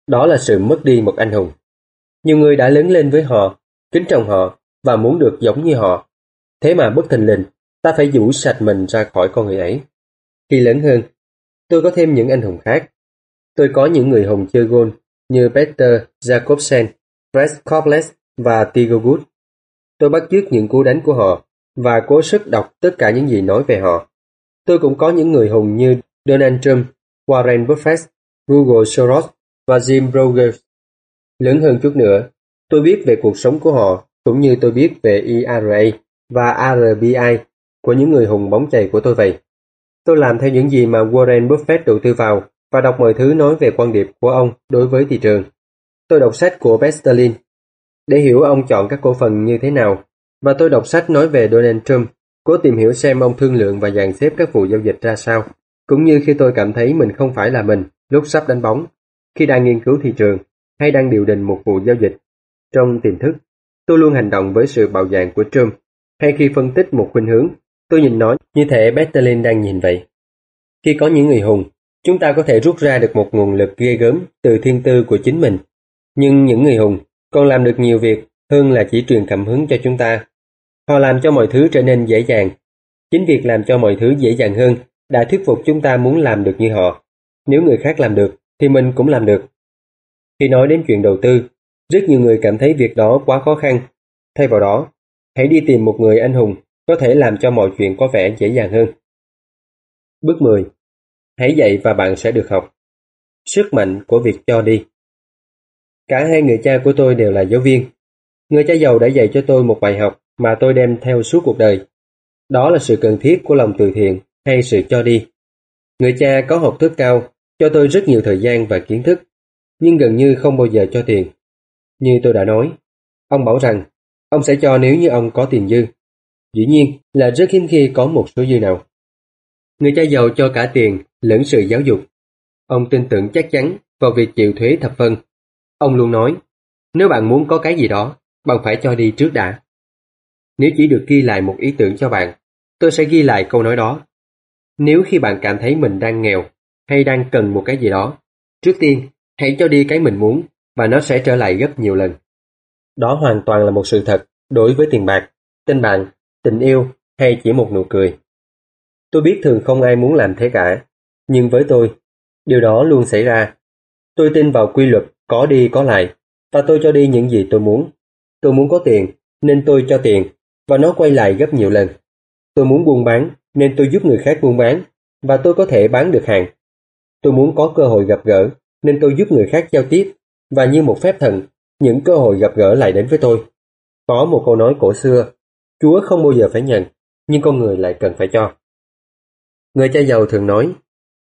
đó 0.06 0.26
là 0.26 0.38
sự 0.38 0.58
mất 0.58 0.84
đi 0.84 1.00
một 1.00 1.16
anh 1.16 1.32
hùng. 1.32 1.50
Nhiều 2.24 2.38
người 2.38 2.56
đã 2.56 2.68
lớn 2.68 2.90
lên 2.90 3.10
với 3.10 3.22
họ, 3.22 3.58
kính 3.92 4.04
trọng 4.08 4.28
họ 4.28 4.58
và 4.84 4.96
muốn 4.96 5.18
được 5.18 5.36
giống 5.40 5.64
như 5.64 5.74
họ. 5.74 6.08
Thế 6.60 6.74
mà 6.74 6.90
bất 6.90 7.10
thình 7.10 7.26
lình, 7.26 7.44
ta 7.86 7.92
phải 7.96 8.10
rũ 8.10 8.32
sạch 8.32 8.56
mình 8.60 8.86
ra 8.86 9.04
khỏi 9.04 9.28
con 9.32 9.46
người 9.46 9.58
ấy. 9.58 9.80
Khi 10.50 10.60
lớn 10.60 10.80
hơn, 10.80 11.02
tôi 11.68 11.82
có 11.82 11.90
thêm 11.94 12.14
những 12.14 12.28
anh 12.28 12.42
hùng 12.42 12.58
khác. 12.58 12.90
Tôi 13.56 13.70
có 13.74 13.86
những 13.86 14.08
người 14.08 14.24
hùng 14.24 14.46
chơi 14.52 14.64
gôn 14.64 14.92
như 15.28 15.48
Peter 15.48 16.02
Jacobsen, 16.24 16.86
Fred 17.32 17.48
Copless 17.64 18.12
và 18.36 18.64
Tiger 18.64 18.92
Wood. 18.92 19.18
Tôi 19.98 20.10
bắt 20.10 20.22
chước 20.30 20.44
những 20.50 20.68
cú 20.68 20.82
đánh 20.82 21.00
của 21.04 21.14
họ 21.14 21.46
và 21.76 22.02
cố 22.06 22.22
sức 22.22 22.46
đọc 22.46 22.74
tất 22.80 22.94
cả 22.98 23.10
những 23.10 23.28
gì 23.28 23.40
nói 23.40 23.62
về 23.66 23.78
họ. 23.78 24.10
Tôi 24.64 24.78
cũng 24.78 24.98
có 24.98 25.10
những 25.10 25.32
người 25.32 25.48
hùng 25.48 25.76
như 25.76 25.96
Donald 26.24 26.60
Trump, 26.62 26.86
Warren 27.26 27.66
Buffett, 27.66 28.06
Google 28.46 28.84
Soros 28.84 29.26
và 29.66 29.78
Jim 29.78 30.10
rogers. 30.12 30.58
Lớn 31.38 31.60
hơn 31.60 31.78
chút 31.82 31.96
nữa, 31.96 32.28
tôi 32.70 32.80
biết 32.82 33.02
về 33.06 33.16
cuộc 33.22 33.38
sống 33.38 33.60
của 33.60 33.72
họ 33.72 34.08
cũng 34.24 34.40
như 34.40 34.56
tôi 34.60 34.70
biết 34.70 34.92
về 35.02 35.20
ira 35.20 35.60
và 36.28 36.76
RBI 36.76 37.38
của 37.86 37.92
những 37.92 38.10
người 38.10 38.26
hùng 38.26 38.50
bóng 38.50 38.70
chày 38.70 38.88
của 38.92 39.00
tôi 39.00 39.14
vậy. 39.14 39.38
Tôi 40.04 40.16
làm 40.16 40.38
theo 40.38 40.50
những 40.50 40.70
gì 40.70 40.86
mà 40.86 41.04
Warren 41.04 41.48
Buffett 41.48 41.78
đầu 41.86 41.98
tư 42.02 42.14
vào 42.14 42.42
và 42.72 42.80
đọc 42.80 42.96
mọi 42.98 43.14
thứ 43.14 43.34
nói 43.34 43.56
về 43.60 43.70
quan 43.76 43.92
điểm 43.92 44.06
của 44.20 44.30
ông 44.30 44.52
đối 44.70 44.86
với 44.86 45.04
thị 45.04 45.18
trường. 45.18 45.44
Tôi 46.08 46.20
đọc 46.20 46.34
sách 46.34 46.56
của 46.60 46.78
Westerlin 46.78 47.30
để 48.06 48.18
hiểu 48.18 48.42
ông 48.42 48.66
chọn 48.66 48.88
các 48.88 48.98
cổ 49.02 49.14
phần 49.14 49.44
như 49.44 49.58
thế 49.62 49.70
nào 49.70 50.04
và 50.42 50.54
tôi 50.58 50.70
đọc 50.70 50.86
sách 50.86 51.10
nói 51.10 51.28
về 51.28 51.48
Donald 51.48 51.78
Trump, 51.84 52.10
cố 52.44 52.56
tìm 52.56 52.76
hiểu 52.76 52.92
xem 52.92 53.20
ông 53.20 53.36
thương 53.36 53.54
lượng 53.54 53.80
và 53.80 53.90
dàn 53.90 54.12
xếp 54.12 54.32
các 54.36 54.52
vụ 54.52 54.64
giao 54.64 54.80
dịch 54.80 55.00
ra 55.00 55.16
sao. 55.16 55.44
Cũng 55.86 56.04
như 56.04 56.20
khi 56.26 56.34
tôi 56.34 56.52
cảm 56.54 56.72
thấy 56.72 56.94
mình 56.94 57.12
không 57.12 57.34
phải 57.34 57.50
là 57.50 57.62
mình 57.62 57.84
lúc 58.08 58.26
sắp 58.26 58.48
đánh 58.48 58.62
bóng, 58.62 58.86
khi 59.38 59.46
đang 59.46 59.64
nghiên 59.64 59.80
cứu 59.80 59.98
thị 60.02 60.12
trường 60.16 60.38
hay 60.80 60.90
đang 60.90 61.10
điều 61.10 61.24
đình 61.24 61.42
một 61.42 61.62
vụ 61.64 61.80
giao 61.86 61.96
dịch. 62.00 62.16
Trong 62.74 63.00
tiềm 63.00 63.18
thức, 63.18 63.32
tôi 63.86 63.98
luôn 63.98 64.14
hành 64.14 64.30
động 64.30 64.52
với 64.52 64.66
sự 64.66 64.88
bạo 64.88 65.08
dạn 65.08 65.32
của 65.34 65.44
Trump, 65.52 65.74
hay 66.20 66.34
khi 66.38 66.50
phân 66.54 66.72
tích 66.74 66.94
một 66.94 67.10
khuynh 67.12 67.26
hướng, 67.26 67.48
tôi 67.88 68.00
nhìn 68.00 68.18
nó 68.18 68.36
như 68.54 68.64
thể 68.70 68.90
Bertolin 68.90 69.42
đang 69.42 69.60
nhìn 69.60 69.80
vậy. 69.80 70.06
Khi 70.84 70.96
có 71.00 71.06
những 71.06 71.26
người 71.26 71.40
hùng, 71.40 71.64
chúng 72.04 72.18
ta 72.18 72.32
có 72.32 72.42
thể 72.42 72.60
rút 72.60 72.78
ra 72.78 72.98
được 72.98 73.10
một 73.16 73.28
nguồn 73.32 73.54
lực 73.54 73.76
ghê 73.76 73.96
gớm 73.96 74.24
từ 74.42 74.58
thiên 74.62 74.82
tư 74.82 75.04
của 75.04 75.18
chính 75.24 75.40
mình. 75.40 75.58
Nhưng 76.16 76.44
những 76.44 76.62
người 76.62 76.76
hùng 76.76 76.98
còn 77.32 77.46
làm 77.46 77.64
được 77.64 77.74
nhiều 77.78 77.98
việc 77.98 78.24
hơn 78.50 78.72
là 78.72 78.84
chỉ 78.90 79.04
truyền 79.08 79.26
cảm 79.26 79.46
hứng 79.46 79.66
cho 79.66 79.76
chúng 79.82 79.96
ta. 79.96 80.26
Họ 80.88 80.98
làm 80.98 81.20
cho 81.22 81.30
mọi 81.30 81.46
thứ 81.46 81.68
trở 81.72 81.82
nên 81.82 82.06
dễ 82.06 82.20
dàng. 82.20 82.50
Chính 83.10 83.24
việc 83.28 83.40
làm 83.44 83.64
cho 83.64 83.78
mọi 83.78 83.96
thứ 84.00 84.14
dễ 84.18 84.30
dàng 84.30 84.54
hơn 84.54 84.76
đã 85.08 85.24
thuyết 85.24 85.42
phục 85.46 85.62
chúng 85.66 85.80
ta 85.80 85.96
muốn 85.96 86.20
làm 86.20 86.44
được 86.44 86.54
như 86.58 86.72
họ. 86.74 87.04
Nếu 87.46 87.62
người 87.62 87.76
khác 87.76 88.00
làm 88.00 88.14
được, 88.14 88.36
thì 88.60 88.68
mình 88.68 88.92
cũng 88.94 89.08
làm 89.08 89.26
được. 89.26 89.46
Khi 90.40 90.48
nói 90.48 90.68
đến 90.68 90.84
chuyện 90.86 91.02
đầu 91.02 91.18
tư, 91.22 91.42
rất 91.92 92.04
nhiều 92.08 92.20
người 92.20 92.38
cảm 92.42 92.58
thấy 92.58 92.74
việc 92.74 92.96
đó 92.96 93.22
quá 93.26 93.40
khó 93.40 93.54
khăn. 93.54 93.80
Thay 94.38 94.48
vào 94.48 94.60
đó, 94.60 94.92
hãy 95.36 95.46
đi 95.46 95.60
tìm 95.66 95.84
một 95.84 95.96
người 96.00 96.18
anh 96.18 96.32
hùng 96.32 96.54
có 96.86 96.96
thể 97.00 97.14
làm 97.14 97.36
cho 97.40 97.50
mọi 97.50 97.70
chuyện 97.78 97.96
có 97.98 98.08
vẻ 98.12 98.36
dễ 98.38 98.48
dàng 98.48 98.72
hơn. 98.72 98.86
Bước 100.22 100.36
10. 100.40 100.64
Hãy 101.38 101.54
dạy 101.56 101.78
và 101.84 101.94
bạn 101.94 102.16
sẽ 102.16 102.32
được 102.32 102.46
học. 102.50 102.74
Sức 103.44 103.68
mạnh 103.72 104.04
của 104.06 104.20
việc 104.24 104.40
cho 104.46 104.62
đi. 104.62 104.84
Cả 106.08 106.26
hai 106.28 106.42
người 106.42 106.60
cha 106.64 106.80
của 106.84 106.92
tôi 106.96 107.14
đều 107.14 107.30
là 107.30 107.40
giáo 107.40 107.60
viên. 107.60 107.86
Người 108.48 108.64
cha 108.68 108.74
giàu 108.74 108.98
đã 108.98 109.06
dạy 109.06 109.28
cho 109.32 109.44
tôi 109.46 109.64
một 109.64 109.78
bài 109.80 109.98
học 109.98 110.20
mà 110.38 110.56
tôi 110.60 110.74
đem 110.74 110.98
theo 111.02 111.22
suốt 111.22 111.40
cuộc 111.44 111.58
đời. 111.58 111.86
Đó 112.48 112.70
là 112.70 112.78
sự 112.78 112.98
cần 113.00 113.18
thiết 113.20 113.40
của 113.44 113.54
lòng 113.54 113.74
từ 113.78 113.92
thiện 113.94 114.20
hay 114.44 114.62
sự 114.62 114.82
cho 114.88 115.02
đi. 115.02 115.26
Người 115.98 116.14
cha 116.18 116.40
có 116.48 116.58
học 116.58 116.76
thức 116.80 116.92
cao, 116.96 117.28
cho 117.58 117.68
tôi 117.72 117.88
rất 117.88 118.04
nhiều 118.06 118.20
thời 118.24 118.40
gian 118.40 118.66
và 118.66 118.78
kiến 118.78 119.02
thức, 119.02 119.22
nhưng 119.80 119.96
gần 119.96 120.16
như 120.16 120.34
không 120.34 120.56
bao 120.56 120.66
giờ 120.66 120.86
cho 120.92 121.02
tiền. 121.06 121.30
Như 121.98 122.20
tôi 122.22 122.32
đã 122.32 122.44
nói, 122.44 122.72
ông 123.28 123.44
bảo 123.44 123.58
rằng 123.58 123.84
ông 124.28 124.42
sẽ 124.42 124.56
cho 124.62 124.78
nếu 124.78 124.96
như 124.96 125.08
ông 125.08 125.30
có 125.30 125.46
tiền 125.50 125.68
dư. 125.68 125.86
Dĩ 126.56 126.66
nhiên 126.66 126.98
là 127.12 127.30
rất 127.30 127.50
hiếm 127.50 127.66
khi 127.70 127.90
có 127.94 128.06
một 128.06 128.26
số 128.36 128.44
dư 128.44 128.60
nào. 128.60 128.84
Người 129.78 129.92
cha 129.96 130.02
giàu 130.02 130.28
cho 130.36 130.50
cả 130.54 130.70
tiền 130.74 131.02
lẫn 131.20 131.44
sự 131.44 131.60
giáo 131.60 131.80
dục. 131.80 132.00
Ông 132.66 132.88
tin 132.90 133.08
tưởng 133.08 133.28
chắc 133.34 133.48
chắn 133.50 133.76
vào 134.00 134.12
việc 134.16 134.28
chịu 134.36 134.52
thuế 134.56 134.78
thập 134.80 134.96
phân. 134.96 135.16
Ông 135.78 135.94
luôn 135.94 136.10
nói, 136.10 136.36
nếu 136.94 137.08
bạn 137.08 137.28
muốn 137.28 137.48
có 137.48 137.58
cái 137.58 137.74
gì 137.76 137.88
đó, 137.88 138.16
bạn 138.46 138.58
phải 138.64 138.78
cho 138.82 138.94
đi 138.94 139.10
trước 139.16 139.30
đã. 139.32 139.60
Nếu 140.58 140.70
chỉ 140.76 140.86
được 140.86 141.04
ghi 141.08 141.22
lại 141.22 141.40
một 141.40 141.56
ý 141.58 141.74
tưởng 141.78 141.96
cho 141.96 142.08
bạn, 142.08 142.34
tôi 142.78 142.90
sẽ 142.90 143.04
ghi 143.04 143.22
lại 143.22 143.46
câu 143.48 143.62
nói 143.62 143.76
đó. 143.76 144.06
Nếu 144.78 145.02
khi 145.06 145.18
bạn 145.18 145.38
cảm 145.42 145.58
thấy 145.60 145.76
mình 145.76 145.98
đang 145.98 146.22
nghèo 146.22 146.44
hay 146.88 147.04
đang 147.04 147.24
cần 147.32 147.54
một 147.54 147.62
cái 147.66 147.76
gì 147.78 147.90
đó, 147.90 148.18
trước 148.62 148.76
tiên 148.80 149.08
hãy 149.40 149.56
cho 149.58 149.68
đi 149.68 149.84
cái 149.84 150.00
mình 150.00 150.16
muốn 150.16 150.42
và 150.76 150.86
nó 150.86 151.00
sẽ 151.00 151.22
trở 151.24 151.36
lại 151.36 151.54
gấp 151.54 151.78
nhiều 151.78 151.94
lần. 151.94 152.14
Đó 152.96 153.14
hoàn 153.14 153.42
toàn 153.46 153.64
là 153.64 153.70
một 153.70 153.86
sự 153.86 154.04
thật 154.06 154.26
đối 154.50 154.74
với 154.74 154.86
tiền 154.90 155.06
bạc, 155.06 155.30
tên 155.66 155.82
bạn, 155.82 156.06
tình 156.46 156.60
yêu 156.60 156.88
hay 157.18 157.40
chỉ 157.44 157.52
một 157.52 157.72
nụ 157.72 157.84
cười. 157.84 158.18
Tôi 159.10 159.22
biết 159.22 159.40
thường 159.42 159.60
không 159.64 159.82
ai 159.82 159.96
muốn 159.96 160.14
làm 160.14 160.34
thế 160.38 160.50
cả, 160.52 160.84
nhưng 161.28 161.48
với 161.48 161.64
tôi, 161.68 161.94
điều 162.44 162.60
đó 162.60 162.82
luôn 162.82 163.06
xảy 163.06 163.22
ra. 163.22 163.54
Tôi 164.16 164.30
tin 164.34 164.50
vào 164.50 164.70
quy 164.74 164.86
luật 164.86 165.04
có 165.26 165.46
đi 165.46 165.68
có 165.72 165.82
lại, 165.82 166.14
và 166.52 166.62
tôi 166.66 166.80
cho 166.82 166.92
đi 166.92 167.06
những 167.06 167.30
gì 167.30 167.46
tôi 167.50 167.60
muốn. 167.60 167.90
Tôi 168.40 168.52
muốn 168.52 168.68
có 168.68 168.78
tiền, 168.84 169.10
nên 169.42 169.62
tôi 169.66 169.84
cho 169.88 170.00
tiền, 170.02 170.28
và 170.68 170.78
nó 170.78 170.92
quay 170.96 171.10
lại 171.10 171.34
gấp 171.34 171.54
nhiều 171.54 171.70
lần. 171.70 171.88
Tôi 172.54 172.64
muốn 172.64 172.84
buôn 172.84 173.04
bán, 173.04 173.30
nên 173.54 173.74
tôi 173.76 173.88
giúp 173.92 174.04
người 174.04 174.18
khác 174.18 174.38
buôn 174.42 174.56
bán, 174.56 174.82
và 175.22 175.36
tôi 175.36 175.54
có 175.54 175.66
thể 175.66 175.88
bán 175.88 176.12
được 176.12 176.26
hàng. 176.26 176.46
Tôi 177.22 177.32
muốn 177.32 177.54
có 177.56 177.72
cơ 177.76 177.86
hội 177.86 178.04
gặp 178.04 178.20
gỡ, 178.24 178.48
nên 178.82 178.98
tôi 179.00 179.14
giúp 179.18 179.32
người 179.32 179.48
khác 179.52 179.68
giao 179.72 179.82
tiếp, 179.90 180.12
và 180.50 180.64
như 180.64 180.82
một 180.82 181.00
phép 181.00 181.16
thần, 181.20 181.42
những 181.80 182.00
cơ 182.04 182.16
hội 182.16 182.38
gặp 182.38 182.56
gỡ 182.56 182.74
lại 182.74 182.92
đến 182.92 183.06
với 183.06 183.18
tôi. 183.18 183.44
Có 184.06 184.24
một 184.24 184.42
câu 184.46 184.56
nói 184.56 184.74
cổ 184.80 184.94
xưa, 184.94 185.32
Chúa 185.80 186.00
không 186.00 186.22
bao 186.22 186.32
giờ 186.32 186.48
phải 186.52 186.62
nhận, 186.62 186.84
nhưng 187.26 187.42
con 187.42 187.58
người 187.58 187.76
lại 187.76 187.96
cần 188.00 188.14
phải 188.18 188.28
cho. 188.32 188.54
Người 189.74 189.88
cha 189.88 190.00
giàu 190.00 190.26
thường 190.26 190.46
nói, 190.46 190.72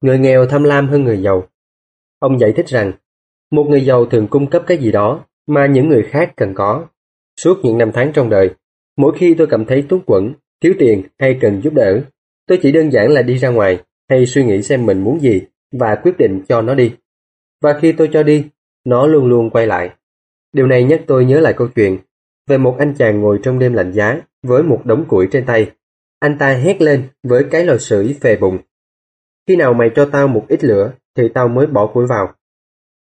người 0.01 0.19
nghèo 0.19 0.45
tham 0.45 0.63
lam 0.63 0.87
hơn 0.87 1.03
người 1.03 1.21
giàu. 1.21 1.47
Ông 2.19 2.39
giải 2.39 2.53
thích 2.55 2.67
rằng, 2.67 2.91
một 3.51 3.65
người 3.69 3.85
giàu 3.85 4.05
thường 4.05 4.27
cung 4.27 4.49
cấp 4.49 4.63
cái 4.67 4.77
gì 4.77 4.91
đó 4.91 5.25
mà 5.47 5.65
những 5.65 5.89
người 5.89 6.03
khác 6.03 6.33
cần 6.37 6.53
có. 6.55 6.87
Suốt 7.39 7.59
những 7.63 7.77
năm 7.77 7.91
tháng 7.93 8.11
trong 8.13 8.29
đời, 8.29 8.49
mỗi 8.97 9.17
khi 9.17 9.35
tôi 9.37 9.47
cảm 9.47 9.65
thấy 9.65 9.85
túng 9.89 10.01
quẫn, 10.01 10.33
thiếu 10.61 10.73
tiền 10.79 11.03
hay 11.19 11.37
cần 11.41 11.61
giúp 11.61 11.73
đỡ, 11.73 12.01
tôi 12.47 12.59
chỉ 12.61 12.71
đơn 12.71 12.91
giản 12.91 13.11
là 13.11 13.21
đi 13.21 13.37
ra 13.37 13.49
ngoài 13.49 13.83
hay 14.09 14.25
suy 14.25 14.43
nghĩ 14.43 14.61
xem 14.61 14.85
mình 14.85 15.03
muốn 15.03 15.21
gì 15.21 15.41
và 15.71 15.95
quyết 16.03 16.17
định 16.17 16.41
cho 16.49 16.61
nó 16.61 16.75
đi. 16.75 16.95
Và 17.61 17.79
khi 17.81 17.91
tôi 17.91 18.09
cho 18.13 18.23
đi, 18.23 18.45
nó 18.85 19.07
luôn 19.07 19.25
luôn 19.25 19.49
quay 19.49 19.67
lại. 19.67 19.89
Điều 20.53 20.67
này 20.67 20.83
nhắc 20.83 21.01
tôi 21.07 21.25
nhớ 21.25 21.39
lại 21.39 21.53
câu 21.57 21.67
chuyện 21.75 21.97
về 22.47 22.57
một 22.57 22.75
anh 22.79 22.93
chàng 22.97 23.21
ngồi 23.21 23.39
trong 23.43 23.59
đêm 23.59 23.73
lạnh 23.73 23.91
giá 23.93 24.21
với 24.43 24.63
một 24.63 24.81
đống 24.85 25.05
củi 25.07 25.27
trên 25.31 25.45
tay. 25.45 25.71
Anh 26.19 26.37
ta 26.37 26.53
hét 26.53 26.81
lên 26.81 27.09
với 27.23 27.45
cái 27.51 27.65
lò 27.65 27.77
sưởi 27.77 28.17
phề 28.21 28.35
bụng. 28.35 28.57
Khi 29.47 29.55
nào 29.55 29.73
mày 29.73 29.89
cho 29.95 30.09
tao 30.11 30.27
một 30.27 30.45
ít 30.47 30.63
lửa 30.63 30.93
thì 31.15 31.29
tao 31.33 31.47
mới 31.47 31.67
bỏ 31.67 31.87
củi 31.87 32.05
vào. 32.07 32.33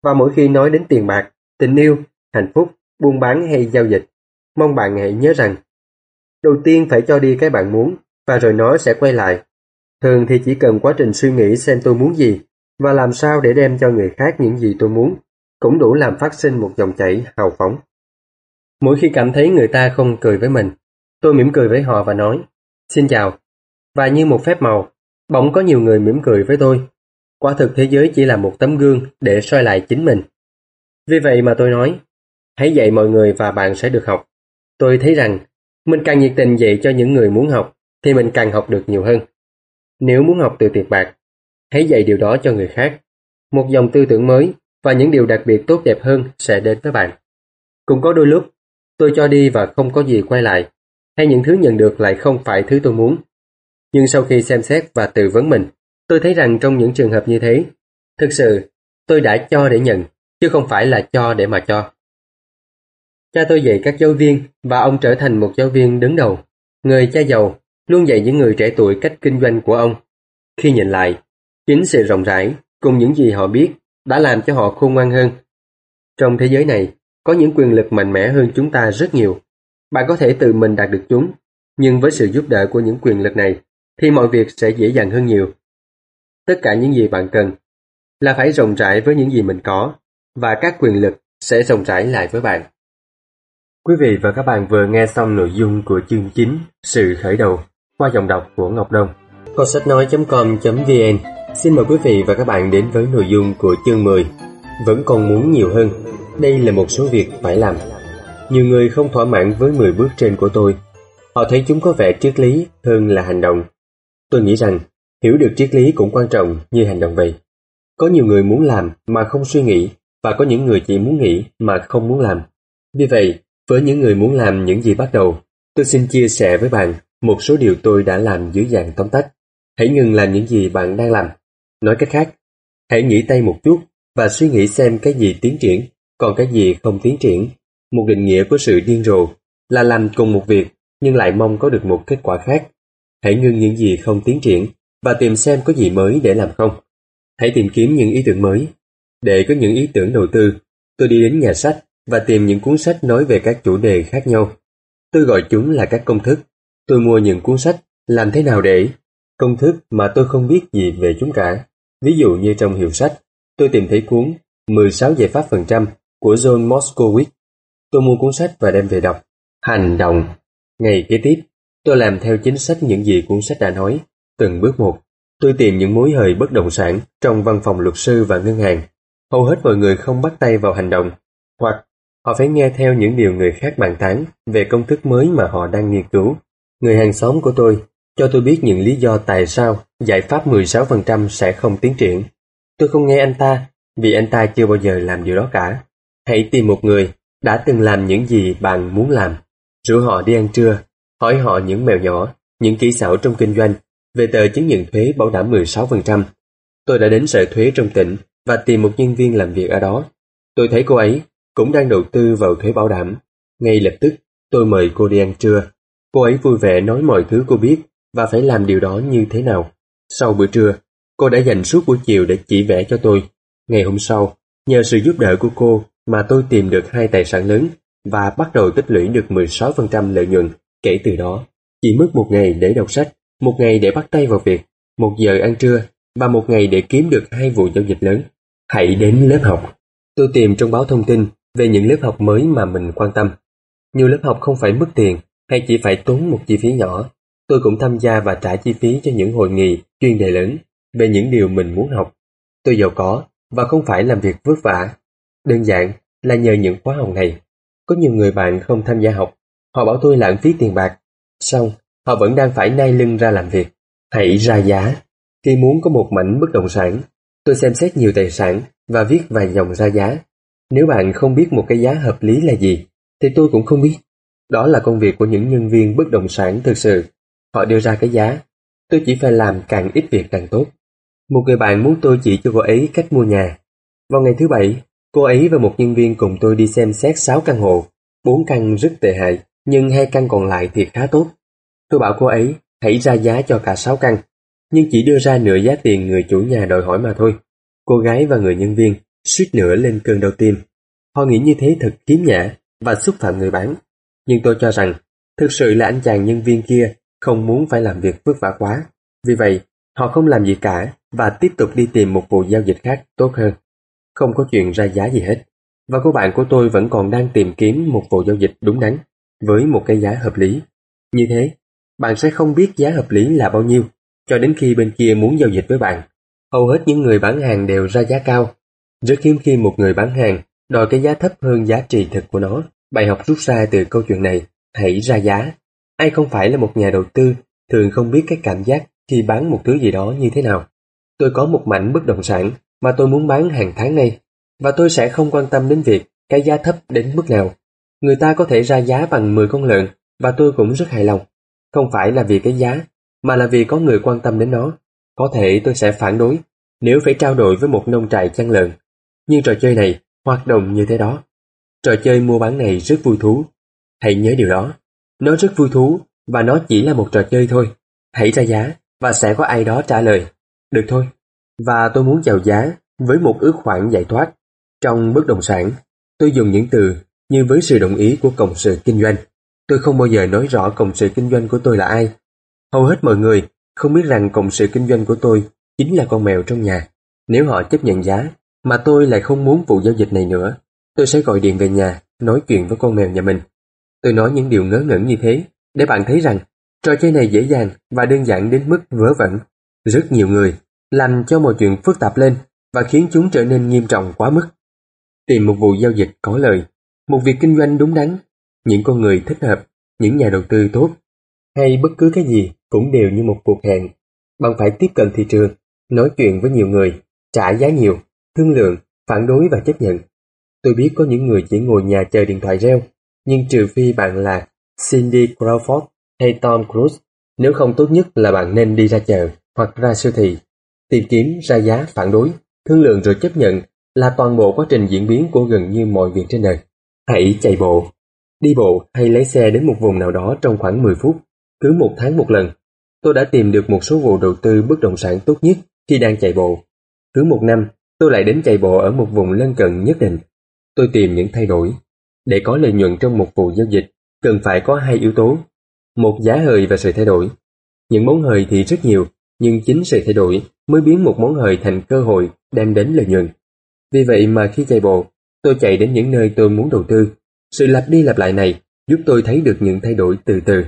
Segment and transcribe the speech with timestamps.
[0.03, 1.97] Và mỗi khi nói đến tiền bạc, tình yêu,
[2.33, 4.05] hạnh phúc, buôn bán hay giao dịch,
[4.57, 5.55] mong bạn hãy nhớ rằng
[6.43, 7.95] đầu tiên phải cho đi cái bạn muốn
[8.27, 9.43] và rồi nó sẽ quay lại.
[10.01, 12.41] Thường thì chỉ cần quá trình suy nghĩ xem tôi muốn gì
[12.79, 15.15] và làm sao để đem cho người khác những gì tôi muốn
[15.59, 17.77] cũng đủ làm phát sinh một dòng chảy hào phóng.
[18.81, 20.71] Mỗi khi cảm thấy người ta không cười với mình,
[21.21, 22.39] tôi mỉm cười với họ và nói,
[22.89, 23.37] xin chào.
[23.95, 24.91] Và như một phép màu,
[25.29, 26.87] bỗng có nhiều người mỉm cười với tôi.
[27.39, 30.21] Quả thực thế giới chỉ là một tấm gương để soi lại chính mình.
[31.07, 31.99] Vì vậy mà tôi nói,
[32.55, 34.25] hãy dạy mọi người và bạn sẽ được học.
[34.77, 35.39] Tôi thấy rằng,
[35.85, 38.83] mình càng nhiệt tình dạy cho những người muốn học, thì mình càng học được
[38.87, 39.19] nhiều hơn.
[39.99, 41.15] Nếu muốn học từ tiền bạc,
[41.71, 43.01] hãy dạy điều đó cho người khác.
[43.51, 46.79] Một dòng tư tưởng mới và những điều đặc biệt tốt đẹp hơn sẽ đến
[46.83, 47.11] với bạn.
[47.85, 48.49] Cũng có đôi lúc,
[48.97, 50.69] tôi cho đi và không có gì quay lại,
[51.19, 53.17] hay những thứ nhận được lại không phải thứ tôi muốn.
[53.93, 55.67] Nhưng sau khi xem xét và tự vấn mình,
[56.07, 57.65] tôi thấy rằng trong những trường hợp như thế,
[58.19, 58.71] thực sự
[59.07, 60.03] tôi đã cho để nhận,
[60.39, 61.91] chứ không phải là cho để mà cho.
[63.33, 66.39] Cha tôi dạy các giáo viên và ông trở thành một giáo viên đứng đầu.
[66.83, 69.95] Người cha giàu luôn dạy những người trẻ tuổi cách kinh doanh của ông.
[70.61, 71.19] Khi nhìn lại,
[71.67, 73.71] chính sự rộng rãi cùng những gì họ biết
[74.05, 75.31] đã làm cho họ khôn ngoan hơn.
[76.17, 79.39] Trong thế giới này, có những quyền lực mạnh mẽ hơn chúng ta rất nhiều.
[79.91, 81.31] Bạn có thể tự mình đạt được chúng,
[81.77, 83.59] nhưng với sự giúp đỡ của những quyền lực này,
[84.01, 85.51] thì mọi việc sẽ dễ dàng hơn nhiều.
[86.45, 87.51] Tất cả những gì bạn cần
[88.19, 89.93] là phải rộng rãi với những gì mình có,
[90.35, 92.63] và các quyền lực sẽ rộng rãi lại với bạn.
[93.83, 97.37] Quý vị và các bạn vừa nghe xong nội dung của chương 9 Sự khởi
[97.37, 97.59] đầu
[97.97, 99.09] qua dòng đọc của Ngọc Đông.
[99.55, 101.17] Câu sách nói.com.vn
[101.55, 104.25] Xin mời quý vị và các bạn đến với nội dung của chương 10
[104.85, 105.89] Vẫn còn muốn nhiều hơn
[106.39, 107.75] Đây là một số việc phải làm
[108.49, 110.75] nhiều người không thỏa mãn với 10 bước trên của tôi.
[111.35, 113.63] Họ thấy chúng có vẻ triết lý hơn là hành động.
[114.31, 114.79] Tôi nghĩ rằng
[115.23, 117.35] hiểu được triết lý cũng quan trọng như hành động vậy.
[117.97, 119.89] Có nhiều người muốn làm mà không suy nghĩ
[120.23, 122.41] Và có những người chỉ muốn nghĩ mà không muốn làm.
[122.97, 125.41] Vì vậy, với những người muốn làm những gì bắt đầu
[125.75, 129.09] Tôi xin chia sẻ với bạn một số điều tôi đã làm dưới dạng tóm
[129.09, 129.27] tắt.
[129.77, 131.29] Hãy ngừng làm những gì bạn đang làm.
[131.81, 132.35] Nói cách khác,
[132.89, 133.79] hãy nghỉ tay một chút
[134.15, 135.85] và suy nghĩ xem cái gì tiến triển,
[136.17, 137.49] còn cái gì không tiến triển.
[137.91, 139.27] Một định nghĩa của sự điên rồ
[139.69, 140.67] là làm cùng một việc
[141.01, 142.67] nhưng lại mong có được một kết quả khác.
[143.23, 144.65] Hãy ngưng những gì không tiến triển
[145.05, 146.79] và tìm xem có gì mới để làm không.
[147.37, 148.67] Hãy tìm kiếm những ý tưởng mới.
[149.21, 150.53] Để có những ý tưởng đầu tư,
[150.97, 154.03] tôi đi đến nhà sách và tìm những cuốn sách nói về các chủ đề
[154.03, 154.51] khác nhau.
[155.11, 156.39] Tôi gọi chúng là các công thức.
[156.87, 158.89] Tôi mua những cuốn sách làm thế nào để
[159.37, 161.65] công thức mà tôi không biết gì về chúng cả.
[162.05, 163.19] Ví dụ như trong hiệu sách,
[163.57, 164.33] tôi tìm thấy cuốn
[164.67, 165.87] 16 giải pháp phần trăm
[166.19, 167.25] của John Moskowitz.
[167.91, 169.23] Tôi mua cuốn sách và đem về đọc.
[169.61, 170.27] Hành động.
[170.79, 171.41] Ngày kế tiếp,
[171.83, 173.99] tôi làm theo chính sách những gì cuốn sách đã nói.
[174.37, 174.99] Từng bước một,
[175.41, 178.59] tôi tìm những mối hời bất động sản trong văn phòng luật sư và ngân
[178.59, 178.81] hàng.
[179.31, 181.11] Hầu hết mọi người không bắt tay vào hành động,
[181.59, 181.85] hoặc
[182.25, 185.47] họ phải nghe theo những điều người khác bàn tán về công thức mới mà
[185.47, 186.35] họ đang nghiên cứu.
[186.81, 187.83] Người hàng xóm của tôi
[188.15, 192.23] cho tôi biết những lý do tại sao giải pháp 16% sẽ không tiến triển.
[192.77, 193.65] Tôi không nghe anh ta,
[194.01, 195.83] vì anh ta chưa bao giờ làm điều đó cả.
[196.27, 197.11] Hãy tìm một người
[197.43, 199.35] đã từng làm những gì bạn muốn làm.
[199.87, 200.79] Rủ họ đi ăn trưa,
[201.21, 203.73] hỏi họ những mèo nhỏ, những kỹ xảo trong kinh doanh,
[204.17, 206.23] về tờ chứng nhận thuế bảo đảm 16%.
[206.85, 209.79] Tôi đã đến sở thuế trong tỉnh và tìm một nhân viên làm việc ở
[209.79, 210.05] đó.
[210.55, 211.21] Tôi thấy cô ấy
[211.53, 213.15] cũng đang đầu tư vào thuế bảo đảm.
[213.59, 214.13] Ngay lập tức,
[214.51, 215.63] tôi mời cô đi ăn trưa.
[216.11, 217.77] Cô ấy vui vẻ nói mọi thứ cô biết
[218.13, 219.71] và phải làm điều đó như thế nào.
[220.09, 220.75] Sau bữa trưa,
[221.17, 223.23] cô đã dành suốt buổi chiều để chỉ vẽ cho tôi.
[223.67, 224.37] Ngày hôm sau,
[224.67, 227.67] nhờ sự giúp đỡ của cô mà tôi tìm được hai tài sản lớn
[228.11, 230.49] và bắt đầu tích lũy được 16% lợi nhuận
[230.83, 231.45] kể từ đó.
[231.81, 234.61] Chỉ mất một ngày để đọc sách, một ngày để bắt tay vào việc,
[234.97, 235.83] một giờ ăn trưa
[236.19, 238.23] và một ngày để kiếm được hai vụ giao dịch lớn.
[238.71, 239.77] Hãy đến lớp học.
[240.15, 241.25] Tôi tìm trong báo thông tin
[241.57, 243.29] về những lớp học mới mà mình quan tâm.
[243.95, 245.17] Nhiều lớp học không phải mất tiền
[245.49, 247.09] hay chỉ phải tốn một chi phí nhỏ.
[247.47, 250.57] Tôi cũng tham gia và trả chi phí cho những hội nghị chuyên đề lớn
[250.93, 252.13] về những điều mình muốn học.
[252.63, 254.89] Tôi giàu có và không phải làm việc vất vả.
[255.49, 257.39] Đơn giản là nhờ những khóa học này.
[257.85, 259.35] Có nhiều người bạn không tham gia học,
[259.75, 260.99] họ bảo tôi lãng phí tiền bạc.
[261.39, 261.71] Xong,
[262.07, 263.67] họ vẫn đang phải nai lưng ra làm việc.
[264.11, 264.95] Hãy ra giá.
[265.45, 267.01] Khi muốn có một mảnh bất động sản,
[267.43, 270.17] tôi xem xét nhiều tài sản và viết vài dòng ra giá.
[270.71, 272.85] Nếu bạn không biết một cái giá hợp lý là gì,
[273.21, 273.97] thì tôi cũng không biết.
[274.49, 277.05] Đó là công việc của những nhân viên bất động sản thực sự.
[277.55, 278.39] Họ đưa ra cái giá.
[278.89, 280.65] Tôi chỉ phải làm càng ít việc càng tốt.
[281.29, 283.57] Một người bạn muốn tôi chỉ cho cô ấy cách mua nhà.
[284.09, 284.81] Vào ngày thứ bảy,
[285.11, 287.85] cô ấy và một nhân viên cùng tôi đi xem xét 6 căn hộ.
[288.25, 291.27] bốn căn rất tệ hại, nhưng hai căn còn lại thì khá tốt.
[291.89, 294.17] Tôi bảo cô ấy hãy ra giá cho cả 6 căn,
[294.71, 297.35] nhưng chỉ đưa ra nửa giá tiền người chủ nhà đòi hỏi mà thôi.
[297.85, 300.55] Cô gái và người nhân viên suýt nữa lên cơn đau tim.
[301.15, 302.55] Họ nghĩ như thế thật kiếm nhã
[302.85, 303.75] và xúc phạm người bán.
[304.27, 304.93] Nhưng tôi cho rằng
[305.37, 308.53] thực sự là anh chàng nhân viên kia không muốn phải làm việc vất vả
[308.59, 308.83] quá.
[309.27, 309.61] Vì vậy,
[309.97, 313.05] họ không làm gì cả và tiếp tục đi tìm một vụ giao dịch khác
[313.17, 313.53] tốt hơn.
[314.15, 315.43] Không có chuyện ra giá gì hết.
[315.87, 318.79] Và cô bạn của tôi vẫn còn đang tìm kiếm một vụ giao dịch đúng
[318.79, 318.97] đắn
[319.47, 320.61] với một cái giá hợp lý.
[321.15, 321.51] Như thế,
[321.97, 323.83] bạn sẽ không biết giá hợp lý là bao nhiêu
[324.29, 326.01] cho đến khi bên kia muốn giao dịch với bạn.
[326.53, 328.51] Hầu hết những người bán hàng đều ra giá cao.
[329.05, 332.31] Rất hiếm khi một người bán hàng đòi cái giá thấp hơn giá trị thực
[332.31, 332.63] của nó.
[332.91, 334.41] Bài học rút ra từ câu chuyện này,
[334.73, 335.51] hãy ra giá.
[335.97, 337.35] Ai không phải là một nhà đầu tư
[337.71, 340.65] thường không biết cái cảm giác khi bán một thứ gì đó như thế nào.
[341.17, 342.51] Tôi có một mảnh bất động sản
[342.81, 344.19] mà tôi muốn bán hàng tháng nay
[344.59, 347.53] và tôi sẽ không quan tâm đến việc cái giá thấp đến mức nào.
[348.01, 349.87] Người ta có thể ra giá bằng 10 con lợn
[350.19, 351.21] và tôi cũng rất hài lòng.
[351.73, 352.81] Không phải là vì cái giá,
[353.23, 354.77] mà là vì có người quan tâm đến nó.
[355.15, 356.39] Có thể tôi sẽ phản đối
[356.81, 358.71] nếu phải trao đổi với một nông trại chăn lợn.
[359.27, 361.23] Nhưng trò chơi này hoạt động như thế đó.
[361.83, 363.45] Trò chơi mua bán này rất vui thú.
[364.01, 364.73] Hãy nhớ điều đó.
[365.19, 367.71] Nó rất vui thú và nó chỉ là một trò chơi thôi.
[368.13, 370.25] Hãy ra giá và sẽ có ai đó trả lời.
[370.71, 371.07] Được thôi.
[371.65, 374.31] Và tôi muốn chào giá với một ước khoản giải thoát.
[374.81, 375.71] Trong bất động sản,
[376.17, 376.95] tôi dùng những từ
[377.29, 379.15] như với sự đồng ý của cộng sự kinh doanh.
[379.67, 382.11] Tôi không bao giờ nói rõ cộng sự kinh doanh của tôi là ai.
[382.73, 385.43] Hầu hết mọi người không biết rằng cộng sự kinh doanh của tôi
[385.77, 386.87] chính là con mèo trong nhà.
[387.27, 388.29] Nếu họ chấp nhận giá,
[388.63, 390.55] mà tôi lại không muốn vụ giao dịch này nữa,
[390.95, 393.39] tôi sẽ gọi điện về nhà, nói chuyện với con mèo nhà mình.
[394.01, 396.39] Tôi nói những điều ngớ ngẩn như thế, để bạn thấy rằng
[396.83, 399.39] trò chơi này dễ dàng và đơn giản đến mức vớ vẩn.
[399.85, 400.55] Rất nhiều người
[400.91, 402.35] làm cho mọi chuyện phức tạp lên
[402.73, 404.47] và khiến chúng trở nên nghiêm trọng quá mức.
[405.27, 406.63] Tìm một vụ giao dịch có lời,
[407.07, 408.17] một việc kinh doanh đúng đắn,
[408.65, 409.67] những con người thích hợp,
[409.99, 410.89] những nhà đầu tư tốt,
[411.55, 413.87] hay bất cứ cái gì cũng đều như một cuộc hẹn.
[414.39, 415.51] Bạn phải tiếp cận thị trường,
[415.91, 417.01] nói chuyện với nhiều người,
[417.33, 417.99] trả giá nhiều,
[418.37, 418.75] thương lượng,
[419.07, 419.99] phản đối và chấp nhận.
[420.63, 422.81] Tôi biết có những người chỉ ngồi nhà chờ điện thoại reo,
[423.25, 424.47] nhưng trừ phi bạn là
[424.91, 425.85] Cindy Crawford
[426.19, 426.97] hay Tom Cruise,
[427.37, 430.37] nếu không tốt nhất là bạn nên đi ra chợ hoặc ra siêu thị,
[430.89, 432.31] tìm kiếm ra giá phản đối,
[432.69, 433.61] thương lượng rồi chấp nhận
[433.95, 436.57] là toàn bộ quá trình diễn biến của gần như mọi việc trên đời.
[437.07, 437.91] Hãy chạy bộ,
[438.39, 441.17] đi bộ hay lấy xe đến một vùng nào đó trong khoảng 10 phút,
[441.59, 442.49] cứ một tháng một lần.
[443.01, 445.57] Tôi đã tìm được một số vụ đầu tư bất động sản tốt nhất
[445.89, 446.63] khi đang chạy bộ.
[447.13, 447.67] Cứ một năm,
[447.99, 450.17] tôi lại đến chạy bộ ở một vùng lân cận nhất định.
[450.75, 451.73] Tôi tìm những thay đổi.
[452.25, 453.91] Để có lợi nhuận trong một vụ giao dịch,
[454.23, 455.37] cần phải có hai yếu tố.
[455.97, 457.29] Một giá hời và sự thay đổi.
[457.89, 459.07] Những món hời thì rất nhiều,
[459.39, 462.93] nhưng chính sự thay đổi mới biến một món hời thành cơ hội đem đến
[462.93, 463.29] lợi nhuận.
[463.91, 465.05] Vì vậy mà khi chạy bộ,
[465.41, 467.11] tôi chạy đến những nơi tôi muốn đầu tư.
[467.51, 470.65] Sự lặp đi lặp lại này giúp tôi thấy được những thay đổi từ từ.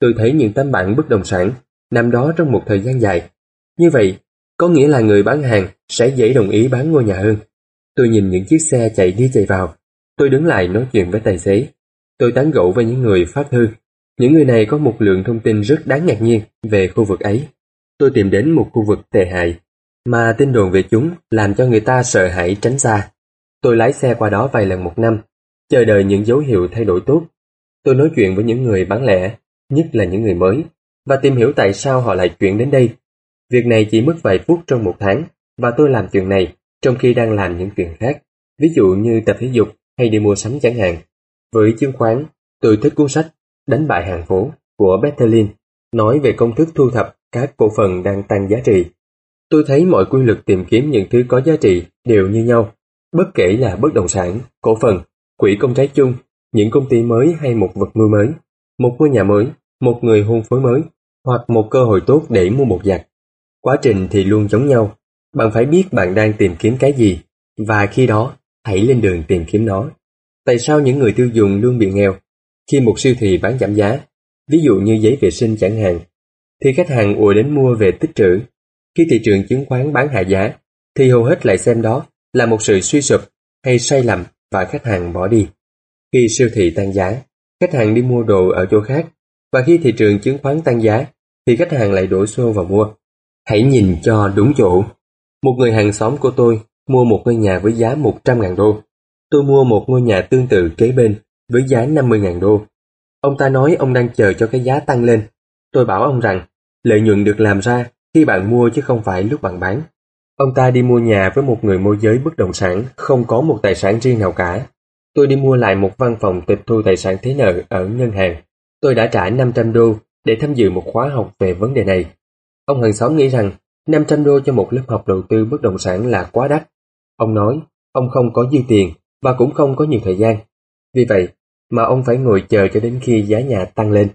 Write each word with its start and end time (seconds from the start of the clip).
Tôi 0.00 0.14
thấy 0.18 0.32
những 0.32 0.52
tấm 0.52 0.70
bảng 0.70 0.96
bất 0.96 1.08
động 1.08 1.24
sản 1.24 1.52
nằm 1.90 2.10
đó 2.10 2.32
trong 2.36 2.52
một 2.52 2.62
thời 2.66 2.80
gian 2.80 3.00
dài. 3.00 3.30
Như 3.78 3.90
vậy, 3.90 4.16
có 4.56 4.68
nghĩa 4.68 4.88
là 4.88 5.00
người 5.00 5.22
bán 5.22 5.42
hàng 5.42 5.68
sẽ 5.88 6.08
dễ 6.08 6.32
đồng 6.32 6.50
ý 6.50 6.68
bán 6.68 6.92
ngôi 6.92 7.04
nhà 7.04 7.16
hơn. 7.16 7.36
Tôi 7.96 8.08
nhìn 8.08 8.30
những 8.30 8.44
chiếc 8.44 8.58
xe 8.58 8.88
chạy 8.96 9.12
đi 9.12 9.30
chạy 9.34 9.46
vào. 9.46 9.74
Tôi 10.16 10.28
đứng 10.28 10.46
lại 10.46 10.68
nói 10.68 10.86
chuyện 10.92 11.10
với 11.10 11.20
tài 11.20 11.38
xế. 11.38 11.66
Tôi 12.18 12.32
tán 12.32 12.50
gẫu 12.50 12.72
với 12.72 12.84
những 12.84 13.02
người 13.02 13.24
phát 13.24 13.50
thư. 13.50 13.68
Những 14.20 14.32
người 14.32 14.44
này 14.44 14.66
có 14.66 14.78
một 14.78 14.96
lượng 14.98 15.24
thông 15.24 15.40
tin 15.40 15.60
rất 15.60 15.86
đáng 15.86 16.06
ngạc 16.06 16.22
nhiên 16.22 16.40
về 16.62 16.88
khu 16.88 17.04
vực 17.04 17.20
ấy. 17.20 17.48
Tôi 18.04 18.10
tìm 18.14 18.30
đến 18.30 18.50
một 18.50 18.68
khu 18.72 18.82
vực 18.82 19.10
tệ 19.10 19.26
hại, 19.26 19.58
mà 20.04 20.34
tin 20.38 20.52
đồn 20.52 20.70
về 20.70 20.82
chúng 20.82 21.10
làm 21.30 21.54
cho 21.54 21.66
người 21.66 21.80
ta 21.80 22.02
sợ 22.02 22.28
hãi 22.28 22.56
tránh 22.60 22.78
xa. 22.78 23.10
Tôi 23.60 23.76
lái 23.76 23.92
xe 23.92 24.14
qua 24.14 24.30
đó 24.30 24.50
vài 24.52 24.66
lần 24.66 24.84
một 24.84 24.98
năm, 24.98 25.18
chờ 25.68 25.84
đợi 25.84 26.04
những 26.04 26.24
dấu 26.24 26.38
hiệu 26.38 26.68
thay 26.72 26.84
đổi 26.84 27.00
tốt. 27.06 27.26
Tôi 27.84 27.94
nói 27.94 28.10
chuyện 28.16 28.34
với 28.34 28.44
những 28.44 28.62
người 28.62 28.84
bán 28.84 29.04
lẻ, 29.04 29.36
nhất 29.68 29.86
là 29.92 30.04
những 30.04 30.22
người 30.22 30.34
mới, 30.34 30.64
và 31.06 31.16
tìm 31.16 31.36
hiểu 31.36 31.52
tại 31.56 31.74
sao 31.74 32.00
họ 32.00 32.14
lại 32.14 32.28
chuyển 32.28 32.58
đến 32.58 32.70
đây. 32.70 32.90
Việc 33.50 33.66
này 33.66 33.88
chỉ 33.90 34.02
mất 34.02 34.14
vài 34.22 34.38
phút 34.38 34.60
trong 34.66 34.84
một 34.84 34.94
tháng, 34.98 35.24
và 35.58 35.70
tôi 35.76 35.90
làm 35.90 36.08
chuyện 36.12 36.28
này 36.28 36.54
trong 36.82 36.96
khi 36.98 37.14
đang 37.14 37.32
làm 37.32 37.58
những 37.58 37.70
chuyện 37.76 37.94
khác, 38.00 38.22
ví 38.58 38.68
dụ 38.76 38.86
như 38.86 39.20
tập 39.26 39.36
thể 39.40 39.48
dục 39.52 39.68
hay 39.98 40.08
đi 40.08 40.18
mua 40.18 40.34
sắm 40.34 40.60
chẳng 40.60 40.78
hạn. 40.78 40.96
Với 41.52 41.74
chứng 41.78 41.92
khoán, 41.92 42.24
tôi 42.60 42.78
thích 42.82 42.92
cuốn 42.96 43.08
sách 43.08 43.26
Đánh 43.66 43.88
bại 43.88 44.06
hàng 44.06 44.26
phố 44.26 44.50
của 44.76 44.98
Bettelin, 45.02 45.48
nói 45.92 46.18
về 46.18 46.32
công 46.32 46.54
thức 46.54 46.68
thu 46.74 46.90
thập 46.90 47.16
các 47.34 47.56
cổ 47.56 47.70
phần 47.76 48.02
đang 48.02 48.22
tăng 48.22 48.48
giá 48.48 48.58
trị. 48.64 48.84
Tôi 49.50 49.64
thấy 49.66 49.84
mọi 49.84 50.04
quy 50.10 50.22
luật 50.22 50.38
tìm 50.46 50.64
kiếm 50.64 50.90
những 50.90 51.06
thứ 51.10 51.24
có 51.28 51.40
giá 51.44 51.56
trị 51.56 51.82
đều 52.04 52.28
như 52.28 52.44
nhau, 52.44 52.72
bất 53.16 53.24
kể 53.34 53.56
là 53.58 53.76
bất 53.76 53.94
động 53.94 54.08
sản, 54.08 54.38
cổ 54.60 54.76
phần, 54.80 55.00
quỹ 55.36 55.56
công 55.60 55.74
trái 55.74 55.88
chung, 55.94 56.14
những 56.52 56.70
công 56.70 56.88
ty 56.88 57.02
mới 57.02 57.34
hay 57.38 57.54
một 57.54 57.70
vật 57.74 57.96
nuôi 57.96 58.08
mới, 58.08 58.28
một 58.78 58.96
ngôi 58.98 59.10
nhà 59.10 59.24
mới, 59.24 59.46
một 59.80 59.98
người 60.02 60.22
hôn 60.22 60.42
phối 60.42 60.60
mới, 60.60 60.80
hoặc 61.24 61.50
một 61.50 61.68
cơ 61.70 61.84
hội 61.84 62.00
tốt 62.06 62.22
để 62.28 62.50
mua 62.50 62.64
một 62.64 62.80
giặc. 62.84 63.06
Quá 63.60 63.76
trình 63.82 64.08
thì 64.10 64.24
luôn 64.24 64.48
giống 64.48 64.66
nhau, 64.66 64.96
bạn 65.36 65.50
phải 65.54 65.64
biết 65.64 65.84
bạn 65.92 66.14
đang 66.14 66.32
tìm 66.32 66.54
kiếm 66.58 66.76
cái 66.80 66.92
gì, 66.92 67.20
và 67.66 67.86
khi 67.86 68.06
đó 68.06 68.36
hãy 68.64 68.80
lên 68.80 69.00
đường 69.00 69.22
tìm 69.28 69.44
kiếm 69.46 69.66
nó. 69.66 69.90
Tại 70.46 70.58
sao 70.58 70.80
những 70.80 70.98
người 70.98 71.12
tiêu 71.12 71.28
dùng 71.32 71.60
luôn 71.60 71.78
bị 71.78 71.90
nghèo? 71.92 72.16
Khi 72.72 72.80
một 72.80 73.00
siêu 73.00 73.14
thị 73.18 73.38
bán 73.38 73.58
giảm 73.58 73.74
giá, 73.74 74.00
ví 74.50 74.58
dụ 74.58 74.74
như 74.74 74.98
giấy 75.00 75.18
vệ 75.20 75.30
sinh 75.30 75.56
chẳng 75.56 75.76
hạn, 75.76 75.98
thì 76.64 76.72
khách 76.72 76.88
hàng 76.88 77.16
ùa 77.16 77.32
đến 77.34 77.54
mua 77.54 77.74
về 77.74 77.90
tích 78.00 78.10
trữ. 78.14 78.40
Khi 78.98 79.06
thị 79.10 79.20
trường 79.24 79.46
chứng 79.48 79.64
khoán 79.68 79.92
bán 79.92 80.08
hạ 80.08 80.20
giá, 80.20 80.52
thì 80.98 81.10
hầu 81.10 81.24
hết 81.24 81.46
lại 81.46 81.58
xem 81.58 81.82
đó 81.82 82.06
là 82.32 82.46
một 82.46 82.62
sự 82.62 82.80
suy 82.80 83.02
sụp 83.02 83.20
hay 83.64 83.78
sai 83.78 84.02
lầm 84.02 84.24
và 84.52 84.64
khách 84.64 84.84
hàng 84.84 85.12
bỏ 85.12 85.28
đi. 85.28 85.46
Khi 86.12 86.28
siêu 86.28 86.48
thị 86.54 86.70
tăng 86.70 86.92
giá, 86.92 87.22
khách 87.60 87.74
hàng 87.74 87.94
đi 87.94 88.02
mua 88.02 88.22
đồ 88.22 88.48
ở 88.48 88.66
chỗ 88.70 88.80
khác 88.80 89.06
và 89.52 89.62
khi 89.66 89.78
thị 89.78 89.92
trường 89.92 90.18
chứng 90.18 90.38
khoán 90.42 90.60
tăng 90.60 90.82
giá 90.82 91.06
thì 91.46 91.56
khách 91.56 91.72
hàng 91.72 91.92
lại 91.92 92.06
đổ 92.06 92.26
xô 92.26 92.52
vào 92.52 92.64
mua. 92.64 92.88
Hãy 93.46 93.62
nhìn 93.62 93.96
cho 94.02 94.28
đúng 94.28 94.52
chỗ. 94.56 94.84
Một 95.42 95.54
người 95.58 95.72
hàng 95.72 95.92
xóm 95.92 96.16
của 96.16 96.30
tôi 96.30 96.60
mua 96.88 97.04
một 97.04 97.22
ngôi 97.24 97.34
nhà 97.34 97.58
với 97.58 97.72
giá 97.72 97.94
100.000 97.94 98.56
đô. 98.56 98.82
Tôi 99.30 99.42
mua 99.42 99.64
một 99.64 99.84
ngôi 99.86 100.02
nhà 100.02 100.22
tương 100.22 100.46
tự 100.46 100.70
kế 100.76 100.92
bên 100.92 101.18
với 101.52 101.62
giá 101.68 101.86
50.000 101.86 102.40
đô. 102.40 102.62
Ông 103.20 103.36
ta 103.38 103.48
nói 103.48 103.76
ông 103.78 103.92
đang 103.92 104.08
chờ 104.14 104.32
cho 104.32 104.46
cái 104.46 104.60
giá 104.60 104.80
tăng 104.80 105.04
lên. 105.04 105.22
Tôi 105.74 105.84
bảo 105.84 106.02
ông 106.02 106.20
rằng 106.20 106.40
lợi 106.82 107.00
nhuận 107.00 107.24
được 107.24 107.40
làm 107.40 107.60
ra 107.60 107.90
khi 108.14 108.24
bạn 108.24 108.50
mua 108.50 108.70
chứ 108.74 108.82
không 108.82 109.02
phải 109.02 109.22
lúc 109.22 109.42
bạn 109.42 109.60
bán. 109.60 109.82
Ông 110.36 110.54
ta 110.54 110.70
đi 110.70 110.82
mua 110.82 110.98
nhà 110.98 111.32
với 111.34 111.44
một 111.44 111.64
người 111.64 111.78
môi 111.78 111.96
giới 112.00 112.18
bất 112.18 112.36
động 112.36 112.52
sản 112.52 112.84
không 112.96 113.24
có 113.24 113.40
một 113.40 113.58
tài 113.62 113.74
sản 113.74 114.00
riêng 114.00 114.18
nào 114.18 114.32
cả. 114.32 114.66
Tôi 115.14 115.26
đi 115.26 115.36
mua 115.36 115.56
lại 115.56 115.74
một 115.74 115.90
văn 115.98 116.16
phòng 116.20 116.40
tịch 116.46 116.60
thu 116.66 116.82
tài 116.82 116.96
sản 116.96 117.16
thế 117.22 117.34
nợ 117.34 117.62
ở 117.68 117.88
ngân 117.88 118.12
hàng. 118.12 118.36
Tôi 118.80 118.94
đã 118.94 119.06
trả 119.06 119.30
500 119.30 119.72
đô 119.72 119.94
để 120.24 120.36
tham 120.40 120.54
dự 120.54 120.70
một 120.70 120.82
khóa 120.92 121.08
học 121.08 121.34
về 121.38 121.54
vấn 121.54 121.74
đề 121.74 121.84
này. 121.84 122.04
Ông 122.64 122.82
hàng 122.82 122.92
xóm 122.92 123.16
nghĩ 123.16 123.28
rằng 123.28 123.50
500 123.88 124.24
đô 124.24 124.40
cho 124.40 124.52
một 124.52 124.72
lớp 124.72 124.82
học 124.88 125.08
đầu 125.08 125.22
tư 125.22 125.44
bất 125.44 125.62
động 125.62 125.78
sản 125.78 126.06
là 126.06 126.28
quá 126.32 126.48
đắt. 126.48 126.68
Ông 127.16 127.34
nói 127.34 127.60
ông 127.92 128.10
không 128.10 128.32
có 128.32 128.48
dư 128.52 128.58
tiền 128.68 128.90
và 129.22 129.32
cũng 129.32 129.54
không 129.54 129.76
có 129.76 129.84
nhiều 129.84 130.00
thời 130.04 130.16
gian. 130.16 130.36
Vì 130.94 131.06
vậy 131.08 131.28
mà 131.70 131.82
ông 131.82 132.04
phải 132.04 132.16
ngồi 132.16 132.44
chờ 132.48 132.68
cho 132.74 132.80
đến 132.80 132.98
khi 133.02 133.22
giá 133.22 133.40
nhà 133.40 133.64
tăng 133.64 133.90
lên. 133.90 134.08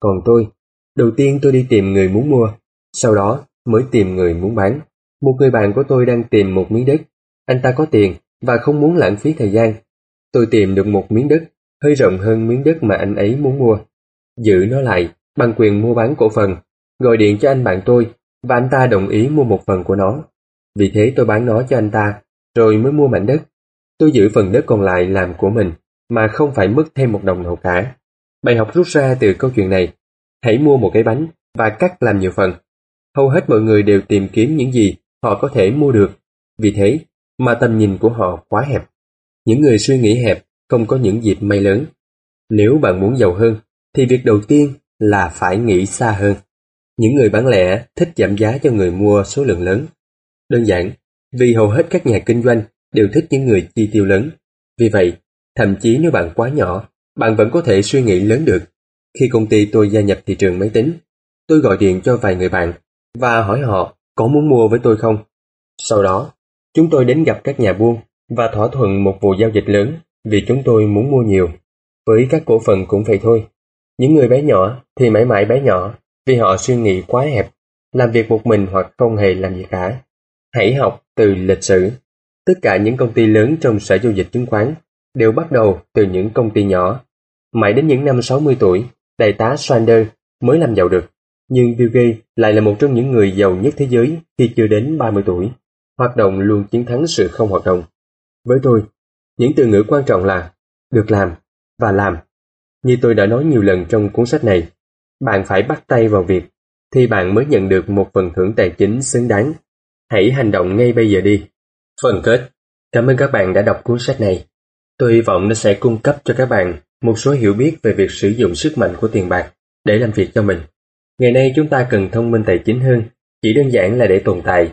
Còn 0.00 0.20
tôi, 0.24 0.48
đầu 0.96 1.10
tiên 1.16 1.38
tôi 1.42 1.52
đi 1.52 1.66
tìm 1.68 1.92
người 1.92 2.08
muốn 2.08 2.30
mua, 2.30 2.52
sau 2.92 3.14
đó 3.14 3.46
mới 3.66 3.82
tìm 3.90 4.16
người 4.16 4.34
muốn 4.34 4.54
bán. 4.54 4.80
Một 5.22 5.36
người 5.38 5.50
bạn 5.50 5.72
của 5.72 5.82
tôi 5.88 6.06
đang 6.06 6.24
tìm 6.24 6.54
một 6.54 6.72
miếng 6.72 6.86
đất. 6.86 7.00
Anh 7.46 7.60
ta 7.62 7.72
có 7.72 7.86
tiền 7.90 8.14
và 8.42 8.56
không 8.56 8.80
muốn 8.80 8.96
lãng 8.96 9.16
phí 9.16 9.32
thời 9.32 9.50
gian. 9.50 9.74
Tôi 10.32 10.46
tìm 10.50 10.74
được 10.74 10.86
một 10.86 11.12
miếng 11.12 11.28
đất 11.28 11.44
hơi 11.84 11.94
rộng 11.94 12.18
hơn 12.18 12.48
miếng 12.48 12.64
đất 12.64 12.82
mà 12.82 12.96
anh 12.96 13.14
ấy 13.14 13.36
muốn 13.36 13.58
mua. 13.58 13.78
Giữ 14.40 14.66
nó 14.70 14.80
lại 14.80 15.08
bằng 15.38 15.54
quyền 15.56 15.82
mua 15.82 15.94
bán 15.94 16.14
cổ 16.18 16.28
phần, 16.28 16.56
gọi 16.98 17.16
điện 17.16 17.38
cho 17.38 17.50
anh 17.50 17.64
bạn 17.64 17.82
tôi 17.84 18.10
và 18.42 18.56
anh 18.56 18.68
ta 18.70 18.86
đồng 18.86 19.08
ý 19.08 19.28
mua 19.28 19.44
một 19.44 19.66
phần 19.66 19.84
của 19.84 19.96
nó. 19.96 20.24
Vì 20.78 20.90
thế 20.94 21.12
tôi 21.16 21.26
bán 21.26 21.46
nó 21.46 21.62
cho 21.68 21.78
anh 21.78 21.90
ta, 21.90 22.20
rồi 22.56 22.76
mới 22.76 22.92
mua 22.92 23.08
mảnh 23.08 23.26
đất. 23.26 23.42
Tôi 23.98 24.12
giữ 24.12 24.28
phần 24.34 24.52
đất 24.52 24.64
còn 24.66 24.82
lại 24.82 25.06
làm 25.06 25.34
của 25.38 25.50
mình, 25.50 25.72
mà 26.10 26.28
không 26.28 26.54
phải 26.54 26.68
mất 26.68 26.84
thêm 26.94 27.12
một 27.12 27.24
đồng 27.24 27.42
nào 27.42 27.56
cả. 27.56 27.96
Bài 28.42 28.56
học 28.56 28.70
rút 28.74 28.86
ra 28.86 29.16
từ 29.20 29.34
câu 29.38 29.50
chuyện 29.56 29.70
này, 29.70 29.92
hãy 30.44 30.58
mua 30.58 30.76
một 30.76 30.90
cái 30.94 31.02
bánh 31.02 31.26
và 31.58 31.70
cắt 31.70 32.02
làm 32.02 32.20
nhiều 32.20 32.30
phần. 32.36 32.52
Hầu 33.16 33.28
hết 33.28 33.50
mọi 33.50 33.60
người 33.60 33.82
đều 33.82 34.00
tìm 34.00 34.28
kiếm 34.32 34.56
những 34.56 34.72
gì 34.72 34.96
họ 35.22 35.38
có 35.40 35.48
thể 35.54 35.70
mua 35.70 35.92
được. 35.92 36.18
Vì 36.58 36.72
thế 36.72 36.98
mà 37.38 37.54
tầm 37.54 37.78
nhìn 37.78 37.98
của 37.98 38.08
họ 38.08 38.44
quá 38.48 38.62
hẹp. 38.62 38.84
Những 39.46 39.60
người 39.60 39.78
suy 39.78 39.98
nghĩ 39.98 40.24
hẹp 40.24 40.44
không 40.68 40.86
có 40.86 40.96
những 40.96 41.24
dịp 41.24 41.36
may 41.40 41.60
lớn. 41.60 41.86
Nếu 42.50 42.78
bạn 42.82 43.00
muốn 43.00 43.16
giàu 43.16 43.34
hơn, 43.34 43.56
thì 43.96 44.06
việc 44.06 44.24
đầu 44.24 44.40
tiên 44.48 44.72
là 44.98 45.28
phải 45.28 45.56
nghĩ 45.56 45.86
xa 45.86 46.12
hơn. 46.12 46.34
Những 46.98 47.14
người 47.14 47.28
bán 47.28 47.46
lẻ 47.46 47.84
thích 47.96 48.08
giảm 48.16 48.36
giá 48.36 48.58
cho 48.58 48.70
người 48.70 48.90
mua 48.90 49.24
số 49.24 49.44
lượng 49.44 49.62
lớn. 49.62 49.86
Đơn 50.48 50.64
giản, 50.64 50.90
vì 51.32 51.54
hầu 51.54 51.68
hết 51.68 51.86
các 51.90 52.06
nhà 52.06 52.18
kinh 52.26 52.42
doanh 52.42 52.62
đều 52.94 53.08
thích 53.14 53.26
những 53.30 53.46
người 53.46 53.68
chi 53.74 53.88
tiêu 53.92 54.04
lớn. 54.04 54.30
Vì 54.80 54.88
vậy, 54.88 55.16
thậm 55.56 55.76
chí 55.80 55.98
nếu 55.98 56.10
bạn 56.10 56.32
quá 56.34 56.48
nhỏ, 56.48 56.88
bạn 57.18 57.36
vẫn 57.36 57.50
có 57.52 57.60
thể 57.62 57.82
suy 57.82 58.02
nghĩ 58.02 58.20
lớn 58.20 58.44
được. 58.44 58.62
Khi 59.18 59.28
công 59.32 59.46
ty 59.46 59.66
tôi 59.66 59.90
gia 59.90 60.00
nhập 60.00 60.18
thị 60.26 60.34
trường 60.34 60.58
máy 60.58 60.70
tính, 60.74 60.92
tôi 61.46 61.58
gọi 61.58 61.76
điện 61.76 62.00
cho 62.04 62.16
vài 62.16 62.34
người 62.36 62.48
bạn 62.48 62.72
và 63.18 63.42
hỏi 63.42 63.60
họ 63.60 63.96
có 64.14 64.26
muốn 64.26 64.48
mua 64.48 64.68
với 64.68 64.78
tôi 64.82 64.96
không. 64.96 65.18
Sau 65.82 66.02
đó, 66.02 66.32
chúng 66.74 66.90
tôi 66.90 67.04
đến 67.04 67.24
gặp 67.24 67.40
các 67.44 67.60
nhà 67.60 67.72
buôn 67.72 67.96
và 68.28 68.50
thỏa 68.54 68.68
thuận 68.72 69.04
một 69.04 69.18
vụ 69.20 69.34
giao 69.40 69.50
dịch 69.50 69.68
lớn 69.68 69.98
vì 70.24 70.44
chúng 70.48 70.62
tôi 70.64 70.86
muốn 70.86 71.10
mua 71.10 71.22
nhiều. 71.22 71.48
Với 72.06 72.26
các 72.30 72.42
cổ 72.46 72.60
phần 72.66 72.86
cũng 72.86 73.04
vậy 73.04 73.20
thôi. 73.22 73.46
Những 73.98 74.14
người 74.14 74.28
bé 74.28 74.42
nhỏ 74.42 74.82
thì 75.00 75.10
mãi 75.10 75.24
mãi 75.24 75.44
bé 75.44 75.60
nhỏ 75.60 75.94
vì 76.26 76.36
họ 76.36 76.56
suy 76.56 76.76
nghĩ 76.76 77.02
quá 77.06 77.24
hẹp, 77.24 77.50
làm 77.92 78.10
việc 78.10 78.28
một 78.28 78.46
mình 78.46 78.66
hoặc 78.70 78.92
không 78.98 79.16
hề 79.16 79.34
làm 79.34 79.54
gì 79.56 79.64
cả. 79.70 80.00
Hãy 80.54 80.74
học 80.74 81.02
từ 81.16 81.34
lịch 81.34 81.64
sử. 81.64 81.90
Tất 82.46 82.54
cả 82.62 82.76
những 82.76 82.96
công 82.96 83.12
ty 83.12 83.26
lớn 83.26 83.56
trong 83.60 83.80
sở 83.80 83.98
giao 83.98 84.12
dịch 84.12 84.28
chứng 84.32 84.46
khoán 84.46 84.74
đều 85.14 85.32
bắt 85.32 85.52
đầu 85.52 85.80
từ 85.92 86.04
những 86.04 86.30
công 86.30 86.50
ty 86.50 86.64
nhỏ. 86.64 87.00
Mãi 87.52 87.72
đến 87.72 87.86
những 87.86 88.04
năm 88.04 88.22
60 88.22 88.56
tuổi, 88.60 88.84
đại 89.18 89.32
tá 89.32 89.56
Sanders 89.56 90.08
mới 90.40 90.58
làm 90.58 90.74
giàu 90.74 90.88
được. 90.88 91.10
Nhưng 91.48 91.76
Bill 91.76 91.90
Gates 91.90 92.16
lại 92.36 92.52
là 92.52 92.60
một 92.60 92.76
trong 92.78 92.94
những 92.94 93.12
người 93.12 93.32
giàu 93.36 93.56
nhất 93.56 93.74
thế 93.76 93.86
giới 93.90 94.18
khi 94.38 94.52
chưa 94.56 94.66
đến 94.66 94.98
30 94.98 95.22
tuổi. 95.26 95.50
Hoạt 95.98 96.16
động 96.16 96.40
luôn 96.40 96.64
chiến 96.70 96.84
thắng 96.84 97.06
sự 97.06 97.28
không 97.28 97.48
hoạt 97.48 97.64
động. 97.64 97.82
Với 98.44 98.58
tôi, 98.62 98.82
những 99.38 99.52
từ 99.56 99.66
ngữ 99.66 99.84
quan 99.88 100.04
trọng 100.06 100.24
là 100.24 100.52
được 100.92 101.10
làm 101.10 101.34
và 101.78 101.92
làm. 101.92 102.16
Như 102.84 102.96
tôi 103.02 103.14
đã 103.14 103.26
nói 103.26 103.44
nhiều 103.44 103.62
lần 103.62 103.84
trong 103.88 104.08
cuốn 104.08 104.26
sách 104.26 104.44
này, 104.44 104.68
bạn 105.20 105.44
phải 105.46 105.62
bắt 105.62 105.84
tay 105.86 106.08
vào 106.08 106.22
việc 106.22 106.44
thì 106.94 107.06
bạn 107.06 107.34
mới 107.34 107.46
nhận 107.46 107.68
được 107.68 107.90
một 107.90 108.10
phần 108.14 108.30
thưởng 108.36 108.52
tài 108.56 108.70
chính 108.70 109.02
xứng 109.02 109.28
đáng. 109.28 109.52
Hãy 110.10 110.32
hành 110.32 110.50
động 110.50 110.76
ngay 110.76 110.92
bây 110.92 111.10
giờ 111.10 111.20
đi. 111.20 111.46
Phần 112.02 112.20
kết 112.24 112.50
Cảm 112.94 113.06
ơn 113.06 113.16
các 113.16 113.32
bạn 113.32 113.52
đã 113.52 113.62
đọc 113.62 113.80
cuốn 113.84 113.98
sách 113.98 114.20
này. 114.20 114.46
Tôi 114.98 115.12
hy 115.12 115.20
vọng 115.20 115.48
nó 115.48 115.54
sẽ 115.54 115.74
cung 115.74 115.98
cấp 116.02 116.16
cho 116.24 116.34
các 116.38 116.48
bạn 116.48 116.80
một 117.04 117.18
số 117.18 117.32
hiểu 117.32 117.54
biết 117.54 117.76
về 117.82 117.92
việc 117.92 118.10
sử 118.10 118.28
dụng 118.28 118.54
sức 118.54 118.78
mạnh 118.78 118.94
của 119.00 119.08
tiền 119.08 119.28
bạc 119.28 119.52
để 119.84 119.98
làm 119.98 120.10
việc 120.10 120.30
cho 120.34 120.42
mình. 120.42 120.58
Ngày 121.18 121.32
nay 121.32 121.52
chúng 121.56 121.68
ta 121.68 121.86
cần 121.90 122.08
thông 122.12 122.30
minh 122.30 122.42
tài 122.46 122.58
chính 122.58 122.80
hơn, 122.80 123.02
chỉ 123.42 123.54
đơn 123.54 123.72
giản 123.72 123.98
là 123.98 124.06
để 124.06 124.18
tồn 124.18 124.40
tại. 124.44 124.72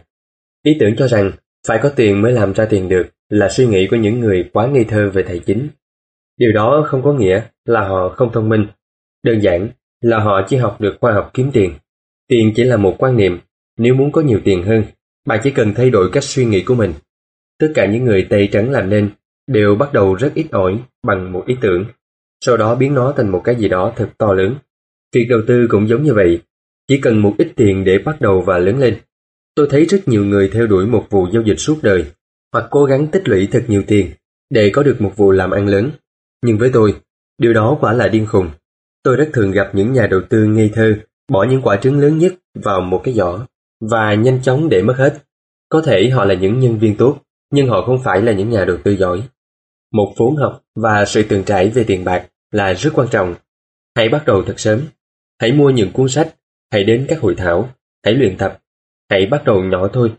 Ý 0.63 0.77
tưởng 0.79 0.95
cho 0.97 1.07
rằng 1.07 1.31
phải 1.67 1.79
có 1.83 1.89
tiền 1.89 2.21
mới 2.21 2.31
làm 2.31 2.53
ra 2.53 2.65
tiền 2.65 2.89
được 2.89 3.03
là 3.29 3.49
suy 3.49 3.65
nghĩ 3.67 3.87
của 3.87 3.95
những 3.95 4.19
người 4.19 4.49
quá 4.53 4.67
ngây 4.67 4.83
thơ 4.83 5.09
về 5.13 5.23
tài 5.23 5.39
chính. 5.39 5.67
Điều 6.37 6.51
đó 6.51 6.85
không 6.87 7.03
có 7.03 7.13
nghĩa 7.13 7.43
là 7.65 7.81
họ 7.87 8.09
không 8.09 8.31
thông 8.33 8.49
minh. 8.49 8.67
Đơn 9.23 9.39
giản 9.39 9.69
là 10.01 10.19
họ 10.19 10.41
chỉ 10.47 10.57
học 10.57 10.81
được 10.81 10.97
khoa 11.01 11.13
học 11.13 11.31
kiếm 11.33 11.49
tiền. 11.53 11.73
Tiền 12.27 12.53
chỉ 12.55 12.63
là 12.63 12.77
một 12.77 12.95
quan 12.97 13.17
niệm. 13.17 13.39
Nếu 13.77 13.95
muốn 13.95 14.11
có 14.11 14.21
nhiều 14.21 14.39
tiền 14.43 14.63
hơn, 14.63 14.83
bạn 15.27 15.39
chỉ 15.43 15.51
cần 15.51 15.73
thay 15.73 15.89
đổi 15.89 16.09
cách 16.13 16.23
suy 16.23 16.45
nghĩ 16.45 16.63
của 16.63 16.75
mình. 16.75 16.93
Tất 17.59 17.71
cả 17.75 17.85
những 17.85 18.05
người 18.05 18.27
Tây 18.29 18.49
Trắng 18.51 18.69
làm 18.69 18.89
nên 18.89 19.09
đều 19.47 19.75
bắt 19.75 19.93
đầu 19.93 20.15
rất 20.15 20.31
ít 20.35 20.47
ỏi 20.51 20.79
bằng 21.03 21.31
một 21.31 21.43
ý 21.47 21.55
tưởng, 21.61 21.85
sau 22.45 22.57
đó 22.57 22.75
biến 22.75 22.93
nó 22.93 23.13
thành 23.17 23.29
một 23.29 23.41
cái 23.43 23.55
gì 23.55 23.67
đó 23.67 23.93
thật 23.95 24.09
to 24.17 24.33
lớn. 24.33 24.55
Việc 25.15 25.25
đầu 25.29 25.39
tư 25.47 25.67
cũng 25.69 25.87
giống 25.87 26.03
như 26.03 26.13
vậy, 26.13 26.41
chỉ 26.87 27.01
cần 27.01 27.21
một 27.21 27.35
ít 27.37 27.47
tiền 27.55 27.83
để 27.83 27.99
bắt 28.05 28.21
đầu 28.21 28.41
và 28.41 28.57
lớn 28.57 28.77
lên. 28.79 28.97
Tôi 29.55 29.67
thấy 29.69 29.85
rất 29.85 30.07
nhiều 30.07 30.25
người 30.25 30.49
theo 30.53 30.67
đuổi 30.67 30.87
một 30.87 31.07
vụ 31.09 31.27
giao 31.33 31.43
dịch 31.43 31.59
suốt 31.59 31.79
đời, 31.81 32.05
hoặc 32.53 32.67
cố 32.69 32.85
gắng 32.85 33.07
tích 33.07 33.27
lũy 33.29 33.47
thật 33.51 33.63
nhiều 33.67 33.83
tiền 33.87 34.11
để 34.49 34.69
có 34.73 34.83
được 34.83 35.01
một 35.01 35.13
vụ 35.15 35.31
làm 35.31 35.51
ăn 35.51 35.67
lớn. 35.67 35.91
Nhưng 36.45 36.57
với 36.57 36.69
tôi, 36.73 36.95
điều 37.37 37.53
đó 37.53 37.77
quả 37.81 37.93
là 37.93 38.07
điên 38.07 38.25
khùng. 38.25 38.49
Tôi 39.03 39.15
rất 39.15 39.29
thường 39.33 39.51
gặp 39.51 39.71
những 39.73 39.93
nhà 39.93 40.07
đầu 40.07 40.21
tư 40.29 40.45
ngây 40.45 40.71
thơ 40.73 40.95
bỏ 41.31 41.43
những 41.43 41.61
quả 41.61 41.77
trứng 41.77 41.99
lớn 41.99 42.17
nhất 42.17 42.33
vào 42.63 42.81
một 42.81 43.01
cái 43.03 43.13
giỏ 43.13 43.45
và 43.91 44.13
nhanh 44.13 44.41
chóng 44.41 44.69
để 44.69 44.81
mất 44.81 44.97
hết. 44.97 45.17
Có 45.69 45.81
thể 45.81 46.09
họ 46.09 46.25
là 46.25 46.33
những 46.33 46.59
nhân 46.59 46.79
viên 46.79 46.97
tốt, 46.97 47.17
nhưng 47.51 47.67
họ 47.67 47.81
không 47.81 48.03
phải 48.03 48.21
là 48.21 48.31
những 48.31 48.49
nhà 48.49 48.65
đầu 48.65 48.77
tư 48.83 48.95
giỏi. 48.95 49.23
Một 49.93 50.13
vốn 50.17 50.35
học 50.35 50.61
và 50.75 51.05
sự 51.05 51.23
tường 51.23 51.43
trải 51.43 51.69
về 51.69 51.83
tiền 51.83 52.03
bạc 52.03 52.27
là 52.51 52.73
rất 52.73 52.91
quan 52.93 53.07
trọng. 53.11 53.35
Hãy 53.95 54.09
bắt 54.09 54.23
đầu 54.25 54.43
thật 54.43 54.59
sớm. 54.59 54.81
Hãy 55.39 55.51
mua 55.51 55.69
những 55.69 55.91
cuốn 55.91 56.09
sách, 56.09 56.35
hãy 56.71 56.83
đến 56.83 57.05
các 57.09 57.19
hội 57.19 57.35
thảo, 57.35 57.69
hãy 58.05 58.13
luyện 58.13 58.37
tập. 58.37 58.59
Hãy 59.09 59.25
bắt 59.25 59.43
đầu 59.45 59.63
nhỏ 59.63 59.87
thôi. 59.93 60.13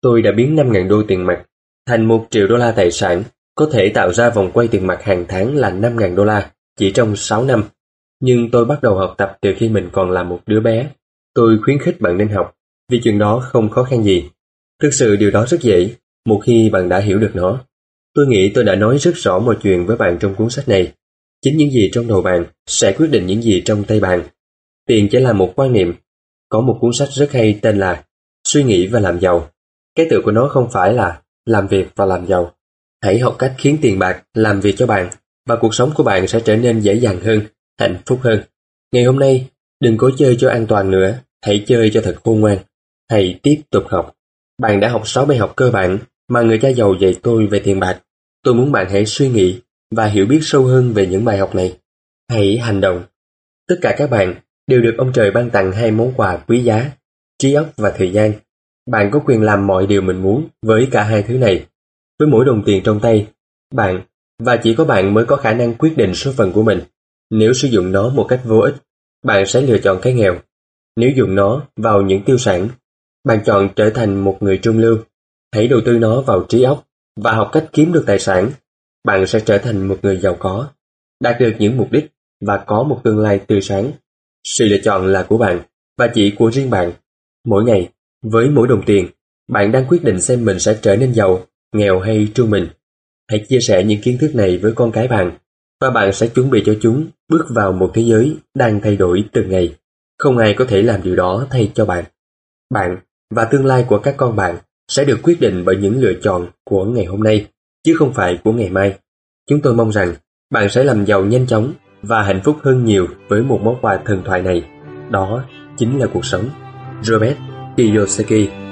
Tôi 0.00 0.22
đã 0.22 0.32
biến 0.32 0.56
5.000 0.56 0.88
đô 0.88 1.02
tiền 1.08 1.26
mặt 1.26 1.44
thành 1.86 2.04
1 2.04 2.26
triệu 2.30 2.46
đô 2.46 2.56
la 2.56 2.72
tài 2.72 2.90
sản, 2.90 3.22
có 3.54 3.70
thể 3.72 3.88
tạo 3.88 4.12
ra 4.12 4.30
vòng 4.30 4.50
quay 4.52 4.68
tiền 4.68 4.86
mặt 4.86 5.02
hàng 5.02 5.24
tháng 5.28 5.56
là 5.56 5.70
5.000 5.70 6.14
đô 6.14 6.24
la 6.24 6.50
chỉ 6.76 6.92
trong 6.92 7.16
6 7.16 7.44
năm. 7.44 7.64
Nhưng 8.20 8.50
tôi 8.50 8.64
bắt 8.64 8.82
đầu 8.82 8.96
học 8.96 9.14
tập 9.18 9.38
từ 9.40 9.54
khi 9.56 9.68
mình 9.68 9.88
còn 9.92 10.10
là 10.10 10.22
một 10.22 10.40
đứa 10.46 10.60
bé. 10.60 10.90
Tôi 11.34 11.58
khuyến 11.64 11.78
khích 11.78 12.00
bạn 12.00 12.18
nên 12.18 12.28
học, 12.28 12.54
vì 12.90 13.00
chuyện 13.04 13.18
đó 13.18 13.40
không 13.40 13.70
khó 13.70 13.82
khăn 13.82 14.02
gì. 14.04 14.30
Thực 14.82 14.94
sự 14.94 15.16
điều 15.16 15.30
đó 15.30 15.46
rất 15.46 15.60
dễ, 15.60 15.94
một 16.26 16.40
khi 16.44 16.70
bạn 16.70 16.88
đã 16.88 16.98
hiểu 16.98 17.18
được 17.18 17.30
nó. 17.34 17.60
Tôi 18.14 18.26
nghĩ 18.26 18.52
tôi 18.54 18.64
đã 18.64 18.74
nói 18.74 18.98
rất 18.98 19.12
rõ 19.14 19.38
mọi 19.38 19.56
chuyện 19.62 19.86
với 19.86 19.96
bạn 19.96 20.18
trong 20.20 20.34
cuốn 20.34 20.50
sách 20.50 20.68
này. 20.68 20.92
Chính 21.44 21.56
những 21.56 21.70
gì 21.70 21.90
trong 21.92 22.08
đầu 22.08 22.22
bạn 22.22 22.44
sẽ 22.66 22.92
quyết 22.92 23.06
định 23.10 23.26
những 23.26 23.42
gì 23.42 23.62
trong 23.64 23.84
tay 23.84 24.00
bạn. 24.00 24.22
Tiền 24.86 25.08
chỉ 25.10 25.18
là 25.18 25.32
một 25.32 25.52
quan 25.56 25.72
niệm. 25.72 25.94
Có 26.48 26.60
một 26.60 26.78
cuốn 26.80 26.92
sách 26.92 27.08
rất 27.10 27.32
hay 27.32 27.58
tên 27.62 27.78
là 27.78 28.04
Suy 28.48 28.62
nghĩ 28.62 28.86
và 28.86 29.00
làm 29.00 29.20
giàu. 29.20 29.50
Cái 29.94 30.06
tự 30.10 30.20
của 30.24 30.30
nó 30.30 30.48
không 30.48 30.68
phải 30.72 30.92
là 30.92 31.22
làm 31.46 31.66
việc 31.66 31.86
và 31.96 32.04
làm 32.04 32.26
giàu. 32.26 32.54
Hãy 33.02 33.18
học 33.18 33.36
cách 33.38 33.54
khiến 33.58 33.78
tiền 33.82 33.98
bạc 33.98 34.22
làm 34.34 34.60
việc 34.60 34.74
cho 34.78 34.86
bạn 34.86 35.10
và 35.46 35.56
cuộc 35.56 35.74
sống 35.74 35.92
của 35.94 36.02
bạn 36.02 36.28
sẽ 36.28 36.40
trở 36.40 36.56
nên 36.56 36.80
dễ 36.80 36.94
dàng 36.94 37.20
hơn, 37.20 37.40
hạnh 37.80 37.96
phúc 38.06 38.20
hơn. 38.22 38.42
Ngày 38.92 39.04
hôm 39.04 39.18
nay, 39.18 39.48
đừng 39.80 39.96
cố 39.96 40.10
chơi 40.18 40.36
cho 40.38 40.50
an 40.50 40.66
toàn 40.66 40.90
nữa, 40.90 41.18
hãy 41.46 41.64
chơi 41.66 41.90
cho 41.94 42.00
thật 42.00 42.16
khôn 42.24 42.40
ngoan. 42.40 42.58
Hãy 43.10 43.40
tiếp 43.42 43.60
tục 43.70 43.84
học. 43.88 44.16
Bạn 44.62 44.80
đã 44.80 44.88
học 44.88 45.08
6 45.08 45.26
bài 45.26 45.38
học 45.38 45.52
cơ 45.56 45.70
bản 45.70 45.98
mà 46.28 46.42
người 46.42 46.58
cha 46.58 46.68
giàu 46.68 46.94
dạy 47.00 47.14
tôi 47.22 47.46
về 47.46 47.58
tiền 47.58 47.80
bạc. 47.80 48.00
Tôi 48.42 48.54
muốn 48.54 48.72
bạn 48.72 48.86
hãy 48.90 49.06
suy 49.06 49.28
nghĩ 49.28 49.60
và 49.96 50.06
hiểu 50.06 50.26
biết 50.26 50.40
sâu 50.42 50.64
hơn 50.64 50.92
về 50.92 51.06
những 51.06 51.24
bài 51.24 51.38
học 51.38 51.54
này. 51.54 51.78
Hãy 52.30 52.58
hành 52.58 52.80
động. 52.80 53.04
Tất 53.68 53.76
cả 53.82 53.94
các 53.98 54.10
bạn 54.10 54.34
đều 54.66 54.80
được 54.80 54.94
ông 54.98 55.12
trời 55.12 55.30
ban 55.30 55.50
tặng 55.50 55.72
hai 55.72 55.90
món 55.90 56.12
quà 56.16 56.36
quý 56.36 56.62
giá, 56.62 56.90
trí 57.38 57.54
óc 57.54 57.66
và 57.76 57.90
thời 57.90 58.12
gian. 58.12 58.32
Bạn 58.90 59.10
có 59.12 59.18
quyền 59.26 59.42
làm 59.42 59.66
mọi 59.66 59.86
điều 59.86 60.02
mình 60.02 60.22
muốn 60.22 60.48
với 60.62 60.88
cả 60.90 61.02
hai 61.02 61.22
thứ 61.22 61.38
này. 61.38 61.66
Với 62.18 62.28
mỗi 62.28 62.44
đồng 62.44 62.62
tiền 62.66 62.82
trong 62.84 63.00
tay, 63.00 63.28
bạn 63.74 64.02
và 64.42 64.56
chỉ 64.56 64.74
có 64.74 64.84
bạn 64.84 65.14
mới 65.14 65.24
có 65.24 65.36
khả 65.36 65.54
năng 65.54 65.74
quyết 65.74 65.96
định 65.96 66.14
số 66.14 66.32
phận 66.32 66.52
của 66.52 66.62
mình. 66.62 66.80
Nếu 67.30 67.52
sử 67.52 67.68
dụng 67.68 67.92
nó 67.92 68.08
một 68.08 68.26
cách 68.28 68.40
vô 68.44 68.58
ích, 68.58 68.74
bạn 69.24 69.46
sẽ 69.46 69.60
lựa 69.60 69.78
chọn 69.78 69.98
cái 70.02 70.12
nghèo. 70.12 70.38
Nếu 70.96 71.10
dùng 71.16 71.34
nó 71.34 71.66
vào 71.76 72.02
những 72.02 72.22
tiêu 72.24 72.38
sản, 72.38 72.68
bạn 73.24 73.40
chọn 73.44 73.68
trở 73.76 73.90
thành 73.90 74.14
một 74.14 74.38
người 74.40 74.58
trung 74.58 74.78
lưu. 74.78 74.98
Hãy 75.52 75.68
đầu 75.68 75.80
tư 75.84 75.98
nó 75.98 76.20
vào 76.20 76.46
trí 76.48 76.62
óc 76.62 76.86
và 77.20 77.32
học 77.32 77.50
cách 77.52 77.68
kiếm 77.72 77.92
được 77.92 78.04
tài 78.06 78.18
sản. 78.18 78.50
Bạn 79.04 79.26
sẽ 79.26 79.40
trở 79.40 79.58
thành 79.58 79.88
một 79.88 79.98
người 80.02 80.16
giàu 80.16 80.36
có, 80.38 80.68
đạt 81.20 81.40
được 81.40 81.52
những 81.58 81.76
mục 81.76 81.92
đích 81.92 82.12
và 82.40 82.64
có 82.66 82.82
một 82.82 83.00
tương 83.04 83.18
lai 83.18 83.38
tươi 83.38 83.60
sáng. 83.60 83.92
Sự 84.44 84.64
lựa 84.64 84.78
chọn 84.84 85.12
là 85.12 85.22
của 85.28 85.38
bạn 85.38 85.60
và 85.98 86.06
chỉ 86.14 86.34
của 86.38 86.50
riêng 86.50 86.70
bạn. 86.70 86.92
Mỗi 87.44 87.64
ngày, 87.64 87.88
với 88.22 88.50
mỗi 88.50 88.68
đồng 88.68 88.82
tiền, 88.86 89.08
bạn 89.48 89.72
đang 89.72 89.86
quyết 89.88 90.04
định 90.04 90.20
xem 90.20 90.44
mình 90.44 90.58
sẽ 90.58 90.78
trở 90.82 90.96
nên 90.96 91.14
giàu, 91.14 91.46
nghèo 91.72 92.00
hay 92.00 92.28
trung 92.34 92.50
bình. 92.50 92.66
Hãy 93.28 93.44
chia 93.48 93.60
sẻ 93.60 93.84
những 93.84 94.00
kiến 94.02 94.18
thức 94.20 94.34
này 94.34 94.58
với 94.58 94.72
con 94.72 94.92
cái 94.92 95.08
bạn 95.08 95.38
và 95.80 95.90
bạn 95.90 96.12
sẽ 96.12 96.28
chuẩn 96.28 96.50
bị 96.50 96.62
cho 96.66 96.76
chúng 96.80 97.06
bước 97.28 97.46
vào 97.50 97.72
một 97.72 97.90
thế 97.94 98.02
giới 98.02 98.36
đang 98.54 98.80
thay 98.80 98.96
đổi 98.96 99.24
từng 99.32 99.50
ngày. 99.50 99.74
Không 100.18 100.38
ai 100.38 100.54
có 100.58 100.64
thể 100.64 100.82
làm 100.82 101.02
điều 101.02 101.16
đó 101.16 101.46
thay 101.50 101.72
cho 101.74 101.84
bạn. 101.84 102.04
Bạn 102.74 102.96
và 103.34 103.44
tương 103.44 103.66
lai 103.66 103.84
của 103.88 103.98
các 103.98 104.14
con 104.16 104.36
bạn 104.36 104.56
sẽ 104.88 105.04
được 105.04 105.18
quyết 105.22 105.40
định 105.40 105.62
bởi 105.64 105.76
những 105.76 106.00
lựa 106.00 106.12
chọn 106.22 106.46
của 106.64 106.84
ngày 106.84 107.04
hôm 107.04 107.22
nay, 107.22 107.46
chứ 107.84 107.94
không 107.94 108.12
phải 108.12 108.38
của 108.44 108.52
ngày 108.52 108.70
mai. 108.70 108.94
Chúng 109.50 109.60
tôi 109.60 109.74
mong 109.74 109.90
rằng 109.92 110.14
bạn 110.50 110.68
sẽ 110.68 110.84
làm 110.84 111.04
giàu 111.04 111.24
nhanh 111.24 111.46
chóng 111.46 111.72
và 112.02 112.22
hạnh 112.22 112.40
phúc 112.44 112.56
hơn 112.62 112.84
nhiều 112.84 113.06
với 113.28 113.42
một 113.42 113.60
món 113.62 113.76
quà 113.80 113.96
thần 114.04 114.22
thoại 114.24 114.42
này. 114.42 114.64
Đó 115.10 115.44
chính 115.76 116.00
là 116.00 116.06
cuộc 116.06 116.24
sống. 116.24 116.50
Robert 117.02 117.36
Kiyosaki 117.76 118.63